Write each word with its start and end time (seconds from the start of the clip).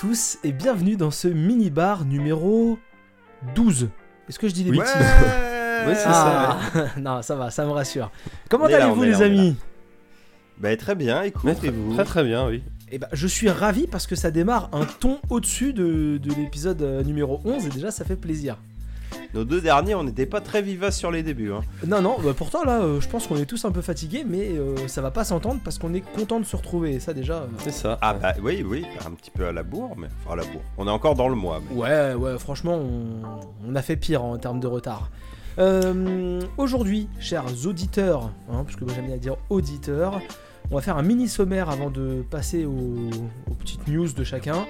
tous 0.00 0.38
et 0.44 0.52
bienvenue 0.52 0.96
dans 0.96 1.10
ce 1.10 1.28
mini-bar 1.28 2.06
numéro 2.06 2.78
12. 3.54 3.90
Est-ce 4.30 4.38
que 4.38 4.48
je 4.48 4.54
dis 4.54 4.64
les 4.64 4.70
Oui. 4.70 4.78
bêtises 4.78 4.94
Ouais, 4.96 5.94
c'est 5.94 6.04
ça. 6.04 6.58
Non, 6.98 7.20
ça 7.20 7.36
va, 7.36 7.50
ça 7.50 7.66
me 7.66 7.70
rassure. 7.70 8.10
Comment 8.48 8.64
allez-vous 8.64 9.02
les 9.02 9.10
là, 9.10 9.24
amis 9.26 9.56
Bah 10.56 10.74
très 10.78 10.94
bien, 10.94 11.20
Mais 11.20 11.28
écoute, 11.28 11.54
très, 11.54 11.68
et 11.68 12.04
très 12.06 12.24
bien, 12.24 12.48
oui. 12.48 12.62
Eh 12.90 12.98
ben, 12.98 13.08
je 13.12 13.26
suis 13.26 13.50
ravi 13.50 13.86
parce 13.86 14.06
que 14.06 14.16
ça 14.16 14.30
démarre 14.30 14.70
un 14.72 14.86
ton 14.86 15.18
au-dessus 15.28 15.74
de, 15.74 16.16
de 16.16 16.32
l'épisode 16.32 16.80
euh, 16.80 17.02
numéro 17.02 17.42
11 17.44 17.66
et 17.66 17.68
déjà 17.68 17.90
ça 17.90 18.06
fait 18.06 18.16
plaisir. 18.16 18.56
Nos 19.34 19.44
deux 19.44 19.60
derniers, 19.60 19.94
on 19.94 20.04
n'était 20.04 20.26
pas 20.26 20.40
très 20.40 20.60
vivaces 20.62 20.96
sur 20.98 21.10
les 21.10 21.22
débuts. 21.22 21.52
Hein. 21.52 21.60
Non, 21.86 22.02
non, 22.02 22.16
bah 22.22 22.32
pourtant 22.36 22.64
là, 22.64 22.80
euh, 22.82 23.00
je 23.00 23.08
pense 23.08 23.26
qu'on 23.26 23.36
est 23.36 23.44
tous 23.46 23.64
un 23.64 23.70
peu 23.70 23.80
fatigués, 23.82 24.24
mais 24.28 24.48
euh, 24.58 24.88
ça 24.88 25.00
va 25.02 25.10
pas 25.10 25.24
s'entendre 25.24 25.60
parce 25.64 25.78
qu'on 25.78 25.94
est 25.94 26.00
content 26.00 26.40
de 26.40 26.44
se 26.44 26.56
retrouver. 26.56 26.94
Et 26.94 27.00
ça 27.00 27.14
déjà. 27.14 27.34
euh, 27.34 27.46
C'est 27.58 27.70
ça. 27.72 27.98
Ah 28.02 28.14
bah 28.14 28.34
oui, 28.42 28.64
oui, 28.66 28.84
un 29.06 29.10
petit 29.12 29.30
peu 29.30 29.46
à 29.46 29.52
la 29.52 29.62
bourre, 29.62 29.94
mais 29.96 30.08
enfin 30.24 30.34
à 30.34 30.36
la 30.36 30.44
bourre. 30.44 30.62
On 30.78 30.86
est 30.86 30.90
encore 30.90 31.14
dans 31.14 31.28
le 31.28 31.36
mois. 31.36 31.60
mais- 31.70 31.76
Ouais, 31.80 32.14
ouais, 32.14 32.38
franchement, 32.38 32.74
on, 32.76 33.68
on 33.70 33.74
a 33.76 33.82
fait 33.82 33.96
pire 33.96 34.24
en 34.24 34.36
termes 34.38 34.60
de 34.60 34.66
retard. 34.66 35.10
Euh, 35.58 36.40
Aujourd'hui, 36.56 37.08
chers 37.18 37.44
auditeurs, 37.66 38.30
hein, 38.50 38.64
parce 38.64 38.76
que 38.76 38.84
moi 38.84 38.94
j'aime 38.94 39.06
bien 39.06 39.16
dire 39.16 39.36
auditeurs, 39.50 40.20
on 40.70 40.76
va 40.76 40.80
faire 40.80 40.96
un 40.96 41.02
mini 41.02 41.28
sommaire 41.28 41.68
avant 41.70 41.90
de 41.90 42.22
passer 42.30 42.64
aux, 42.64 43.10
aux 43.50 43.54
petites 43.54 43.86
news 43.88 44.08
de 44.12 44.24
chacun. 44.24 44.64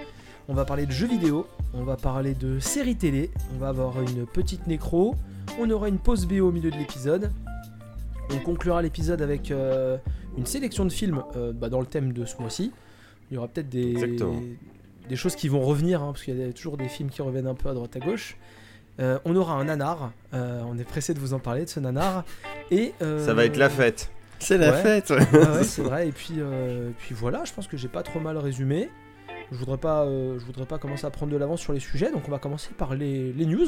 On 0.48 0.54
va 0.54 0.64
parler 0.64 0.86
de 0.86 0.90
jeux 0.90 1.06
vidéo, 1.06 1.46
on 1.74 1.84
va 1.84 1.96
parler 1.96 2.34
de 2.34 2.58
séries 2.58 2.96
télé, 2.96 3.30
on 3.54 3.58
va 3.58 3.68
avoir 3.68 4.00
une 4.00 4.26
petite 4.26 4.66
nécro, 4.66 5.14
on 5.58 5.70
aura 5.70 5.88
une 5.88 5.98
pause 5.98 6.26
BO 6.26 6.48
au 6.48 6.52
milieu 6.52 6.70
de 6.70 6.76
l'épisode. 6.76 7.32
On 8.32 8.38
conclura 8.38 8.82
l'épisode 8.82 9.22
avec 9.22 9.50
euh, 9.50 9.96
une 10.38 10.46
sélection 10.46 10.84
de 10.84 10.92
films 10.92 11.22
euh, 11.36 11.52
bah, 11.52 11.68
dans 11.68 11.80
le 11.80 11.86
thème 11.86 12.12
de 12.12 12.24
ce 12.24 12.38
mois-ci. 12.38 12.72
Il 13.30 13.34
y 13.34 13.38
aura 13.38 13.48
peut-être 13.48 13.68
des, 13.68 15.16
choses 15.16 15.34
qui 15.36 15.48
vont 15.48 15.60
revenir, 15.60 16.02
hein, 16.02 16.12
parce 16.12 16.24
qu'il 16.24 16.36
y 16.38 16.42
a 16.44 16.52
toujours 16.52 16.76
des 16.76 16.88
films 16.88 17.10
qui 17.10 17.22
reviennent 17.22 17.46
un 17.46 17.54
peu 17.54 17.68
à 17.68 17.74
droite 17.74 17.94
à 17.96 18.00
gauche. 18.00 18.36
Euh, 19.00 19.18
on 19.24 19.34
aura 19.36 19.54
un 19.54 19.64
nanar, 19.64 20.12
euh, 20.34 20.62
on 20.66 20.76
est 20.78 20.84
pressé 20.84 21.14
de 21.14 21.18
vous 21.20 21.32
en 21.32 21.38
parler 21.38 21.64
de 21.64 21.68
ce 21.70 21.80
nanar. 21.80 22.24
Et, 22.70 22.92
euh, 23.02 23.24
Ça 23.24 23.32
va 23.34 23.44
être 23.44 23.56
la 23.56 23.70
fête. 23.70 24.10
C'est 24.38 24.58
la 24.58 24.72
Ouais. 24.72 24.82
fête. 24.82 25.12
ah 25.12 25.52
ouais, 25.52 25.62
c'est 25.64 25.82
vrai. 25.82 26.08
Et 26.08 26.12
puis, 26.12 26.34
euh, 26.38 26.90
puis 26.98 27.14
voilà, 27.14 27.44
je 27.44 27.52
pense 27.52 27.66
que 27.66 27.76
j'ai 27.76 27.88
pas 27.88 28.02
trop 28.02 28.20
mal 28.20 28.36
résumé. 28.38 28.90
Je 29.52 29.56
voudrais 29.56 29.78
pas, 29.78 30.04
euh, 30.04 30.38
je 30.38 30.44
voudrais 30.44 30.66
pas 30.66 30.78
commencer 30.78 31.06
à 31.06 31.10
prendre 31.10 31.32
de 31.32 31.36
l'avance 31.36 31.60
sur 31.60 31.72
les 31.72 31.80
sujets, 31.80 32.10
donc 32.12 32.22
on 32.28 32.30
va 32.30 32.38
commencer 32.38 32.70
par 32.76 32.94
les, 32.94 33.32
les 33.32 33.46
news. 33.46 33.66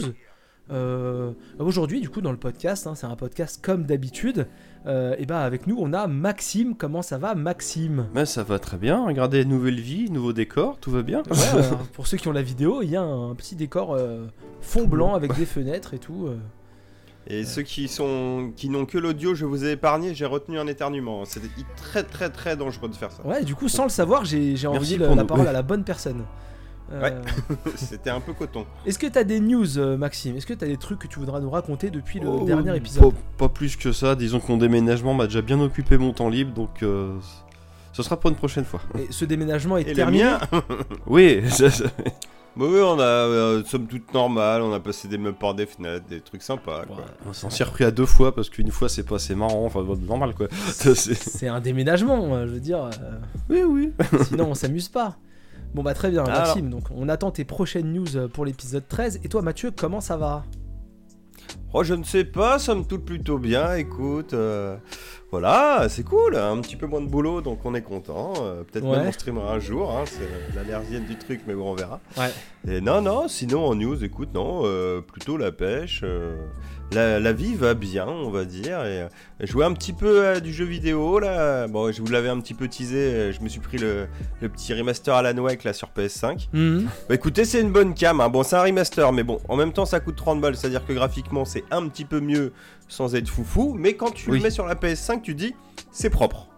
Euh, 0.71 1.33
Aujourd'hui, 1.59 2.01
du 2.01 2.09
coup, 2.09 2.21
dans 2.21 2.31
le 2.31 2.39
podcast, 2.39 2.87
hein, 2.87 2.95
c'est 2.95 3.07
un 3.07 3.17
podcast 3.17 3.59
comme 3.65 3.85
d'habitude. 3.85 4.47
euh, 4.87 5.15
et 5.19 5.27
bah 5.27 5.41
avec 5.41 5.67
nous, 5.67 5.77
on 5.79 5.93
a 5.93 6.07
Maxime. 6.07 6.77
Comment 6.77 7.03
ça 7.03 7.19
va, 7.19 7.35
Maxime? 7.35 8.07
Mais 8.15 8.27
ça 8.27 8.45
va 8.45 8.61
très 8.61 8.77
bien. 8.77 9.05
Regardez, 9.05 9.45
nouvelle 9.45 9.81
vie, 9.81 10.09
nouveau 10.11 10.33
décor, 10.33 10.79
tout 10.79 10.93
va 10.93 11.03
bien. 11.03 11.23
Ouais, 11.31 11.37
euh, 11.57 11.63
Pour 11.95 12.07
ceux 12.07 12.17
qui 12.17 12.29
ont 12.29 12.33
la 12.33 12.43
vidéo, 12.43 12.81
il 12.83 12.91
y 12.91 12.97
a 12.97 13.03
un 13.03 13.35
petit 13.35 13.57
décor 13.57 13.99
fond 14.61 14.87
blanc 14.87 15.15
avec 15.15 15.35
des 15.37 15.47
fenêtres 15.47 15.95
et 15.95 15.99
tout. 15.99 16.29
Euh. 17.31 17.41
Et 17.41 17.45
ceux 17.45 17.63
qui 17.63 17.89
sont 17.89 18.53
qui 18.57 18.69
n'ont 18.69 18.85
que 18.87 18.99
l'audio, 18.99 19.35
je 19.35 19.45
vous 19.45 19.65
ai 19.65 19.73
épargné, 19.73 20.15
j'ai 20.15 20.27
retenu 20.27 20.59
un 20.59 20.67
éternuement. 20.67 21.25
C'était 21.25 21.49
très 21.77 22.03
très 22.03 22.31
très 22.31 22.57
dangereux 22.57 22.89
de 22.89 22.95
faire 22.97 23.13
ça. 23.13 23.25
Ouais, 23.27 23.45
du 23.45 23.55
coup, 23.55 23.69
sans 23.69 23.85
le 23.85 23.91
savoir, 23.91 24.25
j'ai 24.25 24.57
j'ai 24.57 24.67
envoyé 24.67 24.99
la 24.99 25.09
nous. 25.15 25.25
parole 25.27 25.47
à 25.49 25.53
la 25.53 25.63
bonne 25.63 25.85
personne. 25.85 26.25
Euh, 26.93 27.01
Ouais. 27.01 27.15
C'était 27.77 28.11
un 28.11 28.21
peu 28.21 28.35
coton. 28.35 28.67
Est-ce 28.85 28.99
que 28.99 29.07
t'as 29.07 29.25
des 29.25 29.41
news, 29.41 29.79
euh, 29.79 29.97
Maxime? 29.97 30.37
Est-ce 30.37 30.45
que 30.47 30.53
t'as 30.53 30.67
des 30.67 30.77
trucs 30.77 30.99
que 30.99 31.07
tu 31.07 31.19
voudras 31.21 31.41
nous 31.41 31.49
raconter 31.49 31.89
depuis 31.91 32.21
le 32.21 32.29
Oh, 32.29 32.45
dernier 32.45 32.77
épisode? 32.77 33.15
Pas, 33.15 33.19
pas 33.39 33.49
plus 33.49 33.77
que 33.77 33.93
ça. 33.93 34.15
Disons 34.15 34.41
que 34.41 34.49
mon 34.53 34.59
déménagement 34.59 35.15
m'a 35.15 35.27
déjà 35.27 35.41
bien 35.41 35.59
occupé 35.61 35.97
mon 35.97 36.13
temps 36.13 36.29
libre, 36.29 36.53
donc 36.53 36.83
euh, 36.83 37.17
ce 37.95 38.03
sera 38.03 38.19
pour 38.21 38.29
une 38.31 38.37
prochaine 38.37 38.65
fois. 38.67 38.81
Et 38.99 39.07
ce 39.11 39.25
déménagement 39.25 39.79
est 39.79 39.83
Et 39.83 39.91
le 39.91 39.95
terminé? 39.95 40.25
mien 40.25 40.41
Oui, 41.07 41.41
ça- 41.49 41.71
ça- 41.71 41.85
Bah 42.55 42.67
oui, 42.69 42.81
on 42.83 42.99
a 42.99 43.03
euh, 43.03 43.65
somme 43.65 43.87
toute 43.87 44.13
normale, 44.13 44.61
on 44.61 44.73
a 44.75 44.81
passé 44.81 45.09
des 45.09 45.17
meubles 45.17 45.39
par 45.39 45.55
des 45.55 45.65
fenêtres, 45.65 46.05
des 46.07 46.21
trucs 46.21 46.43
sympas. 46.43 46.85
Quoi. 46.87 46.97
on 47.27 47.33
s'en 47.33 47.49
s'est 47.49 47.65
repris 47.65 47.85
à 47.85 47.91
deux 47.91 48.05
fois 48.05 48.35
parce 48.35 48.51
qu'une 48.51 48.71
fois 48.71 48.91
c'est 48.91 49.05
pas 49.05 49.17
assez 49.17 49.35
marrant, 49.35 49.65
enfin 49.65 49.83
normal 50.07 50.35
quoi. 50.35 50.49
C'est- 50.73 51.15
C'est 51.15 51.49
un 51.49 51.61
déménagement, 51.61 52.35
euh, 52.35 52.47
je 52.47 52.53
veux 52.53 52.61
dire. 52.61 52.85
euh, 52.85 52.91
Oui, 53.49 53.63
oui. 53.63 53.93
sinon, 54.29 54.49
on 54.51 54.55
s'amuse 54.55 54.89
pas. 54.89 55.17
Bon, 55.75 55.83
bah 55.83 55.95
très 55.95 56.11
bien, 56.11 56.25
Alors. 56.25 56.41
Maxime. 56.49 56.69
Donc, 56.69 56.85
on 56.95 57.09
attend 57.09 57.31
tes 57.31 57.47
prochaines 57.47 57.91
news 57.91 58.17
euh, 58.17 58.29
pour 58.29 58.45
l'épisode 58.45 58.87
13. 58.87 59.21
Et 59.25 59.29
toi, 59.31 59.41
Mathieu, 59.41 59.71
comment 59.75 60.03
ça 60.03 60.19
va? 60.19 60.45
Oh, 61.75 61.83
je 61.85 61.95
ne 61.95 62.05
sais 62.05 62.25
pas, 62.25 62.59
somme 62.59 62.87
toute 62.87 63.05
plutôt 63.05 63.39
bien, 63.39 63.75
écoute. 63.77 64.35
euh, 64.35 64.77
voilà, 65.31 65.87
c'est 65.89 66.03
cool, 66.05 66.37
un 66.37 66.61
petit 66.61 66.77
peu 66.77 66.87
moins 66.87 67.01
de 67.01 67.07
boulot, 67.07 67.41
donc 67.41 67.61
on 67.65 67.75
est 67.75 67.81
content. 67.83 68.35
euh, 68.43 68.63
Peut-être 68.65 68.85
Ouais. 68.85 68.99
même 68.99 69.07
on 69.09 69.13
streamera 69.13 69.55
un 69.55 69.59
jour, 69.59 69.91
hein, 69.91 70.05
c'est 70.05 70.55
l'allergienne 70.55 71.07
du 71.07 71.17
truc, 71.17 71.41
mais 71.47 71.55
bon, 71.55 71.71
on 71.71 71.75
verra. 71.75 72.01
Ouais. 72.19 72.31
Et 72.69 72.83
non, 72.83 73.01
non, 73.01 73.27
sinon 73.29 73.65
en 73.65 73.75
news, 73.75 74.05
écoute, 74.05 74.29
non, 74.35 74.63
euh, 74.65 75.01
plutôt 75.01 75.39
la 75.39 75.51
pêche. 75.51 76.05
La, 76.95 77.19
la 77.21 77.33
vie 77.33 77.55
va 77.55 77.75
bien, 77.75 78.07
on 78.07 78.31
va 78.31 78.45
dire. 78.45 78.85
Et, 78.85 79.07
jouer 79.47 79.65
un 79.65 79.73
petit 79.73 79.93
peu 79.93 80.27
à 80.27 80.41
du 80.41 80.53
jeu 80.53 80.65
vidéo, 80.65 81.19
là. 81.19 81.67
Bon, 81.69 81.91
je 81.93 82.01
vous 82.03 82.09
l'avais 82.11 82.29
un 82.29 82.39
petit 82.41 82.55
peu 82.55 82.69
teasé, 82.69 83.33
je 83.33 83.41
me 83.43 83.49
suis 83.49 83.61
pris 83.61 83.79
le, 83.79 84.07
le 84.41 84.49
petit 84.49 84.73
remaster 84.75 85.15
Alan 85.15 85.37
Wake, 85.43 85.65
là, 85.65 85.73
sur 85.73 85.89
PS5. 85.97 86.49
Mhm. 86.53 86.89
Bah 87.09 87.15
écoutez, 87.15 87.45
c'est 87.45 87.61
une 87.61 87.73
bonne 87.73 87.95
cam. 87.95 88.21
hein. 88.21 88.29
Bon, 88.29 88.43
c'est 88.43 88.57
un 88.57 88.63
remaster, 88.63 89.13
mais 89.13 89.23
bon, 89.23 89.39
en 89.49 89.57
même 89.57 89.73
temps, 89.73 89.87
ça 89.87 90.01
coûte 90.01 90.17
30 90.17 90.41
balles. 90.41 90.57
C'est-à-dire 90.57 90.85
que 90.87 90.93
graphiquement, 90.93 91.45
c'est 91.45 91.65
un 91.71 91.89
petit 91.89 92.05
peu 92.05 92.21
mieux 92.21 92.53
sans 92.89 93.15
être 93.15 93.29
foufou. 93.29 93.75
Mais 93.79 93.95
quand 93.95 94.11
tu 94.13 94.31
Oui. 94.31 94.39
le 94.39 94.45
mets 94.45 94.51
sur 94.51 94.67
la 94.67 94.75
PS5, 94.75 95.23
tu 95.23 95.35
dis, 95.35 95.55
c'est 95.91 96.11
propre. 96.11 96.49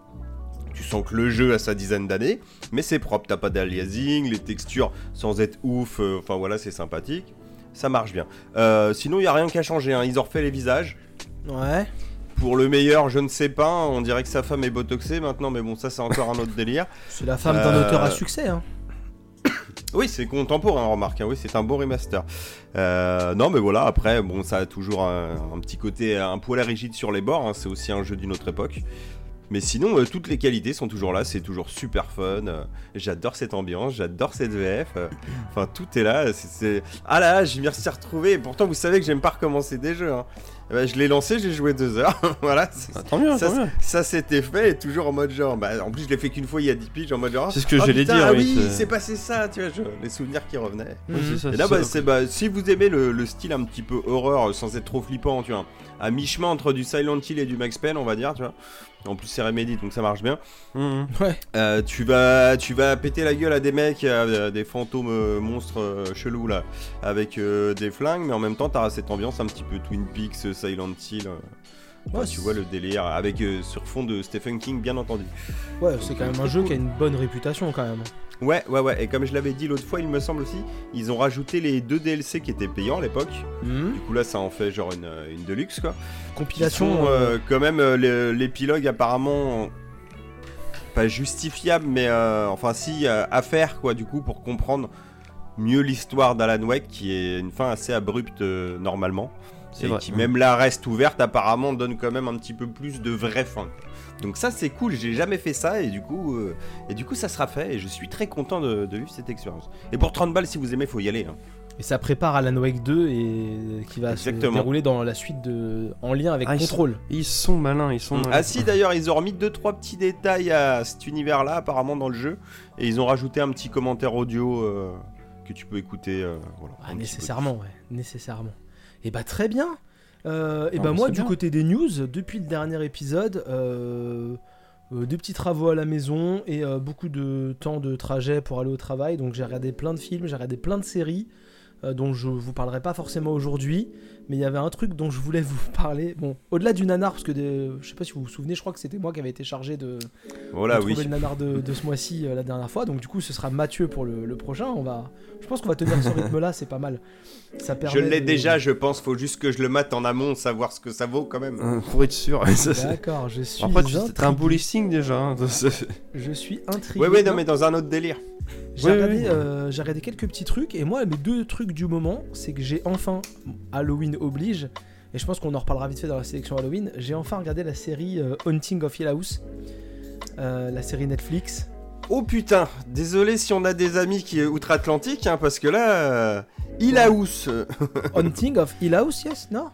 Tu 0.75 0.83
sens 0.83 1.05
que 1.09 1.15
le 1.15 1.31
jeu 1.31 1.55
a 1.55 1.61
sa 1.61 1.73
dizaine 1.77 2.09
d'années, 2.09 2.41
mais 2.73 2.83
c'est 2.83 2.99
propre. 2.99 3.27
T'as 3.29 3.37
pas 3.37 3.49
d'aliasing, 3.49 4.29
les 4.29 4.41
textures 4.41 4.91
sans 5.13 5.41
être 5.41 5.57
ouf. 5.63 6.01
euh, 6.01 6.19
Enfin 6.19 6.37
voilà, 6.37 6.59
c'est 6.59 6.73
sympathique. 6.73 7.33
Ça 7.75 7.89
marche 7.91 8.13
bien. 8.15 8.27
Euh, 8.57 8.95
sinon, 8.95 9.21
il 9.21 9.25
y 9.25 9.27
a 9.27 9.33
rien 9.35 9.47
qu'à 9.49 9.63
changer. 9.63 9.93
hein. 9.93 10.05
Ils 10.05 10.19
ont 10.19 10.23
refait 10.23 10.41
les 10.43 10.51
visages. 10.51 10.97
Ouais. 11.49 11.87
Pour 12.37 12.57
le 12.57 12.69
meilleur, 12.69 13.09
je 13.11 13.19
ne 13.19 13.29
sais 13.29 13.49
pas. 13.51 13.69
On 13.87 14.01
dirait 14.01 14.23
que 14.23 14.29
sa 14.29 14.43
femme 14.43 14.65
est 14.65 14.71
botoxée 14.71 15.21
maintenant, 15.21 15.51
mais 15.51 15.61
bon, 15.63 15.77
ça, 15.77 15.91
c'est 15.91 16.01
encore 16.03 16.31
un 16.31 16.39
autre 16.39 16.55
délire. 16.57 16.87
C'est 17.09 17.27
la 17.27 17.37
femme 17.37 17.57
d'un 17.57 17.75
Euh, 17.75 17.87
auteur 17.87 18.03
à 18.03 18.11
succès. 18.11 18.49
Hein. 18.49 18.63
Oui, 19.93 20.09
c'est 20.09 20.27
contemporain, 20.27 20.87
remarque. 20.87 21.21
hein. 21.21 21.27
Oui, 21.29 21.37
c'est 21.41 21.55
un 21.55 21.63
beau 21.63 21.77
remaster. 21.77 22.25
Euh, 22.77 23.35
non, 23.37 23.49
mais 23.51 23.61
voilà, 23.61 23.83
après, 23.85 24.23
bon, 24.23 24.43
ça 24.43 24.57
a 24.59 24.67
toujours 24.67 25.05
un, 25.05 25.35
un 25.55 25.61
petit 25.61 25.77
côté 25.77 26.17
un 26.17 26.39
poil 26.39 26.61
rigide 26.61 26.95
sur 26.95 27.13
les 27.13 27.21
bords. 27.21 27.47
hein. 27.47 27.53
C'est 27.55 27.69
aussi 27.69 27.93
un 27.93 28.03
jeu 28.03 28.17
d'une 28.17 28.33
autre 28.33 28.49
époque. 28.49 28.81
Mais 29.51 29.61
sinon, 29.61 29.99
euh, 29.99 30.05
toutes 30.05 30.29
les 30.29 30.39
qualités 30.39 30.73
sont 30.73 30.89
toujours 30.89 31.13
là. 31.13 31.25
C'est 31.25 31.41
toujours 31.41 31.69
super 31.69 32.07
fun. 32.11 32.47
euh, 32.47 32.65
j'adore 32.95 33.37
cette 33.37 33.55
ambiance, 33.55 33.95
j'adore 33.95 34.35
cette 34.35 34.53
VF. 34.53 34.89
euh, 34.97 35.09
Enfin, 35.51 35.69
tout 35.73 35.87
est 35.97 36.03
là. 36.03 36.33
c'est- 36.33 36.83
Ah 37.05 37.21
là, 37.21 37.45
je 37.45 37.61
m'y 37.61 37.73
suis 37.73 37.91
retrouvé. 37.91 38.33
Et 38.33 38.39
pourtant, 38.39 38.67
vous 38.67 38.75
savez 38.75 39.01
que 39.01 39.07
j'aime 39.07 39.21
pas 39.21 39.31
recommencer 39.31 39.79
des 39.79 39.95
jeux. 39.95 40.13
hein. 40.13 40.25
Eh 40.71 40.73
ben, 40.73 40.89
je 40.89 40.95
l'ai 40.95 41.09
lancé, 41.09 41.39
j'ai 41.39 41.53
joué 41.53 41.75
deux 41.75 41.99
heures. 41.99 42.19
voilà. 42.41 42.71
Ah, 42.95 43.03
tant 43.03 43.19
mieux, 43.19 43.37
Ça, 43.37 43.49
tant 43.51 43.57
mieux. 43.65 43.69
ça 43.83 44.03
c'était 44.03 44.41
fait 44.41 44.71
et 44.71 44.79
toujours 44.79 45.07
en 45.07 45.13
mode 45.13 45.31
genre. 45.31 45.59
Bah, 45.59 45.73
en 45.85 45.91
plus, 45.91 46.05
je 46.05 46.09
l'ai 46.09 46.17
fait 46.17 46.31
qu'une 46.31 46.47
fois 46.47 46.63
il 46.63 46.65
y 46.65 46.71
a 46.71 46.75
10 46.75 46.89
piges 46.89 47.13
en 47.13 47.19
mode 47.19 47.35
genre. 47.35 47.53
C'est 47.53 47.61
ce 47.61 47.67
que 47.67 47.77
oh, 47.77 47.83
j'allais 47.85 48.07
dire, 48.07 48.15
Ah 48.29 48.33
oui, 48.33 48.59
c'est- 48.59 48.71
c'est 48.71 48.87
passé 48.87 49.15
ça, 49.17 49.47
tu 49.51 49.61
vois, 49.61 49.69
je- 49.77 49.83
les 50.03 50.09
souvenirs 50.09 50.41
qui 50.49 50.57
revenaient. 50.57 50.97
Oui, 51.11 51.17
c'est 51.33 51.39
ça, 51.39 51.49
Et 51.51 51.57
là, 51.59 51.69
bah, 51.69 51.83
c'est 51.83 52.01
bah, 52.01 52.27
si 52.27 52.49
vous 52.49 52.71
aimez 52.71 52.89
le, 52.89 53.13
le 53.13 53.27
style 53.27 53.53
un 53.53 53.63
petit 53.65 53.83
peu 53.83 54.01
horreur 54.07 54.55
sans 54.55 54.75
être 54.75 54.87
trop 54.87 55.03
flippant, 55.03 55.43
tu 55.43 55.53
vois, 55.53 55.67
à 56.01 56.11
mi-chemin 56.11 56.49
entre 56.49 56.73
du 56.73 56.83
Silent 56.83 57.21
Hill 57.21 57.39
et 57.39 57.45
du 57.47 57.59
Max 57.59 57.77
Payne, 57.77 57.99
on 57.99 58.05
va 58.05 58.17
dire, 58.17 58.33
tu 58.33 58.41
vois. 58.41 58.55
En 59.07 59.17
plus, 59.17 59.29
c'est 59.29 59.43
Remedy, 59.43 59.77
donc 59.77 59.93
ça 59.93 60.03
marche 60.03 60.23
bien. 60.23 60.39
Mhm. 60.75 61.07
Ouais. 61.21 61.39
Euh, 61.57 61.83
tu 61.83 62.05
vas, 62.05 62.57
tu 62.57 62.73
vas 62.75 62.97
péter 62.97 63.23
la 63.23 63.35
gueule 63.35 63.53
à 63.53 63.61
des 63.61 63.73
mecs, 63.73 64.05
à 64.05 64.51
des 64.51 64.65
fantômes 64.65 65.09
euh, 65.11 65.41
monstres 65.41 65.81
euh, 65.81 66.15
chelous 66.15 66.47
là, 66.47 66.65
avec 67.03 67.37
euh, 67.37 67.75
des 67.75 67.91
flingues, 67.91 68.23
mais 68.27 68.33
en 68.33 68.39
même 68.39 68.57
temps, 68.57 68.69
t'as 68.69 68.89
cette 68.91 69.11
ambiance 69.11 69.41
un 69.41 69.47
petit 69.47 69.63
peu 69.63 69.79
Twin 69.79 70.07
Peaks, 70.07 70.55
Silent 70.55 70.95
Hill. 71.11 71.29
Euh, 72.07 72.11
enfin, 72.11 72.19
Ouais, 72.21 72.25
tu 72.27 72.37
c'est- 72.37 72.43
vois 72.43 72.53
le 72.53 72.65
délire 72.65 73.05
avec 73.07 73.41
euh, 73.41 73.63
sur 73.63 73.87
fond 73.87 74.05
de 74.05 74.23
Stephen 74.23 74.59
King, 74.59 74.81
bien 74.81 74.97
entendu. 74.97 75.25
Ouais, 75.81 75.95
c'est 76.01 76.15
quand 76.15 76.27
même 76.31 76.41
un 76.41 76.47
jeu 76.47 76.63
qui 76.63 76.73
a 76.73 76.77
une 76.77 76.91
bonne 76.99 77.17
réputation 77.17 77.71
quand 77.73 77.83
même. 77.85 78.03
Ouais, 78.43 78.65
ouais, 78.69 78.81
ouais. 78.81 79.03
Et 79.03 79.07
comme 79.07 79.25
je 79.25 79.33
l'avais 79.33 79.53
dit 79.53 79.69
l'autre 79.69 79.85
fois, 79.87 80.01
il 80.01 80.09
me 80.09 80.19
semble 80.19 80.43
aussi, 80.43 80.57
ils 80.93 81.11
ont 81.13 81.17
rajouté 81.17 81.61
les 81.61 81.81
deux 81.81 82.01
DLC 82.01 82.41
qui 82.41 82.51
étaient 82.51 82.67
payants 82.69 82.99
à 82.99 83.01
l'époque. 83.01 83.31
Mhm. 83.63 83.93
Du 83.93 84.01
coup 84.01 84.13
là, 84.13 84.25
ça 84.25 84.39
en 84.41 84.51
fait 84.51 84.71
genre 84.73 84.91
une, 84.93 85.09
une 85.33 85.45
deluxe 85.45 85.79
quoi. 85.81 85.95
Compilation. 86.35 86.97
sont, 86.97 87.07
euh, 87.07 87.09
euh, 87.35 87.39
quand 87.49 87.61
même 87.61 87.79
euh, 87.81 88.33
l'épilogue 88.33 88.87
apparemment 88.89 89.69
pas 90.95 91.09
justifiable, 91.09 91.87
mais 91.89 92.07
euh, 92.09 92.49
enfin 92.49 92.73
si 92.73 93.07
euh, 93.07 93.25
à 93.31 93.43
faire 93.43 93.81
quoi 93.81 93.95
du 93.95 94.05
coup 94.05 94.21
pour 94.21 94.43
comprendre 94.43 94.91
mieux 95.59 95.81
l'histoire 95.81 96.35
d'Alan 96.35 96.63
Wake 96.65 96.87
qui 96.89 97.13
est 97.13 97.39
une 97.41 97.51
fin 97.51 97.71
assez 97.71 97.93
abrupte 97.93 98.41
euh, 98.43 98.79
normalement. 98.79 99.31
Et 99.83 99.87
vrai. 99.89 99.99
qui 99.99 100.13
même 100.13 100.37
là 100.37 100.55
reste 100.57 100.87
ouverte 100.87 101.21
apparemment 101.21 101.73
donne 101.73 101.97
quand 101.97 102.13
même 102.13 102.29
un 102.29 102.37
petit 102.37 102.55
peu 102.55 102.67
plus 102.67 103.01
de 103.01 103.11
vraie 103.11 103.45
fin. 103.45 103.65
quoi. 103.65 103.91
Donc 104.23 104.37
ça 104.37 104.51
c'est 104.51 104.71
cool, 104.71 104.93
j'ai 104.93 105.13
jamais 105.13 105.39
fait 105.39 105.53
ça 105.53 105.83
et 105.83 105.89
du 105.89 106.01
coup 106.01 106.37
euh, 106.37 106.55
et 106.89 106.95
du 106.95 107.05
coup 107.05 107.15
ça 107.17 107.29
sera 107.29 107.47
fait 107.49 107.75
et 107.75 107.79
je 107.81 107.89
suis 107.89 108.09
très 108.09 108.29
content 108.29 108.61
de, 108.61 108.87
de 108.87 108.97
vivre 108.99 109.11
cette 109.11 109.29
expérience. 109.29 109.69
Et 109.93 109.99
pour 109.99 110.13
30 110.13 110.33
balles 110.33 110.47
si 110.47 110.57
vous 110.59 110.73
aimez 110.73 110.87
faut 110.87 111.01
y 111.01 111.09
aller. 111.09 111.27
hein. 111.29 111.35
Et 111.77 111.83
ça 111.83 111.99
prépare 111.99 112.37
Alan 112.37 112.57
Wake 112.57 112.85
2 112.85 113.09
et 113.09 113.85
qui 113.91 113.99
va 113.99 114.13
Exactement. 114.13 114.53
se 114.53 114.59
dérouler 114.59 114.81
dans 114.81 115.03
la 115.03 115.13
suite 115.13 115.41
de 115.43 115.93
en 116.03 116.15
lien 116.15 116.33
avec 116.33 116.47
Ah, 116.49 116.55
ils 116.55 116.61
sont- 116.61 116.69
Control. 116.69 116.99
Ils 117.11 117.25
sont 117.25 117.59
malins, 117.59 117.93
ils 117.93 117.99
sont 117.99 118.15
malins. 118.19 118.31
Ah 118.33 118.43
si 118.45 118.63
d'ailleurs 118.63 118.95
ils 118.95 119.11
ont 119.11 119.15
remis 119.17 119.33
deux 119.33 119.51
trois 119.51 119.73
petits 119.73 119.97
détails 119.97 120.53
à 120.53 120.85
cet 120.85 121.09
univers 121.09 121.43
là 121.43 121.57
apparemment 121.57 121.97
dans 121.97 122.09
le 122.09 122.15
jeu 122.15 122.39
et 122.79 122.87
ils 122.87 123.01
ont 123.01 123.07
rajouté 123.07 123.41
un 123.41 123.51
petit 123.51 123.71
commentaire 123.71 124.15
audio 124.15 124.63
euh, 124.63 124.93
que 125.45 125.53
tu 125.53 125.67
peux 125.67 125.77
écouter 125.79 126.23
euh, 126.23 126.37
voilà, 126.61 126.77
Ah, 126.87 126.95
nécessairement, 126.95 127.55
ouais, 127.55 127.67
nécessairement. 127.91 128.53
Et 129.05 129.11
bah 129.11 129.23
très 129.25 129.49
bien. 129.49 129.69
Euh, 130.27 130.71
et 130.73 130.79
Non, 130.79 130.83
bah 130.85 130.91
mais 130.93 130.97
moi 130.97 131.09
du 131.11 131.21
bien. 131.21 131.25
côté 131.29 131.51
des 131.51 131.63
news, 131.65 131.89
depuis 132.11 132.39
le 132.39 132.47
dernier 132.47 132.83
épisode, 132.85 133.45
euh, 133.47 134.37
euh, 134.93 135.05
des 135.07 135.17
petits 135.19 135.35
travaux 135.35 135.69
à 135.69 135.75
la 135.75 135.85
maison 135.85 136.43
et 136.47 136.65
euh, 136.65 136.79
beaucoup 136.79 137.09
de 137.11 137.55
temps 137.61 137.79
de 137.81 137.95
trajet 137.97 138.41
pour 138.41 138.61
aller 138.61 138.71
au 138.71 138.77
travail. 138.79 139.17
Donc 139.19 139.35
j'ai 139.35 139.45
regardé 139.45 139.73
plein 139.73 139.93
de 139.95 139.99
films, 140.01 140.27
j'ai 140.27 140.35
regardé 140.35 140.57
plein 140.57 140.79
de 140.79 140.85
séries 140.85 141.29
euh, 141.85 141.93
dont 141.93 142.15
je 142.15 142.29
vous 142.29 142.53
parlerai 142.55 142.81
pas 142.81 142.95
forcément 142.95 143.33
aujourd'hui. 143.33 143.89
Mais 144.31 144.37
il 144.37 144.41
y 144.41 144.45
avait 144.47 144.57
un 144.57 144.71
truc 144.71 144.95
dont 144.95 145.11
je 145.11 145.21
voulais 145.21 145.43
vous 145.43 145.59
parler. 145.75 146.15
Bon, 146.19 146.37
au-delà 146.51 146.73
du 146.73 146.87
nanar, 146.87 147.13
parce 147.13 147.25
que 147.25 147.33
des- 147.33 147.71
je 147.83 147.89
sais 147.91 147.95
pas 147.95 148.05
si 148.05 148.13
vous 148.13 148.23
vous 148.23 148.29
souvenez, 148.29 148.55
je 148.55 148.61
crois 148.61 148.73
que 148.73 148.81
c'était 148.81 148.97
moi 148.99 149.13
qui 149.13 149.21
avait 149.21 149.29
été 149.29 149.45
chargé 149.45 149.77
de. 149.77 149.99
Voilà 150.55 150.79
de 150.79 150.85
oui. 150.85 150.93
trouver 150.95 151.05
le 151.05 151.11
nanar 151.11 151.37
de, 151.37 151.61
de 151.61 151.73
ce 151.75 151.85
mois-ci 151.87 152.27
euh, 152.27 152.35
la 152.35 152.43
dernière 152.43 152.71
fois. 152.71 152.87
Donc 152.87 153.01
du 153.03 153.09
coup, 153.09 153.21
ce 153.21 153.35
sera 153.35 153.51
Mathieu 153.51 153.89
pour 153.89 154.07
le, 154.07 154.25
le 154.25 154.37
prochain. 154.37 154.69
On 154.75 154.83
va, 154.83 155.11
je 155.43 155.47
pense 155.47 155.61
qu'on 155.61 155.69
va 155.69 155.75
tenir 155.77 156.03
ce 156.03 156.09
rythme-là, 156.09 156.55
c'est 156.55 156.69
pas 156.69 156.79
mal. 156.79 157.01
Ça 157.59 157.77
Je 157.93 157.99
l'ai 157.99 158.21
de- 158.21 158.27
déjà 158.27 158.59
je 158.59 158.71
pense 158.71 159.01
faut 159.01 159.17
juste 159.17 159.37
que 159.41 159.51
je 159.51 159.63
le 159.63 159.69
mate 159.71 159.95
en 159.95 160.05
amont 160.05 160.35
savoir 160.35 160.71
ce 160.73 160.81
que 160.81 160.91
ça 160.91 161.07
vaut 161.07 161.25
quand 161.25 161.41
même. 161.41 161.59
Euh, 161.61 161.81
Pour 161.91 162.05
être 162.05 162.13
sûr. 162.13 162.47
ça, 162.57 162.75
c'est- 162.75 162.87
D'accord, 162.87 163.29
je 163.31 163.43
suis. 163.43 163.65
Après, 163.65 163.83
tu 163.85 163.97
un 163.97 164.01
intrigué. 164.01 164.35
beau 164.37 164.49
listing 164.49 164.91
déjà. 164.91 165.17
hein, 165.19 165.37
Je 166.15 166.33
suis 166.33 166.61
intrigué. 166.67 167.01
Ouais 167.01 167.09
ouais 167.09 167.23
non 167.23 167.35
mais 167.35 167.45
dans 167.45 167.65
un 167.65 167.73
autre 167.75 167.89
délire. 167.89 168.17
J'ai 168.75 168.91
regardé, 168.93 169.15
ouais. 169.21 169.29
euh, 169.31 169.71
regardé 169.79 170.01
quelques 170.03 170.27
petits 170.29 170.45
trucs 170.45 170.75
et 170.75 170.85
moi 170.85 171.07
mes 171.07 171.17
deux 171.17 171.45
trucs 171.47 171.73
du 171.73 171.87
moment, 171.87 172.23
c'est 172.35 172.53
que 172.53 172.61
j'ai 172.61 172.83
enfin 172.85 173.23
Halloween 173.73 174.17
oblige 174.21 174.69
et 175.15 175.19
je 175.19 175.25
pense 175.25 175.39
qu'on 175.41 175.55
en 175.55 175.61
reparlera 175.61 175.89
vite 175.89 176.01
fait 176.01 176.09
dans 176.09 176.17
la 176.19 176.25
sélection 176.25 176.57
Halloween. 176.59 176.91
J'ai 176.97 177.15
enfin 177.15 177.39
regardé 177.39 177.63
la 177.63 177.73
série 177.75 178.19
euh, 178.21 178.35
Haunting 178.45 178.83
of 178.83 178.99
Hill 178.99 179.07
House, 179.07 179.41
euh, 180.39 180.71
la 180.71 180.83
série 180.83 181.07
Netflix. 181.07 181.69
Oh 182.11 182.23
putain 182.23 182.69
désolé 182.87 183.37
si 183.39 183.53
on 183.53 183.65
a 183.65 183.73
des 183.73 183.97
amis 183.97 184.23
qui 184.23 184.41
est 184.41 184.45
outre-Atlantique 184.47 185.27
hein, 185.27 185.39
parce 185.41 185.59
que 185.59 185.69
là 185.69 185.91
euh, 185.91 186.43
il 186.81 186.99
a 186.99 187.11
housse. 187.11 187.49
Haunting 188.15 188.59
of 188.59 188.75
Hill 188.81 188.95
House, 188.95 189.25
yes, 189.25 189.49
non 189.51 189.71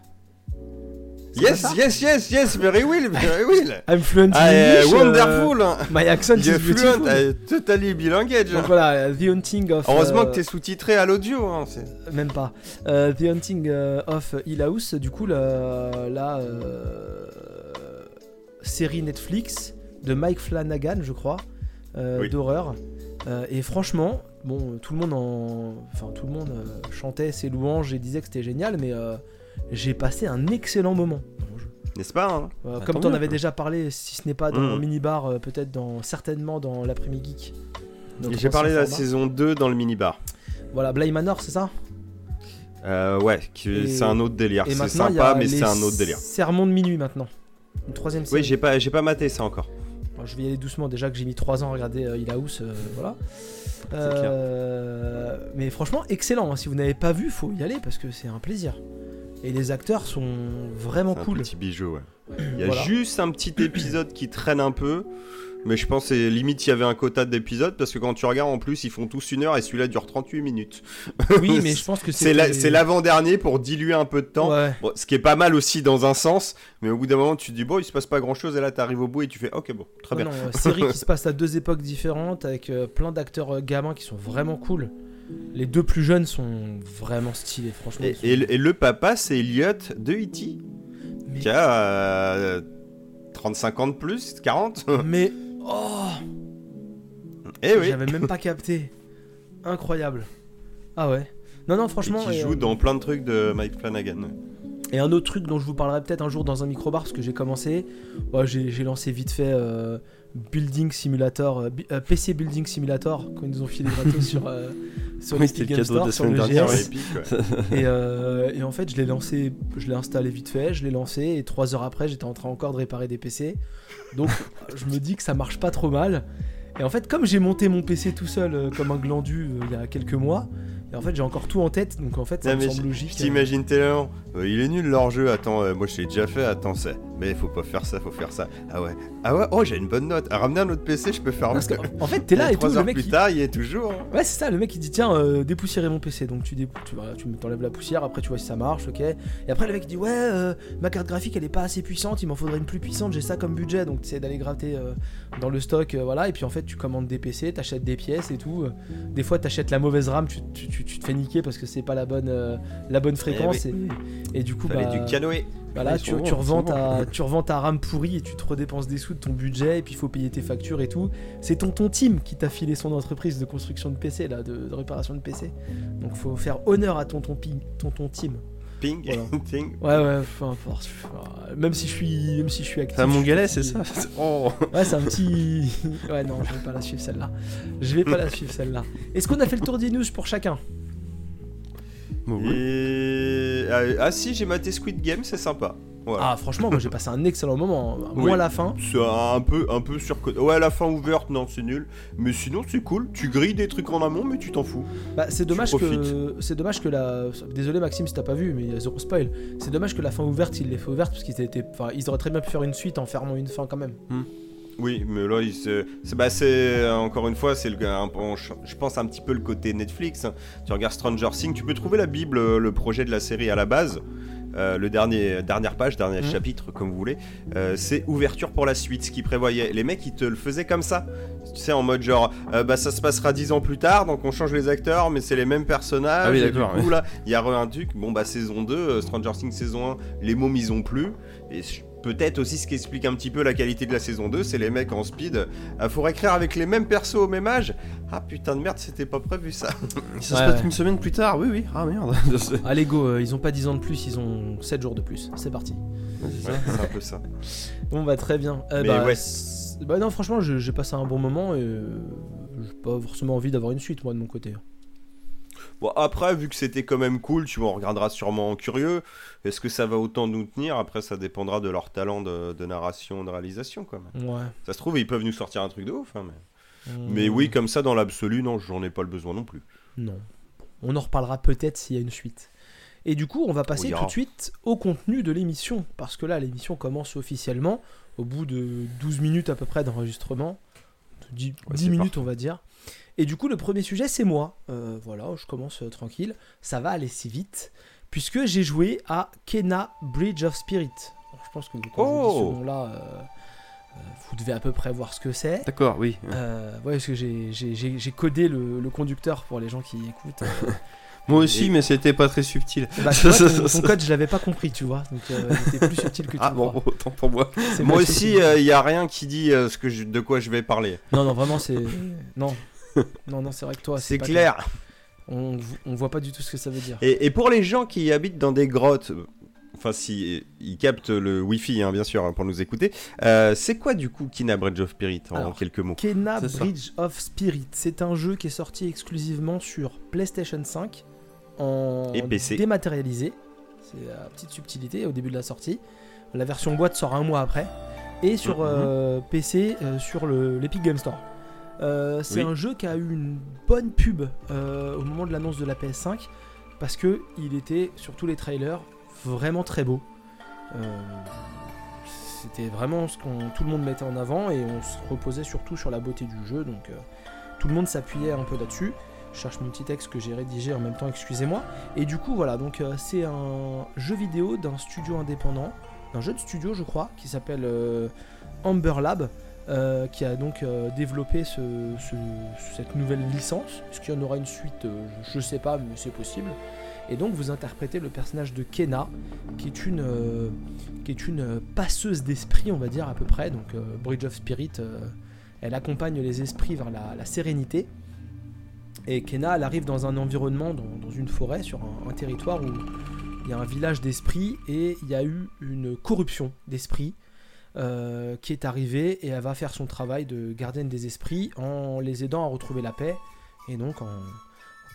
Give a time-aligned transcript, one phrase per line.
[1.37, 3.83] Yes yes yes yes very well very well.
[3.89, 4.93] I'm fluent in Ah, euh, English.
[4.93, 4.97] euh,
[5.45, 5.87] wonderful.
[5.93, 6.75] my accent is beautiful.
[6.75, 8.51] fluent, euh, totally bilinguage.
[8.51, 9.89] Donc voilà, The Haunting of.
[9.89, 11.47] Heureusement euh, que t'es sous-titré à l'audio.
[11.47, 11.67] Hein,
[12.13, 12.53] Même pas.
[12.89, 17.27] Euh, The Hunting euh, of Hill House, du coup, la, la, euh,
[18.63, 21.60] série Netflix de Mike Flanagan, je crois, euh,
[21.97, 22.29] Oui.
[22.29, 22.75] d'horreur.
[23.27, 27.51] Euh, et franchement, bon, tout le monde en, enfin, tout le monde euh, chantait ses
[27.51, 29.17] louanges et disait que c'était génial, mais euh,
[29.73, 31.21] j'ai passé un excellent moment.
[31.97, 32.49] N'est-ce pas hein?
[32.65, 34.81] Euh, Bah, comme t'en mieux, avais déjà parlé, si ce n'est pas dans Mm.
[34.81, 37.55] Minibar, euh, peut-être dans, certainement dans l'après-midi geek.
[38.39, 40.21] J'ai parlé de la saison 2 dans le minibar.
[40.73, 41.71] Voilà, Bly Manor, c'est ça?
[42.85, 44.65] Euh, ouais, c'est un autre délire.
[44.69, 46.17] C'est sympa, mais c'est un autre délire.
[46.19, 47.27] Sermons de minuit maintenant.
[47.89, 48.41] Une troisième série.
[48.43, 49.69] Oui, j'ai pas, j'ai pas maté ça encore.
[50.25, 50.89] Je vais y aller doucement.
[50.89, 53.17] Déjà que j'ai mis 3 ans à regarder euh, Hill House, euh, voilà.
[53.93, 56.53] Euh, mais franchement, excellent.
[56.53, 56.57] hein.
[56.57, 58.75] Si vous n'avez pas vu, faut y aller parce que c'est un plaisir.
[59.43, 60.35] Et les acteurs sont
[60.77, 61.39] vraiment C'est un cool.
[61.39, 62.01] petit bijou, ouais.
[62.39, 62.83] Il y a Voilà.
[62.83, 65.05] juste un petit épisode qui traîne un peu.
[65.67, 68.25] Mais je pense que limite il y avait un quota d'épisodes parce que quand tu
[68.25, 70.83] regardes en plus ils font tous une heure et celui-là dure 38 minutes.
[71.43, 74.51] Oui, mais je pense que C'est la- l'avant-dernier pour diluer un peu de temps.
[74.51, 74.73] Ouais.
[74.81, 77.37] Bon, ce qui est pas mal aussi dans un sens, mais au bout d'un moment
[77.37, 79.23] tu te dis bon il se passe pas grand chose et là t'arrives au bout
[79.23, 80.25] et tu fais ok bon très bien.
[80.25, 83.61] non, euh, série qui se passe à deux époques différentes avec euh, plein d'acteurs euh,
[83.61, 84.91] gamins qui sont vraiment cool.
[85.55, 88.07] Les deux plus jeunes sont vraiment stylés, franchement.
[88.07, 90.59] Et, ils sont- et le- et le papa c'est Elliot de E.T.
[91.29, 91.83] Mais- qui a
[92.35, 92.61] euh,
[93.35, 94.87] 35 ans de plus, 40.
[95.05, 95.33] Mais
[95.65, 96.09] oh,
[97.63, 97.89] Eh oui.
[97.89, 98.91] j'avais même pas capté.
[99.65, 100.25] Incroyable.
[100.97, 101.31] Ah ouais.
[101.69, 102.25] Non non Et franchement.
[102.25, 104.29] qui et, joue euh, dans plein de trucs de Mike Flanagan.
[104.93, 107.13] Et un autre truc dont je vous parlerai peut-être un jour dans un microbar parce
[107.13, 107.87] que j'ai commencé,
[108.33, 109.99] ouais, j'ai j'ai lancé vite fait euh,
[110.35, 114.71] Building Simulator, euh, euh, PC Building Simulator quand ils nous ont filé gratos sur euh,
[115.21, 116.71] sur Oui, le Game Store, de sur le dernière, GS.
[116.71, 117.39] Ouais, épique, ouais.
[117.81, 120.91] Et, euh, et en fait, je l'ai lancé, je l'ai installé vite fait, je l'ai
[120.91, 123.57] lancé et trois heures après, j'étais en train encore de réparer des PC.
[124.17, 124.31] Donc,
[124.77, 126.25] je me dis que ça marche pas trop mal.
[126.79, 129.65] Et en fait, comme j'ai monté mon PC tout seul euh, comme un glandu euh,
[129.67, 130.49] il y a quelques mois,
[130.93, 132.01] et en fait, j'ai encore tout en tête.
[132.01, 133.11] Donc en fait, ça Non, me semble logique.
[133.13, 134.11] Je t'imagine tellement.
[134.37, 135.31] Euh, il est nul leur jeu.
[135.31, 136.45] Attends, euh, moi je l'ai déjà fait.
[136.45, 136.97] Attends, c'est.
[137.19, 138.49] Mais faut pas faire ça, faut faire ça.
[138.71, 138.93] Ah ouais.
[139.25, 139.45] Ah ouais.
[139.51, 140.27] Oh, j'ai une bonne note.
[140.33, 141.53] À ramener un autre PC, je peux faire.
[141.53, 142.95] Parce que, en fait, t'es là et tout, le mec.
[142.95, 143.93] plus il- tard, il y est toujours.
[143.93, 144.07] hein.
[144.15, 146.27] Ouais, c'est ça, le mec il dit tiens, euh, dépoussiérer mon PC.
[146.27, 148.89] Donc tu, tu, voilà, tu me- t'enlèves la poussière, après tu vois si ça marche,
[148.89, 149.01] ok.
[149.01, 149.17] Et
[149.51, 152.23] après le mec il dit ouais, euh, ma carte graphique elle est pas assez puissante,
[152.23, 153.85] il m'en faudrait une plus puissante, j'ai ça comme budget.
[153.85, 154.79] Donc tu essaies d'aller gratter
[155.41, 156.29] dans le stock, voilà.
[156.29, 158.65] Et puis en fait tu commandes des PC, t'achètes des pièces et tout.
[159.15, 161.67] Des fois t'achètes la mauvaise RAM, tu, tu- tu- tu te fais niquer parce que
[161.67, 162.59] c'est pas la bonne,
[162.89, 163.67] la bonne fréquence.
[163.67, 163.75] et,
[164.35, 165.45] et du coup, Fallait bah, du canoë.
[165.75, 168.99] voilà, Ils tu, revends ta, tu revends ta RAM pourrie et tu te redépenses des
[168.99, 171.11] sous de ton budget et puis il faut payer tes factures et tout.
[171.41, 174.75] C'est tonton Tim qui t'a filé son entreprise de construction de PC, là, de, de
[174.75, 175.53] réparation de PC.
[176.01, 178.33] Donc faut faire honneur à tonton, Pi- tonton Tim.
[178.81, 179.03] Ping.
[179.05, 179.23] Voilà.
[179.51, 179.77] Ting.
[179.83, 180.89] Ouais, ouais, peu importe.
[181.55, 182.97] Même si je suis, même si je suis actif.
[182.97, 183.83] C'est un mongalais, c'est ça
[184.19, 185.71] Oh Ouais, c'est un petit.
[186.11, 187.31] Ouais, non, je vais pas la suivre celle-là.
[187.83, 188.83] Je vais pas la suivre celle-là.
[189.15, 190.59] Est-ce qu'on a fait le tour des news pour chacun?
[192.39, 192.53] Oui.
[192.55, 193.65] Et...
[193.71, 195.77] Ah, ah si, j'ai maté Squid Game, c'est sympa.
[196.19, 197.99] Ah, franchement, moi j'ai passé un excellent moment.
[198.15, 198.33] Moi Oui.
[198.33, 198.75] à la fin.
[198.79, 200.39] C'est un peu, un peu surcoté.
[200.39, 201.87] Ouais, la fin ouverte, non, c'est nul.
[202.17, 203.09] Mais sinon, c'est cool.
[203.13, 204.85] Tu grilles des trucs en amont, mais tu t'en fous.
[205.17, 208.63] Bah, c'est dommage que c'est dommage que la désolé Maxime si t'as pas vu mais
[208.65, 211.13] il y a zéro spoil c'est dommage que la fin ouverte il l'ait fait ouverte
[211.13, 213.47] parce qu'ils étaient enfin ils auraient très bien pu faire une suite en fermant une
[213.47, 213.93] fin quand même
[214.79, 217.77] Oui, mais là, il se- c'est bah, c'est encore une fois, c'est le,
[218.65, 220.25] je pense un petit peu le côté Netflix.
[220.25, 220.35] hein.
[220.67, 223.51] Tu regardes Stranger Things, tu peux trouver la Bible, euh, le projet de la série
[223.51, 224.01] à la base.
[224.57, 226.33] Euh, le dernier dernière page, dernier Mhm.
[226.33, 227.17] chapitre, comme vous voulez,
[227.55, 229.71] euh, c'est ouverture pour la suite, ce qu'ils prévoyaient.
[229.73, 231.07] Les mecs, ils te le faisaient comme ça.
[231.55, 234.25] Tu sais, en mode genre, euh, bah ça se passera dix ans plus tard, donc
[234.25, 236.25] on change les acteurs, mais c'est les mêmes personnages.
[236.27, 236.91] Ah oui, d'accord, ouais.
[236.91, 237.91] là, il y a un truc.
[237.95, 241.13] Bon, bah saison 2, euh, Stranger Things saison 1, les mômes ils ont plus.
[241.53, 244.29] Et je- peut-être aussi ce qui explique un petit peu la qualité de la saison
[244.29, 245.47] 2, c'est les mecs en speed.
[245.81, 247.75] Euh, faut écrire avec les mêmes persos au même âge.
[248.13, 249.69] Ah putain de merde, c'était pas prévu ça.
[249.71, 250.65] Ça Ouais, se passe ouais.
[250.65, 251.65] une semaine plus tard, oui, oui.
[251.75, 252.15] Ah merde.
[252.65, 255.01] Allez go, euh, ils ont pas 10 ans de plus, ils ont 7 jours de
[255.01, 255.31] plus.
[255.37, 255.75] C'est parti.
[256.23, 256.53] c'est ça.
[256.53, 257.23] Ouais, c'est un peu ça.
[257.91, 258.63] Bon bah très bien.
[258.73, 259.15] Euh, Mais bah, ouais.
[259.87, 261.99] bah non franchement je- j'ai passé un bon moment et euh,
[262.63, 264.55] j'ai pas forcément envie d'avoir une suite moi de mon côté.
[265.81, 269.03] Bon, après, vu que c'était quand même cool, tu vois, on regardera sûrement en curieux.
[269.45, 270.77] Est-ce que ça va autant nous tenir?
[270.77, 274.29] Après, ça dépendra de leur talent de, de narration, de réalisation, quand même.
[274.29, 274.43] Ouais.
[274.67, 276.15] Ça se trouve, ils peuvent nous sortir un truc de ouf.
[276.17, 276.95] hein, mais...
[276.97, 279.63] On- mais oui, comme ça, dans l'absolu, non, j'en ai pas le besoin non plus.
[279.99, 280.19] Non.
[280.83, 282.51] On en reparlera peut-être s'il y a une suite.
[283.07, 285.85] Et du coup, on va passer tout de suite au contenu de l'émission.
[285.97, 287.83] Parce que là, l'émission commence officiellement
[288.19, 290.59] au bout de 12 minutes à peu près d'enregistrement.
[291.33, 292.63] 10, Ouais, 10 c'est minutes, on va dire.
[293.19, 294.57] Et du coup, le premier sujet, c'est moi.
[294.71, 296.35] Euh, voilà, je commence euh, tranquille.
[296.63, 297.73] Ça va aller si vite.
[298.11, 300.91] Puisque j'ai joué à Kena Bridge of Spirit.
[301.33, 302.99] Alors, je pense que quand je vous dis ce Oh nom-là, euh,
[303.97, 304.01] euh,
[304.31, 305.63] vous devez à peu près voir ce que c'est.
[305.67, 306.17] D'accord, oui.
[306.33, 310.43] Euh, ouais, parce que j'ai- codé le, le conducteur pour les gens qui écoutent.
[310.43, 310.71] euh,
[311.29, 312.89] Moi aussi, Et- mais c'était pas très subtil.
[313.05, 315.05] bah, tu vois, ton, ton code, je l'avais pas compris, tu vois.
[315.13, 316.83] Donc, euh, il était plus subtil que tu Ah bon, crois.
[316.87, 317.53] autant pour moi.
[317.85, 320.51] Moi aussi, il n'y a rien qui dit euh, ce que je- de quoi je
[320.51, 320.99] vais parler.
[321.13, 321.77] Non, non, vraiment, c'est.
[322.37, 322.57] Non.
[323.27, 324.67] Non, non, c'est vrai que toi, C'est clair.
[325.29, 326.99] On, on voit pas du tout ce que ça veut dire.
[327.03, 329.13] Et, et pour les gens qui habitent dans des grottes,
[329.77, 332.93] enfin si ils captent le Wi-Fi, hein, bien sûr, hein, pour nous écouter,
[333.23, 335.95] euh, c'est quoi du coup Kina Bridge of Spirit en Alors, quelques mots?
[335.95, 336.59] Kena ça.
[336.59, 341.05] Bridge of Spirit, c'est un jeu qui est sorti exclusivement sur PlayStation 5
[341.59, 342.57] en Et PC.
[342.57, 343.33] dématérialisé.
[343.83, 345.79] C'est la petite subtilité au début de la sortie.
[346.35, 347.67] La version boîte sort un mois après.
[348.25, 348.67] Et sur Mhm.
[348.69, 351.19] euh, PC euh, sur le- l'Epic Game Store.
[351.81, 352.51] Euh, c'est Oui.
[352.51, 355.75] un jeu qui a eu une bonne pub euh, au moment de l'annonce de la
[355.75, 356.29] PS5
[356.79, 358.81] parce que il était sur tous les trailers
[359.25, 360.01] vraiment très beau.
[360.77, 360.99] Euh,
[362.43, 365.77] c'était vraiment ce qu'on tout le monde mettait en avant et on se reposait surtout
[365.77, 366.91] sur la beauté du jeu donc
[367.59, 368.93] tout le monde s'appuyait un peu là-dessus.
[369.33, 371.63] Je cherche mon petit texte que j'ai rédigé en même temps, excusez-moi.
[371.97, 375.73] Et du coup voilà, donc c'est un jeu vidéo d'un studio indépendant,
[376.13, 377.65] d'un jeu de studio je crois, qui s'appelle
[378.65, 379.29] Amber Lab,
[379.69, 382.17] euh, qui a donc euh, développé ce- ce-
[382.77, 383.83] cette nouvelle licence.
[383.91, 386.51] Est-ce qu'il y en aura une suite Euh, Je je sais pas, mais c'est possible.
[387.09, 389.09] Et donc vous interprétez le personnage de Kena,
[389.59, 393.51] qui est une, passeuse d'esprit, on va dire à peu près.
[393.51, 393.75] Donc
[394.05, 394.71] Bridge of Spirit,
[395.61, 397.87] elle accompagne les esprits vers la, sérénité.
[399.09, 402.63] Et Kena, elle arrive dans un environnement, dans, dans une forêt, sur un, un territoire
[402.63, 402.69] où
[403.45, 407.15] il y a un village d'esprits et il y a eu une corruption d'esprits
[407.77, 412.01] euh, qui est arrivée et elle va faire son travail de gardienne des esprits en
[412.01, 413.17] les aidant à retrouver la paix.
[413.69, 414.09] Et donc, en,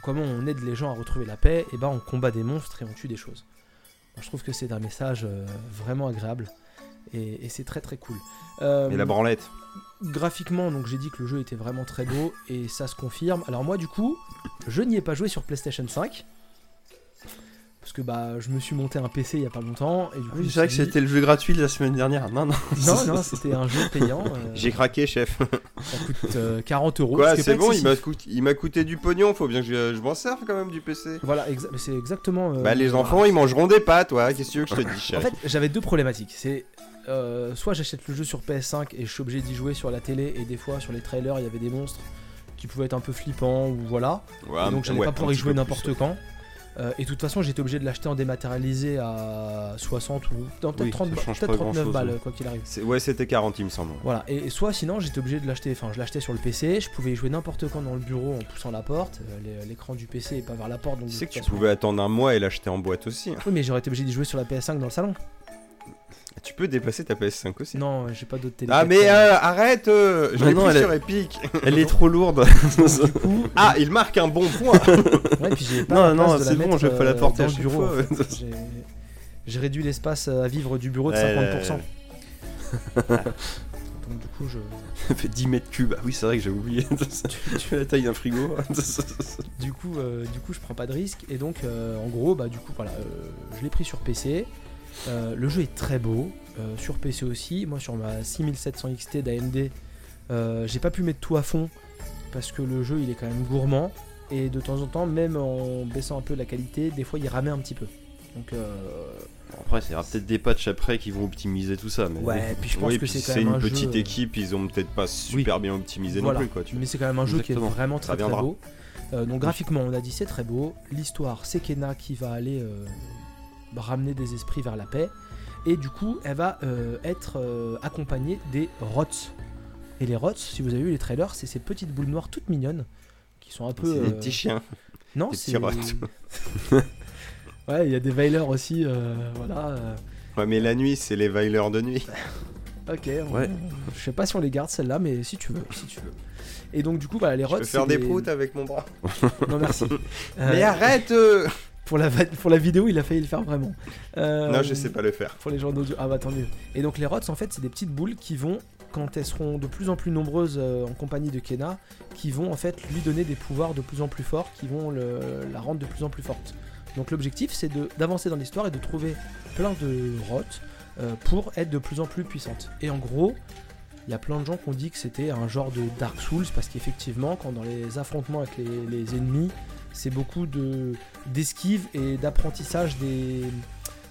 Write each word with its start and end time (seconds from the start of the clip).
comment 0.04 0.22
on 0.24 0.46
aide 0.48 0.60
les 0.60 0.76
gens 0.76 0.90
à 0.90 0.94
retrouver 0.94 1.26
la 1.26 1.38
paix 1.38 1.66
Et 1.74 1.78
ben, 1.78 1.88
on 1.88 2.00
combat 2.00 2.32
des 2.32 2.44
monstres 2.44 2.82
et 2.82 2.86
on 2.86 2.94
tue 2.94 3.08
des 3.08 3.16
choses. 3.16 3.46
Moi, 4.16 4.24
je 4.24 4.28
trouve 4.28 4.44
que 4.44 4.52
c'est 4.52 4.72
un 4.72 4.80
message 4.80 5.24
euh, 5.26 5.46
vraiment 5.72 6.08
agréable 6.08 6.50
et, 7.14 7.46
et 7.46 7.50
c'est 7.50 7.64
très 7.64 7.82
très 7.82 7.98
cool. 7.98 8.18
Euh, 8.62 8.90
Et 8.90 8.98
la 8.98 9.06
branlette. 9.06 9.50
graphiquement, 10.02 10.72
donc 10.72 10.88
j'ai 10.88 10.98
dit 10.98 11.10
que 11.10 11.22
le 11.24 11.28
jeu 11.28 11.40
était 11.40 11.56
vraiment 11.56 11.86
très 11.86 12.06
beau 12.06 12.34
et 12.48 12.68
ça 12.68 12.88
se 12.88 12.96
confirme. 12.96 13.44
Alors 13.48 13.64
moi 13.64 13.78
du 13.78 13.88
coup, 13.88 14.18
je 14.68 14.82
n'y 14.82 14.96
ai 14.96 15.02
pas 15.02 15.16
joué 15.16 15.28
sur 15.28 15.44
PlayStation 15.44 15.88
5 15.88 15.98
parce 16.02 16.26
que 17.96 18.02
bah 18.02 18.40
je 18.40 18.50
me 18.50 18.60
suis 18.60 18.76
monté 18.76 19.00
un 19.00 19.08
PC 19.08 19.38
il 19.38 19.44
y 19.44 19.46
a 19.46 19.50
pas 19.50 19.62
longtemps 19.62 20.10
et 20.16 20.20
du 20.20 20.28
coup 20.28 20.38
Oui, 20.40 20.46
je 20.46 20.50
c'est 20.50 20.60
vrai 20.60 20.68
que 20.68 20.72
dit- 20.74 20.78
c'était 20.78 21.00
le 21.02 21.08
jeu 21.08 21.22
gratuit 21.22 21.54
de 21.54 21.62
la 21.62 21.68
semaine 21.70 21.94
dernière. 21.94 22.30
Non, 22.30 22.46
non. 22.46 22.54
non 22.86 23.06
non 23.08 23.24
c'était 23.24 23.54
un 23.54 23.68
jeu 23.68 23.80
payant. 23.92 24.24
euh, 24.28 24.52
J'ai 24.54 24.72
craqué, 24.72 25.08
chef. 25.08 25.38
ça 25.40 25.98
coûte 26.06 26.36
euh, 26.36 26.62
40 26.62 27.00
euros. 27.00 27.16
Quoi, 27.16 27.36
c'est 27.38 27.56
bon, 27.56 27.72
il 27.72 27.78
excessif. 27.78 27.84
m'a 27.84 27.96
coûté, 27.96 28.24
il 28.28 28.44
m'a 28.44 28.54
coûté 28.54 28.84
du 28.84 28.98
pognon, 28.98 29.34
faut 29.34 29.48
bien 29.48 29.62
que 29.62 29.68
je, 29.68 29.96
je 29.96 30.02
m'en 30.02 30.14
serve 30.14 30.40
quand 30.46 30.56
même 30.56 30.70
du 30.72 30.82
PC. 30.82 31.20
Voilà, 31.24 31.50
exa- 31.50 31.76
c'est 31.78 31.94
exactement. 31.96 32.52
euh, 32.54 32.62
Bah, 32.62 32.76
les 32.76 32.94
enfants, 32.94 33.24
ils 33.26 33.34
mangeront 33.34 33.68
des 33.68 33.80
pâtes, 33.80 34.12
ouais, 34.12 34.34
qu'est-ce 34.34 34.50
que 34.50 34.52
tu 34.54 34.60
veux 34.60 34.66
que 34.66 34.72
je 34.72 34.76
te 34.76 34.82
dise, 34.82 34.90
En 34.98 35.00
chef 35.00 35.24
fait, 35.24 35.34
j'avais 35.46 35.70
deux 35.70 35.82
problématiques. 35.82 36.34
C'est 36.36 36.66
euh, 37.08 37.56
soit 37.56 37.74
j'achète 37.74 38.02
le 38.08 38.14
jeu 38.16 38.24
sur 38.24 38.40
PS5 38.42 38.88
et 38.98 39.06
je 39.06 39.12
suis 39.12 39.22
obligé 39.22 39.40
d'y 39.42 39.56
jouer 39.56 39.74
sur 39.74 39.90
la 39.92 40.00
télé 40.02 40.34
et 40.38 40.44
des 40.46 40.58
fois 40.58 40.80
sur 40.80 40.92
les 40.92 41.02
trailers 41.02 41.38
il 41.40 41.44
y 41.44 41.48
avait 41.48 41.60
des 41.60 41.70
monstres 41.70 42.00
qui 42.58 42.66
pouvaient 42.68 42.86
être 42.86 42.94
un 42.94 43.00
peu 43.00 43.12
flippants 43.14 43.68
ou 43.70 43.78
voilà. 43.88 44.24
Ouais, 44.50 44.58
Et 44.60 44.64
un- 44.64 44.72
donc 44.72 44.86
j'allais 44.86 45.00
ouais, 45.00 45.06
pas 45.06 45.12
pouvoir 45.12 45.32
y 45.32 45.36
jouer 45.36 45.54
n'importe 45.54 45.86
ouais. 45.88 45.94
Euh, 46.78 46.92
et 47.00 47.04
de 47.04 47.08
toute 47.08 47.22
façon, 47.22 47.42
j'étais 47.42 47.62
obligé 47.62 47.80
de 47.80 47.86
l'acheter 47.86 48.10
en 48.10 48.16
dématérialisé 48.16 48.98
à 48.98 49.76
60 49.78 50.30
ou 50.32 50.36
peut-être 50.60 50.82
Oui, 50.84 50.90
30 50.90 51.10
ça 51.10 51.16
ba- 51.16 51.22
change 51.22 51.40
peut-être 51.40 51.52
pas 51.52 51.58
39 51.58 51.74
grand-chose, 51.76 51.94
balles, 51.94 52.10
ouais. 52.10 52.20
quoi 52.22 52.32
qu'il 52.32 52.48
arrive. 52.48 52.62
Ouais, 52.84 53.00
c'était 53.00 53.28
40, 53.28 53.60
il 53.60 53.66
me 53.66 53.70
semble. 53.70 53.94
Voilà, 54.04 54.24
et, 54.28 54.36
et 54.36 54.50
soit 54.50 54.74
sinon 54.74 55.00
j'étais 55.00 55.20
obligé 55.20 55.40
de 55.40 55.48
l'acheter, 55.48 55.72
enfin 55.72 55.92
je 55.94 56.00
l'achetais 56.00 56.20
sur 56.20 56.34
le 56.34 56.40
PC, 56.40 56.82
je 56.82 56.90
pouvais 56.90 57.12
y 57.14 57.16
jouer 57.16 57.30
n'importe 57.30 57.70
quand 57.70 57.82
dans 57.82 57.94
le 57.94 58.00
bureau 58.00 58.34
en 58.34 58.40
poussant 58.40 58.72
la 58.72 58.82
porte, 58.82 59.22
euh, 59.30 59.40
l'é- 59.62 59.66
l'écran 59.68 59.96
du 59.96 60.08
PC 60.08 60.38
est 60.38 60.42
pas 60.46 60.54
vers 60.54 60.68
la 60.68 60.78
porte 60.78 61.00
donc 61.00 61.10
Tu 61.10 61.16
sais 61.16 61.28
que 61.28 61.34
tu 61.34 61.42
pouvais 61.42 61.70
attendre 61.70 62.02
un 62.04 62.10
mois 62.10 62.36
et 62.36 62.40
l'acheter 62.40 62.70
en 62.70 62.78
boîte 62.78 63.08
aussi. 63.08 63.30
hein. 63.32 63.36
Oui, 63.46 63.52
mais 63.54 63.64
j'aurais 63.64 63.80
été 63.80 63.90
obligé 63.90 64.04
d'y 64.04 64.12
jouer 64.12 64.26
sur 64.26 64.38
la 64.38 64.44
PS5 64.44 64.78
dans 64.78 64.86
le 64.86 64.92
salon. 64.92 65.14
Tu 66.44 66.54
peux 66.54 66.68
déplacer 66.68 67.04
ta 67.04 67.16
PS5 67.16 67.54
aussi. 67.62 67.78
Non, 67.78 68.08
j'ai 68.14 68.26
pas 68.26 68.38
d'autres 68.38 68.56
télé. 68.58 68.72
Ah, 68.74 68.86
mais 68.86 69.10
euh, 69.10 69.36
arrête 69.36 69.88
euh, 69.88 70.30
Je 70.36 70.46
l'ai 70.46 70.54
non, 70.54 70.62
pris 70.66 70.70
elle 70.72 70.78
est- 70.78 70.82
sur 70.82 70.94
Epic. 70.94 71.40
Elle 71.66 71.80
est 71.80 71.86
trop 71.86 72.08
lourde. 72.08 72.46
du 72.46 73.12
coup, 73.20 73.46
Ah, 73.56 73.74
il 73.80 73.90
marque 73.90 74.18
un 74.18 74.28
bon 74.28 74.48
point 74.48 74.80
Ouais, 75.42 75.50
puis 75.56 75.66
j'ai 75.70 75.84
pas 75.86 75.96
Non, 75.96 76.02
la 76.04 76.14
non, 76.14 76.26
place 76.26 76.40
de 76.42 76.46
la 76.46 76.52
c'est 76.52 76.56
bon, 76.58 76.66
mettre, 76.66 76.78
je 76.78 76.88
vais 76.88 76.98
pas 76.98 77.04
la 77.04 77.12
euh, 77.12 77.14
porter 77.16 77.38
dans 77.40 77.44
à 77.46 77.48
le 77.48 77.54
chaque 77.54 77.62
bureau. 77.62 77.88
fois. 77.88 78.00
en 78.00 78.16
fait. 78.16 78.36
J'ai- 78.40 78.52
J'ai 79.48 79.60
réduit 79.60 79.82
l'espace 79.84 80.28
à 80.28 80.48
vivre 80.48 80.78
du 80.78 80.90
bureau 80.90 81.12
de 81.12 81.18
Ouais, 81.18 81.62
50%. 81.66 81.80
Donc 84.08 84.20
du 84.20 84.28
coup, 84.38 84.46
je, 84.48 84.60
Elle 85.10 85.16
fait 85.16 85.28
10 85.28 85.48
mètres 85.48 85.70
cubes. 85.72 85.96
Ah 85.98 86.02
oui, 86.06 86.14
c'est 86.14 86.26
vrai 86.28 86.38
que 86.38 86.44
j'ai 86.44 86.50
oublié. 86.52 86.86
tu 87.28 87.58
fais 87.58 87.78
la 87.78 87.86
taille 87.86 88.04
d'un 88.04 88.14
frigo. 88.14 88.56
du 89.60 89.74
coup, 89.74 89.96
euh, 89.98 90.26
du 90.32 90.40
coup, 90.40 90.54
je 90.54 90.60
prends 90.60 90.76
pas 90.76 90.86
de 90.86 90.94
risque 90.94 91.26
et 91.30 91.38
donc, 91.38 91.64
euh, 91.64 91.98
en 91.98 92.08
gros, 92.08 92.36
bah 92.36 92.48
du 92.48 92.58
coup, 92.60 92.72
voilà, 92.76 92.92
euh, 92.92 93.04
je 93.58 93.64
l'ai 93.64 93.70
pris 93.70 93.84
sur 93.84 93.98
PC. 94.00 94.46
Euh, 95.08 95.36
le 95.36 95.50
jeu 95.50 95.62
est 95.62 95.76
très 95.76 96.00
beau, 96.00 96.32
euh, 96.60 96.76
sur 96.78 96.96
PC 96.96 97.26
aussi. 97.26 97.66
Moi, 97.66 97.80
sur 97.80 97.96
ma 97.96 98.24
6700 98.24 98.94
XT 98.96 99.18
d'AMD, 99.18 99.70
euh, 100.32 100.68
j'ai 100.68 100.80
pas 100.80 100.92
pu 100.92 101.04
mettre 101.04 101.20
tout 101.20 101.38
à 101.38 101.44
fond 101.44 101.70
parce 102.32 102.52
que 102.52 102.62
le 102.62 102.84
jeu 102.84 103.00
il 103.02 103.10
est 103.10 103.14
quand 103.16 103.28
même 103.28 103.44
gourmand 103.44 103.92
et 104.32 104.50
de 104.50 104.60
temps 104.60 104.82
en 104.82 104.88
temps, 104.88 105.06
même 105.06 105.38
en 105.38 105.86
baissant 105.86 106.18
un 106.18 106.22
peu 106.22 106.34
la 106.36 106.46
qualité, 106.46 106.90
des 106.92 107.04
fois 107.04 107.20
il 107.20 107.28
ramait 107.28 107.52
un 107.52 107.60
petit 107.60 107.76
peu. 107.76 107.86
Donc, 108.36 108.52
euh, 108.54 108.66
Après, 109.60 109.80
il 109.88 109.92
y 109.92 109.94
aura 109.94 110.04
peut-être 110.04 110.26
des 110.26 110.40
patchs 110.40 110.68
après 110.68 110.98
qui 110.98 111.12
vont 111.12 111.24
optimiser 111.24 111.78
tout 111.78 111.88
ça. 111.90 112.10
Mais 112.10 112.20
ouais, 112.20 112.56
puis 112.60 112.70
je 112.70 112.78
pense 112.78 112.92
Oui, 112.92 113.00
que 113.00 113.06
c'est 113.06 113.20
quand 113.20 113.34
c'est 113.34 113.40
même 113.40 113.50
une 113.50 113.54
un 113.56 113.60
petite 113.60 113.94
jeu, 113.94 114.00
équipe, 114.00 114.36
ils 114.36 114.54
ont 114.56 114.68
peut-être 114.68 114.90
pas 114.90 115.08
super 115.08 115.60
bien 115.62 115.74
optimisé 115.76 116.20
Voilà. 116.20 116.40
non 116.40 116.46
plus 116.46 116.52
quoi. 116.54 116.64
Tu 116.64 116.72
vois. 116.74 116.80
Mais 116.82 116.86
c'est 116.86 116.98
quand 116.98 117.08
même 117.08 117.20
un 117.20 117.26
jeu 117.26 117.40
qui 117.40 117.54
est 117.54 117.56
vraiment 117.56 118.00
très 118.00 118.18
très 118.18 118.28
beau. 118.30 118.58
Euh, 119.14 119.26
donc 119.26 119.40
graphiquement, 119.40 119.82
on 119.82 119.94
a 119.94 120.02
dit 120.02 120.12
c'est 120.12 120.26
très 120.26 120.44
beau. 120.44 120.74
L'histoire, 120.92 121.46
c'est 121.46 121.60
Kena 121.62 121.94
qui 121.96 122.16
va 122.16 122.32
aller 122.32 122.60
euh, 122.60 122.86
ramener 123.82 124.14
des 124.14 124.34
esprits 124.34 124.62
vers 124.62 124.76
la 124.76 124.86
paix. 124.86 125.10
Et 125.66 125.78
du 125.78 125.90
coup, 125.90 126.20
elle 126.24 126.36
va 126.38 126.60
euh, 126.64 126.98
être 127.04 127.38
euh, 127.40 127.78
accompagnée 127.82 128.40
des 128.52 128.70
Rots. 128.82 129.06
Et 130.00 130.06
les 130.06 130.16
Rots, 130.16 130.34
si 130.36 130.62
vous 130.62 130.74
avez 130.74 130.84
vu 130.84 130.92
les 130.92 130.98
trailers, 130.98 131.34
c'est 131.36 131.48
ces 131.48 131.60
petites 131.60 131.92
boules 131.94 132.06
noires 132.08 132.30
toutes 132.30 132.50
mignonnes 132.50 132.86
qui 133.40 133.52
sont 133.52 133.68
un 133.68 133.72
peu. 133.74 133.92
C'est 133.94 134.00
des 134.02 134.08
euh, 134.08 134.12
petits 134.12 134.32
chiens. 134.32 134.62
Non, 135.16 135.30
c'est. 135.34 135.58
ouais, 137.68 137.88
il 137.88 137.92
y 137.92 137.96
a 137.96 138.00
des 138.00 138.12
Veilers 138.12 138.40
aussi. 138.40 138.84
euh, 138.86 139.16
voilà. 139.36 139.68
euh, 139.70 139.96
Ouais, 140.38 140.46
mais 140.46 140.60
la 140.60 140.76
nuit, 140.76 140.96
c'est 140.96 141.16
les 141.16 141.30
veileurs 141.30 141.72
de 141.72 141.82
nuit. 141.82 142.06
Ok, 142.88 143.10
on- 143.28 143.34
Ouais. 143.34 143.50
je 143.96 144.00
sais 144.00 144.12
pas 144.12 144.28
si 144.28 144.36
on 144.36 144.40
les 144.40 144.52
garde 144.52 144.70
celles-là, 144.70 145.00
mais 145.00 145.24
si 145.24 145.38
tu 145.38 145.52
veux, 145.54 145.64
si 145.72 145.88
tu 145.88 146.00
veux. 146.02 146.12
Et 146.72 146.84
donc 146.84 147.00
du 147.00 147.08
coup, 147.08 147.18
voilà, 147.18 147.36
les 147.36 147.42
Je 147.42 147.48
Rots. 147.48 147.58
peux 147.58 147.64
faire 147.64 147.88
des 147.88 147.98
les- 147.98 148.06
proutes 148.06 148.28
avec 148.28 148.54
mon 148.54 148.64
bras. 148.64 148.86
Non 149.50 149.58
merci. 149.58 149.86
Mais 150.38 150.62
arrête 150.62 151.10
euh 151.10 151.48
pour 151.86 151.98
la 151.98 152.10
pour 152.10 152.50
la 152.50 152.58
vidéo, 152.58 152.88
il 152.88 152.98
a 153.00 153.04
failli 153.04 153.22
le 153.22 153.28
faire 153.28 153.44
vraiment. 153.44 153.72
Euh, 154.18 154.52
Non, 154.52 154.62
je 154.64 154.74
sais 154.74 154.90
pas 154.90 155.02
le 155.02 155.12
faire. 155.12 155.36
Pour 155.36 155.52
les 155.52 155.60
gens 155.60 155.72
d'audio. 155.72 155.96
Ah 156.00 156.08
bah 156.08 156.20
tant 156.20 156.32
mieux. 156.32 156.48
Et 156.74 156.82
donc 156.82 156.98
les 156.98 157.06
rots, 157.06 157.20
en 157.30 157.36
fait, 157.36 157.54
c'est 157.54 157.62
des 157.62 157.70
petites 157.70 157.90
boules 157.92 158.16
qui 158.16 158.36
vont, 158.36 158.58
quand 158.92 159.16
elles 159.18 159.26
seront 159.26 159.58
de 159.58 159.68
plus 159.68 159.90
en 159.90 159.96
plus 159.96 160.12
nombreuses 160.12 160.58
euh, 160.60 160.86
en 160.86 160.94
compagnie 160.94 161.30
de 161.30 161.40
Kena, 161.40 161.78
qui 162.16 162.32
vont 162.32 162.52
en 162.52 162.56
fait 162.58 162.76
lui 162.92 163.02
donner 163.02 163.24
des 163.24 163.36
pouvoirs 163.36 163.74
de 163.74 163.82
plus 163.82 164.02
en 164.02 164.08
plus 164.08 164.24
forts, 164.24 164.50
qui 164.60 164.68
vont 164.68 164.90
le- 164.90 165.20
la 165.54 165.60
rendre 165.60 165.80
de 165.80 165.86
plus 165.86 166.04
en 166.04 166.10
plus 166.10 166.24
forte. 166.24 166.54
Donc 166.98 167.12
l'objectif, 167.12 167.52
c'est 167.52 167.70
d'avancer 167.98 168.30
dans 168.30 168.38
l'histoire 168.38 168.68
et 168.68 168.72
de 168.72 168.78
trouver 168.80 169.16
plein 169.56 169.74
de 169.82 170.14
rots 170.30 170.42
euh, 171.02 171.14
pour 171.26 171.52
être 171.58 171.70
de 171.70 171.78
plus 171.78 172.00
en 172.00 172.06
plus 172.06 172.24
puissante. 172.24 172.70
Et 172.82 172.90
en 172.90 172.98
gros, 172.98 173.36
il 174.08 174.12
y 174.12 174.14
a 174.14 174.18
plein 174.18 174.40
de 174.40 174.46
gens 174.46 174.56
qui 174.56 174.70
ont 174.70 174.74
dit 174.74 174.92
que 174.92 174.98
c'était 174.98 175.30
un 175.32 175.48
genre 175.50 175.72
de 175.72 175.82
Dark 176.00 176.20
Souls 176.22 176.46
parce 176.56 176.70
qu'effectivement, 176.70 177.36
quand 177.36 177.52
dans 177.52 177.64
les 177.64 177.98
affrontements 177.98 178.40
avec 178.40 178.56
les, 178.58 178.66
les 178.90 179.16
ennemis, 179.16 179.50
c'est 179.96 180.10
beaucoup 180.12 180.46
de 180.46 180.94
d'esquive 181.26 181.88
et 181.94 182.18
d'apprentissage 182.18 182.98
des, 182.98 183.42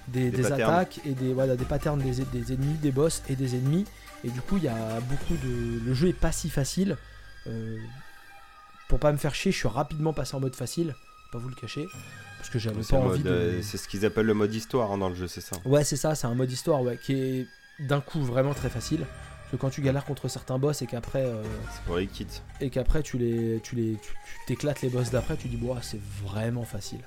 des, 0.09 0.31
Des 0.31 0.31
des 0.31 0.43
patterns. 0.43 0.61
attaques 0.63 1.01
et 1.07 1.13
des, 1.13 1.33
voilà, 1.33 1.57
des 1.57 1.65
patterns 1.65 2.01
des, 2.01 2.25
des 2.25 2.53
ennemis, 2.53 2.75
des 2.83 2.91
boss 2.91 3.23
et 3.29 3.37
des 3.37 3.55
ennemis. 3.55 3.85
Et 4.25 4.31
du 4.31 4.41
coup, 4.41 4.57
il 4.57 4.65
y 4.65 4.69
a 4.69 5.01
beaucoup 5.01 5.35
de. 5.35 5.81
Le 5.85 5.95
jeu 5.95 6.09
est 6.09 6.13
pas 6.19 6.33
si 6.33 6.49
facile. 6.51 6.97
Euh, 7.47 7.77
pour 8.89 8.99
pas 8.99 9.13
me 9.13 9.19
faire 9.19 9.35
chier, 9.35 9.53
je 9.53 9.59
suis 9.59 9.69
rapidement 9.69 10.13
passé 10.13 10.35
en 10.35 10.41
mode 10.41 10.57
facile. 10.57 10.95
Pas 11.31 11.39
vous 11.39 11.49
le 11.51 11.55
cacher. 11.55 11.87
Parce 12.39 12.49
que 12.51 12.59
j'avais 12.59 12.83
C'est 12.83 12.97
pas 12.97 13.03
envie 13.03 13.19
mode, 13.23 13.27
euh, 13.27 13.57
de. 13.59 13.63
c'est 13.63 13.77
ce 13.79 13.87
qu'ils 13.89 14.05
appellent 14.07 14.27
le 14.27 14.35
mode 14.35 14.55
histoire 14.55 14.93
hein, 14.93 14.99
dans 14.99 15.09
le 15.11 15.15
jeu, 15.15 15.27
c'est 15.29 15.41
ça. 15.41 15.57
Ouais, 15.65 15.85
c'est 15.85 15.97
ça, 15.97 16.15
c'est 16.15 16.27
un 16.27 16.35
mode 16.35 16.51
histoire 16.53 16.83
ouais, 16.83 16.99
qui 17.03 17.13
est 17.15 17.47
d'un 17.81 18.01
coup 18.01 18.23
vraiment 18.23 18.55
très 18.55 18.69
facile. 18.71 19.05
Que 19.55 19.61
quand 19.61 19.71
tu 19.71 19.83
galères 19.83 20.05
contre 20.05 20.27
certains 20.27 20.59
boss 20.59 20.83
et 20.83 20.87
qu'après 20.87 21.23
euh, 21.25 21.45
C'est 21.73 21.83
pour 21.85 21.97
les 21.97 22.09
kits. 22.09 22.27
et 22.61 22.71
qu'après 22.71 23.05
tu 23.05 23.19
les 23.19 23.61
tu 23.63 23.77
les 23.77 23.93
tu 24.03 24.11
t'éclates 24.49 24.83
les 24.83 24.89
boss 24.89 25.11
d'après, 25.13 25.37
tu 25.37 25.47
dis 25.47 25.57
bon, 25.57 25.77
ah, 25.77 25.81
c'est 25.81 26.01
vraiment 26.25 26.65
facile. 26.65 26.99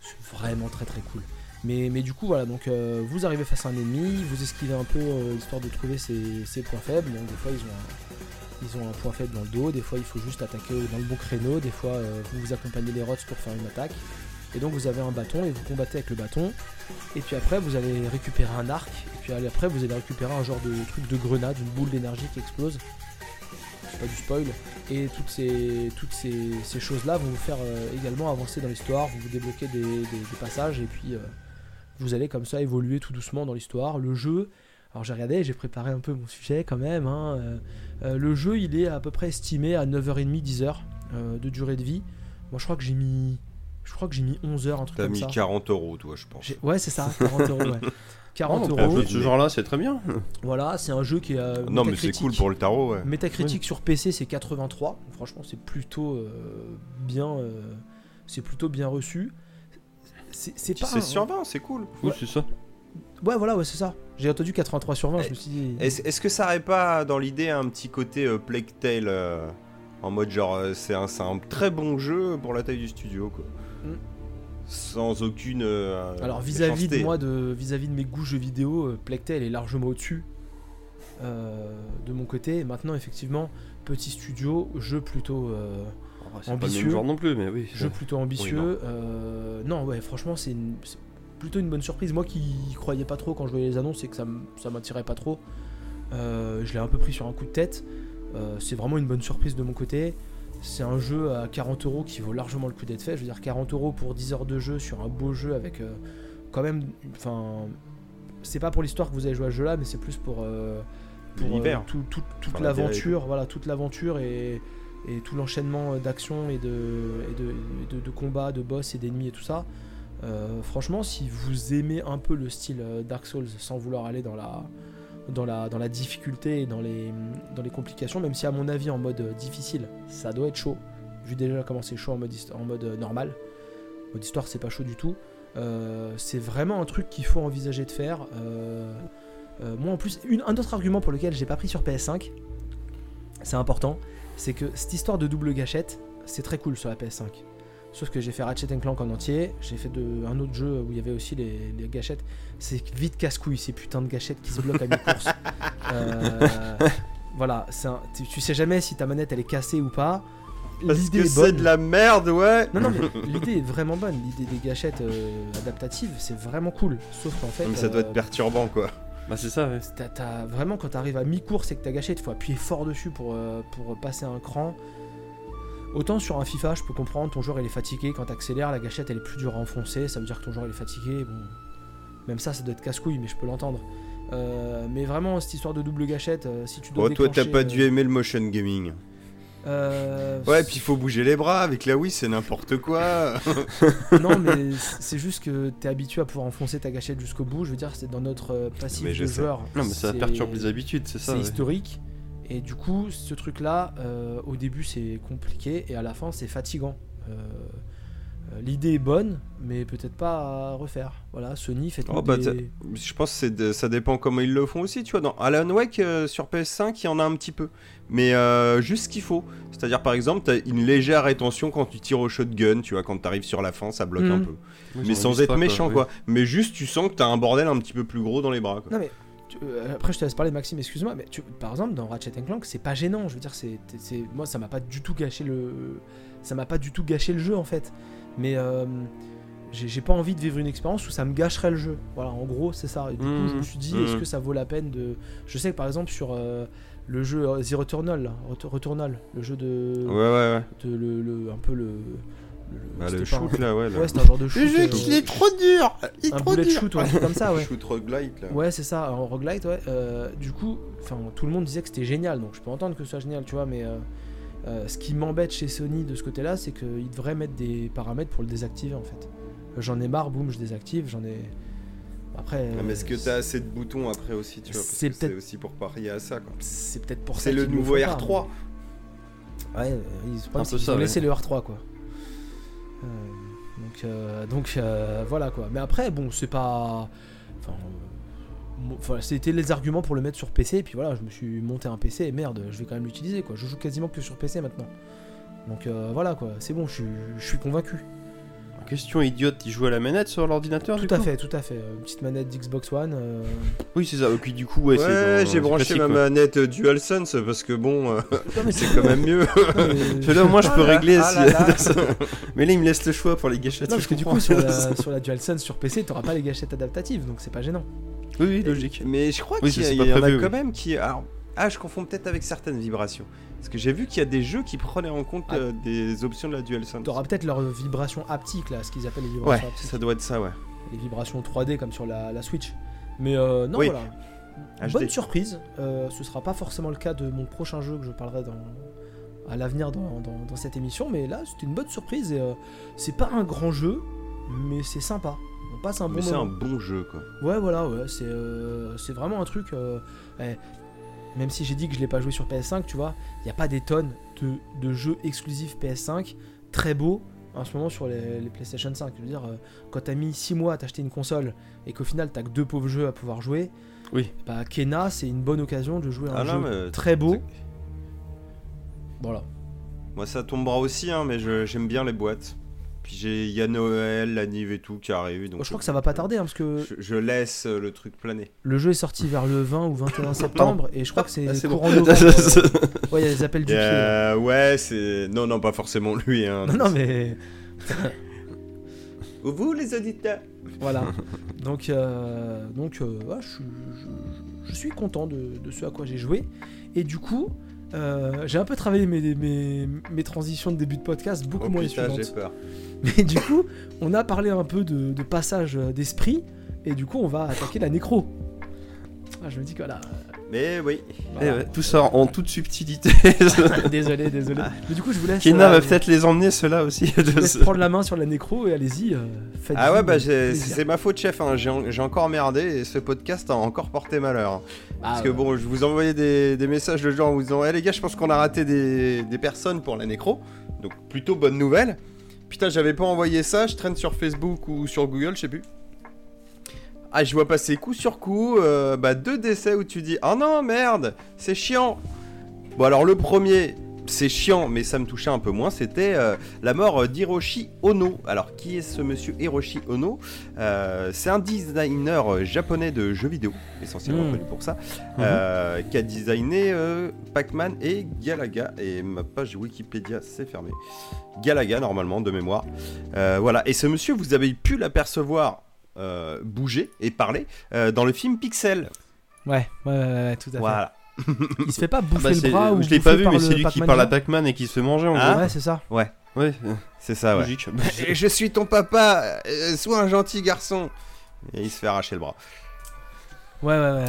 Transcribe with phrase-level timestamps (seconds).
[0.00, 1.20] C'est vraiment très très cool.
[1.64, 4.72] Mais, mais du coup voilà, donc euh, vous arrivez face à un ennemi, vous esquivez
[4.72, 7.12] un peu euh, histoire de trouver ses, ses points faibles.
[7.12, 9.82] Donc des fois ils ont un, ils ont un point faible dans le dos, des
[9.82, 12.00] fois il faut juste attaquer dans le bon créneau, des fois
[12.32, 13.92] vous vous accompagnez les rots pour faire une attaque.
[14.54, 16.52] Et donc vous avez un bâton et vous combattez avec le bâton.
[17.16, 18.90] Et puis après vous allez récupérer un arc.
[18.90, 22.26] Et puis après vous allez récupérer un genre de truc de grenade, une boule d'énergie
[22.32, 22.78] qui explose.
[23.90, 24.44] C'est pas du spoil.
[24.90, 29.08] Et toutes ces, toutes ces, choses-là vont vous faire euh, également avancer dans l'histoire.
[29.08, 30.02] Vous vous débloquez des,
[30.40, 31.18] passages et puis euh,
[31.98, 33.98] vous allez comme ça évoluer tout doucement dans l'histoire.
[33.98, 34.50] Le jeu,
[34.92, 37.06] alors j'ai regardé, j'ai préparé un peu mon sujet quand même.
[37.06, 37.58] hein,
[38.04, 40.76] euh, le jeu il est à peu près estimé à 9h30, 10h
[41.14, 42.02] euh, de durée de vie.
[42.50, 43.38] Moi je crois que j'ai mis.
[43.92, 45.26] Je crois que j'ai mis 11 heures, un truc T'as comme mis ça.
[45.26, 46.42] 40 euros, toi, je pense.
[46.46, 47.60] J'ai- Ouais, c'est ça, 40 euros.
[47.60, 47.80] Ouais.
[48.34, 48.96] 40 Pour un euros.
[48.96, 50.00] jeu de ce genre-là, c'est très bien.
[50.42, 51.58] Voilà, c'est un jeu qui a.
[51.70, 53.04] Non, mais c'est cool pour le tarot, ouais.
[53.04, 54.98] Métacritique sur PC c'est 83.
[55.10, 56.30] Franchement c'est plutôt euh,
[57.00, 57.74] bien, euh,
[58.26, 59.30] c'est plutôt bien reçu.
[60.30, 60.86] C'est c'est pas.
[60.86, 61.82] C'est sur 20, c'est cool.
[62.02, 62.16] Oui, Ouais.
[62.18, 62.44] c'est ça.
[63.24, 63.94] Ouais voilà ouais c'est ça.
[64.16, 65.22] J'ai entendu 83 sur 20.
[65.22, 65.76] Je me suis dit.
[65.78, 69.46] Est-ce est-ce que ça aurait pas dans l'idée un petit côté euh, Plague Tale euh,
[70.00, 72.88] en mode genre euh, c'est un, c'est un très bon jeu pour la taille du
[72.88, 73.44] studio quoi.
[73.84, 73.94] Mm.
[74.66, 75.62] Sans aucune.
[75.62, 79.50] euh, Alors vis-à-vis de moi, de vis-à-vis de mes goûts jeux vidéo, euh, Tale est
[79.50, 80.24] largement au-dessus
[81.22, 81.72] euh,
[82.06, 82.64] de mon côté.
[82.64, 83.50] Maintenant effectivement
[83.84, 85.48] petit studio, jeu plutôt.
[85.50, 85.84] euh,
[86.34, 86.82] Oh, C'est pas le Ambitieux.
[86.84, 87.68] même genre non plus, mais oui.
[87.74, 88.56] jeu plutôt ambitieux.
[88.56, 88.76] non.
[88.84, 90.96] euh, non, ouais, franchement, c'est une- c'est
[91.38, 92.12] plutôt une bonne surprise.
[92.14, 94.44] Moi qui y croyais pas trop quand je voyais les annonces et que ça m-
[94.56, 95.38] ça m'attirait pas trop,
[96.14, 97.84] euh, je l'ai un peu pris sur un coup de tête.
[98.34, 100.14] Euh, c'est vraiment une bonne surprise de mon côté.
[100.62, 103.16] C'est un jeu à 40 euros qui vaut largement le coup d'être fait.
[103.16, 105.80] Je veux dire, 40 euros pour 10 heures de jeu sur un beau jeu avec
[105.80, 105.92] euh,
[106.52, 106.84] quand même.
[107.14, 107.66] Enfin,
[108.42, 110.16] c'est pas pour l'histoire que vous allez jouer à ce jeu là, mais c'est plus
[110.16, 110.38] pour.
[110.40, 110.80] euh,
[111.36, 114.60] pour, euh, tout- tout- toute Enfin, l'aventure, voilà, toute l'aventure et,
[115.08, 117.54] et tout l'enchaînement d'actions et, de, et, de,
[117.96, 119.64] de- de combats, de boss et d'ennemis et tout ça.
[120.62, 124.62] Franchement, si vous aimez un peu le style Dark Souls sans vouloir aller dans la,
[125.28, 127.12] dans la, dans la difficulté et dans les,
[127.54, 130.56] dans les complications, même si à mon avis en mode euh, difficile, ça doit être
[130.56, 130.76] chaud,
[131.24, 133.32] vu déjà comment c'est chaud en mode, en mode euh, normal.
[134.12, 135.14] Mode histoire, c'est pas chaud du tout.
[135.56, 138.26] Euh, c'est vraiment un truc qu'il faut envisager de faire.
[139.78, 142.32] Moi en plus, un autre argument pour lequel j'ai pas pris sur PS5,
[143.42, 143.96] c'est important,
[144.36, 147.28] c'est que cette histoire de double gâchette, c'est très cool sur la PS5.
[147.92, 150.90] Sauf que j'ai fait Ratchet Clank en entier, j'ai fait de, un autre jeu où
[150.92, 152.24] il y avait aussi les, les gâchettes.
[152.58, 155.28] C'est vite casse-couille ces putains de gâchettes qui se bloquent à mi-course.
[155.92, 156.78] Euh,
[157.36, 160.22] voilà, un- tu, tu sais jamais si ta manette elle est cassée ou pas.
[160.86, 162.66] Parce L'idée que est c'est de la merde, ouais.
[162.72, 164.14] Non, non, mais l'idée est vraiment bonne.
[164.24, 166.98] L'idée des gâchettes euh, adaptatives, c'est vraiment cool.
[167.22, 167.66] Sauf qu'en fait.
[167.66, 168.90] Mais ça doit euh, être perturbant quoi.
[169.28, 169.80] Bah, c'est ça, ouais.
[170.48, 173.34] Vraiment, quand t'arrives à mi-course et que ta gâchette, il faut appuyer fort dessus pour,
[173.34, 174.74] euh, pour passer un cran.
[175.94, 178.78] Autant sur un FIFA, je peux comprendre, ton joueur il est fatigué, quand t'accélères, la
[178.78, 180.72] gâchette elle est plus dure à enfoncer, ça veut dire que ton joueur il est
[180.72, 181.24] fatigué.
[181.24, 181.34] Bon,
[182.28, 183.80] Même ça, ça doit être casse-couille, mais je peux l'entendre.
[184.32, 187.04] Euh, mais vraiment, cette histoire de double gâchette, euh, si tu dois.
[187.06, 188.92] Oh, toi, t'as pas euh, dû aimer le motion gaming.
[189.66, 191.60] euh, Ouais, puis il faut bouger les bras.
[191.60, 193.34] Avec la Wii, c'est n'importe quoi.
[194.20, 197.64] non, mais c'est juste que t'es habitué à pouvoir enfoncer ta gâchette jusqu'au bout.
[197.66, 199.42] Je veux dire, c'est dans notre euh, passif Mais je de sais.
[199.42, 199.58] joueur.
[199.76, 201.32] Non, mais ça c'est- perturbe les habitudes, c'est ça.
[201.32, 201.40] C'est ouais.
[201.44, 202.00] historique.
[202.54, 206.46] Et du coup, ce truc-là, euh, au début, c'est compliqué et à la fin, c'est
[206.48, 206.96] fatigant.
[207.28, 207.32] Euh,
[208.52, 211.12] euh, L'idée est bonne, mais peut-être pas à refaire.
[211.32, 212.36] Voilà, Sony fait Oh, bah,
[212.94, 215.20] Je pense que c'est de- ça dépend comment ils le font aussi, tu vois.
[215.22, 217.70] Dans Alan Wake euh, sur PS5, il y en a un petit peu.
[218.10, 219.44] Mais euh, juste ce qu'il faut.
[219.70, 223.16] C'est-à-dire, par exemple, t'as une légère rétention quand tu tires au shotgun, tu vois, quand
[223.16, 224.44] t'arrives sur la fin, ça bloque un Mhm.
[224.46, 224.54] peu.
[224.96, 225.94] Oui, Mais sans être pas, méchant, oui.
[225.94, 226.08] quoi.
[226.26, 228.60] Mais juste, tu sens que t'as un bordel un petit peu plus gros dans les
[228.60, 228.92] bras, quoi.
[228.92, 229.10] Non, mais
[229.62, 231.14] euh, après, je te laisse parler, Maxime, excuse-moi.
[231.14, 233.28] Mais tu- par exemple, dans Ratchet Clank, c'est pas gênant.
[233.28, 236.00] Je veux dire, c'est, c'est- moi, ça m'a pas du tout gâché le,
[236.42, 237.92] ça m'a pas du tout gâché le jeu en fait.
[238.38, 238.84] Mais euh,
[239.72, 241.96] j'ai, pas envie de vivre une expérience où ça me gâcherait le jeu.
[242.14, 243.08] Voilà, en gros, c'est ça.
[243.10, 243.62] Et du coup, je me Mhm.
[243.62, 245.16] suis dit, est-ce que ça vaut la peine de.
[245.46, 246.66] Je sais que par exemple sur euh,
[247.06, 248.32] le jeu The Returnal, là,
[248.64, 250.62] Returnal, le jeu de, Ouais, ouais, ouais.
[250.84, 251.90] de- le, le- un peu le,
[253.00, 253.90] le, c'était le shoot, là, ouais.
[253.90, 253.98] là.
[254.00, 254.62] Ouais, c'est un genre de shoot.
[254.62, 257.64] euh, trop dur Il un bullet shoot, ouais, comme ça, ouais.
[257.64, 258.48] Shoot roguelite, là.
[258.52, 259.80] Ouais, c'est ça, en roguelite, ouais.
[259.88, 262.94] Euh, du coup, enfin, tout le monde disait que c'était génial, donc je peux entendre
[262.96, 263.96] que ce soit génial, tu vois, mais euh,
[264.68, 268.30] euh, ce qui m'embête chez Sony de ce côté-là, c'est qu'ils devraient mettre des paramètres
[268.30, 269.28] pour le désactiver, en fait.
[269.78, 271.38] J'en ai marre, boum, je désactive, j'en ai...
[272.36, 272.70] Après...
[272.78, 275.36] Ah, mais est-ce que euh, t'as assez de boutons après aussi, tu vois C'est peut-être-
[275.36, 276.52] aussi pour parier à ça, quoi.
[276.60, 278.46] C'est peut-être pour ça C'est le nouveau font pas, R3.
[279.74, 281.00] mais- Ouais, euh, ils, le Un c'est peu ça, ont ouais.
[281.02, 281.78] laissé le R3, quoi.
[283.04, 283.06] Euh,
[283.78, 285.68] donc, euh, donc euh, voilà, quoi.
[285.70, 287.08] Mais après, bon, c'est pas...
[287.58, 289.20] Enfin...
[289.20, 291.88] c'était les arguments pour le mettre sur PC, et puis voilà, je me suis monté
[291.88, 293.56] un PC, et merde, je vais quand même l'utiliser, quoi.
[293.56, 294.86] Je joue quasiment que sur PC maintenant.
[295.68, 297.04] Donc voilà, quoi, c'est bon, je
[297.38, 298.04] suis convaincu.
[298.88, 301.48] Question idiote, il joue à la manette sur l'ordinateur du Tout à coup fait, tout
[301.52, 301.74] à fait.
[301.76, 303.14] Euh, Une petite manette d'Xbox One.
[303.14, 303.42] euh,
[303.96, 304.28] Oui, c'est ça.
[304.28, 306.14] Et puis du coup, ouais, c'est Ouais, dans- j'ai c'est branché classique, ma quoi.
[306.14, 308.20] manette euh, DualSense parce que bon, euh,
[308.56, 309.40] non, mais c'est quand même mieux.
[309.56, 312.14] non, mais- Celui-là, moi, je peux Ah là, régler ah si- là là.
[312.56, 313.90] Mais là, il me laisse le choix pour les gâchettes.
[313.90, 314.38] Non, je parce que du comprends.
[314.38, 317.52] coup, sur la, sur la DualSense sur PC, t'auras pas les gâchettes adaptatives, donc c'est
[317.52, 317.84] pas gênant.
[318.40, 319.02] Oui, oui, logique.
[319.06, 320.50] Mais je crois Oui, qu'il y, a- c'est il pas y en a prévu, quand
[320.50, 320.96] même qui.
[320.96, 321.24] Alors,
[321.56, 323.24] ah, je confonds peut-être avec certaines vibrations.
[323.62, 325.54] Parce que j'ai vu qu'il y a des jeux qui prenaient en compte Ah.
[325.54, 327.04] euh, des options de la DualSense.
[327.04, 329.86] T'auras peut-être leurs vibrations haptiques, là, ce qu'ils appellent les Ouais, vibrations haptiques.
[329.90, 330.50] ça doit être ça, ouais.
[330.90, 332.74] Les vibrations 3D comme sur la, la Switch.
[333.20, 333.86] Mais euh, non, Oui.
[333.90, 334.00] voilà.
[334.88, 334.92] HD.
[334.92, 335.60] Bonne surprise.
[335.78, 338.56] Euh, ce sera pas forcément le cas de mon prochain jeu que je parlerai dans,
[339.48, 342.52] à l'avenir dans, dans- dans cette émission, mais là, c'était une bonne surprise et euh,
[342.96, 344.00] c'est pas un grand jeu,
[344.50, 345.36] mais c'est sympa.
[345.78, 347.20] On passe un bon Mais c'est un bon jeu, quoi.
[347.48, 348.26] Ouais, voilà, ouais, c'est
[348.98, 349.68] c'est vraiment un truc.
[350.40, 350.56] eh,
[351.36, 353.50] même si j'ai dit que je l'ai pas joué sur PS5, tu vois, il n'y
[353.50, 356.36] a pas des tonnes de, de jeux exclusifs PS5
[356.72, 357.22] très beaux
[357.54, 359.12] en ce moment sur les, les PlayStation 5.
[359.16, 359.56] Je veux dire, euh,
[359.90, 361.54] quand t'as mis 6 mois à t'acheter une console
[361.86, 363.70] et qu'au final t'as que deux pauvres jeux à pouvoir jouer,
[364.12, 364.30] Oui.
[364.46, 367.36] bah Kena c'est une bonne occasion de jouer à un Ah jeu non, très beau.
[369.22, 369.42] Voilà.
[370.16, 372.56] Moi, ça tombera aussi, hein, mais je- j'aime bien les boîtes.
[373.02, 375.48] Puis j'ai- il y a Noël, la Nive et tout qui arrive.
[375.50, 377.80] Donc je crois que ça va pas tarder hein, parce que Je, je laisse euh,
[377.80, 378.50] le truc planer.
[378.62, 381.48] le jeu est sorti vers le 20 ou 21 septembre et je crois que c'est
[381.48, 381.78] Ah, c'est bon.
[381.78, 382.12] courant novembre.
[383.12, 383.76] ouais, il y a les appels du pied.
[383.78, 385.28] Euh, ouais, c'est.
[385.28, 386.46] Non, non, pas forcément lui.
[386.46, 386.66] Hein.
[386.66, 387.36] Non, non, mais
[389.42, 390.38] Vous, les auditeurs
[390.80, 391.04] Voilà.
[391.64, 395.90] Donc, euh, donc euh, ouais, je, suis- je- je suis content de, de ce à
[395.90, 396.42] quoi j'ai joué.
[396.96, 397.50] Et du coup,
[397.94, 401.70] euh, j'ai un peu travaillé mes, mes, mes transitions de début de podcast, beaucoup Oh
[401.70, 402.50] moins putain, j'ai peur.
[403.04, 403.64] Mais du coup,
[404.00, 406.44] on a parlé un peu de, de passage d'esprit.
[406.84, 408.26] Et du coup, on va attaquer la nécro.
[409.44, 410.00] Ah, je me dis que voilà.
[410.52, 411.00] Mais oui.
[411.40, 413.10] Eh ouais, tout ça en toute subtilité.
[413.90, 414.60] désolé, désolé.
[414.88, 415.42] Mais du coup, je vous laisse.
[415.42, 417.12] Kena euh, va peut-être les emmener, ceux-là aussi.
[417.16, 419.14] je vous laisse prendre la main sur la nécro et allez-y.
[419.14, 419.18] euh,
[419.74, 421.40] Ah ouais, bah c'est ma faute, chef.
[421.40, 421.56] hein.
[421.56, 424.60] J'ai en- j'ai encore merdé et ce podcast a encore porté malheur.
[425.00, 427.72] Parce que bon, je vous envoyais des, des messages de gens en vous disant Eh
[427.72, 430.40] les gars, je pense qu'on a raté des, des personnes pour la nécro.
[430.82, 431.96] Donc plutôt bonne nouvelle.
[432.52, 433.66] Putain, j'avais pas envoyé ça.
[433.66, 435.62] Je traîne sur Facebook ou sur Google, je sais plus.
[437.10, 438.58] Ah, je vois passer coup sur coup.
[438.58, 441.98] euh, bah, deux décès où tu dis Oh non, merde, c'est chiant.
[442.76, 443.74] Bon, alors le premier.
[444.06, 445.70] C'est chiant, mais ça me touchait un peu moins.
[445.70, 448.18] C'était euh, la mort d'Hiroshi Ono.
[448.26, 450.18] Alors, qui est ce monsieur Hiroshi Ono?
[450.58, 454.30] Euh, C'est un designer japonais de jeux vidéo, essentiellement Mm.
[454.32, 454.76] connu pour ça,
[455.20, 456.74] euh, qui a designé
[457.32, 458.72] Pac-Man et Galaga.
[458.78, 460.72] Et ma page Wikipédia s'est fermée.
[461.42, 462.64] Galaga, normalement, de mémoire.
[463.14, 463.62] Voilà.
[463.68, 465.62] Et ce monsieur, vous avez pu l'apercevoir
[466.42, 467.46] bouger et parler
[467.94, 468.90] dans le film Pixel.
[469.46, 470.58] Ouais, ouais, ouais, ouais, tout à fait.
[470.58, 470.92] Voilà.
[471.66, 473.38] Il se fait pas Ah bouffer bah, le bras ou je l'ai pas vu, mais
[473.38, 474.06] c'est lui qui parle à.
[474.06, 475.32] Pac-Man et qui se fait manger en Ah.
[475.32, 475.40] gros.
[475.42, 475.80] Ouais, c'est ça.
[475.90, 476.12] Ouais,
[476.98, 477.42] C'est ça, ouais.
[477.42, 477.68] logique.
[478.12, 480.90] Je suis ton papa, euh, sois un gentil garçon.
[481.54, 482.34] Et il se fait arracher le bras.
[483.62, 484.04] Ouais, ouais, ouais.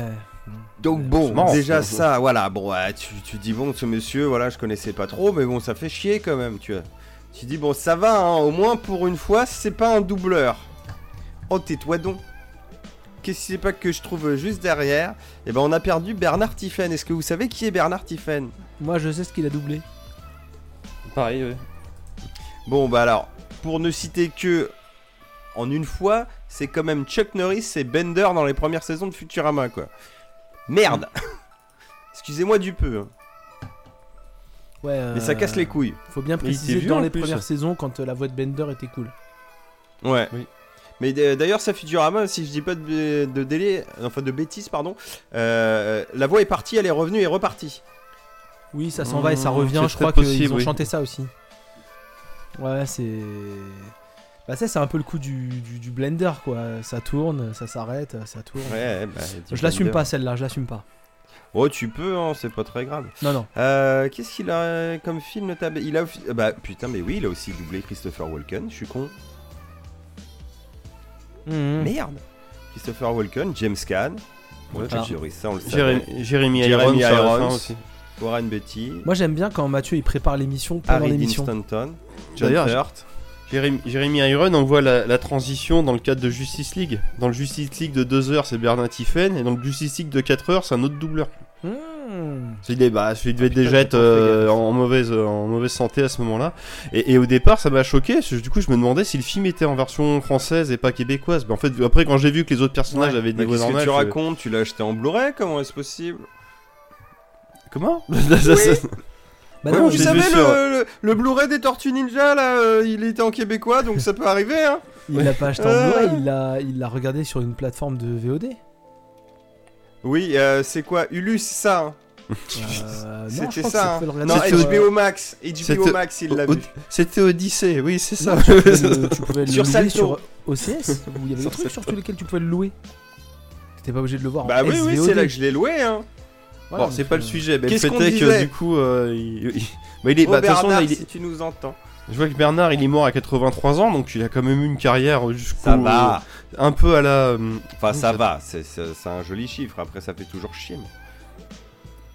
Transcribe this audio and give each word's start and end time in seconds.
Donc 0.82 1.00
Ouais, 1.00 1.32
bon, 1.32 1.52
déjà 1.54 1.82
ça. 1.82 2.20
voilà, 2.20 2.50
bon, 2.50 2.72
ouais, 2.72 2.92
tu, 2.94 3.14
tu 3.24 3.38
dis 3.38 3.54
bon, 3.54 3.74
ce 3.74 3.86
monsieur, 3.86 4.26
voilà, 4.26 4.50
je 4.50 4.58
connaissais 4.58 4.92
pas 4.92 5.08
trop, 5.08 5.32
mais 5.32 5.46
bon, 5.46 5.60
ça 5.62 5.74
fait 5.76 5.88
chier 5.90 6.20
quand 6.20 6.36
même, 6.36 6.60
tu 6.60 6.74
vois. 6.74 6.84
Tu 7.34 7.46
dis 7.46 7.58
bon, 7.58 7.74
ça 7.74 7.96
va, 7.96 8.20
hein, 8.20 8.36
au 8.38 8.52
moins 8.52 8.76
pour 8.76 9.08
une 9.08 9.16
fois, 9.18 9.46
c'est 9.46 9.72
pas 9.72 9.96
un 9.96 10.02
doubleur. 10.02 10.58
Oh, 11.50 11.60
tais-toi 11.60 11.98
donc. 11.98 12.18
Qu'est-ce 13.24 13.40
que 13.40 13.54
c'est 13.54 13.58
pas 13.58 13.74
que 13.74 13.92
je 13.92 14.02
trouve 14.02 14.36
juste 14.36 14.62
derrière 14.62 15.16
Eh 15.48 15.52
ben, 15.52 15.62
on 15.62 15.72
a 15.72 15.80
perdu 15.80 16.14
Bernard 16.14 16.56
Tiffen. 16.56 16.92
Est-ce 16.92 17.06
que 17.06 17.14
vous 17.14 17.22
savez 17.22 17.48
qui 17.48 17.66
est 17.66 17.72
Bernard 17.72 18.04
Tiffen? 18.04 18.50
Moi, 18.82 19.00
je 19.00 19.12
sais 19.12 19.24
ce 19.24 19.32
qu'il 19.34 19.46
a 19.46 19.50
doublé. 19.50 19.82
Pareil, 21.16 21.44
ouais. 21.44 21.58
Bon, 22.68 22.88
bah 22.90 23.02
alors, 23.02 23.30
pour 23.62 23.80
ne 23.80 23.92
citer 23.92 24.30
que 24.30 24.70
en 25.56 25.70
une 25.72 25.86
fois, 25.86 26.26
c'est 26.48 26.68
quand 26.68 26.84
même 26.84 27.06
Chuck 27.06 27.36
Norris 27.36 27.74
et 27.76 27.84
Bender 27.84 28.30
dans 28.34 28.44
les 28.46 28.54
premières 28.54 28.84
saisons 28.84 29.08
de 29.08 29.14
Futurama, 29.14 29.70
quoi. 29.70 29.88
Merde 30.68 31.08
Excusez-moi 32.14 32.58
du 32.60 32.74
peu, 32.74 33.00
hein, 33.00 33.08
Ouais. 34.84 35.00
mais 35.14 35.22
ça 35.22 35.32
euh, 35.32 35.36
casse 35.36 35.56
les 35.56 35.66
couilles. 35.66 35.94
Faut 36.10 36.22
bien 36.22 36.38
préciser 36.38 36.82
dans 36.82 37.00
les 37.00 37.10
plus. 37.10 37.22
premières 37.22 37.44
saisons 37.44 37.74
quand 37.74 38.00
euh, 38.00 38.06
la 38.06 38.14
voix 38.14 38.28
de 38.28 38.34
Bender 38.34 38.70
était 38.72 38.88
cool. 38.88 39.10
Ouais. 40.04 40.28
Oui. 40.34 40.46
Mais 41.02 41.12
d'ailleurs, 41.12 41.60
ça 41.60 41.74
Futurama, 41.74 42.28
si 42.28 42.46
je 42.46 42.52
dis 42.52 42.62
pas 42.62 42.76
de, 42.76 43.26
de 43.26 43.44
délai, 43.44 43.84
enfin 44.02 44.22
de 44.22 44.32
bêtises, 44.32 44.70
pardon, 44.70 44.96
euh, 45.36 46.06
la 46.14 46.28
voix 46.28 46.42
est 46.42 46.46
partie, 46.46 46.78
elle 46.78 46.86
est 46.86 46.92
revenue 46.92 47.20
et 47.20 47.26
repartie. 47.26 47.82
Oui, 48.74 48.90
ça 48.90 49.04
s'en 49.06 49.20
va 49.20 49.34
et 49.34 49.36
ça 49.36 49.52
Mmh, 49.52 49.56
revient. 49.56 49.86
Je 49.88 49.96
crois 49.96 50.14
qu'ils 50.14 50.52
ont 50.52 50.56
oui. 50.56 50.64
chanté 50.64 50.86
ça 50.86 51.02
aussi. 51.02 51.26
Ouais, 52.60 52.86
c'est. 52.86 53.20
Bah, 54.48 54.56
ça, 54.56 54.68
c'est 54.68 54.80
un 54.80 54.88
peu 54.88 54.98
le 54.98 55.04
coup 55.04 55.20
du, 55.20 55.48
du, 55.48 55.80
du 55.80 55.92
blender, 55.92 56.32
quoi. 56.44 56.60
Ça 56.84 57.00
tourne, 57.02 57.54
ça 57.54 57.66
s'arrête, 57.68 58.18
ça 58.26 58.42
tourne. 58.44 58.64
Ouais, 58.72 59.06
bah, 59.08 59.22
Je 59.52 59.64
l'assume 59.64 59.90
pas, 59.92 60.06
celle-là, 60.06 60.36
je 60.36 60.44
l'assume 60.44 60.66
pas. 60.66 60.84
Oh, 61.54 61.70
tu 61.70 61.88
peux, 61.88 62.18
hein, 62.18 62.34
c'est 62.36 62.50
pas 62.52 62.64
très 62.64 62.84
grave. 62.86 63.06
Non, 63.22 63.32
non. 63.32 63.46
Euh, 63.58 64.10
Qu'est-ce 64.10 64.36
qu'il 64.36 64.50
a 64.50 64.98
comme 64.98 65.22
film 65.22 65.48
notable 65.48 65.80
Il 65.80 65.96
a. 65.98 66.06
Bah 66.34 66.52
putain, 66.52 66.88
mais 66.88 67.02
oui, 67.02 67.18
il 67.18 67.26
a 67.26 67.30
aussi 67.30 67.52
doublé 67.52 67.82
Christopher 67.82 68.28
Walken, 68.32 68.70
je 68.70 68.76
suis 68.76 68.88
con. 68.88 69.08
Mmh. 71.48 71.84
Merde 71.84 72.18
Christopher 72.72 73.14
Walken, 73.14 73.54
James 73.56 73.76
Caan. 73.88 74.16
Ouais, 74.74 74.88
Alors, 74.92 75.06
Chuck 75.06 75.16
Norris, 75.18 75.32
ça 75.32 75.50
on 75.50 75.56
le 75.56 75.62
savait. 75.62 76.02
Jérémy, 76.24 76.64
Jérémy 76.64 77.00
Irons, 77.00 77.52
aussi. 77.54 77.76
Warren 78.22 78.48
Beatty. 78.48 78.92
Moi, 79.06 79.14
j'aime 79.16 79.36
bien 79.36 79.50
quand 79.50 79.68
Mathieu 79.68 79.98
il 79.98 80.04
prépare 80.04 80.38
l'émission 80.38 80.80
pendant 80.80 81.06
l'émission. 81.06 81.44
Stanton. 81.44 81.94
John 82.36 82.54
Hurt. 82.54 83.06
Jérémy, 83.52 83.80
Jérémy 83.86 84.20
Iron, 84.20 84.52
on 84.56 84.64
voit 84.64 84.82
la, 84.82 85.06
la 85.06 85.18
transition 85.20 85.84
dans 85.84 85.94
le 85.94 86.00
cadre 86.00 86.22
de 86.22 86.30
Justice 86.30 86.76
League. 86.76 87.00
Dans 87.20 87.28
le 87.28 87.34
Justice 87.34 87.70
League 87.80 87.92
de 87.92 88.04
2 88.04 88.32
heures, 88.32 88.48
c'est 88.48 88.58
Bernard 88.58 88.90
Tiffen, 88.90 89.38
et 89.38 89.44
dans 89.44 89.52
le 89.52 89.62
Justice 89.62 90.00
League 90.00 90.10
de 90.10 90.22
4 90.22 90.50
heures, 90.50 90.66
c'est 90.66 90.74
un 90.74 90.82
autre 90.82 90.98
doubleur. 90.98 91.28
Mmh. 91.64 91.70
Il, 92.70 92.82
est, 92.84 92.90
bah, 92.90 93.14
il 93.26 93.36
devait 93.36 93.50
déjà 93.50 93.78
être 93.80 93.94
euh, 93.96 94.48
en, 94.50 94.72
mauvaise, 94.72 95.12
en 95.12 95.48
mauvaise 95.48 95.72
santé 95.72 96.04
à 96.04 96.10
ce 96.10 96.22
moment-là. 96.22 96.54
Et, 96.92 97.14
et 97.14 97.18
au 97.18 97.26
départ, 97.26 97.60
ça 97.60 97.70
m'a 97.70 97.84
choqué. 97.84 98.16
parce 98.16 98.30
que 98.30 98.36
du 98.36 98.50
coup, 98.50 98.62
je 98.62 98.70
me 98.70 98.76
demandais 98.76 99.04
si 99.04 99.18
le 99.18 99.24
film 99.24 99.46
était 99.46 99.66
en 99.66 99.76
version 99.76 100.22
française 100.22 100.72
et 100.72 100.78
pas 100.78 100.92
québécoise. 100.92 101.46
Mais 101.48 101.54
en 101.54 101.58
fait, 101.58 101.72
après, 101.84 102.06
quand 102.06 102.18
j'ai 102.18 102.32
vu 102.32 102.46
que 102.46 102.54
les 102.54 102.62
autres 102.62 102.74
personnages 102.74 103.14
Ouais. 103.14 103.18
avaient 103.20 103.34
des 103.34 103.40
Mais 103.40 103.46
voix 103.46 103.56
qu'est-ce 103.58 103.68
que 103.68 103.74
normales. 103.74 103.84
tu 103.86 103.90
racontes? 104.08 104.38
Tu 104.38 104.50
l'as 104.50 104.60
acheté 104.60 104.84
en 104.84 104.94
Blu-ray? 104.94 105.34
Comment 105.38 105.60
est-ce 105.60 105.74
possible? 105.74 106.20
Comment? 107.72 108.04
Bah 109.64 109.72
Ouais, 109.72 109.78
non, 109.80 109.88
vu 109.88 109.98
sur- 109.98 110.14
le, 110.14 110.20
le- 110.80 110.86
le 111.02 111.16
Blu-ray 111.16 111.48
des 111.48 111.62
Tortues 111.62 111.94
Ninja, 111.94 112.36
là, 112.36 112.58
euh, 112.58 112.84
il 112.86 113.02
était 113.06 113.22
en 113.22 113.32
québécois, 113.32 113.82
donc 113.82 114.02
ça 114.02 114.12
peut 114.14 114.28
arriver, 114.28 114.62
hein 114.62 114.80
il 115.08 115.20
l'a 115.24 115.32
pas 115.32 115.48
acheté 115.48 115.64
en 115.66 115.70
Euh. 115.70 115.88
Blu-ray, 115.90 116.10
il 116.18 116.26
l'a, 116.26 116.58
il 116.60 116.80
l'a 116.80 116.88
regardé 116.90 117.24
sur 117.24 117.40
une 117.40 117.54
plateforme 117.54 117.98
de 117.98 118.08
VOD. 118.08 118.48
Oui, 120.04 120.36
euh, 120.36 120.64
c'est 120.64 120.84
quoi 120.84 121.06
Ulus, 121.12 121.40
c'est 121.40 121.56
ça 121.56 121.80
hein 121.80 121.94
Euh, 123.06 123.28
C'était 123.30 123.64
ça, 123.64 123.96
hein. 123.96 124.02
Non, 124.26 124.36
sur, 124.42 124.70
euh, 124.70 124.80
HBO 124.80 124.92
Max 124.92 125.38
HBO 125.44 125.56
C'était- 125.56 125.92
Max, 125.92 126.22
il 126.22 126.30
l'a 126.36 126.46
vu. 126.46 126.58
C'était 126.90 127.22
Odyssey, 127.22 127.80
oui, 127.82 128.00
c'est 128.00 128.16
ça. 128.16 128.36
Non, 128.36 128.42
tu 128.42 128.52
pouvais 128.54 128.76
le, 128.76 129.10
tu 129.16 129.22
pouvais 129.22 129.46
le 129.46 129.52
Sur 129.52 129.64
louer 129.64 129.72
Salto. 129.72 129.90
sur 129.92 130.20
OCS 130.48 130.58
où 131.08 131.12
il 131.26 131.32
y 131.32 131.34
avait 131.34 131.36
des 131.36 131.42
Sur 131.42 131.52
trucs 131.52 131.72
sur 131.72 131.82
lesquels 131.94 132.16
tu 132.16 132.26
pouvais 132.26 132.40
le 132.42 132.48
louer. 132.48 132.72
T'étais 133.78 133.92
pas 133.92 134.00
obligé 134.00 134.18
de 134.18 134.24
le 134.24 134.30
voir. 134.30 134.46
en 134.46 134.48
Bah 134.48 134.62
oui, 134.64 134.76
oui, 134.86 134.96
SVOD. 134.96 135.06
c'est 135.08 135.14
là 135.14 135.22
que 135.24 135.30
je 135.30 135.42
l'ai 135.42 135.52
loué, 135.52 135.82
hein 135.82 136.02
bon, 136.72 136.90
c'est 136.92 137.04
pas 137.04 137.16
le 137.18 137.22
sujet. 137.22 137.60
Mais 137.60 137.68
est 137.72 137.80
que 137.90 138.10
disait 138.10 138.42
du 138.42 138.50
coup, 138.50 138.78
euh, 138.78 139.14
il, 139.16 139.52
il- 139.58 139.64
bah, 140.04 140.12
il 140.12 140.20
est. 140.20 140.26
Oh 140.28 140.32
bah, 140.32 140.42
de 140.42 140.48
toute 140.48 140.56
façon, 140.56 140.68
Bernard, 140.68 140.80
là, 140.82 140.86
il 140.86 140.92
est- 140.92 140.96
si 140.96 141.06
tu 141.06 141.20
nous 141.20 141.42
entends. 141.42 141.76
Je 142.12 142.16
vois 142.18 142.28
que 142.28 142.34
Bernard, 142.34 142.74
il 142.74 142.84
est 142.84 142.88
mort 142.88 143.06
à 143.06 143.12
83 143.14 143.80
ans, 143.80 143.92
donc 143.92 144.14
il 144.16 144.24
a 144.24 144.28
quand 144.30 144.44
même 144.44 144.62
eu 144.62 144.66
une 144.66 144.78
carrière 144.78 145.32
jusqu'au. 145.34 145.62
Ça 145.64 145.78
va 145.78 146.22
Un 146.58 146.72
peu 146.72 146.96
à 146.96 147.02
la. 147.02 147.10
euh, 147.30 147.56
Enfin, 147.76 147.94
ça 147.94 148.12
ça- 148.12 148.14
va, 148.14 148.40
c'est 148.42 149.08
un 149.08 149.24
joli 149.24 149.48
chiffre, 149.48 149.80
après 149.80 150.02
ça 150.02 150.14
fait 150.14 150.26
toujours 150.26 150.54
chier. 150.54 150.78
mais- 150.78 151.48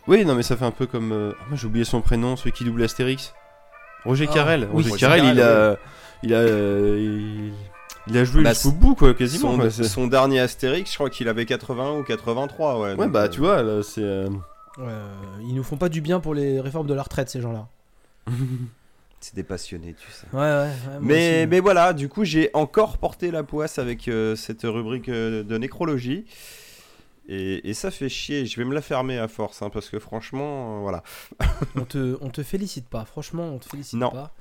Oui, 0.06 0.24
non, 0.24 0.34
mais 0.34 0.42
ça 0.42 0.56
fait 0.56 0.64
un 0.64 0.70
peu 0.70 0.86
comme. 0.86 1.12
euh, 1.12 1.32
ah, 1.40 1.44
moi, 1.48 1.58
j'ai 1.58 1.66
oublié 1.66 1.84
son 1.84 2.00
prénom, 2.00 2.36
celui 2.36 2.52
qui 2.52 2.64
double 2.64 2.82
Astérix. 2.82 3.34
Roger 4.04 4.26
Ah, 4.30 4.34
Carrel. 4.34 4.68
oui, 4.72 4.82
Roger 4.84 4.90
Roger 4.90 5.00
Carrel, 5.00 5.24
il 5.24 5.40
a. 5.40 5.76
Il 6.22 6.34
a. 6.34 6.38
euh, 6.38 6.96
il... 6.98 7.52
il 8.12 8.16
a 8.18 8.24
joué 8.24 8.42
Bah, 8.42 8.52
jusqu'au 8.54 8.72
bout, 8.72 8.94
quoi, 8.94 9.12
quasiment. 9.14 9.52
Son, 9.52 9.58
quoi, 9.58 9.70
c'est- 9.70 9.84
son 9.84 10.06
dernier 10.06 10.40
Astérix, 10.40 10.90
je 10.90 10.94
crois 10.96 11.10
qu'il 11.10 11.28
avait 11.28 11.44
80 11.46 11.92
ou 11.98 12.02
83, 12.04 12.78
ouais. 12.80 12.90
Ouais, 12.90 12.96
donc, 12.96 13.12
bah, 13.12 13.22
euh, 13.24 13.28
tu 13.28 13.40
vois, 13.40 13.62
là, 13.62 13.82
c'est. 13.82 14.02
euh, 14.02 14.28
Ouais, 14.78 14.84
euh, 14.88 15.08
ils 15.42 15.54
nous 15.54 15.64
font 15.64 15.76
pas 15.76 15.88
du 15.88 16.00
bien 16.00 16.20
pour 16.20 16.34
les 16.34 16.60
réformes 16.60 16.86
de 16.86 16.94
la 16.94 17.02
retraite, 17.02 17.28
ces 17.28 17.40
gens-là. 17.40 17.66
C'est 19.20 19.34
des 19.34 19.42
passionnés, 19.42 19.94
tu 19.94 20.10
sais. 20.12 20.26
Ouais, 20.32 20.40
ouais. 20.40 20.70
Mais, 21.00 21.46
mais 21.46 21.58
voilà, 21.60 21.92
du 21.92 22.08
coup, 22.08 22.24
j'ai 22.24 22.50
encore 22.54 22.98
porté 22.98 23.30
la 23.32 23.42
poisse 23.42 23.78
avec 23.78 24.06
euh, 24.06 24.36
cette 24.36 24.62
rubrique 24.62 25.08
euh, 25.08 25.42
de 25.42 25.58
nécrologie. 25.58 26.24
Et, 27.28 27.68
et 27.68 27.74
ça 27.74 27.90
fait 27.90 28.08
chier. 28.08 28.46
Je 28.46 28.56
vais 28.56 28.64
me 28.64 28.72
la 28.74 28.80
fermer 28.80 29.18
à 29.18 29.26
force, 29.28 29.60
hein, 29.60 29.70
parce 29.70 29.90
que 29.90 29.98
franchement, 29.98 30.78
euh, 30.78 30.80
voilà. 30.82 31.02
on, 31.76 31.84
te, 31.84 32.16
on 32.20 32.30
te 32.30 32.42
félicite 32.42 32.88
pas, 32.88 33.04
franchement, 33.04 33.44
on 33.48 33.58
te 33.58 33.68
félicite 33.68 33.98
Non. 33.98 34.10
pas. 34.10 34.32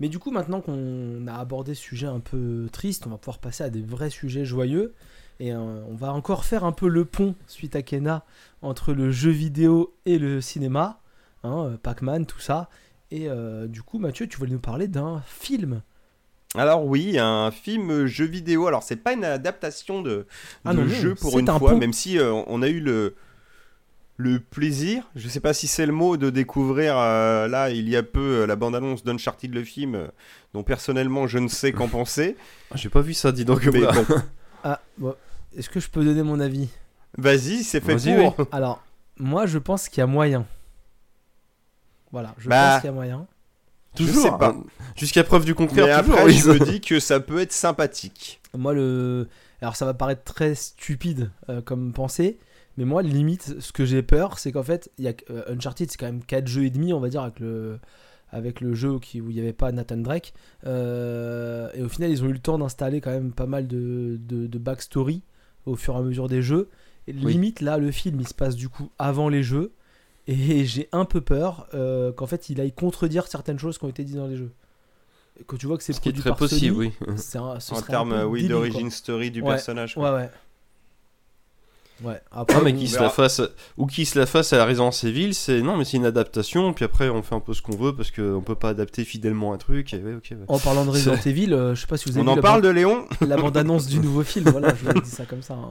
Mais 0.00 0.08
du 0.08 0.18
coup, 0.18 0.32
maintenant 0.32 0.60
qu'on 0.60 1.26
a 1.28 1.34
abordé 1.34 1.74
ce 1.74 1.82
sujet 1.82 2.08
un 2.08 2.18
peu 2.20 2.68
triste, 2.72 3.06
on 3.06 3.10
va 3.10 3.18
pouvoir 3.18 3.38
passer 3.38 3.62
à 3.62 3.70
des 3.70 3.82
vrais 3.82 4.10
sujets 4.10 4.44
joyeux. 4.44 4.94
Et 5.40 5.54
on 5.54 5.94
va 5.94 6.12
encore 6.12 6.44
faire 6.44 6.64
un 6.64 6.72
peu 6.72 6.88
le 6.88 7.04
pont, 7.04 7.34
suite 7.46 7.74
à 7.76 7.82
Kena, 7.82 8.24
entre 8.62 8.92
le 8.92 9.10
jeu 9.10 9.30
vidéo 9.30 9.94
et 10.06 10.18
le 10.18 10.40
cinéma. 10.40 11.00
Hein, 11.44 11.76
Pac-Man, 11.82 12.24
tout 12.26 12.40
ça. 12.40 12.68
Et 13.10 13.28
euh, 13.28 13.66
du 13.66 13.82
coup, 13.82 13.98
Mathieu, 13.98 14.26
tu 14.26 14.38
voulais 14.38 14.52
nous 14.52 14.58
parler 14.58 14.88
d'un 14.88 15.22
film. 15.26 15.82
Alors 16.56 16.84
oui, 16.86 17.18
un 17.18 17.50
film 17.50 18.06
jeu 18.06 18.24
vidéo. 18.26 18.66
Alors 18.66 18.82
c'est 18.82 18.96
pas 18.96 19.12
une 19.12 19.24
adaptation 19.24 20.02
de, 20.02 20.26
Ah 20.64 20.72
de 20.72 20.80
non, 20.82 20.88
jeu 20.88 21.14
pour 21.14 21.38
une 21.38 21.48
un 21.50 21.58
fois, 21.58 21.72
pont. 21.72 21.78
même 21.78 21.92
si 21.92 22.18
euh, 22.18 22.32
on 22.46 22.62
a 22.62 22.68
eu 22.68 22.80
le 22.80 23.14
le 24.16 24.38
plaisir, 24.38 25.02
je 25.16 25.26
sais 25.28 25.40
pas 25.40 25.52
si 25.52 25.66
c'est 25.66 25.86
le 25.86 25.92
mot, 25.92 26.16
de 26.16 26.30
découvrir 26.30 26.96
euh, 26.96 27.48
là 27.48 27.70
il 27.70 27.88
y 27.88 27.96
a 27.96 28.04
peu 28.04 28.44
la 28.44 28.54
bande-annonce 28.54 29.02
d'Uncharted 29.02 29.52
le 29.52 29.64
film, 29.64 29.96
euh, 29.96 30.06
dont 30.52 30.62
personnellement 30.62 31.26
je 31.26 31.38
ne 31.38 31.48
sais 31.48 31.72
qu'en 31.72 31.88
penser. 31.88 32.36
Ah, 32.70 32.76
J'ai 32.76 32.88
pas 32.88 33.00
vu 33.00 33.14
ça, 33.14 33.32
dis 33.32 33.44
donc. 33.44 33.66
Mais 33.66 33.80
moi. 33.80 33.90
bon, 33.92 34.14
Ah, 34.62 34.80
bon, 34.96 35.14
est-ce 35.56 35.68
que 35.68 35.80
je 35.80 35.90
peux 35.90 36.04
donner 36.04 36.22
mon 36.22 36.38
avis? 36.38 36.68
Vas-y, 37.18 37.64
c'est 37.64 37.80
fait 37.80 37.96
Vas-y, 37.96 38.30
pour. 38.30 38.46
Alors, 38.52 38.80
moi, 39.18 39.46
je 39.46 39.58
pense 39.58 39.88
qu'il 39.88 39.98
y 39.98 40.02
a 40.02 40.06
moyen. 40.06 40.46
Voilà, 42.14 42.34
je 42.38 42.48
Bah, 42.48 42.70
pense 42.74 42.80
qu'il 42.80 42.88
y 42.88 42.92
a 42.92 42.94
moyen. 42.94 43.26
Toujours. 43.96 44.42
hein. 44.42 44.64
Jusqu'à 44.96 45.24
preuve 45.24 45.44
du 45.44 45.54
contraire, 45.54 45.86
Mais 45.86 46.00
toujours. 46.02 46.14
après, 46.14 46.26
oui. 46.26 46.38
je 46.38 46.50
me 46.50 46.58
dis 46.64 46.80
que 46.80 46.98
ça 47.00 47.18
peut 47.20 47.40
être 47.40 47.52
sympathique. 47.52 48.40
Moi, 48.56 48.72
le. 48.72 49.28
Alors, 49.60 49.74
ça 49.76 49.84
va 49.84 49.94
paraître 49.94 50.22
très 50.24 50.54
stupide 50.54 51.30
euh, 51.48 51.60
comme 51.60 51.92
pensée, 51.92 52.38
mais 52.76 52.84
moi, 52.84 53.02
limite, 53.02 53.60
ce 53.60 53.72
que 53.72 53.84
j'ai 53.84 54.02
peur, 54.02 54.38
c'est 54.38 54.52
qu'en 54.52 54.62
fait, 54.62 54.90
il 54.98 55.04
y 55.04 55.08
a 55.08 55.12
euh, 55.30 55.42
Uncharted, 55.52 55.90
c'est 55.90 55.96
quand 55.96 56.06
même 56.06 56.22
4 56.24 56.46
jeux 56.46 56.64
et 56.64 56.70
demi, 56.70 56.92
on 56.92 57.00
va 57.00 57.08
dire, 57.08 57.22
avec 57.22 57.40
le, 57.40 57.78
avec 58.30 58.60
le 58.60 58.74
jeu 58.74 58.98
qui, 59.00 59.20
où 59.20 59.30
il 59.30 59.34
n'y 59.34 59.40
avait 59.40 59.52
pas 59.52 59.72
Nathan 59.72 59.96
Drake. 59.96 60.34
Euh, 60.66 61.68
et 61.74 61.82
au 61.82 61.88
final, 61.88 62.10
ils 62.10 62.22
ont 62.22 62.28
eu 62.28 62.32
le 62.32 62.38
temps 62.38 62.58
d'installer 62.58 63.00
quand 63.00 63.10
même 63.10 63.32
pas 63.32 63.46
mal 63.46 63.66
de, 63.66 64.18
de, 64.20 64.46
de 64.46 64.58
backstory 64.58 65.22
au 65.66 65.76
fur 65.76 65.94
et 65.94 65.98
à 65.98 66.02
mesure 66.02 66.28
des 66.28 66.42
jeux. 66.42 66.68
Et 67.06 67.12
limite, 67.12 67.60
là, 67.60 67.78
le 67.78 67.90
film, 67.90 68.20
il 68.20 68.28
se 68.28 68.34
passe 68.34 68.56
du 68.56 68.68
coup 68.68 68.90
avant 68.98 69.28
les 69.28 69.42
jeux. 69.42 69.72
Et 70.26 70.64
j'ai 70.64 70.88
un 70.92 71.04
peu 71.04 71.20
peur 71.20 71.66
euh, 71.74 72.10
qu'en 72.12 72.26
fait, 72.26 72.48
il 72.48 72.60
aille 72.60 72.72
contredire 72.72 73.26
certaines 73.26 73.58
choses 73.58 73.76
qui 73.78 73.84
ont 73.84 73.88
été 73.90 74.04
dites 74.04 74.16
dans 74.16 74.26
les 74.26 74.36
jeux. 74.36 74.52
Que 75.48 75.56
tu 75.56 75.66
vois 75.66 75.76
que 75.76 75.82
c'est 75.82 75.92
Ce 75.92 76.00
qui 76.00 76.08
est 76.10 76.12
très 76.12 76.34
possible, 76.34 76.74
Sony, 76.76 76.92
oui. 77.08 77.16
c'est 77.16 77.38
un- 77.38 77.58
ce 77.60 77.74
en 77.74 77.82
termes 77.82 78.22
oui, 78.28 78.46
d'origine 78.48 78.90
story 78.90 79.30
du 79.30 79.42
Ouais, 79.42 79.48
personnage. 79.50 79.94
quoi. 79.94 80.12
Ouais, 80.14 80.20
ouais. 80.22 80.30
Ouais, 82.02 82.20
après, 82.32 82.56
Non, 82.56 82.62
mais 82.64 82.74
qui 82.74 82.88
se 82.88 82.98
la 82.98 83.08
fasse, 83.08 83.40
ou 83.76 83.86
qui 83.86 84.04
se 84.04 84.18
la 84.18 84.26
fasse 84.26 84.52
à 84.52 84.56
la 84.58 84.64
Résidence 84.64 85.04
Evil, 85.04 85.32
c'est 85.32 85.60
non, 85.62 85.76
mais 85.76 85.84
c'est 85.84 85.96
une 85.96 86.04
adaptation. 86.04 86.72
Puis 86.72 86.84
après, 86.84 87.08
on 87.08 87.22
fait 87.22 87.36
un 87.36 87.40
peu 87.40 87.54
ce 87.54 87.62
qu'on 87.62 87.76
veut 87.76 87.94
parce 87.94 88.10
qu'on 88.10 88.42
peut 88.44 88.56
pas 88.56 88.70
adapter 88.70 89.04
fidèlement 89.04 89.52
un 89.52 89.58
truc. 89.58 89.94
Et 89.94 89.98
ouais, 89.98 90.14
ok. 90.14 90.28
ouais. 90.32 90.36
En 90.48 90.58
parlant 90.58 90.84
de 90.84 90.90
Resident 90.90 91.14
Evil, 91.24 91.52
euh, 91.52 91.74
je 91.74 91.80
sais 91.82 91.86
pas 91.86 91.96
si 91.96 92.06
vous 92.10 92.18
avez 92.18 92.22
On 92.22 92.24
vu 92.24 92.30
en 92.32 92.36
la, 92.36 92.42
parle 92.42 92.62
bande- 92.62 92.70
de 92.70 92.74
Léon 92.74 93.06
la 93.20 93.36
bande-annonce 93.36 93.86
du 93.86 94.00
nouveau 94.00 94.22
film. 94.24 94.48
Voilà, 94.50 94.74
je 94.74 94.84
vous 94.84 95.00
dis 95.00 95.08
ça 95.10 95.24
comme 95.24 95.42
ça. 95.42 95.54
hein. 95.54 95.70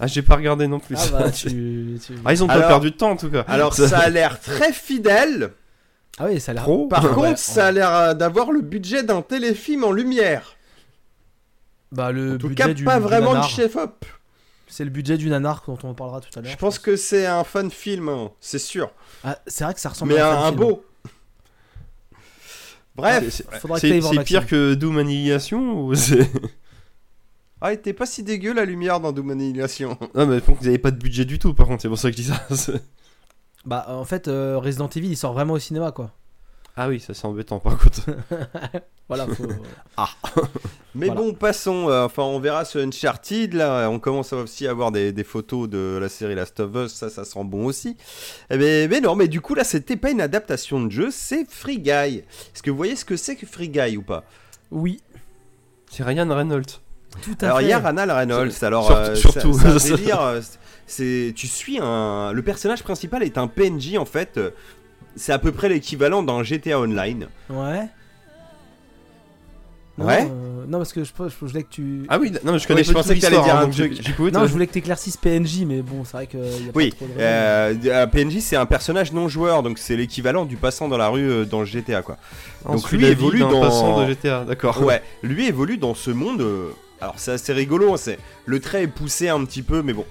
Ah, 0.00 0.06
j'ai 0.06 0.22
pas 0.22 0.36
regardé 0.36 0.66
non 0.66 0.80
plus. 0.80 0.96
Ah 0.98 1.06
bah, 1.12 1.30
tu, 1.32 1.98
tu- 2.04 2.14
Ah, 2.24 2.32
ils 2.32 2.42
ont 2.42 2.46
pas 2.46 2.60
perdu 2.62 2.90
de 2.90 2.96
temps 2.96 3.10
en 3.10 3.16
tout 3.16 3.30
cas. 3.30 3.44
Alors 3.46 3.74
ça 3.74 3.98
a 3.98 4.08
l'air 4.08 4.40
très 4.40 4.72
fidèle. 4.72 5.52
Ah 6.18 6.26
oui, 6.26 6.40
ça 6.40 6.52
a 6.52 6.54
l'air. 6.54 6.62
Trop. 6.64 6.88
Par 6.88 7.04
Ouais, 7.04 7.10
contre, 7.10 7.20
ouais. 7.28 7.36
ça 7.36 7.66
a 7.66 7.70
l'air 7.72 7.94
euh, 7.94 8.14
d'avoir 8.14 8.50
le 8.50 8.60
budget 8.62 9.02
d'un 9.02 9.22
téléfilm 9.22 9.84
en 9.84 9.92
lumière. 9.92 10.56
Bah, 11.92 12.12
le 12.12 12.34
En 12.34 12.38
tout 12.38 12.48
budget 12.48 12.62
cas, 12.68 12.74
du, 12.74 12.84
pas 12.84 12.96
du 12.96 13.02
vraiment 13.02 13.30
de 13.30 13.34
nanar. 13.36 13.48
chef-op. 13.50 14.04
C'est 14.68 14.84
le 14.84 14.90
budget 14.90 15.16
du 15.16 15.28
nanar 15.28 15.62
dont 15.66 15.78
on 15.82 15.94
parlera 15.94 16.20
tout 16.20 16.28
à 16.38 16.40
l'heure. 16.42 16.50
Je 16.52 16.56
pense 16.56 16.78
que 16.78 16.94
c'est 16.96 17.26
un 17.26 17.42
fun 17.44 17.68
film, 17.70 18.08
hein, 18.08 18.30
c'est 18.40 18.58
sûr. 18.60 18.90
Ah, 19.24 19.38
c'est 19.46 19.64
vrai 19.64 19.74
que 19.74 19.80
ça 19.80 19.88
ressemble 19.88 20.12
Mais 20.14 20.20
à 20.20 20.30
un, 20.30 20.44
un, 20.44 20.46
un 20.48 20.52
beau. 20.52 20.84
Bref. 22.94 23.24
C'est- 23.30 24.24
pire 24.24 24.46
que 24.46 24.74
Doom 24.74 24.98
Annihilation 24.98 25.80
ou 25.84 25.94
c'est. 25.94 26.30
Ah, 27.60 27.72
il 27.72 27.74
était 27.74 27.92
pas 27.92 28.06
si 28.06 28.22
dégueu 28.22 28.52
la 28.54 28.64
lumière 28.64 29.00
dans 29.00 29.12
Doom 29.12 29.30
Annihilation. 29.30 29.98
Non, 30.14 30.26
mais 30.26 30.38
ils 30.62 30.68
avaient 30.68 30.78
pas 30.78 30.90
de 30.90 30.98
budget 30.98 31.24
du 31.24 31.38
tout, 31.38 31.52
par 31.54 31.66
contre, 31.66 31.82
c'est 31.82 31.88
pour 31.88 31.98
ça 31.98 32.10
que 32.10 32.16
je 32.16 32.22
dis 32.22 32.28
ça. 32.28 32.72
Bah, 33.66 33.84
en 33.88 34.06
fait, 34.06 34.26
euh, 34.28 34.56
Resident 34.58 34.88
Evil, 34.88 35.08
il 35.10 35.16
sort 35.18 35.34
vraiment 35.34 35.52
au 35.52 35.58
cinéma, 35.58 35.92
quoi. 35.92 36.12
Ah 36.76 36.88
oui, 36.88 36.98
ça 36.98 37.12
c'est 37.12 37.26
embêtant, 37.26 37.58
par 37.60 37.76
contre. 37.76 38.00
Voilà, 39.08 39.26
faut... 39.26 39.44
Mais 40.94 41.06
Voilà. 41.08 41.20
bon, 41.20 41.34
passons. 41.34 41.90
euh, 41.90 42.04
enfin, 42.06 42.22
on 42.22 42.38
verra 42.40 42.64
ce 42.64 42.78
Uncharted. 42.78 43.52
Là, 43.54 43.90
on 43.90 43.98
commence 43.98 44.32
aussi 44.32 44.66
à 44.66 44.70
avoir 44.70 44.92
des, 44.92 45.12
des 45.12 45.24
photos 45.24 45.68
de 45.68 45.98
la 46.00 46.08
série 46.08 46.34
Last 46.36 46.60
of 46.60 46.74
Us. 46.76 46.92
Ça, 46.94 47.10
ça 47.10 47.24
sent 47.24 47.42
bon 47.44 47.66
aussi. 47.66 47.96
Eh 48.50 48.56
Mais, 48.56 48.86
mais 48.88 49.00
non, 49.00 49.16
mais 49.16 49.26
du 49.28 49.40
coup, 49.40 49.54
là, 49.54 49.64
c'était 49.64 49.96
pas 49.96 50.10
une 50.12 50.20
adaptation 50.20 50.80
de 50.80 50.90
jeu, 50.90 51.08
c'est 51.10 51.44
Free 51.50 51.80
Guy. 51.80 51.90
Est-ce 52.22 52.62
que 52.62 52.70
vous 52.70 52.76
voyez 52.76 52.94
ce 52.96 53.04
que 53.04 53.16
c'est 53.16 53.34
que 53.36 53.46
Free 53.46 53.68
Guy 53.68 53.96
ou 53.98 54.02
pas? 54.02 54.24
Oui, 54.70 55.02
C'est 55.90 56.04
Ryan 56.04 56.28
Reynolds. 56.34 56.80
Tout 57.22 57.36
à 57.40 57.46
Alors, 57.46 57.58
fait. 57.58 57.64
il 57.64 57.68
y 57.68 57.72
a 57.72 57.78
Ranal 57.78 58.10
Reynolds. 58.10 58.52
Alors, 58.62 58.86
Surtout- 58.86 59.00
euh, 59.10 59.14
surtout. 59.14 59.52
c'est- 59.54 59.78
c'est 59.78 59.96
délire, 59.96 60.20
euh, 60.20 60.40
c'est 60.86 61.32
tu 61.36 61.46
suis 61.46 61.78
un. 61.80 62.32
Le 62.32 62.42
personnage 62.42 62.82
principal 62.82 63.22
est 63.22 63.38
un 63.38 63.46
PNJ 63.46 63.96
en 63.98 64.04
fait. 64.04 64.36
euh, 64.38 64.50
C'est 65.16 65.32
à 65.32 65.38
peu 65.40 65.50
près 65.50 65.68
l'équivalent 65.68 66.22
d'un 66.22 66.42
GTA 66.44 66.78
Online. 66.80 67.26
Ouais. 67.50 67.88
Non, 69.98 70.06
Ouais. 70.06 70.22
euh, 70.30 70.64
non, 70.66 70.78
parce 70.78 70.92
que 70.94 71.04
je, 71.04 71.10
je 71.18 71.44
voulais 71.46 71.62
que 71.64 71.68
tu. 71.68 72.06
Ah 72.08 72.18
oui, 72.18 72.32
non, 72.44 72.52
mais 72.52 72.58
je 72.58 72.66
connais 72.66 72.80
Ouais, 72.80 72.84
je 72.84 72.92
pas 72.92 73.00
pensais 73.02 73.16
que 73.16 73.20
t'allais 73.20 73.42
dire 73.42 73.54
hein, 73.56 73.62
un 73.62 73.66
donc 73.66 73.74
truc. 73.74 74.32
non, 74.32 74.46
je 74.46 74.52
voulais 74.52 74.66
que 74.66 74.72
t'éclaircisses 74.72 75.16
PNJ, 75.18 75.64
mais 75.66 75.82
bon, 75.82 76.04
c'est 76.04 76.12
vrai 76.16 76.26
que. 76.26 76.38
y 76.38 76.68
a 76.68 76.72
Oui, 76.74 76.90
pas 76.90 76.96
trop 76.96 77.06
de 77.06 77.10
raison. 77.18 77.20
euh, 77.90 78.02
un 78.04 78.06
PNJ 78.06 78.38
c'est 78.40 78.56
un 78.56 78.64
personnage 78.66 79.12
non 79.12 79.28
joueur, 79.28 79.62
donc 79.62 79.78
c'est 79.78 79.96
l'équivalent 79.96 80.46
du 80.46 80.56
passant 80.56 80.88
dans 80.88 80.96
la 80.96 81.08
rue 81.08 81.28
euh, 81.28 81.44
dans 81.44 81.60
le 81.60 81.66
GTA 81.66 82.00
quoi. 82.02 82.16
On 82.64 82.76
donc 82.76 82.90
lui 82.92 83.04
évolue 83.04 83.40
dans- 83.40 83.60
passant 83.60 84.00
de 84.00 84.06
GTA, 84.06 84.44
d'accord. 84.44 84.80
Ouais, 84.82 85.02
lui 85.22 85.46
évolue 85.48 85.76
dans 85.76 85.94
ce 85.94 86.10
monde. 86.12 86.46
Euh, 87.00 87.04
alors 87.04 87.14
c'est 87.18 87.32
assez 87.32 87.52
rigolo, 87.52 87.94
hein, 87.94 87.96
c'est 87.96 88.18
le 88.46 88.60
trait 88.60 88.84
est 88.84 88.88
poussé 88.88 89.28
un 89.28 89.44
petit 89.44 89.62
peu, 89.62 89.82
mais 89.82 89.92
bon, 89.92 90.06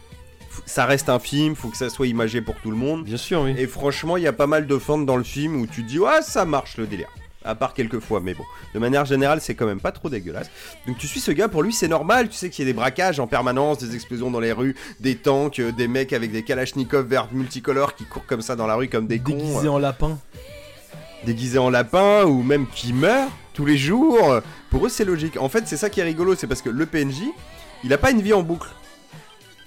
ça 0.65 0.85
reste 0.85 1.09
un 1.09 1.19
film, 1.19 1.55
faut 1.55 1.69
que 1.69 1.77
ça 1.77 1.89
soit 1.89 2.07
imagé 2.07 2.41
pour 2.41 2.55
tout 2.55 2.71
le 2.71 2.77
monde. 2.77 3.03
Bien 3.03 3.17
sûr, 3.17 3.41
oui. 3.41 3.55
Et 3.57 3.67
franchement, 3.67 4.17
il 4.17 4.23
y 4.23 4.27
a 4.27 4.33
pas 4.33 4.47
mal 4.47 4.67
de 4.67 4.77
fentes 4.77 5.05
dans 5.05 5.17
le 5.17 5.23
film 5.23 5.61
où 5.61 5.67
tu 5.67 5.83
te 5.83 5.87
dis 5.87 5.99
ouais 5.99 6.21
ça 6.21 6.45
marche 6.45 6.77
le 6.77 6.87
délire. 6.87 7.09
À 7.45 7.55
part 7.55 7.73
quelques 7.73 7.99
fois, 7.99 8.19
mais 8.19 8.33
bon. 8.33 8.43
De 8.73 8.79
manière 8.79 9.05
générale, 9.05 9.39
c'est 9.39 9.55
quand 9.55 9.65
même 9.65 9.79
pas 9.79 9.93
trop 9.93 10.09
dégueulasse. 10.09 10.51
Donc 10.85 10.97
tu 10.97 11.07
suis 11.07 11.21
ce 11.21 11.31
gars, 11.31 11.47
pour 11.47 11.63
lui 11.63 11.71
c'est 11.71 11.87
normal, 11.87 12.27
tu 12.27 12.35
sais 12.35 12.49
qu'il 12.49 12.65
y 12.65 12.67
a 12.67 12.71
des 12.71 12.75
braquages 12.75 13.21
en 13.21 13.27
permanence, 13.27 13.77
des 13.77 13.95
explosions 13.95 14.29
dans 14.29 14.41
les 14.41 14.51
rues, 14.51 14.75
des 14.99 15.15
tanks, 15.15 15.59
euh, 15.59 15.71
des 15.71 15.87
mecs 15.87 16.11
avec 16.11 16.33
des 16.33 16.43
kalachnikovs 16.43 17.07
verts 17.07 17.29
multicolores 17.31 17.95
qui 17.95 18.03
courent 18.03 18.25
comme 18.25 18.41
ça 18.41 18.57
dans 18.57 18.67
la 18.67 18.75
rue 18.75 18.89
comme 18.89 19.07
des 19.07 19.19
cons. 19.19 19.37
Déguisé 19.37 19.69
en 19.69 19.79
lapin. 19.79 20.19
déguisés 21.25 21.59
en 21.59 21.69
lapin 21.69 22.25
ou 22.25 22.43
même 22.43 22.67
qui 22.67 22.91
meurent 22.91 23.31
tous 23.59 23.65
les 23.65 23.77
jours. 23.77 24.39
Pour 24.69 24.85
eux, 24.85 24.89
c'est 24.89 25.03
logique. 25.03 25.35
En 25.35 25.49
fait, 25.49 25.67
c'est 25.67 25.75
ça 25.75 25.89
qui 25.89 25.99
est 25.99 26.03
rigolo, 26.03 26.33
c'est 26.33 26.47
parce 26.47 26.61
que 26.61 26.69
le 26.69 26.85
PNJ, 26.85 27.23
il 27.83 27.91
a 27.91 27.97
pas 27.97 28.11
une 28.11 28.21
vie 28.21 28.31
en 28.31 28.41
boucle. 28.41 28.69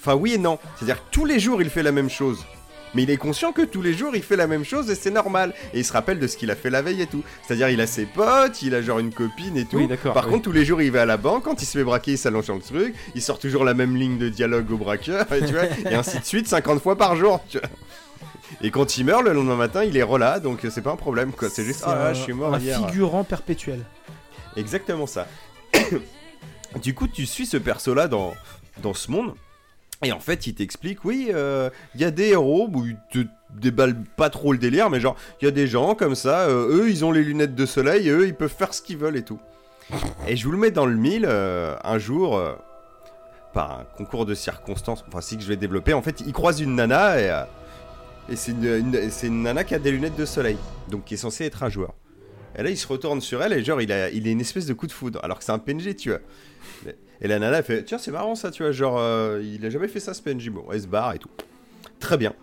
Enfin, 0.01 0.15
oui 0.15 0.33
et 0.33 0.39
non. 0.39 0.59
C'est-à-dire 0.77 0.97
que 0.97 1.11
tous 1.11 1.27
les 1.27 1.39
jours, 1.39 1.61
il 1.61 1.69
fait 1.69 1.83
la 1.83 1.93
même 1.93 2.09
chose. 2.09 2.47
Mais 2.95 3.03
il 3.03 3.11
est 3.11 3.19
conscient 3.19 3.53
que 3.53 3.61
tous 3.61 3.83
les 3.83 3.93
jours, 3.93 4.17
il 4.17 4.23
fait 4.23 4.37
la 4.37 4.47
même 4.47 4.65
chose 4.65 4.91
et 4.91 4.95
c'est 4.95 5.11
normal. 5.11 5.53
Et 5.75 5.81
il 5.81 5.85
se 5.85 5.93
rappelle 5.93 6.19
de 6.19 6.27
ce 6.27 6.39
qu'il 6.39 6.51
a 6.51 6.57
fait 6.57 6.71
la 6.71 6.81
veille 6.81 7.03
et 7.03 7.07
tout. 7.07 7.23
C'est-à-dire, 7.47 7.69
il 7.69 7.83
a 7.83 7.87
ses 7.87 8.07
potes, 8.07 8.63
il 8.63 8.75
a 8.75 8.81
genre 8.81 8.99
une 8.99 9.13
copine 9.13 9.59
et 9.59 9.67
tout. 9.67 9.77
Oui, 9.77 9.87
d'accord. 9.87 10.15
Par 10.15 10.25
oui. 10.25 10.33
contre, 10.33 10.45
tous 10.45 10.53
les 10.53 10.65
jours, 10.65 10.81
il 10.81 10.91
va 10.91 11.03
à 11.03 11.07
la 11.07 11.19
banque. 11.19 11.45
Quand 11.45 11.61
il 11.61 11.67
se 11.67 11.77
fait 11.77 11.85
braquer, 11.85 12.13
il 12.13 12.19
s'allonge 12.19 12.45
sur 12.45 12.55
le 12.55 12.63
truc. 12.63 12.95
Il 13.15 13.21
sort 13.21 13.39
toujours 13.39 13.63
la 13.63 13.75
même 13.75 13.95
ligne 13.95 14.17
de 14.17 14.31
dialogue 14.31 14.71
au 14.71 14.79
braqueur. 14.79 15.31
Et, 15.35 15.41
tu 15.47 15.53
vois, 15.53 15.65
et 15.67 15.95
ainsi 15.95 16.19
de 16.19 16.25
suite, 16.25 16.49
50 16.49 16.83
fois 16.83 16.97
par 16.97 17.15
jour. 17.15 17.45
tu 17.51 17.59
vois. 17.59 17.69
Et 18.63 18.71
quand 18.71 18.97
il 18.97 19.05
meurt, 19.05 19.23
le 19.23 19.33
lendemain 19.33 19.57
matin, 19.57 19.85
il 19.85 19.97
est 19.97 20.03
relâ. 20.03 20.41
Donc, 20.41 20.61
c'est 20.71 20.83
pas 20.83 20.93
un 20.93 20.97
problème. 20.97 21.33
quoi. 21.33 21.49
C'est 21.49 21.65
juste, 21.65 21.85
ah, 21.87 22.09
un, 22.09 22.13
je 22.13 22.23
suis 22.23 22.33
mort 22.33 22.55
un 22.55 22.59
hier. 22.59 22.79
figurant 22.87 23.25
perpétuel. 23.25 23.81
Exactement 24.57 25.07
ça. 25.07 25.27
du 26.83 26.95
coup, 26.95 27.09
tu 27.09 27.27
suis 27.27 27.47
ce 27.47 27.57
perso-là 27.57 28.09
dans, 28.09 28.35
dans 28.83 28.95
ce 28.95 29.11
monde. 29.11 29.35
Et 30.05 30.13
en 30.13 30.21
fait, 30.21 30.47
il 30.49 30.55
t'explique, 30.55 31.05
oui, 31.05 31.31
euh, 31.33 31.71
il 31.95 32.01
y 32.01 32.05
a 32.05 32.11
des 32.11 32.31
héros 32.31 32.69
où 32.73 32.85
ils 32.87 32.97
te 33.13 33.25
déballent 33.55 34.03
pas 34.17 34.31
trop 34.31 34.53
le 34.53 34.59
délire, 34.59 34.91
mais 34.91 35.01
genre, 35.01 35.17
il 35.41 35.45
y 35.45 35.49
a 35.49 35.53
des 35.53 35.67
gens 35.67 35.95
comme 35.95 36.15
ça, 36.15 36.41
euh, 36.41 36.83
eux, 36.83 36.91
ils 36.91 37.05
ont 37.05 37.13
les 37.13 37.23
lunettes 37.23 37.55
de 37.55 37.67
soleil, 37.67 38.09
eux, 38.09 38.27
ils 38.27 38.35
peuvent 38.35 38.53
faire 38.53 38.75
ce 38.75 38.83
qu'ils 38.83 38.97
veulent 38.97 39.17
et 39.17 39.23
tout. 39.23 39.39
Et 40.27 40.37
je 40.37 40.45
vous 40.45 40.53
le 40.53 40.59
mets 40.59 40.71
dans 40.71 40.87
le 40.87 40.97
mille, 40.97 41.27
euh, 41.29 41.77
un 41.85 41.99
jour, 41.99 42.37
euh, 42.37 42.55
par 43.53 43.81
un 43.81 43.85
concours 43.97 44.27
de 44.27 44.35
circonstances, 44.35 45.05
enfin, 45.07 45.21
si 45.21 45.37
que 45.37 45.43
je 45.43 45.49
vais 45.49 45.57
développer, 45.57 45.93
en 45.93 46.03
fait, 46.03 46.21
il 46.27 46.33
croise 46.33 46.61
une 46.61 46.75
nana, 46.75 47.21
et, 47.21 47.45
et 48.29 48.37
c'est 48.37 48.53
une, 48.53 49.43
nana 49.43 49.65
qui 49.65 49.75
a 49.75 49.79
des 49.79 49.91
lunettes 49.91 50.17
de 50.17 50.25
soleil, 50.25 50.57
donc 50.89 51.05
qui 51.05 51.15
est 51.15 51.19
censée 51.19 51.45
être 51.45 51.63
un 51.63 51.69
joueur. 51.69 51.95
Et 52.57 52.63
là, 52.63 52.71
il 52.71 52.77
se 52.77 52.87
retourne 52.87 53.21
sur 53.21 53.43
elle 53.43 53.53
et 53.53 53.65
genre, 53.65 53.81
il 53.81 53.91
a, 53.93 54.11
il 54.11 54.27
a 54.27 54.31
une 54.31 54.41
espèce 54.41 54.67
de 54.67 54.75
coup 54.75 54.87
de 54.87 54.93
foudre, 54.93 55.21
alors 55.23 55.39
que 55.39 55.45
c'est 55.45 55.53
un 55.53 55.59
PNG, 55.59 55.97
tu 55.97 56.11
vois. 56.11 56.21
Et 57.21 57.29
la 57.29 57.39
nana, 57.39 57.59
elle 57.59 57.65
fait, 57.65 57.85
tiens, 57.85 57.99
c'est 57.99 58.11
marrant 58.11 58.35
ça, 58.35 58.51
tu 58.51 58.63
vois, 58.63 58.73
genre, 58.73 58.99
euh, 58.99 59.43
il 59.43 59.65
a 59.65 59.71
jamais 59.71 59.89
fait 59.89 60.01
ça 60.01 60.13
ce 60.13 60.23
PNJ. 60.23 60.51
Bon, 60.51 60.65
elle 60.73 60.83
se 60.83 60.87
barre 60.87 61.15
et 61.15 61.19
tout. 61.19 61.31
Très 61.99 62.17
bien. 62.17 62.35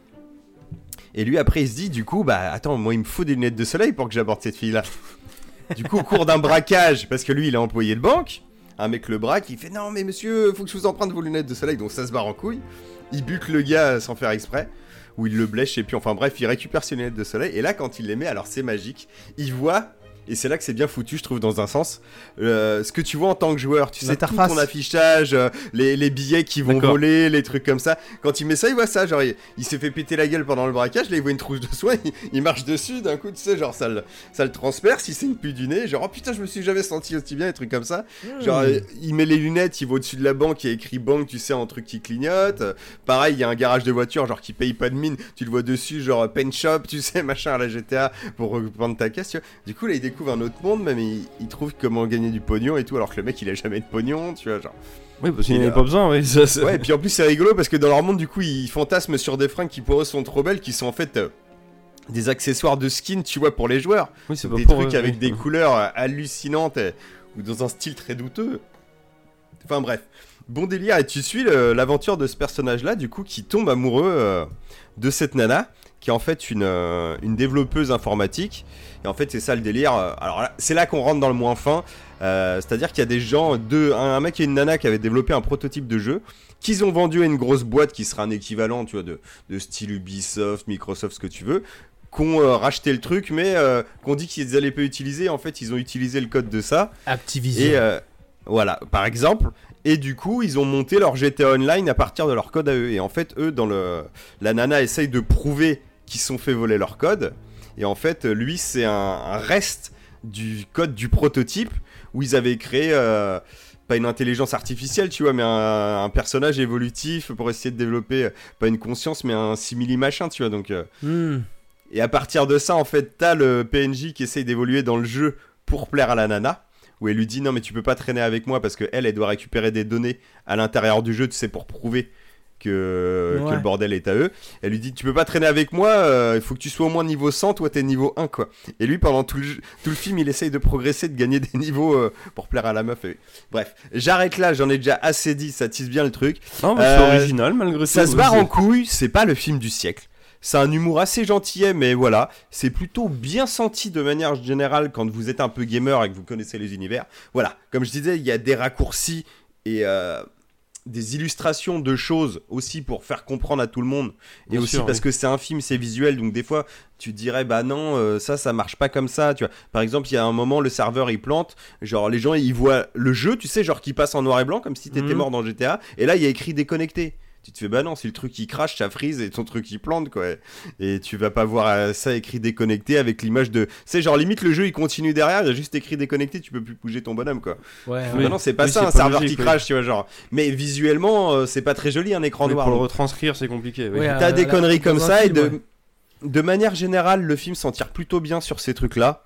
Et 1.13 1.25
lui, 1.25 1.37
après, 1.37 1.63
il 1.63 1.69
se 1.69 1.75
dit, 1.75 1.89
du 1.89 2.05
coup, 2.05 2.23
bah, 2.23 2.51
attends, 2.51 2.77
moi, 2.77 2.93
il 2.93 2.99
me 2.99 3.03
faut 3.03 3.23
des 3.23 3.35
lunettes 3.35 3.55
de 3.55 3.65
soleil 3.65 3.93
pour 3.93 4.07
que 4.07 4.13
j'aborde 4.13 4.41
cette 4.41 4.55
fille-là. 4.55 4.83
du 5.75 5.83
coup, 5.83 5.99
au 5.99 6.03
cours 6.03 6.25
d'un 6.25 6.37
braquage, 6.37 7.09
parce 7.09 7.23
que 7.23 7.33
lui, 7.33 7.49
il 7.49 7.55
est 7.55 7.57
employé 7.57 7.95
de 7.95 7.99
banque, 7.99 8.41
un 8.77 8.87
mec 8.87 9.09
le 9.09 9.17
braque, 9.17 9.49
il 9.49 9.57
fait, 9.57 9.69
non, 9.69 9.91
mais 9.91 10.03
monsieur, 10.03 10.53
faut 10.53 10.63
que 10.63 10.69
je 10.69 10.77
vous 10.77 10.85
emprunte 10.85 11.11
vos 11.11 11.21
lunettes 11.21 11.47
de 11.47 11.53
soleil, 11.53 11.77
donc 11.77 11.91
ça 11.91 12.07
se 12.07 12.11
barre 12.11 12.25
en 12.25 12.33
couille. 12.33 12.59
Il 13.11 13.25
bute 13.25 13.47
le 13.49 13.61
gars 13.61 13.99
sans 13.99 14.15
faire 14.15 14.29
exprès 14.29 14.69
ou 15.17 15.27
il 15.27 15.37
le 15.37 15.45
blesse, 15.45 15.77
et 15.77 15.83
puis 15.83 15.95
enfin 15.95 16.15
bref, 16.15 16.39
il 16.39 16.45
récupère 16.45 16.83
ses 16.83 16.95
lunettes 16.95 17.15
de 17.15 17.23
soleil, 17.23 17.55
et 17.55 17.61
là 17.61 17.73
quand 17.73 17.99
il 17.99 18.07
les 18.07 18.15
met, 18.15 18.27
alors 18.27 18.47
c'est 18.47 18.63
magique, 18.63 19.07
il 19.37 19.53
voit, 19.53 19.93
et 20.29 20.35
c'est 20.35 20.47
là 20.47 20.57
que 20.57 20.63
c'est 20.63 20.73
bien 20.73 20.87
foutu, 20.87 21.17
je 21.17 21.23
trouve, 21.23 21.39
dans 21.39 21.59
un 21.59 21.67
sens, 21.67 22.01
euh, 22.41 22.83
ce 22.83 22.91
que 22.91 23.01
tu 23.01 23.17
vois 23.17 23.29
en 23.29 23.35
tant 23.35 23.53
que 23.53 23.59
joueur, 23.59 23.91
tu 23.91 24.05
sais, 24.05 24.15
tout 24.15 24.35
ton 24.35 24.57
affichage, 24.57 25.33
euh, 25.33 25.49
les, 25.73 25.95
les 25.97 26.09
billets 26.09 26.43
qui 26.43 26.61
vont 26.61 26.79
voler, 26.79 27.29
les 27.29 27.43
trucs 27.43 27.63
comme 27.65 27.79
ça, 27.79 27.97
quand 28.21 28.39
il 28.39 28.45
met 28.45 28.55
ça, 28.55 28.69
il 28.69 28.75
voit 28.75 28.87
ça, 28.87 29.05
genre 29.07 29.23
il, 29.23 29.35
il 29.57 29.63
s'est 29.65 29.77
fait 29.79 29.91
péter 29.91 30.15
la 30.15 30.27
gueule 30.27 30.45
pendant 30.45 30.65
le 30.67 30.71
braquage, 30.71 31.09
là 31.09 31.17
il 31.17 31.21
voit 31.21 31.31
une 31.31 31.37
trousse 31.37 31.59
de 31.59 31.73
soie, 31.75 31.95
il, 32.05 32.11
il 32.31 32.41
marche 32.41 32.63
dessus, 32.65 33.01
d'un 33.01 33.17
coup, 33.17 33.31
tu 33.31 33.37
sais, 33.41 33.57
genre 33.57 33.73
ça 33.73 33.87
le, 33.89 34.03
ça 34.31 34.45
le 34.45 34.51
transperce, 34.51 35.07
il 35.07 35.13
saigne 35.15 35.33
plus 35.35 35.53
du 35.53 35.67
nez, 35.67 35.87
genre 35.87 36.03
oh 36.05 36.07
putain, 36.07 36.31
je 36.33 36.41
me 36.41 36.45
suis 36.45 36.61
jamais 36.63 36.83
senti 36.83 37.15
aussi 37.15 37.35
bien, 37.35 37.47
des 37.47 37.53
trucs 37.53 37.69
comme 37.71 37.83
ça, 37.83 38.05
Genre, 38.41 38.59
Hmm. 38.61 38.65
euh, 38.65 38.79
il 39.01 39.13
met 39.15 39.25
les 39.25 39.37
lunettes, 39.37 39.81
il 39.81 39.87
va 39.87 39.95
au-dessus 39.95 40.15
de 40.15 40.23
la 40.23 40.33
banque, 40.33 40.63
il 40.63 40.67
y 40.67 40.69
a 40.69 40.73
écrit 40.73 40.99
banque, 40.99 41.27
tu 41.27 41.39
sais, 41.39 41.53
en 41.53 41.65
truc 41.65 41.85
qui 41.85 42.01
clignote. 42.01 42.61
Euh, 42.61 42.73
pareil, 43.05 43.33
il 43.35 43.39
y 43.39 43.43
a 43.43 43.49
un 43.49 43.55
garage 43.55 43.83
de 43.83 43.91
voiture, 43.91 44.25
genre 44.27 44.41
qui 44.41 44.53
paye 44.53 44.73
pas 44.73 44.89
de 44.89 44.95
mine, 44.95 45.15
tu 45.35 45.45
le 45.45 45.49
vois 45.49 45.61
dessus, 45.63 46.01
genre 46.01 46.31
pen 46.31 46.51
shop, 46.51 46.81
tu 46.87 47.01
sais, 47.01 47.23
machin 47.29 47.53
à 47.53 47.57
la 47.57 47.67
GTA 47.69 48.11
pour 48.37 48.51
reprendre 48.51 48.95
ta 48.97 49.09
caisse, 49.09 49.29
tu 49.29 49.37
vois. 49.37 49.45
Du 49.65 49.73
coup, 49.73 49.87
là, 49.87 49.93
il 49.93 50.01
découvre 50.01 50.18
un 50.27 50.41
autre 50.41 50.55
monde, 50.61 50.83
même 50.83 50.99
il, 50.99 51.21
il 51.39 51.47
trouve 51.47 51.73
comment 51.79 52.05
gagner 52.07 52.31
du 52.31 52.41
pognon 52.41 52.75
et 52.75 52.83
tout, 52.83 52.97
alors 52.97 53.11
que 53.11 53.15
le 53.17 53.23
mec, 53.23 53.41
il 53.41 53.49
a 53.49 53.53
jamais 53.53 53.79
de 53.79 53.85
pognon, 53.85 54.33
tu 54.33 54.49
vois, 54.49 54.59
genre. 54.59 54.73
Oui, 55.23 55.31
parce 55.31 55.45
qu'il 55.45 55.55
Il 55.55 55.59
n'y 55.59 55.65
a- 55.65 55.67
avait 55.67 55.75
pas 55.75 55.83
besoin, 55.83 56.09
oui. 56.09 56.25
ça, 56.25 56.45
c'est- 56.47 56.63
Ouais, 56.63 56.75
et 56.75 56.79
puis 56.79 56.91
en 56.91 56.97
plus, 56.97 57.09
c'est 57.09 57.25
rigolo 57.27 57.53
parce 57.55 57.69
que 57.69 57.77
dans 57.77 57.87
leur 57.89 58.03
monde, 58.03 58.17
du 58.17 58.27
coup, 58.27 58.41
ils 58.41 58.67
fantasment 58.67 59.17
sur 59.17 59.37
des 59.37 59.47
fringues 59.47 59.69
qui 59.69 59.81
pour 59.81 60.01
eux 60.01 60.05
sont 60.05 60.23
trop 60.23 60.43
belles, 60.43 60.59
qui 60.59 60.73
sont 60.73 60.87
en 60.87 60.91
fait. 60.91 61.15
euh, 61.15 61.29
des 62.09 62.27
accessoires 62.27 62.75
de 62.77 62.89
skin, 62.89 63.21
tu 63.21 63.37
vois, 63.37 63.55
pour 63.55 63.67
les 63.67 63.79
joueurs 63.79 64.09
Oui, 64.31 64.35
c'est 64.35 64.47
pas 64.49 64.55
des 64.55 64.63
pour 64.63 64.79
trucs 64.79 64.95
eux, 64.95 64.97
avec 64.97 65.13
oui. 65.13 65.19
des 65.19 65.31
couleurs 65.31 65.75
euh, 65.77 65.87
hallucinantes 65.93 66.77
euh, 66.77 66.89
ou 67.37 67.43
dans 67.43 67.63
un 67.63 67.67
style 67.67 67.93
très 67.93 68.15
douteux. 68.15 68.59
Enfin 69.63 69.79
bref, 69.79 70.01
bon 70.47 70.65
délire 70.65 70.97
et 70.97 71.05
tu 71.05 71.21
suis 71.21 71.43
l'aventure 71.43 72.17
de 72.17 72.25
ce 72.25 72.35
personnage-là 72.35 72.95
du 72.95 73.09
coup 73.09 73.21
qui 73.23 73.43
tombe 73.43 73.69
amoureux 73.69 74.07
euh, 74.11 74.45
de 74.97 75.11
cette 75.11 75.35
nana 75.35 75.69
qui 75.99 76.09
est 76.09 76.13
en 76.13 76.19
fait 76.19 76.49
une, 76.49 76.63
euh, 76.63 77.17
une 77.21 77.35
développeuse 77.35 77.91
informatique 77.91 78.65
et 79.03 79.07
en 79.07 79.13
fait 79.13 79.31
c'est 79.31 79.39
ça 79.39 79.55
le 79.55 79.61
délire. 79.61 79.93
euh, 79.93 80.13
Alors 80.19 80.43
c'est 80.57 80.73
là 80.73 80.85
qu'on 80.85 81.01
rentre 81.01 81.19
dans 81.19 81.27
le 81.27 81.33
moins 81.33 81.55
fin, 81.55 81.83
euh, 82.21 82.55
c'est-à-dire 82.61 82.89
qu'il 82.89 82.99
y 82.99 83.01
a 83.01 83.05
des 83.05 83.19
gens, 83.19 83.57
deux, 83.57 83.93
un, 83.93 84.15
un 84.15 84.19
mec 84.19 84.39
et 84.39 84.43
une 84.45 84.53
nana 84.53 84.77
qui 84.77 84.87
avaient 84.87 84.97
développé 84.99 85.33
un 85.33 85.41
prototype 85.41 85.87
de 85.87 85.97
jeu 85.97 86.21
qu'ils 86.61 86.83
ont 86.83 86.91
vendu 86.91 87.21
à 87.21 87.25
une 87.25 87.37
grosse 87.37 87.63
boîte 87.63 87.93
qui 87.93 88.03
sera 88.03 88.23
un 88.23 88.29
équivalent, 88.31 88.83
tu 88.85 88.97
vois, 88.97 89.03
de, 89.03 89.19
de 89.49 89.59
style 89.59 89.91
Ubisoft, 89.91 90.67
Microsoft, 90.67 91.15
ce 91.15 91.19
que 91.19 91.27
tu 91.27 91.45
veux, 91.45 91.63
qu'on 92.11 92.41
euh, 92.41 92.57
racheté 92.57 92.91
le 92.91 92.99
truc, 92.99 93.29
mais 93.31 93.55
qu'on 94.03 94.15
dit 94.15 94.27
qu'ils 94.27 94.57
allaient 94.57 94.71
pas 94.71 94.81
utiliser. 94.81 95.29
En 95.29 95.37
fait, 95.37 95.61
ils 95.61 95.73
ont 95.73 95.77
utilisé 95.77 96.19
le 96.19 96.27
code 96.27 96.49
de 96.49 96.59
ça. 96.59 96.91
Activision. 97.05 97.65
Et 97.65 97.99
voilà, 98.45 98.79
par 98.91 99.05
exemple. 99.05 99.51
Et 99.85 99.95
du 99.95 100.15
coup, 100.17 100.41
ils 100.43 100.59
ont 100.59 100.65
monté 100.65 100.99
leur 100.99 101.15
GTA 101.15 101.51
Online 101.53 101.87
à 101.87 101.93
partir 101.93 102.27
de 102.27 102.33
leur 102.33 102.51
code 102.51 102.67
à 102.67 102.73
eux. 102.75 102.91
Et 102.91 102.99
en 102.99 103.07
fait, 103.07 103.33
eux, 103.37 103.53
dans 103.53 103.65
le, 103.65 104.03
la 104.41 104.53
nana 104.53 104.81
essaye 104.81 105.07
de 105.07 105.21
prouver 105.21 105.81
se 106.17 106.27
sont 106.27 106.37
fait 106.37 106.53
voler 106.53 106.77
leur 106.77 106.97
code. 106.97 107.33
Et 107.77 107.85
en 107.85 107.95
fait, 107.95 108.25
lui, 108.25 108.57
c'est 108.57 108.85
un, 108.85 108.91
un 108.91 109.37
reste 109.37 109.93
du 110.23 110.65
code 110.73 110.95
du 110.95 111.07
prototype 111.09 111.71
où 112.13 112.21
ils 112.23 112.35
avaient 112.35 112.57
créé 112.57 112.89
euh, 112.93 113.39
pas 113.87 113.95
une 113.95 114.05
intelligence 114.05 114.53
artificielle, 114.53 115.09
tu 115.09 115.23
vois, 115.23 115.33
mais 115.33 115.43
un, 115.43 116.03
un 116.03 116.09
personnage 116.09 116.59
évolutif 116.59 117.31
pour 117.31 117.49
essayer 117.49 117.71
de 117.71 117.77
développer 117.77 118.25
euh, 118.25 118.29
pas 118.59 118.67
une 118.67 118.79
conscience, 118.79 119.23
mais 119.23 119.33
un 119.33 119.55
simili 119.55 119.95
machin, 119.97 120.27
tu 120.29 120.41
vois. 120.43 120.49
Donc 120.49 120.71
euh, 120.71 120.83
Hmm. 121.01 121.39
et 121.91 122.01
à 122.01 122.07
partir 122.07 122.47
de 122.47 122.57
ça, 122.57 122.75
en 122.75 122.83
fait, 122.83 123.17
t'as 123.17 123.35
le 123.35 123.63
PNJ 123.63 124.13
qui 124.13 124.23
essaye 124.23 124.43
d'évoluer 124.43 124.83
dans 124.83 124.97
le 124.97 125.05
jeu 125.05 125.37
pour 125.65 125.87
plaire 125.87 126.09
à 126.09 126.15
la 126.15 126.27
nana. 126.27 126.65
où 127.01 127.07
elle 127.07 127.15
lui 127.15 127.27
dit 127.27 127.39
non 127.39 127.53
mais 127.53 127.61
tu 127.61 127.71
peux 127.71 127.81
pas 127.83 127.95
traîner 127.95 128.19
avec 128.19 128.45
moi 128.45 128.61
parce 128.61 128.75
que 128.75 128.89
elle, 128.91 129.05
elle 129.05 129.13
doit 129.15 129.27
récupérer 129.29 129.71
des 129.71 129.85
données 129.85 130.19
à 130.45 130.57
l'intérieur 130.57 131.01
du 131.01 131.13
jeu, 131.13 131.27
tu 131.29 131.35
sais, 131.37 131.47
pour 131.47 131.65
prouver 131.65 132.11
que, 132.59 133.37
Ouais. 133.41 133.49
que 133.49 133.55
le 133.55 133.61
bordel 133.61 133.93
est 133.93 134.07
à 134.07 134.13
eux. 134.15 134.31
Elle 134.61 134.71
lui 134.71 134.79
dit 134.79 134.93
tu 134.93 135.03
peux 135.03 135.13
pas 135.13 135.25
traîner 135.25 135.45
avec 135.47 135.71
moi, 135.71 135.89
euh, 135.89 136.33
il 136.35 136.41
faut 136.41 136.53
que 136.53 136.59
tu 136.59 136.69
sois 136.69 136.85
au 136.85 136.89
moins 136.89 137.03
niveau 137.03 137.31
100, 137.31 137.53
toi 137.55 137.69
t'es 137.69 137.81
niveau 137.83 138.13
1 138.17 138.27
quoi. 138.27 138.49
Et 138.79 138.85
lui 138.85 138.97
pendant 138.97 139.23
tout 139.23 139.37
le, 139.37 139.43
jeu- 139.43 139.61
tout 139.83 139.89
le 139.89 139.95
film 139.95 140.19
il 140.19 140.29
essaye 140.29 140.51
de 140.51 140.57
progresser, 140.57 141.07
de 141.09 141.15
gagner 141.17 141.39
des 141.39 141.57
niveaux 141.57 141.93
euh, 141.95 142.13
pour 142.35 142.47
plaire 142.47 142.65
à 142.65 142.73
la 142.73 142.83
meuf. 142.83 143.03
Et... 143.05 143.17
Bref, 143.51 143.73
j'arrête 143.93 144.37
là, 144.37 144.53
j'en 144.53 144.69
ai 144.69 144.77
déjà 144.77 144.99
assez 145.01 145.33
dit, 145.35 145.51
ça 145.51 145.69
tisse 145.69 145.89
bien 145.89 146.03
le 146.03 146.11
truc. 146.11 146.37
Non, 146.63 146.75
mais 146.75 146.83
Euh, 146.83 146.97
c'est 147.11 147.17
original 147.17 147.53
malgré 147.53 147.79
tout. 147.79 147.85
Ça 147.85 148.05
se 148.05 148.15
barre 148.15 148.31
C'est- 148.33 148.39
en 148.39 148.45
couille, 148.45 148.85
c'est 148.85 149.09
pas 149.09 149.25
le 149.25 149.33
film 149.35 149.57
du 149.59 149.69
siècle. 149.69 150.07
C'est 150.41 150.57
un 150.57 150.71
humour 150.71 151.01
assez 151.01 151.25
gentillet, 151.25 151.73
mais 151.73 151.93
voilà, 151.93 152.29
c'est 152.49 152.69
plutôt 152.69 153.09
bien 153.09 153.45
senti 153.45 153.91
de 153.91 154.01
manière 154.01 154.35
générale 154.35 154.89
quand 154.89 155.09
vous 155.09 155.29
êtes 155.29 155.41
un 155.41 155.49
peu 155.49 155.65
gamer 155.65 156.01
et 156.05 156.09
que 156.09 156.15
vous 156.15 156.23
connaissez 156.23 156.57
les 156.57 156.73
univers. 156.73 157.03
Voilà, 157.33 157.57
comme 157.71 157.83
je 157.83 157.91
disais, 157.91 158.15
il 158.15 158.23
y 158.23 158.31
a 158.31 158.37
des 158.37 158.55
raccourcis 158.55 159.25
et 159.65 159.81
euh, 159.83 160.23
des 160.85 161.15
illustrations 161.15 161.79
de 161.79 161.95
choses 161.95 162.41
aussi 162.49 162.81
pour 162.81 163.03
faire 163.03 163.25
comprendre 163.25 163.61
à 163.61 163.67
tout 163.67 163.81
le 163.81 163.87
monde. 163.87 164.13
Et 164.47 164.51
Bien 164.51 164.61
aussi 164.61 164.75
sûr, 164.77 164.85
parce 164.85 164.97
oui. 164.99 165.03
que 165.03 165.11
c'est 165.11 165.27
un 165.27 165.37
film, 165.37 165.61
c'est 165.61 165.77
visuel, 165.77 166.17
donc 166.17 166.33
des 166.33 166.43
fois 166.43 166.65
tu 166.97 167.13
dirais 167.13 167.45
bah 167.45 167.63
non, 167.63 167.95
euh, 167.95 168.19
ça 168.19 168.37
ça 168.37 168.53
marche 168.53 168.75
pas 168.75 168.89
comme 168.89 169.07
ça. 169.07 169.33
Tu 169.33 169.43
vois, 169.45 169.53
par 169.71 169.81
exemple, 169.81 170.07
il 170.09 170.13
y 170.15 170.17
a 170.17 170.25
un 170.25 170.31
moment 170.31 170.61
le 170.61 170.69
serveur 170.69 171.09
il 171.11 171.21
plante, 171.21 171.55
genre 171.81 172.09
les 172.09 172.19
gens 172.19 172.33
ils 172.33 172.53
voient 172.53 172.87
le 172.93 173.13
jeu, 173.13 173.35
tu 173.37 173.47
sais, 173.47 173.63
genre 173.63 173.81
qui 173.81 173.93
passe 173.93 174.15
en 174.15 174.21
noir 174.21 174.39
et 174.39 174.45
blanc 174.45 174.59
comme 174.61 174.75
si 174.75 174.89
t'étais 174.89 175.07
Mhm. 175.11 175.13
mort 175.17 175.31
dans 175.31 175.43
GTA, 175.43 175.79
et 175.97 176.05
là 176.05 176.15
il 176.15 176.21
y 176.23 176.25
a 176.25 176.29
écrit 176.29 176.53
déconnecté. 176.53 177.15
Tu 177.49 177.53
te 177.53 177.59
fais 177.59 177.67
bah 177.67 177.81
non, 177.81 177.95
si 177.95 178.05
le 178.05 178.13
truc 178.13 178.37
il 178.37 178.45
crache, 178.45 178.77
ça 178.77 178.91
freeze 178.91 179.21
et 179.21 179.31
ton 179.31 179.43
truc 179.43 179.71
il 179.71 179.79
plante 179.79 180.09
quoi. 180.09 180.25
Et 180.79 180.99
tu 180.99 181.17
vas 181.17 181.31
pas 181.31 181.45
voir 181.45 181.65
euh, 181.67 181.93
ça 181.93 182.13
écrit 182.13 182.39
déconnecté 182.39 182.99
avec 182.99 183.23
l'image 183.23 183.49
de. 183.49 183.67
C'est 183.85 184.03
genre 184.03 184.17
limite 184.17 184.43
le 184.43 184.53
jeu 184.53 184.67
il 184.67 184.71
continue 184.71 185.13
derrière, 185.13 185.41
il 185.41 185.47
y 185.47 185.49
a 185.49 185.53
juste 185.53 185.73
écrit 185.73 185.97
déconnecté, 185.97 186.41
tu 186.41 186.51
peux 186.51 186.61
plus 186.63 186.75
bouger 186.79 187.01
ton 187.01 187.15
bonhomme 187.15 187.41
quoi. 187.41 187.57
Ouais, 187.87 188.03
Oui. 188.15 188.23
Bah 188.23 188.29
non, 188.29 188.37
c'est 188.37 188.53
pas 188.53 188.65
Oui, 188.65 188.71
ça 188.71 188.81
un 188.81 188.85
pas 188.85 188.91
serveur 188.91 189.21
logique, 189.21 189.37
qui 189.37 189.43
crache, 189.43 189.65
tu 189.65 189.73
vois, 189.73 189.81
genre. 189.81 190.07
Mais 190.31 190.51
visuellement, 190.51 191.33
euh, 191.33 191.45
c'est 191.47 191.63
pas 191.63 191.73
très 191.73 191.89
joli 191.91 192.13
un 192.13 192.21
écran 192.21 192.45
Oui, 192.47 192.53
noir. 192.53 192.65
pour 192.67 192.75
le 192.75 192.81
retranscrire, 192.81 193.35
c'est 193.35 193.47
compliqué. 193.47 193.89
Ouais, 193.89 194.05
T'as 194.07 194.29
euh, 194.29 194.31
des 194.31 194.45
là, 194.45 194.51
conneries 194.51 194.79
comme 194.79 194.99
ça 194.99 195.25
et 195.25 195.29
de, 195.29 195.41
ouais. 195.41 195.61
de 196.23 196.41
manière 196.41 196.75
générale, 196.75 197.21
le 197.23 197.35
film 197.35 197.55
s'en 197.55 197.71
tire 197.71 197.89
plutôt 197.89 198.19
bien 198.19 198.41
sur 198.41 198.59
ces 198.59 198.73
trucs-là. 198.73 199.25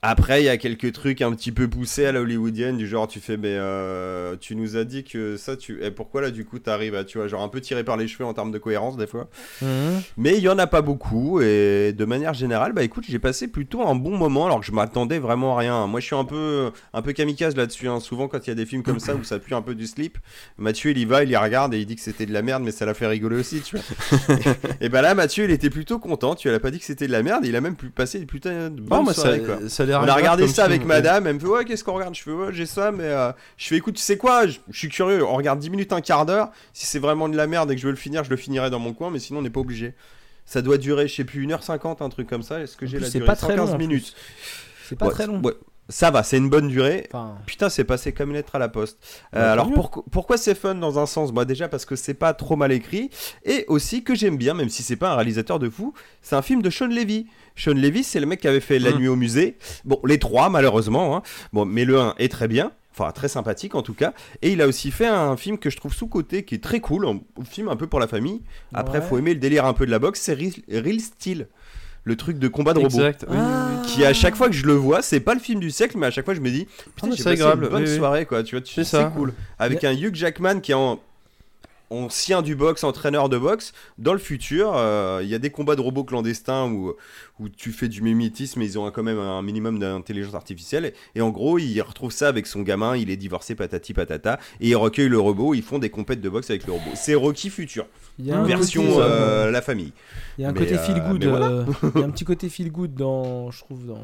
Après, 0.00 0.42
il 0.42 0.44
y 0.44 0.48
a 0.48 0.56
quelques 0.56 0.92
trucs 0.92 1.22
un 1.22 1.32
petit 1.32 1.50
peu 1.50 1.66
poussés 1.66 2.06
à 2.06 2.12
la 2.12 2.20
hollywoodienne, 2.20 2.76
du 2.76 2.86
genre 2.86 3.08
tu 3.08 3.18
fais, 3.18 3.36
mais 3.36 3.48
euh, 3.50 4.36
tu 4.38 4.54
nous 4.54 4.76
as 4.76 4.84
dit 4.84 5.02
que 5.02 5.36
ça, 5.36 5.56
tu. 5.56 5.82
Et 5.82 5.90
pourquoi 5.90 6.20
là, 6.22 6.30
du 6.30 6.44
coup, 6.44 6.60
t'arrives 6.60 6.94
à, 6.94 7.02
tu 7.04 7.18
vois, 7.18 7.26
genre 7.26 7.42
un 7.42 7.48
peu 7.48 7.60
tiré 7.60 7.82
par 7.82 7.96
les 7.96 8.06
cheveux 8.06 8.24
en 8.24 8.32
termes 8.32 8.52
de 8.52 8.58
cohérence 8.58 8.96
des 8.96 9.08
fois. 9.08 9.28
Mhm. 9.60 10.00
Mais 10.16 10.36
il 10.36 10.42
y 10.44 10.48
en 10.48 10.58
a 10.58 10.68
pas 10.68 10.82
beaucoup 10.82 11.40
et 11.40 11.92
de 11.92 12.04
manière 12.04 12.32
générale, 12.32 12.72
bah 12.74 12.84
écoute, 12.84 13.04
j'ai 13.08 13.18
passé 13.18 13.48
plutôt 13.48 13.82
un 13.86 13.96
bon 13.96 14.16
moment 14.16 14.46
alors 14.46 14.60
que 14.60 14.66
je 14.66 14.72
m'attendais 14.72 15.18
vraiment 15.18 15.56
à 15.56 15.60
rien. 15.60 15.86
Moi, 15.88 15.98
je 15.98 16.06
suis 16.06 16.14
un 16.16 16.24
peu, 16.24 16.70
un 16.92 17.02
peu 17.02 17.12
kamikaze 17.12 17.56
là-dessus. 17.56 17.88
hein. 17.88 17.98
Souvent, 17.98 18.28
quand 18.28 18.46
il 18.46 18.50
y 18.50 18.52
a 18.52 18.56
des 18.56 18.66
films 18.66 18.84
comme 18.84 19.00
ça 19.00 19.16
où 19.16 19.24
ça 19.24 19.40
pue 19.40 19.54
un 19.54 19.62
peu 19.62 19.74
du 19.74 19.88
slip, 19.88 20.18
Mathieu 20.58 20.92
il 20.92 20.98
y 20.98 21.06
va, 21.06 21.24
il 21.24 21.30
y 21.30 21.36
regarde 21.36 21.74
et 21.74 21.80
il 21.80 21.86
dit 21.86 21.96
que 21.96 22.02
c'était 22.02 22.26
de 22.26 22.32
la 22.32 22.42
merde, 22.42 22.62
mais 22.62 22.70
ça 22.70 22.86
l'a 22.86 22.94
fait 22.94 23.08
rigoler 23.08 23.36
aussi, 23.36 23.62
tu 23.62 23.76
vois. 23.76 24.36
et 24.80 24.88
bah 24.88 25.02
là, 25.02 25.16
Mathieu 25.16 25.44
il 25.44 25.50
était 25.50 25.70
plutôt 25.70 25.98
content. 25.98 26.36
Tu 26.36 26.48
l'as 26.48 26.60
pas 26.60 26.70
dit 26.70 26.78
que 26.78 26.84
c'était 26.84 27.08
de 27.08 27.12
la 27.12 27.24
merde, 27.24 27.44
il 27.44 27.56
a 27.56 27.60
même 27.60 27.74
pu 27.74 27.88
passer 27.90 28.20
putain 28.26 28.70
de 28.70 28.80
Non, 28.80 29.02
bonnes 29.02 29.12
ça, 29.12 29.36
quoi. 29.40 29.58
ça 29.68 29.86
On 29.94 30.08
a 30.08 30.14
regardé 30.14 30.46
ça 30.48 30.64
avec 30.64 30.78
film. 30.80 30.88
madame, 30.88 31.26
elle 31.26 31.34
me 31.34 31.40
fait 31.40 31.46
ouais 31.46 31.64
qu'est-ce 31.64 31.82
qu'on 31.84 31.94
regarde? 31.94 32.14
Je 32.14 32.22
fais 32.22 32.30
ouais 32.30 32.52
j'ai 32.52 32.66
ça 32.66 32.90
mais 32.92 33.04
euh, 33.04 33.32
je 33.56 33.66
fais 33.68 33.76
écoute 33.76 33.94
tu 33.96 34.02
sais 34.02 34.16
quoi? 34.16 34.46
Je, 34.46 34.58
je 34.70 34.78
suis 34.78 34.88
curieux, 34.88 35.24
on 35.24 35.34
regarde 35.36 35.58
10 35.58 35.70
minutes, 35.70 35.92
un 35.92 36.00
quart 36.00 36.26
d'heure, 36.26 36.50
si 36.72 36.86
c'est 36.86 36.98
vraiment 36.98 37.28
de 37.28 37.36
la 37.36 37.46
merde 37.46 37.70
et 37.70 37.74
que 37.74 37.80
je 37.80 37.86
veux 37.86 37.92
le 37.92 37.98
finir 37.98 38.24
je 38.24 38.30
le 38.30 38.36
finirai 38.36 38.70
dans 38.70 38.78
mon 38.78 38.92
coin 38.92 39.10
mais 39.10 39.18
sinon 39.18 39.40
on 39.40 39.42
n'est 39.42 39.50
pas 39.50 39.60
obligé. 39.60 39.94
Ça 40.46 40.62
doit 40.62 40.78
durer 40.78 41.08
je 41.08 41.14
sais 41.14 41.24
plus 41.24 41.46
1h50 41.46 42.02
un 42.02 42.08
truc 42.08 42.28
comme 42.28 42.42
ça, 42.42 42.60
est-ce 42.60 42.76
que 42.76 42.86
j'ai 42.86 42.98
la 42.98 43.06
c'est 43.06 43.18
durée? 43.18 43.26
pas 43.26 43.36
très 43.36 43.56
long, 43.56 43.66
115 43.66 43.74
en 43.74 43.76
plus. 43.78 43.86
minutes. 43.86 44.14
C'est 44.88 44.96
pas 44.96 45.06
Ouais, 45.06 45.12
très 45.12 45.26
long. 45.26 45.40
ouais. 45.42 45.52
Ça 45.90 46.10
va, 46.10 46.22
c'est 46.22 46.36
une 46.36 46.50
bonne 46.50 46.68
durée. 46.68 47.08
Enfin, 47.12 47.38
Putain, 47.46 47.70
c'est 47.70 47.84
passé 47.84 48.12
comme 48.12 48.28
une 48.30 48.36
lettre 48.36 48.54
à 48.54 48.58
la 48.58 48.68
poste. 48.68 48.98
Euh, 49.34 49.40
Bah, 49.40 49.52
alors 49.52 49.70
pourquoi 50.12 50.36
c'est 50.36 50.54
fun 50.54 50.74
dans 50.74 50.98
un 50.98 51.06
sens? 51.06 51.32
Bah 51.32 51.44
déjà 51.46 51.66
parce 51.68 51.86
que 51.86 51.96
c'est 51.96 52.12
pas 52.14 52.34
trop 52.34 52.56
mal 52.56 52.72
écrit 52.72 53.08
et 53.44 53.64
aussi 53.68 54.04
que 54.04 54.14
j'aime 54.14 54.36
bien, 54.36 54.52
même 54.54 54.68
si 54.68 54.82
c'est 54.82 54.96
pas 54.96 55.12
un 55.12 55.14
réalisateur 55.16 55.58
de 55.58 55.70
fou, 55.70 55.94
c'est 56.20 56.36
un 56.36 56.42
film 56.42 56.60
de 56.60 56.68
Sean 56.68 56.88
Levy. 56.88 57.26
Sean 57.56 57.72
Levy, 57.74 58.04
c'est 58.04 58.20
le 58.20 58.26
mec 58.26 58.40
qui 58.40 58.48
avait 58.48 58.60
fait 58.60 58.78
La 58.78 58.90
Mm. 58.90 58.98
Nuit 58.98 59.08
au 59.08 59.16
musée. 59.16 59.56
Bon, 59.86 59.98
les 60.04 60.18
trois 60.18 60.50
malheureusement. 60.50 61.16
hein. 61.16 61.22
Bon, 61.54 61.64
mais 61.64 61.84
le 61.86 61.98
1 61.98 62.14
est 62.18 62.30
très 62.30 62.48
bien. 62.48 62.72
Enfin, 62.92 63.12
très 63.12 63.28
sympathique 63.28 63.74
en 63.76 63.82
tout 63.82 63.94
cas. 63.94 64.12
Et 64.42 64.50
il 64.52 64.60
a 64.60 64.66
aussi 64.66 64.90
fait 64.90 65.06
un 65.06 65.36
film 65.36 65.56
que 65.56 65.70
je 65.70 65.76
trouve 65.76 65.94
sous-côté, 65.94 66.44
qui 66.44 66.56
est 66.56 66.62
très 66.62 66.80
cool, 66.80 67.06
un 67.06 67.44
film 67.44 67.68
un 67.68 67.76
peu 67.76 67.86
pour 67.86 68.00
la 68.00 68.08
famille. 68.08 68.42
Après, 68.74 68.98
Ouais. 68.98 69.04
faut 69.06 69.16
aimer 69.18 69.34
le 69.34 69.40
délire 69.40 69.64
un 69.66 69.72
peu 69.72 69.86
de 69.86 69.90
la 69.92 70.00
boxe, 70.00 70.20
c'est 70.20 70.34
Real, 70.34 70.50
Real 70.68 70.98
Steel, 71.00 71.46
le 72.04 72.16
truc 72.16 72.38
de 72.38 72.48
combat 72.48 72.72
de 72.74 72.78
robots 72.78 72.96
Exact. 72.96 73.26
oui, 73.28 73.36
Ah. 73.38 73.68
oui. 73.82 73.86
qui 73.88 74.04
à 74.04 74.12
chaque 74.14 74.34
fois 74.36 74.48
que 74.48 74.54
je 74.54 74.66
le 74.66 74.72
vois, 74.74 75.02
c'est 75.02 75.20
pas 75.20 75.34
le 75.34 75.40
film 75.40 75.60
du 75.60 75.70
siècle, 75.70 75.96
mais 75.98 76.06
à 76.06 76.10
chaque 76.10 76.24
fois 76.24 76.34
je 76.34 76.40
me 76.40 76.50
dis, 76.50 76.66
putain, 76.94 77.10
j'ai 77.10 77.16
c'est 77.18 77.24
passé 77.24 77.42
agréable, 77.42 77.64
une 77.64 77.70
bonne 77.70 77.86
soirée, 77.86 78.26
quoi. 78.26 78.42
Tu 78.42 78.54
vois, 78.54 78.62
tu- 78.62 78.84
C'est 78.84 79.10
cool. 79.14 79.32
Avec 79.58 79.84
un 79.84 79.92
Hugh 79.92 80.14
Jackman 80.14 80.60
qui 80.60 80.72
est 80.72 80.74
en 80.74 80.98
ancien 81.90 82.42
du 82.42 82.54
boxe, 82.54 82.84
entraîneur 82.84 83.28
de 83.28 83.38
boxe, 83.38 83.72
dans 83.96 84.12
le 84.12 84.18
futur, 84.18 84.72
euh, 84.76 85.20
il 85.22 85.28
y 85.28 85.34
a 85.34 85.38
des 85.38 85.50
combats 85.50 85.76
de 85.76 85.80
robots 85.80 86.04
clandestins 86.04 86.66
où, 86.70 86.94
où 87.40 87.48
tu 87.48 87.72
fais 87.72 87.88
du 87.88 88.02
mimétisme, 88.02 88.60
mais 88.60 88.66
ils 88.66 88.78
ont 88.78 88.90
quand 88.90 89.02
même 89.02 89.18
un 89.18 89.40
minimum 89.42 89.78
d'intelligence 89.78 90.34
artificielle. 90.34 90.84
Et, 90.86 90.94
et 91.16 91.20
en 91.22 91.30
gros, 91.30 91.58
il 91.58 91.80
retrouve 91.80 92.12
ça 92.12 92.28
avec 92.28 92.46
son 92.46 92.62
gamin, 92.62 92.96
il 92.96 93.10
est 93.10 93.16
divorcé, 93.16 93.54
patati 93.54 93.94
patata, 93.94 94.38
et 94.60 94.68
il 94.68 94.76
recueille 94.76 95.08
le 95.08 95.18
robot, 95.18 95.54
ils 95.54 95.62
font 95.62 95.78
des 95.78 95.90
compètes 95.90 96.20
de 96.20 96.28
boxe 96.28 96.50
avec 96.50 96.66
le 96.66 96.72
robot. 96.74 96.90
C'est 96.94 97.14
Rocky 97.14 97.48
Futur, 97.50 97.86
version 98.18 98.82
côté, 98.82 98.98
euh, 99.00 99.50
la 99.50 99.62
famille. 99.62 99.92
il 100.38 100.42
y 100.42 100.44
a 100.44 100.48
un 100.50 100.52
mais, 100.52 100.60
côté 100.60 100.74
euh, 100.74 100.78
feel 100.78 101.02
good. 101.10 101.24
voilà. 101.24 101.46
euh, 101.48 101.64
il 101.94 102.00
y 102.00 102.04
a 102.04 102.06
un 102.06 102.10
petit 102.12 102.24
côté 102.24 102.48
feel 102.48 102.70
good 102.70 102.94
dans, 102.94 103.50
je 103.50 103.60
trouve, 103.60 103.86
dans, 103.86 104.02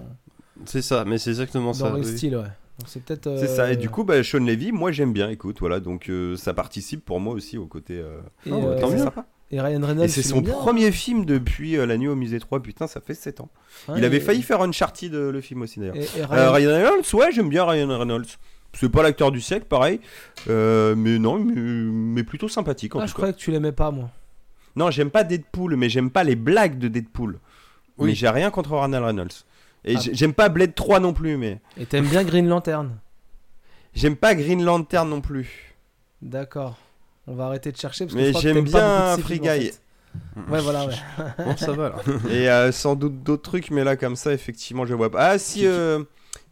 C'est 0.64 0.82
ça, 0.82 1.05
mais 1.05 1.18
c'est 1.18 1.30
exactement 1.30 1.66
dans 1.66 1.74
ça. 1.74 1.91
le 1.91 1.99
oui. 1.99 2.16
style, 2.16 2.37
ouais. 2.37 2.45
C'est 2.86 3.02
peut-être. 3.04 3.36
C'est 3.38 3.46
ça, 3.46 3.70
et 3.70 3.74
euh, 3.74 3.76
du 3.76 3.88
coup, 3.88 4.04
bah, 4.04 4.22
Sean 4.24 4.38
Levy, 4.44 4.72
moi 4.72 4.90
j'aime 4.92 5.12
bien, 5.12 5.30
écoute, 5.30 5.58
voilà, 5.60 5.78
donc 5.80 6.08
euh, 6.10 6.36
ça 6.36 6.52
participe 6.54 7.04
pour 7.04 7.20
moi 7.20 7.32
aussi 7.34 7.56
au 7.56 7.66
côté. 7.66 7.94
euh, 7.98 8.20
Et, 8.46 8.52
euh, 8.52 8.78
tant 8.80 8.90
mieux. 8.90 8.98
sympa. 8.98 9.26
et 9.52 9.60
Ryan 9.60 9.80
Reynolds. 9.86 10.04
Et 10.04 10.08
c'est 10.08 10.22
son 10.22 10.40
bien 10.40 10.54
premier 10.54 10.90
film 10.90 11.24
depuis 11.24 11.76
euh, 11.76 11.86
La 11.86 11.96
Nuit 11.96 12.08
au 12.08 12.16
Musée 12.16 12.40
3, 12.40 12.60
putain, 12.60 12.86
ça 12.88 13.00
fait 13.00 13.14
7 13.14 13.40
ans. 13.40 13.48
Il 13.96 14.04
avait 14.04 14.18
failli 14.20 14.42
faire 14.42 14.60
Uncharted, 14.60 15.14
euh, 15.14 15.30
le 15.30 15.40
film 15.40 15.62
aussi 15.62 15.78
d'ailleurs. 15.80 15.96
Et, 15.96 16.00
et 16.02 16.22
Euh, 16.22 16.26
Ryan- 16.26 16.52
Ryan 16.52 16.74
Reynolds, 16.90 17.14
ouais, 17.14 17.30
j'aime 17.32 17.48
bien 17.48 17.64
Ryan 17.64 17.96
Reynolds. 17.98 18.26
C'est 18.72 18.88
pas 18.88 19.04
l'acteur 19.04 19.30
du 19.30 19.40
siècle, 19.40 19.66
pareil, 19.68 20.00
euh, 20.50 20.96
mais 20.96 21.20
non, 21.20 21.38
mais, 21.38 21.54
mais 21.54 22.24
plutôt 22.24 22.48
sympathique 22.48 22.96
en 22.96 22.98
Ah, 22.98 23.02
tout 23.02 23.08
je 23.08 23.12
cas. 23.12 23.16
croyais 23.18 23.32
que 23.34 23.38
tu 23.38 23.52
l'aimais 23.52 23.70
pas, 23.70 23.92
moi. 23.92 24.10
Non, 24.74 24.90
j'aime 24.90 25.10
pas 25.10 25.22
Deadpool, 25.22 25.76
mais 25.76 25.88
j'aime 25.88 26.10
pas 26.10 26.24
les 26.24 26.34
blagues 26.34 26.78
de 26.78 26.88
Deadpool. 26.88 27.38
Oui. 27.98 28.08
Mais 28.08 28.14
j'ai 28.16 28.28
rien 28.28 28.50
contre 28.50 28.70
Ryan 28.72 29.04
Reynolds. 29.04 29.28
Et 29.85 29.97
Ah 29.97 30.01
j'ai- 30.01 30.14
j'aime 30.14 30.32
pas 30.32 30.49
Blade 30.49 30.74
3 30.74 31.01
non 31.01 31.12
plus, 31.12 31.37
mais 31.37 31.61
Et 31.78 31.85
t'aimes 31.87 32.07
bien 32.07 32.24
Green 32.24 32.49
Lantern. 32.49 32.97
j'aime 33.95 34.16
pas 34.16 34.35
Green 34.35 34.64
Lantern 34.64 35.09
non 35.09 35.20
plus. 35.20 35.74
D'accord. 36.22 36.76
On 37.26 37.35
va 37.35 37.47
arrêter 37.47 37.72
de 37.72 37.76
chercher 37.76 38.05
parce 38.05 38.14
que 38.14 38.18
Mais 38.20 38.26
je 38.26 38.30
crois 38.30 38.43
que 38.43 38.49
j'aime 38.49 38.64
t'aimes 38.64 38.72
pas 38.72 38.78
bien 38.78 39.11
de 39.12 39.16
ces 39.16 39.22
Free 39.22 39.35
films, 39.35 39.49
en 39.49 39.57
Guy. 39.57 39.64
fait. 39.66 39.80
Ouais, 40.53 40.61
voilà, 40.61 40.87
ouais. 40.87 40.95
Bon, 41.45 41.57
ça 41.57 41.72
va 41.72 41.89
là. 41.91 41.97
Et 42.30 42.49
euh, 42.51 42.70
sans 42.72 42.95
doute 42.95 43.22
d'autres 43.22 43.43
trucs, 43.43 43.70
mais 43.70 43.82
là, 43.85 43.97
comme 43.97 44.14
ça, 44.16 44.32
effectivement, 44.32 44.87
je 44.87 44.95
vois 44.95 45.11
pas. 45.11 45.30
Ah, 45.30 45.39
si, 45.39 45.66
euh, 45.66 46.03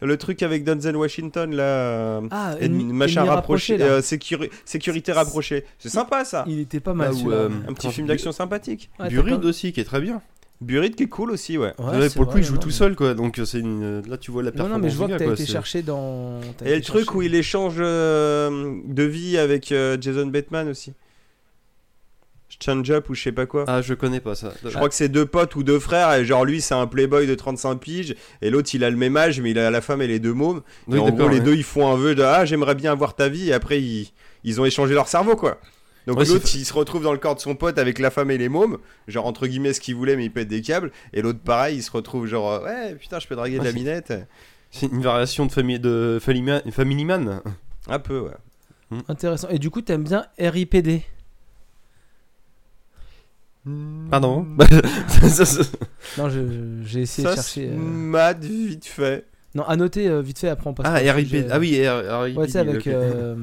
le 0.01 0.17
truc 0.17 0.43
avec 0.43 0.65
Denzel 0.65 0.97
Washington, 0.97 1.55
là. 1.55 1.63
euh, 1.63 2.21
Ah, 2.31 2.55
et 2.61 2.67
ennemi- 2.69 2.93
machin 2.93 3.25
rapproché, 3.25 3.81
euh, 3.81 4.01
sécuri- 4.03 4.51
sécurité 4.65 5.13
rapprochée. 5.13 5.65
C'est 5.79 5.91
sympa 5.91 6.25
ça. 6.25 6.45
Il 6.49 6.59
était 6.59 6.81
pas 6.81 6.93
mal 6.95 7.13
Là 7.13 7.15
où, 7.17 7.31
euh, 7.31 7.49
Un 7.69 7.73
petit 7.73 7.91
film 7.91 8.07
d'action 8.09 8.33
sympathique. 8.33 8.91
Ouais, 8.99 9.09
pas- 9.11 9.37
aussi, 9.47 9.73
qui 9.73 9.81
est 9.81 9.85
très 9.85 10.01
bien. 10.01 10.21
Burid 10.63 10.95
qui 10.95 11.03
est 11.05 11.09
cool 11.09 11.31
aussi, 11.31 11.59
ouais. 11.59 11.73
Ouais, 11.79 11.85
Ouais, 11.99 12.09
c'est 12.09 12.15
pour 12.15 12.23
le 12.23 12.27
coup, 12.27 12.33
vrai, 12.33 12.41
il 12.41 12.45
joue 12.45 12.55
non, 12.55 12.61
tout 12.61 12.69
mais- 12.69 12.75
seul, 12.75 12.97
quoi. 12.97 13.15
Donc, 13.15 13.41
c'est 13.45 13.59
une... 13.59 14.03
là, 14.09 14.17
tu 14.17 14.31
vois 14.31 14.43
la 14.43 14.51
Non, 14.51 14.55
performance. 14.57 14.79
non, 14.79 14.83
mais 14.85 14.91
je 14.91 14.97
vois 14.97 15.09
que 15.09 15.17
t'as 15.17 15.33
été 15.33 15.47
cherché 15.47 15.83
dans. 15.83 16.41
Et 16.65 16.75
le 16.77 16.81
truc 16.83 17.15
où 17.15 17.23
il 17.23 17.35
échange 17.35 17.75
euh, 17.79 18.79
de 18.87 19.03
vie 19.03 19.37
avec 19.39 19.71
euh, 19.73 19.97
Jason 20.01 20.27
Bateman 20.27 20.69
aussi. 20.69 20.93
Change 22.65 22.91
Up 22.93 23.09
ou 23.09 23.15
je 23.15 23.23
sais 23.23 23.33
pas 23.33 23.47
quoi. 23.47 23.65
Ah, 23.67 23.81
je 23.83 23.95
connais 23.95 24.21
pas 24.21 24.35
ça. 24.35 24.53
Je 24.63 24.69
crois 24.69 24.89
que 24.89 24.95
c'est 24.95 25.09
deux 25.09 25.25
potes 25.27 25.57
ou 25.57 25.63
deux 25.65 25.79
frères, 25.81 26.13
et 26.13 26.25
genre 26.25 26.45
lui 26.45 26.61
c'est 26.61 26.75
un 26.75 26.87
playboy 26.87 27.27
de 27.27 27.35
35 27.35 27.77
piges, 27.77 28.15
et 28.43 28.51
l'autre 28.51 28.71
il 28.75 28.85
a 28.85 28.91
le 28.91 28.97
même 28.97 29.17
âge, 29.17 29.41
mais 29.41 29.51
il 29.53 29.59
a 29.59 29.71
la 29.71 29.81
femme 29.81 30.03
et 30.03 30.07
les 30.07 30.19
deux 30.21 30.35
mômes. 30.35 30.61
Oui, 30.87 30.99
et 30.99 31.01
en 31.01 31.11
gros, 31.11 31.29
les 31.29 31.41
deux 31.41 31.55
ils 31.55 31.65
font 31.65 31.91
un 31.91 31.97
vœu 31.97 32.15
de 32.15 32.23
Ah, 32.23 32.45
j'aimerais 32.45 32.75
bien 32.75 32.93
avoir 32.93 33.17
ta 33.17 33.29
vie, 33.31 33.49
et 33.49 33.53
après 33.55 33.81
ils, 33.81 34.13
ils 34.45 34.61
ont 34.61 34.65
échangé 34.67 34.93
leur 34.95 35.09
cerveau 35.09 35.35
quoi. 35.35 35.59
Donc 36.07 36.19
Ouais, 36.19 36.25
l'autre 36.25 36.49
il 36.55 36.65
se 36.65 36.73
retrouve 36.73 37.03
dans 37.05 37.13
le 37.13 37.19
corps 37.19 37.35
de 37.37 37.41
son 37.41 37.55
pote 37.55 37.79
avec 37.79 37.99
la 38.01 38.11
femme 38.11 38.31
et 38.31 38.39
les 38.39 38.49
mômes, 38.49 38.79
genre 39.09 39.27
entre 39.27 39.47
guillemets 39.47 39.73
ce 39.73 39.81
qu'il 39.81 39.95
voulait, 39.95 40.17
mais 40.17 40.25
il 40.25 40.31
pète 40.33 40.49
des 40.49 40.61
câbles, 40.63 40.91
et 41.13 41.23
l'autre 41.23 41.39
pareil, 41.39 41.77
il 41.77 41.83
se 41.83 41.91
retrouve 41.93 42.27
genre 42.27 42.51
euh, 42.53 42.65
Ouais, 42.65 42.95
putain, 42.97 43.19
je 43.21 43.27
peux 43.29 43.37
draguer 43.37 43.59
de 43.61 43.65
la 43.65 43.73
minette. 43.73 44.13
C'est 44.71 44.87
une 44.87 45.03
variation 45.03 45.47
de 45.47 45.53
Family, 45.53 45.79
de 45.79 46.19
Family 46.21 47.05
Man-. 47.05 47.41
Un 47.89 47.99
peu, 47.99 48.21
ouais. 48.21 48.99
Intéressant. 49.09 49.49
Et 49.49 49.59
du 49.59 49.71
coup, 49.71 49.81
t'aimes 49.83 50.05
bien 50.05 50.27
RIPD 50.39 51.03
Pardon? 54.11 54.45
Ça- 55.29 55.63
Non, 56.19 56.29
j'ai 56.29 57.01
essayé 57.03 57.27
Ça, 57.29 57.31
de 57.31 57.37
chercher. 57.37 57.69
euh, 57.71 57.77
mad 57.77 58.45
vite 58.45 58.87
fait. 58.87 59.25
Non, 59.55 59.63
à 59.65 59.77
noter 59.77 60.09
euh, 60.09 60.21
vite 60.21 60.39
fait, 60.39 60.49
après 60.49 60.69
on 60.69 60.75
passe. 60.75 60.87
Ah, 60.89 61.01
au 61.01 61.15
RIP. 61.15 61.29
sujet. 61.29 61.47
Ah 61.51 61.59
oui, 61.59 61.73
R- 61.75 62.23
RIP. 62.25 62.37
Ouais, 62.39 62.47
tu 62.47 62.53
sais, 62.53 62.59
avec. 62.59 62.87
euh, 62.89 63.37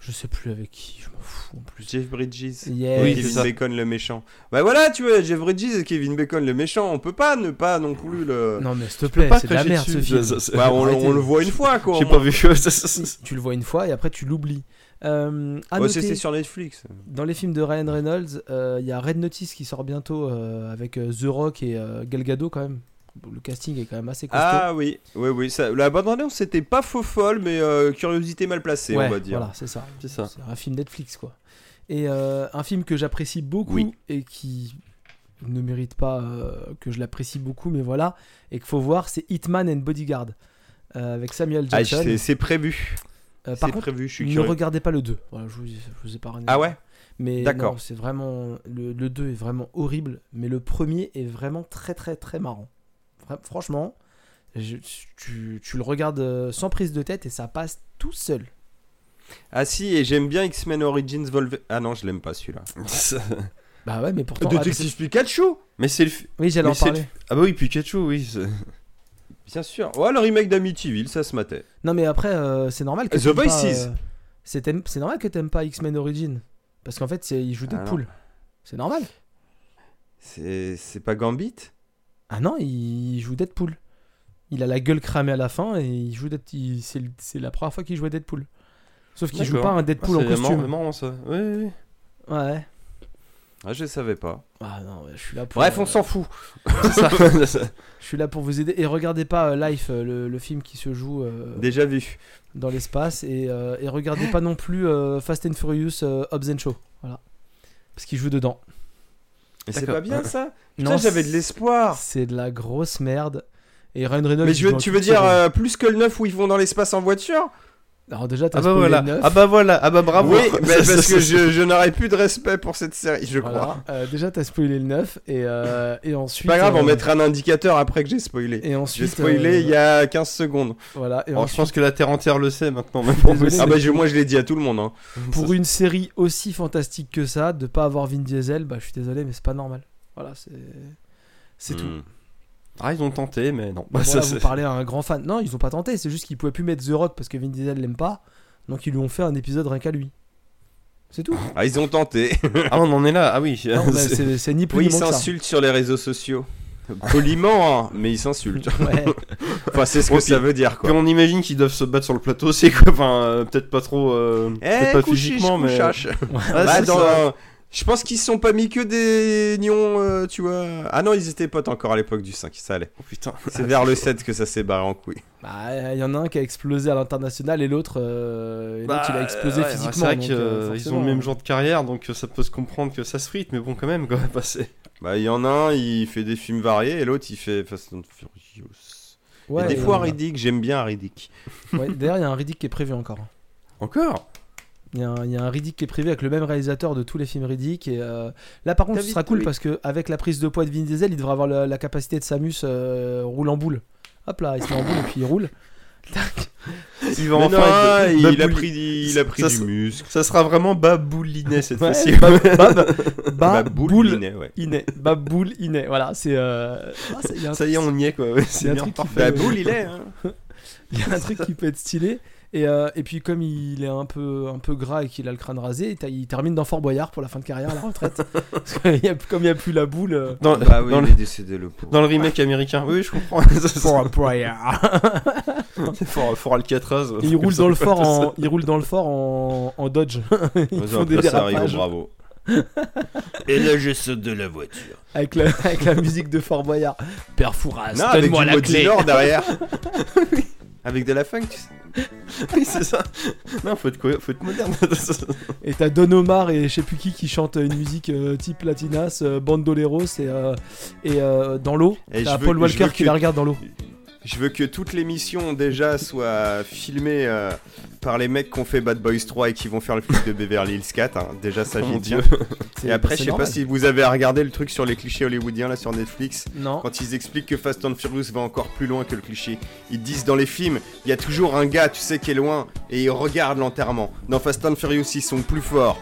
Je 0.00 0.10
sais 0.12 0.28
plus 0.28 0.50
avec 0.52 0.70
qui, 0.70 1.00
je 1.02 1.08
en 1.56 1.60
plus. 1.60 1.88
Jeff 1.88 2.06
Bridges. 2.08 2.66
Yeah. 2.66 3.02
Oui, 3.02 3.10
Et 3.10 3.14
c'est 3.16 3.22
Kevin. 3.22 3.42
Bacon 3.42 3.76
le 3.76 3.84
méchant. 3.84 4.22
Bah 4.52 4.62
voilà, 4.62 4.90
tu 4.90 5.02
vois, 5.02 5.20
Jeff 5.22 5.38
Bridges 5.38 5.76
et 5.78 5.84
Kevin 5.84 6.16
Bacon 6.16 6.44
le 6.44 6.54
méchant, 6.54 6.92
on 6.92 6.98
peut 6.98 7.12
pas 7.12 7.36
ne 7.36 7.50
pas 7.50 7.78
non 7.78 7.94
plus 7.94 8.24
le. 8.24 8.58
Non 8.62 8.74
mais 8.74 8.86
s'il 8.88 9.00
te 9.08 9.12
plaît, 9.12 9.28
c'est 9.40 9.48
de 9.48 9.54
la 9.54 9.64
merde 9.64 9.86
dessus, 9.86 9.98
ce 9.98 10.04
film. 10.04 10.22
ça- 10.22 10.40
ça- 10.40 10.52
Bah, 10.56 10.70
on, 10.72 10.84
le- 10.84 10.92
Arrêtez. 10.92 11.06
on 11.06 11.12
le 11.12 11.20
voit 11.20 11.42
une 11.42 11.50
fois 11.50 11.78
quoi. 11.78 11.96
J'ai 11.98 12.04
pas 12.06 12.18
vu. 12.18 12.30
Tu 13.24 13.34
le 13.34 13.40
vois 13.40 13.54
une 13.54 13.62
fois 13.62 13.86
et 13.88 13.92
après 13.92 14.10
tu 14.10 14.24
l'oublies. 14.24 14.62
Euh, 15.04 15.60
Oh, 15.70 15.76
noter, 15.78 16.00
c'était 16.02 16.14
sur 16.16 16.32
Netflix. 16.32 16.82
dans 17.06 17.24
les 17.24 17.34
films 17.34 17.52
de 17.52 17.62
Ryan 17.62 17.86
Reynolds, 17.92 18.42
euh, 18.50 18.78
il 18.80 18.86
y 18.86 18.90
a 18.92 18.98
Red 19.00 19.16
Notice 19.18 19.54
qui 19.54 19.64
sort 19.64 19.84
bientôt 19.84 20.28
euh, 20.28 20.72
avec 20.72 20.96
euh, 20.96 21.12
The 21.12 21.26
Rock 21.26 21.62
et 21.62 21.76
euh, 21.76 22.04
Gal 22.04 22.24
Gadot 22.24 22.50
quand 22.50 22.62
même. 22.62 22.80
Le 23.32 23.40
casting 23.40 23.78
est 23.78 23.84
quand 23.86 23.96
même 23.96 24.08
assez 24.08 24.28
costaud. 24.28 24.44
Ah 24.48 24.74
oui, 24.74 25.00
oui, 25.14 25.28
oui. 25.30 25.50
Ça, 25.50 25.70
la 25.70 25.90
bande 25.90 26.08
annonce 26.08 26.34
c'était 26.34 26.62
pas 26.62 26.82
faux 26.82 27.02
folle, 27.02 27.40
mais 27.42 27.58
euh, 27.60 27.92
curiosité 27.92 28.46
mal 28.46 28.62
placée, 28.62 28.96
ouais, 28.96 29.06
on 29.06 29.10
va 29.10 29.20
dire. 29.20 29.38
voilà, 29.38 29.52
c'est 29.54 29.66
ça. 29.66 29.84
C'est 30.00 30.08
ça. 30.08 30.28
Un 30.48 30.54
film 30.54 30.76
Netflix 30.76 31.16
quoi. 31.16 31.34
Et 31.88 32.08
euh, 32.08 32.46
un 32.52 32.62
film 32.62 32.84
que 32.84 32.96
j'apprécie 32.96 33.42
beaucoup 33.42 33.74
Oui. 33.74 33.92
et 34.08 34.22
qui 34.22 34.74
ne 35.46 35.60
mérite 35.62 35.94
pas 35.94 36.20
euh, 36.20 36.52
que 36.80 36.90
je 36.90 36.98
l'apprécie 37.00 37.38
beaucoup, 37.38 37.70
mais 37.70 37.80
voilà, 37.82 38.14
et 38.52 38.58
qu'il 38.58 38.66
faut 38.68 38.80
voir, 38.80 39.08
c'est 39.08 39.24
Hitman 39.30 39.68
and 39.68 39.76
Bodyguard 39.76 40.26
avec 40.94 41.32
Samuel 41.32 41.66
Ah, 41.72 41.82
Jackson. 41.82 42.02
c'est 42.04 42.18
c'est 42.18 42.36
prévu. 42.36 42.96
C'est 43.44 43.58
par 43.60 43.70
contre, 43.70 43.90
prévu, 43.90 44.08
je 44.08 44.14
suis 44.14 44.26
ne 44.26 44.32
curieux. 44.32 44.48
regardez 44.48 44.80
pas 44.80 44.90
le 44.90 45.00
2. 45.00 45.16
Voilà, 45.30 45.48
je, 45.48 45.54
vous, 45.54 45.66
je 45.66 46.08
vous 46.08 46.18
Ah 46.46 46.58
ouais? 46.58 46.76
Mais 47.18 47.42
D'accord. 47.42 47.80
c'est 47.80 47.94
vraiment 47.94 48.58
le, 48.64 48.92
le 48.92 49.08
2 49.10 49.30
est 49.30 49.34
vraiment 49.34 49.70
horrible, 49.72 50.20
mais 50.32 50.48
le 50.48 50.60
premier 50.60 51.10
est 51.14 51.24
vraiment 51.24 51.62
très 51.62 51.94
très 51.94 52.14
très 52.14 52.38
marrant. 52.38 52.68
Franchement, 53.42 53.94
je- 54.56 54.76
tu, 55.16 55.60
tu 55.62 55.76
le 55.76 55.82
regardes 55.82 56.20
euh, 56.20 56.52
sans 56.52 56.70
prise 56.70 56.92
de 56.92 57.02
tête 57.02 57.26
et 57.26 57.30
ça 57.30 57.48
passe 57.48 57.80
tout 57.98 58.12
seul. 58.12 58.44
Ah 59.52 59.64
si, 59.64 59.94
et 59.94 60.04
j'aime 60.04 60.28
bien 60.28 60.44
X-Men 60.44 60.82
Origins 60.82 61.28
Wolverine. 61.30 61.64
Ah 61.68 61.80
non, 61.80 61.94
je 61.94 62.06
l'aime 62.06 62.20
pas 62.20 62.34
celui-là. 62.34 62.62
Bah 63.86 64.02
ouais, 64.02 64.12
mais 64.12 64.24
pourtant. 64.24 64.48
ah, 64.52 64.58
Détective 64.58 64.96
Pikachu 64.96 65.42
Mais 65.78 65.88
c'est 65.88 66.04
le. 66.04 66.10
oui, 66.38 66.50
j'allais 66.50 66.64
mais 66.66 66.70
en 66.72 66.74
c'est 66.74 66.86
le- 66.86 66.92
parler. 66.92 67.08
Ah 67.30 67.34
bah 67.36 67.40
oui, 67.42 67.52
Pikachu, 67.54 67.96
oui. 67.96 68.34
Bien 69.46 69.62
sûr. 69.62 69.96
Ouais, 69.96 70.12
le 70.12 70.18
remake 70.18 70.48
d'Amityville, 70.50 71.08
ça 71.08 71.22
se 71.22 71.34
matait. 71.34 71.64
Non, 71.84 71.94
mais 71.94 72.04
après, 72.04 72.28
euh, 72.34 72.68
c'est 72.70 72.84
normal 72.84 73.08
que. 73.08 73.16
The 73.16 73.28
Voices. 73.28 73.86
euh, 73.86 73.90
c'est 74.44 74.96
normal 74.96 75.18
que 75.18 75.28
t'aimes 75.28 75.48
pas 75.48 75.64
X-Men 75.64 75.96
Origin. 75.96 76.42
Parce 76.84 76.98
qu'en 76.98 77.08
fait, 77.08 77.24
c'est- 77.24 77.42
il 77.42 77.54
joue 77.54 77.66
Ah 77.70 77.76
Deadpool. 77.76 78.06
c'est 78.64 78.76
normal. 78.76 79.02
C'est 80.18 80.76
c'est 80.76 81.00
pas 81.00 81.14
Gambit? 81.14 81.54
Ah 82.28 82.40
non, 82.40 82.56
il 82.58 83.20
joue 83.20 83.34
Deadpool. 83.36 83.76
Il 84.50 84.62
a 84.62 84.66
la 84.66 84.80
gueule 84.80 85.00
cramée 85.00 85.32
à 85.32 85.36
la 85.36 85.48
fin 85.48 85.76
et 85.78 85.86
il 85.86 86.14
joue 86.14 86.28
Dead- 86.28 86.40
il- 86.52 86.82
C'est 86.82 87.02
c'est 87.18 87.38
la 87.38 87.50
première 87.50 87.72
fois 87.72 87.84
qu'il 87.84 87.96
jouait 87.96 88.10
Deadpool. 88.10 88.46
Sauf 89.14 89.30
qu'il 89.30 89.44
joue 89.44 89.60
pas 89.60 89.70
un 89.72 89.78
Ah, 89.78 89.82
Deadpool 89.82 90.16
en 90.16 90.20
c'est 90.20 90.26
costume. 90.26 90.56
marrant, 90.56 90.68
marrant, 90.68 90.92
ça. 90.92 91.14
Oui. 91.26 91.70
Ouais. 92.28 92.66
Ah, 93.64 93.72
je 93.72 93.84
savais 93.86 94.14
pas. 94.14 94.44
Ah 94.60 94.80
non, 94.86 95.04
je 95.12 95.16
suis 95.18 95.36
là 95.36 95.44
pour. 95.44 95.60
Bref, 95.60 95.76
on 95.78 95.82
euh, 95.82 95.86
s'en 95.86 96.02
fout. 96.04 96.24
C'est 96.82 96.92
ça. 96.92 97.10
c'est. 97.46 97.72
Je 98.00 98.06
suis 98.06 98.16
là 98.16 98.28
pour 98.28 98.42
vous 98.42 98.60
aider. 98.60 98.74
Et 98.76 98.86
regardez 98.86 99.24
pas 99.24 99.50
euh, 99.50 99.68
Life, 99.70 99.88
euh, 99.90 100.04
le, 100.04 100.28
le 100.28 100.38
film 100.38 100.62
qui 100.62 100.76
se 100.76 100.94
joue 100.94 101.24
euh, 101.24 101.58
Déjà 101.58 101.84
vu. 101.84 102.18
dans 102.54 102.68
l'espace. 102.70 103.24
Et, 103.24 103.48
euh, 103.48 103.76
et 103.80 103.88
regardez 103.88 104.28
pas 104.28 104.40
non 104.40 104.54
plus 104.54 104.86
Fast 105.20 105.44
and 105.46 105.54
Furious 105.54 106.04
Hobbs 106.04 106.48
and 106.50 106.58
Show. 106.58 106.76
Voilà. 107.02 107.18
Parce 107.96 108.06
qu'il 108.06 108.18
joue 108.18 108.30
dedans. 108.30 108.60
Mais 109.68 109.72
c'est 109.80 109.86
pas 109.86 110.00
bien 110.00 110.24
ça? 110.24 110.50
Putain, 110.76 110.90
Non, 110.90 110.96
j'avais 110.96 111.22
de 111.22 111.28
l'espoir. 111.28 111.96
C'est 111.96 112.26
de 112.26 112.34
la 112.36 112.50
grosse 112.50 113.00
merde. 113.00 113.44
Et 113.94 114.06
Ryan 114.06 114.22
Reynolds. 114.22 114.46
Mais 114.46 114.54
je 114.54 114.66
veux- 114.68 114.76
tu 114.76 114.90
veux 114.90 115.00
dire 115.00 115.22
euh, 115.24 115.48
plus 115.48 115.76
que 115.76 115.86
le 115.86 115.96
9 115.96 116.20
où 116.20 116.26
ils 116.26 116.34
vont 116.34 116.46
dans 116.46 116.56
l'espace 116.56 116.94
en 116.94 117.00
voiture? 117.00 117.50
Alors 118.10 118.26
déjà, 118.26 118.48
t'as 118.48 118.58
Ah 118.58 118.62
bah 118.62 118.70
spoilé 118.70 118.78
voilà. 118.88 119.00
le 119.02 119.06
neuf. 119.06 119.20
Ah 119.22 119.30
bah 119.30 119.46
voilà. 119.46 119.78
Ah 119.82 119.90
bah 119.90 120.02
bravo. 120.02 120.34
Oui, 120.34 120.40
mais 120.62 120.76
parce 120.76 121.06
que 121.06 121.18
je, 121.20 121.50
je 121.50 121.62
n'aurais 121.62 121.90
plus 121.92 122.08
de 122.08 122.16
respect 122.16 122.56
pour 122.56 122.74
cette 122.74 122.94
série, 122.94 123.26
je 123.26 123.38
Voilà. 123.38 123.58
crois. 123.58 123.84
Euh, 123.90 124.06
déjà, 124.06 124.30
t'as 124.30 124.44
spoilé 124.44 124.78
le 124.78 124.84
9. 124.86 125.18
Et, 125.26 125.42
euh, 125.44 125.96
et 126.02 126.14
ensuite. 126.14 126.46
Pas 126.46 126.56
grave, 126.58 126.74
on 126.74 126.80
euh, 126.80 126.82
mettra 126.84 127.12
un 127.12 127.20
indicateur 127.20 127.76
après 127.76 128.04
que 128.04 128.08
j'ai 128.10 128.18
spoilé. 128.18 128.60
Et 128.62 128.68
J'ai 128.70 128.76
ensuite. 128.76 129.10
spoilé 129.10 129.56
euh, 129.56 129.60
il 129.60 129.68
y 129.68 129.76
a 129.76 130.06
15 130.06 130.28
secondes. 130.30 130.74
Voilà. 130.94 131.22
Et 131.28 131.32
Oh, 131.36 131.44
je 131.46 131.54
pense 131.54 131.70
que 131.70 131.80
la 131.80 131.92
terre 131.92 132.08
entière 132.08 132.38
le 132.38 132.48
sait 132.50 132.70
maintenant. 132.70 133.02
Même 133.02 133.14
Désolé. 133.24 133.56
Ah 133.60 133.66
bah 133.66 133.78
je- 133.78 133.90
moi 133.90 134.06
je 134.06 134.14
l'ai 134.14 134.24
dit 134.24 134.36
à 134.38 134.42
tout 134.42 134.54
le 134.54 134.62
monde. 134.62 134.78
Hein. 134.80 134.92
pour 135.32 135.52
une 135.52 135.64
série 135.64 136.10
aussi 136.16 136.52
fantastique 136.52 137.10
que 137.12 137.26
ça, 137.26 137.52
de 137.52 137.66
pas 137.66 137.84
avoir 137.84 138.06
Vin 138.06 138.18
Diesel, 138.20 138.64
bah 138.64 138.76
je 138.78 138.84
suis 138.84 138.92
désolé, 138.94 139.24
mais 139.24 139.32
c'est 139.32 139.42
pas 139.44 139.54
normal. 139.54 139.82
Voilà, 140.16 140.32
c'est. 140.34 140.50
C'est 141.58 141.74
tout. 141.74 141.84
Ah, 142.80 142.94
ils 142.94 143.02
ont 143.02 143.10
tenté, 143.10 143.52
mais 143.52 143.72
non. 143.72 143.86
Bon, 143.90 144.02
Ça, 144.04 144.16
là, 144.20 144.20
vous 144.24 144.38
parlez 144.40 144.62
à 144.62 144.70
un 144.70 144.84
grand 144.84 145.02
fan. 145.02 145.22
Non, 145.26 145.40
ils 145.40 145.54
ont 145.54 145.58
pas 145.58 145.70
tenté, 145.70 145.96
c'est 145.96 146.10
juste 146.10 146.26
qu'ils 146.26 146.36
pouvaient 146.36 146.52
plus 146.52 146.64
mettre 146.64 146.84
The 146.84 146.90
Rock 146.92 147.14
parce 147.16 147.28
que 147.28 147.36
Vin 147.38 147.48
Diesel 147.48 147.80
l'aime 147.80 147.96
pas. 147.96 148.22
Donc 148.68 148.86
ils 148.86 148.90
lui 148.92 148.98
ont 148.98 149.08
fait 149.08 149.22
un 149.22 149.34
épisode 149.34 149.66
rien 149.66 149.78
qu'à 149.78 149.90
lui. 149.90 150.10
C'est 151.10 151.22
tout. 151.22 151.36
Ah 151.56 151.64
ils 151.64 151.78
ont 151.80 151.88
tenté. 151.88 152.32
Ah, 152.70 152.78
on 152.80 152.92
en 152.92 153.04
est 153.04 153.12
là. 153.12 153.32
Ah 153.34 153.40
oui. 153.40 153.60
Non, 153.66 153.84
bah, 153.86 153.92
C'est- 154.38 154.52
ni 154.54 154.66
plus 154.66 154.78
oui, 154.78 154.86
ni 154.88 154.94
ils 154.94 154.98
moins 154.98 155.10
s'insultent 155.12 155.42
sur 155.42 155.60
les 155.60 155.70
réseaux 155.70 155.96
sociaux. 155.96 156.44
Poliment, 157.10 157.84
hein, 157.86 157.90
mais 157.94 158.10
ils 158.12 158.18
s'insultent. 158.18 158.68
Ouais. 158.80 159.04
Enfin, 159.68 159.84
c'est 159.84 160.00
ce 160.02 160.08
que 160.08 160.14
Ouais, 160.14 160.20
ça 160.20 160.38
veut 160.38 160.54
dire 160.54 160.78
Puis 160.78 160.90
quoi. 160.90 160.92
on 160.92 161.04
imagine 161.06 161.42
qu'ils 161.42 161.56
doivent 161.58 161.72
se 161.72 161.84
battre 161.84 162.04
sur 162.06 162.14
le 162.14 162.20
plateau, 162.20 162.50
c'est 162.52 162.70
quoi 162.70 162.92
Enfin, 162.92 163.22
euh, 163.22 163.44
peut-être 163.44 163.68
pas 163.68 163.82
trop. 163.82 164.12
euh, 164.12 164.50
peut-être 164.58 164.86
Eh, 164.88 164.92
pas 164.94 165.02
couchiche, 165.02 165.32
physiquement, 165.34 165.58
mais. 165.58 165.70
couchache. 165.70 166.08
Ah, 166.34 166.64
Bah, 166.64 166.72
c'est 166.78 166.86
dans- 166.86 166.98
ça. 166.98 167.34
Je 167.70 167.84
pense 167.84 168.02
qu'ils 168.02 168.16
se 168.18 168.24
sont 168.24 168.38
pas 168.38 168.54
mis 168.54 168.70
que 168.70 168.80
des 168.80 169.58
nions, 169.58 170.00
euh, 170.00 170.26
tu 170.26 170.40
vois. 170.40 170.64
Ah 170.90 171.02
non, 171.02 171.12
ils 171.12 171.28
étaient 171.28 171.48
potes 171.48 171.68
encore 171.68 171.92
à 171.92 171.96
l'époque 171.96 172.22
du 172.22 172.32
5, 172.32 172.54
ça 172.54 172.76
allait. 172.76 172.90
Oh 172.98 173.02
putain. 173.06 173.34
C'est 173.48 173.62
vers 173.62 173.84
le 173.84 173.94
7 173.94 174.24
que 174.24 174.32
ça 174.32 174.46
s'est 174.46 174.62
barré 174.62 174.84
en 174.84 174.94
couille. 174.94 175.22
Bah, 175.42 175.92
il 175.92 175.98
y 175.98 176.02
en 176.02 176.14
a 176.14 176.18
un 176.18 176.28
qui 176.28 176.38
a 176.38 176.42
explosé 176.42 176.90
à 176.90 176.94
l'international 176.94 177.60
et 177.60 177.68
l'autre, 177.68 178.00
euh, 178.00 178.86
il 178.86 178.90
a 178.90 179.22
explosé 179.22 179.60
Bah, 179.60 179.66
ouais, 179.66 179.72
physiquement. 179.72 179.92
C'est 179.92 180.00
vrai 180.00 180.16
donc, 180.16 180.24
qu'ils 180.24 180.34
euh, 180.34 180.92
ont 180.92 181.00
le 181.00 181.06
même 181.06 181.20
genre 181.20 181.36
de 181.36 181.42
carrière, 181.42 181.84
donc 181.84 182.08
euh, 182.08 182.14
ça 182.14 182.26
peut 182.26 182.42
se 182.42 182.50
comprendre 182.50 182.94
que 182.94 183.04
ça 183.04 183.18
se 183.18 183.28
frite, 183.28 183.52
mais 183.52 183.60
bon, 183.60 183.74
quand 183.74 183.86
même, 183.86 184.08
quoi. 184.08 184.18
Bah, 184.32 184.40
c'est- 184.42 184.70
Bah, 185.02 185.18
il 185.18 185.24
y 185.24 185.28
en 185.28 185.44
a 185.44 185.48
un, 185.48 185.72
il 185.72 186.06
fait 186.06 186.24
des 186.24 186.36
films 186.36 186.62
variés, 186.62 186.98
et 187.00 187.04
l'autre, 187.04 187.26
il 187.28 187.36
fait 187.36 187.64
Fast 187.64 187.92
and 187.92 188.02
Furious. 188.08 189.18
Ouais, 189.50 189.64
et 189.64 189.68
des 189.68 189.74
et, 189.74 189.76
fois, 189.76 189.96
euh, 189.96 190.00
Riddick, 190.00 190.36
j'aime 190.38 190.60
bien 190.60 190.82
Riddick. 190.82 191.30
ouais, 191.74 191.88
D'ailleurs, 191.90 192.16
il 192.16 192.20
y 192.20 192.24
a 192.24 192.30
un 192.30 192.34
Riddick 192.34 192.58
qui 192.58 192.66
est 192.66 192.70
prévu 192.70 192.94
encore. 192.94 193.18
Encore? 193.80 194.26
Il 194.94 195.00
y, 195.00 195.02
a 195.04 195.10
un, 195.10 195.24
il 195.24 195.30
y 195.32 195.36
a 195.36 195.42
un 195.42 195.50
Riddick 195.50 195.76
qui 195.76 195.84
est 195.84 195.86
prévu 195.86 196.08
avec 196.08 196.22
le 196.22 196.30
même 196.30 196.42
réalisateur 196.44 196.94
de 196.94 197.02
tous 197.02 197.18
les 197.18 197.26
films 197.26 197.44
Riddick. 197.44 197.88
Et 197.88 197.98
euh, 198.00 198.30
là, 198.64 198.74
par 198.74 198.86
contre, 198.86 199.02
ce 199.02 199.08
sera 199.08 199.22
cool 199.22 199.42
parce 199.42 199.58
que 199.58 199.78
avec 199.82 200.08
la 200.08 200.16
prise 200.16 200.40
de 200.40 200.48
poids 200.48 200.64
de 200.64 200.70
Vin 200.70 200.82
Diesel, 200.82 201.12
il 201.12 201.16
devrait 201.16 201.32
avoir 201.32 201.46
la, 201.46 201.66
la 201.66 201.78
capacité 201.78 202.18
de 202.18 202.24
Samus 202.24 202.54
euh, 202.64 203.22
roule 203.24 203.48
en 203.50 203.56
boule. 203.58 203.82
Hop 204.26 204.40
là, 204.40 204.56
il 204.56 204.62
se 204.62 204.68
met 204.72 204.80
en 204.80 204.82
boule 204.84 204.96
et 204.98 205.02
puis 205.02 205.14
il 205.20 205.24
roule. 205.24 205.48
Tac. 206.12 206.50
Il 207.18 207.28
va 207.28 207.38
Mais 207.38 207.44
enfin 207.44 207.56
non, 208.12 208.18
il, 208.18 208.26
a 208.26 208.46
babouli- 208.46 208.52
pris, 208.52 208.70
il 209.10 209.18
a 209.18 209.24
pris 209.26 209.42
Ça, 209.42 209.48
du 209.48 209.60
muscle. 209.64 210.06
Ça 210.08 210.22
sera 210.22 210.42
vraiment 210.42 210.74
baboulinet 210.74 211.60
cette 211.60 211.80
Ouais, 211.80 211.92
fois-ci. 211.92 212.12
Bab- 212.16 212.42
Bab- 212.56 212.96
Bah, 213.34 213.62
Baboul 213.62 213.90
boulinet, 213.90 214.32
ouais. 214.34 214.50
Iné. 214.56 214.86
Baboul 214.96 215.52
Iné. 215.58 215.86
Voilà, 215.86 216.12
c'est. 216.14 216.34
euh, 216.34 216.76
ah, 217.14 217.20
il 217.34 217.54
Ça 217.54 217.66
y 217.66 217.74
est, 217.74 217.78
on 217.78 217.94
y 217.96 218.04
est 218.06 218.12
quoi. 218.12 218.30
ouais, 218.32 218.40
Il 218.40 218.46
c'est 218.46 218.70
un 218.70 218.74
truc 218.76 218.94
il 219.56 219.68
est. 219.68 219.82
Hein. 219.84 220.00
Il 220.92 220.98
y 220.98 221.02
a 221.02 221.14
un 221.14 221.18
truc 221.20 221.42
qui 221.44 221.52
peut 221.52 221.66
être 221.66 221.76
stylé. 221.76 222.18
Et, 222.54 222.66
euh, 222.66 222.88
et 222.96 223.02
puis 223.02 223.20
comme 223.20 223.42
il 223.42 223.84
est 223.84 223.88
un 223.88 224.06
peu, 224.06 224.46
un 224.48 224.58
peu 224.58 224.74
gras 224.74 225.02
et 225.02 225.08
qu'il 225.08 225.28
a 225.28 225.32
le 225.32 225.36
crâne 225.36 225.58
rasé, 225.58 225.98
il 226.08 226.26
termine 226.26 226.54
dans 226.54 226.64
Fort 226.64 226.80
Boyard 226.80 227.10
pour 227.10 227.20
la 227.20 227.28
fin 227.28 227.40
de 227.40 227.44
carrière, 227.44 227.74
la 227.74 227.80
retraite. 227.86 228.22
Parce 228.50 228.74
que 228.78 228.88
il 228.88 229.04
y 229.04 229.08
a- 229.08 229.14
comme 229.14 229.40
il 229.42 229.46
n'y 229.46 229.50
a 229.50 229.54
plus 229.54 229.72
la 229.72 229.84
boule... 229.84 230.14
euh, 230.14 230.32
Dans, 230.40 230.56
Bah 230.56 230.80
oui, 230.82 230.90
dans, 230.90 231.00
il 231.00 231.06
le, 231.06 231.10
est 231.10 231.14
décédé 231.14 231.58
le 231.58 231.68
pauvre. 231.68 231.92
dans 231.92 232.00
le 232.00 232.06
remake 232.06 232.38
américain. 232.40 232.84
Oui, 232.86 233.02
je 233.02 233.10
comprends. 233.10 233.42
Fort 233.80 234.08
Boyard. 234.08 234.80
Fort, 236.06 236.38
Fort 236.38 236.54
Alcatraz. 236.54 237.08
Il 237.22 237.36
roule 237.36 237.54
dans 237.54 237.68
le 237.68 237.74
fort 237.74 238.00
en, 238.00 238.34
il 238.38 238.48
roule 238.48 238.64
dans 238.64 238.76
le 238.78 238.82
fort 238.82 239.06
en, 239.06 239.74
en 239.76 239.88
Dodge. 239.90 240.18
Ils 240.72 240.88
font 240.88 241.04
des 241.04 241.18
dérapages 241.18 241.74
bravo. 241.76 242.10
Et 243.46 243.58
là, 243.58 243.76
je 243.76 243.92
saute 243.92 244.22
de 244.22 244.32
la 244.32 244.48
voiture. 244.48 244.96
avec 245.14 245.34
la, 245.34 245.50
avec 245.64 245.84
la 245.84 245.94
musique 245.94 246.30
de 246.30 246.40
Fort 246.40 246.62
Boyard. 246.62 246.96
Père 247.36 247.54
Fouras, 247.54 247.92
Non, 247.92 248.04
avec 248.06 248.22
du 248.22 248.28
donne-moi 248.30 248.44
la 248.46 248.60
clé. 248.62 248.88
Derrière. 249.04 249.42
Avec 250.88 251.04
de 251.04 251.12
la 251.12 251.24
funk, 251.24 251.42
tu 251.42 251.58
sais. 251.58 251.68
oui, 252.54 252.64
c'est 252.64 252.84
ça. 252.84 253.02
Non, 253.64 253.76
faut 253.76 253.88
être, 253.88 253.98
faut 254.18 254.32
être 254.32 254.42
moderne. 254.42 254.72
Et 255.64 255.74
t'as 255.74 255.88
Don 255.88 256.10
Omar 256.12 256.50
et 256.50 256.64
je 256.64 256.68
sais 256.68 256.82
plus 256.82 256.96
qui 256.96 257.12
qui 257.12 257.28
chantent 257.28 257.56
une 257.56 257.74
musique 257.74 258.10
euh, 258.10 258.36
type 258.36 258.62
latinas, 258.62 259.20
euh, 259.22 259.40
bandoleros 259.40 260.04
et, 260.18 260.28
euh, 260.28 260.54
et 261.04 261.20
euh, 261.20 261.58
dans 261.58 261.76
l'eau. 261.76 261.96
Et 262.12 262.24
T'as 262.24 262.38
Paul 262.38 262.58
Walker 262.58 262.88
qui 262.92 263.04
la 263.04 263.12
regarde 263.12 263.36
dans 263.36 263.44
l'eau. 263.44 263.56
Je 264.30 264.36
veux 264.36 264.50
que 264.50 264.64
toute 264.64 264.92
l'émission 264.92 265.54
déjà 265.54 265.96
soit 265.96 266.62
filmée 266.62 267.26
euh, 267.26 267.50
par 268.02 268.18
les 268.18 268.28
mecs 268.28 268.50
qui 268.50 268.58
ont 268.58 268.66
fait 268.66 268.82
Bad 268.82 269.00
Boys 269.00 269.24
3 269.26 269.48
et 269.48 269.52
qui 269.54 269.68
vont 269.68 269.80
faire 269.80 269.96
le 269.96 270.02
film 270.02 270.18
de 270.26 270.34
Beverly 270.34 270.74
Hills 270.74 270.92
4. 270.92 271.16
hein. 271.16 271.28
Déjà, 271.40 271.64
ça 271.64 271.78
Oh 271.82 271.86
j'y 271.86 271.92
mon 271.92 272.00
tiens. 272.00 272.20
Et 272.84 272.92
après, 272.92 273.16
je 273.16 273.24
sais 273.24 273.32
pas 273.32 273.46
si 273.46 273.64
vous 273.64 273.86
avez 273.86 274.04
regardé 274.04 274.44
le 274.44 274.50
truc 274.50 274.68
sur 274.68 274.84
les 274.84 274.96
clichés 274.96 275.24
hollywoodiens 275.24 275.68
là 275.68 275.76
sur 275.76 275.92
Netflix. 275.92 276.44
Non. 276.54 276.80
Quand 276.82 277.00
ils 277.00 277.14
expliquent 277.14 277.46
que 277.46 277.56
Fast 277.56 277.82
and 277.86 277.94
Furious 277.94 278.30
va 278.30 278.40
encore 278.40 278.68
plus 278.68 278.86
loin 278.86 279.04
que 279.04 279.14
le 279.14 279.22
cliché, 279.22 279.58
ils 279.90 280.02
disent 280.02 280.26
dans 280.26 280.36
les 280.36 280.44
films, 280.46 280.78
il 281.06 281.08
y 281.08 281.12
a 281.12 281.16
toujours 281.16 281.56
un 281.56 281.64
gars, 281.64 281.88
tu 281.88 282.00
sais, 282.00 282.18
qui 282.18 282.30
est 282.30 282.34
loin 282.34 282.66
et 282.90 283.02
il 283.04 283.10
regarde 283.10 283.58
l'enterrement. 283.58 284.12
Dans 284.28 284.40
Fast 284.40 284.62
and 284.66 284.76
Furious, 284.76 285.06
ils 285.14 285.22
sont 285.22 285.40
plus 285.40 285.62
forts. 285.62 285.98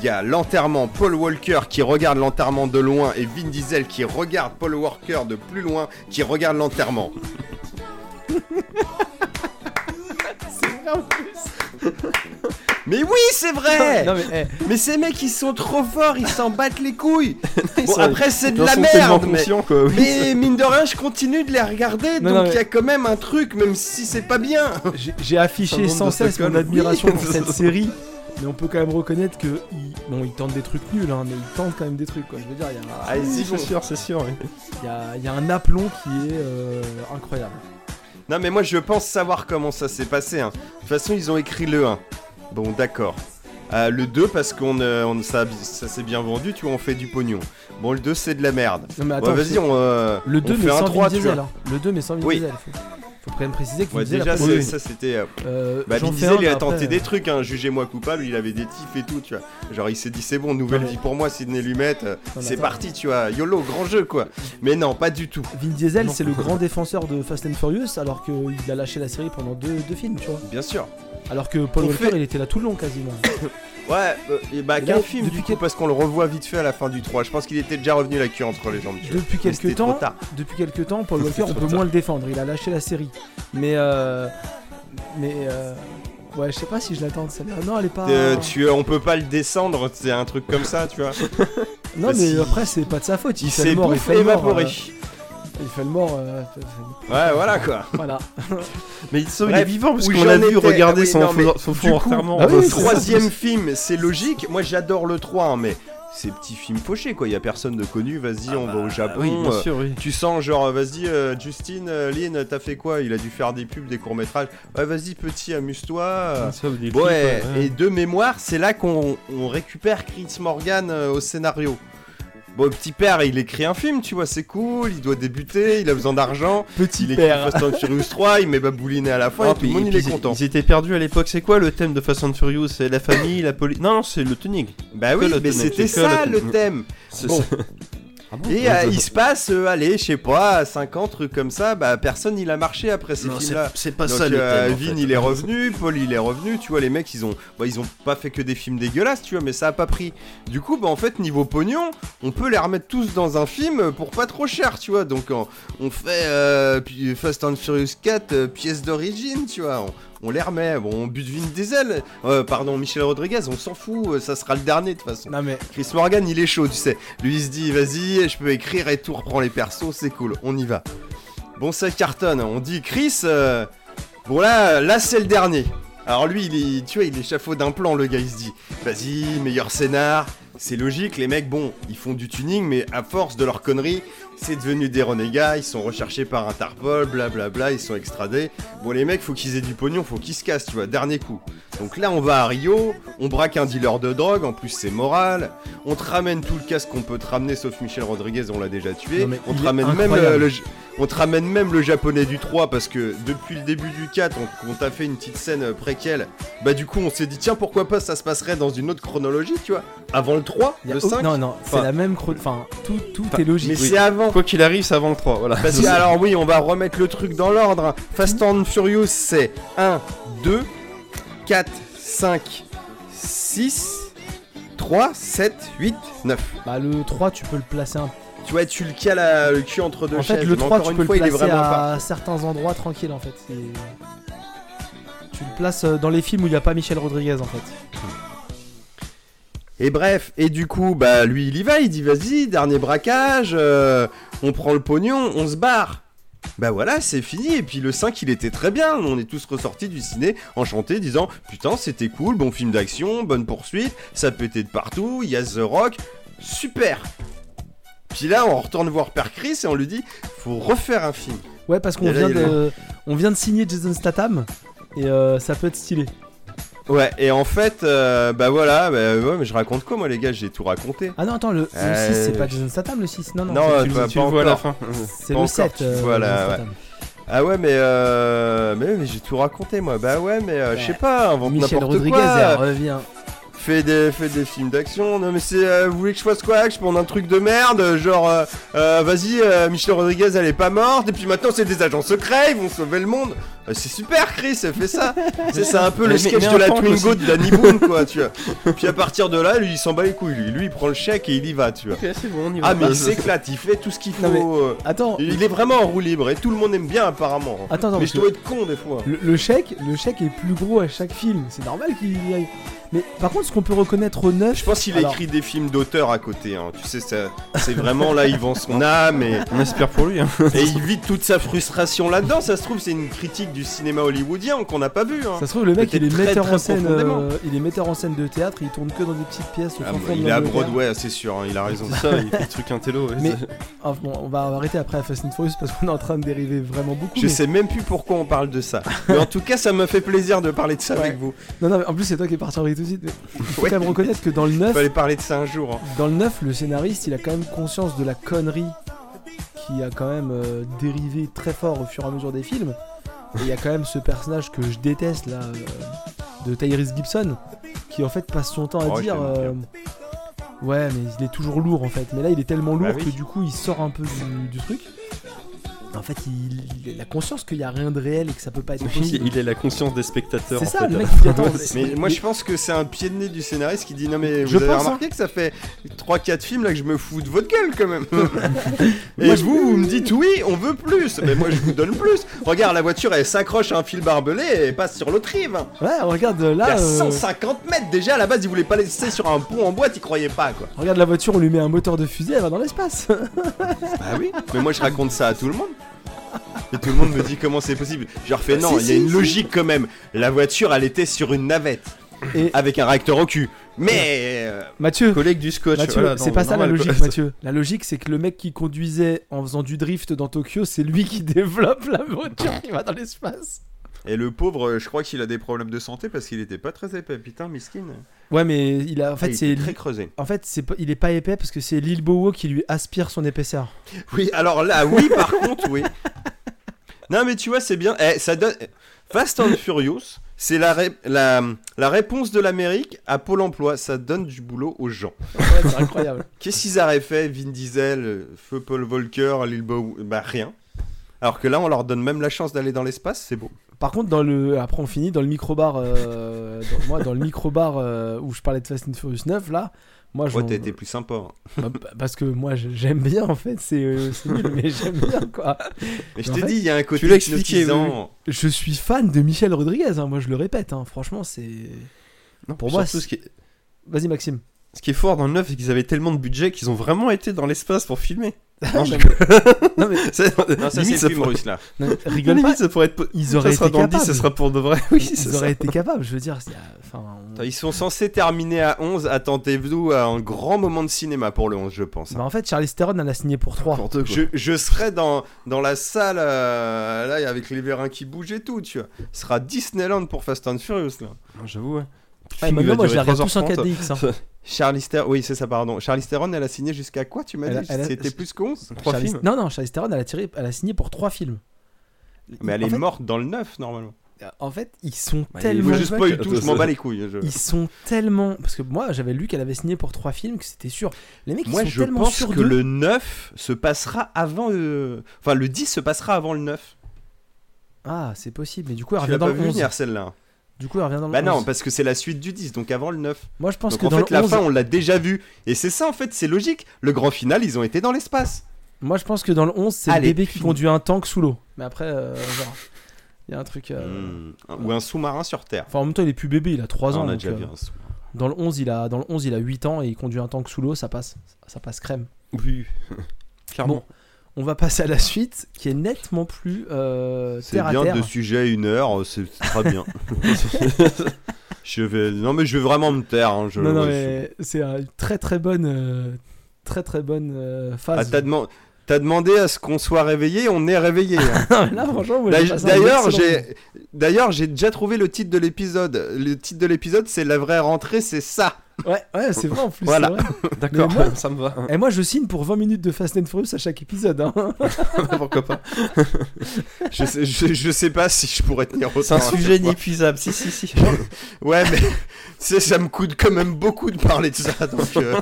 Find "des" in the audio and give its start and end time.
30.52-30.60, 31.96-32.04, 56.86-57.00, 58.52-58.64, 113.52-113.66, 113.86-113.98, 148.42-148.56, 184.88-185.02, 283.82-284.12, 284.28-284.44, 291.64-291.82, 308.66-308.76, 315.26-315.42, 329.12-329.24, 332.38-332.46, 352.32-352.42, 369.94-370.02, 415.26-415.38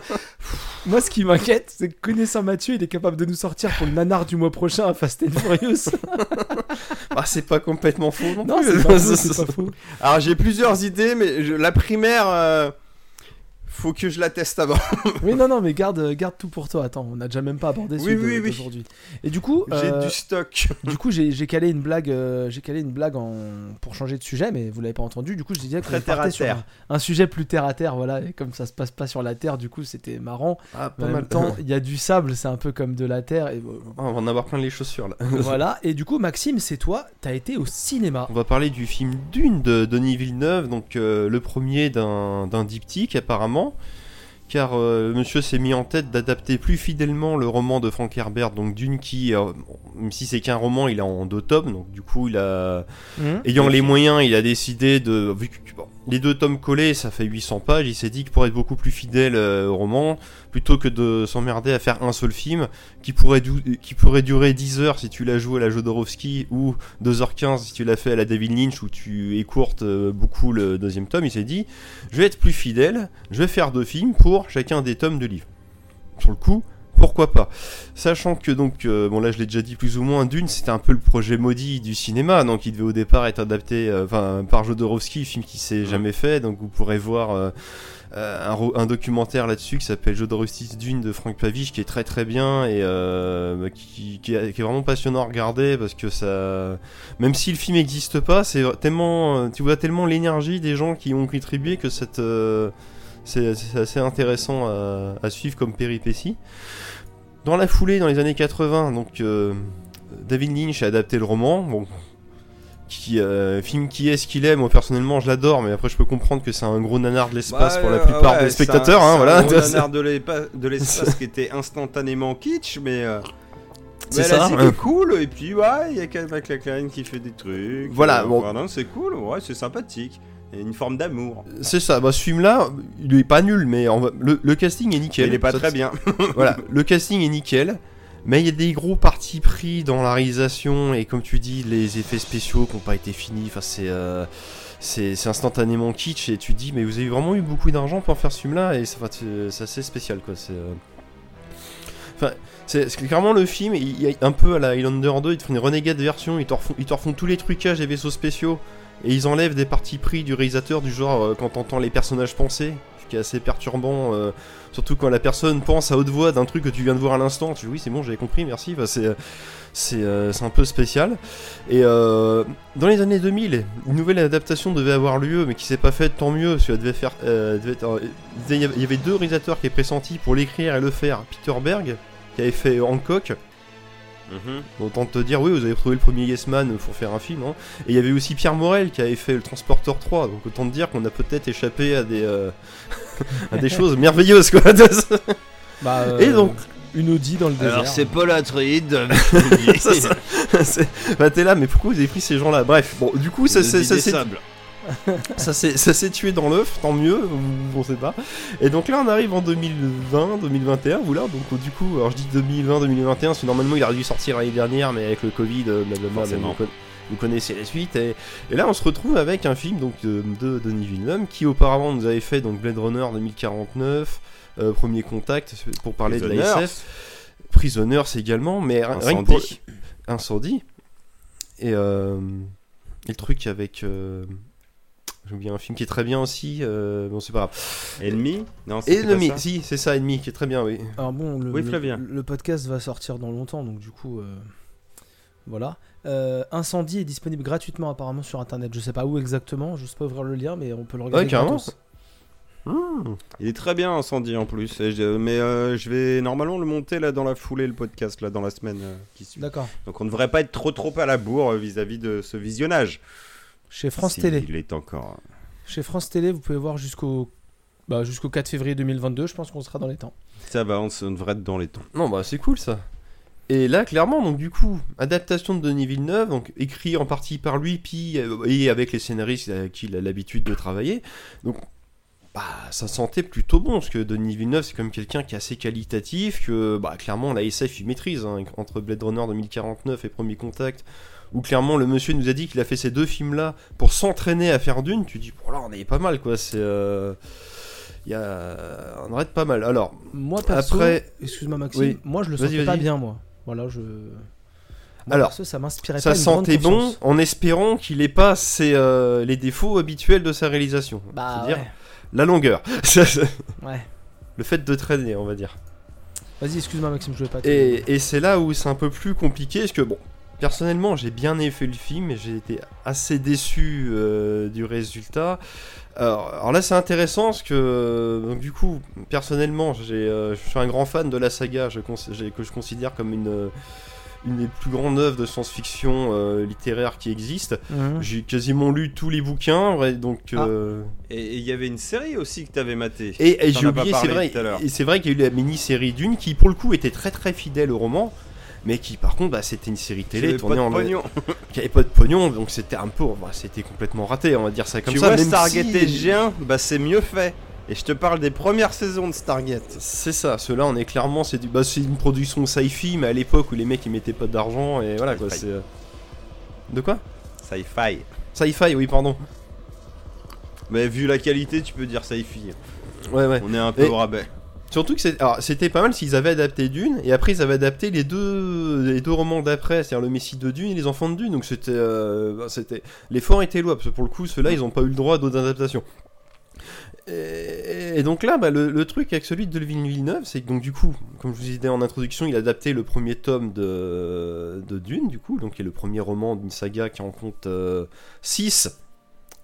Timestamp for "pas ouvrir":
249.96-250.24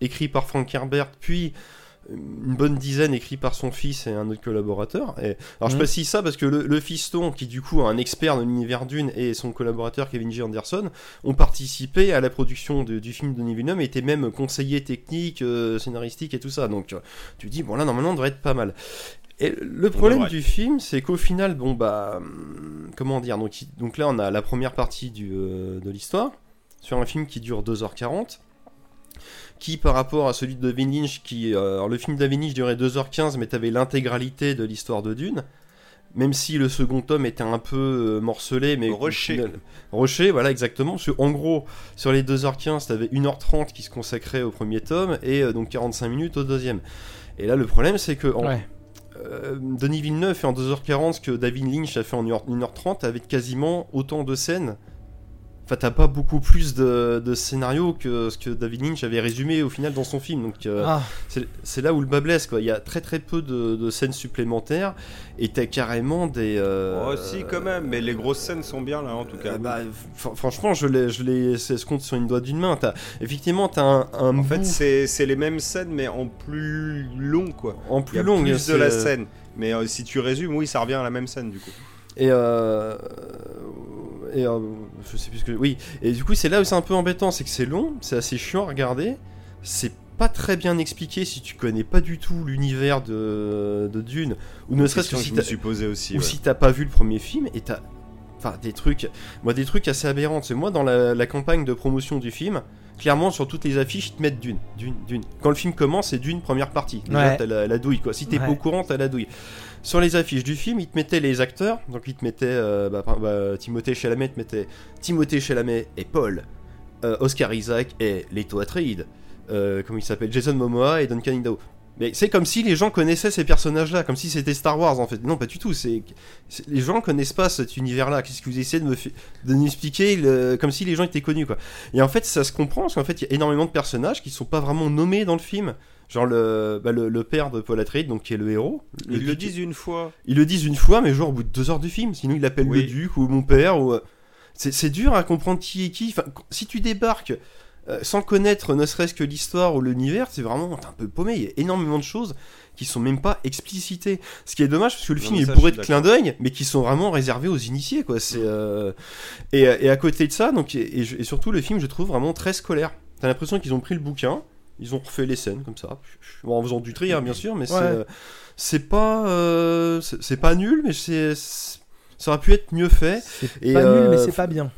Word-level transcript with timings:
écrit 0.01 0.27
par 0.27 0.49
Frank 0.49 0.75
Herbert, 0.75 1.13
puis 1.21 1.53
une 2.13 2.55
bonne 2.57 2.77
dizaine 2.77 3.15
écrit 3.15 3.37
par 3.37 3.55
son 3.55 3.71
fils 3.71 4.07
et 4.07 4.13
un 4.13 4.29
autre 4.31 4.41
collaborateur. 4.41 5.15
Et, 5.23 5.37
alors 5.61 5.71
je 5.71 5.77
précise 5.77 6.09
ça 6.09 6.23
parce 6.23 6.37
que 6.37 6.47
le, 6.47 6.67
le 6.67 6.81
fiston, 6.81 7.31
qui 7.31 7.47
du 7.47 7.63
coup 7.63 7.81
est 7.81 7.85
un 7.85 7.97
expert 7.99 8.37
de 8.37 8.43
l'univers 8.43 8.87
Dune, 8.87 9.13
et 9.15 9.35
son 9.35 9.53
collaborateur 9.53 10.11
Kevin 10.11 10.31
J. 10.31 10.43
Anderson, 10.43 10.91
ont 11.25 11.35
participé 11.35 12.13
à 12.13 12.21
la 12.21 12.31
production 12.31 12.83
de- 12.85 12.99
du 12.99 13.13
film 13.13 13.35
de 13.35 13.39
Denis 13.39 13.55
Villeneuve 13.55 13.81
et 13.81 13.85
étaient 13.85 14.03
même 14.03 14.31
conseillers 14.33 14.83
techniques, 14.83 15.43
euh, 15.43 15.79
scénaristiques 15.79 16.35
et 16.35 16.41
tout 16.41 16.51
ça. 16.51 16.69
Donc 16.69 16.93
euh, 16.93 17.01
tu 17.39 17.49
dis, 17.49 17.63
bon 17.63 17.77
là 17.77 17.85
normalement 17.85 18.11
on 18.11 18.15
devrait 18.15 18.29
être 18.29 18.43
pas 18.43 18.55
mal. 18.55 18.75
Et 19.43 19.55
le 19.61 19.89
problème 19.89 20.27
du 20.29 20.43
film, 20.43 20.81
c'est 20.81 21.01
qu'au 21.01 21.17
final, 21.17 21.55
bon 21.55 21.73
bah, 21.73 22.17
hum, 22.19 22.91
comment 22.97 23.21
dire, 23.21 23.39
donc, 23.39 23.53
donc 23.79 23.97
là 23.97 24.07
on 24.09 24.19
a 24.19 24.31
la 24.31 24.43
première 24.43 24.73
partie 24.73 25.11
du, 25.11 25.31
euh, 25.33 25.81
de 25.81 25.91
l'histoire, 25.91 26.33
sur 26.83 26.99
un 26.99 27.07
film 27.07 27.27
qui 27.27 27.41
dure 27.41 27.63
2h40, 27.63 28.39
qui 29.61 29.77
par 29.77 29.95
rapport 29.95 30.29
à 30.29 30.33
celui 30.33 30.57
de 30.57 30.69
David 30.73 30.93
Lynch, 30.93 31.23
qui, 31.23 31.55
euh, 31.55 31.75
alors 31.75 31.89
le 31.89 31.99
film 31.99 32.17
de 32.17 32.21
David 32.21 32.43
Lynch 32.43 32.55
durait 32.55 32.75
2h15, 32.75 33.37
mais 33.39 33.47
t'avais 33.47 33.71
l'intégralité 33.71 34.55
de 34.57 34.65
l'histoire 34.65 35.03
de 35.03 35.15
Dune, 35.15 35.45
même 36.17 36.33
si 36.33 36.59
le 36.59 36.69
second 36.69 37.03
tome 37.03 37.25
était 37.27 37.43
un 37.45 37.59
peu 37.61 37.77
euh, 37.77 38.21
morcelé, 38.21 38.77
mais... 38.77 38.89
final- 39.35 39.53
Rushé, 39.93 40.31
voilà, 40.33 40.51
exactement. 40.51 40.93
Parce 40.93 41.07
que, 41.07 41.13
en 41.19 41.31
gros, 41.31 41.67
sur 41.95 42.11
les 42.11 42.23
2h15, 42.25 42.89
t'avais 42.89 43.07
1h30 43.07 43.73
qui 43.73 43.83
se 43.83 43.91
consacrait 43.91 44.43
au 44.43 44.51
premier 44.51 44.81
tome, 44.81 45.19
et 45.23 45.43
euh, 45.43 45.53
donc 45.53 45.69
45 45.69 46.09
minutes 46.09 46.37
au 46.37 46.43
deuxième. 46.45 46.81
Et 47.39 47.47
là, 47.47 47.55
le 47.55 47.67
problème, 47.67 47.97
c'est 47.99 48.17
que 48.17 48.29
en- 48.29 48.47
Ouais. 48.47 48.67
euh, 49.25 49.57
Denis 49.61 50.01
Villeneuve 50.01 50.35
fait 50.35 50.47
en 50.47 50.53
2h40 50.53 51.13
ce 51.15 51.21
que 51.21 51.31
David 51.33 51.73
Lynch 51.73 51.97
a 51.97 52.03
fait 52.03 52.17
en 52.17 52.25
1h30 52.25 53.05
avec 53.05 53.29
quasiment 53.29 53.87
autant 53.93 54.25
de 54.25 54.35
scènes. 54.35 54.77
Enfin, 55.71 55.77
t'as 55.79 55.93
pas 55.93 56.09
beaucoup 56.09 56.41
plus 56.41 56.75
de, 56.75 57.23
de 57.25 57.35
scénarios 57.37 57.93
que 57.93 58.29
ce 58.29 58.37
que 58.37 58.51
David 58.51 58.83
Lynch 58.83 59.05
avait 59.05 59.21
résumé 59.21 59.63
au 59.63 59.71
final 59.71 59.93
dans 59.93 60.03
son 60.03 60.19
film. 60.19 60.43
Donc, 60.43 60.67
euh, 60.67 60.83
Ah, 60.85 61.01
c'est 61.63 61.81
là 61.81 61.95
où 61.95 62.01
le 62.01 62.09
bas 62.09 62.21
blesse. 62.21 62.49
Quoi. 62.49 62.59
Il 62.61 62.65
y 62.65 62.73
a 62.73 62.81
très 62.81 63.01
très 63.01 63.21
peu 63.21 63.41
de, 63.41 63.77
de 63.77 63.91
scènes 63.91 64.11
supplémentaires 64.13 64.97
et 65.39 65.47
t'as 65.47 65.67
carrément 65.67 66.27
des. 66.27 66.57
euh, 66.59 67.13
oh 67.13 67.17
si 67.17 67.45
quand 67.49 67.61
même, 67.61 67.85
mais 67.87 68.01
les 68.01 68.15
grosses 68.15 68.41
scènes 68.41 68.65
sont 68.65 68.81
bien 68.83 69.01
là 69.01 69.15
en 69.15 69.25
tout 69.25 69.37
cas. 69.37 69.53
euh, 69.53 69.59
bah, 69.59 69.79
fr- 70.19 70.35
franchement, 70.35 70.75
je 70.75 70.89
les, 70.89 71.09
je 71.09 71.23
les 71.23 71.57
compte 71.87 72.01
sur 72.01 72.17
une 72.17 72.27
doigt 72.27 72.41
d'une 72.41 72.59
main. 72.59 72.75
T'as- 72.75 72.95
effectivement, 73.21 73.69
t'as 73.69 73.85
un, 73.85 74.09
un 74.19 74.39
en 74.39 74.43
fait 74.43 74.59
bout 74.59 74.65
c'est 74.65 75.07
c'est 75.07 75.25
les 75.27 75.37
mêmes 75.37 75.61
scènes 75.61 75.91
mais 75.93 76.09
en 76.09 76.27
plus 76.27 77.07
long 77.17 77.53
quoi. 77.53 77.77
en 77.89 78.01
Il 78.01 78.03
y 78.03 78.05
plus 78.07 78.19
a 78.19 78.23
long. 78.25 78.43
plus 78.43 78.67
de 78.67 78.75
la 78.75 78.91
scène. 78.91 79.27
Mais 79.57 79.73
euh, 79.73 79.87
si 79.87 80.03
tu 80.03 80.19
résumes, 80.19 80.57
oui, 80.57 80.67
ça 80.67 80.81
revient 80.81 80.95
à 80.95 81.05
la 81.05 81.11
même 81.11 81.29
scène 81.29 81.53
du 81.53 81.61
coup. 81.61 81.71
Et 82.17 82.27
euh, 82.29 82.97
et 84.35 84.47
euh, 84.47 84.59
je 85.11 85.17
sais 85.17 85.31
plus 85.31 85.41
ce 85.41 85.45
que 85.45 85.53
oui 85.53 85.77
et 86.03 86.13
du 86.13 86.25
coup 86.25 86.35
c'est 86.35 86.49
là 86.49 86.61
où 86.61 86.65
c'est 86.65 86.75
un 86.75 86.83
peu 86.83 86.95
embêtant 86.95 87.31
c'est 87.31 87.45
que 87.45 87.51
c'est 87.51 87.67
long 87.67 87.95
c'est 88.01 88.17
assez 88.17 88.39
chiant 88.39 88.65
à 88.65 88.69
regarder 88.69 89.17
c'est 89.63 89.93
pas 90.19 90.29
très 90.29 90.57
bien 90.57 90.77
expliqué 90.79 91.25
si 91.25 91.41
tu 91.41 91.55
connais 91.55 91.85
pas 91.85 92.01
du 92.01 92.19
tout 92.19 92.45
l'univers 92.45 93.03
de, 93.03 93.89
de 93.93 94.01
Dune 94.01 94.37
ou 94.69 94.77
ne 94.77 94.87
serait-ce 94.87 95.11
que 95.11 95.17
si 95.17 95.33
t'as 95.33 95.43
aussi. 95.89 96.15
ou 96.15 96.19
ouais. 96.19 96.23
si 96.23 96.39
t'as 96.39 96.55
pas 96.55 96.71
vu 96.71 96.85
le 96.85 96.91
premier 96.91 97.19
film 97.19 97.49
et 97.55 97.61
t'as 97.61 97.81
enfin 98.37 98.55
des 98.63 98.73
trucs 98.73 99.09
moi 99.43 99.55
des 99.55 99.65
trucs 99.65 99.89
assez 99.89 100.07
aberrants 100.07 100.43
c'est 100.43 100.55
moi 100.55 100.71
dans 100.71 100.83
la, 100.83 101.15
la 101.15 101.27
campagne 101.27 101.65
de 101.65 101.73
promotion 101.73 102.19
du 102.19 102.31
film 102.31 102.63
clairement 103.01 103.31
sur 103.33 103.49
toutes 103.49 103.65
les 103.65 103.77
affiches 103.79 104.09
ils 104.11 104.13
te 104.13 104.23
mettent 104.23 104.39
Dune 104.39 104.59
Dune 104.79 104.95
Dune 105.09 105.23
quand 105.41 105.49
le 105.49 105.55
film 105.57 105.73
commence 105.75 106.11
c'est 106.11 106.19
Dune 106.19 106.41
première 106.43 106.71
partie 106.71 107.03
déjà 107.05 107.19
Ouais. 107.31 107.37
t'as 107.37 107.47
la, 107.47 107.67
la 107.67 107.79
douille 107.79 107.99
quoi 107.99 108.13
si 108.13 108.27
t'es 108.27 108.39
pas 108.39 108.49
au 108.51 108.55
courant 108.55 108.85
t'as 108.85 108.97
la 108.99 109.09
douille 109.09 109.27
sur 109.83 109.99
les 109.99 110.15
affiches 110.15 110.45
du 110.45 110.57
film, 110.57 110.79
ils 110.79 110.87
te 110.89 110.95
mettaient 110.95 111.21
les 111.21 111.41
acteurs. 111.41 111.79
Donc, 111.89 112.03
ils 112.07 112.15
te 112.15 112.23
mettaient. 112.23 112.45
euh, 112.45 112.91
bah, 112.91 113.03
bah, 113.19 113.57
Timothée 113.59 113.95
Chalamet 113.95 114.29
te 114.29 114.39
mettait 114.39 114.69
Timothée 115.01 115.41
Chalamet 115.41 115.87
et 115.97 116.05
Paul. 116.05 116.43
euh, 117.03 117.17
Oscar 117.21 117.55
Isaac 117.55 117.89
et 117.99 118.27
Leto 118.31 118.61
Atreides. 118.61 119.07
Euh, 119.51 119.83
comment 119.87 119.99
il 119.99 120.03
s'appelle? 120.03 120.31
Jason 120.31 120.53
Momoa 120.53 121.01
et 121.01 121.07
Duncan 121.07 121.33
Idaho. 121.33 121.59
Mais 122.01 122.13
c'est 122.15 122.29
comme 122.31 122.47
si 122.47 122.63
les 122.63 122.75
gens 122.77 122.91
connaissaient 122.91 123.31
ces 123.31 123.45
personnages-là, 123.45 124.03
comme 124.05 124.17
si 124.17 124.31
c'était 124.31 124.55
Star 124.55 124.79
Wars 124.79 124.99
en 124.99 125.07
fait. 125.07 125.23
Non, 125.23 125.37
pas 125.37 125.47
du 125.47 125.59
tout. 125.59 125.73
C'est 125.75 126.03
les 126.67 126.81
gens 126.81 127.01
connaissent 127.03 127.35
pas 127.35 127.49
cet 127.51 127.77
univers-là. 127.77 128.23
Qu'est-ce 128.23 128.41
que 128.43 128.49
vous 128.51 128.59
essayez 128.59 128.83
de 128.83 128.89
me 128.89 128.95
de 128.97 129.55
nous 129.55 129.67
expliquer 129.67 130.17
le- 130.17 130.57
comme 130.59 130.71
si 130.71 130.85
les 130.87 130.95
gens 130.97 131.05
étaient 131.05 131.21
connus 131.21 131.47
quoi. 131.47 131.59
Et 131.95 132.01
en 132.03 132.09
fait, 132.09 132.25
ça 132.25 132.43
se 132.43 132.53
comprend 132.53 132.81
parce 132.83 132.95
qu'en 132.95 133.05
fait, 133.05 133.21
il 133.21 133.29
y 133.29 133.33
a 133.33 133.35
énormément 133.35 133.67
de 133.67 133.71
personnages 133.71 134.23
qui 134.23 134.31
sont 134.31 134.47
pas 134.47 134.61
vraiment 134.61 134.89
nommés 134.91 135.25
dans 135.27 135.35
le 135.35 135.41
film. 135.41 135.75
Genre 136.09 136.27
le, 136.27 136.81
bah, 136.83 136.91
le, 136.91 137.09
le 137.09 137.23
père 137.23 137.51
de 137.53 137.61
Paul 137.61 137.79
Atreides, 137.79 138.09
donc 138.09 138.25
qui 138.25 138.35
est 138.35 138.37
le 138.37 138.51
héros. 138.51 138.83
Ils 139.09 139.25
le 139.25 139.37
disent 139.37 139.59
une 139.59 139.75
fois. 139.75 140.11
ils 140.27 140.35
le 140.37 140.45
disent 140.45 140.65
une 140.65 140.75
fois, 140.75 141.01
mais 141.03 141.15
genre 141.15 141.29
au 141.29 141.33
bout 141.33 141.45
de 141.45 141.49
deux 141.51 141.71
heures 141.71 141.79
du 141.79 141.89
film. 141.91 142.15
Sinon, 142.15 142.35
il 142.35 142.41
l'appelle 142.41 142.67
Oui. 142.67 142.81
le 142.83 142.87
duc 142.89 143.17
ou 143.17 143.29
mon 143.29 143.43
père. 143.43 143.81
Ou... 143.81 143.93
euh, 143.93 144.01
C'est 144.55 144.73
c'est 144.73 144.91
dur 144.91 145.15
à 145.15 145.23
comprendre 145.23 145.61
qui 145.61 145.85
est 145.85 145.91
qui. 145.91 146.09
Enfin, 146.17 146.25
si 146.51 146.67
tu 146.67 146.81
débarques 146.81 147.35
euh, 147.89 148.01
sans 148.03 148.23
connaître 148.23 148.75
ne 148.75 148.87
serait-ce 148.87 149.15
que 149.15 149.25
l'histoire 149.25 149.75
ou 149.75 149.81
l'univers, 149.81 150.29
c'est 150.31 150.43
vraiment 150.43 150.77
t'es 150.77 150.87
un 150.87 150.93
peu 150.93 151.09
paumé. 151.09 151.35
Il 151.37 151.43
y 151.43 151.47
a 151.47 151.51
énormément 151.57 151.99
de 151.99 152.05
choses 152.05 152.35
qui 152.77 152.85
sont 152.85 153.01
même 153.01 153.21
pas 153.21 153.41
explicitées. 153.45 154.21
Ce 154.47 154.55
qui 154.57 154.63
est 154.63 154.69
dommage 154.69 154.95
parce 154.95 155.07
que 155.07 155.13
le 155.13 155.21
Non, 155.21 155.27
film 155.27 155.41
est 155.41 155.55
bourré 155.55 155.73
de 155.73 155.81
clins 155.81 156.01
d'œil, 156.01 156.35
mais 156.41 156.51
qui 156.51 156.65
sont 156.65 156.83
vraiment 156.83 157.11
réservés 157.11 157.49
aux 157.49 157.57
initiés. 157.59 158.05
Quoi. 158.05 158.21
C'est, 158.21 158.39
euh, 158.39 158.93
et, 159.53 159.63
et 159.63 159.91
à 159.91 159.97
côté 159.97 160.27
de 160.27 160.33
ça, 160.33 160.53
donc, 160.53 160.75
et, 160.75 161.05
surtout, 161.25 161.53
le 161.53 161.61
film, 161.61 161.79
je 161.81 161.87
trouve 161.87 162.09
vraiment 162.09 162.33
très 162.33 162.53
scolaire. 162.53 162.93
T'as 163.21 163.29
l'impression 163.29 163.59
qu'ils 163.61 163.75
ont 163.75 163.81
pris 163.81 163.95
le 163.95 164.01
bouquin. 164.01 164.43
Ils 164.79 164.95
ont 164.95 164.99
refait 164.99 165.27
les 165.27 165.37
scènes 165.37 165.63
comme 165.63 165.77
ça, 165.77 165.99
Bon, 166.43 166.57
en 166.59 166.63
faisant 166.63 166.81
du 166.81 166.95
tri, 166.95 167.13
hein, 167.13 167.21
bien 167.21 167.35
sûr, 167.35 167.55
mais 167.55 167.67
c'est, 167.67 167.75
Ouais. 167.75 167.81
euh, 167.83 168.05
c'est 168.57 168.89
pas, 168.89 169.27
euh, 169.27 170.01
c'est 170.01 170.39
pas 170.39 170.55
nul, 170.55 170.81
mais 170.87 170.95
c'est, 170.95 171.35
ça 171.35 172.31
aurait 172.31 172.41
pu 172.41 172.55
être 172.55 172.73
mieux 172.73 172.89
fait. 172.89 173.23
c'est 173.41 173.73
pas 173.75 173.85
nul, 174.01 174.09
mais 174.09 174.17
c'est 174.17 174.33
pas 174.33 174.47
bien. 174.47 174.71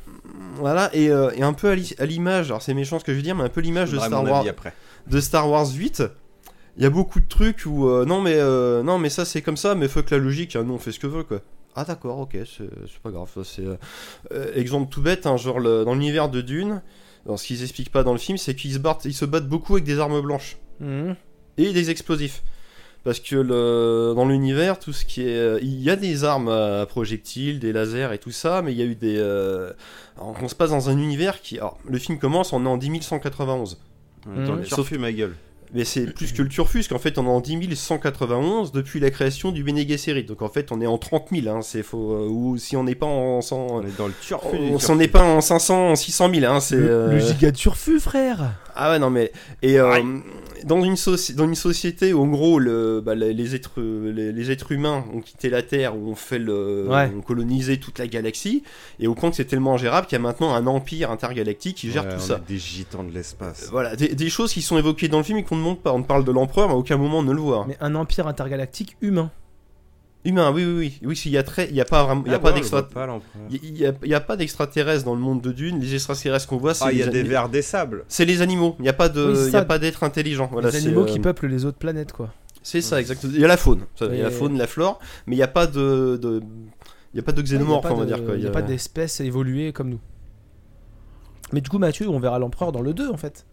Voilà, 0.56 0.90
et, 0.94 1.10
euh, 1.10 1.30
et 1.34 1.42
un 1.42 1.52
peu 1.52 1.68
à 1.70 1.74
l'i- 1.74 1.94
à 1.98 2.06
l'image, 2.06 2.46
alors 2.46 2.62
c'est 2.62 2.74
méchant 2.74 2.98
ce 2.98 3.04
que 3.04 3.12
je 3.12 3.16
veux 3.18 3.22
dire, 3.22 3.34
mais 3.34 3.44
un 3.44 3.48
peu 3.48 3.60
l'image 3.60 3.90
de 3.92 3.98
Star 3.98 4.24
Wars, 4.24 4.46
après. 4.48 4.72
de 5.06 5.20
Star 5.20 5.48
Wars 5.50 5.66
8. 5.74 6.02
Il 6.78 6.82
y 6.82 6.86
a 6.86 6.90
beaucoup 6.90 7.20
de 7.20 7.26
trucs 7.28 7.64
où 7.66 7.86
euh, 7.88 8.06
non 8.06 8.22
mais 8.22 8.34
euh, 8.36 8.82
non 8.82 8.96
mais 8.98 9.10
ça 9.10 9.24
c'est 9.26 9.42
comme 9.42 9.58
ça, 9.58 9.74
mais 9.74 9.88
fuck 9.88 10.08
la 10.10 10.16
logique, 10.18 10.56
hein, 10.56 10.64
nous 10.64 10.72
on 10.74 10.78
fait 10.78 10.92
ce 10.92 10.98
que 11.00 11.06
veut 11.06 11.22
quoi. 11.22 11.40
Ah 11.76 11.84
d'accord, 11.84 12.18
ok, 12.18 12.36
c'est 12.46 12.68
pas 13.02 13.10
grave. 13.10 13.28
ça, 13.34 13.42
C'est 13.44 13.64
exemple 14.58 14.90
tout 14.90 15.02
bête, 15.02 15.26
hein, 15.26 15.36
genre 15.36 15.58
le- 15.60 15.84
dans 15.84 15.94
l'univers 15.94 16.28
de 16.28 16.40
Dune, 16.40 16.82
alors, 17.26 17.38
ce 17.38 17.46
qu'ils 17.46 17.62
expliquent 17.62 17.92
pas 17.92 18.02
dans 18.02 18.12
le 18.12 18.18
film, 18.18 18.36
c'est 18.38 18.54
qu'ils 18.54 18.72
se 18.74 18.78
battent, 18.78 19.04
ils 19.04 19.14
se 19.14 19.24
battent 19.24 19.48
beaucoup 19.48 19.74
avec 19.74 19.84
des 19.84 19.98
armes 20.00 20.20
blanches 20.20 20.56
Mhm. 20.80 21.14
et 21.58 21.72
des 21.72 21.90
explosifs. 21.90 22.42
Parce 23.04 23.18
que 23.18 23.34
le, 23.36 24.12
dans 24.14 24.26
l'univers, 24.26 24.78
tout 24.78 24.92
ce 24.92 25.04
qui 25.04 25.22
est. 25.22 25.36
euh, 25.36 25.58
Il 25.62 25.82
y 25.82 25.90
a 25.90 25.96
des 25.96 26.22
armes 26.24 26.48
à 26.48 26.86
projectiles, 26.86 27.58
des 27.58 27.72
lasers 27.72 28.12
et 28.12 28.18
tout 28.18 28.30
ça, 28.30 28.62
mais 28.62 28.72
il 28.72 28.78
y 28.78 28.82
a 28.82 28.84
eu 28.84 28.94
des. 28.94 29.16
euh, 29.18 29.72
alors, 30.16 30.36
on 30.40 30.48
se 30.48 30.54
passe 30.54 30.70
dans 30.70 30.88
un 30.88 30.96
univers 30.98 31.40
qui. 31.42 31.58
Alors, 31.58 31.78
le 31.88 31.98
film 31.98 32.18
commence, 32.18 32.52
on 32.52 32.64
est 32.64 32.68
en 32.68 32.78
10191. 32.78 33.78
Attends, 34.40 34.58
turfu, 34.58 34.98
ma 34.98 35.10
gueule. 35.12 35.34
Mais 35.74 35.86
c'est 35.86 36.04
plus 36.12 36.32
que 36.34 36.42
le 36.42 36.50
Turfus, 36.50 36.84
qu'en 36.86 36.98
fait 36.98 37.16
on 37.16 37.24
est 37.24 37.28
en 37.30 37.40
10 37.40 37.74
191 37.74 38.72
depuis 38.72 39.00
la 39.00 39.10
création 39.10 39.52
du 39.52 39.64
Bene 39.64 39.78
Gesserit. 39.88 40.24
Donc 40.24 40.42
en 40.42 40.50
fait 40.50 40.70
on 40.70 40.82
est 40.82 40.86
en 40.86 40.98
30 40.98 41.28
000, 41.32 41.48
hein, 41.48 41.62
c'est 41.62 41.82
faux. 41.82 42.12
euh, 42.12 42.28
ou 42.28 42.58
si 42.58 42.76
on 42.76 42.84
n'est 42.84 42.94
pas 42.94 43.06
en 43.06 43.40
100. 43.40 43.56
On 43.70 43.80
est 43.82 43.96
dans 43.96 44.06
le 44.06 44.12
turfu. 44.20 44.58
du 44.58 44.64
On 44.64 44.68
turfu. 44.72 44.84
s'en 44.84 44.98
est 45.00 45.08
pas 45.08 45.22
en 45.24 45.40
500, 45.40 45.92
en 45.92 45.96
600 45.96 46.30
000, 46.34 46.52
hein, 46.52 46.60
c'est. 46.60 46.76
Le, 46.76 46.90
euh, 46.90 47.12
le 47.12 47.18
giga 47.20 47.52
turfu, 47.52 47.98
frère 48.00 48.52
Ah 48.76 48.90
ouais, 48.90 48.98
non, 48.98 49.08
mais. 49.08 49.32
Et 49.62 49.80
euh, 49.80 49.98
dans, 50.64 50.82
une 50.82 50.94
soci- 50.94 51.34
dans 51.34 51.44
une 51.44 51.54
société 51.54 52.12
où, 52.12 52.22
en 52.22 52.26
gros, 52.28 52.58
le, 52.58 53.00
bah, 53.04 53.14
les, 53.14 53.32
les 53.32 53.54
êtres, 53.54 53.80
les, 53.80 54.32
les 54.32 54.50
êtres 54.50 54.72
humains 54.72 55.04
ont 55.12 55.20
quitté 55.20 55.50
la 55.50 55.62
Terre, 55.62 55.96
où 55.96 56.10
on 56.10 56.14
fait 56.14 56.38
le. 56.38 56.86
Ouais. 56.88 57.10
ont 57.16 57.20
colonisé 57.22 57.78
toute 57.78 57.98
la 57.98 58.06
galaxie, 58.06 58.62
et 59.00 59.06
au 59.06 59.14
point 59.14 59.30
que 59.30 59.36
c'est 59.36 59.44
tellement 59.44 59.76
gérable 59.76 60.06
qu'il 60.06 60.16
y 60.16 60.20
a 60.20 60.22
maintenant 60.22 60.54
un 60.54 60.66
empire 60.66 61.10
intergalactique 61.10 61.76
qui 61.76 61.90
gère 61.90 62.04
Ouais, 62.04 62.10
tout 62.10 62.16
on 62.22 62.26
ça. 62.26 62.36
est 62.36 62.48
Des 62.52 62.58
gitans 62.58 63.04
de 63.04 63.12
l'espace. 63.12 63.68
Voilà, 63.70 63.96
des, 63.96 64.14
des 64.14 64.30
choses 64.30 64.52
qui 64.52 64.62
sont 64.62 64.78
évoquées 64.78 65.08
dans 65.08 65.18
le 65.18 65.24
film 65.24 65.38
et 65.38 65.44
qu'on 65.44 65.56
ne 65.56 65.62
montre 65.62 65.80
pas. 65.82 65.92
On 65.92 66.02
parle 66.02 66.24
de 66.24 66.32
l'empereur, 66.32 66.68
mais 66.68 66.74
à 66.74 66.76
aucun 66.76 66.96
moment 66.96 67.18
on 67.18 67.22
ne 67.22 67.32
le 67.32 67.40
voit. 67.40 67.64
Mais 67.68 67.76
un 67.80 67.94
empire 67.94 68.26
intergalactique 68.26 68.96
humain. 69.00 69.30
Humain, 70.24 70.52
oui, 70.52 70.64
oui, 70.64 70.72
oui. 70.78 70.98
Oui, 71.08 71.16
s'il 71.16 71.32
y 71.32 71.38
a 71.38 71.42
très. 71.42 71.66
Il 71.68 71.74
n'y 71.74 71.80
a 71.80 71.84
pas 71.84 72.04
vraiment. 72.04 72.22
Il 72.24 72.30
y 72.30 72.34
a 72.34 72.36
Ah, 72.36 72.38
pas 72.38 72.48
ouais, 72.50 72.54
d'extra. 72.54 72.76
on 72.78 72.80
le 72.80 72.86
voit 72.86 72.94
pas, 72.94 73.06
l'empereur. 73.06 73.42
Il 73.50 73.76
y 73.76 73.86
a, 73.86 73.92
il 74.02 74.08
y 74.08 74.14
a 74.14 74.20
pas 74.20 74.36
d'extraterrestres 74.36 75.04
dans 75.04 75.14
le 75.14 75.20
monde 75.20 75.40
de 75.40 75.50
Dune. 75.50 75.80
Les 75.80 75.94
extraterrestres 75.94 76.46
qu'on 76.46 76.58
voit, 76.58 76.74
c'est 76.74 76.84
Ah, 76.84 76.92
il 76.92 76.96
y 76.98 77.02
les 77.02 77.08
a 77.08 77.10
des 77.10 77.22
vers 77.24 77.48
des 77.48 77.62
sables. 77.62 78.04
C'est 78.06 78.24
les 78.24 78.40
animaux. 78.40 78.76
Il 78.78 78.82
n'y 78.82 78.88
a 78.88 78.92
pas 78.92 79.08
de, 79.08 79.32
Oui, 79.32 79.46
il 79.48 79.52
y 79.52 79.56
a 79.56 79.64
pas 79.64 79.78
d'être 79.80 80.04
intelligent. 80.04 80.48
Voilà, 80.52 80.70
les 80.70 80.78
c'est, 80.80 80.86
animaux 80.86 81.04
qui 81.04 81.18
euh, 81.18 81.22
peuplent 81.22 81.48
les 81.48 81.64
autres 81.64 81.78
planètes, 81.78 82.12
quoi. 82.12 82.32
C'est 82.62 82.80
ça, 82.80 83.00
exactement. 83.00 83.32
Il 83.34 83.40
y 83.40 83.44
a 83.44 83.48
la 83.48 83.56
faune. 83.56 83.80
Ça, 83.96 84.06
Il 84.06 84.16
y 84.16 84.20
a 84.20 84.24
la 84.24 84.30
faune, 84.30 84.56
la 84.56 84.68
flore, 84.68 85.00
mais 85.26 85.34
il 85.34 85.38
n'y 85.38 85.42
a 85.42 85.48
pas 85.48 85.66
de, 85.66 86.16
de- 86.22 86.40
il 87.12 87.16
y 87.16 87.20
a 87.20 87.22
pas 87.22 87.32
y 87.32 87.92
on 87.92 87.96
va 87.96 88.04
dire 88.06 88.24
quoi. 88.24 88.36
Il 88.36 88.40
n'y 88.40 88.46
a 88.46 88.50
pas 88.50 88.62
d'espèces 88.62 89.20
évoluées 89.20 89.72
comme 89.72 89.90
nous. 89.90 90.00
Mais 91.52 91.60
du 91.60 91.68
coup, 91.68 91.78
Mathieu, 91.78 92.08
on 92.08 92.18
verra 92.18 92.38
l'empereur 92.38 92.72
dans 92.72 92.80
le 92.80 92.94
2 92.94 93.10
en 93.10 93.16
fait. 93.16 93.44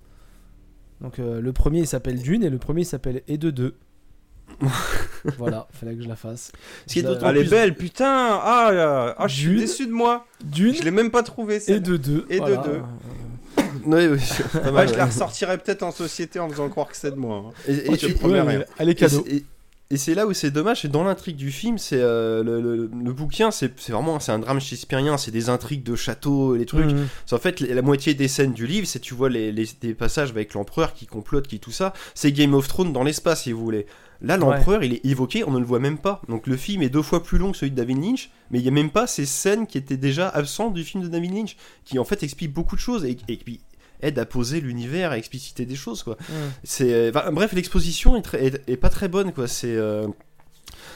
Donc 1.01 1.19
euh, 1.19 1.41
le 1.41 1.53
premier 1.53 1.79
il 1.79 1.87
s'appelle 1.87 2.21
Dune 2.21 2.43
et 2.43 2.49
le 2.49 2.57
premier 2.57 2.81
il 2.81 2.85
s'appelle 2.85 3.21
Et 3.27 3.37
de 3.37 3.49
2. 3.51 3.75
voilà, 5.37 5.67
fallait 5.71 5.95
que 5.95 6.03
je 6.03 6.07
la 6.07 6.15
fasse. 6.15 6.51
Je 6.89 7.01
la- 7.01 7.17
Ah, 7.21 7.29
Elle 7.29 7.37
est 7.37 7.39
plus- 7.41 7.49
belle, 7.49 7.75
putain. 7.75 8.05
Ah, 8.41 9.15
ah, 9.17 9.27
je 9.27 9.35
suis 9.35 9.59
déçu 9.59 9.85
de 9.87 9.91
moi. 9.91 10.25
Dune 10.43 10.75
Je 10.75 10.83
l'ai 10.83 10.91
même 10.91 11.11
pas 11.11 11.23
trouvé. 11.23 11.59
et 11.67 11.79
de 11.79 11.97
2. 11.97 12.25
Et 12.29 12.39
de 12.39 12.45
deux. 12.45 12.81
Ouais, 13.85 14.07
ouais, 14.07 14.09
Ouais, 14.09 14.17
je 14.17 14.61
la 14.63 14.83
ouais. 14.83 15.03
ressortirai 15.03 15.57
peut-être 15.57 15.83
en 15.83 15.91
société 15.91 16.39
en 16.39 16.49
faisant 16.49 16.69
croire 16.69 16.87
que 16.87 16.97
c'est 16.97 17.11
de 17.11 17.15
moi. 17.15 17.45
hein. 17.47 17.51
Et- 17.67 17.85
et- 17.85 17.89
Moi, 17.89 17.97
je 18.01 18.07
et- 18.07 18.13
promets 18.13 18.41
rien. 18.41 18.63
Allez, 18.77 18.91
Et 18.91 18.95
cadeau. 18.95 19.23
c'est- 19.25 19.31
Et, 19.35 19.45
et 19.91 19.97
c'est 19.97 20.13
là 20.15 20.27
où 20.27 20.33
c'est 20.33 20.51
dommage, 20.51 20.81
c'est 20.81 20.87
dans 20.91 21.03
l'intrigue 21.03 21.35
du 21.35 21.51
film, 21.51 21.77
c'est 21.77 21.99
euh, 21.99 22.43
le, 22.43 22.61
le- 22.61 22.89
le 23.03 23.13
bouquin, 23.13 23.51
c'est 23.51 23.71
c'est 23.79 23.91
vraiment 23.91 24.19
c'est 24.19 24.31
un 24.31 24.39
drame 24.39 24.59
shakespearien, 24.59 25.17
c'est 25.17 25.31
des 25.31 25.49
intrigues 25.49 25.83
de 25.83 25.95
château 25.95 26.55
et 26.55 26.59
les 26.59 26.65
trucs. 26.65 26.89
C'est 27.25 27.35
en 27.35 27.39
fait 27.39 27.59
la, 27.59 27.73
la 27.75 27.81
moitié 27.81 28.13
des 28.13 28.27
scènes 28.27 28.53
du 28.53 28.65
livre, 28.67 28.85
c'est 28.87 28.99
tu 28.99 29.13
vois 29.13 29.29
les, 29.29 29.51
les- 29.51 29.69
des 29.81 29.93
passages 29.93 30.29
avec 30.31 30.53
l'empereur 30.53 30.93
qui 30.93 31.05
complote, 31.05 31.47
qui 31.47 31.59
tout 31.59 31.71
ça. 31.71 31.93
C'est 32.15 32.31
Game 32.31 32.53
of 32.53 32.67
Thrones 32.67 32.93
dans 32.93 33.03
l'espace, 33.03 33.43
si 33.43 33.51
vous 33.51 33.63
voulez. 33.63 33.85
Là, 34.21 34.35
l'empereur, 34.37 34.83
il 34.83 34.93
est 34.93 35.05
évoqué, 35.05 35.43
on 35.45 35.51
ne 35.51 35.59
le 35.59 35.65
voit 35.65 35.79
même 35.79 35.97
pas. 35.97 36.21
Donc 36.27 36.45
le 36.47 36.57
film 36.57 36.81
est 36.81 36.89
deux 36.89 37.01
fois 37.01 37.23
plus 37.23 37.37
long 37.37 37.51
que 37.53 37.57
celui 37.57 37.71
de 37.71 37.75
David 37.77 38.03
Lynch, 38.03 38.29
mais 38.51 38.59
il 38.59 38.63
n'y 38.63 38.67
a 38.67 38.71
même 38.71 38.89
pas 38.91 39.07
ces 39.07 39.25
scènes 39.25 39.65
qui 39.65 39.77
étaient 39.77 39.95
déjà 39.97 40.27
absentes 40.27 40.73
du 40.73 40.83
film 40.83 41.03
de 41.03 41.07
David 41.07 41.33
Lynch, 41.33 41.55
qui 41.85 41.97
en 41.99 42.03
fait 42.03 42.21
expliquent 42.23 42.53
beaucoup 42.53 42.75
de 42.75 42.81
choses 42.81 43.05
et, 43.05 43.17
et 43.29 43.37
qui 43.37 43.61
aident 44.01 44.19
à 44.19 44.25
poser 44.25 44.59
l'univers, 44.61 45.11
à 45.11 45.17
expliciter 45.17 45.65
des 45.65 45.75
choses, 45.75 46.03
quoi. 46.03 46.17
Mhm. 46.29 46.35
C'est, 46.63 46.93
euh, 46.93 47.11
enfin, 47.15 47.31
bref, 47.31 47.53
l'exposition 47.53 48.15
est, 48.17 48.21
très- 48.21 48.45
est- 48.45 48.69
est 48.69 48.77
pas 48.77 48.89
très 48.89 49.07
bonne, 49.07 49.31
quoi. 49.33 49.47
C'est, 49.47 49.75
euh, 49.75 50.07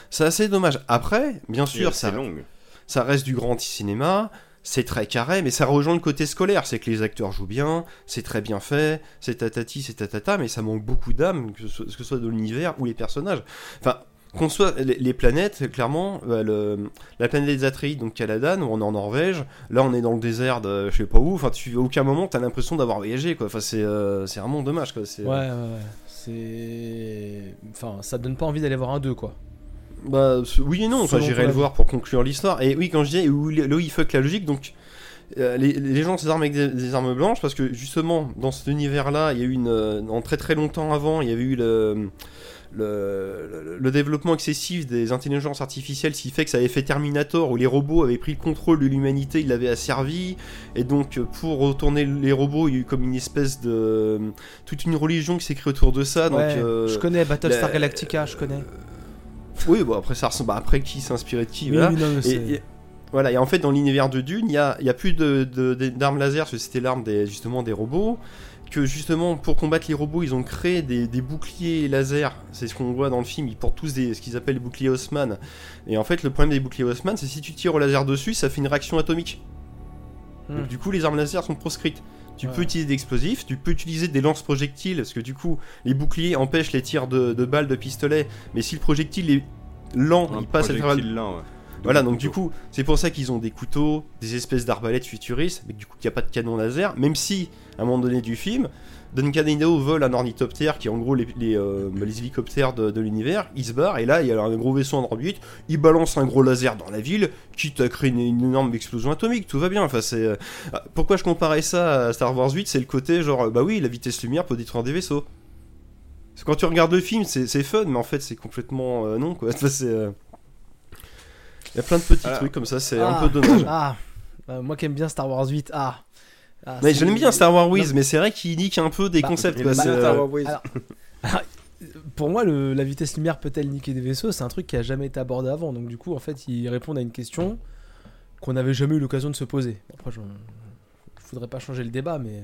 c'est 0.09 0.25
assez 0.25 0.47
dommage. 0.49 0.79
Après, 0.87 1.41
bien 1.49 1.65
sûr, 1.65 1.93
ça, 1.95 2.11
longue. 2.11 2.43
ça 2.87 3.03
reste 3.03 3.25
du 3.25 3.33
grand 3.35 3.59
cinéma, 3.59 4.31
c'est 4.63 4.83
très 4.85 5.05
carré, 5.05 5.41
mais 5.41 5.51
ça 5.51 5.65
rejoint 5.65 5.93
le 5.93 5.99
côté 5.99 6.25
scolaire. 6.25 6.65
C'est 6.65 6.79
que 6.79 6.89
les 6.89 7.01
acteurs 7.01 7.31
jouent 7.31 7.45
bien, 7.47 7.85
c'est 8.05 8.21
très 8.23 8.41
bien 8.41 8.59
fait, 8.59 9.01
c'est 9.19 9.35
tatati, 9.35 9.81
c'est 9.83 9.93
tatata, 9.95 10.37
mais 10.37 10.47
ça 10.47 10.61
manque 10.61 10.83
beaucoup 10.83 11.13
d'âme, 11.13 11.51
que, 11.53 11.67
ce 11.67 12.03
soit- 12.03 12.17
de 12.19 12.27
l'univers 12.27 12.73
ou 12.79 12.85
les 12.85 12.93
personnages. 12.93 13.43
Enfin, 13.81 13.99
qu'on 14.37 14.49
soit 14.49 14.73
les, 14.79 15.13
planètes, 15.13 15.71
clairement, 15.71 16.19
le- 16.25 16.89
la 17.19 17.27
planète 17.27 17.49
des 17.55 17.65
Atreides, 17.65 17.99
donc 17.99 18.15
Caladan, 18.15 18.61
où 18.63 18.65
on 18.71 18.79
est 18.79 18.83
en 18.83 18.93
Norvège, 18.93 19.45
là 19.69 19.83
on 19.83 19.93
est 19.93 20.01
dans 20.01 20.13
le 20.13 20.19
désert 20.19 20.59
de 20.59 20.89
je 20.89 20.97
sais 20.97 21.05
pas 21.05 21.19
où, 21.19 21.35
enfin, 21.35 21.51
tu, 21.51 21.75
à 21.75 21.79
aucun 21.79 22.01
moment 22.03 22.27
t'as 22.27 22.39
l'impression 22.39 22.75
d'avoir 22.75 22.97
voyagé, 22.97 23.35
quoi. 23.35 23.45
Enfin, 23.45 23.59
c'est, 23.59 23.83
euh, 23.83 24.25
vraiment 24.37 24.63
dommage, 24.63 24.91
quoi. 24.93 25.03
Ouais, 25.03 25.25
ouais, 25.25 25.49
ouais. 25.49 25.81
C'est. 26.07 27.55
Enfin, 27.71 27.97
ça 28.01 28.17
donne 28.17 28.35
pas 28.35 28.45
envie 28.45 28.61
d'aller 28.61 28.75
voir 28.75 28.89
un 28.91 28.99
2, 28.99 29.13
quoi. 29.13 29.35
Bah 30.07 30.41
oui 30.65 30.83
et 30.83 30.87
non, 30.87 31.01
enfin, 31.03 31.17
j'irai 31.25 31.43
le 31.47 31.53
voir 31.53 31.73
pour 31.73 31.85
conclure 31.85 32.23
l'histoire. 32.23 32.61
Et 32.61 32.75
oui, 32.75 32.89
quand 32.89 33.03
je 33.03 33.09
dis 33.11 33.29
où, 33.29 33.49
là 33.49 33.75
où 33.75 33.79
il 33.79 33.89
fuck 33.91 34.11
la 34.13 34.21
logique, 34.21 34.45
donc 34.45 34.73
euh, 35.37 35.57
les, 35.57 35.73
les 35.73 36.03
gens 36.03 36.17
s'arment 36.17 36.41
avec 36.43 36.53
des, 36.53 36.67
des 36.67 36.93
armes 36.93 37.13
blanches 37.15 37.41
parce 37.41 37.55
que 37.55 37.73
justement 37.73 38.29
dans 38.35 38.51
cet 38.51 38.67
univers-là, 38.67 39.33
il 39.33 39.39
y 39.39 39.41
a 39.41 39.45
eu 39.45 39.51
une, 39.51 39.67
euh, 39.67 40.01
en 40.09 40.21
très 40.21 40.37
très 40.37 40.55
longtemps 40.55 40.93
avant, 40.93 41.21
il 41.21 41.29
y 41.29 41.31
avait 41.31 41.41
eu 41.43 41.55
le, 41.55 42.09
le, 42.75 42.83
le- 43.65 43.77
le 43.79 43.91
développement 43.91 44.33
excessif 44.33 44.85
des 44.87 45.11
intelligences 45.11 45.61
artificielles, 45.61 46.15
ce 46.15 46.23
qui 46.23 46.31
fait 46.31 46.43
que 46.43 46.51
ça 46.51 46.57
avait 46.57 46.67
fait 46.67 46.83
Terminator 46.83 47.49
où 47.51 47.55
les 47.55 47.65
robots 47.65 48.03
avaient 48.03 48.17
pris 48.17 48.33
le 48.33 48.37
contrôle 48.43 48.79
de 48.79 48.85
l'humanité, 48.87 49.41
ils 49.41 49.47
l'avaient 49.47 49.69
asservi, 49.69 50.37
et 50.75 50.83
donc 50.83 51.17
euh, 51.17 51.25
pour 51.39 51.59
retourner 51.59 52.05
les 52.05 52.31
robots, 52.31 52.67
il 52.67 52.73
y 52.73 52.77
a 52.77 52.79
eu 52.81 52.83
comme 52.85 53.03
une 53.03 53.15
espèce 53.15 53.61
de 53.61 54.19
toute 54.65 54.85
une 54.85 54.95
religion 54.95 55.37
qui 55.37 55.45
s'est 55.45 55.55
créée 55.55 55.69
autour 55.71 55.91
de 55.91 56.03
ça. 56.03 56.29
donc 56.29 56.39
Ouais, 56.39 56.57
euh, 56.57 56.87
je 56.87 56.97
connais 56.99 57.23
Battlestar 57.25 57.67
la- 57.69 57.73
Galactica, 57.73 58.25
je 58.25 58.35
connais. 58.37 58.63
Oui, 59.67 59.83
bon 59.83 59.93
après 59.97 60.15
ça 60.15 60.27
ressemble. 60.27 60.47
bah, 60.49 60.55
après 60.55 60.81
qui 60.81 61.03
inspiré 61.09 61.45
de 61.45 61.51
qui 61.51 61.71
Oui, 61.71 61.77
voilà. 61.77 61.91
non, 61.91 62.19
Et, 62.25 62.61
voilà, 63.11 63.31
et 63.31 63.37
en 63.37 63.45
fait, 63.45 63.59
dans 63.59 63.71
l'univers 63.71 64.09
de 64.09 64.21
Dune, 64.21 64.45
il 64.49 64.53
y 64.53 64.57
a, 64.57 64.77
y 64.81 64.89
a 64.89 64.93
plus 64.93 65.13
de- 65.13 65.43
de- 65.43 65.73
de- 65.75 65.89
d'armes 65.89 66.17
laser, 66.17 66.45
parce 66.45 66.51
que 66.51 66.57
c'était 66.57 66.79
l'arme 66.79 67.03
des, 67.03 67.25
justement 67.27 67.61
des 67.63 67.71
robots. 67.73 68.17
Que 68.71 68.85
justement, 68.87 69.35
pour 69.37 69.55
combattre 69.55 69.85
les 69.87 69.93
robots, 69.93 70.23
ils 70.23 70.33
ont 70.33 70.41
créé 70.41 70.81
des, 70.81 71.07
des 71.07 71.21
boucliers 71.21 71.87
laser. 71.87 72.35
C'est 72.51 72.67
ce 72.67 72.73
qu'on 72.73 72.91
voit 72.93 73.11
dans 73.11 73.19
le 73.19 73.23
film. 73.23 73.47
Ils 73.47 73.55
portent 73.55 73.75
tous 73.75 73.93
des, 73.93 74.15
ce 74.15 74.21
qu'ils 74.21 74.35
appellent 74.35 74.55
les 74.55 74.59
boucliers 74.59 74.89
Haussmann. 74.89 75.37
Et 75.85 75.95
en 75.95 76.03
fait, 76.03 76.23
le 76.23 76.31
problème 76.31 76.49
des 76.49 76.59
boucliers 76.59 76.83
Haussmann, 76.85 77.15
c'est 77.15 77.27
si 77.27 77.39
tu 77.39 77.53
tires 77.53 77.75
au 77.75 77.77
laser 77.79 78.03
dessus, 78.03 78.33
ça 78.33 78.49
fait 78.49 78.61
une 78.61 78.67
réaction 78.67 78.97
atomique. 78.97 79.43
Hmm. 80.49 80.57
Donc, 80.57 80.67
du 80.69 80.79
coup, 80.79 80.89
les 80.89 81.05
armes 81.05 81.17
laser 81.17 81.43
sont 81.43 81.53
proscrites. 81.53 82.01
Tu 82.37 82.47
Ouais. 82.47 82.53
peux 82.53 82.61
utiliser 82.63 82.87
des 82.87 82.93
explosifs, 82.93 83.45
tu 83.45 83.55
peux 83.57 83.71
utiliser 83.71 84.07
des 84.07 84.19
lance-projectiles, 84.21 84.97
parce 84.97 85.13
que 85.13 85.19
du 85.19 85.33
coup, 85.33 85.59
les 85.85 85.93
boucliers 85.93 86.35
empêchent 86.35 86.71
les 86.71 86.81
tirs 86.81 87.07
de, 87.07 87.33
de 87.33 87.45
balles 87.45 87.67
de 87.67 87.75
pistolet. 87.75 88.27
Mais 88.55 88.61
si 88.61 88.75
le 88.75 88.81
projectile 88.81 89.29
est 89.31 89.43
lent, 89.95 90.29
Un 90.33 90.41
il 90.41 90.47
passe 90.47 90.65
à 90.65 90.67
travers 90.69 90.85
projectile 90.87 91.13
lent, 91.13 91.37
ouais. 91.37 91.43
voilà, 91.83 92.01
donc 92.01 92.17
du 92.17 92.29
coup, 92.31 92.51
c'est 92.71 92.83
pour 92.83 92.97
ça 92.97 93.11
qu'ils 93.11 93.31
ont 93.31 93.37
des 93.37 93.51
couteaux, 93.51 94.03
des 94.19 94.35
espèces 94.35 94.65
d'arbalètes 94.65 95.05
futuristes, 95.05 95.63
mais 95.67 95.73
du 95.73 95.85
coup, 95.85 95.95
il 96.01 96.05
n'y 96.05 96.07
a 96.07 96.11
pas 96.11 96.23
de 96.23 96.31
canon 96.31 96.57
laser, 96.57 96.97
même 96.97 97.15
si, 97.15 97.49
à 97.77 97.83
un 97.83 97.85
moment 97.85 97.99
donné 97.99 98.21
du 98.21 98.35
film, 98.35 98.67
Duncan 99.15 99.43
vole 99.77 100.03
un 100.03 100.13
ornithoptère 100.13 100.77
qui 100.77 100.87
est 100.87 100.91
en 100.91 100.97
gros 100.97 101.13
les, 101.15 101.27
les, 101.37 101.55
euh, 101.55 101.89
bah, 101.93 102.05
les 102.05 102.19
hélicoptères 102.19 102.73
de, 102.73 102.89
de 102.91 103.01
l'univers, 103.01 103.49
il 103.55 103.63
se 103.65 103.73
barre, 103.73 103.99
et 103.99 104.05
là, 104.05 104.21
il 104.21 104.27
y 104.27 104.31
a 104.31 104.41
un 104.41 104.55
gros 104.57 104.73
vaisseau 104.73 104.97
en 104.97 105.03
orbite, 105.03 105.37
il 105.69 105.77
balance 105.77 106.17
un 106.17 106.25
gros 106.25 106.41
laser 106.41 106.75
dans 106.75 106.89
la 106.89 106.99
ville, 106.99 107.29
quitte 107.55 107.79
à 107.81 107.89
créer 107.89 108.09
une, 108.09 108.19
une 108.19 108.43
énorme 108.43 108.73
explosion 108.73 109.11
atomique, 109.11 109.47
tout 109.47 109.59
va 109.59 109.69
bien. 109.69 109.83
Enfin, 109.83 110.01
c'est. 110.01 110.15
euh, 110.25 110.35
ah, 110.73 110.83
Pourquoi 110.95 111.17
je 111.17 111.23
comparais 111.23 111.61
ça 111.61 112.07
à 112.07 112.13
Star 112.13 112.35
Wars 112.37 112.51
8 112.51 112.67
C'est 112.67 112.79
le 112.79 112.85
côté 112.85 113.21
genre, 113.21 113.51
bah 113.51 113.61
oui, 113.63 113.79
la 113.79 113.87
vitesse 113.87 114.21
lumière 114.23 114.45
peut 114.45 114.57
détruire 114.57 114.83
des 114.83 114.91
vaisseaux. 114.93 115.25
Parce 116.33 116.43
que 116.43 116.45
quand 116.51 116.55
tu 116.55 116.65
regardes 116.65 116.91
le 116.93 116.99
film, 117.01 117.23
c'est 117.25 117.63
fun, 117.63 117.83
mais 117.85 117.97
en 117.97 118.03
fait, 118.03 118.21
c'est 118.21 118.35
complètement 118.35 119.05
euh, 119.05 119.17
non, 119.19 119.35
quoi. 119.35 119.49
Enfin, 119.53 119.67
c'est. 119.67 119.85
Il 121.75 121.77
y 121.77 121.79
a 121.79 121.83
plein 121.83 121.97
de 121.97 122.03
petits 122.03 122.21
Ah. 122.25 122.37
trucs 122.37 122.51
comme 122.51 122.65
ça, 122.65 122.79
c'est 122.79 122.99
Ah, 122.99 123.19
un 123.21 123.27
peu 123.27 123.41
dommage. 123.41 123.65
Ah, 123.67 123.95
moi 124.61 124.75
qui 124.75 124.85
aime 124.85 124.93
bien 124.93 125.07
Star 125.07 125.29
Wars 125.29 125.47
8, 125.47 125.71
ah. 125.73 125.99
Ah, 126.65 126.79
Mais 126.81 126.93
l'aime 126.93 127.15
bien 127.15 127.31
Star 127.31 127.53
Wars. 127.53 127.69
Wiz, 127.69 127.93
mais 127.93 128.03
c'est 128.03 128.17
vrai 128.17 128.31
qu'il 128.31 128.57
nique 128.57 128.77
un 128.77 128.89
peu 128.89 129.09
des 129.09 129.21
Bah, 129.21 129.27
concepts. 129.27 129.61
Quoi, 129.61 129.71
euh, 129.71 129.73
Star 129.73 130.15
Wars 130.17 130.29
Wiz. 130.31 130.47
Alors, 130.47 131.41
Pour 132.15 132.29
moi, 132.29 132.43
le- 132.45 132.73
la 132.73 132.83
vitesse 132.85 133.17
lumière 133.17 133.39
peut-elle 133.39 133.69
niquer 133.69 133.93
des 133.93 133.99
vaisseaux 134.01 134.31
C'est 134.31 134.43
un 134.43 134.47
truc 134.47 134.67
qui 134.67 134.77
a 134.77 134.81
jamais 134.81 135.07
été 135.07 135.19
abordé 135.19 135.49
avant. 135.49 135.73
Donc, 135.73 135.87
du 135.87 135.97
coup, 135.97 136.13
en 136.15 136.19
fait, 136.19 136.47
ils 136.47 136.69
répondent 136.69 136.97
à 136.97 137.01
une 137.01 137.11
question 137.11 137.57
qu'on 138.39 138.53
n'avait 138.53 138.73
jamais 138.73 138.95
eu 138.95 138.99
l'occasion 138.99 139.29
de 139.29 139.35
se 139.35 139.43
poser. 139.43 139.81
Après, 139.93 140.11
je 140.11 140.19
ne 140.21 140.25
voudrais 141.31 141.47
pas 141.49 141.59
changer 141.59 141.83
le 141.83 141.89
débat, 141.89 142.19
mais 142.19 142.41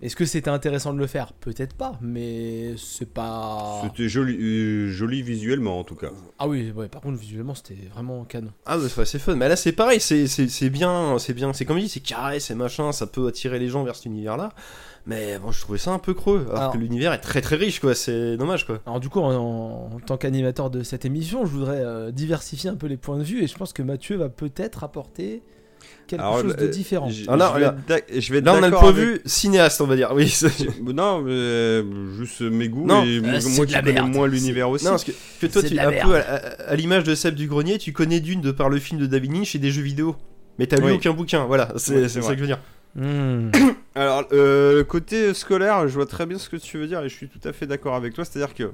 est-ce 0.00 0.14
que 0.14 0.24
c'était 0.24 0.50
intéressant 0.50 0.92
de 0.92 0.98
le 0.98 1.06
faire? 1.06 1.32
Peut-être 1.32 1.74
pas, 1.74 1.98
mais 2.00 2.74
c'est 2.76 3.12
pas. 3.12 3.80
C'était 3.84 4.08
joli, 4.08 4.36
euh, 4.40 4.88
joli 4.90 5.22
visuellement 5.22 5.78
en 5.80 5.84
tout 5.84 5.96
cas. 5.96 6.10
Ah 6.38 6.46
oui, 6.48 6.72
ouais, 6.74 6.88
par 6.88 7.00
contre, 7.00 7.18
visuellement, 7.18 7.54
c'était 7.54 7.78
vraiment 7.92 8.24
canon. 8.24 8.52
Ah, 8.66 8.76
bah, 8.78 8.84
c'est 8.88 9.04
c'est 9.04 9.18
fun. 9.18 9.34
Mais 9.34 9.48
là, 9.48 9.56
c'est 9.56 9.72
pareil, 9.72 10.00
c'est 10.00 10.26
c'est- 10.28 10.48
c'est 10.48 10.70
bien, 10.70 11.18
c'est 11.18 11.34
bien. 11.34 11.52
C'est 11.52 11.64
comme 11.64 11.78
je 11.78 11.82
dis, 11.84 11.88
c'est 11.88 12.00
carré, 12.00 12.38
c'est 12.40 12.54
machin, 12.54 12.92
ça 12.92 13.06
peut 13.06 13.26
attirer 13.26 13.58
les 13.58 13.68
gens 13.68 13.82
vers 13.84 13.96
cet 13.96 14.06
univers-là. 14.06 14.50
Mais 15.06 15.38
bon, 15.38 15.50
je 15.52 15.60
trouvais 15.62 15.78
ça 15.78 15.90
un 15.92 15.98
peu 15.98 16.12
creux. 16.12 16.44
Alors, 16.50 16.58
Alors- 16.60 16.72
que 16.74 16.78
l'univers 16.78 17.12
est 17.14 17.20
très 17.20 17.40
très 17.40 17.56
riche, 17.56 17.80
quoi. 17.80 17.94
C'est 17.94 18.36
dommage, 18.36 18.66
quoi. 18.66 18.80
Alors 18.86 19.00
du 19.00 19.08
coup, 19.08 19.20
en, 19.20 19.90
en 19.94 20.00
tant 20.00 20.16
qu'animateur 20.18 20.68
de 20.70 20.82
cette 20.82 21.04
émission, 21.06 21.46
je 21.46 21.50
voudrais 21.50 21.80
euh, 21.80 22.10
diversifier 22.12 22.68
un 22.70 22.76
peu 22.76 22.86
les 22.88 22.98
points 22.98 23.16
de 23.18 23.22
vue 23.24 23.42
et 23.42 23.46
je 23.46 23.54
pense 23.56 23.72
que 23.72 23.82
Mathieu 23.82 24.16
va 24.16 24.28
peut-être 24.28 24.84
apporter 24.84 25.42
quelque 26.08 26.20
Alors, 26.20 26.40
chose 26.40 26.56
de 26.56 26.64
euh, 26.64 26.68
différent. 26.68 27.08
Je, 27.10 27.24
Ah, 27.28 27.36
là, 27.36 27.50
je 27.54 27.58
vais 27.60 27.64
là. 27.66 27.76
je 28.18 28.32
vais 28.32 28.38
être 28.38 28.44
Là, 28.44 28.54
on 28.58 28.62
a 28.62 28.68
le 28.68 28.76
point 28.76 28.92
de 28.92 28.98
avec- 29.00 29.04
vue 29.04 29.20
cinéaste, 29.26 29.80
on 29.80 29.86
va 29.86 29.94
dire. 29.96 30.10
Oui. 30.14 30.34
Non, 30.92 31.24
euh, 31.28 31.82
juste 32.16 32.40
mes 32.40 32.68
goûts. 32.68 32.86
Non, 32.86 33.04
et 33.04 33.18
euh, 33.18 33.20
moi 33.20 33.40
c'est 33.40 33.60
de 33.60 33.64
qui 33.66 33.72
la 33.72 33.80
connais 33.80 33.92
merde. 33.92 34.10
moins 34.12 34.26
l'univers 34.26 34.68
aussi. 34.70 34.84
Non, 34.84 34.92
parce 34.92 35.04
que, 35.04 35.12
que 35.40 35.46
toi, 35.46 35.62
tu 35.62 35.74
es 35.76 35.78
un 35.80 35.90
merde. 35.90 36.08
peu 36.08 36.16
à, 36.16 36.20
à- 36.20 36.70
à 36.70 36.74
l'image 36.76 37.04
de 37.04 37.14
Seb 37.14 37.34
du 37.34 37.46
Grenier, 37.46 37.78
tu 37.78 37.92
connais 37.92 38.20
Dune 38.20 38.40
de 38.40 38.50
par 38.50 38.68
le 38.68 38.78
film 38.78 39.00
de 39.00 39.06
David 39.06 39.32
Lynch 39.32 39.54
et 39.54 39.58
des 39.58 39.70
jeux 39.70 39.82
vidéo. 39.82 40.16
Mais 40.58 40.66
t'as 40.66 40.76
lu 40.78 40.90
aucun 40.92 41.12
bouquin, 41.12 41.44
voilà, 41.44 41.72
c'est 41.76 42.08
ça 42.08 42.20
que 42.20 42.34
je 42.34 42.40
veux 42.40 42.46
dire. 42.46 42.58
Hmm. 42.96 43.50
Alors, 43.94 44.24
euh, 44.32 44.82
côté 44.84 45.34
scolaire, 45.34 45.86
je 45.88 45.94
vois 45.94 46.06
très 46.06 46.24
bien 46.26 46.38
ce 46.38 46.48
que 46.48 46.56
tu 46.56 46.78
veux 46.78 46.86
dire 46.86 47.00
et 47.02 47.08
je 47.08 47.14
suis 47.14 47.28
tout 47.28 47.40
à 47.46 47.52
fait 47.52 47.66
d'accord 47.66 47.94
avec 47.94 48.14
toi. 48.14 48.24
C'est-à-dire 48.24 48.54
que. 48.54 48.70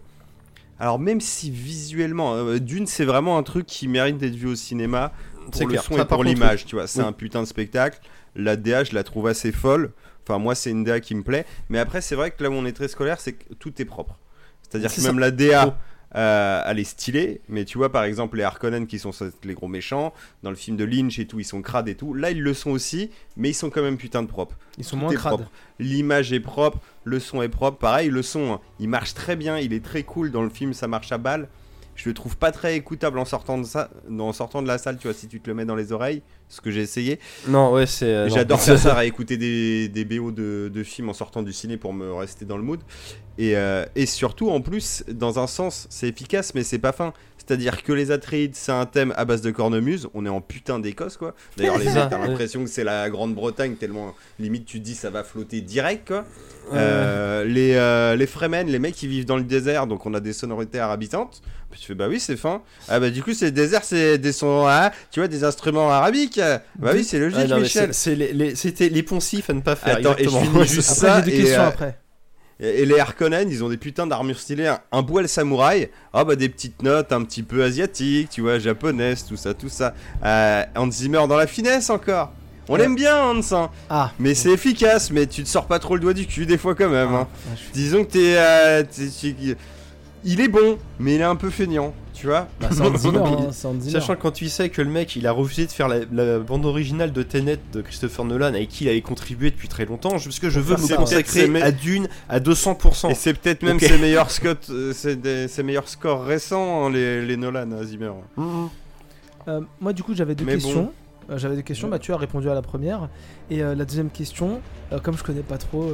Alors, 0.79 0.99
même 0.99 1.21
si 1.21 1.51
visuellement, 1.51 2.35
euh, 2.35 2.59
Dune, 2.59 2.87
c'est 2.87 3.05
vraiment 3.05 3.39
un 3.39 3.43
truc 3.43 3.65
qui 3.67 3.87
mérite 3.87 4.19
d'être 4.19 4.35
vu 4.35 4.49
au 4.49 4.55
cinéma 4.57 5.13
pour 5.51 5.61
le 5.63 5.67
clair. 5.69 5.83
son 5.83 5.95
Ça, 5.97 6.03
et 6.03 6.05
pour 6.05 6.19
contre, 6.19 6.29
l'image, 6.29 6.67
tu 6.67 6.77
vois. 6.77 6.87
C'est 6.87 7.01
Oui. 7.01 7.07
un 7.07 7.13
putain 7.13 7.41
de 7.43 7.47
spectacle. 7.47 7.99
La 8.37 8.57
DA, 8.57 8.85
je 8.85 8.95
la 8.95 9.05
trouve 9.05 9.27
assez 9.27 9.53
folle. 9.53 9.93
Enfin, 10.27 10.39
moi, 10.39 10.55
c'est 10.55 10.71
une 10.71 10.85
DA 10.85 11.01
qui 11.01 11.15
me 11.15 11.23
plaît. 11.23 11.45
Mais 11.69 11.79
après, 11.79 12.01
c'est 12.01 12.15
vrai 12.15 12.31
que 12.31 12.43
là 12.43 12.51
où 12.51 12.55
on 12.55 12.65
est 12.67 12.73
très 12.73 12.89
scolaire, 12.89 13.21
c'est 13.21 13.33
que 13.35 13.55
tout 13.55 13.73
est 13.81 13.85
propre. 13.85 14.19
C'est-à-dire 14.63 14.93
que 14.93 15.01
même 15.03 15.15
ça. 15.15 15.21
la 15.21 15.31
DA, 15.31 15.79
euh, 16.17 16.63
elle 16.67 16.79
est 16.79 16.85
stylée. 16.85 17.41
Mais 17.49 17.65
tu 17.65 17.77
vois, 17.79 17.93
par 17.93 18.05
exemple, 18.05 18.37
les 18.39 18.43
Harkonnen 18.43 18.87
qui 18.87 18.99
sont 18.99 19.11
les 19.45 19.55
gros 19.55 19.69
méchants, 19.69 20.13
dans 20.43 20.51
le 20.51 20.57
film 20.57 20.77
de 20.77 20.85
Lynch 20.85 21.19
et 21.19 21.27
tout, 21.27 21.39
ils 21.41 21.45
sont 21.45 21.61
crades 21.63 21.89
et 21.89 21.95
tout. 21.95 22.15
Là, 22.15 22.31
ils 22.31 22.41
le 22.41 22.55
sont 22.55 22.71
aussi, 22.71 23.11
mais 23.37 23.51
ils 23.51 23.55
sont 23.55 23.71
quand 23.71 23.83
même 23.83 23.99
putain 23.99 24.23
de 24.23 24.29
propres. 24.29 24.57
Ils 24.79 24.85
sont 24.85 24.97
Tout 24.97 25.03
moins 25.03 25.15
crades. 25.15 25.47
L'image 25.79 26.33
est 26.33 26.41
propre, 26.41 26.79
le 27.05 27.21
son 27.21 27.43
est 27.43 27.49
propre. 27.49 27.79
Pareil, 27.79 28.09
le 28.09 28.23
son, 28.23 28.55
hein, 28.55 28.61
il 28.81 28.89
marche 28.89 29.13
très 29.15 29.37
bien, 29.37 29.59
il 29.59 29.73
est 29.73 29.85
très 29.85 30.03
cool 30.05 30.31
dans 30.31 30.43
le 30.43 30.51
film, 30.51 30.73
ça 30.73 30.89
marche 30.89 31.13
à 31.13 31.19
balle. 31.19 31.49
Je 31.97 32.09
le 32.09 32.15
trouve 32.15 32.37
pas 32.37 32.51
très 32.53 32.77
écoutable 32.77 33.19
en 33.19 33.25
sortant 33.25 33.57
de 33.59 33.65
ça, 33.65 33.89
en 34.19 34.33
sortant 34.33 34.63
de 34.63 34.67
la 34.67 34.79
salle, 34.79 34.99
tu 34.99 35.07
vois, 35.07 35.15
si 35.15 35.29
tu 35.29 35.41
te 35.41 35.49
le 35.49 35.55
mets 35.55 35.65
dans 35.65 35.77
les 35.77 35.93
oreilles, 35.93 36.23
ce 36.49 36.61
que 36.61 36.71
j'ai 36.71 36.81
essayé. 36.81 37.21
Non, 37.49 37.73
ouais, 37.73 37.87
c'est. 37.87 38.07
euh. 38.07 38.29
J'adore 38.29 38.61
faire 38.61 38.79
ça, 38.81 38.97
à 38.97 39.05
écouter 39.05 39.37
des, 39.37 39.89
des 39.89 40.05
BO 40.05 40.31
de, 40.33 40.71
de 40.73 40.83
films 40.83 41.09
en 41.09 41.13
sortant 41.15 41.43
du 41.43 41.53
ciné 41.53 41.77
pour 41.77 41.93
me 41.93 42.13
rester 42.13 42.45
dans 42.45 42.57
le 42.57 42.63
mood. 42.65 42.81
Et, 43.39 43.57
euh, 43.57 43.85
et 43.95 44.07
surtout, 44.07 44.51
en 44.51 44.61
plus, 44.61 45.05
dans 45.09 45.39
un 45.39 45.47
sens, 45.47 45.87
c'est 45.91 46.09
efficace, 46.09 46.55
mais 46.55 46.63
c'est 46.65 46.79
pas 46.79 46.93
fin. 46.93 47.13
C'est-à-dire 47.47 47.83
que 47.83 47.93
les 47.93 48.11
Atreides, 48.11 48.55
c'est 48.55 48.73
un 48.73 48.87
thème 48.87 49.13
à 49.17 49.25
base 49.25 49.43
de 49.43 49.51
cornemuse. 49.51 50.09
On 50.15 50.25
est 50.25 50.31
en 50.31 50.41
putain 50.41 50.79
d'Écosse, 50.79 51.17
quoi. 51.17 51.35
D'ailleurs, 51.57 51.79
les 51.79 51.85
mecs, 51.87 52.09
t'as 52.09 52.19
l'impression 52.19 52.65
que 52.65 52.71
c'est 52.71 52.85
la 52.85 53.11
Grande-Bretagne, 53.11 53.75
tellement 53.75 54.15
limite 54.39 54.65
tu 54.65 54.79
te 54.81 54.85
dis 54.85 54.95
ça 54.95 55.11
va 55.11 55.25
flotter 55.25 55.61
direct, 55.61 56.09
quoi. 56.09 56.25
Euh, 56.73 57.45
les, 57.45 57.75
euh, 57.75 58.17
les 58.17 58.27
Fremen, 58.27 58.67
les 58.69 58.79
mecs 58.79 58.95
qui 58.95 59.07
vivent 59.07 59.27
dans 59.27 59.37
le 59.37 59.43
désert, 59.43 59.87
donc 59.87 60.07
on 60.07 60.15
a 60.15 60.21
des 60.21 60.33
sonorités 60.33 60.79
arabisantes. 60.79 61.43
Puis 61.71 61.81
tu 61.81 61.87
fais 61.89 61.95
bah 61.95 62.07
oui, 62.09 62.21
c'est 62.21 62.37
fin. 62.37 62.63
Ah 62.89 63.01
bah 63.01 63.11
du 63.11 63.23
coup, 63.23 63.35
c'est 63.35 63.47
le 63.47 63.51
désert, 63.51 63.85
c'est 63.85 64.17
des 64.17 64.33
sons, 64.33 64.65
ah, 64.67 64.93
tu 65.11 65.21
vois, 65.21 65.29
des 65.29 65.45
instruments 65.45 65.91
arabiques. 65.91 66.41
Bah 66.79 66.93
oui, 66.95 67.05
c'est 67.05 67.19
logique, 67.19 67.41
Ah, 67.43 67.47
non, 67.49 67.61
Michel. 67.61 67.91
les- 68.07 68.33
les- 68.33 68.55
C'était 68.55 68.89
les 68.89 69.03
poncifs 69.03 69.51
à 69.51 69.53
ne 69.53 69.61
pas 69.61 69.77
faire. 69.77 69.97
Attends, 69.99 70.17
et 70.17 70.25
je 70.25 70.29
finis 70.31 70.67
juste 70.67 70.91
Après, 70.91 71.09
ça. 71.09 71.23
j'ai 71.25 71.31
des 71.31 71.37
et, 71.37 71.41
questions 71.43 71.63
euh, 71.63 71.69
après. 71.69 71.99
Et, 72.61 72.83
et 72.83 72.87
les 72.87 72.99
Harkonnen, 73.01 73.49
ils 73.51 73.65
ont 73.65 73.69
des 73.69 73.77
putains 73.77 74.07
d'armures 74.07 74.39
stylées, 74.39 74.67
un, 74.69 74.79
un 74.93 75.27
samouraï, 75.27 75.91
ah 76.13 76.25
bah 76.25 76.37
des 76.37 76.49
petites 76.49 76.83
notes 76.83 77.13
un 77.13 77.23
petit 77.25 77.43
peu 77.43 77.65
asiatiques, 77.65 78.31
tu 78.31 78.41
vois, 78.43 78.59
japonaises, 78.59 79.25
tout 79.27 79.37
ça, 79.37 79.55
tout 79.55 79.69
ça. 79.69 79.95
Euh, 80.25 80.63
Hans 80.77 80.91
Zimmer 80.91 81.27
dans 81.29 81.37
la 81.37 81.47
finesse 81.47 81.91
encore. 81.91 82.33
On 82.69 82.75
Ouais. 82.75 82.79
l'aime 82.79 82.95
bien 82.95 83.23
Hans, 83.23 83.41
hein. 83.53 83.71
Ah. 83.91 84.13
mais 84.19 84.35
c'est 84.35 84.51
efficace, 84.51 85.11
mais 85.11 85.27
tu 85.27 85.43
te 85.43 85.49
sors 85.49 85.67
pas 85.67 85.79
trop 85.79 85.97
le 85.97 86.01
doigt 86.01 86.15
du 86.15 86.27
cul 86.27 86.47
des 86.47 86.57
fois 86.57 86.75
quand 86.75 86.89
même. 86.89 87.13
hein. 87.13 87.29
Ah, 87.31 87.51
je 87.57 87.61
suis- 87.61 87.71
Disons 87.75 88.05
que 88.05 88.11
t'es, 88.13 88.37
euh, 88.39 88.83
il 90.25 90.41
est 90.41 90.49
bon, 90.49 90.79
mais 90.99 91.15
il 91.17 91.21
est 91.21 91.25
un 91.25 91.37
peu 91.37 91.51
feignant, 91.51 91.93
tu 92.15 92.27
vois. 92.27 92.49
Bah, 92.61 92.69
hein. 92.81 93.51
Sachant 93.53 94.15
que 94.17 94.23
quand 94.23 94.31
tu 94.31 94.49
sais 94.49 94.69
que 94.71 94.81
le 94.83 94.91
mec 94.91 95.17
il 95.17 95.27
a 95.27 95.33
refusé 95.33 95.67
de 95.67 95.71
faire 95.73 95.89
la, 95.89 96.01
la 96.13 96.39
bande 96.39 96.65
originale 96.67 97.13
de 97.13 97.23
Tenet 97.23 97.59
de 97.73 97.81
Christopher 97.83 98.25
Nolan 98.25 98.47
avec 98.49 98.69
qui 98.69 98.85
il 98.85 98.89
avait 98.89 99.01
contribué 99.03 99.51
depuis 99.51 99.69
très 99.69 99.85
longtemps, 99.85 100.11
parce 100.11 100.39
que 100.39 100.51
je 100.51 100.61
veux 100.61 100.77
me 100.77 100.97
consacrer 100.97 101.63
à 101.63 101.71
Dune 101.73 102.09
à 102.29 102.41
200%. 102.41 103.11
Et 103.11 103.15
c'est 103.15 103.35
peut-être 103.35 103.63
même 103.63 103.79
ses 103.81 103.99
meilleurs 103.99 104.31
scores, 104.33 104.55
euh, 104.71 104.93
ses, 104.93 105.17
des- 105.17 105.49
ses 105.49 105.63
meilleurs 105.63 105.89
scores 105.89 106.25
récents, 106.25 106.87
hein, 106.87 106.91
les, 106.91 107.25
les 107.25 107.37
Nolan, 107.37 107.71
hein, 107.73 107.85
Zimmer. 107.85 108.13
Mhm. 108.37 108.69
Euh, 109.49 109.61
moi, 109.81 109.93
du 109.93 110.03
coup, 110.03 110.15
j'avais 110.15 110.35
deux 110.35 110.45
Mais 110.45 110.57
bon. 110.57 110.63
questions. 110.63 110.93
Euh, 111.31 111.37
j'avais 111.39 111.57
deux 111.57 111.63
questions. 111.63 111.89
Bah, 111.89 111.99
tu 111.99 112.13
as 112.13 112.17
répondu 112.17 112.49
à 112.49 112.55
la 112.55 112.63
première. 112.63 113.09
Et 113.51 113.63
euh, 113.63 113.75
la 113.75 113.85
deuxième 113.85 114.11
question, 114.11 114.61
euh, 114.93 114.99
comme 115.01 115.17
je 115.19 115.23
connais 115.23 115.43
pas 115.43 115.59
trop. 115.59 115.93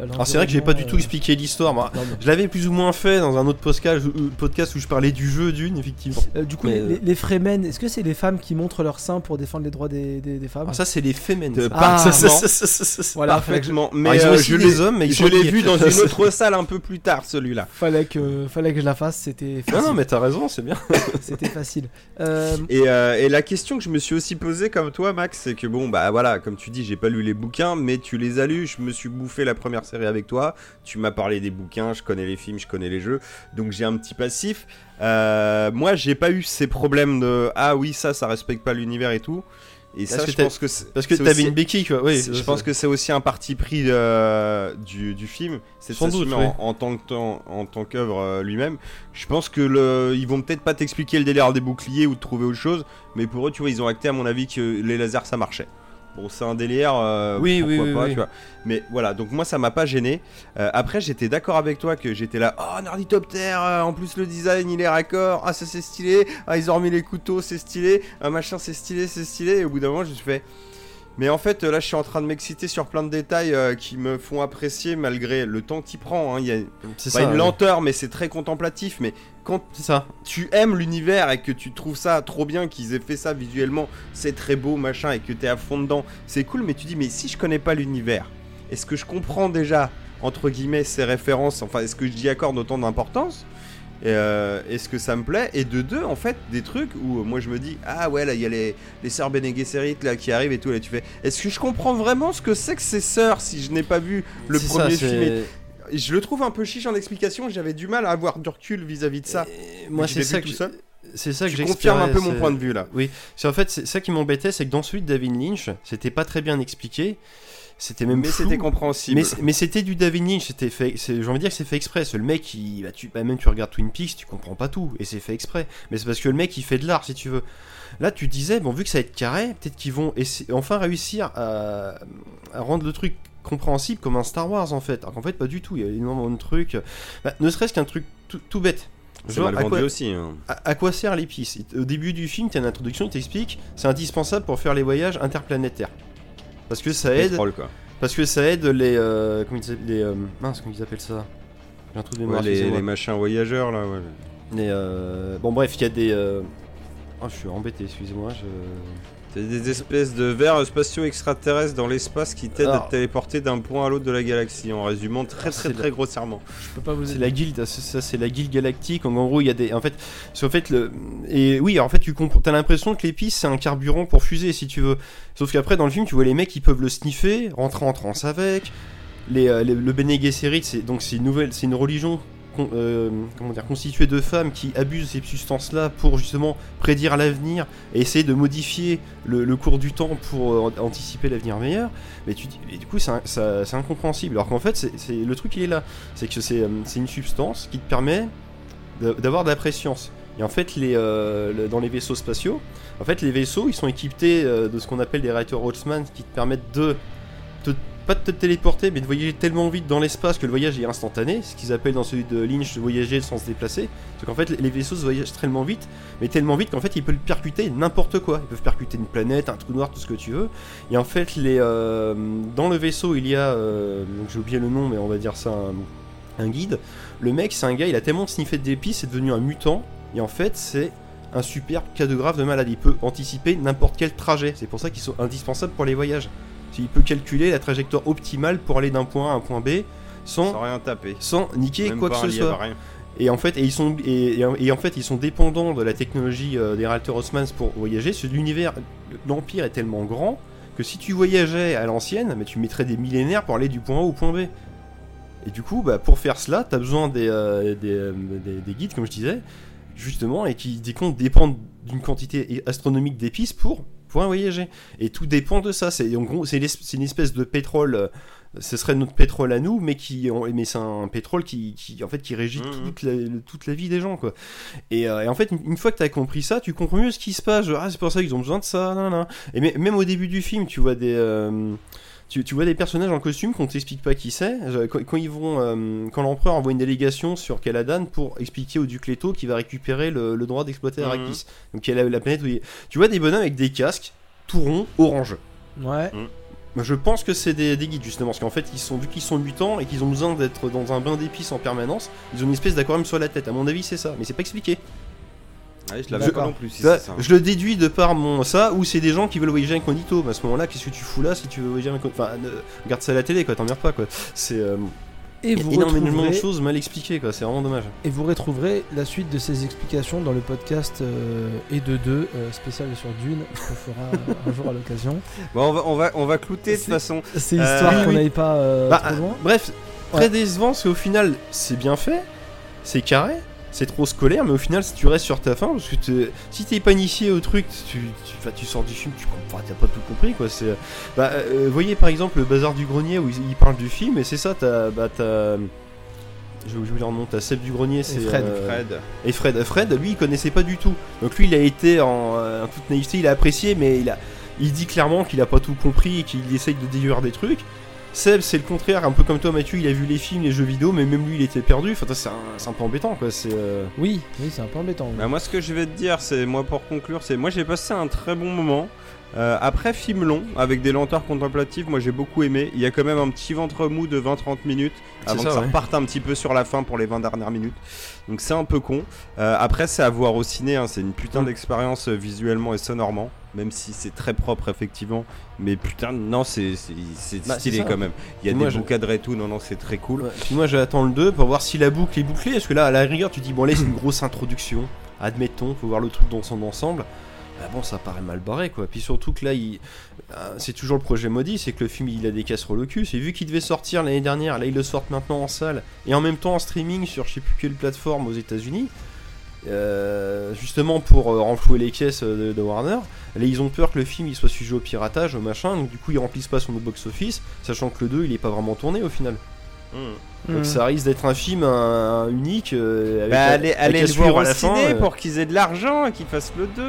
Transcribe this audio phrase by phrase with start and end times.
[0.00, 1.90] Euh, euh, Alors c'est vrai que j'ai pas du tout l'environnement, expliqué l'histoire, moi.
[1.94, 4.86] euh, non, Je l'avais plus ou moins fait dans un autre podcast, euh, où je
[4.88, 6.22] parlais du jeu Dune, effectivement.
[6.36, 8.54] Euh, du coup, Mais, les, euh, les- les Fremen, est-ce que c'est les femmes qui
[8.54, 10.62] montrent leur sein pour défendre les droits des, des- des femmes?
[10.62, 11.14] Alors ça c'est les.
[11.58, 11.68] Euh, ça.
[11.72, 13.02] Ah, non.
[13.14, 13.90] Voilà, Parfaitement.
[13.92, 15.62] Mais Alors, ils ont euh, aussi je des l'ai hommes, mais ils je l'ai vu
[15.62, 17.66] dans une autre salle un peu plus tard, celui-là.
[17.70, 19.92] fallait, que, fallait que je la fasse, c'était Non, non, facile.
[19.96, 20.76] mais t'as raison, c'est bien.
[21.20, 21.88] C'était facile.
[22.20, 25.38] Euh, Et, euh, et la question que je me suis aussi posée comme toi, Max,
[25.42, 28.16] c'est que bon, bah voilà, comme tu dis, j'ai pas lu les bouquins, mais tu
[28.18, 28.66] les as lus.
[28.66, 30.54] Je me suis bouffé la première série avec toi.
[30.84, 33.20] Tu m'as parlé des bouquins, je connais les films, je connais les jeux,
[33.56, 34.66] donc j'ai un petit passif.
[35.00, 39.10] Euh, moi, j'ai pas eu ces problèmes de ah oui, ça, ça respecte pas l'univers
[39.12, 39.42] et tout.
[39.96, 42.04] Et Parce ça, que je pense que c'est Parce que t'avais aussi- une béquille, quoi.
[42.04, 46.08] Oui, je pense que c'est aussi un parti pris euh, du, du film, c'est Sans
[46.08, 46.34] doute, oui.
[46.34, 48.76] en, en tant que en, en tant qu'œuvre euh, lui-même.
[49.14, 52.20] Je pense que le, ils vont peut-être pas t'expliquer le délire des boucliers ou de
[52.20, 52.84] trouver autre chose,
[53.16, 55.36] mais pour eux, tu vois, ils ont acté à mon avis que les lasers ça
[55.38, 55.66] marchait.
[56.20, 58.10] Bon, c'est un délire, euh, Oui, pourquoi oui, oui, pas, oui.
[58.10, 58.28] tu vois.
[58.64, 60.20] Mais voilà, donc moi ça m'a pas gêné.
[60.58, 64.26] Euh, après, j'étais d'accord avec toi que j'étais là, oh Nerditopter, euh, en plus le
[64.26, 67.58] design il est raccord, ah ça c'est stylé, ah ils ont remis les couteaux, c'est
[67.58, 69.58] stylé, ah machin c'est stylé, c'est stylé.
[69.58, 70.42] Et au bout d'un moment, je me suis fait.
[71.18, 73.74] Mais en fait, là, je suis en train de m'exciter sur plein de détails euh,
[73.74, 76.36] qui me font apprécier malgré le temps qu'il prend.
[76.36, 76.40] hein.
[76.40, 76.58] Il y a
[76.96, 77.22] C'est pas ça.
[77.24, 77.36] une ouais.
[77.36, 78.98] lenteur, mais c'est très contemplatif.
[79.00, 79.12] Mais
[79.42, 80.06] quand ça.
[80.24, 83.88] tu aimes l'univers et que tu trouves ça trop bien qu'ils aient fait ça visuellement,
[84.12, 86.62] c'est très beau, machin, et que t'es à fond dedans, c'est cool.
[86.62, 88.30] Mais tu dis, mais si je connais pas l'univers,
[88.70, 89.90] est-ce que je comprends déjà
[90.22, 91.62] entre guillemets ces références?
[91.62, 93.44] Enfin, est-ce que je j'y accorde autant d'importance?
[94.02, 95.50] Et, euh, Est-ce que ça me plaît?
[95.54, 98.24] Et de deux, en fait, des trucs où euh, moi je me dis, ah ouais,
[98.24, 100.78] là il y a les, les sœurs Bene Gesserit là qui arrivent et tout, là
[100.78, 103.72] tu fais, est-ce que je comprends vraiment ce que c'est que ces sœurs si je
[103.72, 105.22] n'ai pas vu le premier ça, film
[105.90, 108.48] et je le trouve un peu chiche en explication, j'avais du mal à avoir du
[108.50, 109.46] recul vis-à-vis de ça.
[109.48, 110.72] Et Moi, Je c'est ça tout je- seul.
[111.14, 112.86] c'est ça que Tu confirmes un peu mon point de vue là.
[112.92, 115.70] Oui, c'est en fait c'est ça qui m'embêtait, c'est que dans celui de David Lynch,
[115.84, 117.16] c'était pas très bien expliqué.
[117.80, 119.20] C'était même Mais c'était compréhensible.
[119.20, 120.94] Mais, mais c'était du David Lynch, c'était fait.
[120.96, 122.02] J'ai envie de dire que c'est fait exprès.
[122.12, 124.92] Le mec, il, bah, tu, bah, même tu regardes Twin Peaks, tu comprends pas tout,
[124.98, 125.68] et c'est fait exprès.
[125.90, 127.42] Mais c'est parce que le mec, il fait de l'art, si tu veux.
[128.00, 130.12] Là, tu disais, bon, vu que ça va être carré, peut-être qu'ils vont
[130.52, 131.94] enfin réussir à,
[132.52, 133.14] à rendre le truc
[133.44, 135.02] compréhensible comme un Star Wars en fait.
[135.04, 135.76] Alors qu'en fait, pas du tout.
[135.76, 136.76] Il y a énormément de trucs.
[137.24, 138.90] Bah, ne serait-ce qu'un truc tout, tout bête.
[139.28, 140.10] Genre, à quoi- aussi.
[140.10, 140.34] hein.
[140.48, 143.58] à, à quoi sert l'épice Au début du film, tu as une introduction, il t'explique,
[143.76, 145.90] c'est indispensable pour faire les voyages interplanétaires.
[146.68, 147.68] Parce que ça aide, Pétrole, quoi.
[148.00, 151.24] parce que ça aide les, euh, comment ils les, euh, mince, comment ils appellent ça?
[151.94, 152.42] J'ai un trou de mémoire.
[152.42, 153.86] Ouais, les, machins voyageurs là.
[153.86, 154.00] Ouais.
[154.54, 156.42] Les, euh, bon bref, il y a des, euh,
[157.22, 158.30] Ah, je suis embêté, excusez-moi.
[158.30, 158.44] Je...
[159.34, 163.58] C'est des espèces de vers spatiaux extraterrestres dans l'espace qui t'aident à te téléporter d'un
[163.58, 166.40] point à l'autre de la galaxie, en résumant très très très la- grossièrement.
[166.62, 169.04] Je peux pas vous C'est la guilde, ça, c'est la guilde galactique.
[169.04, 169.92] En gros, il y a des, en fait,
[170.34, 170.90] c'est en fait le,
[171.28, 174.52] et oui, en fait, tu comprends, t'as l'impression que l'épice c'est un carburant pour fusée,
[174.52, 174.96] si tu veux.
[175.34, 177.92] Sauf qu'après, dans le film, tu vois les mecs qui peuvent le sniffer, rentrer en
[177.92, 178.72] transe avec.
[179.30, 182.18] Les, euh, les- le Bene Gesserit, c'est donc c'est une nouvelle, c'est une religion.
[182.58, 188.00] Euh, comment dire, constituée de femmes qui abusent ces substances-là pour justement prédire l'avenir et
[188.00, 191.90] essayer de modifier le, cours du temps pour euh, anticiper l'avenir meilleur.
[192.26, 194.36] Mais tu, et du coup, c'est incompréhensible.
[194.36, 195.82] Alors qu'en fait, c'est le truc, il est là
[196.14, 198.28] c'est que c'est euh, c'est une substance qui te permet
[199.00, 200.10] d'avoir de la préscience.
[200.38, 200.78] Et en fait,
[201.70, 202.60] dans les vaisseaux spatiaux,
[203.00, 206.22] en fait, les vaisseaux, ils sont équipés de ce qu'on appelle des réacteurs Holtzmann qui
[206.22, 206.96] te permettent de
[208.08, 210.86] pas de te téléporter, mais de voyager tellement vite dans l'espace que le voyage est
[210.86, 213.90] instantané, ce qu'ils appellent dans celui de Lynch de voyager sans se déplacer.
[214.18, 215.86] C'est qu'en fait, les vaisseaux se voyagent tellement vite,
[216.22, 218.40] mais tellement vite qu'en fait, ils peuvent percuter n'importe quoi.
[218.42, 220.48] Ils peuvent percuter une planète, un trou noir, tout ce que tu veux.
[220.90, 222.14] Et en fait, euh,
[222.56, 225.36] dans le vaisseau, il y a, euh, j'ai oublié le nom, mais on va dire
[225.36, 225.52] ça,
[226.38, 226.78] un, guide.
[227.20, 229.82] Le mec, c'est un gars, il a tellement sniffé d'épices, c'est devenu un mutant.
[230.14, 230.92] Et en fait, c'est
[231.34, 232.72] un super cas de grave de maladie.
[232.72, 234.54] Il peut anticiper n'importe quel trajet.
[234.56, 236.30] C'est pour ça qu'ils sont indispensables pour les voyages.
[236.78, 239.68] Il peut calculer la trajectoire optimale pour aller d'un point A à un point B
[240.24, 241.16] sans, Sans rien taper.
[241.20, 242.58] sans niquer Même quoi que ce soit.
[243.20, 246.56] Et en fait, et ils sont et, en fait, ils sont dépendants de la technologie
[246.56, 248.12] euh, des réacteurs Osmans pour voyager.
[248.30, 248.74] L'univers,
[249.26, 250.38] l'empire est tellement grand
[250.76, 253.96] que si tu voyageais à l'ancienne, mais tu mettrais des millénaires pour aller du point
[253.98, 254.46] A au point B.
[255.46, 258.12] Et du coup, bah, pour faire cela, tu as besoin des, euh, des, euh,
[258.44, 259.40] des- des guides, comme je disais,
[259.96, 261.56] justement, et qui des comptes dépendent
[261.86, 264.68] d'une quantité astronomique d'épices pour pouvoir voyager.
[264.98, 265.90] Et tout dépend de ça.
[265.90, 267.94] C'est en gros, c'est une espèce de pétrole.
[267.94, 268.08] euh,
[268.60, 272.08] ce serait notre pétrole à nous, mais qui, mais c'est un pétrole qui, qui, en
[272.08, 272.84] fait, qui régit Mhm.
[272.86, 273.12] toute, la,
[273.44, 274.32] toute la vie des gens, quoi.
[274.90, 276.96] Et, euh, et en fait, une, une fois que tu as compris ça, tu comprends
[276.96, 277.66] mieux ce qui se passe.
[277.66, 278.94] Genre, ah, c'est pour ça qu'ils ont besoin de ça.
[278.94, 279.26] nan, nan.
[279.52, 281.74] Et mais- même au début du film, tu vois des, euh,
[282.28, 284.58] tu, tu vois des personnages en costume qu'on t'explique pas qui c'est.
[284.90, 288.86] Quand, quand ils vont, euh, quand l'empereur envoie une délégation sur Caladan pour expliquer au
[288.86, 291.06] duc Leto qu'il va récupérer le, le droit d'exploiter Mhm.
[291.06, 291.46] Arrakis.
[291.74, 292.60] Donc il y a la, la planète où il-
[292.90, 294.12] tu vois des bonhommes avec des casques
[294.46, 295.36] tout ronds, orange.
[295.82, 296.10] Ouais.
[296.76, 299.08] Moi, Je pense que c'est des, des guides justement, parce qu'en fait, ils sont, vu
[299.08, 302.42] qu'ils sont mutants et qu'ils ont besoin d'être dans un bain d'épices en permanence, ils
[302.44, 303.48] ont une espèce d'aquarium sur la tête.
[303.48, 304.78] À mon avis, c'est ça, mais c'est pas expliqué.
[305.92, 306.42] Ouais, je l'avais D'accord.
[306.44, 307.14] pas non plus si Tu vois, c'est ça.
[307.18, 310.22] je le déduis de par mon ça, ou c'est des gens qui veulent voyager incognito.
[310.24, 312.32] Mais à ce moment-là, qu'est-ce que tu fous là si tu veux voyager incognito Enfin,
[312.84, 314.04] regarde ça à la télé, quoi, t'emmerdes pas, quoi.
[314.34, 314.76] C'est euh,
[315.44, 317.32] Et vous, énormément de choses mal expliquées, quoi.
[317.32, 317.84] C'est vraiment dommage.
[318.04, 322.28] et vous retrouverez la suite de ces explications dans le podcast euh, et de deux
[322.34, 325.20] euh, spécial sur Dune qu'on fera un jour à l'occasion.
[325.54, 327.22] Bon, on va, on va, on va clouter de toute C'est- façon.
[327.36, 328.14] C'est Euh, histoire oui, qu'on oui.
[328.16, 329.36] n'aille pas euh, Bah, trop loin.
[329.42, 329.70] Bref,
[330.12, 330.28] très Ouais.
[330.28, 332.20] décevant, parce qu'au final, c'est bien fait,
[332.82, 333.34] c'est carré,
[333.70, 336.30] c'est trop scolaire, mais au final, si tu restes sur ta fin, parce que t'es-
[336.50, 339.74] si t'es pas initié au truc, tu, tu, tu sors du film, tu comprends, t'as
[339.74, 340.48] pas tout compris, quoi.
[340.48, 340.74] C'est,
[341.16, 344.16] bah, euh, voyez par exemple le bazar du grenier où ils, ils parlent du film,
[344.18, 345.56] et c'est ça, t'as, bah, t'as,
[346.66, 348.44] je vais oublier leur nom, t'as Seb du grenier, c'est Fred.
[348.44, 349.00] euh, Fred.
[349.24, 350.94] et Fred, Fred, lui, il connaissait pas du tout.
[351.22, 354.10] Donc lui, il a été en, euh, en toute naïveté, il a apprécié, mais il
[354.10, 354.18] a,
[354.60, 357.60] il dit clairement qu'il a pas tout compris et qu'il essaye de déduire des trucs.
[358.18, 360.50] Seb, c'est le contraire, un peu comme toi, Mathieu, il a vu les films, les
[360.50, 361.92] jeux vidéo, mais même lui, il était perdu.
[361.92, 363.30] Enfin, c'est un, c'est un peu embêtant, quoi.
[363.30, 363.52] C'est.
[363.52, 365.08] euh, Oui, oui, c'est un peu embêtant.
[365.16, 367.64] Bah, moi, ce que je vais te dire, c'est moi pour conclure, c'est moi j'ai
[367.64, 368.88] passé un très bon moment.
[369.36, 372.70] Euh, après film long, avec des lenteurs contemplatives, moi j'ai beaucoup aimé.
[372.74, 374.94] Il y a quand même un petit ventre mou de 20-30 minutes
[375.26, 375.66] avant ça, que ça ouais.
[375.66, 377.74] reparte un petit peu sur la fin pour les 20 dernières minutes.
[378.26, 379.02] Donc c'est un peu con.
[379.38, 381.44] Euh, après, c'est à voir au ciné, hein, c'est une putain Mm.
[381.44, 385.24] d'expérience visuellement et sonorement, même si c'est très propre effectivement.
[385.58, 386.74] Mais putain, non, c'est
[387.46, 388.12] Bah, stylé quand même.
[388.42, 390.22] Il y a Et des je- et tout, non, non, c'est très cool.
[390.22, 390.30] ouais.
[390.42, 392.52] Puis moi, j'attends le 2 pour voir si la boucle est bouclée.
[392.52, 394.84] Parce que là, à la rigueur, tu dis, bon, là, c'est une grosse introduction.
[395.20, 397.04] Admettons, faut voir le truc dans son ensemble.
[397.60, 398.86] Bah bon, ça paraît mal barré, quoi.
[398.86, 399.80] Puis surtout que là, il...
[400.36, 402.86] euh, c'est toujours le projet maudit, c'est que le film, il a des casseroles au
[402.86, 403.04] cul.
[403.04, 405.82] C'est vu qu'il devait sortir l'année dernière, là, ils le sortent maintenant en salle.
[406.06, 408.86] Et en même temps en streaming sur je sais plus quelle plateforme aux États-Unis.
[409.68, 412.98] Euh, justement pour euh, renflouer les caisses euh, de, de Warner.
[413.36, 415.76] Là, ils ont peur que le film il soit sujet au piratage, au machin.
[415.76, 418.48] Donc, du coup, ils remplissent pas son box-office, sachant que le 2 il est pas
[418.50, 419.34] vraiment tourné au final.
[419.92, 420.52] Mm.
[420.54, 422.72] Donc ça risque d'être un film un- unique.
[422.72, 424.94] euh, avec Bah, allez, avec allez le voir au ciné euh.
[424.94, 426.82] pour qu'ils aient de l'argent et qu'ils fassent le 2.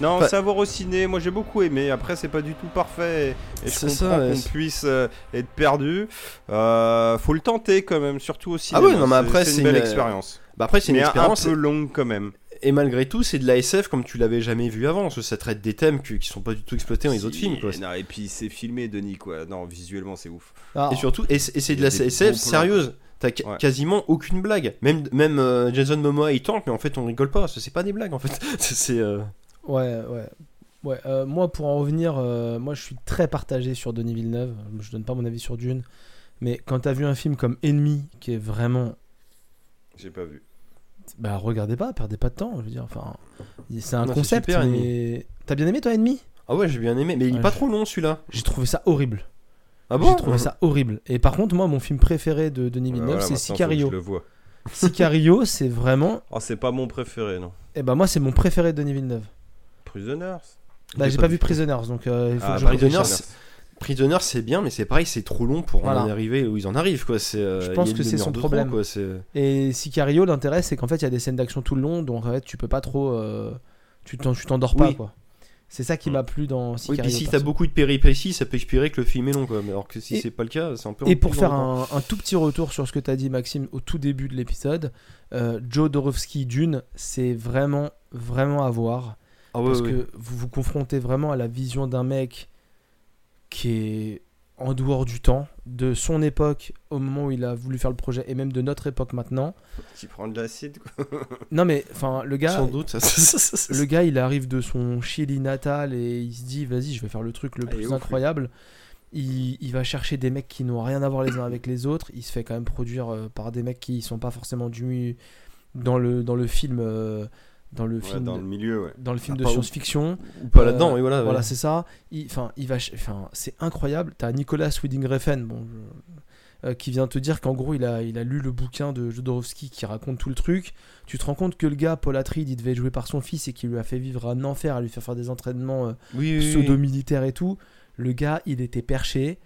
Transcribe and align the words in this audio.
Non, 0.00 0.16
Enfin- 0.16 0.28
c'est 0.28 0.36
à 0.36 0.40
voir 0.40 0.56
au 0.56 0.64
ciné. 0.64 1.06
Moi, 1.06 1.20
j'ai 1.20 1.30
beaucoup 1.30 1.62
aimé. 1.62 1.90
Après, 1.90 2.16
c'est 2.16 2.28
pas 2.28 2.42
du 2.42 2.54
tout 2.54 2.66
parfait. 2.74 3.34
Et 3.64 3.68
je 3.68 3.70
C'est 3.70 3.86
comprends 3.88 4.18
qu'on 4.18 4.40
puisse 4.50 4.82
euh, 4.84 5.08
être 5.34 5.48
perdu. 5.48 6.08
Faut 6.48 7.32
le 7.34 7.40
tenter 7.42 7.82
quand 7.82 8.00
même, 8.00 8.20
surtout 8.20 8.52
au 8.52 8.58
ciné. 8.58 8.80
Ah 8.80 8.84
ouais, 8.84 8.94
non, 8.96 9.06
mais 9.06 9.16
après, 9.16 9.44
c'est 9.44 9.58
une 9.58 9.64
belle 9.64 9.76
expérience. 9.76 10.40
Bah 10.56 10.64
après 10.66 10.80
c'est 10.80 10.92
une 10.92 10.96
Mais 10.96 11.02
un- 11.02 11.06
un 11.06 11.08
expérience. 11.10 11.44
peu 11.44 11.52
longue 11.52 11.90
quand 11.92 12.04
même. 12.04 12.32
Et 12.62 12.72
malgré 12.72 13.06
tout, 13.06 13.22
c'est 13.22 13.38
de 13.38 13.46
la 13.46 13.58
SF 13.58 13.88
comme 13.88 14.02
tu 14.02 14.16
l'avais 14.16 14.40
jamais 14.40 14.70
vu 14.70 14.86
avant. 14.86 15.02
Parce 15.02 15.16
que 15.16 15.20
ça 15.22 15.36
traite 15.36 15.60
des 15.60 15.74
thèmes 15.74 16.00
qui, 16.00 16.18
qui 16.18 16.28
sont 16.28 16.40
pas 16.40 16.54
du 16.54 16.62
tout 16.62 16.74
exploités 16.74 17.08
dans 17.08 17.12
les 17.12 17.20
Si- 17.20 17.26
autres 17.26 17.36
films. 17.36 17.60
Quoi. 17.60 17.70
non, 17.78 17.92
et 17.92 18.02
puis 18.02 18.28
c'est 18.28 18.48
filmé, 18.48 18.88
Denis, 18.88 19.16
quoi. 19.18 19.44
Non, 19.44 19.66
visuellement, 19.66 20.16
c'est 20.16 20.30
ouf. 20.30 20.54
Ah, 20.74 20.88
Et 20.92 20.96
surtout, 20.96 21.26
et, 21.28 21.38
c'est 21.38 21.76
de 21.76 21.82
la 21.82 21.88
SF 21.88 22.34
sérieuse. 22.36 22.94
T'as 23.18 23.28
Ouais. 23.28 23.56
quasiment 23.58 24.04
aucune 24.08 24.40
blague. 24.42 24.74
Même, 24.82 25.04
même 25.12 25.38
euh, 25.38 25.72
Jason 25.72 25.96
Momoa 25.98 26.32
il 26.32 26.42
tente, 26.42 26.66
mais 26.66 26.72
en 26.72 26.76
fait 26.78 26.96
on 26.98 27.06
rigole 27.06 27.30
pas. 27.30 27.40
parce 27.40 27.54
que 27.54 27.60
C'est 27.60 27.72
pas 27.72 27.82
des 27.82 27.92
blagues 27.94 28.12
en 28.12 28.18
fait. 28.18 28.28
c'est. 28.60 28.98
euh, 28.98 29.20
Ouais, 29.66 30.00
ouais. 30.08 30.28
Ouais, 30.84 31.00
euh, 31.06 31.24
moi 31.26 31.50
pour 31.50 31.66
en 31.66 31.78
revenir, 31.78 32.16
euh, 32.18 32.58
moi 32.58 32.74
je 32.74 32.82
suis 32.82 32.96
très 33.06 33.26
partagé 33.26 33.74
sur 33.74 33.92
Denis 33.92 34.14
Villeneuve. 34.14 34.54
Je 34.80 34.90
donne 34.92 35.02
pas 35.04 35.14
mon 35.14 35.24
avis 35.24 35.40
sur 35.40 35.56
Dune, 35.56 35.82
mais 36.40 36.60
quand 36.64 36.80
t'as 36.80 36.92
vu 36.92 37.04
un 37.06 37.14
film 37.14 37.36
comme 37.36 37.56
Ennemi, 37.62 38.04
qui 38.20 38.34
est 38.34 38.38
vraiment, 38.38 38.94
J'ai 39.96 40.10
pas 40.10 40.24
vu. 40.24 40.42
Bah 41.18 41.36
regardez 41.36 41.76
pas, 41.76 41.92
perdez 41.92 42.16
pas 42.16 42.28
de 42.30 42.34
temps. 42.34 42.52
Je 42.58 42.62
veux 42.62 42.70
dire, 42.70 42.84
enfin, 42.84 43.14
c'est 43.78 43.96
un 43.96 44.06
Non, 44.06 44.14
concept. 44.14 44.46
super, 44.50 44.66
mais 44.66 45.26
t'as 45.46 45.54
bien 45.54 45.66
aimé 45.66 45.80
toi 45.80 45.94
Ennemi? 45.94 46.20
Ah 46.48 46.54
ouais, 46.54 46.68
j'ai 46.68 46.78
bien 46.78 46.96
aimé, 46.96 47.16
mais 47.16 47.26
il 47.26 47.32
est 47.32 47.36
Ouais, 47.36 47.40
pas 47.42 47.50
trop 47.50 47.68
long 47.68 47.84
celui-là. 47.84 48.18
J'ai 48.30 48.42
trouvé 48.42 48.66
ça 48.66 48.82
horrible. 48.86 49.24
Ah 49.90 49.98
bon? 49.98 50.10
J'ai 50.10 50.16
trouvé 50.16 50.38
ça 50.38 50.56
horrible. 50.60 51.00
Et 51.06 51.18
par 51.18 51.32
contre, 51.36 51.54
moi, 51.54 51.66
mon 51.66 51.80
film 51.80 51.98
préféré 51.98 52.50
de 52.50 52.68
Denis 52.68 52.92
Villeneuve, 52.92 53.10
Voilà, 53.14 53.26
c'est 53.26 53.36
Sicario. 53.36 53.86
Je 53.88 53.92
le 53.92 53.98
vois. 53.98 54.24
Sicario, 54.72 55.44
c'est 55.44 55.68
vraiment. 55.68 56.20
Oh, 56.30 56.38
c'est 56.40 56.56
pas 56.56 56.70
mon 56.72 56.86
préféré, 56.88 57.38
non. 57.38 57.52
Et 57.74 57.82
bah 57.82 57.94
moi, 57.94 58.06
c'est 58.06 58.20
mon 58.20 58.32
préféré 58.32 58.72
de 58.72 58.78
Denis 58.82 58.92
Villeneuve. 58.94 59.24
Prisoners. 59.84 60.38
Bah, 60.96 61.08
j'ai 61.08 61.18
pas 61.18 61.26
vu 61.28 61.38
Prisoners, 61.38 61.86
donc 61.88 62.06
euh, 62.06 62.30
il 62.34 62.38
faut 62.40 62.46
Ah, 62.48 62.54
que 62.54 62.60
je 62.60 62.66
Prisoners. 62.66 63.02
Prisoner, 63.80 64.16
c'est 64.20 64.42
bien, 64.42 64.62
mais 64.62 64.70
c'est 64.70 64.86
pareil, 64.86 65.04
c'est 65.06 65.22
trop 65.22 65.44
long 65.44 65.62
pour 65.62 65.82
Voilà. 65.82 66.04
en 66.04 66.08
arriver 66.08 66.46
où 66.46 66.56
ils 66.56 66.66
en 66.66 66.74
arrivent, 66.74 67.04
quoi. 67.04 67.18
C'est, 67.18 67.38
euh, 67.38 67.60
Je 67.60 67.72
pense 67.72 67.92
que 67.92 68.02
c'est 68.02 68.16
son 68.18 68.32
problème. 68.32 68.70
quoi. 68.70 68.84
C'est... 68.84 69.06
Et 69.34 69.72
Sicario, 69.72 70.24
l'intérêt, 70.24 70.62
c'est 70.62 70.76
qu'en 70.76 70.86
fait, 70.88 70.96
il 70.96 71.02
y 71.02 71.06
a 71.06 71.10
des 71.10 71.18
scènes 71.18 71.36
d'action 71.36 71.60
tout 71.62 71.74
le 71.74 71.82
long, 71.82 72.02
donc 72.02 72.24
en 72.24 72.32
fait, 72.32 72.44
tu 72.44 72.56
peux 72.56 72.68
pas 72.68 72.80
trop. 72.80 73.10
euh, 73.12 73.52
tu 74.04 74.16
t'en- 74.18 74.32
tu 74.32 74.46
t'endors 74.46 74.76
pas, 74.76 74.88
Oui. 74.88 74.94
quoi. 74.96 75.12
C'est 75.68 75.82
ça 75.82 75.96
qui 75.96 76.10
Mm. 76.10 76.12
m'a 76.12 76.22
plu 76.22 76.46
dans 76.46 76.72
Oui, 76.72 76.78
Sicario. 76.78 77.02
puis 77.02 77.12
si 77.12 77.26
t'as 77.26 77.40
beaucoup 77.40 77.66
de 77.66 77.72
péripéties, 77.72 78.32
ça 78.32 78.46
peut 78.46 78.54
expirer 78.54 78.90
que 78.90 79.00
le 79.00 79.06
film 79.06 79.26
est 79.28 79.32
long, 79.32 79.46
quoi. 79.46 79.60
Mais 79.64 79.70
alors 79.72 79.88
que 79.88 79.98
si 80.00 80.14
Et- 80.16 80.20
c'est 80.20 80.30
pas 80.30 80.44
le 80.44 80.48
cas, 80.48 80.76
c'est 80.76 80.88
un 80.88 80.92
peu. 80.92 81.06
Et 81.08 81.16
pour 81.16 81.34
faire 81.34 81.52
un, 81.52 81.86
un 81.92 82.00
tout 82.00 82.16
petit 82.16 82.36
retour 82.36 82.72
sur 82.72 82.86
ce 82.86 82.92
que 82.92 83.00
tu 83.00 83.10
as 83.10 83.16
dit, 83.16 83.28
Maxime, 83.30 83.66
au 83.72 83.80
tout 83.80 83.98
début 83.98 84.28
de 84.28 84.34
l'épisode, 84.34 84.92
euh, 85.34 85.60
Joe 85.68 85.90
Dorowski 85.90 86.46
Dune, 86.46 86.82
c'est 86.94 87.34
vraiment, 87.34 87.90
vraiment 88.12 88.64
à 88.64 88.70
voir. 88.70 89.16
Ah 89.54 89.60
ouais, 89.60 89.66
parce 89.66 89.80
ouais. 89.80 89.90
que 89.90 90.08
vous 90.14 90.36
vous 90.38 90.48
confrontez 90.48 90.98
vraiment 91.00 91.32
à 91.32 91.36
la 91.36 91.48
vision 91.48 91.86
d'un 91.88 92.04
mec 92.04 92.48
qui 93.50 93.70
est 93.70 94.22
en 94.58 94.72
dehors 94.72 95.04
du 95.04 95.20
temps, 95.20 95.46
de 95.66 95.92
son 95.92 96.22
époque 96.22 96.72
au 96.88 96.98
moment 96.98 97.26
où 97.26 97.30
il 97.30 97.44
a 97.44 97.54
voulu 97.54 97.78
faire 97.78 97.90
le 97.90 97.96
projet, 97.96 98.24
et 98.26 98.34
même 98.34 98.52
de 98.52 98.62
notre 98.62 98.86
époque 98.86 99.12
maintenant. 99.12 99.54
Qui 99.94 100.06
prend 100.06 100.28
de 100.28 100.40
l'acide, 100.40 100.78
quoi. 100.78 101.06
Non 101.50 101.64
mais, 101.66 101.84
enfin, 101.90 102.22
le 102.24 102.36
gars... 102.38 102.56
Sans 102.56 102.66
doute. 102.66 102.94
Le 102.94 103.84
gars, 103.84 104.02
il 104.02 104.18
arrive 104.18 104.48
de 104.48 104.60
son 104.60 105.00
Chili 105.02 105.40
natal 105.40 105.92
et 105.92 106.20
il 106.20 106.32
se 106.32 106.44
dit, 106.44 106.64
vas-y, 106.64 106.94
je 106.94 107.02
vais 107.02 107.08
faire 107.08 107.22
le 107.22 107.32
truc 107.32 107.58
le 107.58 107.66
Ah, 107.66 107.74
plus 107.74 107.92
incroyable. 107.92 108.50
Il, 109.12 109.58
il 109.60 109.72
va 109.72 109.84
chercher 109.84 110.16
des 110.16 110.30
mecs 110.30 110.48
qui 110.48 110.64
n'ont 110.64 110.82
rien 110.82 111.02
à 111.02 111.08
voir 111.08 111.22
les 111.22 111.38
uns 111.38 111.44
avec 111.44 111.66
les 111.66 111.86
autres. 111.86 112.10
Il 112.14 112.22
se 112.22 112.32
fait 112.32 112.42
quand 112.42 112.54
même 112.54 112.64
produire 112.64 113.12
euh, 113.12 113.28
par 113.28 113.52
des 113.52 113.62
mecs 113.62 113.80
qui 113.80 114.00
sont 114.00 114.18
pas 114.18 114.30
forcément 114.30 114.68
du 114.68 115.16
dans 115.74 115.98
le 115.98 116.22
dans 116.22 116.34
le 116.34 116.46
film 116.46 116.78
euh, 116.80 117.26
dans 117.72 117.86
le 117.86 117.96
Ouais, 117.96 118.02
film 118.02 118.24
dans 118.24 118.36
le 118.36 118.42
milieu, 118.42 118.84
ouais. 118.84 118.92
dans 118.98 119.12
le 119.12 119.18
film 119.18 119.36
Ah, 119.40 119.44
de 119.44 119.48
science-fiction. 119.48 120.18
Ou 120.44 120.48
pas 120.48 120.60
Euh, 120.62 120.64
là-dedans, 120.66 120.94
oui, 120.94 121.00
voilà. 121.00 121.22
Voilà, 121.22 121.42
c'est 121.42 121.54
ça. 121.56 121.84
Enfin, 122.26 122.52
il 122.56 122.66
va, 122.68 122.76
enfin, 122.94 123.28
c'est 123.32 123.54
incroyable. 123.60 124.14
T'as 124.16 124.32
Nicolas 124.32 124.70
Winding 124.82 125.06
Refn, 125.06 125.42
bon, 125.44 125.66
je- 125.70 126.68
euh, 126.68 126.74
qui 126.74 126.90
vient 126.90 127.06
te 127.06 127.18
dire 127.18 127.40
qu'en 127.42 127.52
gros, 127.54 127.74
il 127.74 127.84
a, 127.84 128.02
il 128.02 128.16
a 128.18 128.24
lu 128.24 128.40
le 128.40 128.50
bouquin 128.50 128.92
de 128.94 129.10
Jodorowsky 129.10 129.68
qui 129.68 129.84
raconte 129.84 130.18
tout 130.18 130.30
le 130.30 130.34
truc. 130.34 130.72
Tu 131.06 131.18
te 131.18 131.24
rends 131.26 131.34
compte 131.34 131.56
que 131.58 131.66
le 131.66 131.74
gars, 131.74 131.96
Paul 131.96 132.16
Atreides, 132.16 132.48
il 132.48 132.56
devait 132.56 132.74
joué 132.74 132.90
par 132.90 133.06
son 133.06 133.20
fils 133.20 133.46
et 133.48 133.52
qui 133.52 133.66
lui 133.66 133.78
a 133.78 133.82
fait 133.82 133.98
vivre 133.98 134.26
un 134.28 134.42
enfer, 134.42 134.74
à 134.76 134.80
lui 134.80 134.88
faire 134.88 135.02
faire 135.02 135.14
des 135.16 135.28
entraînements 135.28 135.88
euh, 135.88 135.92
Oui, 136.14 136.38
oui. 136.38 136.50
pseudo-militaires 136.50 137.24
et 137.24 137.32
tout. 137.32 137.58
Le 137.96 138.12
gars, 138.12 138.40
il 138.46 138.60
était 138.62 138.82
perché. 138.82 139.38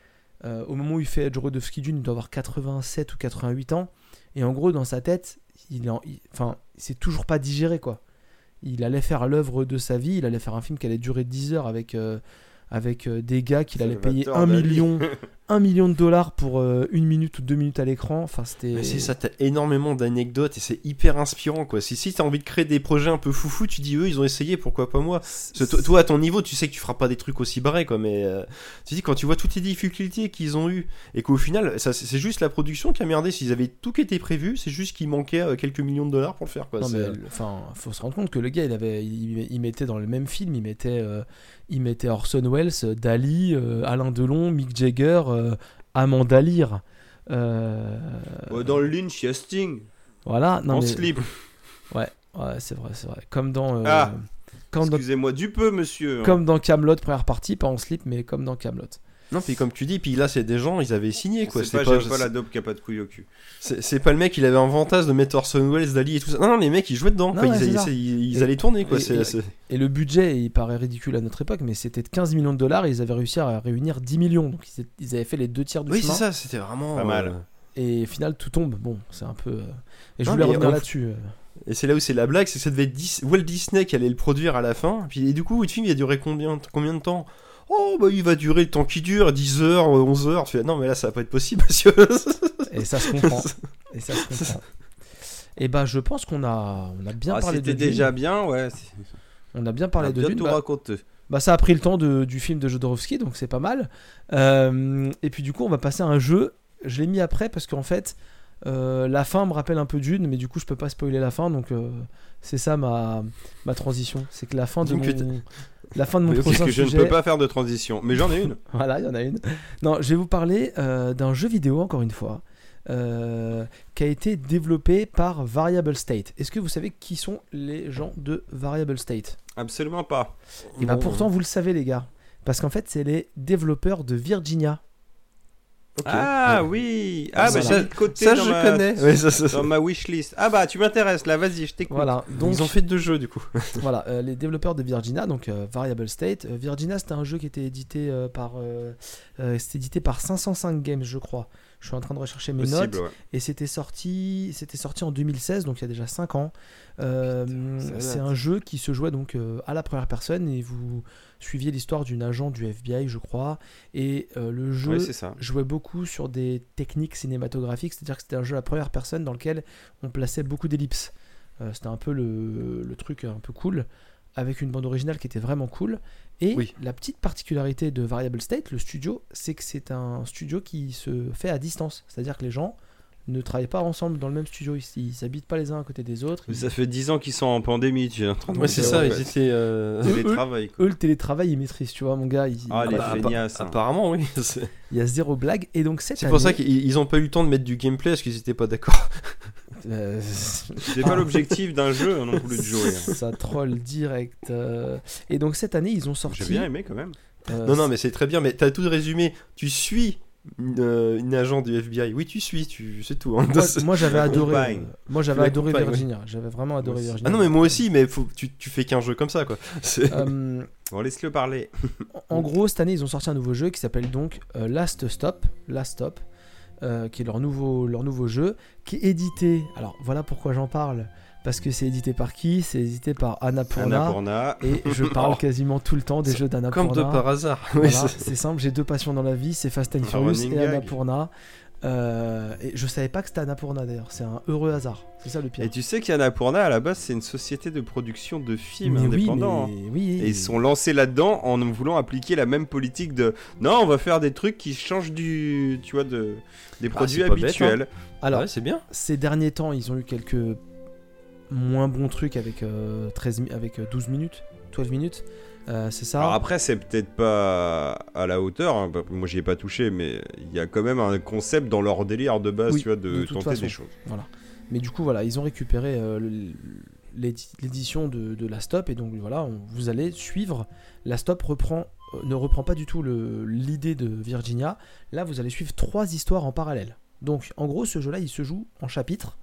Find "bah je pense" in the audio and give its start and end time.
95.69-96.25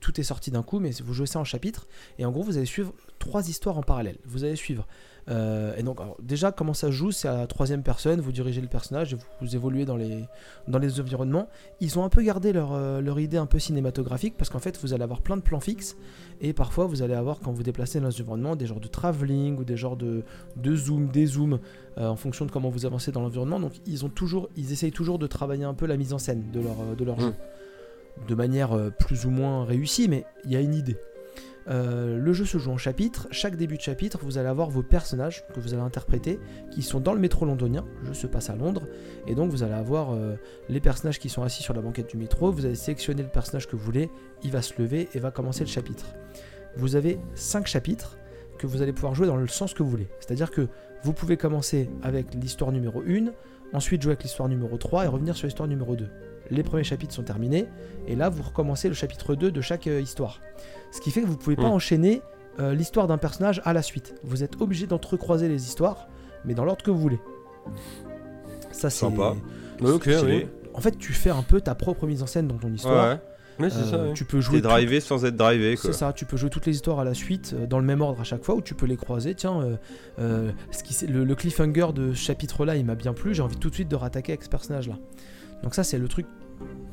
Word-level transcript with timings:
Tout 0.00 0.20
est 0.20 0.24
sorti 0.24 0.50
d'un 0.50 0.62
coup, 0.62 0.80
mais 0.80 0.90
vous 1.04 1.12
jouez 1.14 1.26
ça 1.26 1.38
en 1.38 1.44
chapitres. 1.44 1.86
Et 2.18 2.24
en 2.24 2.32
gros, 2.32 2.42
vous 2.42 2.56
allez 2.56 2.66
suivre 2.66 2.92
trois 3.18 3.48
histoires 3.48 3.78
en 3.78 3.82
parallèle. 3.82 4.18
Vous 4.24 4.42
allez 4.44 4.56
suivre. 4.56 4.86
euh, 5.28 5.76
et 5.76 5.82
donc, 5.82 6.00
alors, 6.00 6.16
déjà, 6.22 6.50
comment 6.52 6.74
ça 6.74 6.88
se 6.88 6.92
joue 6.92 7.12
C'est 7.12 7.28
à 7.28 7.36
la 7.36 7.46
troisième 7.46 7.82
personne. 7.82 8.20
Vous 8.20 8.32
dirigez 8.32 8.60
le 8.60 8.66
personnage 8.68 9.12
et 9.12 9.16
vous, 9.16 9.24
vous 9.40 9.54
évoluez 9.54 9.84
dans 9.84 9.96
les, 9.96 10.24
dans 10.68 10.78
les 10.78 11.00
environnements. 11.00 11.48
Ils 11.80 11.98
ont 11.98 12.04
un 12.04 12.08
peu 12.08 12.22
gardé 12.22 12.52
leur, 12.52 12.72
euh, 12.72 13.00
leur 13.00 13.18
idée 13.20 13.36
un 13.36 13.46
peu 13.46 13.58
cinématographique 13.60 14.34
parce 14.36 14.50
qu'en 14.50 14.58
fait, 14.58 14.78
vous 14.82 14.92
allez 14.92 15.02
avoir 15.04 15.20
plein 15.20 15.36
de 15.36 15.42
plans 15.42 15.60
fixes. 15.60 15.96
Et 16.40 16.52
parfois, 16.52 16.86
vous 16.86 17.02
allez 17.02 17.14
avoir, 17.14 17.38
quand 17.40 17.52
vous 17.52 17.62
déplacez 17.62 18.00
dans 18.00 18.06
l'environnement, 18.06 18.56
des 18.56 18.66
genres 18.66 18.80
de 18.80 18.88
travelling 18.88 19.56
ou 19.58 19.64
des 19.64 19.76
genres 19.76 19.96
de, 19.96 20.22
de 20.56 20.76
zoom, 20.76 21.08
des 21.08 21.26
zooms 21.26 21.58
euh, 21.98 22.08
en 22.08 22.16
fonction 22.16 22.44
de 22.44 22.50
comment 22.50 22.70
vous 22.70 22.86
avancez 22.86 23.12
dans 23.12 23.20
l'environnement. 23.22 23.60
Donc, 23.60 23.72
ils, 23.86 24.04
ont 24.04 24.08
toujours, 24.10 24.48
ils 24.56 24.72
essayent 24.72 24.90
toujours 24.92 25.18
de 25.20 25.26
travailler 25.26 25.64
un 25.64 25.74
peu 25.74 25.86
la 25.86 25.96
mise 25.96 26.12
en 26.12 26.18
scène 26.18 26.50
de 26.52 26.60
leur, 26.60 26.96
de 26.96 27.04
leur 27.04 27.16
Mm. 27.16 27.20
jeu. 27.20 27.34
De 28.28 28.34
manière 28.34 28.72
euh, 28.72 28.90
plus 28.90 29.26
ou 29.26 29.30
moins 29.30 29.64
réussie, 29.64 30.08
mais 30.08 30.24
il 30.44 30.52
y 30.52 30.56
a 30.56 30.60
une 30.60 30.74
idée. 30.74 30.96
Euh, 31.68 32.18
le 32.18 32.32
jeu 32.32 32.44
se 32.44 32.58
joue 32.58 32.70
en 32.70 32.76
chapitres. 32.76 33.26
Chaque 33.30 33.56
début 33.56 33.76
de 33.76 33.82
chapitre, 33.82 34.20
vous 34.22 34.38
allez 34.38 34.48
avoir 34.48 34.70
vos 34.70 34.82
personnages 34.82 35.44
que 35.52 35.60
vous 35.60 35.74
allez 35.74 35.82
interpréter 35.82 36.38
qui 36.70 36.82
sont 36.82 37.00
dans 37.00 37.12
le 37.12 37.18
métro 37.18 37.44
londonien. 37.44 37.84
Le 38.02 38.08
jeu 38.08 38.14
se 38.14 38.26
passe 38.26 38.50
à 38.50 38.56
Londres. 38.56 38.86
Et 39.26 39.34
donc, 39.34 39.50
vous 39.50 39.62
allez 39.62 39.74
avoir 39.74 40.12
euh, 40.12 40.36
les 40.68 40.80
personnages 40.80 41.18
qui 41.18 41.28
sont 41.28 41.42
assis 41.42 41.62
sur 41.62 41.74
la 41.74 41.80
banquette 41.80 42.10
du 42.10 42.16
métro. 42.16 42.52
Vous 42.52 42.66
allez 42.66 42.76
sélectionner 42.76 43.22
le 43.22 43.28
personnage 43.28 43.66
que 43.66 43.74
vous 43.74 43.84
voulez. 43.84 44.10
Il 44.42 44.52
va 44.52 44.62
se 44.62 44.80
lever 44.80 45.08
et 45.14 45.18
va 45.18 45.30
commencer 45.30 45.64
le 45.64 45.70
chapitre. 45.70 46.14
Vous 46.76 46.94
avez 46.94 47.18
5 47.34 47.66
chapitres 47.66 48.18
que 48.58 48.66
vous 48.66 48.82
allez 48.82 48.92
pouvoir 48.92 49.14
jouer 49.14 49.26
dans 49.26 49.36
le 49.36 49.48
sens 49.48 49.74
que 49.74 49.82
vous 49.82 49.90
voulez. 49.90 50.08
C'est-à-dire 50.20 50.50
que 50.50 50.68
vous 51.02 51.12
pouvez 51.12 51.36
commencer 51.36 51.90
avec 52.02 52.34
l'histoire 52.34 52.72
numéro 52.72 53.02
1, 53.02 53.32
ensuite 53.72 54.02
jouer 54.02 54.12
avec 54.12 54.22
l'histoire 54.22 54.48
numéro 54.48 54.76
3 54.76 55.04
et 55.04 55.08
revenir 55.08 55.36
sur 55.36 55.46
l'histoire 55.46 55.68
numéro 55.68 55.96
2. 55.96 56.08
Les 56.50 56.62
premiers 56.62 56.84
chapitres 56.84 57.12
sont 57.14 57.22
terminés, 57.22 57.66
et 58.06 58.14
là 58.16 58.28
vous 58.28 58.42
recommencez 58.42 58.88
le 58.88 58.94
chapitre 58.94 59.34
2 59.34 59.50
de 59.50 59.60
chaque 59.60 59.86
euh, 59.86 60.00
histoire. 60.00 60.40
Ce 60.92 61.00
qui 61.00 61.10
fait 61.10 61.20
que 61.22 61.26
vous 61.26 61.32
ne 61.32 61.38
pouvez 61.38 61.56
pas 61.56 61.62
Hmm. 61.68 61.72
enchaîner 61.72 62.22
euh, 62.60 62.72
l'histoire 62.74 63.06
d'un 63.06 63.18
personnage 63.18 63.60
à 63.64 63.72
la 63.72 63.82
suite. 63.82 64.14
Vous 64.24 64.42
êtes 64.42 64.60
obligé 64.62 64.86
d'entrecroiser 64.86 65.48
les 65.48 65.64
histoires, 65.66 66.08
mais 66.44 66.54
dans 66.54 66.64
l'ordre 66.64 66.82
que 66.84 66.90
vous 66.90 66.98
voulez. 67.00 67.20
Ça 68.72 68.90
c'est 68.90 69.00
Sympa. 69.00 69.34
Ok, 69.82 70.08
oui. 70.24 70.46
En 70.74 70.80
fait, 70.80 70.96
tu 70.98 71.12
fais 71.12 71.30
un 71.30 71.42
peu 71.42 71.60
ta 71.60 71.74
propre 71.74 72.06
mise 72.06 72.22
en 72.22 72.26
scène 72.26 72.46
dans 72.48 72.58
ton 72.58 72.72
histoire. 72.72 73.18
Ouais, 73.58 73.70
c'est 73.70 73.84
ça. 73.84 73.94
Euh, 73.96 74.08
ouais. 74.08 74.14
Tu 74.14 74.26
peux 74.26 74.40
jouer 74.42 74.56
t'es 74.58 74.62
tout- 74.62 74.68
drivé 74.68 75.00
sans 75.00 75.24
être 75.24 75.36
drivé, 75.36 75.76
c'est 75.76 75.94
ça, 75.94 76.12
tu 76.12 76.26
peux 76.26 76.36
jouer 76.36 76.50
toutes 76.50 76.66
les 76.66 76.74
histoires 76.74 76.98
à 77.00 77.04
la 77.04 77.14
suite, 77.14 77.54
euh, 77.58 77.66
dans 77.66 77.78
le 77.78 77.86
même 77.86 78.02
ordre 78.02 78.20
à 78.20 78.24
chaque 78.24 78.44
fois, 78.44 78.54
ou 78.54 78.60
tu 78.60 78.74
peux 78.74 78.84
les 78.84 78.98
croiser. 78.98 79.34
Tiens, 79.34 79.60
euh, 79.62 79.76
euh, 80.18 80.50
ce 80.70 80.82
qui, 80.82 80.92
c'est- 80.92 81.06
le, 81.06 81.24
le 81.24 81.34
cliffhanger 81.34 81.86
de 81.94 82.12
ce 82.12 82.18
chapitre-là, 82.22 82.76
il 82.76 82.84
m'a 82.84 82.94
bien 82.94 83.14
plu, 83.14 83.34
j'ai 83.34 83.40
envie 83.42 83.56
tout 83.56 83.70
de 83.70 83.74
suite 83.74 83.88
de 83.88 83.96
rattaquer 83.96 84.32
avec 84.32 84.42
ce 84.44 84.50
personnage-là. 84.50 84.96
Donc 85.62 85.74
ça, 85.74 85.84
c'est 85.84 85.98
le 85.98 86.08
truc 86.08 86.26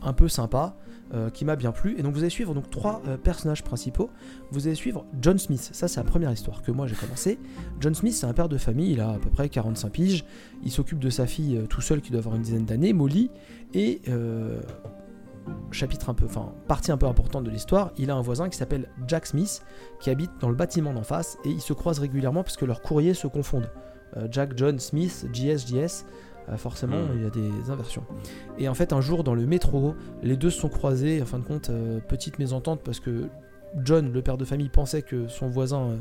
un 0.01 0.13
peu 0.13 0.27
sympa, 0.27 0.75
euh, 1.13 1.29
qui 1.29 1.45
m'a 1.45 1.55
bien 1.55 1.71
plu. 1.71 1.95
Et 1.99 2.01
donc 2.01 2.13
vous 2.13 2.21
allez 2.21 2.31
suivre 2.31 2.55
donc 2.55 2.71
trois 2.71 3.03
euh, 3.07 3.17
personnages 3.17 3.63
principaux. 3.63 4.09
Vous 4.49 4.65
allez 4.65 4.75
suivre 4.75 5.05
John 5.21 5.37
Smith, 5.37 5.69
ça 5.71 5.87
c'est 5.87 5.99
la 5.99 6.05
première 6.05 6.31
histoire 6.31 6.63
que 6.63 6.71
moi 6.71 6.87
j'ai 6.87 6.95
commencé. 6.95 7.37
John 7.79 7.93
Smith, 7.93 8.13
c'est 8.13 8.25
un 8.25 8.33
père 8.33 8.49
de 8.49 8.57
famille, 8.57 8.93
il 8.93 8.99
a 8.99 9.11
à 9.11 9.17
peu 9.19 9.29
près 9.29 9.47
45 9.47 9.91
piges, 9.91 10.25
il 10.63 10.71
s'occupe 10.71 10.97
de 10.97 11.11
sa 11.11 11.27
fille 11.27 11.57
euh, 11.57 11.67
tout 11.67 11.81
seul 11.81 12.01
qui 12.01 12.09
doit 12.09 12.19
avoir 12.19 12.35
une 12.35 12.41
dizaine 12.41 12.65
d'années, 12.65 12.93
Molly, 12.93 13.29
et... 13.75 14.01
chapitre 15.71 16.09
un 16.09 16.13
peu, 16.13 16.25
enfin 16.25 16.53
partie 16.67 16.91
un 16.91 16.97
peu 16.97 17.05
importante 17.05 17.43
de 17.43 17.51
l'histoire, 17.51 17.91
il 17.97 18.09
a 18.09 18.15
un 18.15 18.21
voisin 18.21 18.49
qui 18.49 18.57
s'appelle 18.57 18.89
Jack 19.07 19.27
Smith 19.27 19.63
qui 19.99 20.09
habite 20.09 20.31
dans 20.39 20.49
le 20.49 20.55
bâtiment 20.55 20.93
d'en 20.93 21.03
face 21.03 21.37
et 21.45 21.49
ils 21.49 21.61
se 21.61 21.73
croisent 21.73 21.99
régulièrement 21.99 22.43
parce 22.43 22.55
que 22.55 22.65
leurs 22.65 22.81
courriers 22.81 23.13
se 23.13 23.27
confondent. 23.27 23.69
Jack, 24.29 24.55
John, 24.55 24.79
Smith, 24.79 25.27
JS, 25.33 25.67
JS, 25.67 26.05
forcément 26.57 26.97
Hmm. 26.97 27.15
il 27.15 27.23
y 27.23 27.25
a 27.25 27.29
des 27.29 27.69
inversions. 27.69 28.03
Et 28.57 28.67
en 28.67 28.73
fait 28.73 28.93
un 28.93 29.01
jour 29.01 29.23
dans 29.23 29.35
le 29.35 29.45
métro, 29.45 29.95
les 30.21 30.37
deux 30.37 30.49
se 30.49 30.59
sont 30.59 30.69
croisés, 30.69 31.21
en 31.21 31.25
fin 31.25 31.39
de 31.39 31.43
compte 31.45 31.69
euh, 31.69 31.99
petite 31.99 32.39
mésentente 32.39 32.81
parce 32.83 32.99
que 32.99 33.27
John, 33.83 34.11
le 34.13 34.21
père 34.21 34.37
de 34.37 34.45
famille, 34.45 34.69
pensait 34.69 35.01
que 35.01 35.27
son 35.27 35.47
voisin 35.47 35.81
euh, 35.81 35.97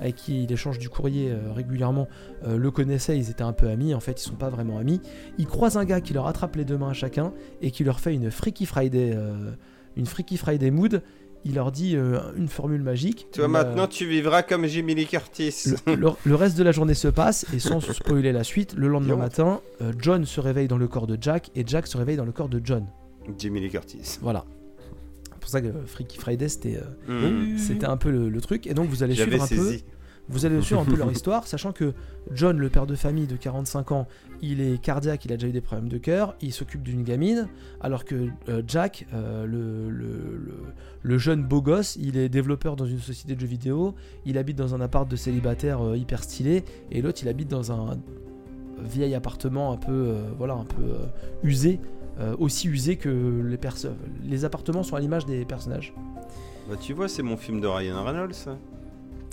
avec 0.00 0.16
qui 0.16 0.44
il 0.44 0.52
échange 0.52 0.78
du 0.78 0.88
courrier 0.88 1.30
euh, 1.30 1.52
régulièrement 1.52 2.08
euh, 2.46 2.56
le 2.56 2.70
connaissait, 2.70 3.18
ils 3.18 3.30
étaient 3.30 3.42
un 3.42 3.52
peu 3.52 3.68
amis, 3.68 3.94
en 3.94 4.00
fait 4.00 4.20
ils 4.20 4.24
sont 4.24 4.36
pas 4.36 4.50
vraiment 4.50 4.78
amis. 4.78 5.00
Ils 5.38 5.46
croisent 5.46 5.78
un 5.78 5.84
gars 5.84 6.00
qui 6.00 6.12
leur 6.12 6.26
attrape 6.26 6.56
les 6.56 6.64
deux 6.64 6.78
mains 6.78 6.90
à 6.90 6.94
chacun 6.94 7.32
et 7.62 7.70
qui 7.70 7.84
leur 7.84 8.00
fait 8.00 8.14
une 8.14 8.30
Freaky 8.30 8.66
Friday, 8.66 9.12
euh, 9.14 9.52
une 9.96 10.06
Freaky 10.06 10.36
Friday 10.36 10.70
mood. 10.70 11.02
Il 11.48 11.54
leur 11.54 11.70
dit 11.70 11.96
euh, 11.96 12.18
une 12.36 12.48
formule 12.48 12.82
magique. 12.82 13.28
Toi, 13.32 13.46
maintenant, 13.46 13.84
euh, 13.84 13.86
tu 13.86 14.04
vivras 14.04 14.42
comme 14.42 14.66
Jimmy 14.66 14.96
Lee 14.96 15.06
Curtis. 15.06 15.74
le, 15.86 15.94
le- 15.94 16.08
le 16.24 16.34
reste 16.34 16.58
de 16.58 16.64
la 16.64 16.72
journée 16.72 16.94
se 16.94 17.06
passe 17.06 17.46
et 17.54 17.60
sans 17.60 17.78
spoiler 17.92 18.32
la 18.32 18.42
suite, 18.42 18.74
le 18.76 18.88
lendemain 18.88 19.14
matin, 19.16 19.60
euh, 19.80 19.92
John 19.98 20.24
se 20.24 20.40
réveille 20.40 20.66
dans 20.66 20.76
le 20.78 20.88
corps 20.88 21.06
de 21.06 21.16
Jack 21.20 21.50
et 21.54 21.62
Jack 21.64 21.86
se 21.86 21.96
réveille 21.96 22.16
dans 22.16 22.24
le 22.24 22.32
corps 22.32 22.48
de 22.48 22.60
John. 22.64 22.84
Jimmy 23.38 23.60
Lee 23.60 23.70
Curtis. 23.70 24.18
Voilà. 24.20 24.44
C'est 25.22 25.38
pour 25.40 25.48
ça 25.50 25.60
que 25.60 25.68
Freaky 25.86 26.18
Friday 26.18 26.48
c'était 26.48 26.80
euh, 27.08 27.52
Hmm. 27.54 27.56
c'était 27.58 27.86
un 27.86 27.96
peu 27.96 28.10
le, 28.10 28.28
le 28.28 28.40
truc 28.40 28.66
et 28.66 28.74
donc 28.74 28.88
vous 28.88 29.04
allez 29.04 29.14
J'avais 29.14 29.38
suivre 29.38 29.44
un 29.44 29.70
peu 29.70 29.78
vous 30.28 30.44
allez 30.44 30.60
suivre 30.60 30.80
un 30.80 30.84
peu 30.84 30.96
leur 30.96 31.12
histoire, 31.12 31.46
sachant 31.46 31.70
que 31.70 31.92
John, 32.32 32.58
le 32.58 32.68
père 32.68 32.86
de 32.86 32.96
famille 32.96 33.28
de 33.28 33.36
45 33.36 33.92
ans, 33.92 34.08
il 34.42 34.60
est 34.60 34.80
cardiaque, 34.80 35.24
il 35.24 35.32
a 35.32 35.36
déjà 35.36 35.48
eu 35.48 35.52
des 35.52 35.60
problèmes 35.60 35.88
de 35.88 35.98
cœur, 35.98 36.34
il 36.40 36.52
s'occupe 36.52 36.82
d'une 36.82 37.02
gamine, 37.02 37.48
alors 37.80 38.04
que 38.04 38.28
euh, 38.48 38.62
Jack, 38.66 39.06
euh, 39.14 39.46
le, 41.02 41.18
jeune 41.18 41.42
beau 41.42 41.62
gosse, 41.62 41.96
il 41.96 42.16
est 42.16 42.28
développeur 42.28 42.76
dans 42.76 42.86
une 42.86 42.98
société 42.98 43.34
de 43.34 43.40
jeux 43.40 43.46
vidéo, 43.46 43.94
il 44.24 44.38
habite 44.38 44.56
dans 44.56 44.74
un 44.74 44.80
appart 44.80 45.08
de 45.08 45.16
célibataire 45.16 45.80
euh, 45.82 45.96
hyper 45.96 46.22
stylé, 46.22 46.64
et 46.90 47.02
l'autre, 47.02 47.20
il 47.22 47.28
habite 47.28 47.48
dans 47.48 47.72
un 47.72 47.98
vieil 48.78 49.14
appartement 49.14 49.72
un 49.72 49.76
peu, 49.76 50.16
voilà, 50.36 50.54
un 50.54 50.64
peu 50.64 50.96
usé, 51.42 51.80
aussi 52.38 52.68
usé 52.68 52.96
que 52.96 53.42
les 53.42 53.56
personnes. 53.56 53.96
Les 54.22 54.44
appartements 54.44 54.82
sont 54.82 54.96
à 54.96 55.00
l'image 55.00 55.24
des 55.24 55.46
personnages. 55.46 55.94
Bah, 56.68 56.76
tu 56.78 56.92
vois, 56.92 57.08
c'est 57.08 57.22
mon 57.22 57.38
film 57.38 57.60
de 57.60 57.66
Ryan 57.66 58.04
Reynolds. 58.04 58.58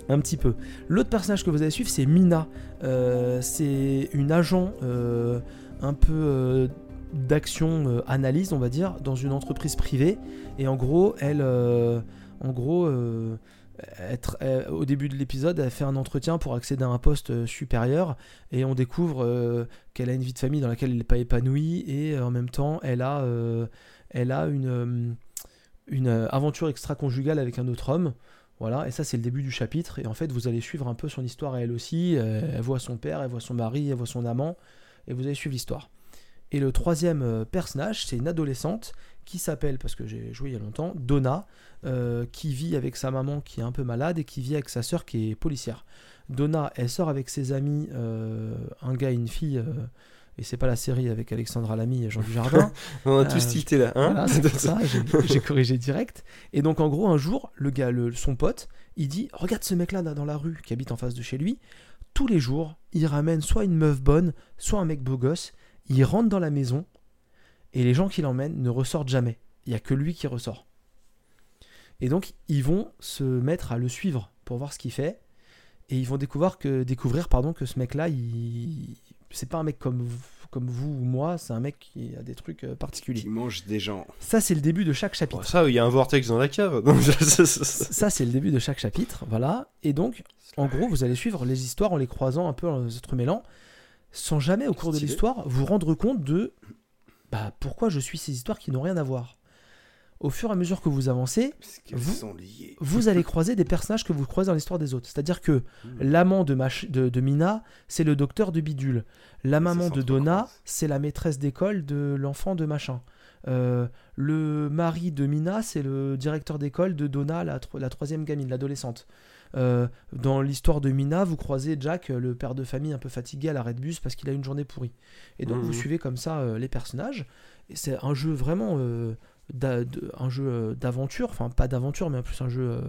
Un 0.09 0.19
petit 0.19 0.37
peu. 0.37 0.55
L'autre 0.87 1.09
personnage 1.09 1.43
que 1.43 1.49
vous 1.49 1.61
allez 1.61 1.71
suivre, 1.71 1.89
c'est 1.89 2.05
Mina. 2.05 2.47
Euh, 2.83 3.39
c'est 3.41 4.09
une 4.13 4.31
agent 4.31 4.73
euh, 4.83 5.39
un 5.81 5.93
peu 5.93 6.11
euh, 6.13 6.67
d'action 7.13 8.03
analyse, 8.07 8.53
on 8.53 8.59
va 8.59 8.69
dire, 8.69 8.95
dans 9.01 9.15
une 9.15 9.31
entreprise 9.31 9.75
privée. 9.75 10.17
Et 10.59 10.67
en 10.67 10.75
gros, 10.75 11.15
elle, 11.19 11.41
en 11.41 12.51
gros, 12.51 12.87
au 12.87 14.85
début 14.85 15.09
de 15.09 15.15
l'épisode, 15.15 15.59
elle 15.59 15.69
fait 15.69 15.83
un 15.83 15.95
entretien 15.95 16.37
pour 16.37 16.55
accéder 16.55 16.83
à 16.83 16.87
un 16.87 16.97
poste 16.97 17.45
supérieur. 17.45 18.17
Et 18.51 18.65
on 18.65 18.73
découvre 18.73 19.67
qu'elle 19.93 20.09
a 20.09 20.13
une 20.13 20.23
vie 20.23 20.33
de 20.33 20.39
famille 20.39 20.61
dans 20.61 20.67
laquelle 20.67 20.89
elle 20.89 20.97
n'est 20.97 21.03
pas 21.03 21.17
épanouie. 21.17 21.85
Et 21.87 22.19
en 22.19 22.31
même 22.31 22.49
temps, 22.49 22.79
elle 22.81 23.03
a, 23.03 23.23
elle 24.09 24.31
a 24.31 24.47
une, 24.47 25.15
aventure 26.31 26.67
extra-conjugale 26.67 27.37
avec 27.37 27.59
un 27.59 27.67
autre 27.67 27.89
homme. 27.89 28.13
Voilà, 28.59 28.87
et 28.87 28.91
ça 28.91 29.03
c'est 29.03 29.17
le 29.17 29.23
début 29.23 29.41
du 29.41 29.51
chapitre. 29.51 29.99
Et 29.99 30.05
en 30.05 30.13
fait, 30.13 30.31
vous 30.31 30.47
allez 30.47 30.61
suivre 30.61 30.87
un 30.87 30.93
peu 30.93 31.09
son 31.09 31.23
histoire 31.23 31.57
elle 31.57 31.71
aussi. 31.71 32.15
Euh, 32.17 32.41
elle 32.53 32.61
voit 32.61 32.79
son 32.79 32.97
père, 32.97 33.21
elle 33.21 33.29
voit 33.29 33.41
son 33.41 33.53
mari, 33.53 33.89
elle 33.89 33.95
voit 33.95 34.05
son 34.05 34.25
amant. 34.25 34.57
Et 35.07 35.13
vous 35.13 35.25
allez 35.25 35.35
suivre 35.35 35.53
l'histoire. 35.53 35.89
Et 36.51 36.59
le 36.59 36.71
troisième 36.71 37.23
euh, 37.23 37.45
personnage, 37.45 38.05
c'est 38.05 38.15
une 38.15 38.27
adolescente 38.27 38.93
qui 39.25 39.39
s'appelle, 39.39 39.79
parce 39.79 39.95
que 39.95 40.05
j'ai 40.05 40.33
joué 40.33 40.51
il 40.51 40.53
y 40.53 40.55
a 40.55 40.59
longtemps, 40.59 40.93
Donna, 40.95 41.47
euh, 41.85 42.25
qui 42.31 42.53
vit 42.53 42.75
avec 42.75 42.95
sa 42.95 43.09
maman 43.09 43.41
qui 43.41 43.61
est 43.61 43.63
un 43.63 43.71
peu 43.71 43.83
malade 43.83 44.19
et 44.19 44.23
qui 44.23 44.41
vit 44.41 44.53
avec 44.53 44.69
sa 44.69 44.83
sœur 44.83 45.05
qui 45.05 45.31
est 45.31 45.35
policière. 45.35 45.85
Donna, 46.29 46.71
elle 46.75 46.89
sort 46.89 47.09
avec 47.09 47.29
ses 47.29 47.51
amis, 47.51 47.89
un 47.93 48.93
gars 48.93 49.11
et 49.11 49.13
une 49.13 49.27
fille, 49.27 49.61
et 50.37 50.43
c'est 50.43 50.57
pas 50.57 50.67
la 50.67 50.75
série 50.75 51.09
avec 51.09 51.31
Alexandra 51.31 51.75
Lamy 51.75 52.05
et 52.05 52.09
Jean 52.09 52.21
Dujardin. 52.21 52.71
On 53.05 53.17
a 53.17 53.21
Euh, 53.21 53.29
tous 53.31 53.47
tilté 53.47 53.77
là, 53.77 53.91
hein 53.95 54.11
Voilà, 54.11 54.27
c'est 54.27 54.41
pour 54.41 54.59
ça, 54.59 54.77
j'ai- 55.25 55.39
corrigé 55.39 55.77
direct. 55.77 56.23
Et 56.53 56.61
donc, 56.61 56.79
en 56.79 56.89
gros, 56.89 57.07
un 57.07 57.17
jour, 57.17 57.51
le 57.55 57.69
gars, 57.69 57.91
le- 57.91 58.11
son 58.13 58.35
pote, 58.35 58.67
il 58.97 59.07
dit 59.07 59.29
Regarde 59.33 59.63
ce 59.63 59.75
mec-là 59.75 60.01
là, 60.01 60.13
dans 60.13 60.25
la 60.25 60.37
rue 60.37 60.57
qui 60.65 60.73
habite 60.73 60.91
en 60.91 60.97
face 60.97 61.13
de 61.13 61.21
chez 61.21 61.37
lui. 61.37 61.59
Tous 62.13 62.27
les 62.27 62.39
jours, 62.39 62.77
il 62.93 63.05
ramène 63.07 63.41
soit 63.41 63.63
une 63.63 63.75
meuf 63.75 64.01
bonne, 64.01 64.33
soit 64.57 64.79
un 64.79 64.85
mec 64.85 65.01
beau 65.01 65.17
gosse. 65.17 65.51
Il 65.89 66.03
rentre 66.03 66.29
dans 66.29 66.39
la 66.39 66.49
maison 66.51 66.85
et 67.73 67.83
les 67.83 67.93
gens 67.93 68.07
qui 68.07 68.21
l'emmènent 68.21 68.61
ne 68.61 68.69
ressortent 68.69 69.09
jamais. 69.09 69.39
Il 69.65 69.69
n'y 69.71 69.75
a 69.75 69.79
que 69.79 69.93
lui 69.93 70.13
qui 70.13 70.27
ressort. 70.27 70.65
Et 72.01 72.09
donc, 72.09 72.33
ils 72.47 72.63
vont 72.63 72.91
se 72.99 73.23
mettre 73.23 73.71
à 73.71 73.77
le 73.77 73.87
suivre 73.87 74.31
pour 74.45 74.57
voir 74.57 74.73
ce 74.73 74.79
qu'il 74.79 74.91
fait. 74.91 75.19
Et 75.89 75.97
ils 75.97 76.07
vont 76.07 76.17
découvrir 76.17 76.57
que, 76.57 76.83
découvrir, 76.83 77.29
pardon, 77.29 77.53
que 77.53 77.65
ce 77.65 77.77
mec-là, 77.79 78.09
il... 78.09 78.95
c'est 79.33 79.49
pas 79.49 79.57
un 79.57 79.63
mec 79.63 79.77
comme, 79.79 80.01
vous- 80.01 80.17
comme 80.49 80.67
vous 80.67 80.87
ou 80.89 81.03
moi, 81.03 81.37
c'est 81.37 81.53
un 81.53 81.59
mec 81.59 81.77
qui 81.79 82.11
a 82.17 82.21
des 82.23 82.35
trucs 82.35 82.63
euh, 82.63 82.75
particuliers. 82.75 83.21
Qui 83.21 83.29
mange 83.29 83.65
des 83.65 83.79
gens. 83.79 84.05
Ça, 84.19 84.39
c'est 84.39 84.53
le 84.55 84.61
début 84.61 84.85
de 84.85 84.93
chaque 84.93 85.15
chapitre. 85.15 85.45
Ça, 85.45 85.67
il 85.67 85.73
y 85.73 85.79
a 85.79 85.83
un 85.85 85.89
vortex 85.89 86.27
dans 86.27 86.37
la 86.37 86.47
cave. 86.47 86.81
Ça, 87.45 88.09
c'est 88.09 88.25
le 88.25 88.31
début 88.31 88.51
de 88.51 88.59
chaque 88.59 88.79
chapitre, 88.79 89.25
voilà. 89.29 89.67
Et 89.83 89.93
donc, 89.93 90.23
en 90.57 90.67
gros, 90.67 90.87
vous 90.87 91.03
allez 91.03 91.15
suivre 91.15 91.45
les 91.45 91.63
histoires 91.65 91.91
en 91.91 91.97
les 91.97 92.07
croisant 92.07 92.47
un 92.47 92.53
peu, 92.53 92.67
en 92.67 92.85
les 92.85 92.97
entremêlant, 92.97 93.43
sans 94.11 94.39
jamais, 94.39 94.67
au 94.67 94.73
cours 94.73 94.91
de 94.91 94.97
l'histoire, 95.07 95.47
vous 95.49 95.65
rendre 95.65 95.95
compte 95.95 96.23
de 96.23 96.53
bah, 97.31 97.51
pourquoi 97.59 97.89
je 97.89 97.99
suis 97.99 98.19
ces 98.19 98.31
histoires 98.31 98.59
qui 98.59 98.69
n'ont 98.71 98.81
rien 98.81 98.97
à 98.97 99.03
voir. 99.03 99.37
Au 100.23 100.29
fur 100.29 100.49
et 100.49 100.53
à 100.53 100.55
mesure 100.55 100.81
que 100.81 100.89
vous 100.89 101.09
avancez, 101.09 101.53
Vous- 101.91 102.11
sont 102.13 102.33
liées. 102.33 102.75
vous 102.79 103.09
allez 103.09 103.23
croiser 103.23 103.55
des 103.55 103.65
personnages 103.65 104.03
que 104.03 104.13
vous 104.13 104.25
croisez 104.25 104.47
dans 104.47 104.53
l'histoire 104.55 104.79
des 104.79 104.93
autres. 104.93 105.05
C'est-à-dire 105.07 105.41
que 105.41 105.61
l'amant 105.99 106.43
de, 106.45 106.55
Mach- 106.55 106.89
de, 106.89 107.09
de 107.09 107.21
Mina, 107.21 107.63
c'est 107.87 108.03
le 108.05 108.15
docteur 108.15 108.51
de 108.51 108.61
Bidule. 108.61 109.03
La 109.43 109.59
maman 109.59 109.89
de 109.89 110.01
Donna, 110.01 110.47
c'est 110.65 110.87
la 110.87 110.97
maîtresse 110.99 111.37
d'école 111.39 111.85
de 111.85 112.15
l'enfant 112.17 112.55
de 112.55 112.65
machin. 112.65 113.01
Euh, 113.49 113.87
le 114.15 114.69
mari 114.69 115.11
de 115.11 115.25
Mina, 115.27 115.61
c'est 115.61 115.83
le 115.83 116.15
directeur 116.15 116.57
d'école 116.57 116.95
de 116.95 117.07
Donna, 117.07 117.43
la, 117.43 117.59
tro- 117.59 117.77
la 117.77 117.89
troisième 117.89 118.23
gamine, 118.23 118.49
l'adolescente. 118.49 119.05
Euh, 119.55 119.87
dans 120.13 120.41
l'histoire 120.41 120.79
de 120.81 120.89
Mina, 120.89 121.25
vous 121.25 121.35
croisez 121.35 121.75
Jack, 121.79 122.07
le 122.07 122.33
père 122.33 122.55
de 122.55 122.63
famille 122.63 122.93
un 122.93 122.97
peu 122.97 123.09
fatigué 123.09 123.49
à 123.49 123.53
l'arrêt 123.53 123.73
de 123.73 123.81
bus 123.81 123.99
parce 123.99 124.15
qu'il 124.15 124.29
a 124.29 124.31
une 124.31 124.43
journée 124.43 124.63
pourrie. 124.63 124.93
Et 125.37 125.45
donc 125.45 125.61
vous 125.61 125.73
suivez 125.73 125.99
comme 125.99 126.15
ça 126.17 126.39
euh, 126.39 126.57
les 126.57 126.69
personnages. 126.69 127.25
Et 127.69 127.75
c'est 127.75 127.97
un 128.03 128.13
jeu 128.13 128.31
vraiment 128.31 128.77
un 130.17 130.29
jeu 130.29 130.45
euh, 130.47 130.73
d'aventure, 130.75 131.29
enfin 131.29 131.49
pas 131.49 131.67
d'aventure, 131.67 132.09
mais 132.09 132.17
en 132.19 132.23
plus 132.23 132.41
un 132.41 132.49
jeu 132.49 132.69
euh, 132.71 132.81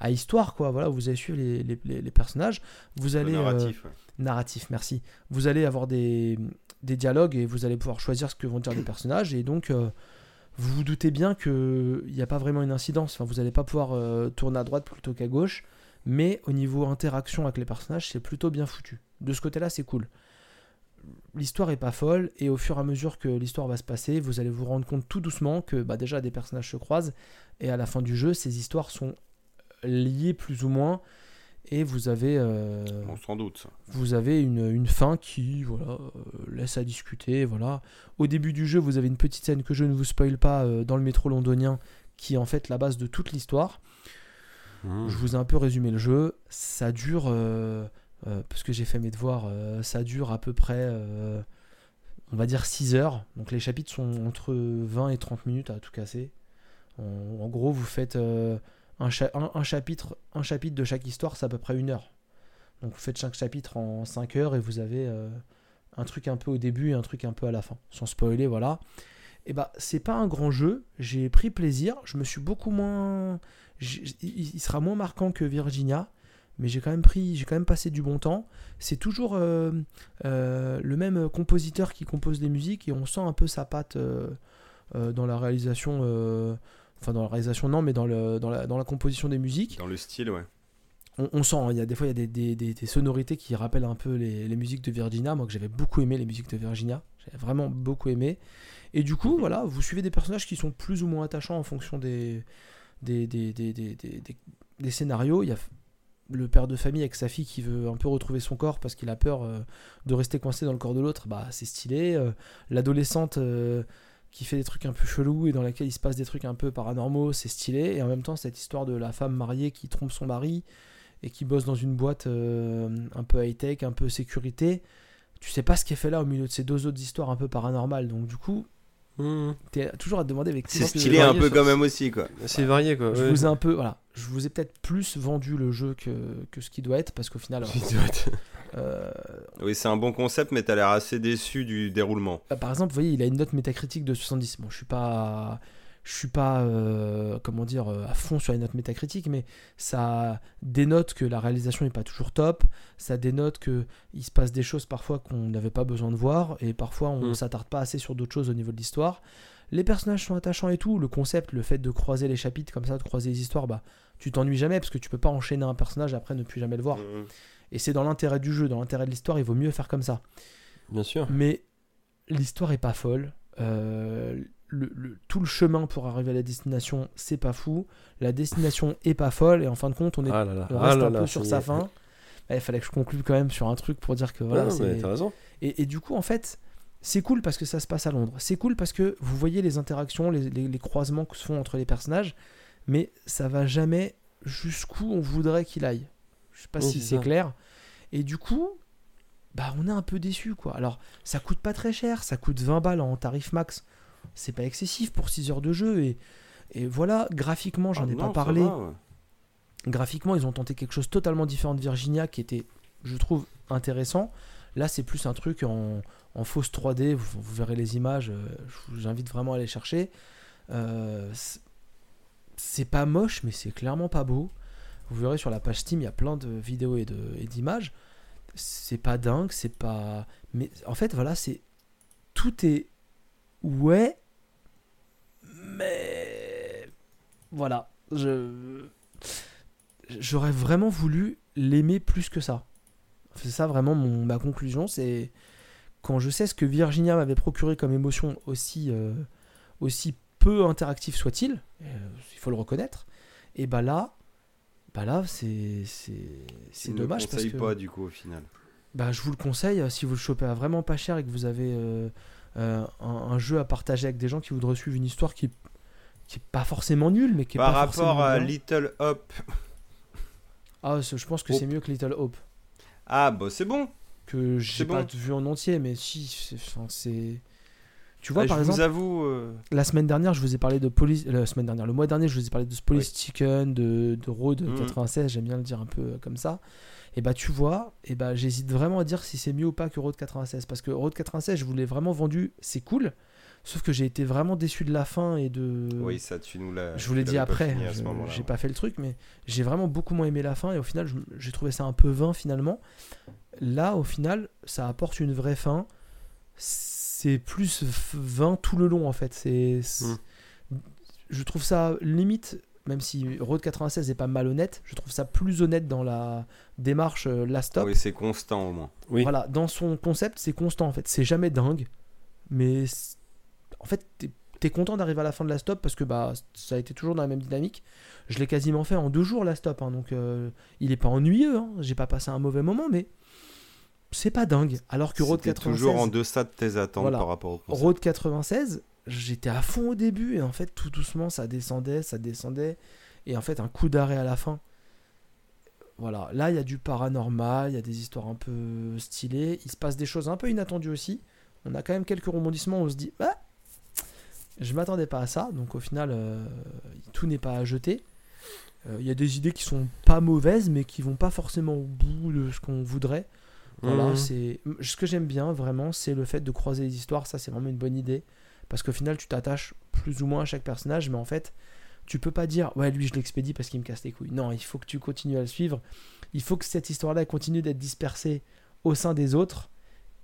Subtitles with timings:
[0.00, 0.70] à histoire quoi.
[0.70, 2.60] Voilà, vous allez suivre les, les- personnages.
[2.96, 3.84] Vous allez euh, narratif.
[3.84, 3.90] ouais.
[4.18, 5.02] narratif, merci.
[5.30, 6.38] Vous allez avoir des,
[6.82, 9.34] des dialogues et vous allez pouvoir choisir ce que vont dire les personnages.
[9.34, 9.90] Et donc, euh,
[10.56, 13.14] vous vous doutez bien qu'il n'y a pas vraiment une incidence.
[13.14, 15.64] Enfin, vous n'allez pas pouvoir euh, tourner à droite plutôt qu'à gauche.
[16.06, 19.00] Mais au niveau interaction avec les personnages, c'est plutôt bien foutu.
[19.20, 20.08] De ce côté-là, c'est cool.
[21.34, 24.20] L'histoire est pas folle et au fur et à mesure que l'histoire va se passer,
[24.20, 27.12] vous allez vous rendre compte tout doucement que bah, déjà des personnages se croisent
[27.60, 29.14] et à la fin du jeu, ces histoires sont
[29.82, 31.00] liées plus ou moins
[31.70, 33.58] et vous avez euh, Bon, sans doute.
[33.58, 33.68] ça.
[33.88, 36.08] vous avez une, une fin qui voilà, euh,
[36.50, 37.44] laisse à discuter.
[37.44, 37.80] Voilà.
[38.18, 40.64] Au début du jeu, vous avez une petite scène que je ne vous spoil pas
[40.64, 41.78] euh, dans le métro londonien
[42.16, 43.80] qui est en fait la base de toute l'histoire.
[44.84, 45.08] Mmh.
[45.08, 46.34] Je vous ai un peu résumé le jeu.
[46.48, 47.32] Ça dure,
[48.26, 51.40] euh, parce que j'ai fait mes devoirs, euh, ça dure à peu près, euh,
[52.32, 53.24] on va dire 6 heures.
[53.36, 56.30] Donc les chapitres sont entre 20 et 30 minutes à tout casser.
[56.98, 57.02] En,
[57.40, 61.46] en gros, vous faites un, cha- un- un chapitre, un chapitre de chaque histoire, c'est
[61.46, 62.12] à peu près une heure.
[62.82, 65.06] Donc vous faites chaque chapitre en 5 heures et vous avez
[65.96, 67.76] un truc un peu au début et un truc un peu à la fin.
[67.90, 68.78] Sans spoiler, voilà.
[69.46, 70.84] Et bah, c'est pas un grand jeu.
[70.98, 71.94] J'ai pris plaisir.
[72.04, 73.40] Je me suis beaucoup moins.
[73.80, 76.10] il sera moins marquant que Virginia,
[76.58, 78.46] mais j'ai quand même pris, j'ai quand même passé du bon temps.
[78.78, 79.72] C'est toujours euh,
[80.24, 83.96] euh, le même compositeur qui compose les musiques et on sent un peu sa patte
[83.96, 84.28] euh,
[84.94, 86.58] dans la réalisation.
[87.02, 89.78] Enfin, dans la réalisation, non, mais dans, le, dans, la, dans la composition des musiques
[89.78, 90.42] Dans le style, ouais.
[91.16, 92.74] on, on sent, hein, il y a des fois il y a des, des- des-
[92.74, 96.02] des sonorités qui rappellent un peu les, les musiques de Virginia, moi que j'avais beaucoup
[96.02, 98.38] aimé les musiques de Virginia, j'avais vraiment beaucoup aimé.
[98.92, 101.62] Et du coup, voilà, vous suivez des personnages qui sont plus ou moins attachants en
[101.62, 102.44] fonction des,
[103.00, 104.36] des, des, des, des- des- des-
[104.78, 105.42] des scénarios.
[105.42, 105.56] Il y a
[106.32, 108.94] le père de famille avec sa fille qui veut un peu retrouver son corps parce
[108.94, 109.60] qu'il a peur euh,
[110.06, 112.14] de rester coincé dans le corps de l'autre, bah c'est stylé.
[112.14, 112.32] Euh,
[112.70, 113.82] L'adolescente euh,
[114.30, 116.44] qui fait des trucs un peu chelous et dans laquelle il se passe des trucs
[116.44, 117.96] un peu paranormaux, c'est stylé.
[117.96, 120.64] Et en même temps, cette histoire de la femme mariée qui trompe son mari
[121.22, 124.82] et qui bosse dans une boîte un peu high-tech, un peu sécurité,
[125.40, 127.30] tu sais pas ce qui est fait là au milieu de ces deux autres histoires
[127.30, 128.08] un peu paranormales.
[128.08, 128.66] Donc du coup,
[129.20, 129.54] Mmh.
[129.72, 132.28] t'es toujours à te demander avec C'est stylé un peu quand même aussi, quoi.
[132.46, 133.12] C'est varié quoi.
[133.14, 133.30] Je ouais.
[133.30, 136.10] vous ai un peu, voilà, je vous ai peut-être plus vendu le jeu que,
[136.50, 137.62] que ce qui doit être parce qu'au final,
[138.08, 138.30] être-
[138.76, 139.10] euh,
[139.62, 142.42] Oui, c'est un bon concept, mais t'as l'air assez déçu du déroulement.
[142.50, 144.60] bah, par exemple, vous voyez, il a une note métacritique de 70.
[144.60, 145.60] Bon, je suis pas,
[146.02, 149.44] je suis pas, euh, comment dire, euh, à fond sur les notes métacritiques, mais
[149.76, 152.64] ça dénote que la réalisation n'est pas toujours top.
[152.96, 156.56] Ça dénote que il se passe des choses parfois qu'on n'avait pas besoin de voir,
[156.60, 157.34] et parfois on Mm.
[157.34, 159.20] s'attarde pas assez sur d'autres choses au niveau de l'histoire.
[159.72, 160.98] Les personnages sont attachants et tout.
[160.98, 163.82] Le concept, le fait de croiser les chapitres comme ça, de croiser les histoires, bah,
[164.18, 166.76] tu t'ennuies jamais parce que tu peux pas enchaîner un personnage après ne plus jamais
[166.76, 166.96] le voir.
[166.96, 167.26] Mhm.
[167.72, 170.02] Et c'est dans l'intérêt du jeu, dans l'intérêt de l'histoire, il vaut mieux faire comme
[170.02, 170.22] ça.
[170.90, 171.28] Bien sûr.
[171.30, 171.62] Mais
[172.28, 173.32] l'histoire est pas folle.
[173.60, 177.86] Euh, le- le- tout le chemin pour arriver à la destination, c'est pas fou.
[178.20, 179.62] La destination est pas folle.
[179.62, 180.68] Et en fin de compte, on, est, Ah là là.
[180.70, 181.88] on Ah reste là un peu sur sa fin.
[182.50, 184.64] Il fallait que je conclue quand même sur un truc pour dire que voilà.
[184.64, 185.32] Non, mais raison.
[185.62, 186.58] et, et du coup, en fait,
[187.00, 188.32] c'est cool parce que ça se passe à Londres.
[188.38, 191.58] C'est cool parce que vous voyez les interactions, les, les- les croisements que se font
[191.60, 192.34] entre les personnages,
[192.88, 194.14] mais ça va jamais
[194.44, 196.06] jusqu'où on voudrait qu'il aille.
[196.52, 197.52] Je sais pas si c'est clair.
[198.12, 198.70] Et du coup,
[199.54, 200.76] bah on est un peu déçu quoi.
[200.76, 203.84] Alors, ça coûte pas très cher, ça coûte 20 balles en tarif max.
[204.34, 206.18] C'est pas excessif pour 6 heures de jeu et,
[206.72, 208.92] et voilà, graphiquement, j'en Ah ai non, pas parlé va, ouais.
[209.86, 212.64] graphiquement, ils ont tenté quelque chose totalement différent de Virginia qui était,
[213.04, 214.32] je trouve, intéressant.
[214.76, 216.00] Là, c'est plus un truc en,
[216.34, 217.14] en fausse 3D.
[217.14, 218.30] Vous, vous verrez les images.
[218.30, 220.10] euh, je vous invite vraiment à les chercher.
[220.70, 224.50] Euh, c'est- pas moche, mais c'est clairement pas beau.
[225.10, 227.92] Vous verrez sur la page Steam, il y a plein de vidéos et d'images.
[228.54, 230.26] C'est pas dingue, c'est pas.
[230.54, 231.62] Mais en fait, voilà, c'est.
[232.34, 232.86] Tout est.
[233.62, 234.16] Ouais.
[235.76, 236.88] Mais.
[237.52, 237.90] Voilà.
[238.12, 238.86] Je.
[240.08, 242.66] J'aurais vraiment voulu l'aimer plus que ça.
[243.36, 244.86] C'est ça vraiment mon, ma conclusion.
[244.86, 245.30] C'est.
[246.02, 249.12] Quand je sais ce que Virginia m'avait procuré comme émotion, aussi, euh,
[249.80, 253.06] aussi peu interactif soit-il, euh, il faut le reconnaître,
[253.56, 254.14] et bah là.
[254.92, 258.08] Bah là, c'est c'est c'est Tu ne dommage le parce que pas du coup au
[258.08, 258.42] final.
[258.94, 261.22] bah, je vous le conseille, euh, si vous le chopez à vraiment pas cher et
[261.22, 262.08] que vous avez euh,
[262.56, 265.48] un, un jeu à partager avec des gens qui voudraient suivre une histoire qui,
[266.26, 268.46] qui est pas forcément nulle, mais qui est Par pas rapport forcément à bien.
[268.46, 269.32] Little Hop,
[270.82, 271.58] Ah, je pense que Hope.
[271.58, 272.36] c'est mieux que Little Hope.
[273.06, 273.88] ah bah c'est bon.
[274.26, 275.08] Que j'ai pas bon.
[275.12, 276.54] vu en entier, mais si, c'est.
[276.54, 276.86] enfin,
[278.20, 280.58] Tu vois, Ah, par je exemple, vous avoue, euh, la semaine dernière, je vous ai
[280.58, 281.26] parlé de Police.
[281.26, 283.18] La semaine dernière, le mois dernier, je vous ai parlé de Police Oui.
[283.18, 284.76] Chicken, de, de Road Mhm.
[284.78, 286.60] 96, j'aime bien le dire un peu euh, comme ça.
[287.16, 289.88] Et bah, tu vois, et bah, j'hésite vraiment à dire si c'est mieux ou pas
[289.90, 290.66] que Road 96.
[290.66, 293.12] Parce que Road 96, je vous l'ai vraiment vendu, c'est cool.
[293.64, 295.88] Sauf que j'ai été vraiment déçu de la fin et de.
[296.00, 296.96] oui ça tu nous l'as.
[296.96, 298.02] Je vous l'ai dit après, j'ai
[298.38, 298.42] ouais.
[298.44, 299.16] pas fait le truc, mais
[299.46, 302.08] j'ai vraiment beaucoup moins aimé la fin et au final, j'ai trouvé ça un peu
[302.08, 302.80] vain finalement.
[303.60, 305.86] Là, au final, ça apporte une vraie fin.
[306.56, 307.82] C'est plus
[308.14, 309.34] vain tout le long en fait.
[309.34, 310.06] C'est, c'est-
[310.70, 310.78] Mm.
[311.30, 315.62] je trouve ça limite, même si Road 96 est pas malhonnête, je trouve ça plus
[315.62, 316.46] honnête dans la
[316.78, 317.86] démarche euh, Last Stop.
[317.86, 318.90] Oui c'est constant au moins.
[319.10, 319.22] Oui.
[319.22, 321.06] Voilà, dans son concept, c'est constant en fait.
[321.08, 321.86] C'est jamais dingue,
[322.50, 322.84] mais
[323.78, 324.30] en fait, t'es
[324.62, 326.92] es content d'arriver à la fin de la stop parce que bah ça a été
[326.92, 327.82] toujours dans la même dynamique.
[328.28, 330.50] Je l'ai quasiment fait en deux jours la stop, hein, donc euh,
[330.80, 331.56] il est pas ennuyeux.
[331.56, 331.70] hein.
[331.78, 333.08] J'ai pas passé un mauvais moment, mais
[334.10, 334.78] c'est pas dingue.
[334.90, 337.16] Alors que Road C'était 96, toujours en deçà de tes attentes Voilà.
[337.16, 337.82] par rapport au concept.
[337.82, 342.18] Road 96, j'étais à fond au début et en fait tout doucement ça descendait, ça
[342.18, 342.76] descendait
[343.26, 344.60] et en fait un coup d'arrêt à la fin.
[345.98, 349.60] Voilà, là il y a du paranormal, il y a des histoires un peu stylées,
[349.64, 351.20] il se passe des choses un peu inattendues aussi.
[351.66, 353.34] On a quand même quelques rebondissements où on se dit ah,
[354.58, 356.46] je m'attendais pas à ça, donc au final euh,
[357.12, 358.02] tout n'est pas à jeter.
[358.88, 361.74] Euh, Il y a des idées qui sont pas mauvaises mais qui vont pas forcément
[361.74, 363.26] au bout de ce qu'on voudrait.
[363.82, 364.16] Voilà, Mhm.
[364.16, 367.26] c'est ce que j'aime bien vraiment, c'est le fait de croiser les histoires.
[367.26, 368.22] Ça, c'est vraiment une bonne idée
[368.70, 371.52] parce qu'au final, tu t'attaches plus ou moins à chaque personnage, mais en fait,
[372.06, 374.30] tu peux pas dire ouais lui je l'expédie parce qu'il me casse les couilles.
[374.30, 375.82] Non, il faut que tu continues à le suivre.
[376.32, 378.42] Il faut que cette histoire-là continue d'être dispersée
[378.84, 379.68] au sein des autres,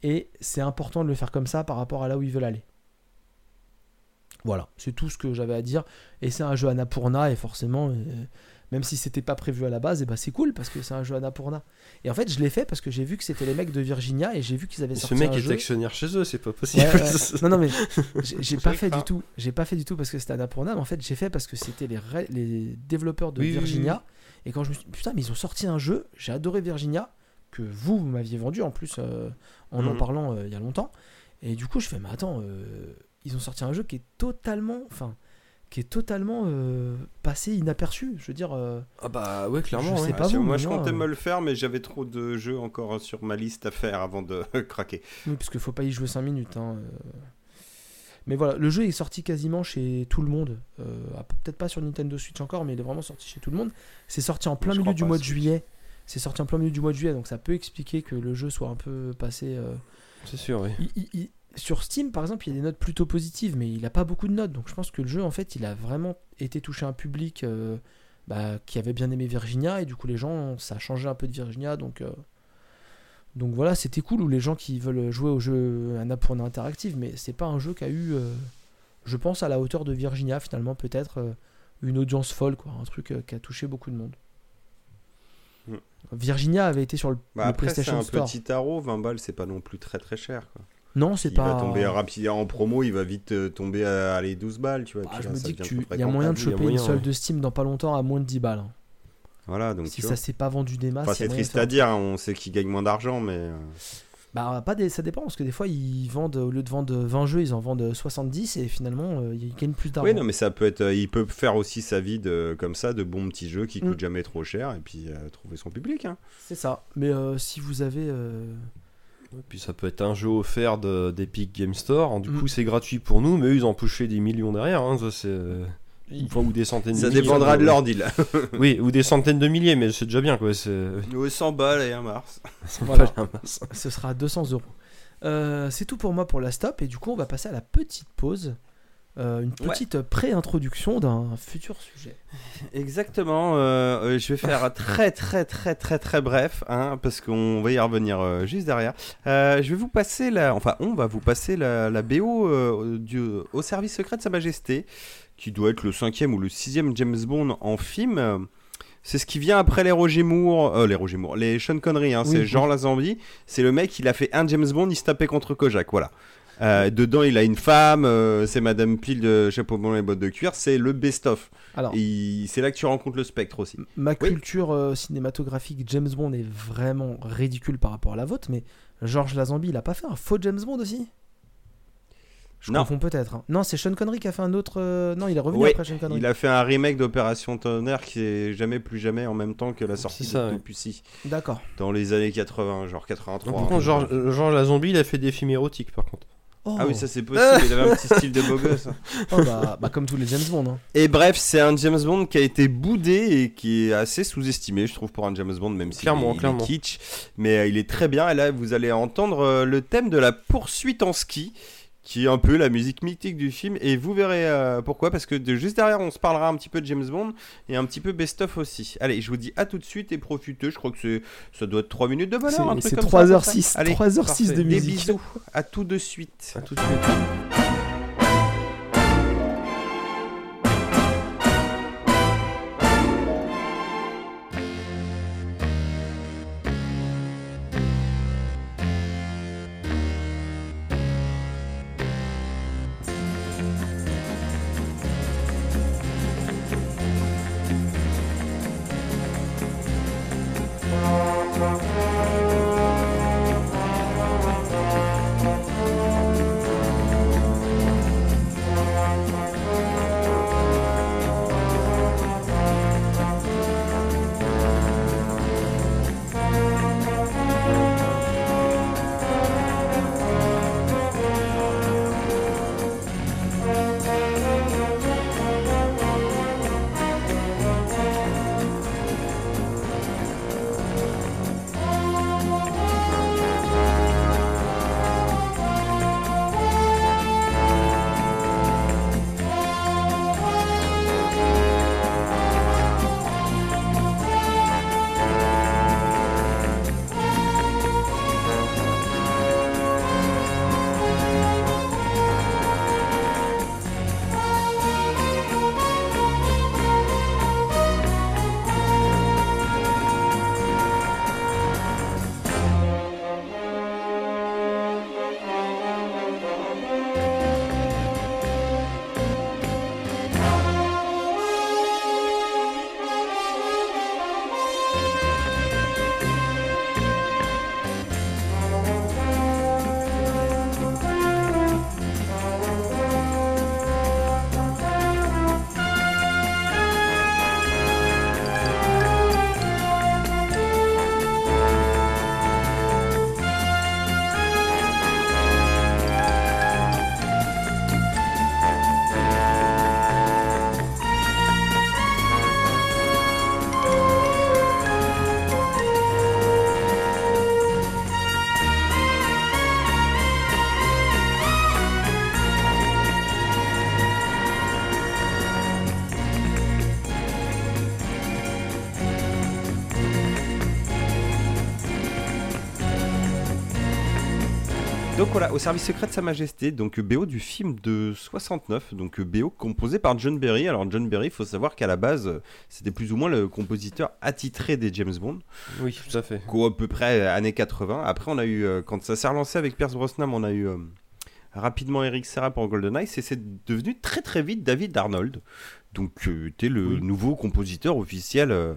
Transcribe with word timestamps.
et 0.02 0.30
c'est 0.40 0.60
important 0.60 1.04
de 1.04 1.08
le 1.08 1.14
faire 1.14 1.30
comme 1.30 1.46
ça 1.46 1.64
par 1.64 1.76
rapport 1.76 2.02
à 2.04 2.08
là 2.08 2.16
où 2.16 2.22
ils 2.22 2.30
veulent 2.30 2.44
aller. 2.44 2.62
Voilà, 4.44 4.68
c'est 4.76 4.92
tout 4.92 5.10
ce 5.10 5.18
que 5.18 5.34
j'avais 5.34 5.54
à 5.54 5.62
dire. 5.62 5.82
Et 6.22 6.30
c'est 6.30 6.44
un 6.44 6.54
jeu 6.54 6.68
Annapurna, 6.68 7.32
et 7.32 7.36
forcément, 7.36 7.90
euh, 7.90 8.24
même 8.72 8.82
si 8.82 8.96
c'était 8.96 9.22
pas 9.22 9.34
prévu 9.34 9.64
à 9.64 9.70
la 9.70 9.78
base, 9.78 10.02
et 10.02 10.06
ben 10.06 10.16
c'est 10.16 10.30
cool 10.32 10.52
parce 10.52 10.68
que 10.70 10.82
c'est 10.82 10.94
un 10.94 11.04
jeu 11.04 11.14
Annapurna. 11.14 11.62
Et 12.04 12.10
en 12.10 12.14
fait, 12.14 12.30
je 12.30 12.38
l'ai 12.40 12.50
fait 12.50 12.64
parce 12.64 12.80
que 12.80 12.90
j'ai 12.90 13.04
vu 13.04 13.16
que 13.16 13.24
c'était 13.24 13.46
les 13.46 13.54
mecs 13.54 13.70
de 13.70 13.80
Virginia 13.80 14.34
et 14.36 14.42
j'ai 14.42 14.56
vu 14.56 14.66
qu'ils 14.66 14.82
avaient 14.84 14.94
Ce 14.94 15.02
sorti 15.02 15.14
mec 15.16 15.30
un 15.30 15.34
est 15.34 15.40
jeu. 15.40 15.52
actionnaire 15.52 15.94
chez 15.94 16.16
eux, 16.16 16.24
c'est 16.24 16.38
pas 16.38 16.52
possible. 16.52 16.82
Ouais, 16.84 17.02
ouais. 17.02 17.10
Non, 17.42 17.48
non, 17.50 17.58
mais 17.58 17.68
j'ai- 18.40 18.56
pas 18.62 18.72
fait 18.72 18.90
du 18.90 19.02
tout. 19.02 19.22
J'ai 19.36 19.52
pas 19.52 19.64
fait 19.64 19.76
du 19.76 19.84
tout 19.84 19.96
parce 19.96 20.10
que 20.10 20.18
c'était 20.18 20.32
Annapurna, 20.32 20.74
mais 20.74 20.80
en 20.80 20.84
fait, 20.84 21.00
j'ai 21.00 21.14
fait 21.14 21.30
parce 21.30 21.46
que 21.46 21.56
c'était 21.56 21.86
les, 21.86 21.98
les 22.30 22.76
développeurs 22.88 23.32
de 23.32 23.40
Oui, 23.40 23.48
oui, 23.48 23.52
Virginia. 23.52 24.02
Et 24.44 24.52
quand 24.52 24.64
je 24.64 24.70
me 24.70 24.74
suis 24.74 24.84
dit, 24.84 24.90
putain, 24.90 25.12
mais 25.14 25.22
ils 25.22 25.30
ont 25.32 25.36
sorti 25.36 25.66
un 25.66 25.78
jeu, 25.78 26.06
j'ai 26.16 26.32
adoré 26.32 26.60
Virginia, 26.60 27.12
que 27.52 27.62
vous, 27.62 27.98
vous 27.98 28.06
m'aviez 28.06 28.38
vendu 28.38 28.62
en 28.62 28.70
plus 28.70 28.96
euh, 28.98 29.30
en 29.70 29.84
en 29.86 29.92
Mhm. 29.92 29.96
parlant 29.98 30.34
euh, 30.36 30.46
il 30.46 30.52
y 30.52 30.56
a 30.56 30.60
longtemps. 30.60 30.90
Et 31.42 31.54
du 31.54 31.66
coup, 31.66 31.80
je 31.80 31.88
fais, 31.88 31.98
mais 31.98 32.08
attends, 32.10 32.40
euh, 32.42 32.94
ils 33.24 33.36
ont 33.36 33.40
sorti 33.40 33.62
un 33.64 33.72
jeu 33.72 33.82
qui 33.82 33.96
est 33.96 34.02
totalement. 34.18 34.82
Enfin. 34.90 35.16
Qui 35.68 35.80
est 35.80 35.84
totalement 35.90 36.44
euh, 36.46 36.96
passé 37.22 37.54
inaperçu. 37.54 38.14
Je 38.18 38.26
veux 38.28 38.34
dire, 38.34 38.52
euh, 38.52 38.80
Ah 39.00 39.08
bah 39.08 39.48
ouais, 39.48 39.62
clairement. 39.62 39.96
Je 39.96 40.02
ouais. 40.02 40.06
sais 40.08 40.12
Ah, 40.14 40.18
pas 40.18 40.28
c'est- 40.28 40.36
vous, 40.36 40.42
moi 40.44 40.56
je 40.58 40.68
comptais 40.68 40.90
euh, 40.90 40.92
me 40.94 41.06
le 41.06 41.14
faire 41.16 41.40
mais 41.40 41.54
j'avais 41.56 41.80
trop 41.80 42.04
de 42.04 42.36
jeux 42.36 42.58
encore 42.58 43.00
sur 43.00 43.22
ma 43.24 43.34
liste 43.36 43.66
à 43.66 43.70
faire 43.72 44.00
avant 44.00 44.22
de 44.22 44.42
craquer. 44.68 45.02
Oui, 45.26 45.34
parce 45.36 45.50
qu'il 45.50 45.58
faut 45.60 45.72
pas 45.72 45.82
y 45.82 45.90
jouer 45.90 46.06
5 46.06 46.22
minutes. 46.22 46.56
hein. 46.56 46.76
Mais 48.28 48.34
voilà, 48.36 48.56
le 48.58 48.70
jeu 48.70 48.84
est 48.84 48.90
sorti 48.92 49.22
quasiment 49.22 49.62
chez 49.62 50.06
tout 50.10 50.20
le 50.22 50.28
monde. 50.28 50.58
Euh, 50.80 50.84
ah, 51.16 51.22
Peut-être 51.44 51.56
pas 51.56 51.68
sur 51.68 51.80
Nintendo 51.80 52.18
Switch 52.18 52.40
encore, 52.40 52.64
mais 52.64 52.72
il 52.72 52.80
est 52.80 52.82
vraiment 52.82 53.02
sorti 53.02 53.28
chez 53.28 53.40
tout 53.40 53.50
le 53.50 53.56
monde. 53.56 53.70
C'est 54.08 54.20
sorti 54.20 54.48
en 54.48 54.56
plein 54.56 54.72
je 54.72 54.80
milieu 54.80 54.94
du 54.94 55.04
mois 55.04 55.18
de 55.18 55.22
juillet. 55.22 55.64
C'est 56.06 56.18
sorti 56.18 56.42
en 56.42 56.46
plein 56.46 56.58
milieu 56.58 56.70
du 56.72 56.80
mois 56.80 56.92
de 56.92 56.96
juillet, 56.96 57.12
donc 57.12 57.26
ça 57.26 57.38
peut 57.38 57.54
expliquer 57.54 58.02
que 58.02 58.14
le 58.16 58.34
jeu 58.34 58.50
soit 58.50 58.68
un 58.68 58.74
peu 58.76 59.12
passé. 59.18 59.56
euh, 59.56 59.74
C'est 60.24 60.36
sûr, 60.36 60.60
oui. 60.60 60.70
il- 60.80 60.90
il- 60.96 61.08
il- 61.20 61.30
Sur 61.56 61.82
Steam, 61.82 62.12
par 62.12 62.22
exemple, 62.22 62.46
il 62.46 62.52
y 62.52 62.56
a 62.56 62.60
des 62.60 62.64
notes 62.64 62.78
plutôt 62.78 63.06
positives, 63.06 63.56
mais 63.56 63.70
il 63.70 63.84
a 63.86 63.90
pas 63.90 64.04
beaucoup 64.04 64.28
de 64.28 64.32
notes. 64.32 64.52
Donc 64.52 64.68
je 64.68 64.74
pense 64.74 64.90
que 64.90 65.00
le 65.02 65.08
jeu, 65.08 65.22
en 65.22 65.30
fait, 65.30 65.56
il 65.56 65.64
a 65.64 65.74
vraiment 65.74 66.16
été 66.38 66.60
touché 66.60 66.84
à 66.84 66.90
un 66.90 66.92
public 66.92 67.44
euh, 67.44 67.78
bah, 68.28 68.58
qui 68.66 68.78
avait 68.78 68.92
bien 68.92 69.10
aimé 69.10 69.26
Virginia, 69.26 69.80
et 69.80 69.86
du 69.86 69.96
coup, 69.96 70.06
les 70.06 70.18
gens, 70.18 70.58
ça 70.58 70.76
a 70.76 70.78
changé 70.78 71.08
un 71.08 71.14
peu 71.14 71.26
de 71.26 71.32
Virginia, 71.32 71.76
donc. 71.76 72.00
euh, 72.00 72.10
donc 73.34 73.52
voilà, 73.54 73.74
c'était 73.74 74.00
cool 74.00 74.22
ou 74.22 74.28
les 74.28 74.40
gens 74.40 74.54
qui 74.54 74.78
veulent 74.78 75.10
jouer 75.10 75.30
au 75.30 75.38
jeu 75.38 75.98
Annapurna 76.00 76.42
interactive, 76.44 76.96
mais 76.96 77.16
c'est 77.16 77.34
pas 77.34 77.44
un 77.44 77.58
jeu 77.58 77.74
qui 77.74 77.84
a 77.84 77.88
eu, 77.88 78.14
euh, 78.14 78.32
je 79.04 79.16
pense, 79.18 79.42
à 79.42 79.48
la 79.50 79.60
hauteur 79.60 79.84
de 79.84 79.92
Virginia 79.92 80.40
finalement, 80.40 80.74
peut-être 80.74 81.34
une 81.82 81.98
audience 81.98 82.32
folle, 82.32 82.56
quoi, 82.56 82.72
un 82.80 82.84
truc 82.84 83.12
qui 83.26 83.34
a 83.34 83.38
touché 83.38 83.66
beaucoup 83.66 83.90
de 83.90 83.96
monde. 83.96 84.16
Mm. 85.68 85.76
Virginia 86.12 86.66
avait 86.66 86.82
été 86.82 86.96
sur 86.96 87.10
le, 87.10 87.16
Bah, 87.34 87.44
le 87.44 87.50
après 87.50 87.68
c'est 87.68 87.82
PlayStation 87.82 88.20
un 88.20 88.24
petit 88.24 88.42
tarot, 88.42 88.80
20 88.80 88.98
balles 88.98 89.18
c'est 89.18 89.34
pas 89.34 89.44
non 89.44 89.60
plus 89.60 89.78
très 89.78 89.98
très 89.98 90.16
cher. 90.16 90.50
Quoi. 90.54 90.62
Non, 90.96 91.14
c'est 91.14 91.28
Il 91.28 91.34
pas. 91.34 91.54
va 91.54 91.60
tomber 91.60 91.86
rapide 91.86 92.28
en 92.28 92.44
promo, 92.46 92.82
il 92.82 92.90
va 92.92 93.04
vite 93.04 93.30
euh, 93.32 93.48
tomber 93.50 93.84
à 93.84 94.20
les 94.22 94.34
12 94.34 94.58
balles, 94.58 94.84
tu 94.84 94.98
vois. 94.98 95.08
Ah, 95.12 95.18
je 95.20 95.26
là, 95.28 95.34
me 95.34 95.38
dis 95.38 95.54
que 95.54 95.62
tu... 95.62 95.86
il 95.92 96.00
y 96.00 96.02
a 96.02 96.06
moyen 96.06 96.32
de 96.32 96.38
il 96.38 96.42
choper 96.42 96.64
une 96.64 96.78
solde 96.78 96.98
ouais. 97.00 97.06
de 97.06 97.12
Steam 97.12 97.40
dans 97.40 97.50
pas 97.52 97.62
longtemps 97.64 97.94
à 97.94 98.02
moins 98.02 98.18
de 98.20 98.24
10 98.24 98.40
balles. 98.40 98.58
hein. 98.60 98.70
Voilà, 99.46 99.74
donc 99.74 99.86
si 99.86 100.02
ça 100.02 100.16
s'est 100.16 100.32
pas 100.32 100.48
vendu 100.48 100.76
des 100.76 100.90
masses. 100.90 101.04
Enfin, 101.04 101.12
il 101.12 101.16
c'est 101.16 101.28
triste 101.28 101.52
faire- 101.52 101.62
à 101.62 101.66
dire, 101.66 101.86
hein, 101.86 101.94
on 101.94 102.16
sait 102.16 102.34
qu'ils 102.34 102.50
gagnent 102.52 102.66
moins 102.66 102.82
d'argent, 102.82 103.20
mais. 103.20 103.36
euh, 103.36 103.56
Bah, 104.34 104.60
pas 104.66 104.74
des... 104.74 104.88
ça 104.88 105.02
dépend 105.02 105.20
parce 105.22 105.36
que 105.36 105.44
des 105.44 105.52
fois 105.52 105.68
ils 105.68 106.08
vendent, 106.08 106.34
au 106.36 106.50
lieu 106.50 106.62
de 106.64 106.68
vendre 106.68 106.92
20 106.96 107.26
jeux, 107.26 107.42
ils 107.42 107.54
en 107.54 107.60
vendent 107.60 107.94
70 107.94 108.56
et 108.56 108.66
finalement 108.66 109.20
euh, 109.20 109.34
ils 109.36 109.54
gagnent 109.54 109.72
plus 109.72 109.90
d'argent. 109.92 110.08
Oui, 110.10 110.14
non, 110.14 110.24
mais 110.24 110.32
ça 110.32 110.50
peut 110.50 110.64
être. 110.66 110.80
euh, 110.80 110.92
il 110.94 111.08
peut 111.08 111.26
faire 111.28 111.54
aussi 111.56 111.80
sa 111.80 112.00
vie 112.00 112.18
de, 112.18 112.56
comme 112.58 112.74
ça, 112.74 112.92
de 112.92 113.02
bons 113.04 113.28
petits 113.28 113.48
jeux 113.48 113.66
qui 113.66 113.80
Mm. 113.82 113.88
coûtent 113.88 114.00
jamais 114.00 114.22
trop 114.24 114.42
cher 114.44 114.72
et 114.72 114.80
puis 114.80 115.06
euh, 115.08 115.28
trouver 115.30 115.56
son 115.56 115.70
public. 115.70 116.04
Hein. 116.06 116.16
C'est 116.40 116.54
ça. 116.56 116.82
Mais 116.96 117.12
si 117.38 117.60
vous 117.60 117.82
avez. 117.82 118.08
Et 119.38 119.42
Puis 119.48 119.58
ça 119.58 119.72
peut 119.72 119.86
être 119.86 120.02
un 120.02 120.14
jeu 120.14 120.28
offert 120.28 120.78
de- 120.78 121.10
d'Epic 121.10 121.54
Game 121.54 121.74
Store. 121.74 122.18
Du 122.20 122.30
Mm. 122.30 122.40
coup, 122.40 122.46
c'est 122.48 122.64
gratuit 122.64 122.98
pour 122.98 123.20
nous, 123.20 123.36
mais 123.36 123.46
eux, 123.48 123.54
ils 123.56 123.64
ont 123.66 123.74
poussé 123.74 124.06
des 124.08 124.20
millions 124.20 124.52
derrière. 124.52 124.82
hein, 124.82 124.98
ça, 124.98 125.10
c'est... 125.10 125.38
Enfin, 126.24 126.38
ou 126.40 126.52
des 126.52 126.64
centaines 126.64 126.94
Ça 126.94 127.06
de 127.06 127.08
milliers. 127.10 127.22
dépendra 127.22 127.56
de 127.56 127.62
euh, 127.62 127.66
leur 127.66 127.82
deal. 127.82 128.04
Oui, 128.60 128.78
ou 128.80 128.90
des 128.92 129.02
centaines 129.02 129.40
de 129.40 129.48
milliers, 129.48 129.74
mais 129.74 129.90
c'est 129.90 130.04
déjà 130.04 130.20
bien 130.20 130.36
quoi. 130.36 130.52
Nous, 131.12 131.28
100 131.28 131.50
balles 131.52 131.82
et 131.82 131.92
un 131.92 132.02
mars. 132.02 132.40
Voilà. 132.82 133.06
Pas 133.08 133.22
la 133.22 133.28
masse. 133.40 133.60
Ce 133.72 133.90
sera 133.90 134.14
200 134.14 134.52
euros. 134.52 134.62
Euh, 135.24 135.68
c'est 135.70 135.84
tout 135.84 135.96
pour 135.96 136.12
moi 136.12 136.26
pour 136.28 136.40
la 136.40 136.52
stop 136.52 136.80
et 136.82 136.86
du 136.86 136.98
coup 136.98 137.10
on 137.10 137.16
va 137.16 137.26
passer 137.26 137.48
à 137.48 137.52
la 137.52 137.60
petite 137.62 138.06
pause. 138.16 138.54
Euh, 139.18 139.40
une 139.40 139.48
Ouais. 139.66 139.72
petite 139.72 140.02
pré-introduction 140.02 141.00
d'un 141.00 141.28
futur 141.38 141.76
sujet. 141.80 142.16
Exactement. 142.74 143.52
euh, 143.56 144.18
je 144.18 144.34
vais 144.34 144.36
faire 144.36 144.72
très 144.74 145.10
très 145.10 145.44
très 145.46 145.74
très 145.74 145.98
très 145.98 146.20
bref, 146.20 146.64
hein, 146.68 146.98
parce 147.02 147.20
qu'on 147.22 147.62
va 147.62 147.72
y 147.72 147.78
revenir 147.78 148.20
euh, 148.20 148.44
juste 148.46 148.66
derrière. 148.66 148.92
Je 149.24 149.62
vais 149.68 149.74
vous 149.74 149.88
passer 149.88 150.30
la, 150.30 150.54
enfin, 150.54 150.74
on 150.80 150.94
va 150.94 151.06
vous 151.06 151.20
passer 151.20 151.56
la, 151.56 151.88
la 151.90 152.02
BO 152.02 152.98
du, 152.98 153.22
au 153.52 153.62
service 153.62 153.94
secret 153.96 154.16
de 154.18 154.22
Sa 154.22 154.28
Majesté, 154.30 154.84
qui 155.36 155.50
doit 155.50 155.70
être 155.70 155.82
le 155.82 155.92
cinquième 155.92 156.34
ou 156.34 156.38
le 156.38 156.48
sixième 156.48 156.96
James 156.96 157.16
Bond 157.26 157.56
en 157.60 157.76
film. 157.76 158.46
C'est 159.02 159.18
ce 159.18 159.26
qui 159.26 159.38
vient 159.38 159.58
après 159.58 159.84
les 159.84 159.92
Roger 159.92 160.24
Moore, 160.24 160.76
euh, 160.76 160.86
les 160.88 160.96
Roger 160.96 161.16
Moore, 161.16 161.36
les 161.36 161.60
Sean 161.60 161.78
Connery. 161.78 162.12
Hein, 162.12 162.22
Oui, 162.26 162.32
c'est 162.32 162.38
oui. 162.40 162.46
Jean 162.46 162.66
Lazenby. 162.66 163.18
C'est 163.46 163.62
le 163.62 163.70
mec, 163.70 163.96
il 164.00 164.08
a 164.08 164.12
fait 164.12 164.28
un 164.32 164.46
James 164.48 164.66
Bond, 164.68 164.90
il 164.90 164.96
se 164.96 165.04
tapait 165.04 165.28
contre 165.28 165.54
Kojak, 165.54 165.86
voilà. 165.92 166.10
Euh, 166.62 166.88
dedans, 166.90 167.22
il 167.22 167.36
a 167.36 167.42
une 167.42 167.56
femme, 167.56 168.04
euh, 168.04 168.46
c'est 168.46 168.60
Madame 168.62 168.98
Pile 168.98 169.20
de 169.20 169.50
Chapeau 169.50 169.76
blanc 169.76 169.94
et 169.94 170.02
bottes 170.02 170.18
de 170.18 170.28
cuir, 170.30 170.54
c'est 170.54 170.78
le 170.78 170.92
best-of. 170.92 171.50
C'est 171.74 172.60
là 172.62 172.70
que 172.70 172.76
tu 172.76 172.86
rencontres 172.86 173.16
le 173.16 173.24
spectre 173.24 173.58
aussi. 173.60 173.78
ma 173.96 174.12
Oui. 174.12 174.28
culture 174.28 174.72
euh, 174.72 174.94
cinématographique 174.94 175.82
James 175.88 176.08
Bond 176.16 176.32
est 176.32 176.46
vraiment 176.48 177.18
ridicule 177.22 177.78
par 177.78 177.90
rapport 177.90 178.14
à 178.14 178.16
la 178.16 178.24
vôtre, 178.24 178.48
mais 178.50 178.64
Georges 179.02 179.34
Lazenby, 179.34 179.68
il 179.68 179.76
a 179.76 179.82
pas 179.82 179.92
fait 179.94 180.06
un 180.06 180.16
faux 180.16 180.38
James 180.40 180.60
Bond 180.64 180.78
aussi? 180.78 181.06
Je 182.58 182.72
Non. 182.72 182.80
confonds 182.80 182.98
peut-être. 182.98 183.34
hein. 183.34 183.44
Non, 183.50 183.62
c'est 183.62 183.76
Sean 183.76 183.94
Connery 183.94 184.18
qui 184.18 184.26
a 184.28 184.32
fait 184.32 184.42
un 184.42 184.54
autre. 184.54 184.80
euh, 184.80 185.14
Non, 185.14 185.28
il 185.28 185.36
est 185.36 185.40
revenu 185.40 185.62
Oui, 185.62 185.70
après 185.70 185.84
Sean 185.84 185.98
Connery. 185.98 186.18
Il 186.18 186.26
a 186.26 186.32
fait 186.34 186.48
un 186.48 186.62
remake 186.62 186.96
d'Opération 186.96 187.58
Tonnerre 187.58 188.00
qui 188.00 188.20
est 188.20 188.54
jamais 188.54 188.80
plus 188.80 188.98
jamais 188.98 189.26
en 189.26 189.34
même 189.34 189.54
temps 189.54 189.74
que 189.74 189.84
la 189.84 189.94
sortie 189.94 190.24
ça, 190.24 190.48
de 190.48 190.52
ouais. 190.54 190.58
Pussy 190.58 191.02
D'accord. 191.26 191.60
dans 191.76 191.92
les 191.92 192.14
années 192.14 192.32
80, 192.32 192.88
genre 192.88 193.06
83. 193.06 193.52
Par 193.52 193.68
contre, 193.68 193.82
Georges 193.84 194.08
Georges 194.32 194.54
Lazenby, 194.54 194.90
il 194.90 194.96
a 194.96 195.04
fait 195.04 195.18
des 195.18 195.32
films 195.32 195.50
érotiques 195.50 195.92
par 195.92 196.06
contre. 196.06 196.26
Oh. 196.68 196.76
Ah 196.80 196.84
oui, 196.86 196.96
ça 196.96 197.06
c'est 197.06 197.22
possible, 197.22 197.62
il 197.64 197.72
avait 197.72 197.90
un 197.92 197.94
petit 197.94 198.08
style 198.08 198.32
de 198.32 198.42
beau 198.42 198.58
gosse. 198.58 198.88
Oh, 199.32 199.36
bah, 199.44 199.78
bah, 199.80 199.88
comme 199.88 200.04
tous 200.04 200.16
les 200.16 200.26
James 200.26 200.42
Bond. 200.50 200.64
hein. 200.68 200.78
Et 200.94 201.06
bref, 201.06 201.36
c'est 201.36 201.60
un 201.60 201.76
James 201.76 202.00
Bond 202.02 202.26
qui 202.26 202.38
a 202.38 202.40
été 202.40 202.66
boudé 202.66 203.42
et 203.42 203.50
qui 203.52 203.88
est 203.88 203.92
assez 203.92 204.24
sous-estimé, 204.24 204.88
je 204.88 204.94
trouve, 204.94 205.12
pour 205.12 205.26
un 205.26 205.34
James 205.36 205.54
Bond, 205.54 205.70
même 205.70 205.92
si 205.92 206.00
Clairement, 206.00 206.34
il, 206.34 206.44
est 206.44 206.64
kitsch. 206.64 206.98
Mais 207.38 207.58
euh, 207.58 207.66
il 207.68 207.78
est 207.78 207.88
très 207.88 208.08
bien. 208.08 208.28
Et 208.28 208.34
là, 208.34 208.50
vous 208.50 208.72
allez 208.72 208.90
entendre 208.90 209.40
euh, 209.40 209.64
le 209.64 209.80
thème 209.80 210.10
de 210.10 210.18
la 210.18 210.32
poursuite 210.32 211.02
en 211.04 211.12
ski, 211.12 211.52
qui 212.06 212.24
est 212.26 212.28
un 212.28 212.38
peu 212.38 212.56
la 212.56 212.68
musique 212.68 213.02
mythique 213.02 213.36
du 213.36 213.50
film. 213.50 213.76
Et 213.80 213.96
vous 213.96 214.14
verrez 214.14 214.46
euh, 214.48 214.80
pourquoi, 214.80 215.10
parce 215.10 215.26
que 215.26 215.34
de, 215.34 215.56
juste 215.56 215.74
derrière, 215.74 215.98
on 216.00 216.12
se 216.12 216.20
parlera 216.20 216.46
un 216.48 216.54
petit 216.54 216.68
peu 216.68 216.80
de 216.80 216.86
James 216.86 217.04
Bond 217.04 217.32
et 217.68 217.74
un 217.74 217.84
petit 217.84 218.00
peu 218.00 218.12
best-of 218.12 218.56
aussi. 218.58 218.94
Allez, 219.00 219.20
je 219.20 219.28
vous 219.28 219.36
dis 219.36 219.52
à 219.56 219.66
tout 219.66 219.76
de 219.76 219.84
suite 219.84 220.12
et 220.12 220.18
profitez. 220.18 220.70
Je 220.70 220.76
crois 220.76 220.92
que 220.92 221.20
ça 221.52 221.66
doit 221.66 221.80
être 221.80 221.88
3 221.88 222.06
minutes 222.08 222.30
de 222.30 222.38
bonheur, 222.38 222.52
C'est 222.52 222.80
truc 222.80 222.82
c'est 222.84 222.96
comme 222.96 223.08
ça, 223.10 223.18
à 223.18 223.24
peu 223.26 223.32
3h06. 223.34 223.72
près. 223.72 223.80
Allez, 223.80 223.92
3h06 223.94 224.24
parfait. 224.24 224.44
de 224.44 224.52
Des 224.52 224.64
musique. 224.64 225.06
bisous. 225.06 225.20
À 225.52 225.64
tout 225.64 225.82
de 225.82 225.98
suite. 225.98 226.52
À 226.54 226.60
tout 226.60 226.76
de 226.76 226.80
suite. 226.80 227.85
Voilà, 375.38 375.52
au 375.52 375.58
service 375.58 375.84
secret 375.84 376.06
de 376.06 376.12
Sa 376.12 376.22
Majesté, 376.22 376.70
donc 376.72 376.98
BO 376.98 377.26
du 377.26 377.40
film 377.40 377.76
de 377.82 378.14
69, 378.16 378.94
donc 378.94 379.20
BO 379.20 379.50
composé 379.50 379.98
par 379.98 380.18
John 380.18 380.38
Berry. 380.38 380.66
Alors 380.66 380.90
John 380.90 381.08
Berry, 381.10 381.26
il 381.26 381.30
faut 381.30 381.44
savoir 381.44 381.76
qu'à 381.76 381.86
la 381.86 381.96
base, 381.96 382.40
c'était 382.70 382.90
plus 382.90 383.12
ou 383.12 383.16
moins 383.16 383.28
le 383.28 383.46
compositeur 383.46 384.12
attitré 384.22 384.78
des 384.78 384.90
James 384.94 385.14
Bond, 385.20 385.40
Oui, 385.82 385.98
tout 386.10 386.16
à 386.16 386.22
fait. 386.22 386.40
qu'au 386.46 386.64
à 386.64 386.74
peu 386.74 386.88
près 386.88 387.20
euh, 387.20 387.34
années 387.34 387.52
80. 387.52 388.02
Après, 388.04 388.30
on 388.32 388.38
a 388.38 388.46
eu, 388.46 388.64
euh, 388.64 388.80
quand 388.80 389.02
ça 389.02 389.14
s'est 389.14 389.28
relancé 389.28 389.58
avec 389.58 389.76
Pierce 389.76 389.92
Brosnan, 389.92 390.30
on 390.32 390.42
a 390.42 390.52
eu 390.52 390.66
euh, 390.68 390.78
rapidement 391.52 392.02
Eric 392.02 392.24
Serra 392.24 392.50
pour 392.50 392.66
GoldenEye, 392.68 393.04
et 393.04 393.06
c'est 393.06 393.64
devenu 393.66 393.98
très 394.00 394.22
très 394.22 394.40
vite 394.42 394.62
David 394.62 394.96
Arnold. 394.96 395.42
Donc, 395.92 396.28
euh, 396.28 396.48
était 396.48 396.70
le 396.70 396.86
Oui. 396.94 397.00
nouveau 397.02 397.36
compositeur 397.36 397.98
officiel 397.98 398.50
euh, 398.52 398.72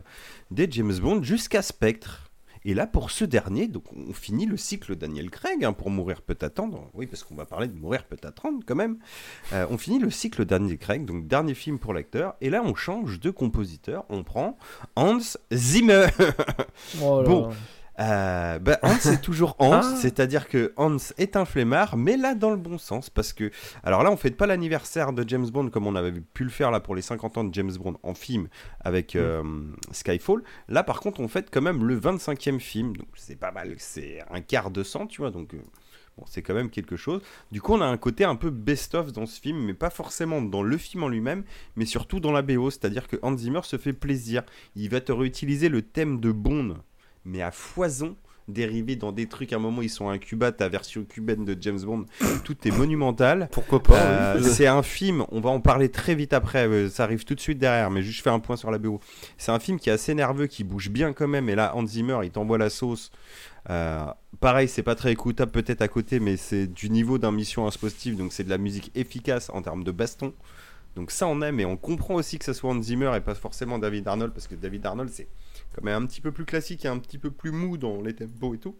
des 0.51 0.67
James 0.71 0.97
Bond 0.99 1.23
jusqu'à 1.23 1.61
Spectre. 1.61 2.28
Et 2.65 2.73
là, 2.73 2.87
pour 2.87 3.09
ce 3.11 3.23
dernier, 3.25 3.67
donc 3.67 3.85
on 3.95 4.13
finit 4.13 4.45
le 4.45 4.57
cycle 4.57 4.95
Daniel 4.95 5.29
Craig, 5.29 5.63
hein, 5.63 5.73
pour 5.73 5.89
mourir 5.89 6.21
peut 6.21 6.37
attendre. 6.41 6.89
Oui, 6.93 7.07
parce 7.07 7.23
qu'on 7.23 7.35
va 7.35 7.45
parler 7.45 7.67
de 7.67 7.77
mourir 7.77 8.03
peut 8.05 8.17
attendre 8.23 8.63
quand 8.65 8.75
même. 8.75 8.97
Euh, 9.53 9.65
on 9.69 9.77
finit 9.77 9.99
le 9.99 10.09
cycle 10.09 10.45
Daniel 10.45 10.77
Craig, 10.77 11.05
donc 11.05 11.27
dernier 11.27 11.53
film 11.53 11.79
pour 11.79 11.93
l'acteur. 11.93 12.35
Et 12.41 12.49
là, 12.49 12.61
on 12.63 12.75
change 12.75 13.19
de 13.19 13.29
compositeur. 13.31 14.05
On 14.09 14.23
prend 14.23 14.57
Hans 14.95 15.19
Zimmer. 15.53 16.07
Oh 17.01 17.21
là 17.21 17.27
Bon. 17.29 17.47
là. 17.49 17.55
Euh, 17.99 18.59
bah, 18.59 18.79
Hans 18.81 18.95
c'est 18.99 19.21
toujours 19.21 19.55
Hans, 19.59 19.81
Ah. 19.83 19.95
c'est-à-dire 19.97 20.47
que 20.47 20.73
Hans 20.77 20.97
est 21.17 21.35
un 21.35 21.43
flemmard, 21.45 21.97
mais 21.97 22.15
là 22.15 22.33
dans 22.33 22.49
le 22.51 22.55
bon 22.57 22.77
sens, 22.77 23.09
parce 23.09 23.33
que, 23.33 23.51
alors 23.83 24.03
là 24.03 24.11
on 24.11 24.15
fête 24.17 24.37
pas 24.37 24.47
l'anniversaire 24.47 25.11
de 25.11 25.27
James 25.27 25.49
Bond 25.49 25.69
comme 25.69 25.85
on 25.85 25.95
avait 25.95 26.13
pu 26.13 26.43
le 26.45 26.49
faire 26.49 26.71
là 26.71 26.79
pour 26.79 26.95
les 26.95 27.01
50 27.01 27.37
ans 27.37 27.43
de 27.43 27.53
James 27.53 27.73
Bond 27.77 27.97
en 28.03 28.13
film 28.13 28.47
avec 28.79 29.15
euh, 29.15 29.43
Skyfall. 29.91 30.43
Là 30.69 30.83
par 30.83 31.01
contre 31.01 31.19
on 31.19 31.27
fête 31.27 31.49
quand 31.51 31.61
même 31.61 31.83
le 31.85 31.99
25e 31.99 32.59
film, 32.59 32.95
donc 32.95 33.07
c'est 33.15 33.35
pas 33.37 33.51
mal, 33.51 33.75
c'est 33.77 34.19
un 34.31 34.41
quart 34.41 34.71
de 34.71 34.83
cent, 34.83 35.05
tu 35.05 35.21
vois, 35.21 35.31
donc 35.31 35.53
euh, 35.53 35.57
bon 36.17 36.23
c'est 36.25 36.41
quand 36.41 36.53
même 36.53 36.69
quelque 36.69 36.95
chose. 36.95 37.21
Du 37.51 37.59
coup 37.61 37.73
on 37.73 37.81
a 37.81 37.85
un 37.85 37.97
côté 37.97 38.23
un 38.23 38.35
peu 38.37 38.49
best-of 38.49 39.11
dans 39.11 39.25
ce 39.25 39.41
film, 39.41 39.57
mais 39.65 39.73
pas 39.73 39.89
forcément 39.89 40.41
dans 40.41 40.63
le 40.63 40.77
film 40.77 41.03
en 41.03 41.09
lui-même, 41.09 41.43
mais 41.75 41.85
surtout 41.85 42.21
dans 42.21 42.31
la 42.31 42.43
BO, 42.43 42.69
c'est-à-dire 42.69 43.09
que 43.09 43.17
Hans 43.23 43.35
Zimmer 43.37 43.61
se 43.63 43.77
fait 43.77 43.91
plaisir, 43.93 44.43
il 44.75 44.89
va 44.89 45.01
te 45.01 45.11
réutiliser 45.11 45.67
le 45.67 45.81
thème 45.81 46.21
de 46.21 46.31
Bond 46.31 46.77
mais 47.25 47.41
à 47.41 47.51
foison 47.51 48.15
dérivé 48.47 48.95
dans 48.95 49.11
des 49.11 49.27
trucs. 49.27 49.53
À 49.53 49.57
un 49.57 49.59
moment 49.59 49.81
ils 49.81 49.89
sont 49.89 50.09
un 50.09 50.17
Cuba 50.17 50.51
ta 50.51 50.67
version 50.69 51.03
cubaine 51.03 51.45
de 51.45 51.55
James 51.61 51.79
Bond 51.81 52.05
tout 52.43 52.55
est 52.67 52.71
monumental. 52.71 53.47
Pourquoi 53.51 53.81
pas 53.81 53.95
Euh, 53.99 54.39
oui. 54.41 54.49
c'est 54.49 54.65
un 54.67 54.81
film 54.81 55.23
on 55.29 55.39
va 55.39 55.51
en 55.51 55.61
parler 55.61 55.89
très 55.89 56.15
vite 56.15 56.33
après 56.33 56.67
euh, 56.67 56.89
ça 56.89 57.03
arrive 57.03 57.25
tout 57.25 57.35
de 57.35 57.39
suite 57.39 57.59
derrière 57.59 57.91
mais 57.91 58.01
juste 58.01 58.23
faire 58.23 58.33
un 58.33 58.39
point 58.39 58.57
sur 58.57 58.71
la 58.71 58.79
BO 58.79 58.99
c'est 59.37 59.51
un 59.51 59.59
film 59.59 59.79
qui 59.79 59.89
est 59.89 59.93
assez 59.93 60.15
nerveux 60.15 60.47
qui 60.47 60.63
bouge 60.63 60.89
bien 60.89 61.13
quand 61.13 61.27
même 61.27 61.47
et 61.47 61.55
là 61.55 61.73
Hans 61.75 61.85
Zimmer 61.85 62.19
il 62.23 62.31
t'envoie 62.31 62.57
la 62.57 62.69
sauce. 62.71 63.11
Euh, 63.69 64.03
pareil 64.39 64.67
c'est 64.67 64.83
pas 64.83 64.95
très 64.95 65.11
écoutable 65.11 65.51
peut-être 65.51 65.83
à 65.83 65.87
côté 65.87 66.19
mais 66.19 66.35
c'est 66.35 66.65
du 66.65 66.89
niveau 66.89 67.19
d'un 67.19 67.31
Mission 67.31 67.67
Impossible 67.67 68.17
donc 68.17 68.33
c'est 68.33 68.45
de 68.45 68.49
la 68.49 68.57
musique 68.57 68.91
efficace 68.95 69.51
en 69.53 69.61
termes 69.61 69.83
de 69.83 69.91
baston. 69.91 70.33
Donc 70.95 71.11
ça 71.11 71.27
on 71.27 71.39
aime 71.43 71.59
et 71.59 71.65
on 71.65 71.77
comprend 71.77 72.15
aussi 72.15 72.39
que 72.39 72.45
ça 72.45 72.55
soit 72.55 72.71
Hans 72.71 72.81
Zimmer 72.81 73.11
et 73.15 73.19
pas 73.21 73.35
forcément 73.35 73.77
David 73.77 74.07
Arnold 74.07 74.33
parce 74.33 74.47
que 74.47 74.55
David 74.55 74.85
Arnold 74.87 75.11
c'est 75.13 75.27
quand 75.79 75.85
même 75.85 76.03
un 76.03 76.05
petit 76.05 76.21
peu 76.21 76.31
plus 76.31 76.45
classique 76.45 76.85
et 76.85 76.87
un 76.87 76.99
petit 76.99 77.17
peu 77.17 77.31
plus 77.31 77.51
mou 77.51 77.77
dans 77.77 78.01
les 78.01 78.13
tempos 78.13 78.55
et 78.55 78.57
tout. 78.57 78.75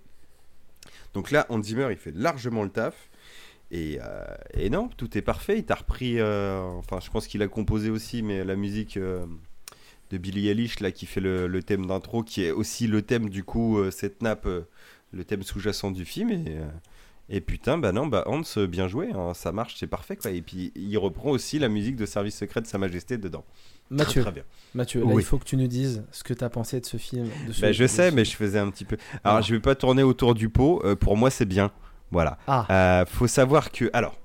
Donc 1.13 1.31
là, 1.31 1.45
Hans 1.49 1.61
Zimmer, 1.61 1.87
il 1.91 1.97
fait 1.97 2.11
largement 2.15 2.63
le 2.63 2.69
taf. 2.69 3.09
Et, 3.71 3.99
euh, 4.01 4.25
et 4.53 4.69
non, 4.69 4.87
tout 4.87 5.17
est 5.17 5.21
parfait. 5.21 5.59
Il 5.59 5.65
t'a 5.65 5.75
repris, 5.75 6.19
euh, 6.19 6.61
enfin, 6.61 6.99
je 6.99 7.09
pense 7.09 7.27
qu'il 7.27 7.41
a 7.41 7.47
composé 7.47 7.89
aussi, 7.89 8.23
mais 8.23 8.43
la 8.43 8.55
musique 8.55 8.97
euh, 8.97 9.25
de 10.09 10.17
Billy 10.17 10.49
Eilish, 10.49 10.79
là, 10.79 10.91
qui 10.91 11.05
fait 11.05 11.21
le, 11.21 11.47
le 11.47 11.63
thème 11.63 11.85
d'intro, 11.85 12.23
qui 12.23 12.43
est 12.43 12.51
aussi 12.51 12.87
le 12.87 13.01
thème, 13.01 13.29
du 13.29 13.43
coup, 13.43 13.79
cette 13.91 14.23
nappe, 14.23 14.47
le 15.11 15.23
thème 15.23 15.43
sous-jacent 15.43 15.91
du 15.91 16.05
film. 16.05 16.31
Et, 17.29 17.41
putain, 17.41 17.77
bah 17.77 17.91
non, 17.91 18.07
bah 18.07 18.23
Hans, 18.25 18.41
bien 18.67 18.87
joué, 18.87 19.11
hein, 19.13 19.35
ça 19.35 19.51
marche, 19.51 19.75
c'est 19.77 19.87
parfait. 19.87 20.17
Et 20.25 20.41
puis, 20.41 20.71
il 20.75 20.97
reprend 20.97 21.29
aussi 21.29 21.59
la 21.59 21.69
musique 21.69 21.95
de 21.95 22.07
Service 22.07 22.35
Secret 22.35 22.61
de 22.61 22.67
Sa 22.67 22.79
Majesté 22.79 23.19
dedans. 23.19 23.45
Mathieu, 23.89 24.21
Très, 24.21 24.31
très 24.31 24.41
bien. 24.41 24.43
Mathieu, 24.75 24.99
là, 25.01 25.07
Oui. 25.07 25.23
il 25.23 25.25
faut 25.25 25.37
que 25.39 25.45
tu 25.45 25.57
nous 25.57 25.67
dises 25.67 26.03
ce 26.11 26.23
que 26.23 26.33
tu 26.33 26.43
as 26.43 26.49
pensé 26.49 26.79
de 26.79 26.85
ce 26.85 26.97
film. 26.97 27.27
De 27.47 27.51
ce- 27.53 27.61
Bah, 27.61 27.71
je 27.71 27.83
de 27.83 27.87
sais, 27.87 28.09
ce- 28.11 28.15
mais 28.15 28.23
je 28.25 28.35
faisais 28.35 28.59
un 28.59 28.69
petit 28.69 28.85
peu. 28.85 28.97
Alors, 29.23 29.37
Ah. 29.39 29.41
je 29.41 29.53
vais 29.53 29.59
pas 29.59 29.75
tourner 29.75 30.03
autour 30.03 30.35
du 30.35 30.49
pot. 30.49 30.81
euh, 30.85 30.95
pour 30.95 31.17
moi, 31.17 31.29
c'est 31.31 31.45
bien. 31.45 31.71
Voilà. 32.11 32.37
Ah, 32.47 32.65
Euh, 32.69 33.05
faut 33.07 33.27
savoir 33.27 33.71
que, 33.71 33.89
alors, 33.93 34.15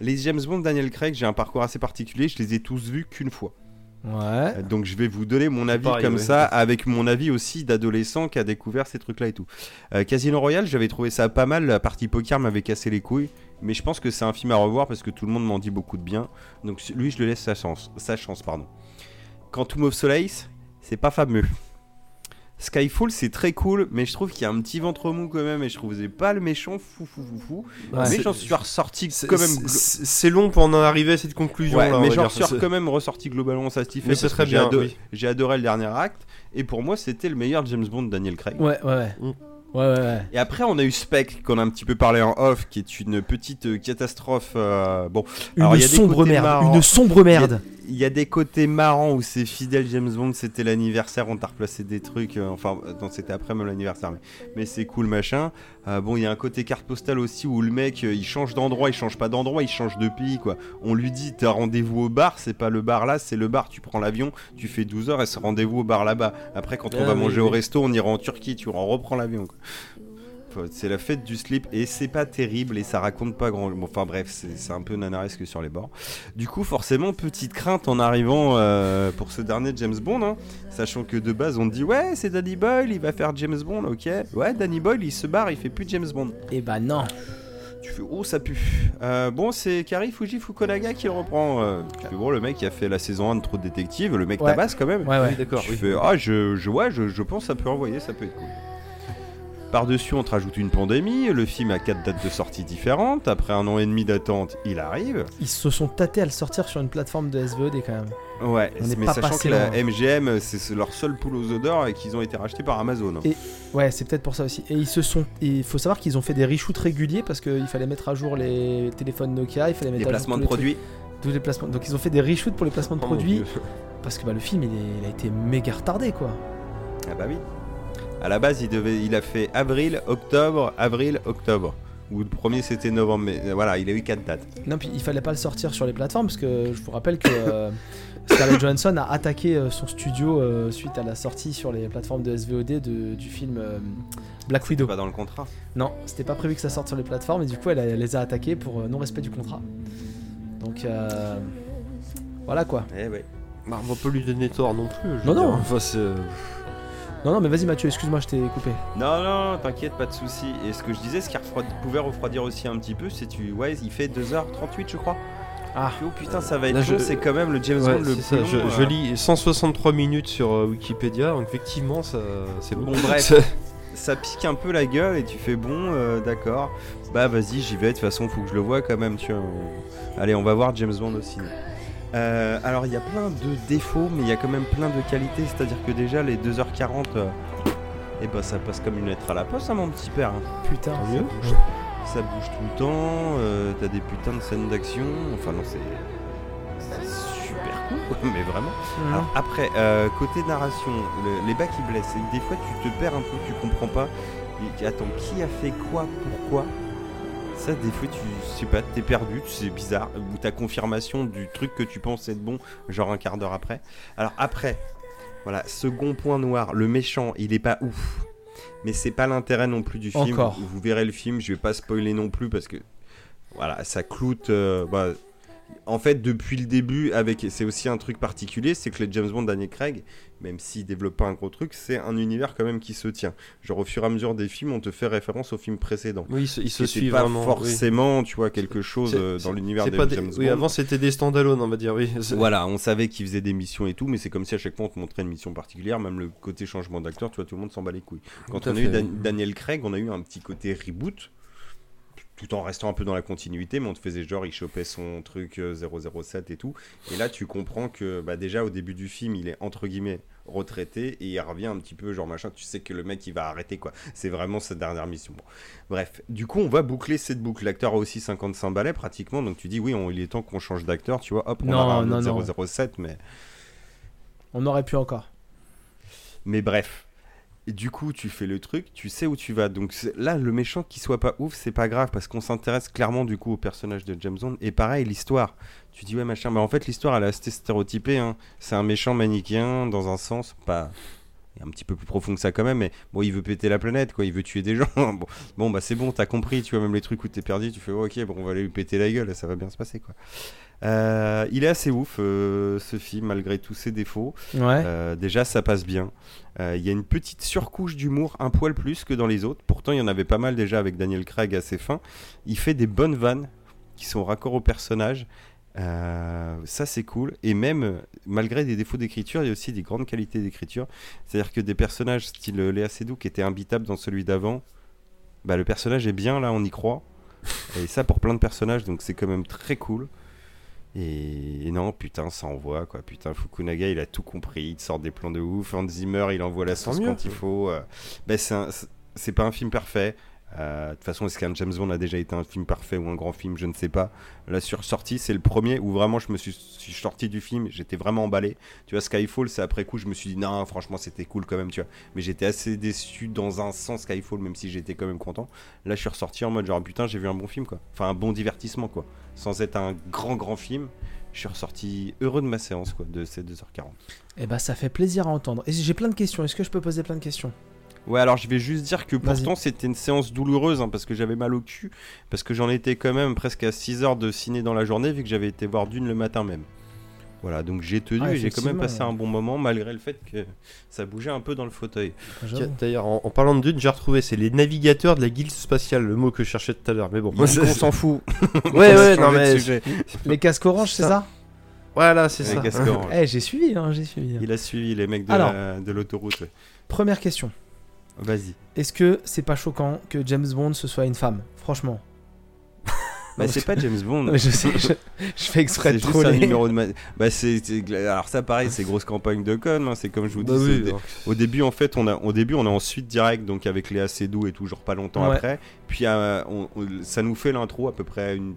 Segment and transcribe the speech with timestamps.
[0.00, 2.28] les James Bond, Daniel Craig, j'ai un parcours assez particulier.
[2.28, 3.54] Je les ai tous vus qu'une fois.
[4.04, 4.10] ouais.
[4.12, 6.20] Euh, Donc, je vais vous donner mon avis pareil, comme ouais.
[6.20, 9.46] ça, avec mon avis aussi d'adolescent qui a découvert ces trucs-là et tout.
[9.94, 11.64] Euh, Casino Royale, j'avais trouvé ça pas mal.
[11.64, 13.30] La partie poker m'avait cassé les couilles.
[13.62, 15.58] Mais je pense que c'est un film à revoir parce que tout le monde m'en
[15.58, 16.28] dit beaucoup de bien.
[16.64, 17.90] Donc, lui, je le laisse sa chance.
[17.96, 18.66] Sa chance, pardon.
[19.54, 20.48] Quantum of Solace,
[20.80, 21.44] c'est pas fameux.
[22.58, 25.44] Skyfall, c'est très cool, mais je trouve qu'il y a un petit ventre mou quand
[25.44, 27.64] même, et je trouve que c'est pas le méchant fou fou fou fou.
[27.96, 28.02] Ouais.
[28.10, 30.32] mais j'en suis ressorti C'est- quand même.
[30.32, 31.78] long pour en arriver à cette conclusion.
[31.78, 34.16] Ouais, là, mais j'en suis quand même ressorti globalement satisfait.
[34.16, 34.96] C'est très bien, ado- oui.
[35.12, 36.22] J'ai adoré le dernier acte,
[36.52, 38.60] et pour moi, c'était le meilleur James Bond Daniel Craig.
[38.60, 39.16] Ouais, ouais, ouais.
[39.20, 39.32] Mm.
[39.74, 40.22] Ouais, ouais, ouais.
[40.32, 42.78] Et après, on a eu Spec, qu'on a un petit peu parlé en off, qui
[42.78, 44.52] est une petite catastrophe.
[44.56, 45.24] euh, bon,
[45.56, 46.44] Une Alors, il y a des sombre côtés merde.
[46.44, 46.74] marrants.
[46.74, 47.60] Une sombre merde.
[47.88, 51.48] Il y a des côtés marrants où c'est fidèle James Bond, c'était l'anniversaire, on t'a
[51.48, 52.36] replacé des trucs.
[52.36, 54.18] euh, enfin, non, c'était après même l'anniversaire, mais,
[54.56, 55.52] mais c'est cool, machin.
[55.86, 58.24] Euh, bon, il y a un côté carte postale aussi où le mec, euh, il
[58.24, 60.56] change d'endroit, il change pas d'endroit, il change de pays, quoi.
[60.82, 63.68] On lui dit, t'as rendez-vous au bar, c'est pas le bar là, c'est le bar.
[63.68, 66.32] Tu prends l'avion, tu fais 12 heures et c'est rendez-vous au bar là-bas.
[66.54, 67.46] Après, quand on Ah va oui, manger oui.
[67.48, 69.56] au resto, on ira en Turquie, tu on reprend l'avion, quoi.
[70.70, 73.70] C'est la fête du slip et c'est pas terrible et ça raconte pas grand.
[73.70, 75.90] bon, Enfin bref, c'est un peu nanaresque sur les bords.
[76.36, 80.36] Du coup, forcément, petite crainte en arrivant euh, pour ce dernier James Bond, hein,
[80.70, 83.60] sachant que de base on te dit ouais, c'est Danny Boyle, il va faire James
[83.62, 84.08] Bond, ok.
[84.34, 86.32] Ouais, Danny Boyle, il se barre, il fait plus James Bond.
[86.50, 87.04] Et bah non.
[87.82, 88.58] Tu fais oh ça pue.
[89.02, 91.62] Euh, bon, c'est Kari Fuji Fukunaga qui le reprend.
[91.62, 93.62] Euh, tu fais bon, le mec qui a fait la saison 1 de Trop de
[93.62, 94.52] Détective, le mec Ouais.
[94.52, 95.06] tabasse quand même.
[95.06, 95.34] Ouais, ouais.
[95.36, 95.60] D'accord.
[95.60, 95.76] Tu oui.
[95.76, 98.34] fais, ah, je, je, ouais, je, je pense que ça peut envoyer, ça peut être
[98.36, 98.48] cool.
[99.74, 101.30] Par-dessus, on te rajoute une pandémie.
[101.30, 103.26] Le film a quatre dates de sortie différentes.
[103.26, 105.24] Après un an et demi d'attente, il arrive.
[105.40, 108.52] Ils se sont tâtés à le sortir sur une plateforme de SVOD quand même.
[108.52, 109.70] Ouais, mais sachant que la.
[109.72, 113.14] MGM, c'est leur seul pool aux odeurs et qu'ils ont été rachetés par Amazon.
[113.24, 113.36] Et-
[113.72, 114.62] Ouais, c'est peut-être pour ça aussi.
[114.70, 115.24] Et ils se sont.
[115.40, 118.36] Il faut savoir qu'ils ont fait des reshoots réguliers parce qu'il fallait mettre à jour
[118.36, 120.76] les téléphones Nokia, il fallait mettre Les à placements de trucs- produits.
[121.20, 121.66] tous les placements.
[121.66, 123.42] Donc ils ont fait des reshoots pour les placements de Oh produits
[124.04, 126.30] parce que bah, le film il, est- il a été méga retardé quoi.
[127.10, 127.34] Ah bah oui.
[128.24, 131.74] À la base, il, devait, il a fait avril, octobre, avril, octobre.
[132.10, 134.46] Ou le premier c'était novembre, mais euh, voilà, il a eu quatre dates.
[134.66, 137.18] Non, puis il fallait pas le sortir sur les plateformes parce que je vous rappelle
[137.18, 137.70] que euh,
[138.26, 142.22] Scarlett Johansson a attaqué euh, son studio euh, suite à la sortie sur les plateformes
[142.22, 143.78] de SVOD de- du film euh,
[144.48, 144.86] Black Widow.
[144.86, 145.46] Pas dans le contrat.
[145.76, 147.84] Non, c'était pas prévu que ça sorte sur les plateformes et du coup elle, a-
[147.84, 149.60] elle les a attaqués pour euh, non-respect du contrat.
[150.60, 151.36] Donc euh,
[152.46, 152.84] voilà quoi.
[152.98, 153.24] Eh ouais.
[153.66, 155.10] Bah, on va pas lui donner tort non plus.
[155.22, 155.50] je Non, non.
[155.50, 155.58] dire.
[155.60, 155.98] Enfin, c'est-
[157.24, 158.70] Non, non, mais vas-y Mathieu, excuse-moi, je t'ai coupé.
[158.96, 160.46] Non, non, non, t'inquiète, pas de souci.
[160.68, 163.26] Et ce que je disais, ce qui refroid- pouvait refroidir aussi un petit peu, c'est
[163.26, 163.52] tu.
[163.52, 165.16] Ouais, il fait 2h38, je crois.
[165.76, 168.12] Ah, Oh putain, ça va être je- c'est quand même le James Ouais, Bond le
[168.12, 168.70] plus ça, long, je, euh.
[168.78, 172.18] je lis 163 minutes sur euh, Wikipédia, donc effectivement, ça,
[172.60, 172.98] c'est Bon, bon.
[173.02, 173.32] bref.
[173.96, 176.68] Ça pique un peu la gueule et tu fais bon, euh, d'accord.
[177.12, 177.86] Bah vas-y, j'y vais.
[177.86, 179.14] De toute façon, faut que je le vois quand même.
[179.14, 179.40] Tu vois.
[180.18, 181.38] Allez, on va voir James Bond aussi.
[182.14, 184.88] Euh, alors il y a plein de défauts, mais il y a quand même plein
[184.88, 185.44] de qualités.
[185.46, 187.04] C'est-à-dire que déjà les 2h40,
[188.22, 190.28] et bah ça passe comme une lettre à la poste, hein, mon petit père.
[190.30, 190.42] hein.
[190.68, 190.92] putain.
[190.92, 191.24] Tant mieux.
[192.06, 193.36] Ça bouge tout le temps.
[193.38, 195.04] euh, T'as des putains de scènes d'action.
[195.34, 195.78] Enfin non, c'est
[196.78, 197.06] c'est
[197.48, 198.70] super cool, quoi, mais vraiment.
[199.12, 200.92] Alors après, euh, côté narration,
[201.24, 203.88] le- les bas qui blessent, que des fois tu te perds un peu, tu comprends
[203.88, 204.06] pas.
[204.80, 206.64] Et, attends, qui a fait quoi, pourquoi?
[207.56, 208.18] Ça, des fois, tu
[208.58, 210.10] sais pas, t'es perdu, c'est bizarre.
[210.16, 212.58] Ou t'as confirmation du truc que tu penses être bon,
[212.88, 213.80] genre un quart d'heure après.
[214.18, 214.78] Alors après,
[215.44, 218.20] voilà, second point noir, le méchant, il est pas ouf.
[218.84, 220.34] Mais c'est pas l'intérêt non plus du film.
[220.34, 220.58] Encore.
[220.60, 222.76] Vous verrez le film, je vais pas spoiler non plus parce que
[223.54, 224.50] voilà, ça cloute.
[224.50, 225.08] euh, bah,
[225.86, 229.28] en fait, depuis le début, avec c'est aussi un truc particulier, c'est que les James
[229.30, 230.02] Bond Daniel Craig,
[230.40, 233.34] même s'il développe pas un gros truc, c'est un univers quand même qui se tient.
[233.62, 236.26] Genre au fur et à mesure des films, on te fait référence aux films précédents.
[236.30, 237.40] Oui, il se, suit pas vraiment.
[237.40, 237.46] oui.
[237.46, 240.52] forcément, tu vois, quelque chose euh, dans l'univers des des- James Oui, Bond.
[240.52, 242.08] avant c'était des standalone, on va dire, oui.
[242.34, 244.76] Voilà, on savait qu'ils faisaient des missions et tout, mais c'est comme si à chaque
[244.76, 247.56] fois on te montrait une mission particulière, même le côté changement d'acteur, tu vois, tout
[247.56, 248.22] le monde s'en bat les couilles.
[248.50, 249.18] Quand Tout on a eu Dan- oui.
[249.22, 251.30] Daniel Craig, on a eu un petit côté reboot,
[252.36, 254.82] tout en restant un peu dans la continuité, mais on te faisait genre, il chopait
[254.84, 256.74] son truc euh, 007 et tout.
[257.12, 260.20] Et là, tu comprends que bah, déjà au début du film, il est entre guillemets
[260.46, 262.50] retraité et il revient un petit peu genre machin.
[262.54, 263.92] Tu sais que le mec il va arrêter quoi.
[264.14, 265.32] C'est vraiment sa dernière mission.
[265.34, 265.44] Bon.
[265.88, 267.64] Bref, du coup, on va boucler cette boucle.
[267.64, 270.58] L'acteur a aussi 55 balais pratiquement, donc tu dis oui, on- il est temps qu'on
[270.58, 271.48] change d'acteur, tu vois.
[271.48, 272.66] Hop, on Non, aura un non, autre non.
[272.66, 273.16] 007, mais.
[274.52, 275.30] On aurait pu encore.
[276.44, 277.03] Mais bref.
[277.66, 279.70] Du coup, tu fais le truc, tu sais où tu vas.
[279.70, 283.24] Donc là, le méchant qui soit pas ouf, c'est pas grave parce qu'on s'intéresse clairement
[283.24, 284.58] du coup au personnage de James Bond.
[284.60, 285.56] Et pareil, l'histoire.
[285.90, 288.18] Tu dis ouais machin, mais en fait l'histoire elle est assez stéréotypée.
[288.18, 288.36] hein.
[288.58, 290.90] C'est un méchant manichéen dans un sens, pas
[291.62, 292.78] un petit peu plus profond que ça quand même.
[292.78, 294.24] Mais bon, il veut péter la planète, quoi.
[294.26, 294.86] Il veut tuer des gens.
[294.96, 295.26] bon,
[295.56, 296.60] bon, bah c'est bon, t'as compris.
[296.62, 298.50] Tu vois même les trucs où t'es perdu, tu fais oh, ok, bon, on va
[298.50, 300.14] aller lui péter la gueule, ça va bien se passer quoi.
[300.82, 304.34] Euh, il est assez ouf euh, ce film malgré tous ses défauts.
[304.54, 304.82] Ouais.
[304.84, 306.10] Euh, déjà, ça passe bien.
[306.60, 309.62] Euh, Il y a une petite surcouche d'humour, un poil plus que dans les autres.
[309.66, 312.00] Pourtant, il y en avait pas mal déjà avec Daniel Craig assez fin.
[312.46, 313.48] Il fait des bonnes vannes
[313.96, 315.26] qui sont raccord au personnage.
[315.76, 317.34] Ça, c'est cool.
[317.42, 320.86] Et même, malgré des défauts d'écriture, il y a aussi des grandes qualités d'écriture.
[321.26, 324.62] C'est-à-dire que des personnages style Léa Seydoux qui étaient imbitables dans celui d'avant,
[325.44, 327.02] bah, le personnage est bien là, on y croit.
[327.78, 330.08] Et ça pour plein de personnages, donc c'est quand même très cool.
[330.96, 333.02] Et, et non, putain, ça envoie quoi.
[333.02, 334.62] Putain, Fukunaga, il a tout compris.
[334.70, 335.74] Il te sort des plans de ouf.
[335.74, 337.68] Hans Zimmer, il envoie la sauce quand il faut.
[337.70, 337.80] euh.
[338.26, 338.38] Ben,
[339.16, 340.14] c'est pas un film parfait.
[340.58, 343.08] Euh, De toute façon, est-ce qu'un James Bond a déjà été un film parfait ou
[343.08, 344.10] un grand film Je ne sais pas.
[344.46, 347.68] La sursortie, c'est le premier où vraiment je me suis, sorti du film.
[347.70, 348.56] J'étais vraiment emballé.
[348.86, 351.56] Tu vois, Skyfall, c'est après coup, je me suis dit non, franchement, c'était cool quand
[351.56, 351.90] même, tu vois.
[352.14, 355.48] Mais j'étais assez déçu dans un sens Skyfall, même si j'étais quand même content.
[355.84, 357.80] Là, je suis ressorti en mode genre putain, j'ai vu un bon film quoi.
[357.92, 359.04] Enfin, un bon divertissement quoi.
[359.34, 360.88] Sans être un grand grand film,
[361.32, 363.86] je suis ressorti heureux de ma séance quoi, de ces 2h40.
[364.36, 365.62] Eh bah, ça fait plaisir à entendre.
[365.66, 366.44] Et j'ai plein de questions.
[366.44, 367.52] Est-ce que je peux poser plein de questions?
[368.06, 371.14] Ouais, alors je vais juste dire que pourtant c'était une séance douloureuse hein, parce que
[371.14, 371.90] j'avais mal au cul,
[372.28, 375.10] parce que j'en étais quand même presque à 6 heures de ciné dans la journée
[375.12, 376.60] vu que j'avais été voir d'une le matin même.
[377.42, 379.98] Voilà, donc j'ai tenu Ah, et j'ai quand même passé un bon moment malgré le
[379.98, 380.46] fait que
[380.88, 382.12] ça bougeait un peu dans le fauteuil.
[382.54, 385.50] Tiens, D'ailleurs, en, en parlant de Dune, j'ai retrouvé, c'est les navigateurs de la guilde
[385.50, 387.10] spatiale, le mot que je cherchais tout à l'heure.
[387.12, 388.22] Mais bon, on s'en fout.
[388.72, 389.58] Ouais, ouais, non mais.
[389.58, 389.82] sujet.
[390.24, 391.26] Les casques orange, c'est Ça- ça?
[391.94, 392.60] Voilà, c'est Les ça.
[392.62, 393.10] casques orange.
[393.14, 394.38] Eh, j'ai suivi, hein, j'ai suivi.
[394.40, 396.40] Il a suivi les mecs de la- l'autoroute.
[396.40, 396.50] ouais.
[396.88, 397.50] Première question.
[398.18, 398.54] Vas-y.
[398.76, 401.42] Est-ce que c'est pas choquant que James Bond ce soit une femme?
[401.56, 402.00] Franchement.
[403.36, 404.30] Bah, c'est pas James Bond.
[404.34, 406.38] Je sais, je, je fais exprès C'est de juste un troller.
[406.38, 406.86] numéro de ma-
[407.16, 410.34] Bah c'est c'est- alors ça pareil c'est grosse campagne de com hein, c'est comme je
[410.34, 412.68] vous dis Bah c'est oui, au début, en fait, on a, au début, on est
[412.68, 415.34] en suite direct, donc avec Léa Seydoux et tout, genre pas longtemps Ouais.
[415.34, 415.58] après.
[415.88, 418.54] Puis euh, on- on- ça nous fait l'intro à peu près une,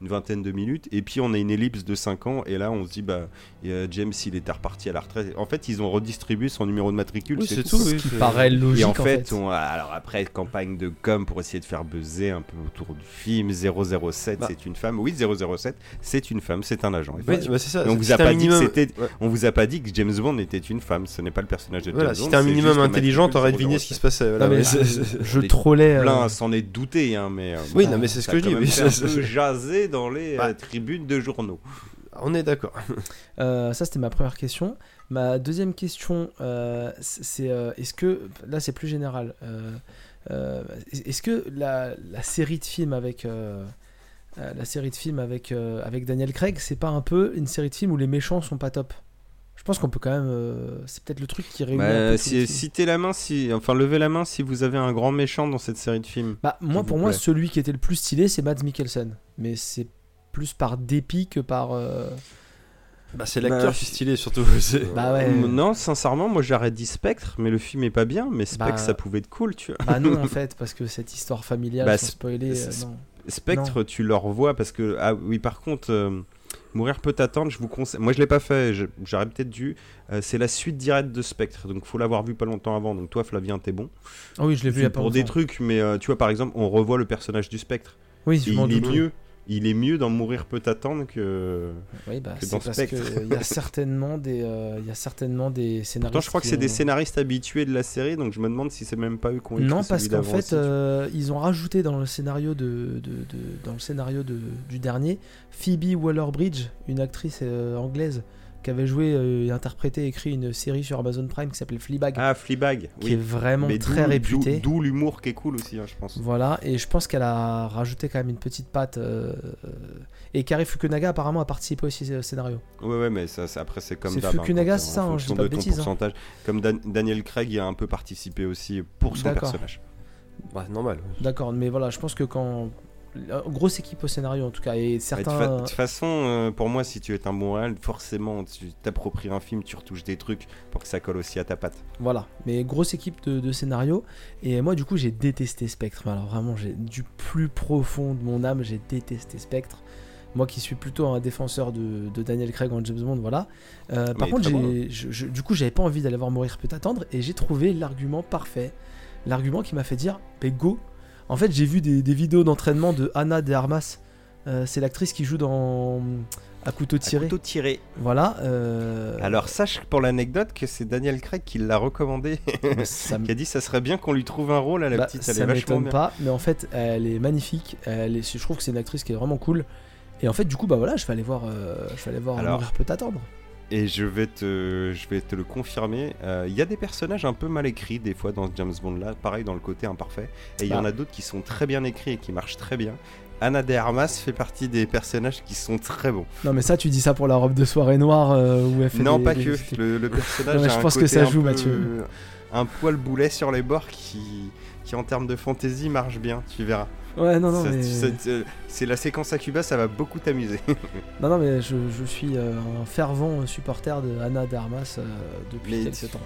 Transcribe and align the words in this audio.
une 0.00 0.08
vingtaine 0.08 0.42
de 0.42 0.52
minutes. 0.52 0.88
Et 0.92 1.02
puis 1.02 1.20
on 1.20 1.32
a 1.34 1.38
une 1.38 1.50
ellipse 1.50 1.84
de 1.84 1.94
5 1.94 2.26
ans. 2.26 2.42
Et 2.46 2.58
là, 2.58 2.70
on 2.70 2.84
se 2.84 2.90
dit, 2.90 3.02
bah, 3.02 3.28
euh, 3.66 3.86
James, 3.90 4.12
il 4.26 4.34
était 4.36 4.52
reparti 4.52 4.88
à 4.88 4.92
la 4.92 5.00
retraite. 5.00 5.32
En 5.36 5.46
fait, 5.46 5.68
ils 5.68 5.82
ont 5.82 5.90
redistribué 5.90 6.48
son 6.48 6.66
numéro 6.66 6.90
de 6.90 6.96
matricule. 6.96 7.38
Oui, 7.40 7.46
c'est 7.48 7.62
tout. 7.64 7.78
Ce 7.78 7.90
oui, 7.90 7.96
qui 7.96 8.08
paraît 8.08 8.50
logique 8.50 8.82
Et 8.82 8.84
en 8.84 8.90
en 8.90 8.94
fait, 8.94 9.28
fait. 9.28 9.32
on- 9.32 9.50
alors 9.50 9.92
après, 9.92 10.24
campagne 10.24 10.76
de 10.76 10.90
com 11.02 11.26
pour 11.26 11.40
essayer 11.40 11.60
de 11.60 11.64
faire 11.64 11.84
buzzer 11.84 12.30
un 12.30 12.42
peu 12.42 12.56
autour 12.66 12.94
du 12.94 13.04
film 13.04 13.50
007, 13.52 14.40
Bah. 14.40 14.46
c'est 14.48 14.66
une 14.66 14.76
femme. 14.76 14.98
Oui, 15.00 15.12
007, 15.16 15.76
c'est 16.00 16.30
une 16.30 16.40
femme, 16.40 16.62
c'est 16.62 16.84
un 16.84 16.94
agent. 16.94 17.14
Oui, 17.16 17.22
bah, 17.26 17.58
c'est 17.58 17.68
ça. 17.70 17.84
On 17.86 17.94
vous 17.94 18.04
si 18.04 18.12
a 18.12 18.18
pas 18.18 18.26
dit 18.34 18.34
que 18.34 18.52
minimum- 18.52 18.62
c'était- 18.62 19.00
Ouais. 19.00 19.08
On 19.20 19.28
vous 19.28 19.44
a 19.44 19.52
pas 19.52 19.66
dit 19.66 19.80
que 19.82 19.90
James 19.92 20.14
Bond 20.14 20.38
était 20.38 20.58
une 20.58 20.80
femme, 20.80 21.06
ce 21.06 21.20
n'est 21.22 21.30
pas 21.30 21.40
le 21.40 21.46
personnage 21.46 21.82
de 21.82 21.92
Voilà, 21.92 22.08
James 22.08 22.14
si 22.16 22.22
Bond. 22.22 22.30
t'es 22.30 22.36
un 22.36 22.42
minimum 22.42 22.78
intelligent, 22.78 23.28
t'aurais 23.28 23.52
deviné 23.52 23.78
ce 23.78 23.84
007. 23.84 23.88
qui 23.88 23.94
se 23.94 24.00
passait. 24.00 24.30
Voilà, 24.30 24.48
Non, 24.48 24.54
mais 24.56 24.62
je, 25.22 25.40
trollais. 25.40 25.96
euh, 25.96 26.02
plein 26.02 26.28
s'en 26.28 26.52
est 26.52 26.62
douté, 26.62 27.16
hein, 27.16 27.30
mais. 27.30 27.54
euh, 27.54 27.58
Oui, 27.74 27.84
bon, 27.86 27.92
non, 27.92 27.98
mais 27.98 28.08
c'est 28.08 28.20
ce 28.20 28.28
que 28.28 28.38
je 28.38 28.42
dis, 28.44 28.54
même 28.54 28.64
dans 29.88 30.08
les 30.10 30.34
euh, 30.34 30.38
Bah. 30.38 30.54
tribunes 30.54 31.06
de 31.06 31.20
journaux. 31.20 31.60
On 32.20 32.34
est 32.34 32.42
d'accord. 32.42 32.72
euh, 33.38 33.72
ça, 33.72 33.84
c'était 33.84 33.98
ma 33.98 34.10
première 34.10 34.36
question. 34.36 34.76
Ma 35.10 35.38
deuxième 35.38 35.72
question, 35.74 36.30
euh, 36.40 36.92
c'est 37.00 37.50
euh, 37.50 37.72
est-ce 37.76 37.94
que 37.94 38.28
là 38.46 38.60
c'est 38.60 38.72
plus 38.72 38.88
général. 38.88 39.34
euh, 39.42 39.72
euh, 40.30 40.62
est-ce 40.92 41.22
que 41.22 41.44
la, 41.50 41.94
la 42.10 42.22
série 42.22 42.58
de 42.58 42.64
films 42.64 42.92
avec 42.92 43.24
euh, 43.24 43.64
euh, 44.38 44.52
la 44.54 44.64
série 44.64 44.90
de 44.90 44.96
films 44.96 45.18
avec 45.20 45.52
euh, 45.52 45.82
avec 45.84 46.04
Daniel 46.04 46.32
Craig, 46.32 46.58
c'est 46.58 46.76
pas 46.78 46.88
un 46.88 47.00
peu 47.00 47.32
une 47.36 47.46
série 47.46 47.70
de 47.70 47.74
films 47.74 47.92
où 47.92 47.96
les 47.96 48.06
méchants 48.08 48.42
sont 48.42 48.58
pas 48.58 48.70
top? 48.70 48.92
Pense 49.68 49.78
qu'on 49.78 49.88
peut 49.88 50.00
quand 50.00 50.10
même. 50.10 50.26
euh, 50.28 50.78
c'est 50.86 51.04
peut-être 51.04 51.20
le 51.20 51.26
truc 51.28 51.48
qui 51.48 51.62
réunit. 51.62 51.82
un 51.82 52.10
Bah, 52.10 52.18
si, 52.18 52.46
citez 52.48 52.84
la 52.86 52.98
main, 52.98 53.12
si, 53.12 53.50
enfin 53.52 53.74
levez 53.74 53.98
la 53.98 54.08
main 54.08 54.24
si 54.24 54.42
vous 54.42 54.64
avez 54.64 54.78
un 54.78 54.92
grand 54.92 55.12
méchant 55.12 55.46
dans 55.46 55.58
cette 55.58 55.76
série 55.76 56.00
de 56.00 56.06
films. 56.06 56.36
Bah, 56.42 56.56
moi, 56.60 56.82
pour 56.82 56.98
moi, 56.98 57.10
plaît. 57.10 57.18
celui 57.18 57.48
qui 57.50 57.60
était 57.60 57.72
le 57.72 57.78
plus 57.78 57.94
stylé, 57.96 58.26
c'est 58.28 58.42
Mads 58.42 58.64
Mikkelsen. 58.64 59.16
Mais 59.38 59.54
c'est 59.54 59.86
plus 60.32 60.52
par 60.52 60.76
dépit 60.78 61.26
que 61.28 61.40
par. 61.40 61.72
euh, 61.72 62.08
Bah, 63.14 63.24
c'est 63.26 63.40
l'acteur 63.40 63.70
Bah, 63.70 63.76
qui 63.76 63.84
est 63.84 63.88
stylé 63.88 64.16
surtout. 64.16 64.44
c'est- 64.60 64.92
Bah 64.94 65.12
ouais. 65.12 65.30
Non, 65.32 65.72
sincèrement, 65.74 66.28
moi 66.28 66.42
j'aurais 66.42 66.70
dit 66.70 66.86
Spectre, 66.86 67.36
mais 67.38 67.50
le 67.50 67.58
film 67.58 67.84
est 67.84 67.90
pas 67.90 68.04
bien. 68.04 68.28
Mais 68.30 68.44
Spectre, 68.46 68.72
Bah, 68.74 68.78
ça 68.78 68.94
pouvait 68.94 69.18
être 69.20 69.28
cool, 69.30 69.54
tu 69.54 69.72
vois. 69.72 69.78
Bah 69.86 70.00
non, 70.00 70.20
en 70.22 70.26
fait, 70.28 70.54
parce 70.56 70.74
que 70.74 70.86
cette 70.86 71.14
histoire 71.14 71.44
familiale, 71.44 71.86
Bah, 71.86 71.96
sans 71.96 72.06
c'est- 72.06 72.12
spoiler, 72.12 72.58
euh, 72.66 72.70
non. 72.82 72.96
Spectre, 73.28 73.82
tu 73.82 74.02
le 74.02 74.14
revois 74.14 74.54
parce 74.54 74.72
que 74.72 74.96
ah 75.00 75.14
oui, 75.14 75.38
par 75.38 75.60
contre, 75.60 75.90
euh, 75.92 76.20
mourir 76.78 77.00
peut 77.00 77.14
attendre. 77.18 77.50
Je 77.50 77.58
vous 77.58 77.68
conseille. 77.68 78.00
Moi, 78.00 78.12
je 78.12 78.18
l'ai 78.18 78.26
pas 78.26 78.40
fait. 78.40 78.72
J'aurais 79.04 79.26
peut-être 79.26 79.50
dû. 79.50 79.76
Euh, 80.10 80.20
c'est 80.22 80.38
la 80.38 80.48
suite 80.48 80.76
directe 80.78 81.12
de 81.12 81.20
Spectre, 81.20 81.68
donc 81.68 81.84
faut 81.84 81.98
l'avoir 81.98 82.24
vu 82.24 82.34
pas 82.34 82.46
longtemps 82.46 82.74
avant. 82.74 82.94
Donc 82.94 83.10
toi, 83.10 83.24
Flavien, 83.24 83.58
t'es 83.58 83.72
bon. 83.72 83.90
Ah 84.38 84.46
oui, 84.46 84.56
je 84.56 84.64
l'ai 84.64 84.70
vu 84.70 84.80
il 84.80 84.82
y 84.84 84.86
a 84.86 84.90
pas 84.90 85.00
pour 85.00 85.10
des 85.10 85.24
trucs, 85.24 85.60
mais 85.60 85.80
euh, 85.80 85.98
tu 85.98 86.06
vois, 86.06 86.16
par 86.16 86.30
exemple, 86.30 86.52
on 86.54 86.70
revoit 86.70 86.96
le 86.96 87.04
personnage 87.04 87.48
du 87.48 87.58
Spectre. 87.58 87.96
Oui, 88.26 88.38
je 88.44 88.52
m'en 88.52 88.66
il 88.66 88.76
est 88.76 88.80
doute. 88.80 88.94
mieux. 88.94 89.12
Il 89.50 89.66
est 89.66 89.72
mieux 89.74 89.96
dans 89.96 90.10
Mourir 90.10 90.44
peut 90.44 90.60
attendre 90.66 91.06
que. 91.06 91.70
Oui, 92.06 92.20
bah, 92.20 92.34
que 92.38 92.44
c'est 92.44 92.50
dans 92.52 92.58
parce 92.60 92.76
Spectre. 92.76 92.96
qu'il 93.14 93.28
y 93.28 93.34
a 93.34 93.42
certainement 93.42 94.18
des, 94.18 94.42
euh, 94.42 94.76
il 94.80 94.86
y 94.86 94.90
a 94.90 94.94
certainement 94.94 95.50
des 95.50 95.84
scénaristes. 95.84 96.02
Pourtant, 96.02 96.20
je 96.20 96.28
crois 96.28 96.40
que 96.42 96.46
c'est 96.46 96.58
des 96.58 96.68
scénaristes 96.68 97.16
habitués 97.16 97.64
de 97.64 97.72
la 97.72 97.82
série, 97.82 98.16
donc 98.16 98.32
je 98.34 98.40
me 98.40 98.48
demande 98.48 98.70
si 98.70 98.84
c'est 98.84 98.96
même 98.96 99.16
pas 99.18 99.30
eux 99.32 99.40
qui 99.40 99.52
ont 99.52 99.56
écrit 99.58 99.68
Non, 99.68 99.82
parce 99.82 100.06
qu'en 100.08 100.22
fait, 100.22 100.38
aussi, 100.38 100.54
euh, 100.54 101.08
ils 101.14 101.32
ont 101.32 101.38
rajouté 101.38 101.82
dans 101.82 101.98
le 101.98 102.04
scénario 102.06 102.52
de, 102.54 103.00
de- 103.02 103.24
de- 103.24 103.64
dans 103.64 103.72
le 103.72 103.78
scénario 103.78 104.22
de- 104.22 104.38
du 104.68 104.78
dernier 104.78 105.18
Phoebe 105.50 105.94
Waller-Bridge, 105.96 106.66
une 106.86 107.00
actrice 107.00 107.40
euh, 107.42 107.76
anglaise 107.76 108.22
qui 108.62 108.70
avait 108.70 108.86
joué 108.86 109.14
euh, 109.14 109.46
et 109.46 109.50
interprété, 109.50 110.06
écrit 110.06 110.32
une 110.32 110.52
série 110.52 110.82
sur 110.84 110.98
Amazon 110.98 111.26
Prime 111.28 111.50
qui 111.50 111.56
s'appelait 111.58 111.78
Fleabag, 111.78 112.14
Ah, 112.18 112.34
Fleabag. 112.34 112.90
qui 113.00 113.06
oui. 113.08 113.12
est 113.12 113.16
vraiment 113.16 113.66
Mais 113.68 113.78
très 113.78 114.04
réputée. 114.04 114.58
d'où- 114.60 114.80
l'humour 114.80 115.20
qui 115.22 115.28
est 115.30 115.34
cool 115.34 115.54
aussi, 115.56 115.78
hein, 115.78 115.84
je 115.86 115.94
pense. 115.98 116.18
Voilà, 116.18 116.58
et 116.62 116.76
je 116.78 116.88
pense 116.88 117.06
qu'elle 117.06 117.22
a 117.22 117.68
rajouté 117.68 118.08
quand 118.08 118.18
même 118.18 118.30
une 118.30 118.36
petite 118.38 118.68
patte. 118.68 118.98
euh, 118.98 119.32
et 120.34 120.44
Kari 120.44 120.64
Fukunaga 120.64 121.10
apparemment 121.10 121.40
a 121.40 121.44
participé 121.44 121.86
aussi 121.86 122.14
au 122.14 122.22
scénario. 122.22 122.58
Ouais, 122.82 122.98
ouais, 123.00 123.10
mais 123.10 123.26
ça, 123.26 123.46
ça- 123.46 123.60
après, 123.62 123.80
c'est 123.80 123.96
comme 123.96 124.12
C'est 124.12 124.20
d'hab, 124.20 124.34
hein, 124.34 124.38
Fukunaga, 124.40 124.78
c'est 124.78 124.90
ça, 124.94 125.04
hein, 125.04 125.18
je 125.18 125.26
dis 125.26 125.34
pas 125.34 125.42
de 125.44 125.48
ton 125.48 125.56
bêtises, 125.56 125.80
hein. 125.80 125.96
Comme 126.44 126.60
Dan- 126.60 126.80
Daniel 126.84 127.22
Craig 127.22 127.50
y 127.50 127.58
a 127.58 127.64
un 127.66 127.74
peu 127.74 127.86
participé 127.86 128.44
aussi 128.44 128.82
pour 128.98 129.16
son 129.16 129.32
personnage. 129.32 129.80
Bah, 130.54 130.66
normal. 130.70 130.98
D'accord, 131.20 131.52
mais 131.52 131.68
voilà, 131.68 131.90
je 131.90 131.98
pense 131.98 132.14
que 132.14 132.24
quand. 132.24 132.70
Grosse 133.46 133.78
équipe 133.80 134.04
au 134.04 134.08
scénario 134.08 134.44
en 134.44 134.50
tout 134.50 134.62
cas, 134.62 134.74
et 134.76 134.94
De 134.96 135.02
certains. 135.02 135.30
fa- 135.38 135.48
de 135.48 135.58
toute 135.60 135.70
façon, 135.70 136.06
euh, 136.06 136.50
pour 136.50 136.68
moi, 136.68 136.84
si 136.84 137.00
tu 137.00 137.14
es 137.14 137.26
un 137.26 137.32
bon 137.32 137.54
réal, 137.54 137.74
forcément, 137.80 138.44
tu 138.44 138.66
t'appropries 138.82 139.28
un 139.30 139.40
film, 139.40 139.62
tu 139.64 139.76
retouches 139.76 140.04
des 140.04 140.16
trucs 140.16 140.46
pour 140.70 140.80
que 140.82 140.86
ça 140.88 141.00
colle 141.00 141.16
aussi 141.16 141.38
à 141.38 141.44
ta 141.44 141.56
patte. 141.56 141.76
Voilà, 142.00 142.26
mais 142.46 142.62
grosse 142.64 142.94
équipe 142.94 143.22
de, 143.24 143.40
de 143.40 143.52
scénario. 143.52 144.04
Et 144.42 144.60
moi, 144.60 144.74
du 144.74 144.84
coup, 144.84 144.96
j'ai 144.96 145.10
détesté 145.10 145.68
Spectre. 145.68 146.06
Alors, 146.08 146.26
vraiment, 146.26 146.54
j'ai 146.56 146.72
du 146.74 147.02
plus 147.02 147.48
profond 147.48 148.14
de 148.14 148.22
mon 148.22 148.44
âme, 148.44 148.62
j'ai 148.62 148.80
détesté 148.88 149.38
Spectre. 149.38 149.82
Moi 150.34 150.46
qui 150.46 150.60
suis 150.60 150.74
plutôt 150.74 151.06
un 151.08 151.20
défenseur 151.20 151.72
de, 151.72 152.10
de 152.14 152.22
Daniel 152.22 152.52
Craig 152.52 152.70
en 152.70 152.84
James 152.84 153.00
Bond, 153.00 153.16
voilà. 153.16 153.48
Euh, 153.90 154.12
par 154.12 154.28
contre, 154.28 154.50
bon. 154.50 154.84
je- 154.90 155.10
je- 155.10 155.26
du 155.26 155.42
coup, 155.42 155.54
j'avais 155.54 155.70
pas 155.70 155.82
envie 155.82 156.02
d'aller 156.02 156.18
voir 156.18 156.30
Mourir 156.30 156.58
peut 156.58 156.68
attendre. 156.70 157.06
Et 157.12 157.22
j'ai 157.22 157.32
trouvé 157.32 157.72
l'argument 157.72 158.22
parfait. 158.22 158.72
L'argument 159.26 159.62
qui 159.62 159.74
m'a 159.74 159.84
fait 159.84 159.96
dire, 159.96 160.20
mais 160.42 160.50
go. 160.50 160.78
En 161.28 161.36
fait, 161.36 161.52
j'ai 161.52 161.64
vu 161.66 161.80
des, 161.80 162.02
des 162.02 162.14
vidéos 162.14 162.44
d'entraînement 162.44 162.92
de 162.92 163.10
Anna 163.14 163.42
de 163.42 163.52
Armas. 163.52 163.98
Euh, 164.46 164.64
c'est 164.66 164.80
l'actrice 164.80 165.12
qui 165.12 165.24
joue 165.24 165.36
dans 165.36 166.00
À 166.64 166.72
couteau 166.72 166.96
À 166.96 166.98
tiré. 167.00 167.26
couteau 167.26 167.38
tiré. 167.38 167.80
Voilà. 167.98 168.36
euh, 168.40 169.18
Alors, 169.20 169.48
sache 169.48 169.80
pour 169.90 170.00
l'anecdote 170.00 170.52
que 170.54 170.66
c'est 170.66 170.86
Daniel 170.86 171.20
Craig 171.20 171.42
qui 171.44 171.58
l'a 171.58 171.76
recommandé, 171.76 172.38
ça 172.84 173.18
qui 173.18 173.30
a 173.30 173.34
dit 173.34 173.44
ça 173.44 173.60
serait 173.60 173.80
bien 173.82 173.98
qu'on 173.98 174.12
lui 174.14 174.24
trouve 174.24 174.50
un 174.52 174.58
rôle 174.58 174.84
à 174.84 174.88
la 174.88 174.96
Bah, 174.96 175.06
petite. 175.06 175.28
Elle 175.28 175.34
ça 175.34 175.42
est 175.42 175.46
vachement 175.46 175.80
m'étonne 175.80 175.92
pas, 175.92 176.12
mais 176.20 176.30
en 176.30 176.38
fait, 176.38 176.66
elle 176.72 177.06
est 177.06 177.18
magnifique. 177.18 177.76
Elle 177.84 178.16
est, 178.16 178.32
je 178.36 178.42
trouve 178.42 178.56
que 178.56 178.62
c'est 178.62 178.70
une 178.70 178.78
actrice 178.78 179.04
qui 179.04 179.12
est 179.12 179.16
vraiment 179.16 179.36
cool. 179.36 179.64
Et 180.22 180.28
en 180.28 180.32
fait, 180.32 180.44
du 180.46 180.56
coup, 180.56 180.66
bah 180.66 180.76
voilà, 180.76 180.96
je 180.96 181.06
vais 181.06 181.12
aller 181.12 181.22
voir, 181.22 181.42
euh, 181.44 181.76
je 181.96 182.04
vais 182.04 182.10
aller 182.10 182.20
voir 182.20 182.38
Alors, 182.38 182.54
Mourir 182.54 182.72
peut 182.72 182.86
attendre. 182.88 183.20
Et 183.70 183.86
je 183.86 184.04
vais 184.04 184.26
te, 184.26 184.92
je 184.94 185.08
vais 185.10 185.20
te 185.20 185.36
le 185.36 185.44
confirmer. 185.44 186.14
euh, 186.24 186.46
Il 186.48 186.54
y 186.54 186.62
a 186.62 186.64
des 186.64 186.78
personnages 186.78 187.24
un 187.26 187.34
peu 187.34 187.48
mal 187.48 187.66
écrits 187.66 187.98
des 187.98 188.14
fois 188.14 188.32
dans 188.32 188.46
ce 188.46 188.52
James 188.56 188.72
Bond 188.82 188.94
là, 188.96 189.12
pareil 189.20 189.44
dans 189.44 189.52
le 189.52 189.60
côté 189.60 189.86
imparfait. 189.86 190.30
Et 190.60 190.64
il 190.64 190.66
y 190.68 190.70
Bah. 190.70 190.78
en 190.80 190.84
a 190.86 190.92
d'autres 190.92 191.10
qui 191.10 191.20
sont 191.22 191.42
très 191.42 191.66
bien 191.66 191.84
écrits 191.84 192.12
et 192.12 192.16
qui 192.16 192.32
marchent 192.32 192.56
très 192.56 192.76
bien. 192.78 192.94
Anna 193.40 193.62
de 193.62 193.74
Armas 193.74 194.08
fait 194.24 194.32
partie 194.32 194.68
des 194.68 194.86
personnages 194.86 195.44
qui 195.44 195.54
sont 195.54 195.78
très 195.78 196.10
bons. 196.10 196.24
Non, 196.44 196.52
mais 196.54 196.62
ça, 196.62 196.76
tu 196.76 196.88
dis 196.88 197.00
ça 197.00 197.14
pour 197.14 197.28
la 197.28 197.36
robe 197.36 197.54
de 197.54 197.64
soirée 197.64 197.98
noire 197.98 198.32
euh, 198.32 198.64
où 198.66 198.82
elle 198.82 198.90
fait 198.90 199.02
Non, 199.02 199.18
des- 199.18 199.24
pas 199.24 199.34
des- 199.34 199.44
que. 199.44 199.76
Le, 199.76 199.98
le 199.98 200.08
personnage 200.08 200.56
Non, 200.56 200.62
mais 200.62 200.68
je 200.70 200.74
un 200.78 200.80
pense 200.80 200.96
que 200.96 201.06
ça 201.06 201.24
joue, 201.24 201.40
peu- 201.42 201.48
Mathieu. 201.50 202.04
Un 202.52 202.64
poil 202.64 202.96
boulet 202.96 203.28
sur 203.28 203.52
les 203.52 203.60
bords 203.62 203.86
qui, 203.88 204.50
qui 204.82 204.96
en 204.96 205.04
termes 205.04 205.26
de 205.26 205.36
fantaisie 205.36 205.88
marche 205.90 206.18
bien. 206.18 206.42
Tu 206.56 206.64
verras. 206.64 206.88
Ouais, 207.18 207.40
non, 207.40 207.50
non, 207.50 207.64
mais, 207.64 207.82
C'est 208.68 208.86
la 208.86 208.96
séquence 208.96 209.32
à 209.32 209.38
Cuba, 209.38 209.62
ça 209.62 209.76
va 209.76 209.86
beaucoup 209.86 210.18
t'amuser. 210.18 210.60
non, 211.20 211.28
non, 211.28 211.38
mais 211.38 211.60
je, 211.60 211.76
je 211.98 212.04
suis 212.04 212.36
euh, 212.36 212.52
un 212.80 212.84
fervent 212.84 213.46
supporter 213.46 214.00
de 214.02 214.20
Anna 214.20 214.46
Darmas 214.46 214.96
euh, 214.98 215.04
depuis 215.52 215.84
Mais 215.84 215.90
quelques 215.90 216.12
temps. 216.12 216.20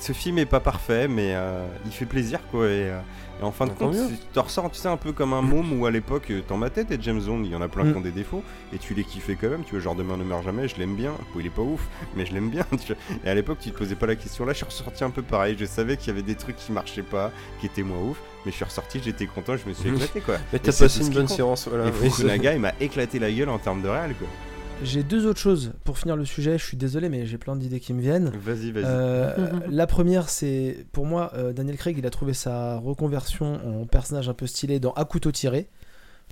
Ce 0.00 0.12
film 0.12 0.38
est 0.38 0.46
pas 0.46 0.60
parfait, 0.60 1.06
mais 1.06 1.34
euh, 1.34 1.64
il 1.86 1.92
fait 1.92 2.06
plaisir 2.06 2.40
quoi. 2.50 2.66
Et, 2.66 2.90
euh, 2.90 3.00
et 3.42 3.44
en 3.44 3.50
fin 3.52 3.66
de 3.66 3.70
Tant 3.72 3.90
compte, 3.90 3.96
tu 4.08 4.16
te 4.32 4.38
ressors, 4.38 4.70
tu 4.70 4.78
sais, 4.78 4.88
un 4.88 4.96
peu 4.96 5.12
comme 5.12 5.32
un 5.32 5.42
môme 5.42 5.78
où 5.78 5.84
à 5.86 5.90
l'époque, 5.90 6.30
euh, 6.30 6.40
dans 6.48 6.56
ma 6.56 6.70
tête, 6.70 6.90
et 6.92 6.98
James 7.02 7.20
Bond, 7.20 7.42
il 7.44 7.50
y 7.50 7.56
en 7.56 7.60
a 7.60 7.68
plein 7.68 7.84
Mm. 7.84 7.90
qui 7.92 7.98
ont 7.98 8.02
des 8.02 8.10
défauts, 8.12 8.42
et 8.72 8.78
tu 8.78 8.94
les 8.94 9.02
kiffais 9.04 9.34
quand 9.34 9.48
même. 9.50 9.64
Tu 9.64 9.72
vois, 9.72 9.80
genre 9.80 9.94
Demain 9.96 10.16
ne 10.16 10.24
meurt 10.24 10.44
jamais, 10.44 10.68
je 10.68 10.76
l'aime 10.78 10.94
bien. 10.94 11.12
Bon, 11.34 11.40
il 11.40 11.46
est 11.46 11.50
pas 11.50 11.62
ouf, 11.62 11.80
mais 12.16 12.24
je 12.24 12.32
l'aime 12.32 12.48
bien. 12.50 12.64
tu 12.80 12.94
vois. 12.94 12.96
Et 13.24 13.28
à 13.28 13.34
l'époque, 13.34 13.58
tu 13.60 13.70
te 13.72 13.76
posais 13.78 13.96
pas 13.96 14.06
la 14.06 14.14
question. 14.16 14.44
Là, 14.44 14.52
je 14.52 14.58
suis 14.58 14.64
ressorti 14.66 15.02
un 15.04 15.10
peu 15.10 15.22
pareil. 15.22 15.56
Je 15.58 15.64
savais 15.64 15.96
qu'il 15.96 16.08
y 16.08 16.10
avait 16.10 16.22
des 16.22 16.36
trucs 16.36 16.56
qui 16.56 16.70
marchaient 16.72 17.02
pas, 17.02 17.30
qui 17.60 17.66
étaient 17.66 17.82
moins 17.82 17.98
ouf, 18.00 18.18
mais 18.46 18.52
je 18.52 18.56
suis 18.56 18.64
ressorti, 18.64 19.00
j'étais 19.04 19.26
content, 19.26 19.56
je 19.56 19.68
me 19.68 19.74
suis 19.74 19.88
éclaté 19.94 20.20
quoi. 20.20 20.36
Mais 20.52 20.58
t'as 20.60 20.72
passé 20.72 21.00
une 21.04 21.12
bonne 21.12 21.28
séance. 21.28 21.66
Voilà. 21.68 21.88
Et 21.88 21.92
Fukunaga, 21.92 22.54
il 22.54 22.60
m'a 22.60 22.72
éclaté 22.80 23.18
la 23.18 23.30
gueule 23.32 23.48
en 23.48 23.58
termes 23.58 23.82
de 23.82 23.88
réel 23.88 24.14
quoi. 24.18 24.28
J'ai 24.84 25.02
deux 25.02 25.26
autres 25.26 25.38
choses 25.40 25.72
pour 25.84 25.98
finir 25.98 26.16
le 26.16 26.24
sujet. 26.24 26.58
Je 26.58 26.64
suis 26.64 26.76
désolé, 26.76 27.08
mais 27.08 27.26
j'ai 27.26 27.38
plein 27.38 27.56
d'idées 27.56 27.80
qui 27.80 27.92
me 27.92 28.00
viennent. 28.00 28.30
Vas-y, 28.30 28.70
vas-y. 28.72 28.84
Euh, 28.86 29.60
la 29.70 29.86
première, 29.86 30.28
c'est 30.28 30.86
pour 30.92 31.06
moi, 31.06 31.30
euh, 31.34 31.52
Daniel 31.52 31.76
Craig, 31.76 31.96
il 31.98 32.06
a 32.06 32.10
trouvé 32.10 32.34
sa 32.34 32.76
reconversion 32.78 33.82
en 33.82 33.86
personnage 33.86 34.28
un 34.28 34.34
peu 34.34 34.46
stylé 34.46 34.80
dans 34.80 34.92
À 34.92 35.04
couteau 35.04 35.32
tiré. 35.32 35.68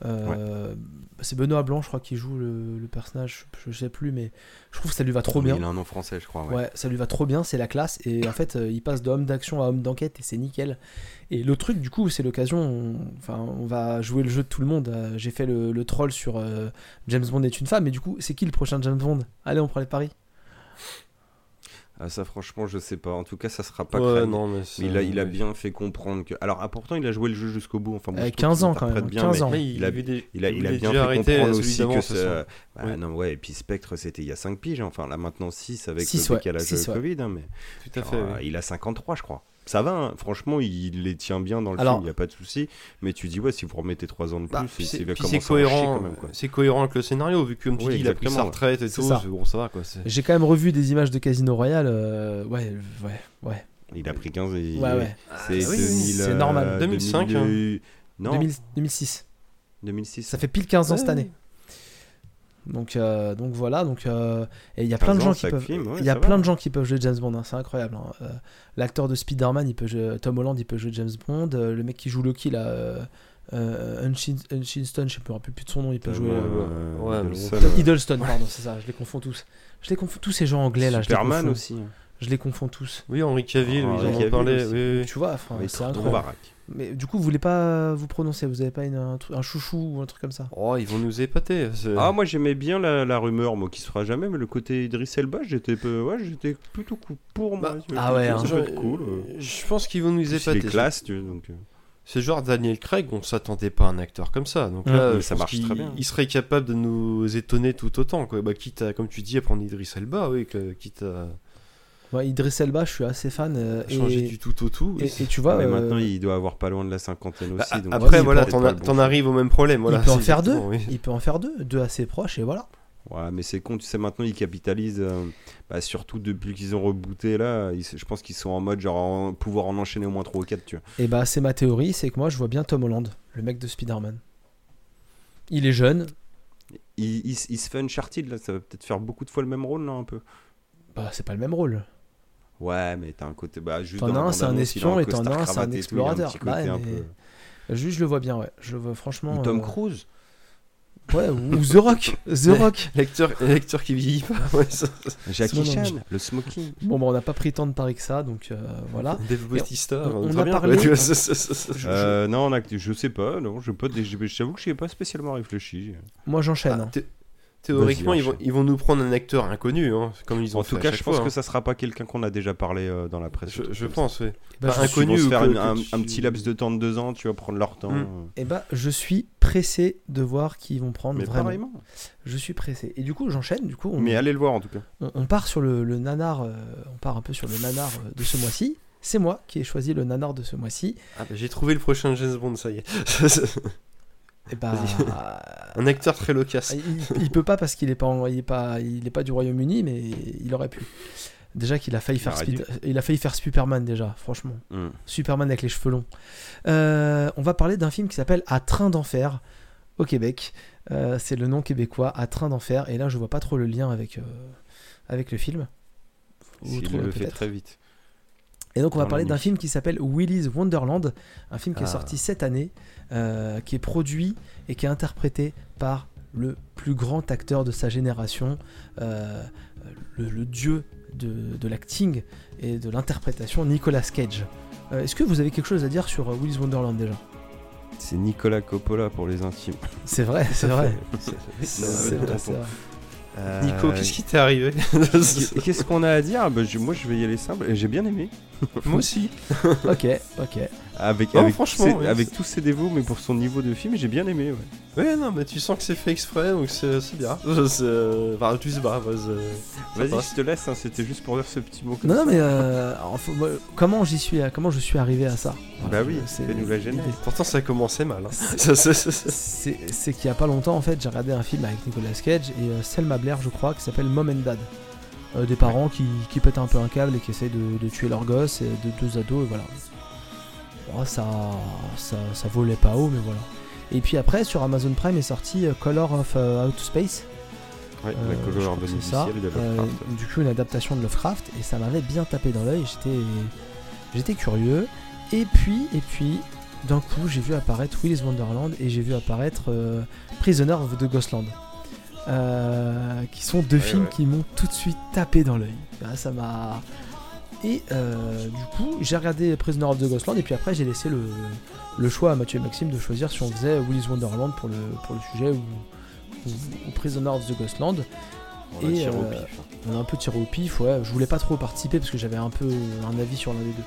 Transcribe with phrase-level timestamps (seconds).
[0.05, 0.74] Euh,
[1.20, 3.47] C'est Benoît Blanc, je crois, qui joue le, le personnage.
[3.64, 4.32] Je, je sais plus, mais
[4.72, 5.56] je trouve que ça lui va trop bien.
[5.56, 6.47] Il a un nom français, je crois.
[6.47, 6.55] Ouais.
[6.55, 7.98] Ouais, ça lui va trop bien, c'est la classe.
[8.06, 10.78] Et en fait, il passe de homme d'action à homme d'enquête et c'est nickel.
[11.32, 12.59] Et le truc, du coup, c'est l'occasion.
[12.59, 14.89] on- Enfin, on va jouer le jeu de tout le monde.
[14.89, 16.70] Euh, J'ai fait le, le troll sur euh,
[17.09, 17.85] James Bond est une femme.
[17.85, 19.20] Mais du coup, c'est qui le prochain James Bond?
[19.44, 20.11] Allez, on prend les paris.
[22.02, 23.11] Ah, ça, franchement, je sais pas.
[23.11, 24.28] En tout cas, ça sera pas Ouais, Craig.
[24.31, 26.32] non, mais Mais c'est- il a, il a bien fait comprendre que.
[26.40, 27.94] Alors, ah, pourtant, il a joué le jeu jusqu'au bout.
[27.94, 29.51] Enfin, bon, Euh, je trouve 15 qu'il ans, quand même, interprète bien, 15 mais ans.
[29.51, 31.94] Mais Il il a- des- Il a, il a bien fait arrêter comprendre celui aussi
[31.94, 32.47] que ça.
[32.74, 32.97] Bah, Ouais.
[32.97, 34.81] non, ouais, et puis Spectre, c'était il y a 5 piges.
[34.81, 36.97] Enfin, là, maintenant 6 avec Six, le ouais, six, de ouais.
[36.97, 37.16] Covid.
[37.20, 37.44] hein, mais
[37.85, 38.16] Tout à fait.
[38.16, 38.47] Oui.
[38.47, 39.44] il a 53, je crois.
[39.71, 40.15] Ça va, hein.
[40.17, 42.69] franchement, il les tient bien dans le Alors- film, il n'y a pas de souci.
[43.03, 45.05] Mais tu dis, ouais, si vous remettez 3 ans de plus, Bah, c'est- puis c'est
[45.05, 46.17] puis c'est cohérent, quand même.
[46.17, 46.29] Quoi.
[46.33, 48.43] c'est cohérent avec le scénario vu que comme tu Oui, dis, il a pris sa
[48.43, 49.03] retraite et tout.
[49.03, 49.23] ça.
[49.29, 49.85] Bon, ça va quoi.
[49.85, 51.87] c'est- J'ai quand même revu des images de Casino Royale.
[51.89, 52.73] euh, ouais,
[53.05, 53.65] ouais, ouais.
[53.95, 54.77] Il a pris 15 et.
[54.77, 55.17] Ouais, ouais.
[55.47, 56.67] C'est Ah, oui, 2000, c'est normal.
[56.67, 57.81] euh, 2005, 2000,
[58.19, 59.27] Non, 2000 2006.
[59.85, 60.23] 2006.
[60.25, 61.31] Ça fait pile 15 ans cette année.
[62.73, 65.51] Donc, euh, donc voilà, donc euh, et il y a plein de 15 gens qui
[65.51, 66.39] peuvent, film, ouais, il y a plein va.
[66.39, 67.97] de gens qui peuvent jouer James Bond, hein, c'est incroyable.
[67.97, 68.13] hein.
[68.23, 68.29] Euh,
[68.77, 71.51] L'acteur de Spider-Man, il peut jouer, Tom Holland, il peut jouer James Bond.
[71.55, 73.01] Euh, le mec qui joue Loki là, euh,
[73.53, 74.65] euh, Unchinston, je
[75.15, 76.31] sais plus, je me rappelle plus de son nom, il peut jouer.
[77.01, 77.23] ouais,
[77.77, 79.45] Hiddleston, pardon, c'est ça, je les confonds tous.
[79.83, 81.53] Je les confonds tous ces gens anglais là, je les Superman confonds.
[81.53, 81.77] aussi.
[82.21, 83.05] Je les confonds tous.
[83.09, 84.65] Oui, Henri Cavill, Ah, ils en ont parlé.
[84.67, 85.07] oui, oui.
[85.07, 86.13] Tu vois, enfin, c'est trop incroyable.
[86.13, 86.55] baraque.
[86.73, 90.01] Mais du coup, vous voulez pas vous prononcer, vous avez pas une- un, chouchou ou
[90.03, 90.49] un truc comme ça?
[90.57, 91.69] Oh, ils vont nous épater.
[91.75, 94.47] c'est- Ah, moi j'aimais bien la, la rumeur, moi qui se fera jamais, mais le
[94.47, 96.97] côté Idriss Elba, j'étais ouais, j'étais plutôt
[97.35, 97.77] pour moi.
[97.89, 98.41] Bah, ah ouais, hein.
[98.45, 99.01] être cool.
[99.01, 99.23] euh.
[99.41, 100.61] je pense qu'ils vont nous épater.
[100.61, 101.45] classe, tu donc.
[101.51, 101.55] euh.
[102.05, 104.69] C'est genre Daniel Craig, on s'attendait pas à un acteur comme ça.
[104.69, 105.93] Donc Ouais, là, ça marche très bien.
[105.97, 108.27] Il serait capable de nous étonner tout autant.
[108.27, 108.43] Quoi.
[108.43, 111.29] Bah, quitte à, comme tu dis, à prendre Idriss Elba, oui, que- quitte à
[112.12, 113.55] Ouais, Idriss Elba, je suis assez fan.
[113.57, 114.97] euh, changer et, du tout au tout.
[115.01, 117.57] et, et tu vois, mais euh, maintenant il doit avoir pas loin de la cinquantaine
[117.57, 117.81] Bah, aussi.
[117.82, 119.82] donc après, voilà, t'en a- bon arrives au même problème.
[119.82, 120.57] Voilà, il peut en faire deux.
[120.57, 120.85] oui.
[120.91, 122.69] Il peut en faire deux, deux assez proches et voilà.
[123.11, 125.24] Ouais, mais c'est con, tu sais, maintenant ils capitalisent, euh,
[125.70, 128.97] bah, surtout depuis qu'ils ont rebooté là, ils- je pense qu'ils sont en mode genre
[128.97, 130.85] en- pouvoir en enchaîner au moins 3 ou 4, tu vois.
[130.99, 133.59] Et bah, c'est ma théorie, c'est que moi, je vois bien Tom Holland, le mec
[133.59, 134.19] de Spider-Man.
[135.49, 136.07] Il est jeune,
[136.97, 139.49] Il, il- il se fait Uncharted là, ça va peut-être faire beaucoup de fois le
[139.49, 140.20] même rôle là un peu.
[140.95, 141.82] bah, c'est pas le même rôle.
[142.61, 143.61] Ouais, mais t'as un côté.
[143.61, 145.73] Bah, juste T'en as un, c'est un espion, et t'en as un, c'est un tout,
[145.73, 146.32] explorateur.
[146.32, 148.51] côté Bah, mais- peu- Juste, je le vois bien, ouais.
[148.61, 149.39] Je le vois franchement.
[149.39, 150.07] Ou Tom euh, Cruise
[151.15, 152.16] Ouais, ou The Rock.
[152.27, 152.91] The Rock.
[152.95, 154.57] L'acteur l'acteur qui vieillit pas.
[154.57, 154.87] Ouais, ça-
[155.31, 155.65] Jackie.
[155.65, 156.73] Chan, le smoking.
[156.82, 158.57] Bon, bah, on n'a pas pris tant de paris que ça, donc euh,
[158.93, 159.19] voilà.
[159.28, 160.03] Dave Bautista.
[160.07, 163.11] on- on on a bien, parlé- ça- ça- ça- Euh, non, on a- je sais
[163.11, 165.95] pas, non, je pas, je je t'avoue que j'y ai pas spécialement réfléchi.
[166.27, 166.81] Moi, j'enchaîne.
[166.81, 167.03] Ah, hein.
[167.62, 168.41] Thé- Théoriquement, ils vont, enchaîne.
[168.47, 170.93] ils vont nous prendre un acteur inconnu, hein, comme ils ont En fait tout cas,
[170.93, 171.31] je pense fois, que hein.
[171.31, 173.51] ça sera pas quelqu'un qu'on a déjà parlé euh, dans la presse.
[173.70, 174.28] Je, pense, oui.
[174.61, 174.82] Bah, ça.
[174.85, 176.70] Ils vont inconnu se faire que- une- que un, tu- un petit laps de temps
[176.70, 177.91] de deux ans, tu vas prendre leur temps.
[177.93, 177.99] Mm.
[177.99, 178.24] euh.
[178.37, 181.43] eh bah, je suis pressé de voir qui ils vont prendre Mais vraiment.
[181.45, 181.73] pareillement.
[182.27, 182.93] Je suis pressé.
[182.97, 183.66] Et du coup, j'enchaîne.
[183.66, 184.81] Du coup, on, Mais allez le voir en tout cas.
[185.01, 186.43] on, on part sur le, le nanar.
[186.43, 186.53] euh,
[186.95, 188.77] on part un peu sur le nanar euh, de ce mois-ci.
[189.03, 190.95] C'est moi qui ai choisi le nanar de ce mois-ci.
[191.19, 192.85] Ah, bah, J'ai trouvé le prochain James Bond, ça y est.
[194.52, 194.72] Et bah,
[195.77, 196.74] un acteur très loquace.
[196.74, 199.32] il, il peut pas parce qu'il est pas, il est pas, il est pas du
[199.32, 200.01] Royaume-Uni, mais
[200.40, 200.81] il aurait pu.
[201.55, 204.55] Déjà qu'il a failli Il faire, Speed- il a failli faire Superman déjà, franchement.
[204.70, 204.89] Mm.
[205.06, 206.05] Superman avec les cheveux longs.
[206.68, 209.40] Euh, on va parler d'un film qui s'appelle À Train d'enfer
[209.98, 210.52] au Québec.
[210.93, 212.89] Euh, c'est le nom québécois, À Train d'enfer.
[212.89, 214.22] Et là, je vois pas trop le lien avec, euh,
[215.09, 215.66] avec le film.
[216.62, 217.78] Vous Il trouvez le fait très vite.
[218.77, 221.12] Et donc, on va parler d'un film qui s'appelle Willy's Wonderland,
[221.51, 221.90] un film qui est Ah.
[221.90, 222.70] sorti cette année,
[223.12, 224.35] euh, qui est produit
[224.69, 228.59] et qui est interprété par le plus grand acteur de sa génération,
[229.01, 229.43] euh,
[230.16, 230.85] le, le dieu
[231.15, 232.23] de, de l'acting
[232.61, 234.45] et de l'interprétation, Nicolas Cage.
[234.93, 237.15] Euh, Est-ce que vous avez quelque chose à dire sur Willy's Wonderland déjà?
[237.99, 239.74] C'est Nicolas Coppola pour les intimes.
[240.05, 240.97] C'est vrai, c'est vrai.
[241.19, 241.32] C'est-
[241.62, 242.66] C'est c'est- vrai, c'est vrai.
[243.39, 244.73] Euh, Nico, qu'est-ce qui t'est arrivé?
[244.73, 246.51] qu'est- Qu'est-ce qu'on a à dire?
[246.51, 247.66] Bah, je- Moi, je vais y aller simple.
[247.70, 248.28] Et J'ai bien aimé.
[248.85, 249.31] Moi aussi.
[249.89, 250.07] Ok,
[250.39, 250.59] ok.
[251.02, 253.62] Avec, Non, avec, franchement, tous ses- oui, avec tous ses défauts, mais pour son niveau
[253.62, 254.52] de film, j'ai bien aimé.
[254.97, 255.02] Ouais.
[255.05, 257.39] Ouais, non, mais tu sens que c'est fait exprès, donc c'est c'est bien.
[257.68, 260.68] C'est- Enfin, tu sais pas, Vas-y, je te laisse.
[260.68, 261.97] hein, C'était juste pour dire ce petit mot.
[261.97, 262.24] comme Non, ça.
[262.27, 263.32] mais euh, enfin,
[263.77, 265.55] comment j'y suis, comment je suis arrivé à ça?
[265.82, 266.98] Voilà, Bah oui, c'est fais-nous la l'idée.
[267.24, 268.22] Pourtant, ça commençait mal.
[268.27, 268.31] hein.
[268.31, 272.51] C'est- qu'il y a pas longtemps en fait j'ai regardé un film avec Nicolas Cage
[272.51, 274.59] et euh, Selma Blair je crois qui s'appelle Mom and Dad.
[275.36, 277.89] Euh, des parents qui, qui pètent un peu un câble et qui essayent de, de
[277.89, 279.62] tuer leur gosse et de deux ados et voilà.
[280.93, 281.25] Bon, ça,
[281.97, 283.39] ça, ça volait pas haut mais voilà.
[283.93, 287.25] Et puis après sur Amazon Prime est sorti euh, Color of euh, Outer Space.
[288.05, 289.77] Ouais, Euh, la couleur du ciel de Euh,
[290.17, 292.85] du coup une adaptation de Lovecraft et ça m'avait bien tapé dans l'œil.
[292.87, 293.17] J'étais,
[294.15, 294.87] j'étais curieux.
[295.33, 296.41] Et puis, et puis,
[296.89, 300.03] d'un coup, j'ai vu apparaître Willy's Wonderland et j'ai vu apparaître euh,
[300.41, 301.45] Prisoner of the Ghostland.
[302.29, 304.09] Euh, qui sont deux Ouais, films ouais.
[304.11, 305.75] qui m'ont tout de suite tapé dans l'œil.
[306.05, 306.81] Ah, ça m'a.
[307.62, 311.09] Et euh, du coup, j'ai regardé Prisoner of the Ghostland et puis après, j'ai laissé
[311.11, 311.20] le,
[311.99, 314.77] le choix à Mathieu et Maxime de choisir si on faisait Willy's Wonderland pour le,
[315.05, 315.62] pour le sujet ou,
[316.47, 316.51] ou,
[316.89, 317.97] ou Prisoner of the Ghostland.
[318.81, 319.61] On au euh, pif.
[319.91, 321.01] On a un peu tiré au pif, ouais.
[321.03, 322.70] Je voulais pas trop participer parce que j'avais un peu
[323.05, 323.82] un avis sur l'un des deux.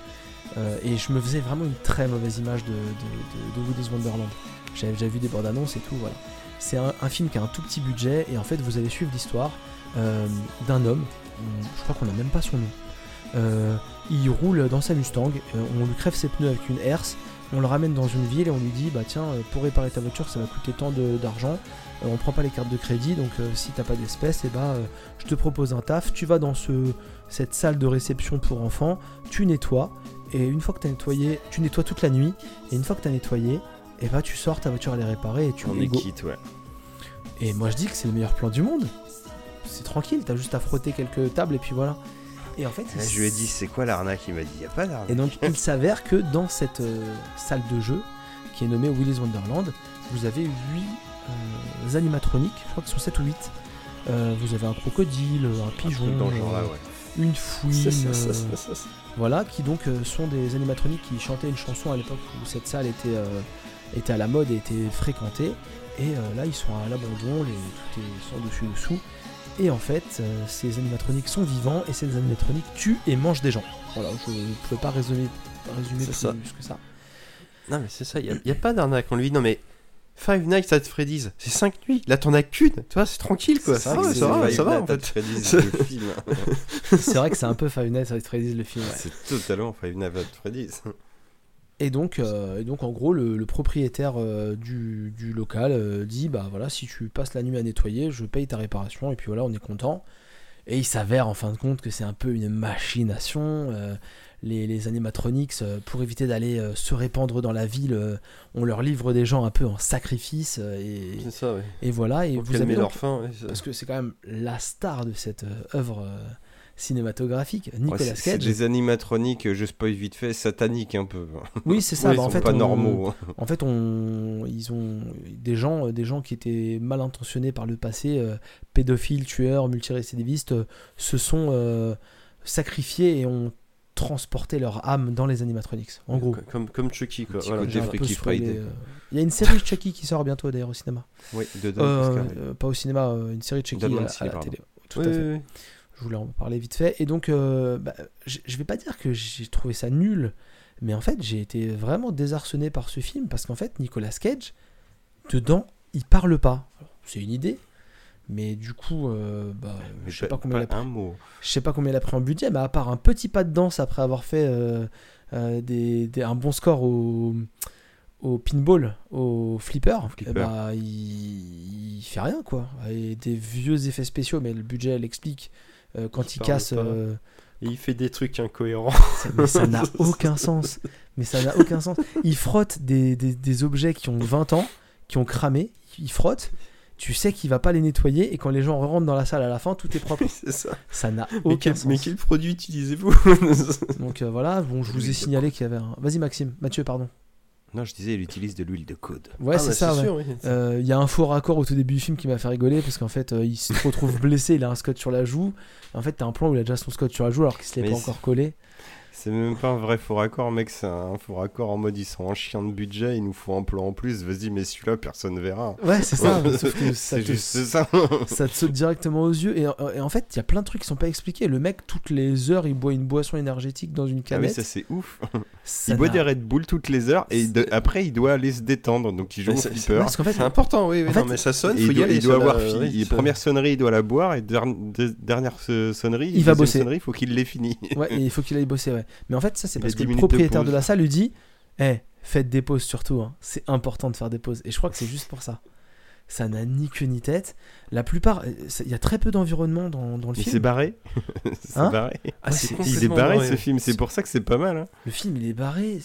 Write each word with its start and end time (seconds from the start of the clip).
Euh, 0.57 0.77
et 0.83 0.97
je 0.97 1.11
me 1.11 1.19
faisais 1.19 1.39
vraiment 1.39 1.65
une 1.65 1.73
très 1.83 2.07
mauvaise 2.07 2.37
image 2.37 2.63
de, 2.65 2.71
de, 2.71 2.75
de, 2.75 3.65
de 3.65 3.71
Willy's 3.71 3.89
Wonderland. 3.89 4.29
J'avais 4.75 4.93
déjà 4.93 5.07
vu 5.07 5.17
des 5.19 5.29
bandes 5.29 5.45
annonces 5.47 5.77
et 5.77 5.79
tout, 5.79 5.95
voilà. 5.95 6.15
C'est 6.59 6.77
un, 6.77 6.93
un 7.01 7.09
film 7.09 7.29
qui 7.29 7.37
a 7.39 7.43
un 7.43 7.47
tout 7.47 7.61
petit 7.63 7.79
budget 7.81 8.27
et 8.31 8.37
en 8.37 8.43
fait 8.43 8.61
vous 8.61 8.77
allez 8.77 8.89
suivre 8.89 9.11
l'histoire 9.13 9.51
d'un 10.67 10.85
homme, 10.85 11.05
je 11.77 11.83
crois 11.83 11.93
qu'on 11.93 12.05
n'a 12.05 12.13
même 12.13 12.29
pas 12.29 12.41
son 12.41 12.57
nom. 12.57 12.67
Euh, 13.35 13.75
il 14.11 14.29
roule 14.29 14.69
dans 14.69 14.81
sa 14.81 14.93
Mustang, 14.93 15.31
euh, 15.55 15.63
on 15.81 15.85
lui 15.85 15.93
crève 15.95 16.13
ses 16.13 16.27
pneus 16.27 16.49
avec 16.49 16.69
une 16.69 16.77
herse, 16.79 17.15
on 17.55 17.59
le 17.61 17.65
ramène 17.67 17.93
dans 17.93 18.07
une 18.07 18.25
ville 18.25 18.47
et 18.47 18.51
on 18.51 18.57
lui 18.57 18.69
dit 18.69 18.91
bah 18.93 19.01
tiens 19.07 19.23
euh, 19.23 19.41
pour 19.51 19.63
réparer 19.63 19.89
ta 19.89 20.01
voiture 20.01 20.27
ça 20.29 20.39
va 20.39 20.45
coûter 20.45 20.71
tant 20.71 20.91
d'argent, 20.91 21.57
Euh, 22.03 22.07
on 22.11 22.17
prend 22.17 22.31
pas 22.31 22.43
les 22.43 22.49
cartes 22.49 22.69
de 22.69 22.77
crédit 22.77 23.15
donc 23.15 23.29
euh, 23.39 23.49
si 23.53 23.71
t'as 23.71 23.83
pas 23.83 23.95
d'espèces 23.95 24.43
et 24.45 24.49
bah 24.49 24.73
euh, 24.75 24.83
je 25.19 25.25
te 25.25 25.35
propose 25.35 25.73
un 25.73 25.81
taf, 25.81 26.11
tu 26.13 26.25
vas 26.25 26.37
dans 26.37 26.53
ce, 26.53 26.71
cette 27.29 27.53
salle 27.53 27.77
de 27.77 27.87
réception 27.87 28.39
pour 28.39 28.61
enfants, 28.61 28.99
tu 29.29 29.45
nettoies 29.45 29.89
et 30.33 30.45
une 30.45 30.59
fois 30.61 30.73
que 30.75 30.79
tu 30.81 30.87
as 30.87 30.89
nettoyé, 30.91 31.39
tu 31.49 31.61
nettoies 31.61 31.83
toute 31.83 32.01
la 32.01 32.09
nuit 32.09 32.33
et 32.71 32.75
une 32.75 32.83
fois 32.83 32.95
que 32.95 33.01
tu 33.01 33.07
as 33.07 33.11
nettoyé, 33.11 33.59
et 33.99 34.07
bah 34.09 34.21
tu 34.21 34.35
sors 34.35 34.59
ta 34.59 34.69
voiture 34.69 34.93
elle 34.95 35.01
est 35.01 35.05
réparée 35.15 35.47
et 35.47 35.53
tu 35.53 35.65
On 35.67 35.79
est 35.79 35.87
quitte, 35.87 36.23
ouais. 36.23 36.37
Et 37.39 37.53
moi 37.53 37.69
je 37.69 37.75
dis 37.77 37.85
que 37.85 37.95
c'est 37.95 38.07
le 38.07 38.13
meilleur 38.13 38.33
plan 38.33 38.49
du 38.49 38.61
monde. 38.63 38.85
C'est 39.65 39.83
tranquille, 39.83 40.23
t'as 40.25 40.35
juste 40.35 40.53
à 40.55 40.59
frotter 40.59 40.91
quelques 40.91 41.33
tables 41.33 41.55
et 41.55 41.59
puis 41.59 41.73
voilà. 41.73 41.95
Et 42.57 42.65
en 42.65 42.71
fait, 42.71 42.85
je 42.99 43.19
lui 43.19 43.27
ai 43.27 43.31
dit, 43.31 43.47
c'est 43.47 43.67
quoi 43.67 43.85
l'arnaque? 43.85 44.21
Il 44.27 44.35
m'a 44.35 44.43
dit, 44.43 44.49
y 44.61 44.65
a 44.65 44.69
pas 44.69 44.85
et 44.85 44.87
d'arnaque. 44.87 45.15
donc 45.15 45.31
il 45.41 45.57
s'avère 45.57 46.03
que 46.03 46.17
dans 46.17 46.47
cette 46.47 46.81
euh, 46.81 47.13
salle 47.35 47.61
de 47.71 47.79
jeu, 47.79 48.01
qui 48.55 48.65
est 48.65 48.67
nommé 48.67 48.89
Willy's 48.89 49.19
Wonderland, 49.19 49.73
vous 50.11 50.25
avez 50.25 50.43
8 50.43 50.51
animatroniques, 51.95 52.51
je 52.65 52.71
crois 52.71 52.83
qu'ils 52.83 52.93
sont 52.93 52.99
7 52.99 53.19
ou 53.19 53.23
8. 53.23 53.35
Euh, 54.09 54.35
vous 54.39 54.53
avez 54.53 54.67
un 54.67 54.73
crocodile, 54.73 55.45
un 55.45 55.69
pigeon, 55.81 56.05
ce 56.05 56.35
euh, 56.35 56.63
ouais. 56.63 56.77
une 57.17 57.33
fouine, 57.33 57.73
euh, 57.87 58.75
voilà, 59.17 59.45
qui 59.45 59.63
donc 59.63 59.87
euh, 59.87 60.03
sont 60.03 60.27
des 60.27 60.55
animatroniques 60.55 61.01
qui 61.03 61.19
chantaient 61.19 61.49
une 61.49 61.57
chanson 61.57 61.91
à 61.91 61.97
l'époque 61.97 62.19
où 62.41 62.45
cette 62.45 62.67
salle 62.67 62.87
était, 62.87 63.15
euh, 63.15 63.41
était 63.95 64.13
à 64.13 64.17
la 64.17 64.27
mode 64.27 64.51
et 64.51 64.55
était 64.55 64.89
fréquentée. 64.91 65.53
Et 65.99 66.15
euh, 66.15 66.35
là, 66.35 66.45
ils 66.45 66.53
sont 66.53 66.73
à 66.85 66.89
l'abandon, 66.89 67.43
les, 67.43 67.53
tout 67.93 67.99
est 67.99 68.29
sans 68.29 68.43
dessus 68.45 68.65
dessous. 68.73 68.99
Et 69.59 69.69
en 69.69 69.77
fait, 69.77 70.03
euh, 70.19 70.43
ces 70.47 70.79
animatroniques 70.79 71.27
sont 71.27 71.43
vivants 71.43 71.83
et 71.87 71.93
ces 71.93 72.07
animatroniques 72.15 72.65
tuent 72.75 72.97
et 73.07 73.15
mangent 73.15 73.41
des 73.41 73.51
gens. 73.51 73.63
Voilà, 73.93 74.09
je 74.25 74.31
ne 74.31 74.53
pouvais 74.67 74.81
pas 74.81 74.89
résumer, 74.89 75.27
plus, 75.95 76.11
ça. 76.13 76.33
plus 76.33 76.51
que 76.53 76.63
ça. 76.63 76.79
Non, 77.69 77.79
mais 77.79 77.87
c'est 77.87 78.03
ça, 78.03 78.19
il 78.19 78.41
n'y 78.43 78.51
a, 78.51 78.55
pas 78.55 78.73
d'arnaque. 78.73 79.05
On 79.11 79.15
lui 79.15 79.25
dit, 79.25 79.31
non, 79.31 79.41
mais 79.41 79.59
Five 80.15 80.47
Nights 80.47 80.73
at 80.73 80.81
Freddy's, 80.81 81.29
c'est 81.37 81.49
5 81.49 81.75
nuits. 81.87 82.01
Là, 82.07 82.17
t'en 82.17 82.33
as 82.33 82.43
qu'une. 82.43 82.71
Tu 82.71 82.93
vois, 82.95 83.05
c'est 83.05 83.19
tranquille, 83.19 83.61
quoi. 83.61 83.75
C'est 83.75 83.89
Ça 83.89 83.95
vrai 83.95 84.03
va, 84.07 84.13
que 84.13 84.19
ça 84.19 84.27
va, 84.27 84.49
c'est 84.49 84.55
ça 84.55 84.63
va, 84.63 84.81
en 84.81 84.87
Five 84.87 84.99
fait. 84.99 85.21
Nights 85.21 85.53
at 85.53 85.53
Freddy's, 85.53 85.53
le 85.77 85.83
film. 85.83 86.03
C'est 86.99 87.13
vrai 87.15 87.29
que 87.29 87.37
c'est 87.37 87.45
un 87.45 87.53
peu 87.53 87.69
Five 87.69 87.89
Nights 87.89 88.11
at 88.11 88.19
Freddy's 88.21 88.55
le 88.55 88.63
film. 88.63 88.85
ouais. 88.85 88.91
C'est 88.95 89.27
totalement 89.29 89.75
Five 89.79 89.95
Nights 89.95 90.17
at 90.17 90.37
Freddy's. 90.41 90.81
Et 91.79 91.89
donc, 91.89 92.19
euh, 92.19 92.59
et 92.59 92.63
donc 92.63 92.83
en 92.83 92.91
gros, 92.91 93.13
le, 93.13 93.35
le 93.35 93.45
propriétaire 93.45 94.13
euh, 94.17 94.55
du, 94.55 95.11
du 95.17 95.33
local 95.33 95.71
euh, 95.71 96.05
dit 96.05 96.29
bah 96.29 96.47
voilà, 96.49 96.69
si 96.69 96.85
tu 96.87 97.09
passes 97.09 97.33
la 97.33 97.43
nuit 97.43 97.57
à 97.57 97.63
nettoyer, 97.63 98.11
je 98.11 98.25
paye 98.25 98.47
ta 98.47 98.57
réparation, 98.57 99.11
et 99.11 99.15
puis 99.15 99.27
voilà, 99.27 99.43
on 99.43 99.51
est 99.51 99.57
content. 99.59 100.03
Et 100.65 100.77
il 100.77 100.85
s'avère 100.85 101.27
en 101.27 101.33
fin 101.33 101.51
de 101.51 101.57
compte 101.57 101.81
que 101.81 101.89
c'est 101.89 102.05
un 102.05 102.13
peu 102.13 102.33
une 102.33 102.47
machination. 102.47 103.73
les, 104.43 104.65
les 104.67 104.87
animatronics, 104.87 105.55
pour 105.85 106.03
éviter 106.03 106.25
d'aller 106.25 106.61
se 106.75 106.93
répandre 106.93 107.41
dans 107.41 107.51
la 107.51 107.65
ville, 107.65 108.19
on 108.55 108.63
leur 108.63 108.81
livre 108.81 109.11
des 109.11 109.25
gens 109.25 109.43
un 109.43 109.51
peu 109.51 109.65
en 109.65 109.77
sacrifice. 109.77 110.59
et, 110.59 111.17
ça, 111.31 111.55
ouais. 111.55 111.63
et 111.81 111.91
voilà, 111.91 112.27
et 112.27 112.37
vous 112.37 112.55
avez 112.61 112.75
donc- 112.75 112.81
leur 112.81 112.91
faim. 112.93 113.21
ouais, 113.23 113.29
parce 113.47 113.61
que 113.61 113.73
c'est 113.73 113.85
quand 113.85 113.95
même 113.95 114.13
la 114.25 114.57
star 114.57 115.05
de 115.05 115.11
cette 115.11 115.45
œuvre 115.75 116.07
cinématographique, 116.75 117.71
Nicolas 117.79 118.03
Ouais, 118.03 118.13
Cage. 118.23 118.39
des 118.39 118.61
animatroniques, 118.61 119.53
je 119.53 119.65
spoil 119.65 119.91
vite 119.93 120.15
fait, 120.15 120.33
sataniques 120.33 120.95
un 120.95 121.05
peu. 121.05 121.27
Oui, 121.65 121.81
c'est 121.81 121.95
ça. 121.95 122.09
Oui, 122.11 122.15
bah, 122.17 122.23
ils 122.23 122.25
en 122.25 122.29
Ils 122.29 122.31
fait, 122.31 122.37
sont 122.39 122.43
pas 122.43 122.53
on- 122.53 122.57
normaux. 122.57 123.07
hein. 123.09 123.15
En 123.37 123.45
fait, 123.45 123.63
on, 123.63 124.45
ils 124.47 124.71
ont 124.71 125.01
des 125.29 125.55
gens, 125.55 125.89
des 125.91 126.05
gens 126.05 126.21
qui 126.21 126.33
étaient 126.33 126.79
mal 126.81 127.01
intentionnés 127.01 127.51
par 127.51 127.65
le 127.65 127.77
passé, 127.77 128.17
euh, 128.17 128.35
pédophiles, 128.73 129.25
tueurs, 129.25 129.67
multirécidivistes, 129.69 130.51
euh, 130.53 130.65
se 130.97 131.17
sont 131.17 131.47
euh, 131.51 131.95
sacrifiés 132.43 133.19
et 133.19 133.25
ont 133.25 133.51
transporté 133.95 134.57
leur 134.57 134.87
âme 134.89 135.13
dans 135.13 135.27
les 135.27 135.43
animatronics. 135.43 135.91
En 136.07 136.17
gros. 136.17 136.35
Comme, 136.51 136.91
Chucky, 136.91 137.25
quoi. 137.27 137.39
Voilà. 137.45 137.67
Friday. 137.69 138.57
euh. 138.57 138.65
Il 139.11 139.17
y 139.17 139.19
a 139.19 139.23
une 139.23 139.29
série 139.29 139.53
de 139.59 139.63
Chucky 139.63 139.93
qui 139.93 140.07
sort 140.07 140.23
bientôt 140.23 140.49
d'ailleurs 140.49 140.69
au 140.69 140.73
cinéma. 140.73 141.05
Oui. 141.33 141.45
Euh, 141.63 142.23
euh, 142.35 142.53
pas 142.55 142.65
au 142.67 142.73
cinéma, 142.73 143.09
euh, 143.09 143.31
une 143.31 143.43
série 143.43 143.61
de 143.61 143.67
Chucky 143.67 143.85
à, 143.85 143.87
à 143.87 144.25
la 144.25 144.31
pardon. 144.31 144.49
télé. 144.49 144.57
Tout 144.89 144.99
Oui, 145.01 145.07
à 145.07 145.11
fait. 145.11 145.19
oui, 145.19 145.33
oui. 145.35 145.39
Je 145.97 146.03
voulais 146.03 146.15
en 146.17 146.25
parler 146.27 146.57
vite 146.59 146.75
fait. 146.75 146.95
Et 146.99 147.05
donc, 147.05 147.29
euh, 147.29 147.77
bah, 147.77 147.93
je 148.25 148.57
vais 148.57 148.63
pas 148.63 148.77
dire 148.77 148.97
que 148.97 149.13
j'ai 149.13 149.47
trouvé 149.47 149.73
ça 149.73 149.89
nul, 149.89 150.33
mais 150.81 150.93
en 150.93 151.01
fait, 151.01 151.21
j'ai 151.21 151.39
été 151.39 151.67
vraiment 151.67 152.11
désarçonné 152.11 152.69
par 152.69 152.89
ce 152.89 152.99
film 152.99 153.27
parce 153.27 153.45
qu'en 153.45 153.55
fait, 153.55 153.79
Nicolas 153.79 154.09
Cage, 154.09 154.53
dedans, 155.29 155.67
il 155.93 156.03
parle 156.05 156.37
pas. 156.39 156.67
C'est 157.03 157.21
une 157.21 157.31
idée, 157.31 157.59
mais 158.29 158.55
du 158.55 158.73
coup, 158.73 159.09
euh, 159.09 159.51
bah, 159.53 159.75
je 160.07 160.17
sais 160.19 160.27
pas 160.27 160.37
combien 160.37 160.57
il 160.59 160.63
a 160.63 160.67
pas 160.67 160.75
pris. 160.77 160.85
Je 161.41 161.49
sais 161.49 161.61
pas 161.61 161.73
combien 161.73 161.91
il 161.91 161.95
a 161.95 161.99
pris 161.99 162.15
en 162.15 162.21
budget, 162.21 162.49
mais 162.49 162.59
à 162.59 162.69
part 162.69 162.89
un 162.89 162.97
petit 162.97 163.27
pas 163.29 163.43
de 163.43 163.51
danse 163.53 163.79
après 163.79 164.01
avoir 164.01 164.23
fait 164.23 164.45
euh, 164.47 164.87
euh, 165.33 165.61
des, 165.61 166.07
des- 166.07 166.23
un 166.23 166.35
bon 166.35 166.51
score 166.51 166.81
au, 166.83 167.35
au 168.21 168.37
pinball, 168.39 168.95
au 169.11 169.57
flipper, 169.59 169.99
flipper. 170.09 170.31
eh 170.31 170.33
bah, 170.33 170.73
il, 170.73 171.97
il 171.97 172.01
fait 172.03 172.21
rien 172.21 172.41
quoi. 172.43 172.67
Et 172.89 173.15
des 173.15 173.35
vieux 173.35 173.87
effets 173.87 174.05
spéciaux, 174.05 174.41
mais 174.41 174.53
le 174.53 174.63
budget 174.63 174.97
l'explique. 174.97 175.51
Euh, 175.97 176.07
quand 176.09 176.35
Il 176.35 176.39
casse, 176.39 176.73
euh, 176.75 177.13
Et 177.61 177.67
il 177.67 177.77
fait 177.77 177.93
des 177.93 178.09
trucs 178.09 178.39
incohérents. 178.39 178.91
ça- 179.17 179.29
mais 179.37 179.47
ça 179.47 179.67
n'a 179.67 179.83
aucun 179.99 180.35
sens. 180.37 180.79
Mais 181.17 181.23
ça 181.25 181.41
n'a 181.43 181.55
aucun 181.57 181.79
sens. 181.81 181.97
Il 182.23 182.35
frotte 182.35 182.79
des, 182.81 183.15
des- 183.15 183.35
des 183.35 183.63
objets 183.63 183.93
qui 183.93 184.09
ont 184.09 184.17
20 184.19 184.53
ans, 184.53 184.65
qui 185.07 185.17
ont 185.17 185.25
cramé. 185.25 185.71
Il 185.99 186.11
frotte. 186.11 186.51
Tu 186.97 187.13
sais 187.13 187.33
qu'il 187.33 187.49
va 187.49 187.59
pas 187.59 187.71
les 187.73 187.81
nettoyer 187.81 188.33
et 188.33 188.37
quand 188.37 188.49
les 188.51 188.61
gens 188.61 188.79
rentrent 188.79 189.05
dans 189.05 189.15
la 189.15 189.25
salle 189.25 189.41
à 189.43 189.49
la 189.49 189.59
fin, 189.59 189.75
tout 189.75 189.95
est 189.97 189.99
propre. 189.99 190.23
c'est 190.29 190.51
ça. 190.51 190.69
Ça 190.89 191.11
n'a 191.11 191.27
Mais 191.31 191.39
aucun 191.43 191.57
quel, 191.57 191.75
sens. 191.77 191.85
mais 191.85 191.97
quel 191.97 192.15
produit 192.15 192.51
utilisez-vous? 192.51 193.13
Donc 193.99 194.21
euh, 194.21 194.29
voilà, 194.29 194.61
bon, 194.61 194.83
je 194.83 194.91
vous 194.91 195.09
ai 195.09 195.13
signalé 195.13 195.51
qu'il 195.51 195.61
y 195.61 195.65
avait 195.65 195.77
un. 195.77 195.95
Vas-y 195.97 196.19
Maxime, 196.19 196.53
Mathieu, 196.61 196.83
pardon. 196.83 197.09
Non, 197.73 197.85
je 197.85 197.93
disais, 197.95 198.13
il 198.13 198.21
utilise 198.21 198.53
de 198.55 198.63
l'huile 198.63 198.85
de 198.85 198.93
coude. 198.93 199.27
Ouais, 199.39 199.55
Ah, 199.55 199.59
c'est 199.59 199.69
bah, 199.69 199.73
ça. 199.73 199.93
ouais. 199.95 200.09
oui. 200.09 200.35
Euh, 200.45 200.77
Il 200.79 200.85
y 200.85 200.91
a 200.91 200.97
un 200.99 201.07
faux 201.07 201.25
raccord 201.25 201.57
au 201.57 201.65
tout 201.65 201.73
début 201.75 201.95
du 201.95 201.99
film 201.99 202.17
qui 202.17 202.27
m'a 202.27 202.37
fait 202.37 202.47
rigoler 202.47 202.81
parce 202.81 202.97
qu'en 202.99 203.07
fait, 203.07 203.33
euh, 203.33 203.43
il 203.43 203.55
se 203.57 203.73
retrouve 203.85 204.19
blessé, 204.19 204.55
il 204.55 204.63
a 204.63 204.69
un 204.69 204.75
scotch 204.75 204.99
sur 204.99 205.09
la 205.11 205.25
joue. 205.25 205.53
En 205.95 206.01
fait, 206.01 206.11
t'as 206.13 206.25
un 206.25 206.31
plan 206.31 206.49
où 206.49 206.53
il 206.55 206.59
a 206.59 206.63
déjà 206.63 206.77
son 206.77 206.91
scotch 206.91 207.13
sur 207.15 207.25
la 207.25 207.31
joue 207.31 207.41
alors 207.41 207.57
qu'il 207.57 207.65
se 207.65 207.79
l'est 207.79 207.89
pas 207.89 207.95
encore 207.95 208.21
collé. 208.21 208.53
C'est 209.15 209.29
même 209.29 209.55
pas 209.55 209.69
un 209.69 209.77
vrai 209.77 209.99
faux 209.99 210.15
raccord, 210.15 210.51
mec, 210.51 210.71
c'est 210.71 210.87
un 210.87 211.17
faux 211.19 211.35
raccord 211.35 211.69
en 211.69 211.77
mode 211.77 211.95
ils 211.97 212.03
sont 212.03 212.23
en 212.23 212.33
chien 212.33 212.63
de 212.63 212.71
budget, 212.71 213.15
il 213.15 213.23
nous 213.23 213.31
faut 213.31 213.53
un 213.55 213.61
plan 213.61 213.85
en 213.85 213.93
plus, 213.93 214.23
vas-y, 214.23 214.49
mais 214.49 214.63
celui-là, 214.63 214.97
personne 214.97 215.39
verra. 215.39 215.75
Ouais, 215.83 216.01
c'est 216.01 216.15
ça. 216.15 216.41
Sauf 216.57 216.73
que 216.73 216.93
ça 216.93 217.17
C'est 217.17 217.21
te, 217.21 217.27
juste 217.27 217.63
ça. 217.65 217.87
ça 218.27 218.47
te 218.47 218.53
saute 218.55 218.71
directement 218.71 219.21
aux 219.21 219.29
yeux. 219.31 219.55
Et, 219.55 219.61
et 219.95 219.99
en 220.01 220.09
fait, 220.09 220.25
il 220.33 220.37
y 220.37 220.39
a 220.39 220.43
plein 220.43 220.61
de 220.61 220.65
trucs 220.65 220.81
qui 220.81 220.87
sont 220.87 220.95
pas 220.95 221.07
expliqués. 221.07 221.47
Le 221.47 221.59
mec, 221.59 221.85
toutes 221.85 222.09
les 222.09 222.49
heures, 222.49 222.65
il 222.65 222.73
boit 222.73 222.91
une 222.91 223.05
boisson 223.05 223.37
énergétique 223.37 223.93
dans 223.93 224.07
une 224.07 224.17
Ah 224.17 224.21
oui, 224.21 224.29
canette. 224.29 224.53
ça 224.55 224.63
c'est 224.63 224.85
ouf. 224.89 225.19
Ça 225.63 225.93
il 225.93 225.97
boit 225.97 226.09
des 226.09 226.19
Red 226.21 226.41
Bull 226.43 226.65
toutes 226.65 226.89
les 226.89 227.09
heures 227.09 227.25
et 227.29 227.45
de- 227.45 227.67
après 227.71 228.05
il 228.05 228.11
doit 228.11 228.33
aller 228.33 228.51
se 228.51 228.61
détendre, 228.61 229.13
donc 229.13 229.37
il 229.37 229.43
joue 229.43 229.51
Mais 229.51 229.57
au 229.57 229.61
c'est- 229.61 229.69
flipper. 229.69 229.99
Parce 229.99 230.17
qu'en 230.17 230.23
fait, 230.23 230.33
C'est 230.33 230.41
important, 230.41 230.89
oui, 230.89 231.03
oui. 231.03 231.09
En 231.09 231.13
non, 231.19 231.23
fait, 231.25 231.29
mais 231.31 231.37
ça 231.37 231.53
sonne, 231.53 231.77
Et 231.77 231.81
faut 231.85 231.91
il 231.91 231.93
y 231.93 231.95
doit, 231.97 232.05
aller. 232.05 232.15
il 232.15 232.21
doit 232.23 232.35
avoir 232.35 232.57
là, 232.57 232.65
fini. 232.65 233.05
première 233.05 233.37
sonnerie, 233.37 233.73
il 233.73 233.77
doit 233.77 233.91
la 233.91 234.01
boire. 234.01 234.33
Et 234.33 234.41
der- 234.41 234.65
de- 234.65 235.15
dernière 235.19 235.59
se- 235.59 235.93
sonnerie, 235.93 236.31
Il 236.33 236.43
va 236.43 236.55
bosser. 236.55 236.79
sonnerie, 236.79 236.95
il 236.97 236.99
faut 236.99 237.11
qu'il 237.11 237.33
l'ait 237.35 237.45
fini. 237.45 237.77
Ouais, 237.95 238.07
il 238.11 238.29
faut 238.31 238.41
qu'il 238.41 238.57
aille 238.57 238.65
bosser, 238.65 238.91
ouais. 238.91 239.02
Mais 239.29 239.35
en 239.35 239.41
fait, 239.41 239.57
ça, 239.57 239.67
c'est 239.67 239.79
parce 239.79 239.93
que 239.93 240.03
10 240.03 240.05
le 240.05 240.13
de 240.13 240.17
propriétaire 240.17 240.63
de, 240.63 240.71
la 240.71 240.81
salle 240.81 240.99
lui 240.99 241.09
dit 241.09 241.33
Eh, 241.79 241.99
faites 242.21 242.49
des 242.49 242.61
pauses 242.61 242.83
surtout, 242.83 243.21
hein. 243.21 243.35
c'est 243.39 243.67
important 243.67 244.09
de 244.09 244.15
faire 244.15 244.29
des 244.29 244.39
pauses. 244.39 244.61
Et 244.65 244.71
je 244.71 244.77
crois 244.77 244.89
que 244.89 244.97
c'est 244.97 245.07
juste 245.07 245.27
pour 245.27 245.41
ça. 245.41 245.61
Ça 246.27 246.47
n'a 246.47 246.65
ni 246.65 246.89
queue 246.89 247.05
ni 247.05 247.21
tête. 247.21 247.55
La 247.93 248.03
plupart, 248.03 248.41
euh, 248.45 248.51
il 248.85 248.91
y 248.91 248.95
a 248.95 248.97
très 248.97 249.19
peu 249.19 249.29
d'environnement 249.29 249.89
dans, 249.89 250.17
dans 250.17 250.31
le 250.31 250.37
Il 250.37 250.43
s'est 250.43 250.49
film. 250.51 250.63
barré. 250.63 250.95
C'est 251.61 251.77
Hein 251.79 251.91
barré. 251.91 252.19
Ah, 252.41 252.49
Ouais, 252.49 252.57
Il 252.87 253.03
est 253.03 253.07
barré 253.07 253.35
barré. 253.37 253.47
ce 253.49 253.55
film, 253.55 253.77
c'est 253.79 253.95
pour 253.95 254.09
ça 254.11 254.23
que 254.23 254.29
c'est 254.29 254.41
pas 254.41 254.57
mal. 254.57 254.77
hein. 254.77 254.85
le 255.05 255.11
film, 255.11 255.37
il 255.37 255.47
est 255.47 255.53
barré. 255.53 255.99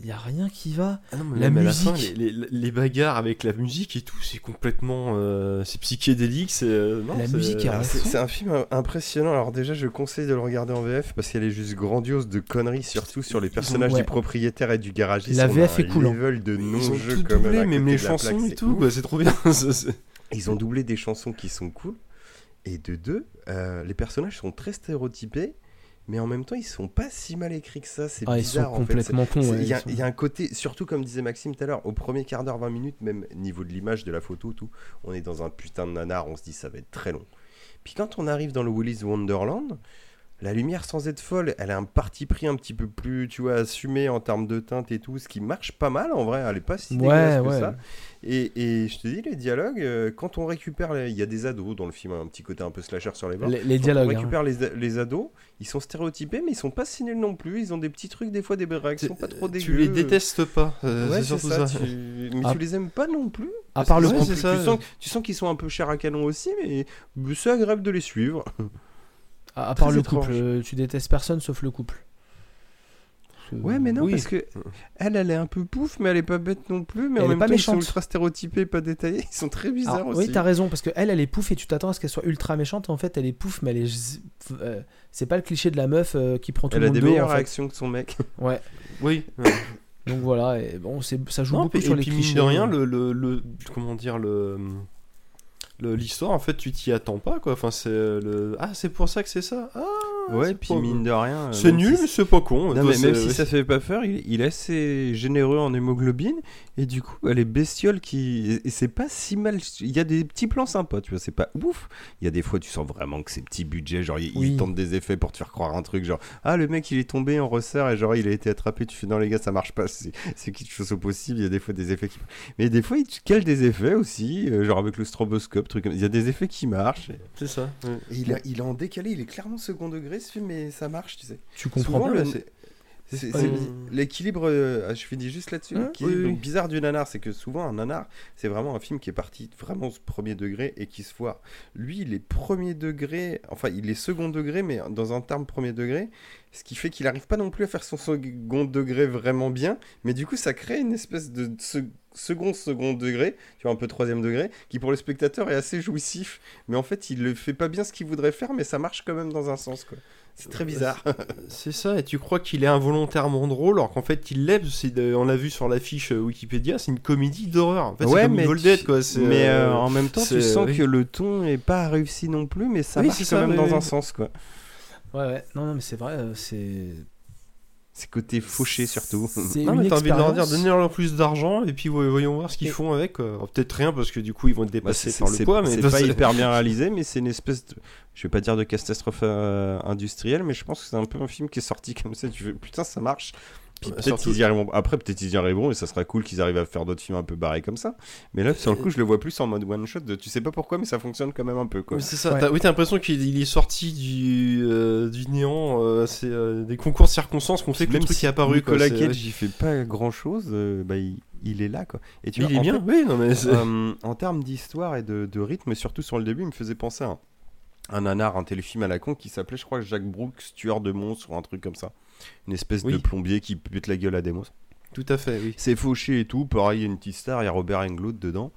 Il 0.00 0.04
n'y 0.04 0.12
a 0.12 0.16
rien 0.16 0.48
qui 0.48 0.72
va. 0.72 1.00
Ah 1.12 1.16
non, 1.16 1.24
mais 1.24 1.40
La 1.40 1.50
même 1.50 1.66
à 1.66 1.72
fin, 1.72 1.92
musique. 1.92 2.16
les, 2.16 2.30
les- 2.30 2.46
les 2.50 2.70
bagarres 2.70 3.16
avec 3.16 3.42
la 3.42 3.52
musique 3.52 3.96
et 3.96 4.02
tout, 4.02 4.20
c'est 4.22 4.38
complètement. 4.38 5.14
euh, 5.16 5.64
c'est 5.64 5.80
psychédélique, 5.80 6.50
c'est. 6.52 6.66
euh, 6.66 7.02
non, 7.02 7.18
La 7.18 7.26
c'est- 7.26 7.36
musique 7.36 7.58
Ouais, 7.64 7.82
C'est 7.82 8.18
un 8.18 8.28
film 8.28 8.64
impressionnant. 8.70 9.32
Alors 9.32 9.50
déjà, 9.52 9.74
je 9.74 9.88
conseille 9.88 10.26
de 10.28 10.34
le 10.34 10.40
regarder 10.40 10.72
en 10.72 10.82
VF 10.82 11.12
parce 11.14 11.28
qu'elle 11.28 11.42
est 11.44 11.50
juste 11.50 11.74
grandiose 11.74 12.28
de 12.28 12.38
conneries, 12.40 12.82
surtout 12.84 13.22
sur 13.22 13.40
les 13.40 13.50
personnages 13.50 13.92
ouais. 13.92 13.98
du 14.00 14.04
propriétaire 14.04 14.70
et 14.70 14.78
du 14.78 14.92
garagiste. 14.92 15.38
La 15.38 15.48
VF 15.48 15.80
est 15.80 15.86
cool, 15.88 16.06
hein. 16.06 16.12
level 16.12 16.42
de 16.42 16.54
Ils 16.54 16.60
ont 16.60 16.64
non-jeu 16.92 17.16
tout 17.16 17.24
quand 17.28 17.40
même 17.40 17.68
même 17.68 17.86
les 17.86 17.98
chansons 17.98 18.44
et 18.46 18.54
tout, 18.54 18.76
bah, 18.76 18.90
c'est 18.90 19.02
trop 19.02 19.18
bien. 19.18 19.34
Ils 20.32 20.50
ont 20.50 20.56
doublé 20.56 20.84
des 20.84 20.96
chansons 20.96 21.32
qui 21.32 21.48
sont 21.48 21.70
cool. 21.70 21.94
Et 22.64 22.78
de 22.78 22.94
deux, 22.94 23.26
euh, 23.48 23.82
les 23.84 23.94
personnages 23.94 24.38
sont 24.38 24.52
très 24.52 24.72
stéréotypés, 24.72 25.54
mais 26.08 26.20
en 26.20 26.26
même 26.28 26.44
temps, 26.44 26.54
ils 26.54 26.62
sont 26.62 26.86
pas 26.88 27.10
si 27.10 27.36
mal 27.36 27.52
écrits 27.52 27.80
que 27.80 27.88
ça. 27.88 28.08
C'est 28.08 28.24
Ah, 28.28 28.38
ils 28.38 28.42
bizarre 28.42 28.66
sont 28.70 28.74
en 28.74 28.86
fait. 28.86 28.94
complètement 28.94 29.26
cons. 29.26 29.40
Ouais, 29.50 29.62
ils 29.64 29.74
sont- 29.76 29.82
il 29.88 29.96
y 29.96 30.02
a 30.02 30.06
un 30.06 30.12
côté, 30.12 30.52
surtout 30.54 30.86
comme 30.86 31.04
disait 31.04 31.22
Maxime 31.22 31.54
tout 31.56 31.64
à 31.64 31.66
l'heure, 31.66 31.84
au 31.86 31.92
premier 31.92 32.24
quart 32.24 32.44
d'heure, 32.44 32.58
20 32.58 32.70
minutes, 32.70 33.00
même 33.00 33.26
niveau 33.34 33.64
de 33.64 33.70
l'image, 33.70 34.04
de 34.04 34.12
la 34.12 34.20
photo, 34.20 34.52
tout, 34.52 34.70
on 35.04 35.12
est 35.12 35.20
dans 35.22 35.42
un 35.42 35.50
putain 35.50 35.86
de 35.86 35.92
nanar, 35.92 36.28
on 36.28 36.36
se 36.36 36.44
dit 36.44 36.52
ça 36.52 36.68
va 36.68 36.78
être 36.78 36.90
très 36.92 37.10
long. 37.12 37.26
Puis 37.82 37.94
quand 37.94 38.18
on 38.18 38.28
arrive 38.28 38.52
dans 38.52 38.62
le 38.62 38.70
Willy's 38.70 39.02
Wonderland, 39.02 39.78
la 40.42 40.52
lumière 40.52 40.84
sans 40.84 41.08
être 41.08 41.20
folle, 41.20 41.54
elle 41.56 41.70
a 41.70 41.76
un 41.78 41.84
parti 41.84 42.26
pris 42.26 42.46
un 42.46 42.56
petit 42.56 42.74
peu 42.74 42.86
plus, 42.88 43.28
tu 43.28 43.42
vois, 43.42 43.54
assumé 43.54 44.08
en 44.08 44.20
termes 44.20 44.46
de 44.46 44.60
teinte 44.60 44.90
et 44.92 44.98
tout, 44.98 45.16
ce 45.18 45.28
qui 45.28 45.40
marche 45.40 45.72
pas 45.72 45.88
mal 45.88 46.12
en 46.12 46.24
vrai, 46.24 46.42
elle 46.46 46.56
est 46.56 46.60
pas 46.60 46.76
si 46.76 46.94
Ouais, 46.94 47.00
dégueulasse 47.00 47.42
que 47.42 47.48
ouais. 47.48 47.60
ça. 47.60 47.76
Et, 48.24 48.52
et 48.84 48.88
je 48.88 48.98
te 49.00 49.08
dis, 49.08 49.22
les 49.22 49.34
dialogues, 49.36 49.80
euh, 49.80 50.10
quand 50.14 50.38
on 50.38 50.46
récupère, 50.46 50.92
les- 50.94 51.10
il 51.10 51.16
y 51.16 51.22
a 51.22 51.26
des 51.26 51.46
ados 51.46 51.74
dans 51.76 51.86
le 51.86 51.92
film, 51.92 52.12
un 52.12 52.26
petit 52.26 52.42
côté 52.42 52.62
un 52.62 52.70
peu 52.70 52.82
slasher 52.82 53.10
sur 53.14 53.28
les 53.28 53.36
bords. 53.36 53.48
Les, 53.48 53.62
les 53.62 53.76
Quand 53.78 53.84
dialogues. 53.84 54.08
on 54.08 54.10
hein. 54.10 54.16
récupère 54.18 54.42
les, 54.42 54.54
les 54.76 54.98
ados, 54.98 55.28
ils 55.60 55.66
sont 55.66 55.80
stéréotypés, 55.80 56.40
mais 56.44 56.52
ils 56.52 56.56
sont 56.56 56.70
pas 56.70 56.84
si 56.84 57.02
nuls 57.04 57.18
non 57.18 57.34
plus. 57.34 57.60
Ils 57.60 57.72
ont 57.74 57.78
des 57.78 57.88
petits 57.88 58.08
trucs, 58.08 58.30
des 58.30 58.42
fois 58.42 58.56
des 58.56 58.64
réactions 58.66 59.14
pas 59.14 59.28
trop 59.28 59.48
dégueu. 59.48 59.64
Tu 59.64 59.76
les 59.76 59.88
détestes 59.88 60.44
pas, 60.44 60.74
euh, 60.84 61.08
Ouais, 61.08 61.18
c'est 61.18 61.24
surtout 61.24 61.48
ça. 61.50 61.66
ça. 61.66 61.78
tu- 61.78 62.30
Mais 62.34 62.40
Ah. 62.44 62.52
tu 62.52 62.58
les 62.58 62.74
aimes 62.74 62.90
pas 62.90 63.06
non 63.08 63.28
plus. 63.28 63.50
À 63.74 63.84
part 63.84 64.00
le 64.00 64.08
Ouais, 64.08 64.18
ça. 64.24 64.56
tu 64.56 64.64
sens, 64.64 64.78
tu 65.00 65.08
sens 65.08 65.22
qu'ils 65.22 65.34
sont 65.34 65.48
un 65.48 65.54
peu 65.56 65.68
chers 65.68 65.88
à 65.88 65.96
canon 65.96 66.24
aussi, 66.24 66.50
mais 66.62 66.86
c'est 67.34 67.50
agréable 67.50 67.82
de 67.82 67.90
les 67.92 68.00
suivre. 68.00 68.44
À, 69.56 69.70
à 69.70 69.74
part 69.74 69.90
le 69.90 70.00
étrange. 70.00 70.26
couple, 70.26 70.32
euh, 70.34 70.62
tu 70.62 70.74
détestes 70.76 71.10
personne 71.10 71.40
sauf 71.40 71.62
le 71.62 71.70
couple. 71.70 72.04
Ouais, 73.52 73.78
mais 73.78 73.92
non, 73.92 74.04
Oui. 74.04 74.12
parce 74.12 74.26
que 74.28 74.46
elle, 74.96 75.14
elle 75.14 75.30
est 75.30 75.34
un 75.34 75.44
peu 75.44 75.66
pouf, 75.66 75.98
mais 76.00 76.08
elle 76.08 76.16
est 76.16 76.22
pas 76.22 76.38
bête 76.38 76.70
non 76.70 76.84
plus. 76.84 77.10
Mais 77.10 77.20
Elle 77.20 77.26
en 77.26 77.26
est 77.26 77.28
même 77.30 77.38
pas 77.38 77.48
temps, 77.48 77.52
ils 77.52 77.60
sont 77.60 77.72
méchante. 77.72 77.82
ultra 77.86 78.00
stéréotypés, 78.00 78.64
pas 78.64 78.80
détaillés. 78.80 79.26
Ils 79.30 79.34
sont 79.36 79.50
très 79.50 79.70
bizarres 79.70 79.96
Alors, 79.96 80.06
aussi. 80.08 80.20
oui, 80.20 80.32
t'as 80.32 80.40
raison, 80.40 80.70
parce 80.70 80.80
que 80.80 80.88
elle, 80.96 81.10
elle 81.10 81.20
est 81.20 81.26
pouf 81.26 81.52
et 81.52 81.56
tu 81.56 81.66
t'attends 81.66 81.90
à 81.90 81.92
ce 81.92 82.00
qu'elle 82.00 82.08
soit 82.08 82.24
ultra 82.24 82.56
méchante. 82.56 82.88
En 82.88 82.96
fait, 82.96 83.14
elle 83.18 83.26
est 83.26 83.32
pouf, 83.34 83.60
mais 83.60 83.72
elle 83.72 83.84
est. 83.84 84.20
euh, 84.52 84.80
c'est 85.10 85.26
pas 85.26 85.36
le 85.36 85.42
cliché 85.42 85.70
de 85.70 85.76
la 85.76 85.86
meuf 85.86 86.14
euh, 86.14 86.38
qui 86.38 86.52
prend 86.52 86.70
tout 86.70 86.76
elle 86.76 86.80
le 86.80 86.86
a 86.86 86.88
monde 86.88 86.94
des 86.94 87.00
de 87.02 87.06
haut, 87.06 87.10
meilleures 87.10 87.26
en 87.26 87.28
fait. 87.28 87.34
réactions 87.34 87.68
que 87.68 87.76
son 87.76 87.88
mec. 87.88 88.16
Ouais. 88.38 88.58
Oui. 89.02 89.24
ouais. 89.36 89.52
Donc 90.06 90.20
voilà, 90.20 90.58
et 90.58 90.78
bon, 90.78 91.02
c'est 91.02 91.20
ça 91.28 91.44
joue 91.44 91.56
Non, 91.56 91.64
beaucoup 91.64 91.76
et 91.76 91.82
sur 91.82 91.94
les 91.94 92.00
puis 92.00 92.10
mine 92.10 92.20
clichés. 92.20 92.34
de 92.34 92.40
rien, 92.40 92.66
le, 92.66 92.86
le, 92.86 93.12
le- 93.12 93.42
comment 93.74 93.94
dire 93.94 94.16
le- 94.18 94.56
l'histoire 95.90 96.30
en 96.32 96.38
fait 96.38 96.56
tu 96.56 96.72
t'y 96.72 96.92
attends 96.92 97.18
pas 97.18 97.38
quoi. 97.40 97.52
Enfin 97.52 97.70
c'est 97.70 97.88
le 97.90 98.56
ah 98.58 98.70
c'est 98.74 98.88
pour 98.90 99.08
ça 99.08 99.22
que 99.22 99.28
c'est 99.28 99.42
ça. 99.42 99.70
Ah 99.74 99.80
Ouais, 100.30 100.54
puis 100.54 100.72
mine 100.76 101.02
de 101.02 101.10
rien. 101.10 101.48
euh, 101.48 101.52
C'est 101.52 101.72
nul 101.72 101.96
si 101.96 102.02
mais 102.02 102.06
c'est 102.08 102.24
pas 102.24 102.40
con. 102.40 102.68
Non, 102.68 102.80
Toi, 102.80 102.92
mais 102.92 102.98
même 103.06 103.14
si 103.16 103.32
ça 103.32 103.44
fait 103.44 103.64
pas 103.64 103.80
peur, 103.80 104.04
il, 104.04 104.22
il 104.24 104.40
est 104.40 104.44
assez 104.46 105.14
généreux 105.16 105.58
en 105.58 105.74
hémoglobine. 105.74 106.36
Et 106.78 106.86
du 106.86 107.02
coup, 107.02 107.16
bah, 107.24 107.34
les 107.34 107.44
bestioles 107.44 108.00
qui. 108.00 108.60
Et 108.64 108.70
c'est 108.70 108.86
pas 108.86 109.06
si 109.08 109.36
mal. 109.36 109.58
Il 109.80 109.90
y 109.90 109.98
a 109.98 110.04
des 110.04 110.22
petits 110.24 110.46
plans 110.46 110.64
sympas, 110.64 111.00
tu 111.00 111.10
vois, 111.10 111.18
c'est 111.18 111.32
pas 111.32 111.48
ouf. 111.60 111.88
Il 112.20 112.24
y 112.24 112.28
a 112.28 112.30
des 112.30 112.40
fois, 112.42 112.60
tu 112.60 112.70
sens 112.70 112.86
vraiment 112.86 113.20
que 113.24 113.32
c'est 113.32 113.42
petit 113.42 113.64
budget. 113.64 114.04
Genre, 114.04 114.20
ils, 114.20 114.30
Oui. 114.36 114.50
ils 114.52 114.56
tentent 114.56 114.76
des 114.76 114.94
effets 114.94 115.16
pour 115.16 115.32
te 115.32 115.38
faire 115.38 115.50
croire 115.50 115.76
un 115.76 115.82
truc. 115.82 116.04
Genre, 116.04 116.20
ah, 116.44 116.56
le 116.56 116.68
mec, 116.68 116.88
il 116.92 116.98
est 116.98 117.10
tombé, 117.10 117.40
on 117.40 117.48
resserre. 117.48 117.90
Et 117.90 117.96
genre, 117.96 118.14
il 118.14 118.28
a 118.28 118.30
été 118.30 118.48
attrapé. 118.48 118.86
Tu 118.86 118.96
fais, 118.96 119.08
non, 119.08 119.18
les 119.18 119.28
gars, 119.28 119.38
ça 119.38 119.50
marche 119.50 119.72
pas. 119.72 119.86
C'est 119.88 120.12
quelque 120.52 120.70
chose 120.72 120.92
au 120.92 120.98
possible. 120.98 121.38
Il 121.40 121.42
y 121.42 121.46
a 121.46 121.50
des 121.50 121.58
fois 121.58 121.74
des 121.74 121.90
effets 121.90 122.08
qui. 122.08 122.18
Mais 122.60 122.70
des 122.70 122.80
fois, 122.82 122.96
ils 122.96 123.06
te 123.08 123.18
calent 123.24 123.44
des 123.44 123.64
effets 123.64 123.94
aussi. 123.94 124.48
euh, 124.48 124.62
genre, 124.64 124.78
avec 124.78 124.98
le 124.98 125.04
stroboscope, 125.04 125.66
Il 125.84 125.96
y 126.00 126.04
a 126.04 126.08
des 126.08 126.28
effets 126.28 126.48
qui 126.48 126.66
marchent. 126.66 127.10
Et, 127.10 127.18
c'est 127.36 127.46
ça. 127.46 127.70
ouais. 127.84 127.90
et 128.10 128.14
il, 128.16 128.32
a- 128.32 128.38
il 128.44 128.58
est 128.58 128.62
en 128.62 128.74
décalé. 128.74 129.10
Il 129.10 129.20
est 129.20 129.26
clairement 129.26 129.58
second 129.58 129.88
degré, 129.88 130.20
ce 130.20 130.32
film, 130.32 130.46
mais 130.46 130.70
ça 130.70 130.88
marche, 130.88 131.16
tu 131.16 131.26
sais. 131.26 131.38
Tu 131.56 131.68
comprends 131.68 131.84
Souvent, 131.92 132.08
le- 132.08 132.24
l'équilibre, 133.90 134.48
euh, 134.48 134.94
je 134.94 135.04
finis 135.04 135.28
juste 135.28 135.50
là-dessus, 135.50 135.76
Hein 135.76 135.92
Oui, 136.00 136.14
oui. 136.14 136.32
bizarre 136.32 136.68
du 136.68 136.80
nanar, 136.80 137.06
c'est 137.06 137.18
que 137.18 137.32
souvent 137.32 137.66
un 137.68 137.74
nanar, 137.74 138.08
c'est 138.36 138.48
vraiment 138.48 138.74
un 138.74 138.80
film 138.80 138.98
qui 139.00 139.10
est 139.10 139.12
parti 139.12 139.50
vraiment 139.58 139.88
au 139.88 139.92
premier 140.06 140.34
degré 140.34 140.72
et 140.78 140.86
qui 140.86 141.02
se 141.02 141.12
foire. 141.12 141.40
Lui, 141.74 141.98
il 142.00 142.14
est 142.14 142.20
premier 142.26 142.72
degré, 142.74 143.42
enfin 143.50 143.68
il 143.68 143.90
est 143.90 143.94
second 143.94 144.30
degré, 144.30 144.62
mais 144.62 144.80
dans 144.90 145.12
un 145.12 145.20
terme 145.20 145.44
premier 145.44 145.72
degré, 145.74 146.08
ce 146.52 146.64
qui 146.64 146.74
fait 146.74 146.88
qu'il 146.88 147.04
n'arrive 147.04 147.26
pas 147.26 147.36
non 147.36 147.50
plus 147.50 147.64
à 147.64 147.66
faire 147.66 147.84
son 147.84 147.96
second 147.98 148.64
degré 148.64 149.06
vraiment 149.06 149.50
bien, 149.50 149.78
mais 150.04 150.14
du 150.14 150.26
coup 150.26 150.36
ça 150.36 150.54
crée 150.54 150.78
une 150.80 150.92
espèce 150.94 151.32
de 151.32 151.50
se- 151.60 151.84
second 152.14 152.52
second 152.54 152.94
degré, 152.94 153.36
tu 153.58 153.62
vois 153.64 153.72
un 153.72 153.76
peu 153.76 153.86
troisième 153.86 154.22
degré, 154.22 154.50
qui 154.68 154.78
pour 154.78 154.90
le 154.90 154.96
spectateur 154.96 155.50
est 155.50 155.54
assez 155.54 155.80
jouissif, 155.80 156.40
mais 156.68 156.76
en 156.76 156.82
fait 156.82 157.10
il 157.10 157.22
ne 157.22 157.34
fait 157.34 157.54
pas 157.54 157.68
bien 157.68 157.84
ce 157.84 157.92
qu'il 157.92 158.06
voudrait 158.06 158.32
faire, 158.32 158.52
mais 158.52 158.64
ça 158.64 158.78
marche 158.78 159.02
quand 159.06 159.14
même 159.14 159.32
dans 159.32 159.50
un 159.50 159.56
sens 159.56 159.84
quoi. 159.84 159.98
C'est 160.34 160.50
très 160.50 160.64
bizarre. 160.64 161.04
C'est 161.48 161.72
ça, 161.72 161.98
et 161.98 162.02
tu 162.02 162.18
crois 162.18 162.40
qu'il 162.40 162.64
est 162.64 162.68
involontairement 162.68 163.46
drôle, 163.46 163.78
alors 163.78 163.90
qu'en 163.90 164.00
fait 164.00 164.30
il 164.30 164.46
l'est, 164.46 164.60
de- 164.94 165.14
on 165.14 165.26
l'a 165.26 165.36
vu 165.36 165.50
sur 165.50 165.68
l'affiche 165.68 166.10
euh, 166.12 166.18
Wikipédia, 166.20 166.78
c'est 166.78 166.90
une 166.90 167.00
comédie 167.00 167.48
d'horreur. 167.48 167.84
En 167.86 167.96
fait, 167.96 168.06
Dead, 168.62 168.78
tu- 168.78 168.84
quoi. 168.86 169.00
mais 169.18 169.46
euh, 169.48 169.68
euh, 169.68 169.72
en 169.74 169.90
même 169.90 170.08
temps, 170.08 170.24
tu 170.26 170.40
sens 170.40 170.66
oui. 170.68 170.76
que 170.78 170.82
le 170.82 171.04
ton 171.04 171.44
est 171.44 171.58
pas 171.58 171.86
réussi 171.88 172.30
non 172.30 172.46
plus, 172.46 172.66
mais 172.68 172.82
ça 172.82 173.00
Oui, 173.00 173.08
marche 173.08 173.18
quand 173.18 173.24
ça, 173.26 173.46
même 173.46 173.56
dans 173.56 173.74
un 173.74 173.82
sens, 173.82 174.12
quoi. 174.12 174.30
Ouais, 175.12 175.26
ouais. 175.26 175.44
Non, 175.54 175.66
non, 175.66 175.74
mais 175.74 175.82
c'est 175.82 175.96
vrai, 175.96 176.12
euh, 176.14 176.34
c'est. 176.34 176.94
C'est 177.94 178.08
côté 178.08 178.40
fauché 178.40 178.86
surtout. 178.86 179.28
C'est 179.32 179.60
Non, 179.64 179.74
une 179.74 179.82
mais 179.82 179.88
t'as 179.88 179.96
envie 179.96 180.10
de 180.10 180.16
leur 180.16 180.32
dire, 180.32 180.46
donnez-leur 180.46 180.88
plus 180.90 181.14
d'argent, 181.14 181.62
et 181.64 181.72
puis 181.74 181.90
voyons 181.90 182.36
voir 182.36 182.50
ce 182.50 182.56
qu'ils 182.56 182.68
Et- 182.68 182.70
font 182.70 182.92
avec. 182.94 183.20
Alors, 183.20 183.48
Peut-être 183.50 183.72
rien, 183.72 183.92
parce 183.92 184.10
que 184.10 184.18
du 184.20 184.32
coup 184.32 184.48
ils 184.48 184.54
vont 184.54 184.62
être 184.64 184.70
Bah, 184.70 184.78
dépassés 184.78 185.10
c'est 185.10 185.18
par 185.24 185.30
le 185.30 185.44
poids, 185.44 185.60
mais 185.62 185.70
c'est 185.70 185.80
pas 185.82 185.90
c'est- 185.90 186.06
hyper 186.08 186.32
bien 186.32 186.50
réalisé, 186.50 186.88
mais 186.88 187.02
c'est 187.02 187.18
une 187.18 187.26
espèce 187.26 187.66
de. 187.66 187.74
Je 188.14 188.22
vais 188.22 188.28
pas 188.30 188.40
dire 188.40 188.56
de 188.56 188.64
catastrophe 188.64 189.20
euh, 189.22 189.78
industrielle, 189.84 190.42
mais 190.42 190.54
je 190.54 190.64
pense 190.64 190.80
que 190.82 190.86
c'est 190.86 190.96
un 190.96 191.04
peu 191.04 191.20
un 191.20 191.28
film 191.28 191.48
qui 191.50 191.58
est 191.58 191.62
sorti 191.62 191.94
comme 191.94 192.14
ça. 192.14 192.28
Tu 192.28 192.44
fais 192.44 192.52
putain, 192.52 192.84
ça 192.84 193.00
marche. 193.00 193.32
Puis 193.82 193.90
Ouais, 193.90 193.96
peut-être 193.96 194.06
surtout- 194.06 194.30
qu'ils 194.30 194.38
y 194.38 194.44
arriveront. 194.44 194.70
Après, 194.72 194.96
peut-être 194.96 195.18
qu'ils 195.18 195.30
y 195.32 195.36
arriveront 195.36 195.70
et 195.70 195.74
ça 195.74 195.86
sera 195.86 196.04
cool 196.04 196.24
qu'ils 196.24 196.40
arrivent 196.40 196.56
à 196.56 196.64
faire 196.64 196.84
d'autres 196.86 197.02
films 197.02 197.18
un 197.18 197.22
peu 197.22 197.36
barrés 197.36 197.60
comme 197.60 197.76
ça. 197.76 197.94
Mais 198.32 198.42
là, 198.44 198.54
sur 198.54 198.70
le 198.70 198.78
coup, 198.78 198.88
je 198.88 198.96
le 198.96 199.02
vois 199.04 199.20
plus 199.20 199.38
en 199.40 199.46
mode 199.46 199.64
one 199.68 199.84
shot. 199.86 200.00
De... 200.00 200.14
Tu 200.14 200.30
sais 200.30 200.40
pas 200.40 200.52
pourquoi, 200.52 200.78
mais 200.78 200.84
ça 200.86 200.98
fonctionne 200.98 201.32
quand 201.34 201.44
même 201.44 201.58
un 201.58 201.66
peu, 201.66 201.82
quoi. 201.82 201.98
Oui, 201.98 202.02
c'est 202.02 202.16
ça. 202.16 202.32
Ouais. 202.32 202.40
T'as- 202.40 202.50
oui, 202.50 202.60
t'as 202.60 202.68
l'impression 202.68 202.98
qu'il 202.98 203.20
il 203.26 203.42
est 203.42 203.44
sorti 203.44 203.92
du, 203.92 204.62
euh, 204.64 205.10
du 205.10 205.26
néant. 205.28 205.82
euh, 205.82 206.06
c'est 206.06 206.26
euh, 206.30 206.62
des 206.64 206.76
concours 206.78 207.06
de 207.06 207.10
circonstances 207.10 207.62
qu'on 207.62 207.74
fait 207.74 207.86
que 207.86 207.92
le 207.92 207.98
Même 207.98 208.04
truc 208.06 208.16
si 208.16 208.24
est 208.24 208.28
apparu. 208.30 208.62
quoi, 208.62 208.74
Nicolas 208.74 208.88
c'est- 208.88 209.06
Cage, 209.06 209.24
il 209.26 209.32
fait 209.32 209.48
pas 209.48 209.84
grand 209.84 210.10
chose. 210.10 210.46
bah, 210.86 210.96
il, 210.96 211.18
il 211.44 211.60
est 211.60 211.68
là, 211.68 211.84
quoi. 211.84 212.00
Et 212.22 212.30
tu 212.30 212.40
Il 212.40 212.44
vois, 212.46 212.52
est 212.54 212.58
en 212.58 212.62
bien. 212.62 212.74
fait, 212.74 212.80
Oui, 212.86 213.04
non 213.06 213.16
mais 213.16 213.34
c'est- 213.34 213.48
Euh, 213.48 213.92
en 214.04 214.14
termes 214.14 214.42
d'histoire 214.44 214.96
et 214.96 215.02
de, 215.02 215.26
de 215.30 215.40
rythme, 215.40 215.72
et 215.72 215.74
surtout 215.74 216.02
sur 216.02 216.18
le 216.18 216.24
début, 216.24 216.42
il 216.42 216.46
me 216.46 216.52
faisait 216.52 216.76
penser 216.76 217.02
à 217.04 217.08
un, 217.08 217.18
un 217.90 218.00
nanar, 218.02 218.36
un 218.36 218.44
téléfilm 218.44 218.84
à 218.84 218.88
la 218.88 218.98
con 219.00 219.14
qui 219.16 219.28
s'appelait, 219.28 219.56
je 219.56 219.64
crois, 219.64 219.80
Jacques 219.80 220.08
Brooks, 220.08 220.52
tueur 220.54 220.80
de 220.80 220.92
monstres 220.92 221.30
ou 221.30 221.36
un 221.36 221.42
truc 221.42 221.60
comme 221.60 221.74
ça. 221.74 221.92
Une 222.46 222.54
espèce 222.54 222.82
Oui. 222.84 222.92
de 222.92 222.98
plombier 222.98 223.40
qui 223.40 223.56
pète 223.56 223.86
la 223.86 223.96
gueule 223.96 224.14
à 224.14 224.22
des 224.22 224.32
monstres. 224.32 224.54
tout 224.94 225.06
à 225.08 225.16
fait, 225.16 225.38
oui. 225.42 225.54
C'est 225.56 225.74
fauché 225.76 226.20
et 226.20 226.24
tout. 226.26 226.44
Pareil, 226.44 226.80
il 226.80 226.82
y 226.82 226.84
a 226.84 226.86
une 226.86 226.98
petite 226.98 227.14
star, 227.14 227.42
il 227.42 227.46
y 227.46 227.48
a 227.48 227.52
Robert 227.52 227.78
Englund 227.80 228.18
dedans. 228.18 228.52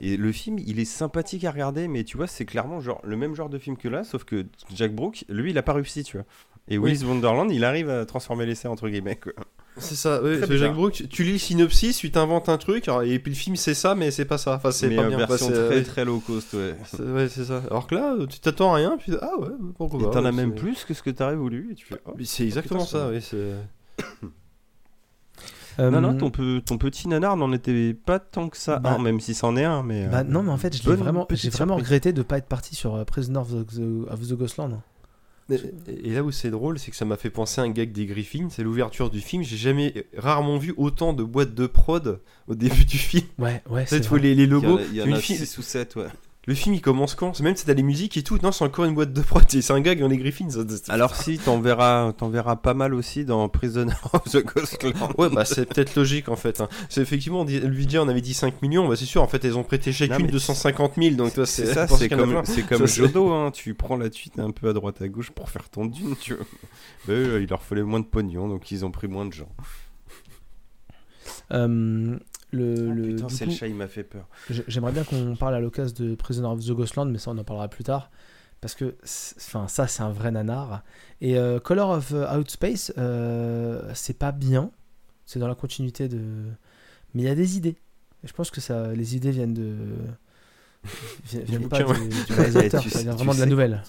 Et 0.00 0.16
le 0.16 0.30
film, 0.30 0.58
il 0.60 0.78
est 0.78 0.84
sympathique 0.84 1.44
à 1.44 1.50
regarder, 1.50 1.88
mais 1.88 2.04
tu 2.04 2.16
vois, 2.16 2.26
c'est 2.28 2.44
clairement 2.44 2.80
genre 2.80 3.00
le 3.02 3.16
même 3.16 3.34
genre 3.34 3.48
de 3.48 3.58
film 3.58 3.76
que 3.76 3.88
là, 3.88 4.04
sauf 4.04 4.22
que 4.24 4.46
Jack 4.74 4.94
Brooks, 4.94 5.24
lui, 5.28 5.50
il 5.50 5.58
a 5.58 5.62
pas 5.62 5.72
réussi, 5.72 6.04
tu 6.04 6.16
vois. 6.16 6.26
Et 6.68 6.78
Oui. 6.78 6.92
Willis 6.92 7.04
Wonderland, 7.04 7.50
il 7.50 7.64
arrive 7.64 7.90
à 7.90 8.06
transformer 8.06 8.46
l'essai 8.46 8.68
entre 8.68 8.88
guillemets. 8.88 9.16
quoi. 9.16 9.32
C'est 9.80 9.94
ça. 9.96 10.18
Très 10.20 10.46
c'est. 10.46 10.56
Jacques 10.58 10.74
Brooks. 10.74 11.04
Tu 11.10 11.24
lis 11.24 11.32
le 11.32 11.38
synopsis, 11.38 11.96
tu 11.98 12.10
t'inventes 12.10 12.48
un 12.48 12.58
truc, 12.58 12.86
alors- 12.88 13.02
et 13.02 13.18
puis 13.18 13.32
le 13.32 13.36
film 13.36 13.56
c'est 13.56 13.74
ça, 13.74 13.94
mais 13.94 14.10
c'est 14.10 14.24
pas 14.24 14.38
ça. 14.38 14.54
Enfin, 14.54 14.70
c'est 14.70 14.88
Mais 14.88 14.96
pas 14.96 15.04
en 15.04 15.08
bien. 15.08 15.18
version 15.26 15.48
très 15.48 15.68
ouais, 15.68 15.82
très 15.82 16.04
low 16.04 16.20
cost, 16.20 16.52
ouais. 16.54 16.76
c'est- 16.86 17.02
ouais, 17.02 17.28
c'est 17.28 17.44
ça. 17.44 17.62
Alors 17.70 17.86
que 17.86 17.94
là, 17.94 18.14
tu 18.28 18.38
t'attends 18.40 18.72
à 18.72 18.76
rien, 18.76 18.96
puis 18.98 19.12
ah 19.20 19.30
ouais, 19.38 19.48
pourquoi 19.76 20.00
Et 20.00 20.04
pas. 20.04 20.10
t'en 20.10 20.20
as 20.20 20.30
ouais, 20.30 20.32
même 20.32 20.50
c'est- 20.54 20.60
plus 20.62 20.84
que 20.84 20.94
ce 20.94 21.02
que 21.02 21.10
t'aurais 21.10 21.36
voulu. 21.36 21.68
Et 21.72 21.74
tu 21.74 21.86
fais, 21.86 21.96
oh. 22.06 22.12
C'est 22.24 22.44
exactement 22.44 22.84
ça, 22.84 23.08
oui. 23.10 23.20
c'est- 23.20 23.54
Euh, 25.78 25.88
Non, 25.90 26.00
non, 26.02 26.14
ton, 26.14 26.30
pe- 26.30 26.60
ton 26.60 26.76
petit 26.76 27.08
nanar 27.08 27.36
n'en 27.36 27.52
était 27.52 27.94
pas 27.94 28.18
tant 28.18 28.48
que 28.50 28.56
ça. 28.58 28.78
Bah- 28.80 28.96
un, 28.96 28.98
même 28.98 29.18
si 29.20 29.32
c'en 29.34 29.56
est 29.56 29.64
un, 29.64 29.82
mais. 29.82 30.06
Bah 30.08 30.18
euh, 30.18 30.24
non, 30.24 30.42
mais 30.42 30.50
en 30.50 30.56
fait, 30.58 30.76
je 30.76 30.88
l'ai 30.90 30.96
vraiment, 30.96 31.26
j'ai 31.30 31.48
vraiment 31.48 31.76
surprise. 31.76 31.86
regretté 31.88 32.12
de 32.12 32.22
pas 32.22 32.36
être 32.38 32.48
parti 32.48 32.74
sur 32.74 32.96
euh, 32.96 33.04
Prisoner 33.04 33.38
of 33.38 33.48
the, 33.50 33.80
of 34.10 34.20
the 34.28 34.34
Ghostland. 34.34 34.78
Et, 35.88 36.08
et 36.08 36.14
là 36.14 36.22
où 36.22 36.30
c'est 36.30 36.50
drôle, 36.50 36.78
c'est 36.78 36.90
que 36.90 36.96
ça 36.96 37.04
m'a 37.04 37.16
fait 37.16 37.30
penser 37.30 37.60
à 37.60 37.64
un 37.64 37.70
gag 37.70 37.92
des 37.92 38.06
Griffins. 38.06 38.48
C'est 38.50 38.62
l'ouverture 38.62 39.10
du 39.10 39.20
film. 39.20 39.42
J'ai 39.42 39.56
jamais, 39.56 40.06
rarement 40.16 40.58
vu 40.58 40.74
autant 40.76 41.12
de 41.12 41.22
boîtes 41.24 41.54
de 41.54 41.66
prod 41.66 42.20
au 42.48 42.54
début 42.54 42.84
du 42.84 42.96
film. 42.98 43.26
Ouais, 43.38 43.62
ouais, 43.70 43.86
c'est 43.86 44.00
tu 44.00 44.08
vois 44.08 44.18
vrai. 44.18 44.28
les, 44.28 44.34
les 44.34 44.44
Il 44.44 44.48
y 44.50 44.54
en 44.54 44.60
logos. 44.60 44.78
a, 44.78 44.82
il 44.82 44.94
y 44.96 45.02
en 45.02 45.06
Une 45.06 45.14
a 45.14 45.18
fi- 45.20 45.36
6 45.36 45.58
ou 45.58 45.62
7, 45.62 45.96
ouais. 45.96 46.06
Le 46.46 46.54
film 46.54 46.74
il 46.74 46.80
commence 46.80 47.14
quand 47.14 47.34
C'est 47.34 47.42
même 47.42 47.54
c'est 47.54 47.66
t'as 47.66 47.74
les 47.74 47.82
musiques 47.82 48.16
et 48.16 48.22
tout. 48.22 48.38
Non, 48.42 48.50
c'est 48.50 48.64
encore 48.64 48.86
une 48.86 48.94
boîte 48.94 49.12
de 49.12 49.20
prod. 49.20 49.44
C'est 49.48 49.70
un 49.72 49.80
gag 49.80 50.00
dans 50.00 50.08
les 50.08 50.16
Griffins. 50.16 50.48
Alors, 50.88 51.14
si, 51.14 51.38
t'en 51.38 51.60
verras, 51.60 52.12
t'en 52.14 52.30
verras 52.30 52.56
pas 52.56 52.72
mal 52.72 52.94
aussi 52.94 53.24
dans 53.26 53.48
Prisoner 53.50 53.92
of 54.14 54.24
the 54.24 54.42
Ghostland. 54.44 54.94
Ouais, 55.18 55.28
bah 55.28 55.44
c'est 55.44 55.66
peut-être 55.66 55.94
logique 55.96 56.28
en 56.30 56.36
fait. 56.36 56.60
hein. 56.62 56.68
C'est 56.88 57.02
effectivement, 57.02 57.42
on 57.42 57.44
dit- 57.44 57.60
on 57.98 58.08
avait 58.08 58.20
dit 58.22 58.32
5 58.34 58.62
millions, 58.62 58.88
bah 58.88 58.96
c'est 58.96 59.04
sûr, 59.04 59.22
en 59.22 59.28
fait 59.28 59.44
elles 59.44 59.58
ont 59.58 59.62
prêté 59.64 59.92
chacune 59.92 60.24
mais 60.26 60.32
250 60.32 60.92
000, 60.96 61.14
donc 61.14 61.34
toi 61.34 61.44
C'est 61.46 61.66
c'est 61.66 61.74
ça, 61.74 61.86
comme, 61.86 62.42
c'est 62.44 62.62
comme 62.66 62.86
Jodo, 62.86 63.30
hein. 63.32 63.50
tu 63.52 63.74
prends 63.74 63.96
la 63.96 64.10
suite 64.10 64.38
un 64.38 64.50
peu 64.50 64.68
à 64.70 64.72
droite 64.72 65.02
à 65.02 65.08
gauche 65.08 65.30
pour 65.30 65.50
faire 65.50 65.68
ton 65.68 65.84
dune, 65.84 66.16
tu 66.18 66.34
vois. 66.34 66.46
Mais 67.06 67.14
eux, 67.14 67.42
il 67.42 67.48
leur 67.50 67.62
fallait 67.62 67.82
moins 67.82 68.00
de 68.00 68.06
pognon, 68.06 68.48
donc 68.48 68.70
ils 68.70 68.84
ont 68.84 68.90
pris 68.90 69.08
moins 69.08 69.26
de 69.26 69.32
gens. 69.34 69.48
Euh, 71.52 72.16
le, 72.52 72.74
Oh, 72.88 72.92
le- 72.92 73.02
putain, 73.14 73.28
c'est 73.28 73.46
le 73.46 73.52
chat, 73.52 73.68
il 73.68 73.74
m'a 73.74 73.86
fait 73.88 74.02
peur. 74.04 74.26
j'ai- 74.50 74.64
J'aimerais 74.68 74.92
bien 74.92 75.04
qu'on 75.04 75.36
parle 75.36 75.54
à 75.54 75.60
l'occasion 75.60 75.94
de 75.98 76.14
Prisoner 76.14 76.48
of 76.48 76.64
the 76.64 76.70
Ghostland, 76.72 77.06
mais 77.10 77.18
ça 77.18 77.30
on 77.30 77.38
en 77.38 77.44
parlera 77.44 77.68
plus 77.68 77.84
tard. 77.84 78.10
Parce 78.60 78.74
que 78.74 78.94
enfin, 79.38 79.68
ça 79.68 79.86
c'est 79.86 80.02
un 80.02 80.10
vrai 80.10 80.30
nanar. 80.30 80.82
Et 81.22 81.38
euh, 81.38 81.58
Color 81.60 81.90
of 81.90 82.12
euh, 82.12 82.38
Outspace, 82.38 82.92
euh, 82.98 83.90
c'est 83.94 84.18
pas 84.18 84.32
bien. 84.32 84.70
C'est 85.24 85.38
dans 85.38 85.48
la 85.48 85.54
continuité 85.54 86.08
de. 86.08 86.18
Mais 87.14 87.22
il 87.22 87.24
y 87.24 87.28
a 87.30 87.34
des 87.34 87.56
idées. 87.56 87.76
Et 88.22 88.26
je 88.28 88.32
pense 88.34 88.50
que 88.50 88.60
ça, 88.60 88.92
les 88.92 89.16
idées 89.16 89.30
viennent 89.30 89.54
de. 89.54 89.74
vi- 91.26 91.42
Viennent 91.44 91.68
pas 91.68 91.82
du, 91.82 92.08
du 92.26 92.32
réalisateur, 92.34 92.82
ça 92.88 93.02
vient 93.02 93.14
vraiment 93.14 93.34
de 93.34 93.40
la 93.40 93.46
nouvelle. 93.46 93.82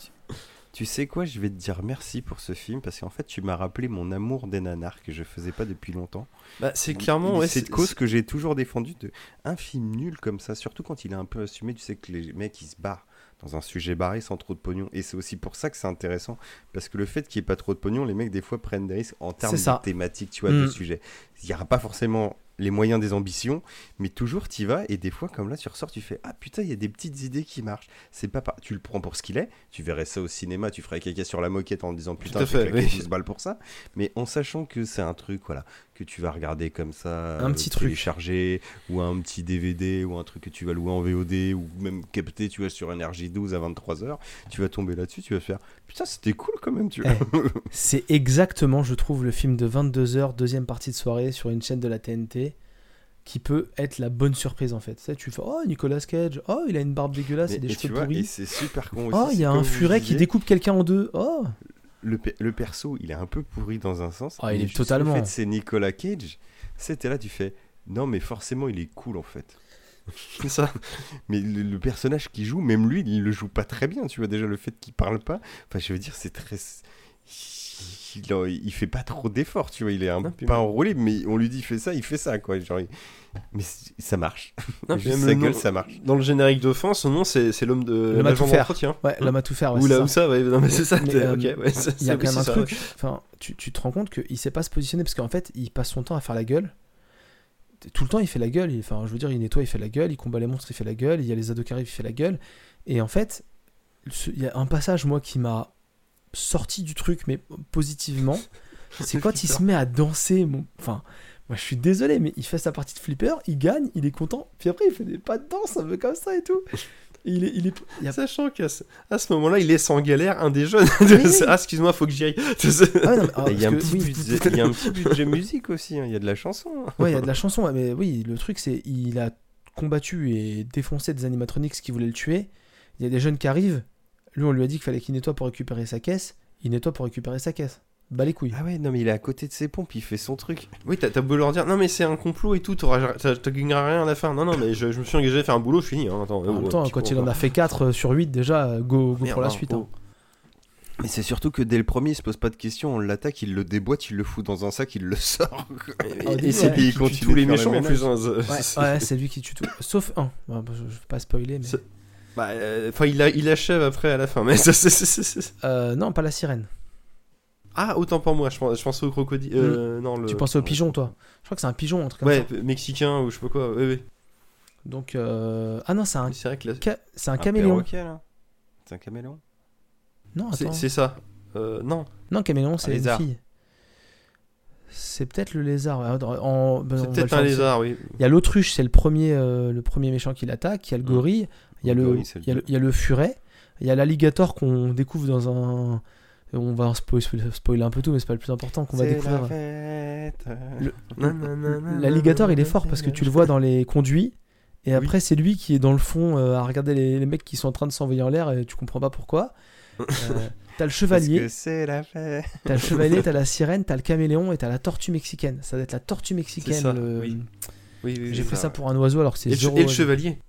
Tu 0.74 0.86
sais 0.86 1.06
quoi, 1.06 1.26
je 1.26 1.38
vais 1.42 1.50
te 1.50 1.56
dire 1.56 1.84
merci 1.84 2.22
pour 2.22 2.40
ce 2.40 2.54
film 2.54 2.80
parce 2.82 3.00
qu'en 3.02 3.10
fait, 3.10 3.26
tu 3.26 3.42
m'as 3.42 3.58
rappelé 3.58 3.90
mon 3.90 4.10
amour 4.12 4.48
des 4.48 4.62
nanars 4.62 5.02
que 5.04 5.12
je 5.12 5.24
faisais 5.24 5.52
pas 5.52 5.66
depuis 5.66 5.92
longtemps. 5.92 6.28
Bah, 6.62 6.72
c'est 6.76 6.94
clairement, 6.94 7.38
ouais, 7.40 7.48
c'est 7.48 7.64
de 7.64 7.70
cause 7.70 7.94
que 7.94 8.06
j'ai 8.06 8.26
toujours 8.26 8.56
défendu 8.56 8.94
de 9.00 9.12
un 9.44 9.58
film 9.58 9.94
nul 9.96 10.18
comme 10.18 10.40
ça, 10.40 10.56
surtout 10.56 10.82
quand 10.82 11.04
il 11.04 11.12
est 11.12 11.16
un 11.16 11.26
peu 11.26 11.42
assumé. 11.42 11.74
Tu 11.74 11.82
sais 11.82 11.98
que 11.98 12.12
les 12.14 12.32
mecs 12.32 12.62
ils 12.62 12.68
se 12.68 12.76
barrent 12.80 13.06
dans 13.44 13.56
un 13.58 13.62
sujet 13.62 13.96
barré 13.96 14.22
sans 14.22 14.38
trop 14.38 14.54
de 14.54 14.60
pognon, 14.60 14.88
et 14.94 15.02
c'est 15.02 15.18
aussi 15.18 15.36
pour 15.36 15.56
ça 15.56 15.70
que 15.72 15.76
c'est 15.76 15.88
intéressant 15.88 16.38
parce 16.74 16.90
que 16.90 16.98
le 17.00 17.06
fait 17.08 17.28
qu'il 17.28 17.40
n'y 17.42 17.44
ait 17.44 17.48
pas 17.48 17.56
trop 17.56 17.74
de 17.74 17.80
pognon, 17.80 18.06
les 18.06 18.14
mecs 18.14 18.30
des 18.30 18.42
fois 18.42 18.62
prennent 18.62 18.86
des 18.88 18.94
risques 18.94 19.16
en 19.20 19.34
termes 19.34 19.56
de 19.56 19.82
thématique, 19.84 20.30
tu 20.30 20.42
vois, 20.42 20.52
de 20.52 20.66
Mm. 20.66 20.68
sujet. 20.68 21.02
Il 21.44 21.48
n'y 21.48 21.54
aura 21.56 21.66
pas 21.66 21.80
forcément 21.80 22.38
les 22.60 22.70
moyens 22.72 23.00
des 23.00 23.14
ambitions, 23.14 23.62
mais 24.00 24.10
toujours 24.10 24.48
tu 24.48 24.66
vas 24.66 24.84
et 24.90 24.98
des 24.98 25.12
fois 25.12 25.30
comme 25.30 25.50
là 25.50 25.58
tu 25.58 25.68
ressors, 25.70 25.92
tu 25.92 26.02
fais 26.02 26.20
ah 26.24 26.34
putain 26.34 26.62
il 26.62 26.70
y 26.70 26.74
a 26.74 26.76
des 26.76 26.90
petites 26.90 27.22
idées 27.24 27.44
qui 27.44 27.62
marchent. 27.62 27.88
C'est 28.12 28.28
pas 28.28 28.42
par- 28.42 28.56
tu 28.62 28.74
le 28.74 28.80
prends 28.80 29.02
pour 29.02 29.16
ce 29.16 29.24
qu'il 29.24 29.38
est, 29.38 29.50
tu 29.72 29.84
verrais 29.84 30.06
ça 30.06 30.22
au 30.22 30.28
cinéma, 30.28 30.70
tu 30.72 30.82
ferais 30.82 31.00
caca 31.00 31.24
sur 31.24 31.42
la 31.42 31.50
moquette 31.50 31.84
en 31.84 31.94
disant 31.94 32.16
putain 32.16 32.40
j'ai 32.46 32.72
oui. 32.72 32.88
12 32.98 33.08
balles 33.08 33.24
pour 33.24 33.40
ça, 33.40 33.58
mais 33.96 34.12
en 34.16 34.26
sachant 34.26 34.66
que 34.66 34.86
c'est 34.86 35.02
un 35.02 35.14
truc 35.14 35.42
voilà 35.46 35.66
que 36.06 36.10
tu 36.10 36.22
vas 36.22 36.32
regarder 36.32 36.70
comme 36.70 36.94
ça, 36.94 37.38
Un 37.40 37.52
petit 37.52 37.70
truc. 37.70 37.90
ou 38.90 39.02
un 39.02 39.20
petit 39.22 39.44
DVD 39.44 40.04
ou 40.04 40.18
un 40.18 40.24
truc 40.24 40.44
que 40.44 40.50
tu 40.50 40.66
vas 40.66 40.74
louer 40.74 40.92
en 40.92 41.02
VOD 41.02 41.54
ou 41.54 41.66
même 41.80 42.04
capter 42.12 42.50
tu 42.50 42.62
vois 42.62 42.70
sur 42.70 42.92
énergie 42.92 43.30
12 43.30 43.54
à 43.54 43.60
23h, 43.60 44.18
tu 44.50 44.62
vas 44.62 44.70
tomber 44.70 44.96
là-dessus, 44.96 45.22
tu 45.22 45.34
vas 45.34 45.40
faire 45.40 45.60
putain 45.88 46.06
c'était 46.06 46.34
cool 46.34 46.54
quand 46.62 46.72
même 46.72 46.90
tu 46.90 47.02
vois. 47.02 47.12
C'est 47.70 48.10
exactement, 48.10 48.84
je 48.84 48.94
trouve, 48.96 49.24
le 49.24 49.32
film 49.32 49.56
de 49.58 49.68
22h, 49.68 50.36
deuxième 50.36 50.66
partie 50.66 50.90
de 50.92 50.96
soirée 50.96 51.32
sur 51.32 51.50
une 51.50 51.62
chaîne 51.62 51.80
de 51.80 51.88
la 51.88 52.00
TNT, 52.00 52.54
qui 53.24 53.38
peut 53.38 53.70
être 53.78 54.00
la 54.00 54.10
bonne 54.10 54.34
surprise 54.34 54.74
en 54.74 54.80
fait. 54.80 54.96
Tu 54.96 55.02
sais, 55.04 55.16
tu 55.16 55.30
fais 55.30 55.42
Oh, 55.46 55.62
Nicolas 55.68 56.00
Cage, 56.00 56.42
oh, 56.48 56.64
il 56.68 56.76
a 56.76 56.80
une 56.80 56.94
barbe 56.96 57.14
dégueulasse 57.16 57.52
Mais- 57.52 57.58
et 57.58 57.60
des 57.60 57.70
cheveux 57.70 57.94
vois, 57.94 58.04
et 58.04 58.08
pourris. 58.08 58.26
c'est 58.26 58.48
super 58.48 58.90
con 58.90 59.08
aussi. 59.08 59.18
Oh, 59.22 59.30
il 59.32 59.40
y 59.40 59.46
a 59.46 59.52
un 59.52 59.64
furet 59.64 60.02
qui 60.02 60.16
découpe 60.16 60.44
quelqu'un 60.44 60.74
en 60.74 60.84
deux. 60.84 61.12
Oh, 61.14 61.44
le, 62.02 62.18
pe- 62.18 62.36
le 62.40 62.52
perso, 62.52 62.98
il 63.00 63.12
est 63.12 63.16
un 63.16 63.26
peu 63.26 63.44
pourri 63.44 63.78
dans 63.80 64.02
un 64.02 64.12
sens. 64.12 64.38
Ah, 64.42 64.54
il 64.54 64.62
est 64.62 64.76
totalement. 64.76 65.14
Le 65.16 65.22
fait 65.22 65.26
c'est 65.28 65.46
Nicolas 65.46 65.92
Cage, 65.92 66.40
c'était 66.78 67.10
là, 67.10 67.18
tu 67.18 67.30
fais. 67.30 67.54
Non, 67.88 68.08
mais 68.08 68.20
forcément, 68.20 68.68
il 68.70 68.80
est 68.80 68.90
cool 68.94 69.18
en 69.18 69.24
fait. 69.24 69.58
C'est 70.42 70.50
ça. 70.50 70.74
Mais 71.30 71.40
le, 71.40 71.62
le 71.62 71.80
personnage 71.80 72.30
qui 72.30 72.44
joue, 72.46 72.60
même 72.60 72.90
lui, 72.90 73.02
il 73.06 73.22
le 73.24 73.32
joue 73.32 73.48
pas 73.48 73.64
très 73.64 73.88
bien. 73.88 74.08
Tu 74.08 74.20
vois 74.20 74.28
déjà 74.28 74.46
le 74.48 74.58
fait 74.58 74.74
qu'il 74.80 74.94
parle 74.94 75.20
pas. 75.20 75.40
Enfin, 75.70 75.80
je 75.80 75.94
veux 75.94 76.00
dire, 76.00 76.16
c'est 76.16 76.32
très. 76.34 76.58
Il, 78.16 78.34
en- 78.34 78.46
il 78.46 78.74
fait 78.74 78.88
pas 78.88 79.04
trop 79.04 79.30
d'efforts, 79.30 79.72
tu 79.72 79.84
vois. 79.84 79.92
Il 79.94 80.04
est 80.04 80.10
un 80.10 80.22
Non, 80.22 80.32
puis 80.32 80.46
pas 80.46 80.60
enrôlé, 80.60 80.94
mais 80.94 81.26
on 81.28 81.38
lui 81.38 81.50
dit 81.50 81.62
fais 81.62 81.80
ça, 81.80 81.94
il 81.94 82.04
fait 82.04 82.18
ça, 82.18 82.40
quoi. 82.40 82.60
Genre, 82.60 82.80
il- 82.82 82.88
Mais 83.54 83.64
ça 83.98 84.18
marche. 84.18 84.54
Non, 84.90 84.96
puis 84.96 85.04
Juste 85.06 85.16
même 85.18 85.20
sa 85.22 85.28
le 85.28 85.34
gueule, 85.42 85.52
nom- 85.54 85.58
ça 85.60 85.72
marche. 85.72 86.02
Dans 86.04 86.16
le 86.16 86.22
générique 86.22 86.60
de 86.60 86.74
fin, 86.74 86.94
son 86.94 87.10
nom 87.10 87.24
c'est 87.24 87.52
c'est 87.52 87.66
l'homme 87.66 87.84
de 87.86 87.94
L'homme 87.94 88.26
à 88.26 88.30
l'agent 88.32 88.46
tout 88.46 88.52
faire. 88.52 88.72
Ouais, 89.04 89.18
l'homme 89.22 89.36
à 89.36 89.42
tout 89.42 89.54
faire. 89.56 89.74
ouais, 89.74 89.82
Ou 89.82 89.88
là 89.88 89.98
ça. 89.98 90.04
où 90.04 90.08
ça, 90.08 90.30
ouais, 90.30 90.42
non 90.44 90.60
mais 90.60 90.70
c'est 90.70 90.84
ça. 90.86 91.00
T'es- 91.00 91.16
euh, 91.16 91.34
ok, 91.36 91.60
ouais, 91.60 91.72
c'est- 91.72 92.02
Il 92.02 92.08
y 92.08 92.10
a 92.10 92.18
quand 92.18 92.28
même 92.28 92.38
un 92.38 92.44
ça, 92.44 92.52
truc. 92.52 92.72
ouais. 92.72 92.78
Enfin, 92.96 93.22
tu, 93.40 93.56
tu 93.56 93.72
te 93.72 93.80
rends 93.80 93.92
compte 93.92 94.10
qu'il 94.10 94.38
sait 94.38 94.52
pas 94.52 94.64
se 94.64 94.70
positionner 94.70 95.04
parce 95.04 95.16
qu'en 95.16 95.30
fait, 95.30 95.52
il 95.56 95.72
passe 95.72 95.90
son 95.90 96.04
temps 96.04 96.16
à 96.16 96.22
faire 96.22 96.36
la 96.36 96.44
gueule. 96.44 96.74
Tout 97.94 98.04
le 98.04 98.10
temps, 98.10 98.20
il 98.20 98.28
fait 98.28 98.38
la 98.40 98.50
gueule. 98.50 98.72
il- 98.72 98.80
Enfin, 98.80 99.04
je 99.08 99.12
veux 99.12 99.18
dire, 99.18 99.32
il 99.32 99.40
nettoie, 99.40 99.64
il 99.64 99.68
fait 99.68 99.78
la 99.80 99.90
gueule. 99.90 100.12
Il 100.12 100.18
combat 100.18 100.40
les 100.40 100.48
monstres, 100.48 100.70
il 100.70 100.74
fait 100.74 100.84
la 100.84 100.94
gueule. 100.94 101.20
Il 101.22 101.26
y 101.26 101.32
a 101.32 101.36
les 101.36 101.50
ados 101.52 101.66
qui 101.66 101.74
arrivent, 101.74 101.88
il 101.88 101.90
fait 101.92 102.04
la 102.04 102.12
gueule. 102.12 102.40
Et 102.86 103.02
en 103.02 103.08
fait, 103.08 103.44
il 104.28 104.40
y 104.42 104.48
a 104.48 104.56
un 104.58 104.66
passage, 104.66 105.06
moi, 105.06 105.20
qui 105.22 105.40
m'a 105.40 105.74
sorti 106.34 106.84
du 106.84 106.94
truc, 106.96 107.22
mais 107.28 107.40
positivement. 107.72 108.40
C'est 109.00 109.20
quand 109.22 109.44
il 109.44 109.48
se 109.48 109.64
met 109.64 109.74
à 109.74 109.86
danser. 109.86 110.46
mon- 110.46 110.66
Enfin, 110.80 111.02
moi, 111.52 111.58
je 111.58 111.64
suis 111.64 111.76
désolé, 111.76 112.18
mais 112.20 112.32
il 112.38 112.46
fait 112.46 112.58
sa 112.58 112.72
partie 112.72 112.94
de 112.96 113.00
flipper, 113.00 113.34
il 113.46 113.58
gagne, 113.58 113.90
il 113.94 114.06
est 114.06 114.12
content. 114.12 114.48
Puis 114.58 114.70
après, 114.70 114.86
il 114.88 114.94
fait 114.94 115.04
des 115.04 115.18
pas 115.18 115.38
de 115.38 115.46
danse 115.50 115.76
un 115.76 115.84
peu 115.84 115.98
comme 115.98 116.16
ça 116.16 116.34
et 116.38 116.42
tout. 116.42 116.62
Et 117.26 117.32
il 117.34 117.44
est, 117.44 117.52
il 117.54 117.68
est, 117.68 117.74
il 118.00 118.06
y 118.06 118.08
a 118.08 118.14
Sachant 118.14 118.50
qu'à 118.50 118.70
ce, 118.70 118.84
à 119.10 119.18
ce 119.18 119.34
moment-là, 119.34 119.60
il 119.60 119.68
laisse 119.68 119.90
en 119.90 120.00
galère 120.00 120.42
un 120.42 120.50
des 120.50 120.66
jeunes. 120.66 120.88
Oui. 121.02 121.18
ah, 121.46 121.56
excuse-moi, 121.56 121.92
faut 121.92 122.06
que 122.06 122.12
j'y 122.14 122.24
aille. 122.24 122.36
Ah 123.04 123.16
non, 123.18 123.24
mais- 123.24 123.30
ah, 123.36 123.46
il 123.52 123.60
y 123.60 123.66
a 123.66 123.70
un 123.70 123.74
que- 123.74 123.78
petit 123.80 123.92
oui, 123.94 124.00
budget- 124.00 124.40
il 124.50 124.56
y 124.56 124.62
a 124.62 124.66
un 124.66 124.72
petit 124.72 124.90
budget 125.04 125.26
musique 125.26 125.70
aussi. 125.70 126.00
hein, 126.00 126.06
Il 126.06 126.12
y 126.14 126.16
a 126.16 126.20
de 126.20 126.26
la 126.26 126.36
chanson. 126.36 126.70
hein. 126.88 126.94
Ouais, 126.98 127.12
il 127.12 127.14
y 127.14 127.18
a 127.18 127.22
de 127.22 127.28
la 127.28 127.34
chanson, 127.34 127.70
mais 127.74 127.92
oui, 127.92 128.24
le 128.26 128.38
truc 128.38 128.58
c'est 128.60 128.82
il 128.86 129.20
a 129.20 129.32
combattu 129.76 130.32
et 130.36 130.64
défoncé 130.64 131.14
des 131.14 131.26
animatronics 131.26 131.74
qui 131.74 131.92
voulaient 131.92 132.08
le 132.08 132.14
tuer. 132.14 132.50
Il 133.00 133.04
y 133.04 133.06
a 133.06 133.10
des 133.10 133.20
jeunes 133.20 133.38
qui 133.38 133.48
arrivent. 133.48 133.84
Lui, 134.36 134.44
on 134.46 134.52
lui 134.54 134.64
a 134.64 134.68
dit 134.68 134.76
qu'il 134.76 134.84
fallait 134.84 135.02
qu'il 135.02 135.14
nettoie 135.14 135.34
pour 135.36 135.48
récupérer 135.48 135.86
sa 135.86 136.00
caisse. 136.00 136.36
Il 136.64 136.72
nettoie 136.72 136.94
pour 136.94 137.06
récupérer 137.06 137.40
sa 137.40 137.52
caisse. 137.54 137.82
Bah 138.12 138.26
les 138.26 138.34
couilles. 138.34 138.54
Ah 138.60 138.64
ouais, 138.66 138.78
non, 138.78 138.92
mais 138.92 139.00
il 139.00 139.08
est 139.08 139.12
à 139.12 139.20
côté 139.20 139.48
de 139.48 139.54
ses 139.54 139.70
pompes, 139.70 139.96
il 139.96 140.02
fait 140.02 140.18
son 140.18 140.36
truc. 140.36 140.68
Oui, 140.86 140.98
t'as 140.98 141.22
beau 141.22 141.38
leur 141.38 141.54
dire, 141.54 141.66
non 141.66 141.78
mais 141.78 141.88
c'est 141.88 142.04
un 142.04 142.18
complot 142.18 142.56
et 142.56 142.60
tout, 142.60 142.76
t'auras- 142.76 143.14
t'as- 143.14 143.38
t'as 143.38 143.52
gagneras 143.52 143.88
rien 143.88 144.04
à 144.04 144.06
la 144.06 144.16
fin. 144.16 144.34
Non, 144.34 144.44
non, 144.44 144.58
mais 144.58 144.74
je, 144.74 144.92
je 144.92 145.00
me 145.00 145.06
suis 145.06 145.18
engagé 145.18 145.40
à 145.40 145.44
faire 145.46 145.56
un 145.56 145.60
boulot, 145.62 145.80
je 145.80 145.88
finis. 145.88 146.10
Hein. 146.10 146.20
Attends, 146.24 146.40
en 146.46 146.54
même 146.54 146.68
temps, 146.70 146.88
quand 146.90 147.10
il 147.10 147.18
en 147.18 147.28
a 147.28 147.34
fait 147.34 147.50
4 147.52 147.92
sur 147.92 148.12
8, 148.12 148.28
déjà, 148.28 148.78
go, 148.82 149.14
go 149.14 149.18
Merde, 149.22 149.34
pour 149.34 149.42
la 149.42 149.48
hein, 149.48 149.52
suite. 149.52 149.72
oh. 149.74 149.88
hein. 149.92 149.98
Mais 151.02 151.08
c'est 151.08 151.24
surtout 151.24 151.50
que 151.52 151.64
dès 151.64 151.78
le 151.78 151.84
premier, 151.84 152.12
il 152.12 152.16
se 152.16 152.22
pose 152.22 152.38
pas 152.38 152.50
de 152.50 152.56
questions, 152.58 152.96
on 152.96 153.00
l'attaque, 153.00 153.42
il 153.42 153.56
le 153.56 153.64
déboîte, 153.64 154.10
il 154.12 154.18
le 154.18 154.24
fout 154.24 154.46
dans 154.46 154.66
un 154.66 154.72
sac, 154.72 154.94
il 154.94 155.04
le 155.06 155.16
sort. 155.16 155.66
Et, 156.06 156.36
début, 156.36 156.52
c'est 156.52 156.68
ouais. 156.70 156.76
lui 156.76 156.88
Il 156.88 156.92
qui 156.92 156.98
continue 157.00 157.20
tue 157.20 157.26
tous 157.26 157.36
les 157.36 157.46
méchants 157.46 157.74
en 157.74 157.82
plus. 157.82 158.04
hein. 158.04 158.16
Ouais, 158.18 158.84
ouais, 158.84 159.00
c'est 159.00 159.16
lui 159.16 159.30
qui 159.30 159.42
tue 159.42 159.56
tout. 159.56 159.64
Sauf 159.80 160.12
un. 160.18 160.30
Bah, 160.48 160.62
je, 160.68 160.74
je 160.80 160.84
vais 160.84 161.06
pas 161.08 161.18
spoiler, 161.20 161.60
mais. 161.60 161.66
Bah, 162.36 162.50
euh, 162.50 162.90
Enfin, 162.90 163.06
il, 163.08 163.50
achève 163.50 163.82
après 163.82 164.12
à 164.12 164.18
la 164.18 164.28
fin. 164.28 164.44
Mais 164.44 164.58
ça, 164.58 164.74
c'est- 164.74 165.54
Euh, 165.64 165.96
non, 165.96 166.12
pas 166.12 166.22
la 166.22 166.30
sirène. 166.32 166.66
Ah, 167.76 167.98
autant 167.98 168.20
pour 168.20 168.36
moi, 168.36 168.50
je, 168.50 168.58
pense- 168.60 168.78
je 168.78 168.84
pensais 168.84 169.06
au 169.06 169.12
crocodile. 169.12 169.54
Euh, 169.56 170.02
non, 170.02 170.18
le... 170.18 170.26
Tu 170.28 170.36
pensais 170.36 170.58
au 170.60 170.62
pigeon, 170.62 170.92
toi 170.92 171.14
Je 171.42 171.48
crois 171.48 171.56
que 171.56 171.62
c'est 171.62 171.68
un 171.68 171.74
pigeon, 171.74 172.04
un 172.06 172.10
truc 172.10 172.20
comme 172.20 172.28
Ouais, 172.30 172.46
ça. 172.50 172.56
mexicain 172.62 173.20
ou 173.22 173.30
je 173.30 173.36
sais 173.36 173.42
pas 173.42 173.50
quoi. 173.50 173.72
Ouais, 173.72 173.88
ouais. 173.88 174.04
Donc, 174.86 175.16
euh... 175.16 175.80
ah 175.86 175.94
non, 175.94 176.04
c'est 176.06 176.18
un, 176.18 176.32
C'est 176.34 176.48
vrai 176.50 176.58
que 176.58 176.68
la- 176.70 176.76
ca- 176.84 176.98
c'est 177.16 177.30
un 177.32 177.36
Un 177.36 177.38
caméléon. 177.38 177.84
C'est 177.86 178.96
un 178.96 178.98
caméléon 178.98 179.40
Non, 180.36 180.50
attends. 180.52 180.72
c'est 180.74 180.90
ça. 180.90 181.16
Euh, 181.56 181.82
non. 181.84 182.06
Non, 182.32 182.44
caméléon, 182.44 182.78
c'est 182.78 182.98
une 182.98 183.04
fille. 183.18 183.38
C'est 184.90 185.26
peut-être 185.26 185.54
le 185.54 185.62
lézard. 185.62 186.00
En- 186.44 186.82
ben, 186.84 186.98
C'est 186.98 187.06
le 187.06 187.12
peut-être 187.14 187.34
un 187.34 187.42
lézard, 187.42 187.80
oui. 187.80 187.96
Il 188.20 188.22
y 188.22 188.26
a 188.26 188.28
l'autruche, 188.28 188.74
c'est 188.74 188.84
le 188.84 188.90
premier, 188.90 189.34
le 189.34 189.82
premier 189.82 190.12
méchant 190.12 190.34
qui 190.34 190.46
l'attaque. 190.46 190.90
Il 190.90 190.92
y 190.92 190.96
a 190.96 190.98
le 190.98 191.04
gorille. 191.04 191.48
Il 191.84 191.88
y 191.88 191.92
a 191.92 191.94
Le 191.94 192.02
le, 192.02 192.08
gorille, 192.10 192.26
c'est 192.26 192.40
le 192.40 192.44
il 192.46 192.48
y 192.48 192.52
a 192.52 192.54
le, 192.56 192.62
deux. 192.62 192.66
il 192.68 192.74
y 192.74 192.76
a 192.76 192.80
le 192.80 192.92
furet. 192.92 193.38
Il 193.80 193.88
y 193.88 193.92
a 193.92 193.96
l'alligator 193.96 194.54
qu'on 194.56 194.90
découvre 194.90 195.28
dans 195.28 195.50
un. 195.50 196.02
On 196.54 196.74
va 196.74 196.94
spoil- 196.94 197.22
spoiler 197.54 197.84
un 197.84 197.90
peu 197.90 198.02
tout, 198.02 198.12
mais 198.12 198.20
c'est 198.20 198.26
pas 198.28 198.34
le 198.34 198.40
plus 198.40 198.52
important 198.52 198.84
qu'on 198.86 198.98
va 198.98 199.06
découvrir. 199.06 199.42
la 199.44 199.48
fête. 199.48 200.46
Le- 200.80 202.00
L'alligator, 202.00 202.52
il 202.52 202.60
est 202.60 202.66
fort 202.66 202.88
parce 202.88 203.02
que 203.02 203.10
tu 203.10 203.24
le 203.26 203.32
vois 203.32 203.46
dans 203.46 203.58
les 203.60 203.86
conduits. 203.86 204.34
Et 204.84 204.92
Oui. 204.92 204.96
après, 204.98 205.20
c'est 205.20 205.36
lui 205.36 205.56
qui 205.58 205.76
est 205.76 205.80
dans 205.80 205.92
le 205.92 206.00
fond 206.00 206.38
euh, 206.38 206.56
à 206.56 206.64
regarder 206.64 206.96
les, 206.96 207.20
les 207.20 207.26
mecs 207.28 207.44
qui 207.44 207.56
sont 207.56 207.68
en 207.68 207.72
train 207.72 207.86
de 207.86 207.92
s'envoyer 207.92 208.24
en 208.24 208.30
l'air 208.30 208.52
et 208.52 208.66
tu 208.66 208.76
comprends 208.76 209.00
pas 209.00 209.10
pourquoi. 209.10 209.54
Euh, 210.00 210.48
t'as 210.80 210.86
le 210.86 210.90
chevalier, 210.90 211.38
que 211.42 211.48
c'est 211.48 211.86
la 211.86 212.02
fête. 212.02 212.46
t'as 212.64 212.74
le 212.74 212.80
chevalier, 212.80 213.22
t'as 213.24 213.34
la 213.34 213.46
sirène, 213.46 213.84
t'as 213.84 213.96
le 213.96 214.02
caméléon 214.02 214.52
et 214.52 214.58
t'as 214.58 214.70
la 214.70 214.80
tortue 214.80 215.12
mexicaine. 215.12 215.60
Ça 215.62 215.76
doit 215.78 215.84
être 215.84 215.92
la 215.92 216.00
tortue 216.00 216.34
mexicaine. 216.34 216.84
le- 216.96 217.20
oui. 217.20 217.38
Oui, 218.04 218.16
oui, 218.20 218.34
J'ai 218.34 218.42
pris 218.44 218.56
ça, 218.56 218.64
ça 218.64 218.70
pour 218.72 218.90
un 218.90 218.96
oiseau 218.96 219.20
alors 219.20 219.34
que 219.34 219.40
c'est 219.40 219.52
zéro. 219.54 219.78
et 219.78 219.84
le 219.84 219.88
chevalier. 219.88 220.40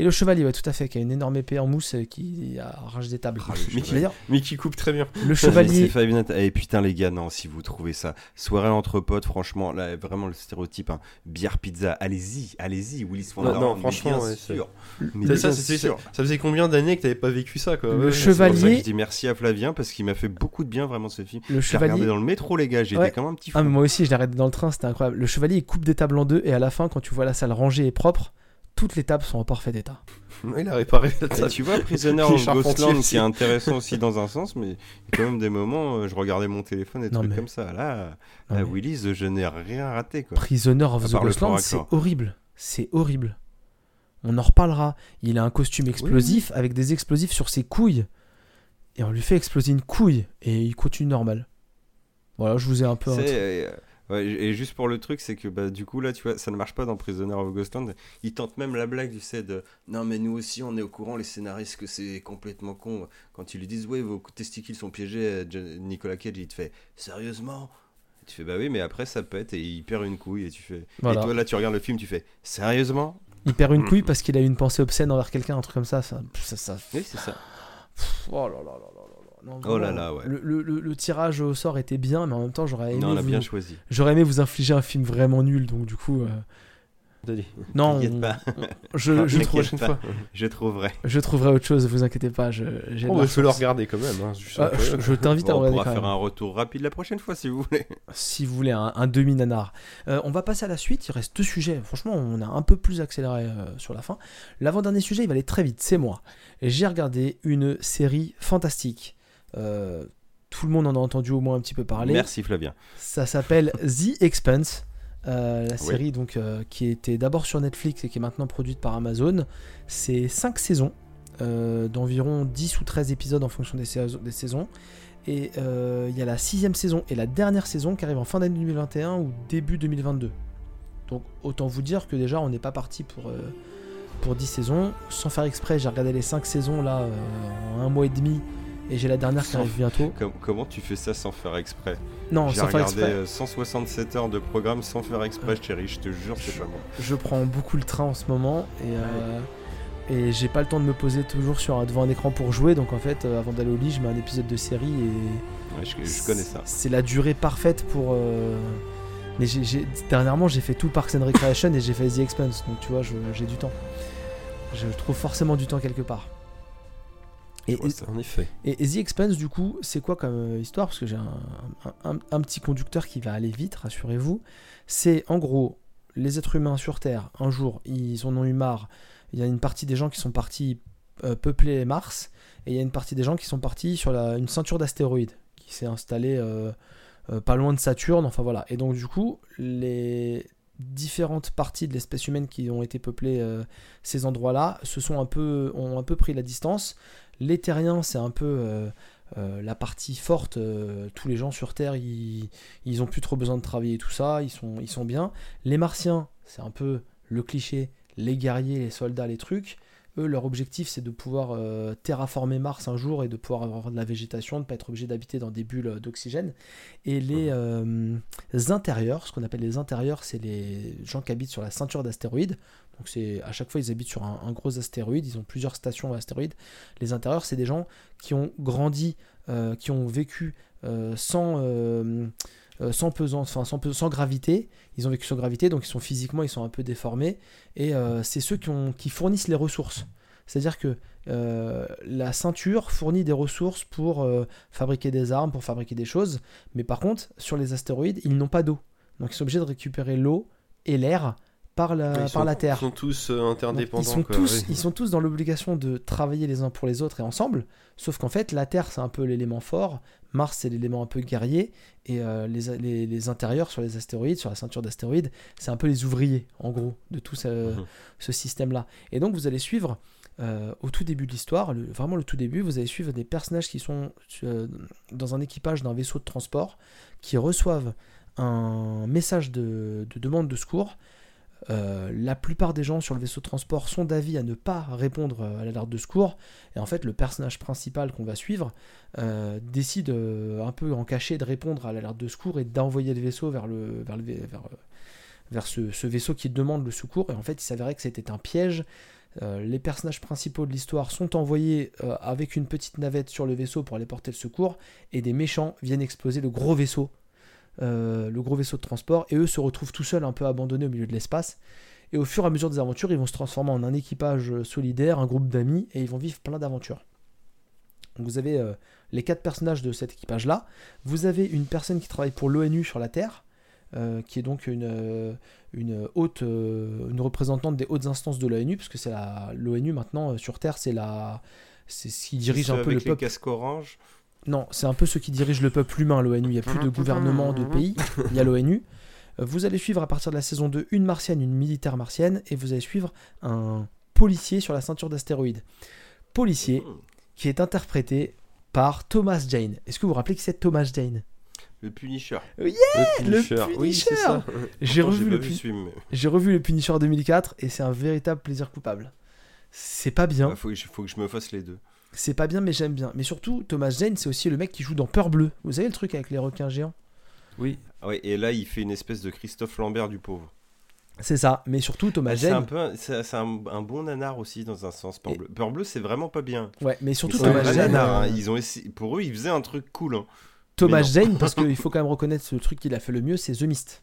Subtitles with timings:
[0.00, 2.04] Et le chevalier, ouais, tout à fait, qui a une énorme épée en mousse euh,
[2.04, 3.40] qui arrache des tables.
[3.44, 3.92] Ah, Mais chevalier.
[3.92, 5.08] D'ailleurs, Mais qui coupe très bien.
[5.26, 5.90] le chevalier,
[6.36, 10.28] Et putain, les gars, non, si vous trouvez ça, soirée entre potes, franchement, là, vraiment
[10.28, 11.00] le stéréotype, hein.
[11.26, 13.62] bière, pizza, allez-y, allez-y, Willis Non, Wonderland.
[13.62, 14.68] non, mais franchement, bien ouais, c'est- sûr.
[15.00, 15.98] Mais C'est bien ça, c'est- sûr.
[16.12, 17.90] ça faisait combien d'années que t'avais pas vécu ça quoi?
[17.90, 19.90] Le Ouais, ouais, cheval- C'est pour ça que Chevalier- je dis merci à Flavien parce
[19.90, 21.42] qu'il m'a fait beaucoup de bien vraiment ce film.
[21.48, 22.06] le J'ai regardé chevalier.
[22.06, 23.10] dans le métro, les gars, j'étais Ouais.
[23.10, 23.58] comme un petit fou.
[23.58, 25.16] Ah, mais moi aussi, je l'ai arrêté dans le train, c'était incroyable.
[25.18, 27.24] Le chevalier, il coupe des tables en deux et à la fin, quand tu vois
[27.24, 28.32] la salle rangée et propre,
[28.78, 30.00] toutes les tables sont en parfait état.
[30.56, 31.48] Il a réparé table.
[31.50, 33.08] tu vois, Prisoner charpentiers Ghostland, aussi.
[33.10, 35.96] qui est intéressant aussi dans un sens, mais il y a quand même des moments,
[35.96, 37.72] euh, je regardais mon téléphone et des trucs mais- comme ça.
[37.72, 38.16] Là,
[38.48, 40.36] Non, à mais- Willis, je n'ai rien raté, quoi.
[40.36, 42.36] Prisoner of À the Ghostland, c'est horrible.
[42.54, 43.36] C'est horrible.
[44.22, 44.94] On en reparlera.
[45.22, 48.06] Il a un costume explosif avec des explosifs sur ses couilles.
[48.94, 50.26] Et on lui fait exploser une couille.
[50.42, 51.48] Et il continue normal.
[52.36, 53.10] Voilà, je vous ai un peu.
[54.10, 56.50] Ouais, et juste pour le truc, c'est que bah, du coup, là, tu vois, ça
[56.50, 57.94] ne marche pas dans Prisoner of Ghostland.
[58.22, 60.88] Ils tentent même la blague, tu sais, de non, mais nous aussi, on est au
[60.88, 63.06] courant, les scénaristes, que c'est complètement con.
[63.34, 66.72] Quand ils lui disent, ouais, vos testicules sont piégés, euh, Nicolas Cage, il te fait,
[66.96, 67.70] sérieusement?
[68.26, 70.44] Tu fais, bah oui, mais après, ça pète et il perd une couille.
[70.46, 70.86] Et tu fais.
[71.02, 71.20] Voilà.
[71.20, 73.20] Et toi, là, tu regardes le film, tu fais, sérieusement?
[73.46, 73.88] Il perd une Mm.
[73.88, 76.02] couille parce qu'il a eu une pensée obscène envers quelqu'un, un truc comme ça.
[76.02, 77.34] ça, ça, ça- Oui, c'est ça.
[78.30, 78.97] Oh là là là là
[79.44, 80.24] Non, Oh là là, ouais.
[80.26, 83.00] Le, le- le- le tirage au sort était bien, mais en même temps, j'aurais aimé,
[83.02, 83.28] Non, on a vous...
[83.28, 83.76] bien choisi.
[83.90, 85.66] j'aurais aimé vous infliger un film vraiment nul.
[85.66, 86.28] Donc, du coup, euh,
[87.74, 88.36] non, T'inquiète on- pas.
[88.94, 89.86] je, Ah, je, trouve- pas.
[89.86, 89.98] fois.
[90.32, 90.90] Je trouverai.
[91.04, 92.50] je trouverai autre chose, vous inquiétez pas.
[92.50, 92.64] Je,
[93.08, 94.14] Oh, bah, vais le regarder quand même.
[94.24, 94.96] hein, Ah, curieux.
[94.98, 96.10] je, je t'invite à Bon, on regarder pourra faire même.
[96.10, 97.86] un retour rapide la prochaine fois si vous voulez.
[98.12, 99.72] si vous voulez, un, un demi-nanar.
[100.06, 101.80] Euh, on va passer à la suite, il reste deux sujets.
[101.84, 104.16] Franchement, on a un peu plus accéléré euh, sur la fin.
[104.60, 106.22] L'avant-dernier sujet, il va aller très vite, c'est moi.
[106.62, 109.16] J'ai regardé une série fantastique.
[109.56, 110.04] Euh,
[110.50, 112.12] tout le monde en a entendu au moins un petit peu parler.
[112.14, 112.74] Merci Flavien.
[112.96, 114.84] Ça s'appelle The Expanse.
[115.26, 118.78] euh, la série donc euh, qui était d'abord sur Netflix et qui est maintenant produite
[118.80, 119.44] par Amazon.
[119.86, 120.92] C'est 5 saisons
[121.42, 124.68] euh, d'environ 10 ou 13 épisodes en fonction des, saisons- des saisons.
[125.26, 128.40] Et il y a la sixième saison et la dernière saison qui arrive en fin
[128.40, 130.30] d'année 2021 ou début 2022.
[131.08, 133.30] Donc autant vous dire que déjà on n'est pas parti pour,
[134.22, 134.92] pour 10 saisons.
[135.10, 137.06] Sans faire exprès, j'ai regardé les 5 saisons là
[137.76, 138.40] en un mois et demi
[138.90, 140.12] Et j'ai la dernière qui arrive bientôt.
[140.18, 141.96] Com- comment tu fais ça sans faire exprès?
[142.32, 143.12] Non, J'ai sans faire regardé exprès.
[143.12, 145.58] euh, 167 heures de programme sans faire exprès, Ouais.
[145.62, 146.70] chérie, je te jure, c'est pas bon.
[147.00, 149.40] Je prends beaucoup le train en ce moment et, euh,
[150.10, 152.74] et j'ai pas le temps de me poser toujours sur devant un écran pour jouer.
[152.74, 155.78] Donc en fait, euh, avant d'aller au lit, je mets un épisode de série et
[155.78, 156.62] Ouais, je, je connais ça.
[156.64, 158.12] C'est la durée parfaite pour.
[158.14, 158.56] euh,
[159.38, 162.64] Mais j'ai, j'ai- dernièrement, j'ai fait tout Parks and Recreation et j'ai fait The Expanse.
[162.66, 163.70] Donc tu vois, j'ai du temps.
[164.74, 166.26] Je trouve forcément du temps quelque part.
[167.72, 167.88] Et, vois.
[168.08, 168.48] En effet.
[168.64, 170.86] et- et The Expanse, du coup, c'est quoi comme euh, histoire?
[170.88, 171.40] Parce que j'ai un,
[172.04, 174.40] un- un- un petit conducteur qui va aller vite, rassurez-vous.
[174.86, 175.78] C'est en gros,
[176.16, 178.88] les êtres humains sur Terre, un jour, ils en ont eu marre.
[179.32, 180.80] Il y a une partie des gens qui sont partis
[181.24, 182.30] euh, peupler Mars,
[182.66, 184.78] et il y a une partie des gens qui sont partis sur la- une ceinture
[184.78, 186.72] d'astéroïdes qui s'est installée euh,
[187.30, 188.24] euh, pas loin de Saturne.
[188.24, 188.64] Enfin voilà.
[188.68, 190.46] Et donc, du coup, les
[190.78, 193.64] différentes parties de l'espèce humaine qui ont été peuplées euh,
[194.04, 196.94] ces endroits-là se sont un peu, ont un peu pris la distance.
[197.40, 198.90] Les terriens, c'est un peu euh,
[199.36, 200.56] euh, la partie forte.
[200.56, 202.48] euh, tous les gens sur Terre, ils,
[202.84, 204.42] ils ont plus trop besoin de travailler tout ça.
[204.42, 205.32] Ils sont, ils sont bien.
[205.64, 207.90] Les martiens, c'est un peu le cliché.
[208.16, 209.78] Les guerriers, les soldats, les trucs.
[210.16, 213.92] Eux, leur objectif, c'est de pouvoir euh, terraformer Mars un jour et de pouvoir avoir
[213.92, 216.54] de la végétation, de ne pas être obligé d'habiter dans des bulles d'oxygène.
[217.04, 218.16] Et les euh,
[218.70, 222.56] intérieurs, ce qu'on appelle les intérieurs, c'est les gens qui habitent sur la ceinture d'astéroïdes.
[222.98, 226.12] Donc c'est à chaque fois ils habitent sur un, gros astéroïde, ils ont plusieurs stations
[226.12, 226.54] astéroïdes.
[227.00, 227.86] Les intérieurs, c'est des gens
[228.20, 229.16] qui ont grandi,
[229.48, 230.54] euh, qui ont vécu
[230.84, 232.26] euh, sans euh,
[232.92, 234.68] sans enfin sans, sans gravité.
[234.96, 237.38] Ils ont vécu sans gravité, donc ils sont physiquement ils sont un peu déformés.
[237.76, 240.06] Et c'est ceux qui, fournissent les ressources.
[240.46, 240.96] C'est-à-dire que
[241.26, 244.28] la ceinture fournit des ressources pour
[244.70, 246.40] fabriquer des armes, pour fabriquer des choses.
[246.74, 248.78] Mais par contre, sur les astéroïdes, ils n'ont pas d'eau.
[249.18, 250.48] Donc ils sont obligés de récupérer l'eau
[250.86, 251.34] et l'air
[251.78, 252.76] par la, Ils par sont- la Terre.
[252.76, 254.02] Ils sont tous euh, Donc, interdépendants.
[254.02, 254.64] ils, sont quoi, tous, oui.
[254.68, 257.64] ils sont tous dans l'obligation de travailler les uns pour les autres et ensemble.
[257.96, 260.00] Sauf qu'en fait, la Terre, c'est un peu l'élément fort.
[260.32, 261.72] Mars, c'est l'élément un peu guerrier.
[262.06, 265.76] Et euh, les, les- les intérieurs sur les astéroïdes, sur la ceinture d'astéroïdes, c'est un
[265.76, 267.86] peu les ouvriers, en gros, de tout ce, Mhm.
[268.18, 268.86] ce système-là.
[269.12, 269.98] Et donc, vous allez suivre,
[270.40, 273.68] euh, au tout début de l'histoire, vraiment le tout début, vous allez suivre des personnages
[273.68, 274.12] qui sont
[274.44, 274.66] euh,
[275.12, 276.76] dans un équipage d'un vaisseau de transport,
[277.20, 277.92] qui reçoivent
[278.36, 280.96] un message de, de demande de secours.
[281.70, 284.86] Euh, la plupart des gens sur le vaisseau de transport sont d'avis à ne pas
[284.92, 286.36] répondre à l'alerte de secours.
[286.76, 288.72] Et en fait, le personnage principal qu'on va suivre
[289.18, 293.14] euh, décide euh, un peu en cachet de répondre à l'alerte de secours et d'envoyer
[293.14, 294.04] le vaisseau vers, le,
[295.64, 297.30] ce, vaisseau qui demande le secours.
[297.30, 298.84] Et en fait, il s'avérait que c'était un piège.
[299.40, 303.94] Les personnages principaux de l'histoire sont envoyés avec une petite navette sur le vaisseau pour
[303.94, 304.78] aller porter le secours.
[305.12, 307.10] Et des méchants viennent exploser le gros vaisseau
[307.82, 310.86] euh, le gros vaisseau de transport, et eux se retrouvent tout seuls, un peu abandonnés
[310.86, 311.58] au milieu de l'espace.
[312.12, 314.62] Et au fur et à mesure des aventures, ils vont se transformer en un équipage
[314.62, 317.04] solidaire, un groupe d'amis, et ils vont vivre plein d'aventures.
[318.18, 318.72] Donc vous avez euh,
[319.12, 320.66] les quatre personnages de cet équipage-là.
[321.04, 323.44] Vous avez une personne qui travaille pour l'ONU sur la Terre,
[323.96, 325.38] euh, qui est donc une,
[325.72, 329.92] une haute, euh, une représentante des hautes instances de l'ONU, parce que c'est la l'ONU
[329.92, 331.42] maintenant sur Terre, c'est la,
[331.86, 333.20] c'est ce qui dirige un peu le peuple.
[333.20, 333.98] casques orange.
[334.46, 336.48] Non, c'est un peu ceux qui dirigent le peuple humain, l'ONU.
[336.48, 337.96] Il n'y a plus de gouvernement de pays,
[338.30, 338.82] il y a l'ONU.
[339.40, 342.42] Euh, Vous allez suivre à partir de la saison 2 une martienne, une militaire martienne,
[342.46, 345.62] et vous allez suivre un policier sur la ceinture d'astéroïdes.
[346.34, 346.82] Policier
[347.36, 348.34] qui est interprété
[348.72, 349.76] par Thomas Jane.
[349.86, 351.22] Est-ce que vous vous rappelez que c'est Thomas Jane?
[351.80, 352.38] Le Punisher.
[352.56, 353.42] Le
[353.76, 354.38] Punisher.
[354.80, 357.68] J'ai revu, pas le vu Pun- ce film, mais- j'ai revu le Punisher 2004 et
[357.68, 359.12] c'est un véritable plaisir coupable.
[359.70, 361.78] C'est pas bien, Ah, faut, que je- faut que je me fasse les deux.
[362.12, 363.12] C'est pas bien, mais j'aime bien.
[363.14, 365.50] Mais surtout, Thomas Jane, c'est aussi le mec qui joue dans Peur Bleue.
[365.64, 366.94] Vous savez le truc avec les requins géants?
[367.58, 367.78] Oui.
[368.00, 370.52] Ah ouais, et là, il fait une espèce de Christophe Lambert du pauvre.
[371.20, 371.64] C'est ça.
[371.66, 372.66] Mais surtout, Thomas Ah, c'est un Jane.
[372.66, 375.18] peu, un- c'est un, un bon nanar aussi dans un sens.
[375.18, 376.70] Peur Et- bleu, c'est vraiment pas bien.
[376.80, 377.76] Ouais, mais surtout Thomas Jane.
[377.92, 378.24] nanar, hein.
[378.26, 380.14] euh, Ils ont essayé- pour eux, ils faisaient un truc cool.
[380.14, 380.26] hein.
[380.76, 381.02] Thomas.
[381.02, 383.52] Jane, parce qu'il faut quand même reconnaître ce truc qu'il a fait le mieux, c'est
[383.52, 384.02] The Mist.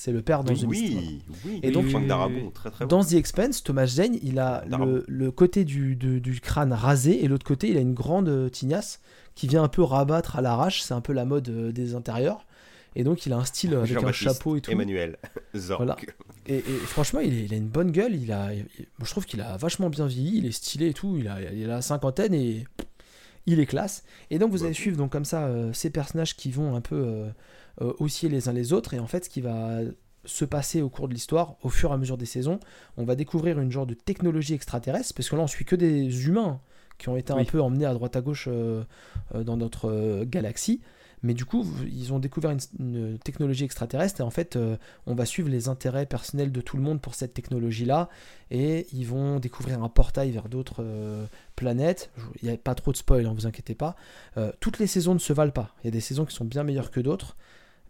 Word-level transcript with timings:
C'est 0.00 0.12
le 0.12 0.22
père 0.22 0.44
dans 0.44 0.54
Oui, 0.54 0.64
oui, 0.68 1.20
oui. 1.44 1.60
Et 1.64 1.72
donc- 1.72 1.86
Oui, 1.86 2.06
très 2.54 2.70
bon. 2.70 2.86
Dans 2.86 3.04
The 3.04 3.14
Expanse, 3.14 3.64
Thomas 3.64 3.86
Jane, 3.86 4.16
il 4.22 4.38
a 4.38 4.64
le, 4.66 5.04
le 5.08 5.30
côté 5.32 5.64
du, 5.64 5.96
du 5.96 6.40
crâne 6.40 6.72
rasé 6.72 7.24
et 7.24 7.26
l'autre 7.26 7.44
côté, 7.44 7.70
il 7.70 7.76
a 7.76 7.80
une 7.80 7.94
grande 7.94 8.28
euh, 8.28 8.48
tignasse 8.48 9.00
qui 9.34 9.48
vient 9.48 9.64
un 9.64 9.68
peu 9.68 9.82
rabattre 9.82 10.36
à 10.36 10.40
l'arrache. 10.40 10.82
C'est 10.82 10.94
un 10.94 11.00
peu 11.00 11.12
la 11.12 11.24
mode 11.24 11.48
euh, 11.48 11.72
des 11.72 11.96
intérieurs. 11.96 12.46
Et 12.94 13.02
donc, 13.02 13.26
il 13.26 13.32
a 13.32 13.38
un 13.38 13.44
style 13.44 13.74
avec 13.74 13.90
un 13.96 14.12
chapeau 14.12 14.56
et 14.56 14.60
tout. 14.60 14.70
Emmanuel. 14.70 15.16
Zork. 15.56 15.78
Voilà. 15.80 15.96
Et, 16.46 16.58
et 16.58 16.62
franchement, 16.62 17.18
il, 17.18 17.34
est- 17.36 17.44
il 17.46 17.52
a 17.52 17.56
une 17.56 17.68
bonne 17.68 17.90
gueule. 17.90 18.14
Il 18.14 18.30
a, 18.30 18.54
il- 18.54 18.66
je 19.02 19.10
trouve 19.10 19.26
qu'il 19.26 19.40
a 19.40 19.56
vachement 19.56 19.90
bien 19.90 20.06
vieilli. 20.06 20.38
Il 20.38 20.46
est 20.46 20.52
stylé 20.52 20.90
et 20.90 20.94
tout. 20.94 21.16
Il 21.18 21.26
a, 21.26 21.38
il 21.52 21.64
a 21.64 21.66
la 21.66 21.82
cinquantaine 21.82 22.34
et 22.34 22.66
il 23.46 23.58
est 23.58 23.66
classe. 23.66 24.04
Et 24.30 24.38
donc, 24.38 24.52
vous 24.52 24.62
allez 24.62 24.68
Ouais. 24.70 24.74
suivre 24.74 24.96
donc 24.96 25.10
comme 25.10 25.24
ça 25.24 25.46
euh, 25.46 25.72
ces 25.72 25.90
personnages 25.90 26.36
qui 26.36 26.52
vont 26.52 26.76
un 26.76 26.80
peu 26.80 26.94
euh, 26.96 27.28
euh, 27.80 27.92
osciller 27.98 28.30
les 28.30 28.48
uns 28.48 28.52
les 28.52 28.72
autres. 28.72 28.94
Et 28.94 28.98
en 28.98 29.06
fait, 29.06 29.24
ce 29.24 29.30
qui 29.30 29.40
va 29.40 29.80
se 30.24 30.44
passer 30.44 30.82
au 30.82 30.88
cours 30.88 31.08
de 31.08 31.14
l'histoire, 31.14 31.56
au 31.62 31.68
fur 31.68 31.90
et 31.90 31.94
à 31.94 31.96
mesure 31.96 32.18
des 32.18 32.26
saisons, 32.26 32.60
on 32.96 33.04
va 33.04 33.14
découvrir 33.14 33.58
une 33.60 33.70
genre 33.70 33.86
de 33.86 33.94
technologie 33.94 34.54
extraterrestre. 34.54 35.14
Parce 35.14 35.28
que 35.28 35.36
là, 35.36 35.42
on 35.42 35.46
suit 35.46 35.64
que 35.64 35.76
des 35.76 36.26
humains 36.26 36.60
qui 36.98 37.08
ont 37.08 37.16
été 37.16 37.32
un 37.32 37.44
peu 37.44 37.60
emmenés 37.60 37.86
à 37.86 37.94
droite 37.94 38.16
à 38.16 38.20
gauche 38.20 38.48
euh, 38.48 38.82
euh, 39.34 39.44
dans 39.44 39.56
notre 39.56 40.24
galaxie. 40.24 40.80
Mais 41.22 41.34
du 41.34 41.44
coup, 41.44 41.66
ils 41.90 42.12
ont 42.12 42.18
découvert 42.18 42.50
une, 42.50 42.60
une 42.78 43.18
technologie 43.18 43.64
extraterrestre 43.64 44.20
et 44.20 44.24
en 44.24 44.30
fait, 44.30 44.56
euh, 44.56 44.76
on 45.06 45.14
va 45.14 45.26
suivre 45.26 45.48
les 45.48 45.68
intérêts 45.68 46.06
personnels 46.06 46.52
de 46.52 46.60
tout 46.60 46.76
le 46.76 46.82
monde 46.82 47.00
pour 47.00 47.14
cette 47.14 47.34
technologie-là 47.34 48.08
et 48.50 48.86
ils 48.92 49.06
vont 49.06 49.40
découvrir 49.40 49.82
un 49.82 49.88
portail 49.88 50.30
vers 50.30 50.48
d'autres 50.48 50.82
euh, 50.84 51.26
planètes. 51.56 52.10
Il 52.42 52.48
n'y 52.48 52.54
a 52.54 52.56
pas 52.56 52.74
trop 52.74 52.92
de 52.92 52.96
spoil, 52.96 53.24
ne 53.24 53.30
vous 53.30 53.46
inquiétez 53.46 53.74
pas. 53.74 53.96
Euh, 54.36 54.52
toutes 54.60 54.78
les 54.78 54.86
saisons 54.86 55.14
ne 55.14 55.18
se 55.18 55.32
valent 55.32 55.52
pas. 55.52 55.74
Il 55.82 55.86
y 55.86 55.88
a 55.88 55.92
des 55.92 56.00
saisons 56.00 56.24
qui 56.24 56.34
sont 56.34 56.44
bien 56.44 56.62
meilleures 56.62 56.90
que 56.90 57.00
d'autres. 57.00 57.36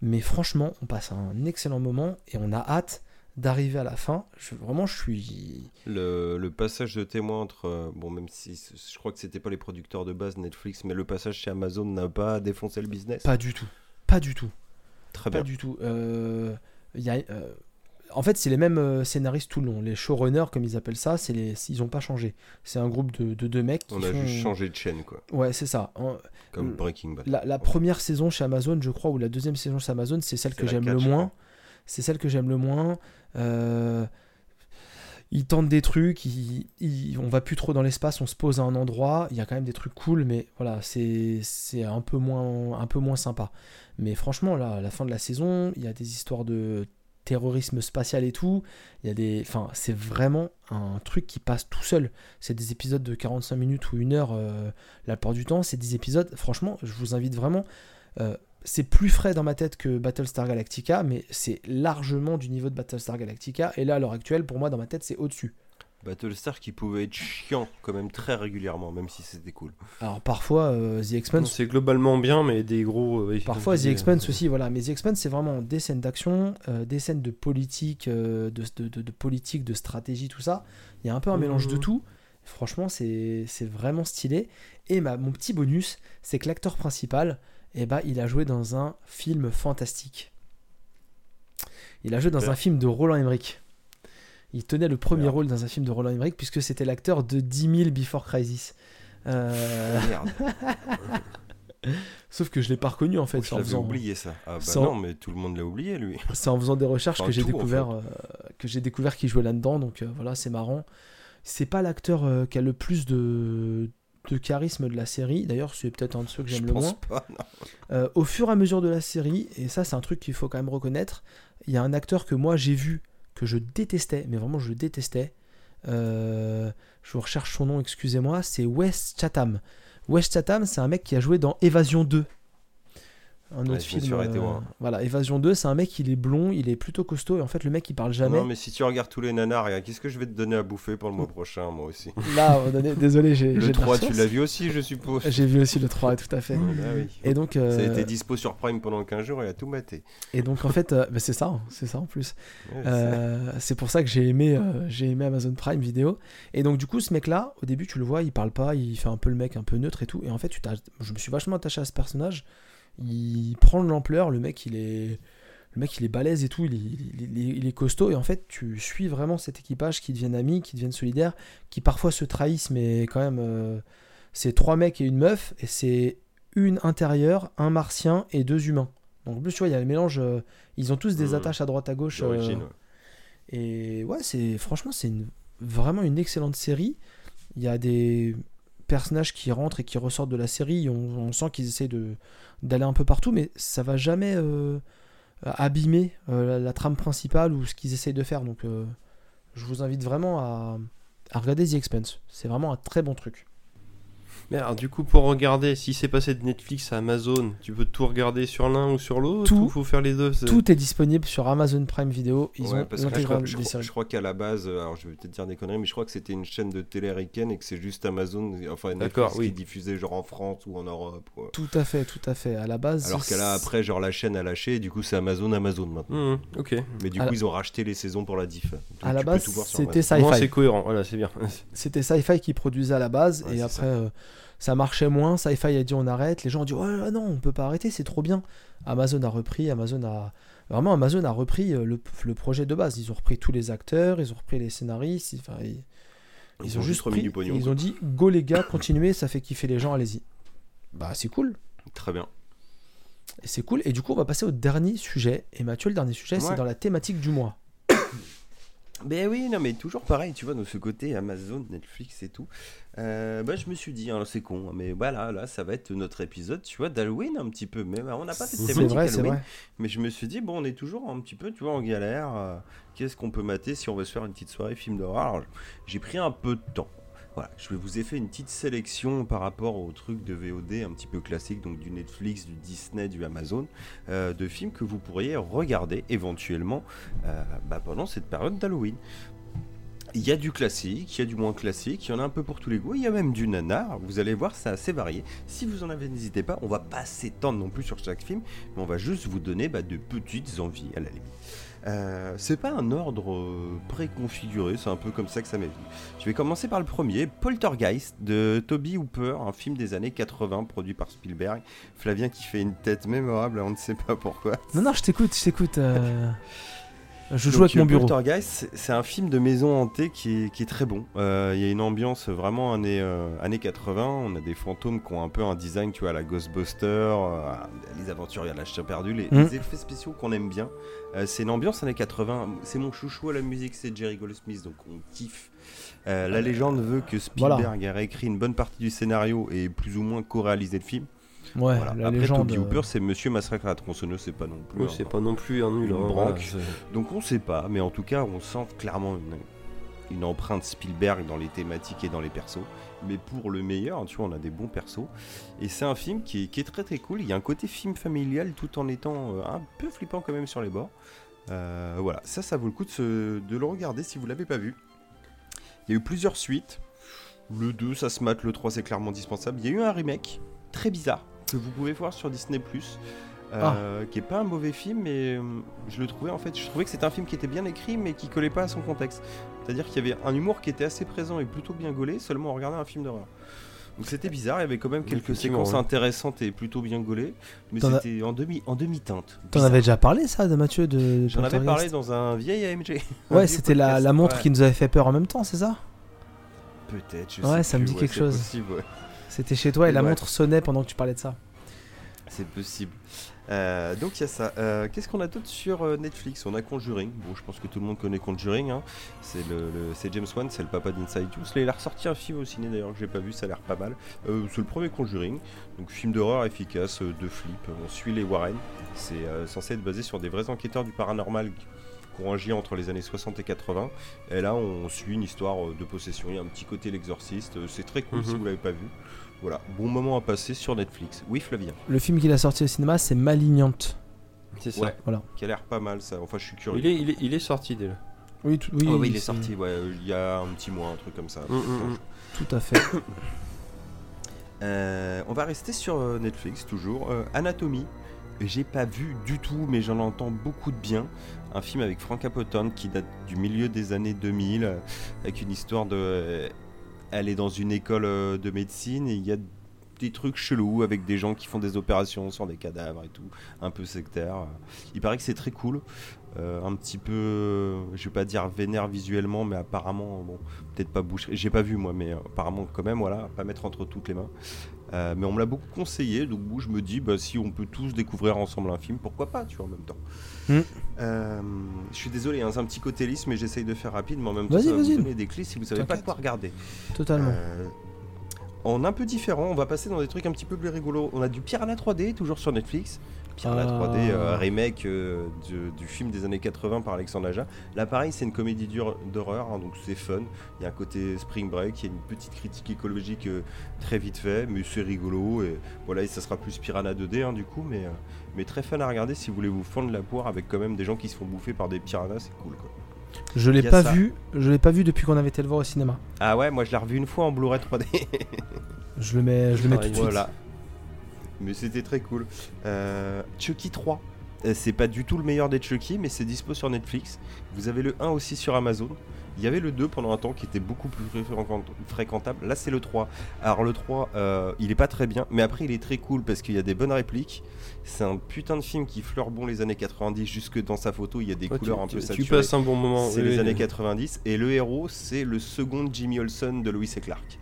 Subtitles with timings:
[0.03, 3.03] Mais franchement, on passe un excellent moment et on a hâte
[3.37, 4.25] d'arriver à la fin.
[4.37, 5.71] Je, vraiment, je suis.
[5.87, 7.67] Le, le passage de témoin entre.
[7.67, 8.55] euh, bon, même si
[8.93, 11.85] je crois que c'était pas les producteurs de base Netflix, mais le passage chez Amazon
[11.85, 13.23] n'a pas défoncé le business.
[13.23, 13.67] Pas du tout.
[14.07, 14.51] Pas du tout.
[15.13, 15.53] Très Pas bien.
[15.53, 15.77] du tout.
[15.81, 16.55] Euh,
[16.95, 17.53] il y a, euh,
[18.13, 19.81] en fait, c'est les mêmes euh, scénaristes tout le long.
[19.83, 22.35] Les showrunners, comme ils appellent ça, c'est les, ils ont pas changé.
[22.65, 25.03] C'est un groupe de, de deux mecs qui On a font- juste changé de chaîne,
[25.05, 25.23] quoi.
[25.33, 25.93] Ouais, c'est ça.
[26.53, 27.27] Comme Breaking Bad.
[27.27, 30.37] La, la première saison chez Amazon, je crois, ou la deuxième saison chez Amazon, c'est
[30.37, 31.31] celle que j'aime le moins.
[31.87, 32.99] C'est celle que j'aime le moins.
[33.37, 34.05] Euh,
[35.31, 38.61] Ils tentent des trucs, ils, ils- on va plus trop dans l'espace, on se pose
[38.61, 39.29] à un endroit.
[39.31, 42.81] Il y a quand même des trucs cool, mais voilà, c'est c'est un peu moins
[42.81, 43.51] un peu moins sympa.
[43.99, 46.87] Mais franchement, là, à la fin de la saison, il y a des histoires de
[47.29, 48.63] terrorisme spatial et tout.
[49.05, 52.11] Il y a des, enfin, c'est vraiment un truc qui passe tout seul.
[52.41, 54.71] C'est des épisodes de 45 minutes ou une heure euh,
[55.07, 55.63] la plupart du temps.
[55.63, 57.65] C'est des épisodes, franchement, je vous invite vraiment.
[58.21, 62.71] euh, c'est plus frais dans ma tête que Battlestar Galactica, mais c'est largement du niveau
[62.71, 63.73] de Battlestar Galactica.
[63.77, 65.55] Et là, à l'heure actuelle, pour moi, dans ma tête, c'est au-dessus.
[66.05, 69.73] Battlestar qui pouvait être chiant quand même très régulièrement, même si c'était cool.
[70.01, 73.21] Alors parfois, euh, The Expanse, C'est globalement bien, mais des gros.
[73.31, 74.71] euh, parfois The Expanse euh, aussi, voilà.
[74.71, 78.63] Mais The Expanse, c'est vraiment des scènes d'action, euh, des scènes de politique, euh, de,
[78.77, 80.65] de, de- de politique, de stratégie, tout ça.
[81.03, 81.81] Il y a un peu un mélange de Mhm.
[81.81, 82.05] tout.
[82.45, 84.49] Franchement, c'est c'est vraiment stylé.
[84.89, 87.39] Et ma, mon petit bonus, c'est que l'acteur principal,
[87.75, 90.33] eh ben, il a joué dans un film fantastique.
[92.05, 93.61] Il a joué dans un film de Roland Emmerich.
[94.53, 95.35] Il tenait le premier Merde.
[95.35, 98.75] rôle dans un film de Roland Emmerich puisque c'était l'acteur de 10 000 Before Crisis.
[99.27, 100.31] Euh, Merde,
[102.31, 103.39] sauf que je l'ai pas reconnu en fait.
[103.39, 104.35] Oh, je en faisant- oublié ça.
[104.47, 106.19] Ah bah sans- non, mais tout le monde l'a oublié lui.
[106.35, 108.01] C'est en faisant des recherches Enfin, que j'ai en découvert, euh,
[108.59, 109.79] que j'ai découvert qu'il jouait là-dedans.
[109.79, 110.85] Donc euh, voilà, c'est marrant.
[111.45, 113.91] C'est pas l'acteur euh, qui a le plus de,
[114.31, 115.47] de charisme de la série.
[115.47, 116.95] D'ailleurs, c'est peut-être un de ceux que j'aime le moins.
[117.09, 117.27] pas.
[118.15, 120.49] au fur et à mesure de la série, et ça c'est un truc qu'il faut
[120.49, 121.23] quand même reconnaître,
[121.67, 123.03] il y a un acteur que moi j'ai vu,
[123.39, 125.33] que je détestais, mais vraiment je détestais.
[125.87, 126.73] Euh,
[127.05, 129.61] je recherche son nom, excusez-moi, c'est Wes Chatham.
[130.09, 132.25] Wes Chatham, c'est un mec qui a joué dans Évasion 2.
[133.51, 134.13] Un autre film.
[134.13, 134.41] euh,
[134.79, 137.47] voilà, Évasion 2, c'est un mec, il est blond, il est plutôt costaud, et en
[137.47, 138.37] fait le mec il parle jamais.
[138.39, 140.63] Non, mais si tu regardes tous les nanars, qu'est-ce que je vais te donner à
[140.63, 142.11] bouffer pour le mois prochain, moi aussi?
[142.37, 142.61] Là,
[142.97, 145.23] désolé, j'ai Le de la 3, tu l'as vu aussi, je suppose.
[145.29, 146.57] J'ai vu aussi le 3, tout à fait.
[146.57, 147.07] Ah oui.
[147.25, 149.67] Et donc, Ça a euh, été dispo sur Prime pendant 15 jours, il a tout
[149.67, 150.03] maté.
[150.35, 152.35] et donc en fait, euh, bah, c'est ça, hein, c'est ça en plus.
[152.75, 156.19] Ouais, c'est- Euh, pour ça que j'ai aimé, euh, j'ai aimé Amazon Prime Vidéo.
[156.53, 158.97] Et donc du coup, ce mec-là, au début, tu le vois, il parle pas, il
[158.99, 160.21] fait un peu le mec un peu neutre et tout.
[160.25, 162.45] Et en fait, tu t'as- je me suis vachement attaché à ce personnage.
[163.05, 165.19] Il prend de l'ampleur, le mec, il est,
[165.73, 167.73] le mec, il est balèze et tout, il est, il est- il est- il est
[167.73, 168.11] costaud.
[168.11, 171.35] Et en fait, tu suis vraiment cet équipage qui deviennent amis, qui deviennent solidaires,
[171.71, 173.79] qui parfois se trahissent, mais quand même, euh,
[174.33, 176.19] c'est trois mecs et une meuf, et c'est
[176.57, 178.91] une intérieure, un martien et deux humains.
[179.27, 180.19] Donc en plus, tu vois, il y a le mélange.
[180.19, 180.41] euh,
[180.77, 181.35] ils ont tous des Mhm.
[181.35, 182.23] attaches à droite à gauche.
[182.23, 182.37] euh,
[183.51, 185.29] et ouais, c'est franchement, c'est une-
[185.61, 186.97] vraiment une excellente série.
[187.57, 188.37] Il y a des
[188.89, 190.89] personnages qui rentrent et qui ressortent de la série.
[190.89, 191.89] On, sent qu'ils essaient
[192.63, 194.81] d'aller un peu partout, mais ça va jamais euh,
[195.43, 198.43] abîmer euh, la, la trame principale ou ce qu'ils essayent de faire.
[198.43, 198.85] Donc, euh,
[199.55, 200.79] je vous invite vraiment à,
[201.31, 202.21] à regarder The Expense.
[202.29, 203.47] C'est vraiment un très bon truc.
[204.51, 207.85] Mais alors, du coup, pour regarder, si c'est passé de Netflix à Amazon, tu peux
[207.85, 209.65] tout regarder sur l'un ou sur l'autre Tout.
[209.65, 212.51] ou faut faire les deux c'est- Tout est disponible sur Amazon Prime Video.
[212.57, 213.85] Ils Ouais, ont parce que je crois, l'intégrale je des crois- séries.
[213.85, 215.93] je crois qu'à la base, euh, alors je vais peut-être dire des conneries, mais je
[215.93, 218.99] crois que c'était une chaîne de télé américaine et que c'est juste Amazon, enfin Netflix
[219.15, 219.47] D'accord, oui.
[219.49, 221.29] qui diffusait genre en France ou en Europe.
[221.37, 222.57] ou- Tout à fait, tout à fait.
[222.57, 223.07] À la base.
[223.09, 225.85] Alors qu'elle a après, genre la chaîne a lâché, et du coup c'est Amazon, Amazon
[225.87, 226.17] maintenant.
[226.33, 226.75] Mhm, ok.
[227.03, 228.71] Mais du À coup, la- ils ont racheté les saisons pour la diff.
[228.71, 230.15] Donc, à la tu peux base, tout voir sur c'était Amazon.
[230.17, 230.45] Au moins, Sci-Fi.
[230.47, 231.29] c'est cohérent, voilà, c'est bien.
[231.75, 233.85] C'était Sci-Fi qui produisait à la base Ouais, et c'est après ça.
[233.85, 234.09] euh,
[234.59, 235.37] ça marchait moins.
[235.37, 236.45] Sci-Fi a dit on arrête.
[236.45, 238.43] Les gens ont dit ouais, non on peut pas arrêter c'est trop bien.
[238.87, 239.71] Amazon a repris.
[239.71, 240.33] Amazon a
[240.71, 242.99] vraiment Amazon a repris euh, le, le projet de base.
[242.99, 245.33] Ils ont repris tous les acteurs, ils ont repris les scénaristes.
[245.33, 245.83] Ils, enfin, ils,
[246.65, 247.55] ils ont juste remis pris, du pognon.
[247.55, 247.73] Ils quoi.
[247.73, 250.23] ont dit go les gars continuez ça fait kiffer les gens allez-y.
[250.93, 251.55] Bah c'est cool.
[251.95, 252.27] Très bien.
[253.43, 253.83] Et c'est cool.
[253.85, 255.45] Et du coup on va passer au dernier sujet.
[255.53, 257.57] Et Mathieu le dernier sujet c'est dans la thématique du mois.
[259.05, 262.49] Ben oui, non, mais toujours pareil, tu vois, de ce côté Amazon, Netflix et tout.
[262.99, 265.73] Euh, bah, je me suis dit, hein, c'est con, hein, mais voilà, là, ça va
[265.75, 267.85] être notre épisode, tu vois, d'Halloween un petit peu.
[267.85, 269.35] Mais bah, on n'a pas fait de C'est thématique vrai c'est Halloween.
[269.35, 269.43] vrai.
[269.79, 271.83] Mais je me suis dit, bon, on est toujours un petit peu, tu vois, en
[271.83, 272.35] galère.
[272.37, 272.57] euh,
[272.95, 275.27] Qu'est-ce qu'on peut mater si on veut se faire une petite soirée film d'horreur?
[275.35, 275.43] Alors,
[275.87, 276.89] J'ai pris un peu de temps.
[277.35, 280.91] Voilà, je vous ai fait une petite sélection par rapport aux trucs de VOD un
[280.93, 283.69] petit peu classiques, donc du Netflix, du Disney, du Amazon,
[284.09, 286.83] euh, de films que vous pourriez regarder éventuellement
[287.27, 288.97] euh, bah, pendant cette période d'Halloween.
[290.15, 292.23] Il y a du classique, il y a du moins classique, il y en a
[292.23, 294.55] un peu pour tous les goûts, il y a même du nanar, vous allez voir,
[294.55, 295.23] c'est assez varié.
[295.47, 298.41] Si vous en avez, n'hésitez pas, on va pas s'étendre non plus sur chaque film,
[298.75, 301.23] mais on va juste vous donner bah, de petites envies à la limite.
[301.87, 305.67] Euh, c'est pas un ordre euh, préconfiguré, c'est un peu comme ça que ça m'est
[305.67, 305.85] venu.
[306.19, 310.65] Je vais commencer par le premier, Poltergeist de Toby Hooper, un film des années 80
[310.65, 311.63] produit par Spielberg.
[311.97, 314.53] Flavien qui fait une tête mémorable, on ne sait pas pourquoi.
[314.75, 315.79] Non, non, je t'écoute, je t'écoute.
[315.79, 316.31] euh,
[317.31, 318.07] Je joue avec mon bureau.
[318.07, 321.05] Poltergeist, c'est- un film de maison hantée qui est, qui est très bon.
[321.17, 324.07] Euh, Il y a une ambiance vraiment années, euh, années 80.
[324.07, 326.87] On a des fantômes qui ont un peu un design, tu vois, à la Ghostbuster,
[326.87, 327.53] euh,
[328.03, 329.43] les aventuriers la chien perdu, les, Mm.
[329.43, 330.71] les effets spéciaux qu'on aime bien.
[331.17, 332.49] Euh, c'est une ambiance années 80.
[332.63, 335.51] C'est mon chouchou à la musique, c'est Jerry Goldsmith, donc on kiffe.
[336.07, 337.91] Euh, la légende veut que Spielberg Voilà.
[337.91, 341.05] a réécrit une bonne partie du scénario et plus ou moins co-réalisé le film.
[341.59, 341.95] Ouais, Voilà.
[341.95, 342.39] la Après, légende.
[342.49, 344.89] Toby euh, Hooper, c'est Monsieur Massacre à la tronçonneuse, c'est pas non plus.
[344.91, 345.91] C'est pas non plus un nul.
[345.91, 346.13] Une hein, branque.
[346.15, 349.37] voilà, c'est- donc on sait pas, mais en tout cas on sent clairement une,
[350.17, 352.59] une empreinte Spielberg dans les thématiques et dans les persos.
[353.07, 355.07] Mais pour le meilleur, tu vois, on a des bons persos.
[355.61, 357.21] Et c'est un film qui est, qui est très très cool.
[357.21, 360.33] Il y a un côté film familial tout en étant euh, un peu flippant quand
[360.33, 360.91] même sur les bords.
[361.51, 364.45] Euh, voilà, ça, ça vaut le coup de, se- de le regarder si vous l'avez
[364.45, 364.75] pas vu.
[365.89, 366.81] Il y a eu plusieurs suites.
[367.57, 368.43] Le 2, ça se mate.
[368.43, 369.59] Le 3, c'est clairement indispensable.
[369.63, 370.41] Il y a eu un remake
[370.73, 372.61] très bizarre que vous pouvez voir sur Disney
[373.55, 375.43] euh, qui est pas un mauvais film, mais euh,
[375.89, 377.97] je le trouvais en fait, je trouvais que c'était un film qui était bien écrit,
[377.97, 379.23] mais qui collait pas à son contexte.
[379.65, 382.51] C'est-à-dire qu'il y avait un humour qui était assez présent et plutôt bien gaulé, seulement
[382.51, 383.27] en regardant un film d'horreur.
[383.97, 385.79] Donc c'était bizarre, il y avait quand même quelques séquences ouais.
[385.79, 387.35] intéressantes et plutôt bien gaulées,
[387.73, 389.41] mais T'en c'était en demi en demi-teinte.
[389.51, 389.67] T'en Bizarre.
[389.71, 393.01] avais déjà parlé, ça, de Mathieu de J'en avais parlé dans un vieil AMG.
[393.31, 394.43] Ouais, c'était la, la montre Ouais.
[394.43, 395.79] qui nous avait fait peur en même temps, c'est ça?
[396.89, 398.37] Peut-être, je Ouais, sais ça me dit quelque chose.
[398.37, 398.85] possible.
[399.29, 400.09] C'était chez toi et la Ouais.
[400.11, 401.35] montre sonnait pendant que tu parlais de ça.
[402.31, 402.93] C'est possible.
[403.51, 404.53] Euh, donc il y a ça.
[404.59, 406.45] Euh, Qu'est-ce qu'on a d'autre sur euh, Netflix?
[406.45, 407.11] On a Conjuring.
[407.11, 408.71] Bon, je pense que tout le monde connaît Conjuring.
[408.71, 408.83] hein.
[409.23, 411.29] C'est le, le- c'est James Wan, c'est le papa d'Inside.
[411.55, 413.49] Là, il a ressorti un film au ciné d'ailleurs que j'ai pas vu, ça a
[413.49, 413.97] l'air pas mal.
[414.29, 415.39] Euh, c'est le premier Conjuring.
[415.79, 417.57] Donc film d'horreur efficace, euh, de flip.
[417.83, 418.57] On suit les Warren.
[418.95, 421.51] C'est euh, censé être basé sur des vrais enquêteurs du paranormal
[422.17, 423.89] qui ont agi entre les années 60 et 80.
[424.33, 426.29] Et là, on suit une histoire euh, de possession.
[426.29, 427.57] Il y a un petit côté l'exorciste.
[427.69, 428.39] C'est très cool si Mhm.
[428.39, 428.87] vous l'avez pas vu.
[429.43, 431.23] Voilà, bon moment à passer sur Netflix.
[431.29, 431.73] Oui, Flavien.
[431.89, 433.97] Le film qu'il a sorti au cinéma, c'est Malignante.
[434.61, 434.81] C'est ça.
[434.87, 434.97] Ouais.
[435.05, 435.23] Voilà.
[435.37, 436.21] qui a l'air pas mal ça.
[436.21, 436.81] Enfin, je suis curieux.
[436.81, 437.97] Il, est, il, est, il est sorti déjà.
[438.45, 440.71] Oui, tout- oui, Ah oui, il est sorti, ouais, euh, il y a un petit
[440.71, 441.41] mois, un truc comme ça.
[441.49, 441.99] Mm, mm, mm.
[442.47, 442.81] Tout à fait.
[444.61, 447.13] Euh, on va rester sur euh, Netflix toujours.
[447.13, 447.87] Euh, Anatomie,
[448.41, 451.07] j'ai pas vu du tout, mais j'en entends beaucoup de bien.
[451.55, 454.77] Un film avec Frank Capotone qui date du milieu des années 2000, euh,
[455.23, 456.49] avec une histoire de.
[457.11, 459.37] Elle est dans une école euh, de médecine et il y a
[459.99, 463.29] des trucs chelous avec des gens qui font des opérations sur des cadavres et tout,
[463.61, 464.47] un peu sectaire.
[464.95, 465.81] Il paraît que c'est très cool.
[466.39, 470.39] Euh, un petit peu, je vais pas dire vénère visuellement, mais apparemment, bon,
[470.75, 471.29] peut-être pas bouche.
[471.33, 474.31] J'ai pas vu moi, mais apparemment quand même, voilà, pas mettre entre toutes les mains.
[474.93, 477.51] Euh, mais on me l'a beaucoup conseillé, donc bon, je me dis, bah, si on
[477.51, 479.97] peut tous découvrir ensemble un film, pourquoi pas, tu vois, en même temps.
[480.49, 480.59] Mm.
[481.01, 481.41] Euh,
[481.93, 484.31] je suis désolé, hein, c'est un petit côté lisse, mais j'essaye de faire rapide, mais
[484.31, 486.53] en même temps, ça va vous donner des clés si vous savez pas quoi regarder.
[486.95, 487.33] Totalement.
[487.33, 487.67] Euh,
[488.65, 491.11] en un peu différent, on va passer dans des trucs un petit peu plus rigolos.
[491.13, 492.99] On a du Piranha 3D, toujours sur Netflix.
[493.39, 493.79] Piranha Ah.
[493.79, 497.47] 3D, euh, remake euh, du, du film des années 80 par Alexandre Aja.
[497.77, 500.21] Là, pareil, c'est une comédie d'hor- d'horreur, hein, donc c'est fun.
[500.59, 503.43] Il y a un côté Spring Break, il y a une petite critique écologique euh,
[503.81, 505.43] très vite fait, mais c'est rigolo.
[505.43, 507.85] Et voilà, et ça sera plus Piranha 2D hein, du coup, mais,
[508.37, 510.77] mais très fun à regarder si vous voulez vous fendre la poire avec quand même
[510.77, 512.71] des gens qui se font bouffer par des piranhas, c'est cool quoi.
[513.37, 513.93] Je l'ai pas ça.
[513.93, 514.13] vu.
[514.35, 515.99] Je l'ai pas vu depuis qu'on avait été le voir au cinéma.
[516.21, 517.85] Ah ouais, moi je l'ai revu une fois en Blu-ray 3D.
[518.99, 520.03] Je le mets, je le mets tout de suite.
[520.03, 520.29] Voilà.
[521.41, 522.27] Mais c'était très cool.
[522.67, 524.01] Euh, Chucky 3.
[524.45, 527.19] Euh, C'est pas du tout le meilleur des Chucky, mais c'est dispo sur Netflix.
[527.55, 528.89] Vous avez le 1 aussi sur Amazon.
[529.37, 532.45] Il y avait le 2 pendant un temps qui était beaucoup plus fréquent- fréquentable.
[532.47, 533.09] Là, c'est le 3.
[533.43, 536.23] Alors, le 3, euh, il est pas très bien, mais après, il est très cool
[536.25, 537.43] parce qu'il y a des bonnes répliques.
[537.85, 541.21] C'est un putain de film qui fleure bon les années 90, jusque dans sa photo,
[541.21, 542.37] il y a des Ouais, couleurs tu, un peu tu- tu saturées.
[542.41, 543.09] passes un bon moment.
[543.11, 543.39] C'est oui, les oui.
[543.41, 547.39] années 90 et le héros c'est le second Jimmy Olsen de Louis et Clark.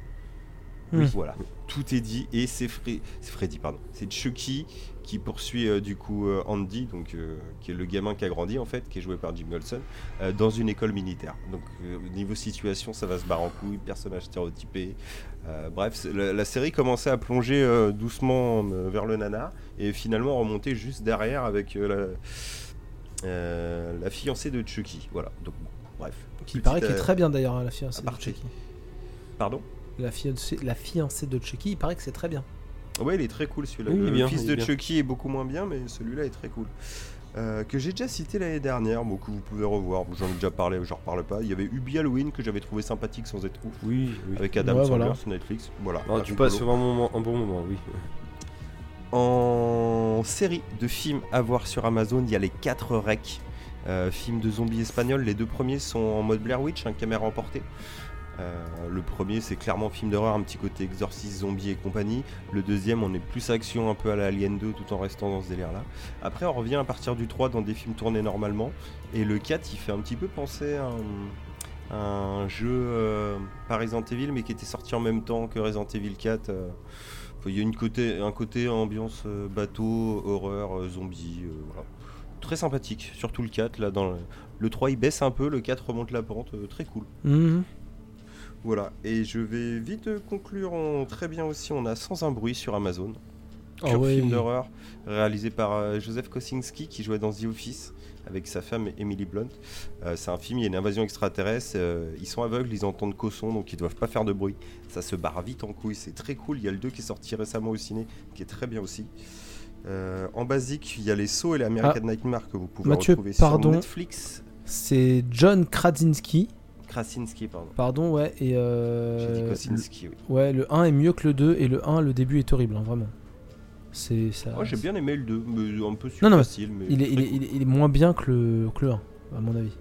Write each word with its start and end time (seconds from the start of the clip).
Hmm. 0.93 1.03
Voilà, 1.07 1.35
tout 1.67 1.95
est 1.95 2.01
dit 2.01 2.29
et 2.33 2.47
c'est 2.47 2.69
Fre- 2.69 3.01
c'est 3.21 3.33
Freddy 3.33 3.59
pardon, 3.59 3.79
c'est 3.93 4.09
Chucky 4.11 4.67
qui 5.03 5.19
poursuit 5.19 5.69
euh, 5.69 5.81
du 5.81 5.97
coup 5.97 6.29
euh, 6.29 6.45
Andy 6.47 6.87
donc 6.87 7.15
euh, 7.15 7.39
qui 7.61 7.73
est 7.73 7.75
le 7.75 7.85
gamin 7.87 8.15
qui 8.15 8.25
a 8.25 8.29
grandi 8.29 8.57
en 8.57 8.65
fait, 8.65 8.89
qui 8.89 9.01
est 9.01 9.03
joué 9.03 9.17
par 9.17 9.35
Jimmy 9.35 9.57
Olsen 9.57 9.81
dans 10.39 10.51
une 10.51 10.69
école 10.69 10.93
militaire. 10.93 11.35
Donc 11.51 11.63
niveau 12.15 12.37
situation 12.37 12.93
ça 12.93 13.07
va 13.07 13.19
se 13.19 13.25
barrer 13.25 13.43
en 13.43 13.49
couille, 13.49 13.79
personnage 13.79 14.27
stéréotypé. 14.27 14.95
Bref, 15.75 16.07
la, 16.13 16.33
la 16.33 16.45
série 16.45 16.71
commençait 16.71 17.11
à 17.11 17.17
plonger 17.19 17.91
doucement 17.93 18.63
vers 18.63 19.07
le 19.07 19.17
nana 19.17 19.53
et 19.79 19.93
finalement 19.93 20.39
remonter 20.39 20.77
juste 20.77 21.03
derrière 21.03 21.45
avec 21.45 21.75
la, 21.75 22.07
la 23.25 24.11
fiancée 24.11 24.53
de 24.53 24.67
Chucky. 24.67 25.09
Voilà, 25.13 25.33
donc 25.45 25.55
bon, 25.61 25.69
bref. 25.99 26.15
Qui 26.47 26.61
paraît 26.61 26.81
qu'il 26.81 26.91
est 26.91 26.95
très 26.95 27.17
bien 27.17 27.29
d'ailleurs, 27.29 27.63
la 27.63 27.71
fiancée 27.73 28.03
de. 28.03 28.11
Chucky. 28.21 28.43
Pardon? 29.39 29.61
La 29.99 30.11
fiancée, 30.11 30.59
la 30.63 30.75
fiancée 30.75 31.27
de 31.27 31.39
Chucky, 31.43 31.71
il 31.73 31.77
paraît 31.77 31.97
que 31.97 32.03
c'est 32.03 32.13
très 32.13 32.29
bien. 32.29 32.43
Ouais, 33.01 33.15
il 33.17 33.21
est 33.21 33.29
très 33.29 33.47
cool 33.47 33.67
celui-là. 33.67 33.91
Oui, 33.93 33.99
le 34.01 34.11
bien, 34.11 34.29
fils 34.29 34.43
il 34.43 34.49
de 34.49 34.55
bien. 34.55 34.65
Chucky 34.65 34.99
est 34.99 35.03
beaucoup 35.03 35.29
moins 35.29 35.45
bien, 35.45 35.67
mais 35.67 35.81
celui-là 35.87 36.25
est 36.25 36.31
très 36.31 36.49
cool. 36.49 36.67
Euh, 37.37 37.65
que 37.65 37.79
j'ai 37.79 37.91
déjà 37.91 38.09
cité 38.09 38.39
l'année 38.39 38.61
dernière, 38.61 39.05
bon, 39.05 39.17
que 39.17 39.27
vous 39.31 39.41
pouvez 39.41 39.65
revoir. 39.65 40.05
J'en 40.19 40.27
ai 40.29 40.33
déjà 40.33 40.51
parlé, 40.51 40.79
j'en 40.85 40.95
reparle 40.97 41.23
pas. 41.25 41.41
Il 41.43 41.49
y 41.49 41.53
avait 41.53 41.65
Ubi 41.65 41.99
Halloween 41.99 42.33
que 42.33 42.43
j'avais 42.43 42.61
trouvé 42.61 42.81
sympathique 42.81 43.27
sans 43.27 43.45
être 43.45 43.61
ouf. 43.67 43.75
Oui, 43.83 44.13
oui. 44.31 44.37
Avec 44.39 44.57
Adam 44.57 44.73
Ouais, 44.79 44.85
Sandler 44.85 44.97
voilà. 44.99 45.15
sur 45.15 45.29
Netflix. 45.29 45.71
Voilà. 45.83 46.01
Ah, 46.09 46.13
pas 46.15 46.21
tu 46.23 46.33
passes 46.35 46.55
vraiment 46.59 46.75
un, 46.93 46.95
moment- 46.95 47.11
un 47.15 47.21
bon 47.21 47.37
moment, 47.37 47.63
oui. 47.69 47.77
En 49.13 50.23
série 50.25 50.63
de 50.81 50.89
films 50.89 51.21
à 51.33 51.41
voir 51.43 51.67
sur 51.67 51.85
Amazon, 51.85 52.23
il 52.27 52.31
y 52.31 52.37
a 52.37 52.39
les 52.39 52.49
4 52.49 52.97
recs. 52.97 53.41
Euh, 53.87 54.11
films 54.11 54.41
de 54.41 54.51
zombies 54.51 54.81
espagnols. 54.81 55.23
Les 55.23 55.35
deux 55.35 55.47
premiers 55.47 55.79
sont 55.79 56.01
en 56.01 56.23
mode 56.23 56.41
Blair 56.41 56.61
Witch, 56.61 56.87
un 56.87 56.93
caméra 56.93 57.25
emportée. 57.25 57.63
Euh, 58.39 58.65
le 58.91 59.03
premier, 59.03 59.41
c'est 59.41 59.57
clairement 59.57 59.89
film 59.89 60.11
d'horreur, 60.11 60.35
un 60.35 60.43
petit 60.43 60.59
côté 60.59 60.85
exorciste, 60.85 61.39
zombie 61.39 61.71
et 61.71 61.75
compagnie. 61.75 62.23
Le 62.53 62.63
deuxième, 62.63 63.03
on 63.03 63.13
est 63.15 63.19
plus 63.21 63.51
action, 63.51 63.91
un 63.91 63.95
peu 63.95 64.11
à 64.11 64.17
la 64.17 64.27
Alien 64.27 64.59
2, 64.59 64.73
tout 64.73 64.93
en 64.93 64.99
restant 64.99 65.31
dans 65.31 65.41
ce 65.43 65.49
délire-là. 65.49 65.83
Après, 66.23 66.47
on 66.47 66.53
revient 66.53 66.77
à 66.77 66.85
partir 66.85 67.17
du 67.17 67.27
3 67.27 67.49
dans 67.49 67.63
des 67.63 67.75
films 67.75 67.95
tournés 67.95 68.23
normalement. 68.23 68.73
Et 69.15 69.25
le 69.25 69.39
4, 69.39 69.73
il 69.73 69.79
fait 69.79 69.93
un 69.93 69.99
petit 69.99 70.17
peu 70.17 70.27
penser 70.27 70.77
à 70.77 70.91
un, 71.95 72.49
jeu 72.49 72.69
euh, 72.69 73.39
pas 73.69 73.79
Resident 73.79 74.03
Evil, 74.03 74.33
mais 74.33 74.43
qui 74.43 74.53
était 74.53 74.67
sorti 74.67 74.95
en 74.95 75.01
même 75.01 75.23
temps 75.23 75.47
que 75.47 75.59
Resident 75.59 75.87
Evil 75.95 76.15
4. 76.17 76.51
euh. 76.51 76.69
Il 77.47 77.57
y 77.57 77.61
a 77.61 77.63
une 77.63 77.77
côté, 77.77 78.19
un 78.19 78.33
côté 78.33 78.69
ambiance 78.69 79.23
euh, 79.25 79.47
bateau, 79.47 80.21
horreur, 80.27 80.89
zombie. 80.89 81.45
voilà. 81.69 81.85
Très 82.41 82.57
sympathique, 82.57 83.13
surtout 83.15 83.43
le 83.43 83.49
4. 83.49 83.79
Là, 83.79 83.93
dans 83.93 84.11
le, 84.11 84.17
le 84.59 84.69
3, 84.69 84.91
il 84.91 84.97
baisse 84.97 85.23
un 85.23 85.31
peu, 85.31 85.49
le 85.49 85.61
4 85.61 85.87
remonte 85.87 86.11
la 86.11 86.23
pente. 86.25 86.51
très 86.69 86.85
cool. 86.85 87.05
Mhm. 87.25 87.63
Voilà, 88.67 88.91
et 89.05 89.23
je 89.23 89.39
vais 89.39 89.79
vite 89.79 90.11
conclure 90.29 90.73
en 90.73 91.05
très 91.05 91.29
bien 91.29 91.45
aussi. 91.45 91.73
On 91.73 91.87
a 91.87 91.95
Sans 91.95 92.25
un 92.25 92.33
bruit 92.33 92.53
sur 92.53 92.75
Amazon. 92.75 93.13
Ah 93.81 93.91
Pur 93.91 94.01
ouais. 94.01 94.17
film 94.17 94.31
d'horreur 94.31 94.69
réalisé 95.07 95.51
par 95.51 95.71
euh, 95.75 96.01
Joseph 96.01 96.29
Kosinski 96.29 96.89
qui 96.89 97.05
jouait 97.05 97.21
dans 97.21 97.31
The 97.33 97.45
Office 97.45 97.93
avec 98.27 98.49
sa 98.49 98.63
femme 98.63 98.89
Emily 98.99 99.25
Blunt. 99.25 99.47
Euh, 100.05 100.17
c'est 100.17 100.33
un 100.33 100.39
film, 100.39 100.59
il 100.59 100.63
y 100.63 100.65
a 100.65 100.69
une 100.69 100.75
invasion 100.75 101.05
extraterrestre. 101.05 101.75
euh, 101.77 102.11
ils 102.19 102.27
sont 102.27 102.43
aveugles, 102.43 102.73
ils 102.73 102.85
entendent 102.85 103.17
qu'au 103.17 103.31
son, 103.31 103.53
donc 103.53 103.73
ils 103.73 103.77
doivent 103.77 103.95
pas 103.95 104.09
faire 104.09 104.25
de 104.25 104.33
bruit. 104.33 104.57
Ça 104.89 105.01
se 105.01 105.15
barre 105.15 105.41
vite 105.43 105.63
en 105.63 105.73
couille, 105.73 105.95
c'est 105.95 106.17
très 106.17 106.35
cool. 106.35 106.59
Il 106.59 106.65
y 106.65 106.69
a 106.69 106.73
le 106.73 106.79
2 106.79 106.91
qui 106.91 107.03
est 107.03 107.05
sorti 107.05 107.37
récemment 107.37 107.71
au 107.71 107.77
ciné, 107.77 108.05
qui 108.35 108.43
est 108.43 108.47
très 108.47 108.67
bien 108.67 108.81
aussi. 108.81 109.07
En 110.35 110.45
basique, 110.45 110.97
il 110.99 111.05
y 111.05 111.13
a 111.13 111.15
les 111.15 111.29
sauts 111.29 111.55
et 111.55 111.59
les 111.59 111.65
American 111.65 112.01
Nightmare 112.01 112.49
que 112.51 112.57
vous 112.57 112.67
pouvez 112.67 112.89
Mathieu, 112.89 113.13
retrouver 113.13 113.33
pardon. 113.39 113.69
sur 113.71 113.77
Netflix. 113.77 114.43
C'est 114.65 115.25
John 115.31 115.65
Krasinski, 115.65 116.49
Krasinski, 116.87 117.49
pardon. 117.49 117.69
pardon, 117.75 118.13
ouais, 118.13 118.35
et 118.39 118.57
euh, 118.57 119.19
J'ai 119.35 119.43
dit 119.43 119.49
Kosinski, 119.49 120.09
oui. 120.09 120.15
ouais, 120.29 120.53
le 120.53 120.73
1 120.73 120.85
est 120.85 120.93
mieux 120.93 121.13
que 121.13 121.27
le 121.29 121.35
2, 121.35 121.57
et 121.59 121.69
le 121.69 121.87
1, 121.89 122.01
le 122.01 122.13
début 122.15 122.39
est 122.39 122.53
horrible, 122.53 122.77
hein, 122.77 122.83
vraiment. 122.85 123.07
C'est 123.93 124.31
ça. 124.33 124.51
Moi, 124.53 124.65
j'ai 124.65 124.77
bien 124.77 124.95
aimé 124.95 125.17
le 125.17 125.23
2, 125.25 125.43
mais 125.47 125.87
un 125.87 125.95
peu 125.95 126.09
Non, 126.23 126.31
non, 126.31 126.37
facile. 126.39 126.71
Mais 126.73 126.87
Il 126.89 127.03
est, 127.03 127.11
il, 127.11 127.21
il, 127.21 127.45
est, 127.45 127.51
il 127.55 127.63
est 127.63 127.67
moins 127.67 127.89
bien 127.89 128.13
que 128.13 128.31
le, 128.31 128.69
que 128.75 128.85
le 128.85 128.93
1, 128.93 129.01
à 129.37 129.41
mon 129.41 129.57
avis. 129.57 129.77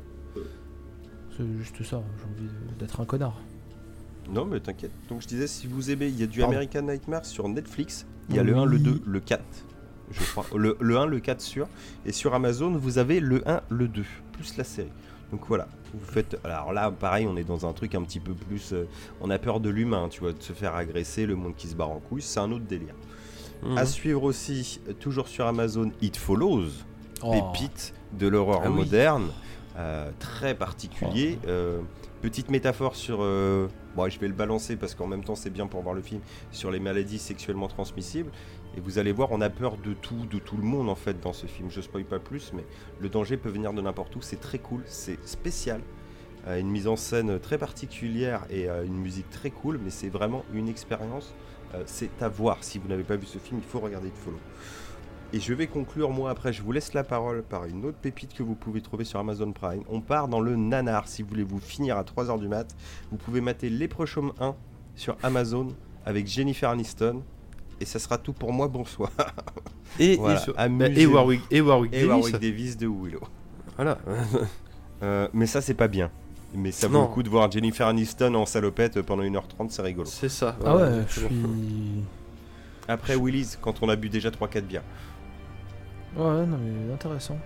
C'est 1.38 1.44
juste 1.58 1.84
ça, 1.84 2.02
j'ai 2.18 2.24
envie 2.24 2.50
d'être 2.80 3.02
un 3.02 3.06
connard. 3.06 3.40
Non, 4.32 4.46
mais 4.46 4.60
t'inquiète. 4.62 4.92
Donc 5.10 5.22
je 5.22 5.28
disais, 5.28 5.48
si 5.48 5.68
vous 5.68 5.92
aimez, 5.92 6.08
il 6.08 6.18
y 6.20 6.24
a 6.24 6.28
du 6.28 6.40
Pardon. 6.40 6.56
American 6.56 6.82
Nightmare 6.84 7.26
sur 7.26 7.48
Netflix. 7.50 8.08
Il 8.30 8.36
y 8.36 8.40
a 8.40 8.44
le 8.44 8.56
1, 8.56 8.66
le 8.66 8.78
Oui. 8.78 8.84
2, 8.84 9.02
le 9.06 9.20
4. 9.20 9.44
Je 10.12 10.24
crois. 10.32 10.46
Le, 10.56 10.78
le 10.80 10.98
1, 10.98 11.06
le 11.08 11.20
4 11.20 11.42
sûr. 11.42 11.68
Et 12.06 12.12
sur 12.14 12.34
Amazon, 12.34 12.72
vous 12.78 12.98
avez 13.00 13.20
le 13.20 13.48
1, 13.48 13.62
le 13.70 13.88
2, 13.90 14.04
plus 14.32 14.56
la 14.58 14.64
série. 14.64 14.90
Donc 15.32 15.42
voilà. 15.48 15.68
Vous 15.94 16.06
faites. 16.06 16.38
Alors 16.44 16.74
là, 16.74 16.92
pareil, 16.92 17.26
on 17.28 17.36
est 17.38 17.44
dans 17.44 17.66
un 17.66 17.74
truc 17.74 17.96
un 17.96 18.02
petit 18.04 18.20
peu 18.20 18.34
plus. 18.34 18.74
euh, 18.74 18.86
on 19.22 19.30
a 19.30 19.38
peur 19.40 19.60
de 19.60 19.70
l'humain, 19.70 20.08
tu 20.10 20.20
vois, 20.22 20.34
de 20.34 20.42
se 20.42 20.54
faire 20.54 20.76
agresser, 20.76 21.26
le 21.26 21.36
monde 21.36 21.56
qui 21.56 21.68
se 21.68 21.76
barre 21.76 21.92
en 21.92 22.00
couille. 22.00 22.22
C'est 22.22 22.40
un 22.40 22.52
autre 22.52 22.66
délire. 22.66 22.96
Mhm. 23.64 23.78
À 23.78 23.86
suivre 23.86 24.24
aussi, 24.24 24.82
euh, 24.90 24.94
toujours 24.94 25.28
sur 25.28 25.46
Amazon, 25.48 25.92
It 26.02 26.18
Follows. 26.18 26.70
Oh. 27.24 27.32
pépite 27.32 27.94
de 28.20 28.28
l'horreur 28.28 28.62
Ah 28.66 28.70
oui. 28.70 28.76
moderne, 28.76 29.30
euh, 29.78 30.12
très 30.20 30.54
particulier. 30.54 31.40
Oh. 31.44 31.48
Euh, 31.48 31.80
petite 32.22 32.50
métaphore 32.52 32.96
sur. 32.96 33.20
bon, 33.20 34.10
je 34.10 34.20
vais 34.20 34.28
le 34.28 34.34
balancer 34.34 34.76
parce 34.76 34.94
qu'en 34.96 35.08
même 35.08 35.24
temps 35.24 35.36
c'est 35.36 35.50
bien 35.50 35.66
pour 35.66 35.82
voir 35.82 35.96
le 35.96 36.02
film 36.02 36.20
sur 36.52 36.72
les 36.72 36.80
maladies 36.80 37.18
sexuellement 37.20 37.68
transmissibles. 37.70 38.32
Et 38.78 38.82
vous 38.82 39.00
allez 39.00 39.14
voir, 39.14 39.32
on 39.32 39.42
a 39.42 39.50
peur 39.50 39.78
de 39.78 39.94
tout, 39.94 40.26
de 40.30 40.38
tout 40.38 40.58
le 40.58 40.64
monde 40.64 40.90
en 40.90 40.96
fait 40.96 41.20
dans 41.22 41.34
ce 41.34 41.46
film. 41.46 41.70
Je 41.72 41.82
spoil 41.82 42.04
pas 42.04 42.20
plus, 42.20 42.52
mais 42.54 42.66
le 43.00 43.10
danger 43.10 43.38
peut 43.38 43.50
venir 43.50 43.74
de 43.74 43.82
n'importe 43.82 44.16
où. 44.16 44.22
C'est 44.22 44.40
très 44.40 44.60
cool, 44.60 44.82
c'est 44.86 45.26
spécial. 45.26 45.82
Euh, 46.48 46.60
une 46.60 46.70
mise 46.70 46.88
en 46.88 46.96
scène 46.96 47.40
très 47.40 47.58
particulière 47.58 48.46
et 48.50 48.70
euh, 48.70 48.86
une 48.86 48.98
musique 48.98 49.30
très 49.30 49.50
cool, 49.50 49.80
mais 49.84 49.90
c'est 49.90 50.10
vraiment 50.10 50.44
une 50.54 50.68
expérience. 50.68 51.34
Euh, 51.74 51.84
c'est 51.86 52.22
à 52.22 52.28
voir. 52.28 52.64
Si 52.64 52.78
vous 52.78 52.88
n'avez 52.88 53.04
pas 53.04 53.16
vu 53.16 53.26
ce 53.26 53.38
film, 53.38 53.60
il 53.64 53.68
faut 53.68 53.80
regarder 53.80 54.10
It 54.10 54.18
Follow. 54.18 54.40
Et 55.34 55.40
je 55.40 55.54
vais 55.54 55.68
conclure, 55.68 56.12
moi, 56.12 56.30
après, 56.30 56.54
je 56.54 56.62
vous 56.62 56.72
laisse 56.72 56.94
la 56.94 57.04
parole 57.04 57.44
par 57.44 57.66
une 57.66 57.84
autre 57.86 57.98
pépite 57.98 58.34
que 58.34 58.44
vous 58.44 58.56
pouvez 58.56 58.82
trouver 58.82 59.06
sur 59.06 59.20
Amazon 59.20 59.52
Prime. 59.52 59.84
On 59.90 60.00
part 60.00 60.28
dans 60.28 60.40
le 60.40 60.56
nanar. 60.56 61.08
Si 61.08 61.24
vous 61.24 61.30
voulez 61.30 61.44
vous 61.44 61.60
finir 61.60 61.98
à 61.98 62.04
3h 62.04 62.40
du 62.40 62.48
mat, 62.48 62.76
vous 63.12 63.18
pouvez 63.18 63.42
mater 63.42 63.70
Leprechaun 63.70 64.34
1 64.40 64.56
sur 64.96 65.18
Amazon 65.24 65.70
avec 66.06 66.28
Jennifer 66.28 66.70
Aniston. 66.70 67.24
Et 67.82 67.86
ça 67.86 68.00
sera 68.00 68.18
tout 68.18 68.34
pour 68.34 68.54
moi, 68.54 68.68
bonsoir. 68.68 69.12
Et, 70.00 70.16
Voilà, 70.18 70.40
et, 70.40 70.44
sur- 70.44 70.54
amusez-vous. 70.58 71.00
et 71.00 71.06
Warwick, 71.06 71.42
et 71.52 71.62
Warwick 71.62 71.94
Et 71.94 71.98
Davis. 72.06 72.10
Warwick 72.10 72.40
Davis 72.40 72.78
de 72.78 72.88
Willow. 72.88 73.22
Voilà. 73.76 73.98
Euh, 75.04 75.28
mais 75.34 75.46
ça, 75.46 75.60
c'est 75.62 75.74
pas 75.74 75.90
bien. 75.90 76.10
Mais 76.56 76.72
ça 76.72 76.88
vaut 76.88 76.94
Non. 76.94 77.02
le 77.02 77.08
coup 77.10 77.22
de 77.22 77.30
voir 77.30 77.52
Jennifer 77.52 77.86
Aniston 77.86 78.34
en 78.34 78.46
salopette 78.46 79.02
pendant 79.02 79.24
1h30, 79.24 79.68
c'est 79.70 79.82
rigolo. 79.82 80.08
C'est 80.10 80.30
ça. 80.30 80.56
Ah 80.66 80.78
ouais, 80.78 80.90
je 81.10 81.14
suis. 81.14 81.26
exactement. 81.26 81.54
Après 82.88 83.16
Willy's, 83.18 83.58
quand 83.62 83.84
on 83.84 83.90
a 83.90 83.98
bu 83.98 84.08
déjà 84.08 84.30
3-4 84.30 84.62
bières. 84.62 84.84
Ouais, 86.16 86.46
non 86.46 86.58
mais 86.64 86.94
intéressant. 86.94 87.38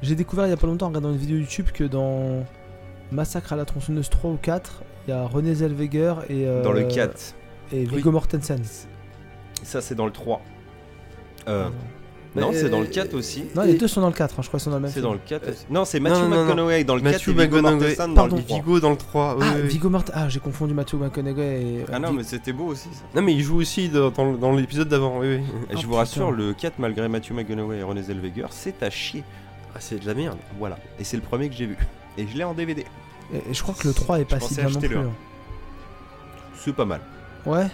J'ai 0.00 0.14
découvert 0.14 0.46
il 0.46 0.50
y 0.50 0.54
a 0.54 0.56
pas 0.56 0.66
longtemps 0.66 0.86
en 0.86 0.88
regardant 0.88 1.10
une 1.10 1.18
vidéo 1.18 1.36
YouTube 1.36 1.68
que 1.74 1.84
dans 1.84 2.44
Massacre 3.12 3.52
à 3.52 3.56
la 3.56 3.66
tronçonneuse 3.66 4.08
3 4.08 4.30
ou 4.30 4.38
4, 4.40 4.82
il 5.06 5.10
y 5.10 5.12
a 5.12 5.26
René 5.26 5.54
Zellweger 5.54 6.14
et. 6.30 6.46
euh, 6.48 6.62
Dans 6.62 6.72
le 6.72 6.84
4. 6.84 7.34
Et 7.72 7.84
Viggo 7.84 8.10
Mortensen. 8.12 8.62
Ça, 9.64 9.80
c'est 9.80 9.94
dans 9.94 10.06
le 10.06 10.12
3. 10.12 10.40
Euh, 11.48 11.64
Pardon. 11.64 11.76
non, 12.36 12.52
c'est 12.52 12.68
dans 12.70 12.80
le 12.80 12.86
4 12.86 13.14
aussi. 13.14 13.44
Non, 13.54 13.62
les 13.62 13.74
deux 13.74 13.86
sont 13.88 14.00
dans 14.00 14.06
le 14.08 14.12
4, 14.14 14.32
hein, 14.38 14.42
je 14.42 14.48
crois 14.48 14.58
qu'ils 14.58 14.64
sont 14.64 14.70
dans 14.70 14.76
le 14.76 14.82
même 14.82 14.90
C'est 14.90 14.94
film. 15.00 15.06
dans 15.06 15.12
le 15.12 15.20
4 15.26 15.44
Euh, 15.46 15.50
aussi. 15.52 15.66
Non, 15.70 15.84
c'est 15.84 16.00
Matthew 16.00 16.14
non, 16.22 16.28
non, 16.28 16.36
non. 16.36 16.44
McConaughey 16.44 16.84
dans 16.84 16.94
le 16.96 17.00
4 17.02 17.12
Matthew 17.12 17.28
et 17.28 17.32
Viggo 17.32 17.56
McConaughey. 17.56 17.70
Mortensen 17.80 18.08
dans 18.08 18.14
Pardon. 18.14 18.36
le 18.36 18.42
3. 18.44 18.56
Vigo 18.56 18.80
dans 18.80 18.90
le 18.90 18.96
3. 18.96 19.36
oui, 19.36 19.44
Ah, 19.46 19.52
oui, 19.56 19.60
oui. 19.62 19.68
Viggo 19.68 19.90
Mortensen. 19.90 20.22
Ah, 20.24 20.28
j'ai 20.28 20.40
confondu 20.40 20.74
Matthew 20.74 20.94
McConaughey 20.94 21.62
et. 21.62 21.84
Ah 21.92 21.98
non, 21.98 22.12
mais 22.12 22.22
c'était 22.22 22.52
beau 22.52 22.66
aussi 22.66 22.88
ça. 22.92 23.02
Non, 23.14 23.22
mais 23.22 23.32
il 23.34 23.42
joue 23.42 23.56
aussi 23.60 23.88
dans, 23.88 24.10
dans, 24.10 24.32
dans 24.32 24.52
l'épisode 24.52 24.88
d'avant. 24.88 25.18
Oui, 25.20 25.26
oui. 25.28 25.34
Et 25.36 25.40
Oh, 25.40 25.70
je 25.72 25.74
vous 25.74 25.80
putain. 25.82 25.96
rassure, 25.96 26.30
le 26.32 26.52
4, 26.54 26.78
malgré 26.78 27.08
Matthew 27.08 27.32
McConaughey 27.32 27.78
et 27.78 27.82
René 27.82 28.02
Zellweger, 28.02 28.46
c'est 28.50 28.82
à 28.82 28.90
chier. 28.90 29.22
Ah, 29.74 29.78
c'est 29.80 29.98
de 30.00 30.06
la 30.06 30.14
merde. 30.14 30.38
Voilà. 30.58 30.78
Et 30.98 31.04
c'est 31.04 31.16
le 31.16 31.22
premier 31.22 31.48
que 31.48 31.54
j'ai 31.54 31.66
vu. 31.66 31.76
Et 32.16 32.26
je 32.26 32.36
l'ai 32.36 32.44
en 32.44 32.54
DVD. 32.54 32.84
Et, 33.32 33.50
et 33.50 33.54
je 33.54 33.62
crois 33.62 33.74
que 33.74 33.86
le 33.88 33.94
3 33.94 34.20
est 34.20 34.24
pas 34.24 34.38
si 34.40 34.48
pensais 34.48 34.54
bien 34.62 34.64
non 34.64 34.76
acheter 34.76 34.86
plus. 34.88 34.96
le 34.96 35.02
hein. 35.02 35.12
C'est 36.56 36.72
pas 36.74 36.84
mal. 36.84 37.00
Ouais. 37.46 37.66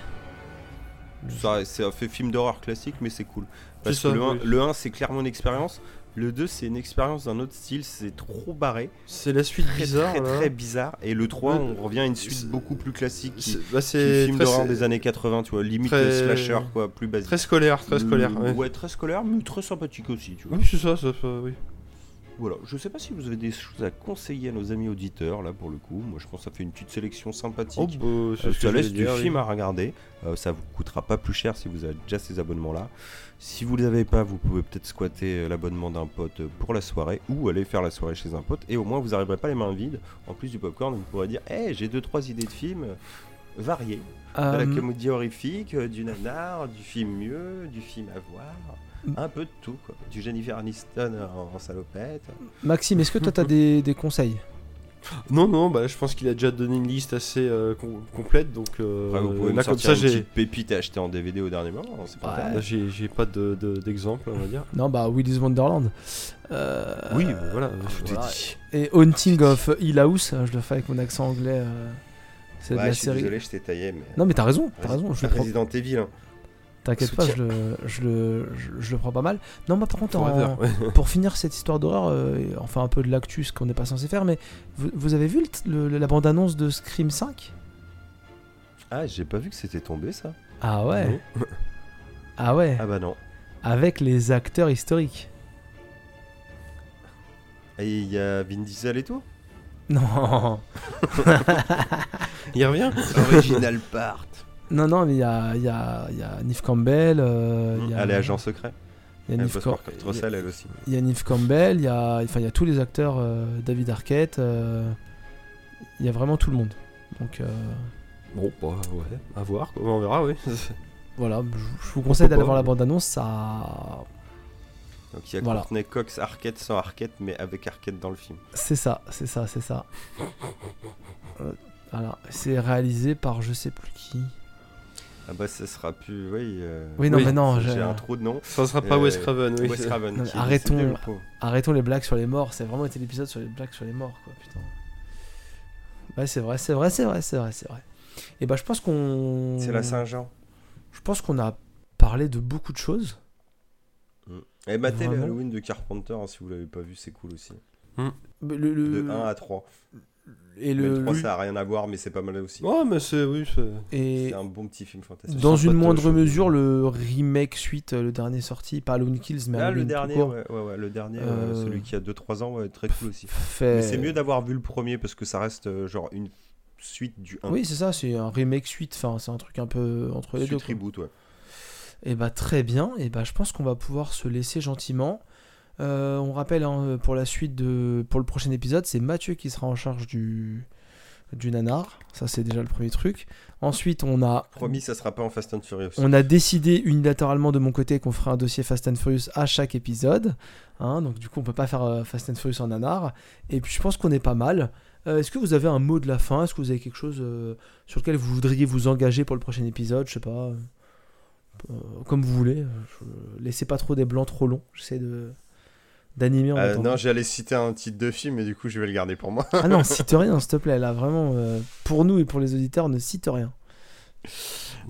Ça, 1.28 1.64
ça 1.64 1.90
fait 1.90 2.08
film 2.08 2.30
d'horreur 2.30 2.60
classique, 2.60 2.94
mais 3.00 3.10
c'est 3.10 3.24
cool. 3.24 3.44
Parce 3.84 4.00
que 4.00 4.08
le 4.08 4.22
1, 4.22 4.32
oui. 4.32 4.38
le 4.44 4.60
1, 4.62 4.72
c'est 4.72 4.90
clairement 4.90 5.20
une 5.20 5.26
expérience. 5.26 5.80
Le 6.16 6.32
2, 6.32 6.48
c'est 6.48 6.66
une 6.66 6.76
expérience 6.76 7.26
d'un 7.26 7.38
autre 7.38 7.52
style. 7.54 7.84
C'est 7.84 8.16
trop 8.16 8.52
barré. 8.52 8.90
C'est 9.06 9.32
la 9.32 9.44
suite 9.44 9.66
Très, 9.66 9.82
bizarre. 9.84 10.10
très, 10.12 10.20
là. 10.20 10.36
très 10.38 10.50
bizarre. 10.50 10.96
Et 11.02 11.14
le 11.14 11.28
3, 11.28 11.54
Le- 11.54 11.60
on 11.78 11.82
revient 11.84 12.00
à 12.00 12.04
une 12.04 12.16
suite 12.16 12.46
beaucoup 12.48 12.74
plus 12.74 12.90
classique. 12.92 13.34
C'est 13.38 13.58
bah, 13.70 13.80
film 13.80 14.36
d'horreur 14.38 14.66
des 14.66 14.82
années 14.82 14.98
80, 14.98 15.44
tu 15.44 15.50
vois. 15.52 15.62
Limite 15.62 15.90
très- 15.90 16.10
slasher, 16.24 16.58
quoi. 16.72 16.88
Plus 16.92 17.06
basique. 17.06 17.28
très 17.28 17.38
scolaire, 17.38 17.84
très 17.84 18.00
scolaire. 18.00 18.32
Euh, 18.38 18.50
ouais. 18.50 18.52
ouais, 18.52 18.70
très 18.70 18.88
scolaire, 18.88 19.22
mais 19.22 19.40
très 19.42 19.62
sympathique 19.62 20.10
aussi, 20.10 20.34
tu 20.36 20.48
vois. 20.48 20.58
Oui, 20.58 20.64
c'est 20.68 20.78
ça, 20.78 20.96
ça, 20.96 21.12
ça, 21.20 21.28
oui. 21.42 21.52
Voilà, 22.40 22.56
je 22.64 22.76
sais 22.78 22.88
pas 22.88 22.98
si 22.98 23.12
vous 23.12 23.26
avez 23.26 23.36
des 23.36 23.50
choses 23.50 23.84
à 23.84 23.90
conseiller 23.90 24.48
à 24.48 24.52
nos 24.52 24.72
amis 24.72 24.88
auditeurs, 24.88 25.42
là, 25.42 25.52
pour 25.52 25.68
le 25.68 25.76
coup. 25.76 26.02
Moi, 26.08 26.18
je 26.18 26.26
pense 26.26 26.40
que 26.40 26.44
ça 26.44 26.50
fait 26.50 26.62
une 26.62 26.72
petite 26.72 26.88
sélection 26.88 27.32
sympathique. 27.32 27.98
bah, 27.98 28.06
c'est 28.40 28.48
Euh, 28.48 28.52
ça 28.54 28.72
laisse 28.72 28.90
du 28.92 29.02
dire, 29.02 29.12
oui. 29.14 29.20
film 29.22 29.36
à 29.36 29.42
regarder. 29.42 29.92
Euh, 30.24 30.36
ça 30.36 30.52
vous 30.52 30.62
coûtera 30.74 31.02
pas 31.02 31.18
plus 31.18 31.34
cher 31.34 31.54
si 31.54 31.68
vous 31.68 31.84
avez 31.84 31.94
déjà 32.04 32.18
ces 32.18 32.38
abonnements-là. 32.38 32.88
Si 33.38 33.64
vous 33.64 33.76
ne 33.76 33.82
les 33.82 33.86
avez 33.86 34.04
pas, 34.06 34.22
vous 34.22 34.38
pouvez 34.38 34.62
peut-être 34.62 34.86
squatter 34.86 35.40
euh, 35.40 35.48
l'abonnement 35.48 35.90
d'un 35.90 36.06
pote 36.06 36.40
pour 36.58 36.72
la 36.72 36.80
soirée 36.80 37.20
ou 37.28 37.50
aller 37.50 37.64
faire 37.66 37.82
la 37.82 37.90
soirée 37.90 38.14
chez 38.14 38.32
un 38.34 38.40
pote. 38.42 38.60
Et 38.70 38.78
au 38.78 38.84
moins, 38.84 39.00
vous 39.00 39.10
n'arriverez 39.10 39.36
pas 39.36 39.48
les 39.48 39.54
mains 39.54 39.72
vides. 39.74 40.00
En 40.26 40.32
plus 40.32 40.50
du 40.50 40.58
popcorn, 40.58 40.94
vous 40.94 41.04
pourrez 41.10 41.28
dire 41.28 41.40
Hey, 41.46 41.74
j'ai 41.74 41.88
deux, 41.88 42.00
trois 42.00 42.28
idées 42.30 42.44
de 42.46 42.50
films 42.50 42.84
euh, 42.84 42.94
variés. 43.58 44.00
De 44.36 44.42
la 44.56 44.64
comédie 44.66 45.10
horrifique, 45.10 45.76
du 45.76 46.04
nanar, 46.04 46.68
du 46.68 46.82
film 46.82 47.10
mieux, 47.18 47.66
du 47.72 47.80
film 47.80 48.06
à 48.14 48.18
voir. 48.32 48.54
Un 49.16 49.28
peu 49.28 49.44
de 49.44 49.50
tout, 49.62 49.76
quoi. 49.86 49.94
Du 50.10 50.20
Jennifer 50.22 50.56
Aniston 50.58 51.12
en, 51.34 51.54
en 51.56 51.58
salopette. 51.58 52.22
Maxime, 52.62 53.00
est-ce 53.00 53.10
que 53.12 53.18
toi 53.18 53.32
t'as 53.32 53.44
des, 53.44 53.80
des 53.82 53.94
conseils? 53.94 54.36
Non, 55.30 55.48
non, 55.48 55.70
bah, 55.70 55.86
je 55.86 55.96
pense 55.96 56.14
qu'il 56.14 56.28
a 56.28 56.34
déjà 56.34 56.50
donné 56.50 56.76
une 56.76 56.86
liste 56.86 57.14
assez 57.14 57.40
euh, 57.40 57.74
com- 57.74 58.02
complète, 58.14 58.52
donc 58.52 58.68
euh, 58.80 59.08
Après, 59.08 59.20
vous 59.22 59.32
pouvez 59.32 59.52
là 59.54 59.62
me 59.62 59.64
comme 59.64 59.78
ça 59.78 59.92
une 59.92 59.96
j'ai, 59.96 60.08
petite 60.08 60.28
pépite 60.34 60.72
à 60.72 60.76
acheter 60.76 61.00
en 61.00 61.08
DVD 61.08 61.40
au 61.40 61.48
dernier 61.48 61.70
moment. 61.70 62.04
C'est 62.04 62.20
pas 62.20 62.36
Ouais. 62.54 62.60
j'ai, 62.60 63.08
pas 63.08 63.24
de, 63.24 63.56
de- 63.58 63.76
d'exemple, 63.80 64.28
on 64.30 64.38
va 64.38 64.46
dire. 64.46 64.62
Non, 64.74 64.90
bah 64.90 65.08
Willy's 65.08 65.38
Wonderland. 65.38 65.90
Euh, 66.52 66.94
oui, 67.14 67.26
voilà. 67.52 67.68
Tout 67.68 68.04
est 68.10 68.14
voilà. 68.14 68.28
dit. 68.30 68.56
Et 68.74 68.90
Haunting 68.92 69.40
of 69.42 69.70
Hill 69.80 69.98
House, 70.00 70.34
je 70.44 70.52
le 70.52 70.60
fais 70.60 70.74
avec 70.74 70.88
mon 70.90 70.98
accent 70.98 71.28
anglais. 71.28 71.60
euh, 71.64 71.90
C'est 72.60 72.74
de 72.74 72.78
la 72.80 72.88
je 72.88 72.92
suis 72.96 73.04
série. 73.06 73.18
désolé, 73.22 73.40
je 73.40 73.48
t'ai 73.48 73.60
taillé, 73.60 73.92
mais. 73.92 74.02
Non 74.18 74.26
mais 74.26 74.34
t'as 74.34 74.44
raison, 74.44 74.70
t'as 74.82 74.88
raison. 74.88 75.14
Je 75.14 75.22
le 75.22 75.30
prends- 75.32 75.40
Resident 75.42 75.66
Evil. 75.72 75.96
hein. 75.96 76.08
T'inquiète 76.84 77.14
pas, 77.14 77.26
je 77.26 77.42
le, 77.42 77.76
je, 77.84 78.00
le, 78.02 78.48
je, 78.56 78.70
je 78.78 78.92
le 78.92 78.98
prends 78.98 79.12
pas 79.12 79.20
mal. 79.22 79.38
Non, 79.68 79.76
moi 79.76 79.86
par 79.86 80.00
contre, 80.00 80.18
en- 80.18 80.56
pour 80.94 81.08
finir 81.10 81.36
cette 81.36 81.54
histoire 81.54 81.78
d'horreur, 81.78 82.08
euh, 82.08 82.38
enfin 82.58 82.82
un 82.82 82.88
peu 82.88 83.02
de 83.02 83.08
l'actus 83.10 83.52
qu'on 83.52 83.66
n'est 83.66 83.74
pas 83.74 83.84
censé 83.84 84.08
faire, 84.08 84.24
mais 84.24 84.38
vous, 84.78 84.88
vous 84.94 85.12
avez 85.14 85.26
vu 85.26 85.42
le- 85.66 85.88
la 85.88 86.06
bande-annonce 86.06 86.56
de 86.56 86.70
Scream 86.70 87.10
5 87.10 87.52
Ah, 88.90 89.06
j'ai 89.06 89.26
pas 89.26 89.36
vu 89.38 89.50
que 89.50 89.56
c'était 89.56 89.80
tombé 89.80 90.10
ça. 90.12 90.32
Ah 90.62 90.86
ouais 90.86 91.20
Non. 91.36 91.44
Ah 92.38 92.56
ouais 92.56 92.78
Ah 92.80 92.86
bah 92.86 92.98
non. 92.98 93.14
Avec 93.62 94.00
les 94.00 94.32
acteurs 94.32 94.70
historiques. 94.70 95.28
Et 97.78 97.98
il 98.00 98.10
y 98.10 98.18
a 98.18 98.42
Vin 98.42 98.62
Diesel 98.62 98.96
et 98.96 99.02
tout? 99.02 99.22
Non 99.90 100.60
Il 102.54 102.64
revient? 102.66 102.90
Original 103.32 103.78
part. 103.78 104.24
Non, 104.70 104.86
non, 104.86 105.04
mais 105.06 105.14
il 105.14 105.18
y 105.18 105.22
a, 105.22 105.56
y, 105.56 105.68
a, 105.68 106.06
il 106.10 106.18
y 106.18 106.22
a 106.22 106.42
Neve 106.44 106.62
Campbell. 106.62 107.18
euh, 107.20 107.78
il 107.82 107.90
y 107.90 107.94
a, 107.94 108.02
Elle 108.02 108.10
est 108.10 108.14
agent 108.14 108.38
secret. 108.38 108.72
Il 109.28 109.36
y 109.36 109.40
a 109.40 110.26
elle 110.26 110.46
aussi. 110.46 110.66
il 110.86 110.94
y 110.94 111.02
Neve 111.02 111.22
Campbell, 111.22 111.76
il 111.78 111.82
y 111.84 111.88
a, 111.88 112.20
enfin, 112.24 112.40
il 112.40 112.44
y 112.44 112.48
a 112.48 112.50
tous 112.50 112.64
les 112.64 112.80
acteurs, 112.80 113.16
euh, 113.18 113.46
David 113.64 113.90
Arquette, 113.90 114.38
euh, 114.40 114.90
il 116.00 116.06
y 116.06 116.08
a 116.08 116.12
vraiment 116.12 116.36
tout 116.36 116.50
le 116.50 116.56
monde. 116.56 116.74
Donc 117.20 117.40
euh, 117.40 117.46
Bon, 118.34 118.52
bah 118.60 118.68
ouais, 118.92 119.18
à 119.36 119.42
voir, 119.42 119.72
on 119.76 120.00
verra, 120.00 120.24
oui. 120.24 120.34
voilà, 121.16 121.42
je, 121.52 121.58
je 121.88 121.92
vous 121.94 122.02
conseille 122.02 122.28
d'aller 122.28 122.42
voir 122.42 122.56
la 122.56 122.62
bande-annonce, 122.62 123.04
ça... 123.04 124.02
Donc 125.12 125.32
il 125.32 125.36
y 125.36 125.38
a 125.38 125.42
Voilà. 125.42 125.60
Courtney 125.60 125.84
Cox 125.84 126.18
Arquette 126.18 126.58
sans 126.58 126.76
Arquette, 126.76 127.14
mais 127.20 127.36
avec 127.38 127.66
Arquette 127.66 127.98
dans 128.00 128.10
le 128.10 128.16
film. 128.16 128.38
C'est 128.54 128.76
ça, 128.76 129.00
c'est 129.10 129.26
ça, 129.26 129.46
c'est 129.46 129.60
ça. 129.60 129.84
Voilà, 131.92 132.18
c'est 132.30 132.58
réalisé 132.60 133.14
par 133.16 133.42
je 133.42 133.52
sais 133.52 133.70
plus 133.70 133.90
qui. 133.94 134.20
Ah 135.30 135.34
bah 135.38 135.46
ça 135.46 135.66
sera 135.66 135.92
plus. 135.92 136.28
Oui, 136.32 136.58
euh, 136.60 136.92
Oui, 136.98 137.08
non, 137.08 137.18
Oui, 137.18 137.24
mais 137.24 137.32
non, 137.32 137.60
J'ai 137.60 137.70
j'ai- 137.72 137.80
un 137.80 137.94
trou 137.94 138.16
de 138.16 138.22
nom. 138.22 138.40
Ça 138.42 138.66
sera 138.66 138.82
pas 138.82 138.96
Euh, 138.96 139.02
Wes 139.02 139.16
Craven, 139.16 139.54
oui. 139.60 139.68
Wes 139.68 139.86
Craven. 139.86 140.16
Non, 140.16 140.24
arrêtons. 140.34 140.76
le. 140.76 140.94
Arrêtons 141.40 141.72
les 141.72 141.82
blagues 141.82 142.02
sur 142.02 142.16
les 142.16 142.26
morts, 142.26 142.52
c'est 142.52 142.64
vraiment 142.64 142.84
été 142.84 142.98
l'épisode 142.98 143.26
sur 143.26 143.38
les 143.40 143.46
blagues 143.46 143.72
sur 143.72 143.84
les 143.84 143.92
morts, 143.92 144.12
quoi, 144.24 144.32
putain. 144.42 144.60
Ouais, 146.16 146.26
c'est 146.26 146.40
vrai, 146.40 146.58
c'est 146.58 146.72
vrai, 146.72 146.90
c'est 146.90 147.04
vrai, 147.04 147.22
c'est 147.22 147.36
vrai, 147.36 147.52
c'est 147.52 147.68
vrai. 147.68 147.82
Et 148.40 148.46
bah, 148.46 148.56
je 148.56 148.64
pense 148.64 148.80
qu'on. 148.80 149.58
C'est 149.60 149.70
la 149.72 149.82
Saint-Jean. 149.84 150.28
Je 150.92 151.00
pense 151.00 151.20
qu'on 151.22 151.38
a 151.38 151.56
parlé 151.96 152.28
de 152.28 152.40
beaucoup 152.40 152.72
de 152.72 152.78
choses. 152.78 153.18
Et 154.66 154.76
matez 154.78 155.04
le 155.04 155.10
Vraiment 155.10 155.24
Halloween 155.24 155.50
de 155.50 155.58
Carpenter, 155.60 156.12
hein, 156.14 156.26
si 156.26 156.38
vous 156.40 156.48
l'avez 156.48 156.66
pas 156.66 156.80
vu, 156.80 156.94
c'est 156.96 157.12
cool 157.12 157.32
aussi. 157.34 157.52
Le, 157.96 158.56
le- 158.56 159.02
De 159.02 159.10
1 159.10 159.26
à 159.26 159.34
3. 159.34 159.64
Et 160.62 160.74
Le, 160.74 160.88
le, 160.96 161.00
3, 161.02 161.12
le- 161.14 161.20
ça 161.20 161.34
a 161.34 161.36
rien 161.40 161.56
à 161.56 161.64
voir, 161.64 161.88
mais 161.88 161.96
c'est 161.96 162.10
pas 162.10 162.20
mal 162.20 162.36
aussi. 162.38 162.62
Ouais, 162.62 162.84
mais 162.84 163.00
c'est. 163.00 163.24
Oui, 163.24 163.44
c'est. 163.54 164.34
un 164.34 164.44
bon 164.44 164.66
petit 164.68 164.84
film 164.84 165.02
fantastique. 165.02 165.40
dans 165.40 165.56
une 165.56 165.72
moindre 165.72 166.10
mesure, 166.12 166.50
le 166.50 166.86
remake 166.86 167.54
suite, 167.56 167.94
euh, 167.94 168.02
le 168.02 168.12
dernier 168.12 168.40
sorti, 168.42 168.80
pas 168.82 168.94
Halloween 168.94 169.18
Kills, 169.20 169.44
mais 169.48 169.58
Ah, 169.58 169.70
le 169.70 169.84
dernier, 169.84 170.16
ouais, 170.22 170.44
ouais, 170.50 170.60
ouais, 170.62 170.76
le 170.76 170.90
dernier, 170.90 171.18
Euh, 171.20 171.52
euh, 171.52 171.64
celui 171.64 171.80
qui 171.80 171.94
a 171.96 172.00
2-3 172.00 172.42
ans, 172.42 172.52
ouais, 172.54 172.68
très 172.68 172.88
cool 172.88 173.08
aussi. 173.08 173.26
fait. 173.28 173.76
Mais 173.76 173.82
c'est 173.82 173.96
mieux 173.98 174.12
d'avoir 174.12 174.44
vu 174.44 174.52
le 174.52 174.60
premier 174.60 174.98
parce 174.98 175.14
que 175.14 175.24
ça 175.24 175.38
reste 175.40 175.86
genre 175.86 176.08
une 176.12 176.28
suite 176.78 177.20
du 177.22 177.38
1. 177.42 177.50
Oui, 177.50 177.64
c'est 177.64 177.74
ça, 177.76 177.92
c'est 177.92 178.14
un 178.16 178.28
remake 178.30 178.66
suite, 178.66 178.94
enfin, 179.02 179.18
c'est 179.18 179.30
un 179.30 179.36
truc 179.38 179.58
un 179.58 179.66
peu 179.66 180.10
entre 180.14 180.36
les 180.36 180.46
deux. 180.46 180.58
Suite 180.58 180.64
quoi. 180.66 180.74
reboot, 180.74 180.98
ouais. 180.98 181.10
Et 182.02 182.14
bah 182.14 182.30
très 182.30 182.62
bien, 182.62 182.92
et 182.98 183.08
bah 183.10 183.24
je 183.24 183.32
pense 183.32 183.52
qu'on 183.52 183.64
va 183.64 183.74
pouvoir 183.74 184.12
se 184.14 184.28
laisser 184.28 184.60
gentiment. 184.60 185.20
Euh, 185.80 186.18
on 186.18 186.32
rappelle 186.32 186.62
hein, 186.64 186.98
pour 187.02 187.14
la 187.14 187.24
suite 187.24 187.54
de 187.54 188.04
pour 188.08 188.20
le 188.20 188.26
prochain 188.26 188.50
épisode, 188.50 188.86
c'est 188.86 189.00
Mathieu 189.00 189.34
qui 189.34 189.50
sera 189.50 189.66
en 189.66 189.74
charge 189.74 190.06
du 190.06 190.64
du 191.32 191.50
nanar. 191.52 191.98
Ça 192.12 192.26
c'est 192.26 192.42
déjà 192.44 192.60
le 192.60 192.66
premier 192.68 192.90
truc. 192.90 193.26
Ensuite, 193.60 194.02
on 194.04 194.20
a 194.22 194.48
Promis, 194.52 194.80
ça 194.80 194.94
sera 194.94 195.12
pas 195.14 195.22
en 195.22 195.30
Fast 195.30 195.54
and 195.54 195.60
Furious. 195.62 195.90
on 195.98 196.12
a 196.12 196.22
décidé 196.22 196.76
unilatéralement 196.84 197.52
de 197.52 197.58
mon 197.60 197.70
côté 197.72 198.00
qu'on 198.00 198.10
ferait 198.12 198.32
un 198.32 198.36
dossier 198.36 198.62
Fast 198.62 198.88
and 198.88 198.96
Furious 198.96 199.30
à 199.34 199.46
chaque 199.46 199.74
épisode. 199.74 200.34
Hein, 200.80 201.02
donc 201.02 201.18
du 201.18 201.28
coup, 201.28 201.40
on 201.40 201.42
peut 201.44 201.52
pas 201.52 201.66
faire 201.68 201.82
euh, 201.82 202.04
Fast 202.04 202.28
and 202.30 202.34
Furious 202.34 202.60
en 202.60 202.66
nanar. 202.68 203.12
Et 203.48 203.60
puis 203.60 203.72
je 203.72 203.80
pense 203.80 203.96
qu'on 203.96 204.10
est 204.10 204.18
pas 204.18 204.34
mal. 204.34 204.70
Euh, 205.06 205.18
Est-ce 205.18 205.30
que 205.30 205.38
vous 205.38 205.54
avez 205.54 205.68
un 205.68 205.78
mot 205.78 205.98
de 206.00 206.08
la 206.08 206.18
fin? 206.18 206.44
Est-ce 206.44 206.52
que 206.52 206.60
vous 206.60 206.70
avez 206.70 206.80
quelque 206.80 206.96
chose 206.96 207.18
euh, 207.20 207.54
sur 207.86 208.00
lequel 208.00 208.16
vous 208.16 208.34
voudriez 208.34 208.64
vous 208.66 208.88
engager 208.88 209.24
pour 209.24 209.36
le 209.36 209.40
prochain 209.40 209.64
épisode? 209.64 210.08
Je 210.08 210.14
sais 210.14 210.20
pas. 210.20 210.30
euh, 210.30 210.54
euh, 211.70 211.74
comme 212.06 212.22
vous 212.22 212.34
voulez. 212.36 212.66
Je- 212.98 213.42
Laissez 213.42 213.64
pas 213.66 213.78
trop 213.78 213.94
des 213.94 214.04
blancs 214.04 214.26
trop 214.26 214.46
longs. 214.46 214.62
J'essaie 214.74 214.98
de 214.98 215.32
d'animer 216.20 216.52
en 216.52 216.56
Euh, 216.58 216.76
non, 216.76 216.96
j'allais 216.96 217.24
citer 217.24 217.56
un 217.56 217.72
titre 217.72 217.98
de 217.98 218.10
film, 218.12 218.36
mais 218.36 218.44
du 218.44 218.54
coup, 218.54 218.68
je 218.68 218.78
vais 218.78 218.86
le 218.86 218.92
garder 218.92 219.16
pour 219.16 219.32
moi. 219.32 219.48
Ah 219.52 219.66
non, 219.66 219.82
cite 219.84 220.10
rien, 220.12 220.38
s'il 220.38 220.50
te 220.50 220.56
plaît. 220.56 220.78
Là, 220.78 220.92
vraiment, 220.92 221.32
euh, 221.34 221.58
pour 221.82 222.04
nous 222.04 222.18
et 222.20 222.24
pour 222.24 222.38
les 222.38 222.54
auditeurs, 222.54 222.88
ne 222.88 222.98
cite 222.98 223.26
rien. 223.28 223.52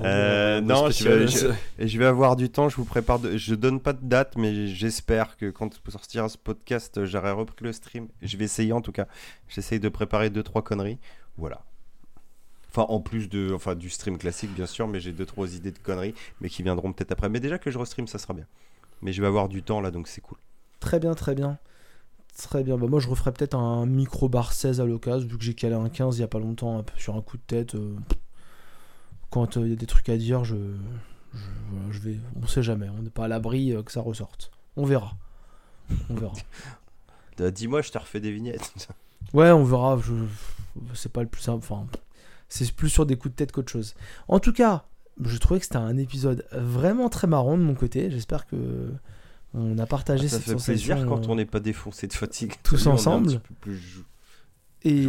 Euh, 0.02 0.60
non, 0.60 0.86
je 0.88 0.92
spécial, 0.92 1.54
vais- 1.78 1.88
je 1.88 1.98
vais 1.98 2.04
avoir 2.06 2.36
du 2.36 2.50
temps, 2.50 2.68
je 2.68 2.76
vous 2.76 2.84
prépare. 2.84 3.18
De... 3.18 3.36
Je 3.36 3.54
donne 3.54 3.80
pas 3.80 3.92
de 3.92 4.04
date, 4.04 4.36
mais 4.36 4.66
j'espère 4.66 5.36
que 5.36 5.50
quand 5.50 5.80
sortira 5.88 6.28
ce 6.28 6.38
podcast, 6.38 7.04
j'aurai 7.04 7.30
repris 7.30 7.64
le 7.64 7.72
stream. 7.72 8.08
Je 8.22 8.36
vais 8.36 8.44
essayer 8.44 8.72
en 8.72 8.80
tout 8.80 8.92
cas. 8.92 9.06
J'essaye 9.48 9.78
de 9.80 9.88
préparer 9.88 10.30
deux 10.30 10.42
trois 10.42 10.62
conneries. 10.62 10.98
Voilà. 11.36 11.62
Enfin, 12.70 12.86
en 12.88 13.00
plus 13.00 13.28
de, 13.28 13.52
enfin, 13.54 13.74
du 13.74 13.90
stream 13.90 14.16
classique, 14.16 14.54
bien 14.54 14.66
sûr, 14.66 14.86
mais 14.88 15.00
j'ai 15.00 15.12
deux 15.12 15.26
trois 15.26 15.54
idées 15.54 15.72
de 15.72 15.78
conneries, 15.78 16.14
mais 16.40 16.48
qui 16.48 16.62
viendront 16.62 16.92
peut-être 16.92 17.12
après. 17.12 17.28
Mais 17.28 17.40
déjà 17.40 17.58
que 17.58 17.70
je 17.70 17.78
restream, 17.78 18.06
ça 18.06 18.18
sera 18.18 18.32
bien. 18.34 18.46
Mais 19.02 19.12
je 19.12 19.20
vais 19.20 19.26
avoir 19.28 19.48
du 19.48 19.62
temps 19.62 19.80
là, 19.80 19.90
donc 19.90 20.08
c'est 20.08 20.20
cool. 20.20 20.38
Très 20.80 20.98
bien, 20.98 21.14
très 21.14 21.34
bien. 21.34 21.58
Très 22.36 22.62
bien. 22.64 22.76
Bah, 22.78 22.86
moi, 22.88 23.00
je 23.00 23.08
referai 23.08 23.32
peut-être 23.32 23.54
un 23.54 23.86
micro 23.86 24.28
bar 24.28 24.52
16 24.52 24.80
à 24.80 24.84
l'occasion, 24.86 25.28
vu 25.28 25.36
que 25.38 25.44
j'ai 25.44 25.54
calé 25.54 25.74
un 25.74 25.88
15 25.88 26.18
il 26.18 26.20
y 26.20 26.24
a 26.24 26.28
pas 26.28 26.38
longtemps, 26.38 26.78
un 26.78 26.82
peu 26.82 26.98
sur 26.98 27.16
un 27.16 27.22
coup 27.22 27.36
de 27.36 27.42
tête. 27.46 27.74
euh, 27.74 27.94
quand 29.30 29.56
euh, 29.56 29.62
il 29.64 29.70
y 29.70 29.72
a 29.72 29.76
des 29.76 29.86
trucs 29.86 30.08
à 30.08 30.16
dire, 30.16 30.44
je, 30.44 30.56
je, 31.34 31.38
voilà, 31.70 31.92
je 31.92 31.98
vais. 32.00 32.16
On 32.42 32.46
sait 32.46 32.62
jamais. 32.62 32.88
On 32.88 33.02
n'est 33.02 33.10
pas 33.10 33.26
à 33.26 33.28
l'abri 33.28 33.72
euh, 33.72 33.82
que 33.82 33.92
ça 33.92 34.00
ressorte. 34.00 34.50
On 34.76 34.84
verra. 34.84 35.12
On 36.08 36.14
verra. 36.14 36.32
Dis-moi, 37.50 37.82
je 37.82 37.90
te 37.90 37.98
refais 37.98 38.20
des 38.20 38.32
vignettes. 38.32 38.72
Ouais, 39.34 39.50
on 39.50 39.62
verra. 39.64 39.96
Je... 40.02 40.14
C'est 40.94 41.12
pas 41.12 41.22
le 41.22 41.28
plus 41.28 41.42
simple. 41.42 41.58
Enfin, 41.62 41.86
c'est 42.48 42.72
plus 42.72 42.88
sur 42.88 43.06
des 43.06 43.16
coups 43.16 43.32
de 43.32 43.36
tête 43.36 43.52
qu'autre 43.52 43.70
chose. 43.70 43.94
En 44.28 44.40
tout 44.40 44.52
cas, 44.52 44.84
je 45.22 45.36
trouvais 45.36 45.60
que 45.60 45.66
c'était 45.66 45.76
un 45.76 45.96
épisode 45.98 46.46
vraiment 46.52 47.08
très 47.10 47.26
marrant 47.26 47.56
de 47.56 47.62
mon 47.62 47.74
côté. 47.74 48.10
J'espère 48.10 48.46
que 48.46 48.92
on 49.54 49.78
a 49.78 49.86
partagé 49.86 50.28
ça 50.28 50.36
cette 50.36 50.44
fait 50.44 50.52
sensation. 50.52 50.94
plaisir 50.94 51.06
quand 51.08 51.24
euh, 51.28 51.32
on 51.32 51.34
n'est 51.36 51.44
pas 51.46 51.60
défoncé 51.60 52.06
de 52.06 52.12
fatigue. 52.12 52.54
tous 52.62 52.86
on 52.86 52.92
ensemble. 52.92 53.40
plus 53.60 54.04
et, 54.84 55.06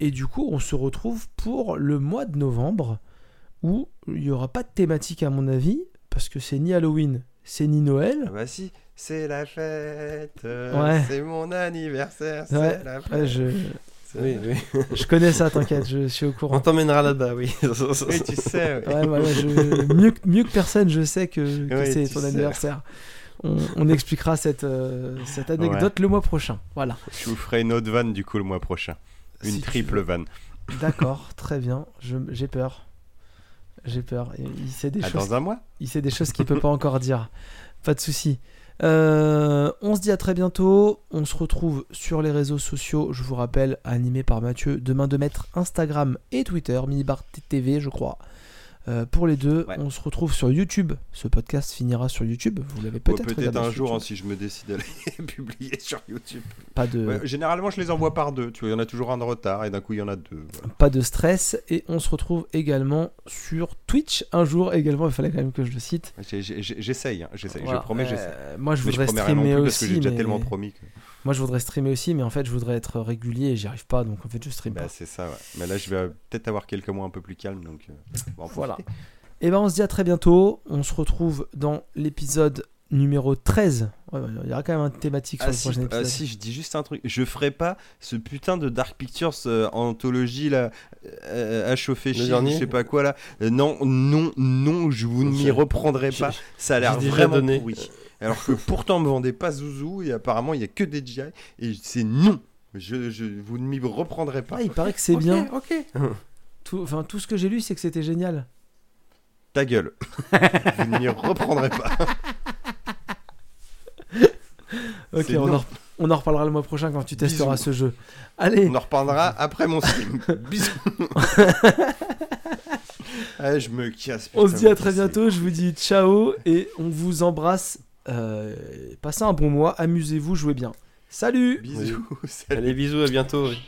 et 0.00 0.10
du 0.10 0.26
coup, 0.26 0.48
on 0.50 0.58
se 0.58 0.74
retrouve 0.74 1.26
pour 1.36 1.76
le 1.76 1.98
mois 1.98 2.24
de 2.24 2.38
novembre 2.38 2.98
où 3.62 3.88
il 4.06 4.14
n'y 4.20 4.30
aura 4.30 4.48
pas 4.48 4.62
de 4.62 4.68
thématique 4.74 5.22
à 5.22 5.30
mon 5.30 5.48
avis 5.48 5.80
parce 6.10 6.28
que 6.28 6.38
c'est 6.40 6.58
ni 6.58 6.72
Halloween, 6.72 7.22
c'est 7.44 7.66
ni 7.66 7.80
Noël. 7.80 8.24
Ah 8.28 8.30
bah 8.30 8.46
si, 8.46 8.72
c'est 8.94 9.26
la 9.28 9.44
fête. 9.44 10.40
Ouais. 10.44 11.02
C'est 11.08 11.20
mon 11.22 11.50
anniversaire. 11.52 12.46
C'est 12.48 12.56
Ouais, 12.56 12.80
la 12.84 13.00
fête. 13.00 13.12
Ouais, 13.12 13.26
je, 13.26 13.42
Oui, 14.18 14.38
oui. 14.42 14.80
je 14.94 15.06
connais 15.06 15.32
ça, 15.32 15.50
t'inquiète, 15.50 15.86
je 15.86 16.06
suis 16.08 16.24
au 16.26 16.30
On 16.30 16.32
courant. 16.32 16.60
t'emmènera 16.60 17.02
là-bas, 17.02 17.34
oui. 17.34 17.52
Oui, 17.62 18.22
tu 18.24 18.36
sais. 18.36 18.82
Ouais, 18.86 19.24
je- 19.34 19.92
mieux, 19.92 20.12
que- 20.12 20.26
mieux 20.28 20.44
que 20.44 20.50
personne, 20.52 20.88
je 20.88 21.02
sais 21.02 21.28
que, 21.28 21.66
c'est 21.92 22.06
ton 22.08 22.20
sais. 22.20 22.26
anniversaire. 22.26 22.82
On, 23.44 23.56
on 23.76 23.88
expliquera 23.88 24.36
cette, 24.36 24.64
euh, 24.64 25.16
cette 25.24 25.50
anecdote 25.50 25.98
le 26.00 26.08
mois 26.08 26.22
prochain. 26.22 26.58
Voilà. 26.74 26.96
Je 27.12 27.30
vous 27.30 27.36
ferai 27.36 27.60
une 27.60 27.72
autre 27.72 27.90
vanne 27.90 28.12
du 28.12 28.24
coup 28.24 28.38
le 28.38 28.44
mois 28.44 28.60
prochain. 28.60 28.96
Une 29.44 29.52
Si 29.52 29.60
triple 29.60 30.00
vanne. 30.00 30.24
D'accord, 30.80 31.30
très 31.36 31.58
bien. 31.58 31.86
J'ai 32.00 32.48
peur. 32.48 32.86
J'ai 33.84 34.02
peur. 34.02 34.32
Il 34.38 34.70
sait 34.70 34.90
des 34.90 35.00
Ah, 35.02 35.08
choses 35.08 35.28
dans 35.28 35.34
un 35.36 35.40
mois 35.40 35.60
il 35.80 35.88
sait 35.88 36.02
des 36.02 36.10
choses 36.10 36.32
qu'il 36.32 36.44
peut 36.44 36.58
pas 36.58 36.68
encore 36.68 36.98
dire. 37.00 37.30
Pas 37.84 37.94
de 37.94 38.00
souci. 38.00 38.38
Euh, 38.82 39.72
on 39.82 39.94
se 39.96 40.00
dit 40.00 40.10
à 40.10 40.16
très 40.16 40.34
bientôt. 40.34 41.00
On 41.10 41.24
se 41.24 41.36
retrouve 41.36 41.84
sur 41.90 42.22
les 42.22 42.30
réseaux 42.30 42.58
sociaux. 42.58 43.12
Je 43.12 43.22
vous 43.22 43.34
rappelle, 43.34 43.78
animé 43.84 44.22
par 44.22 44.40
Mathieu, 44.40 44.78
demain 44.80 45.08
de 45.08 45.16
mettre 45.16 45.46
Instagram 45.54 46.18
et 46.32 46.44
Twitter, 46.44 46.80
Minibar 46.86 47.22
TV, 47.48 47.80
je 47.80 47.88
crois. 47.88 48.18
Euh, 48.88 49.04
pour 49.04 49.26
les 49.26 49.36
deux, 49.36 49.66
Ouais. 49.68 49.76
on 49.78 49.90
se 49.90 50.00
retrouve 50.00 50.32
sur 50.32 50.50
YouTube. 50.50 50.94
Ce 51.12 51.28
podcast 51.28 51.72
finira 51.72 52.08
sur 52.08 52.24
YouTube. 52.24 52.60
Vous 52.68 52.76
l'avez 52.82 52.94
Ouais, 52.94 53.00
peut-être 53.00 53.24
Peut-être 53.24 53.36
regardé 53.36 53.58
un 53.58 53.70
jour 53.70 53.94
hein, 53.94 54.00
si 54.00 54.16
je 54.16 54.24
me 54.24 54.34
décide 54.34 54.70
à 54.70 54.76
les 55.18 55.24
publier 55.26 55.78
sur 55.78 56.00
YouTube. 56.08 56.40
Pas 56.74 56.86
de, 56.86 57.04
Ouais, 57.06 57.20
généralement 57.24 57.70
je 57.70 57.80
les 57.80 57.90
envoie 57.90 58.14
par 58.14 58.32
deux. 58.32 58.50
Tu 58.50 58.60
vois, 58.60 58.70
il 58.70 58.72
y 58.72 58.74
en 58.74 58.78
a 58.78 58.86
toujours 58.86 59.10
un 59.12 59.18
de 59.18 59.24
retard 59.24 59.64
et 59.66 59.70
d'un 59.70 59.80
coup 59.82 59.92
il 59.92 59.98
y 59.98 60.02
en 60.02 60.08
a 60.08 60.16
deux. 60.16 60.42
voilà. 60.54 60.74
pas 60.78 60.88
de 60.90 61.00
stress. 61.02 61.60
Et 61.68 61.84
on 61.88 61.98
se 61.98 62.08
retrouve 62.08 62.46
également 62.54 63.10
sur 63.26 63.76
Twitch 63.86 64.24
un 64.32 64.44
jour. 64.46 64.72
Également, 64.72 65.06
il 65.06 65.12
fallait 65.12 65.30
quand 65.30 65.38
même 65.38 65.52
que 65.52 65.64
je 65.64 65.72
le 65.72 65.80
cite. 65.80 66.14
J'essaye, 66.22 67.22
hein, 67.24 67.28
j'essaye. 67.34 67.62
Voilà. 67.64 67.80
Je 67.80 67.84
promets, 67.84 68.04
Euh, 68.04 68.08
j'essaye. 68.08 68.28
moi, 68.58 68.74
je 68.74 68.84
Mais 68.84 68.90
voudrais 68.90 69.06
streamer 69.08 69.54
aussi. 69.56 69.62
parce 69.64 69.78
que 69.80 69.86
j'ai 69.86 69.94
déjà 69.96 70.10
mais- 70.10 70.16
tellement 70.16 70.38
promis. 70.40 70.72
que- 70.72 70.78
Moi, 71.28 71.34
je 71.34 71.40
voudrais 71.40 71.60
streamer 71.60 71.90
aussi, 71.90 72.14
mais 72.14 72.22
en 72.22 72.30
fait, 72.30 72.46
je 72.46 72.50
voudrais 72.50 72.74
être 72.76 73.00
régulier 73.00 73.48
et 73.48 73.56
j'y 73.56 73.66
arrive 73.66 73.84
pas, 73.84 74.02
donc 74.02 74.24
en 74.24 74.30
fait, 74.30 74.42
je 74.42 74.48
stream 74.48 74.72
Bah, 74.72 74.84
pas. 74.84 74.88
c'est 74.88 75.04
ça, 75.04 75.26
ouais. 75.26 75.36
Mais 75.58 75.66
là 75.66 75.76
je 75.76 75.90
vais 75.90 75.96
euh, 75.96 76.08
peut-être 76.30 76.48
avoir 76.48 76.66
quelques 76.66 76.88
mois 76.88 77.04
un 77.04 77.10
peu 77.10 77.20
plus 77.20 77.36
calmes 77.36 77.62
donc. 77.62 77.82
euh, 77.90 77.92
on 78.38 78.40
va 78.40 78.44
en 78.44 78.46
Voilà. 78.54 78.78
Et 79.42 79.50
ben, 79.50 79.58
on 79.58 79.68
se 79.68 79.74
dit 79.74 79.82
à 79.82 79.88
très 79.88 80.04
bientôt. 80.04 80.62
On 80.64 80.82
se 80.82 80.94
retrouve 80.94 81.46
dans 81.54 81.82
l'épisode 81.94 82.64
numéro 82.90 83.36
13 83.36 83.90
Ouais, 84.10 84.20
ouais, 84.20 84.28
il 84.44 84.48
y 84.48 84.52
aura 84.54 84.62
quand 84.62 84.72
même 84.72 84.80
un 84.80 84.88
thématique 84.88 85.42
sur 85.42 85.48
Ah 85.48 85.52
le 85.52 85.56
si, 85.58 85.68
prochain 85.68 85.80
ah, 85.82 85.96
épisode. 86.00 86.06
si, 86.06 86.26
je 86.26 86.38
dis 86.38 86.50
juste 86.54 86.74
un 86.74 86.82
truc. 86.82 87.02
Je 87.04 87.22
ferai 87.26 87.50
pas 87.50 87.76
ce 88.00 88.16
putain 88.16 88.56
de 88.56 88.70
Dark 88.70 88.96
Pictures 88.96 89.34
euh, 89.44 89.68
anthologie 89.72 90.48
là, 90.48 90.70
euh, 91.24 91.70
à 91.70 91.76
chauffer 91.76 92.12
dernier 92.12 92.52
je 92.52 92.58
sais 92.60 92.66
pas 92.66 92.84
quoi 92.84 93.02
là. 93.02 93.16
Euh, 93.42 93.50
non, 93.50 93.76
non, 93.84 94.32
non, 94.38 94.90
je 94.90 95.06
vous 95.06 95.24
ne 95.24 95.30
m'y 95.32 95.42
J'ai- 95.42 95.50
reprendrai 95.50 96.10
pas. 96.10 96.30
Ça 96.56 96.76
a 96.76 96.80
l'air 96.80 96.98
vraiment 96.98 97.34
donné. 97.34 97.58
pourri. 97.58 97.90
Alors 98.20 98.44
que 98.44 98.52
pourtant, 98.52 98.96
on 98.96 99.00
me 99.00 99.08
vendait 99.08 99.32
pas 99.32 99.52
Zouzou 99.52 100.02
et 100.02 100.12
apparemment, 100.12 100.54
il 100.54 100.60
y 100.60 100.64
a 100.64 100.68
que 100.68 100.84
des 100.84 101.04
GI 101.04 101.22
et 101.60 101.72
c'est 101.80 102.04
non. 102.04 102.40
Je, 102.74 103.10
je, 103.10 103.24
vous 103.24 103.58
ne 103.58 103.66
m'y 103.66 103.80
reprendrez 103.80 104.42
pas. 104.42 104.56
Ah, 104.58 104.62
il 104.62 104.70
paraît 104.70 104.92
que 104.92 105.00
c'est 105.00 105.16
bien. 105.16 105.48
Ok. 105.52 105.72
Tout, 106.64 106.80
enfin, 106.82 107.02
tout 107.02 107.18
ce 107.18 107.26
que 107.26 107.38
j'ai 107.38 107.48
lu, 107.48 107.62
c'est 107.62 107.74
que 107.74 107.80
c'était 107.80 108.02
génial. 108.02 108.44
Ta 109.54 109.64
gueule. 109.64 109.94
vous 110.32 110.84
ne 110.84 110.98
m'y 110.98 111.08
reprendrez 111.08 111.70
pas. 111.70 111.90
Ok, 115.14 115.26
on 115.30 115.54
en, 115.54 115.64
on 115.98 116.10
en 116.10 116.16
reparlera 116.16 116.44
le 116.44 116.50
mois 116.50 116.62
prochain 116.62 116.92
quand 116.92 117.02
tu 117.02 117.16
testeras 117.16 117.56
ce 117.56 117.72
jeu. 117.72 117.94
Allez, 118.36 118.68
On 118.68 118.74
en 118.74 118.80
reparlera 118.80 119.28
après 119.28 119.66
mon 119.66 119.80
stream. 119.80 120.20
Bisous. 120.50 120.70
Ah, 123.38 123.58
je 123.58 123.70
me 123.70 123.88
casse. 123.88 124.28
on 124.34 124.46
se 124.46 124.54
dit 124.54 124.68
à 124.68 124.74
très 124.74 124.92
bientôt. 124.92 125.30
Je 125.30 125.40
vous 125.40 125.48
dis 125.48 125.72
ciao 125.72 126.34
et 126.44 126.68
on 126.78 126.90
vous 126.90 127.22
embrasse. 127.22 127.78
Euh, 128.08 128.54
passez 129.02 129.24
un 129.24 129.32
bon 129.32 129.50
mois, 129.50 129.72
amusez-vous, 129.72 130.34
jouez 130.34 130.54
bien. 130.54 130.72
Salut 131.10 131.60
Bisous. 131.62 132.06
Salut. 132.24 132.58
Allez, 132.58 132.74
bisous, 132.74 133.02
à 133.02 133.08
bientôt. 133.08 133.48
oui. 133.48 133.58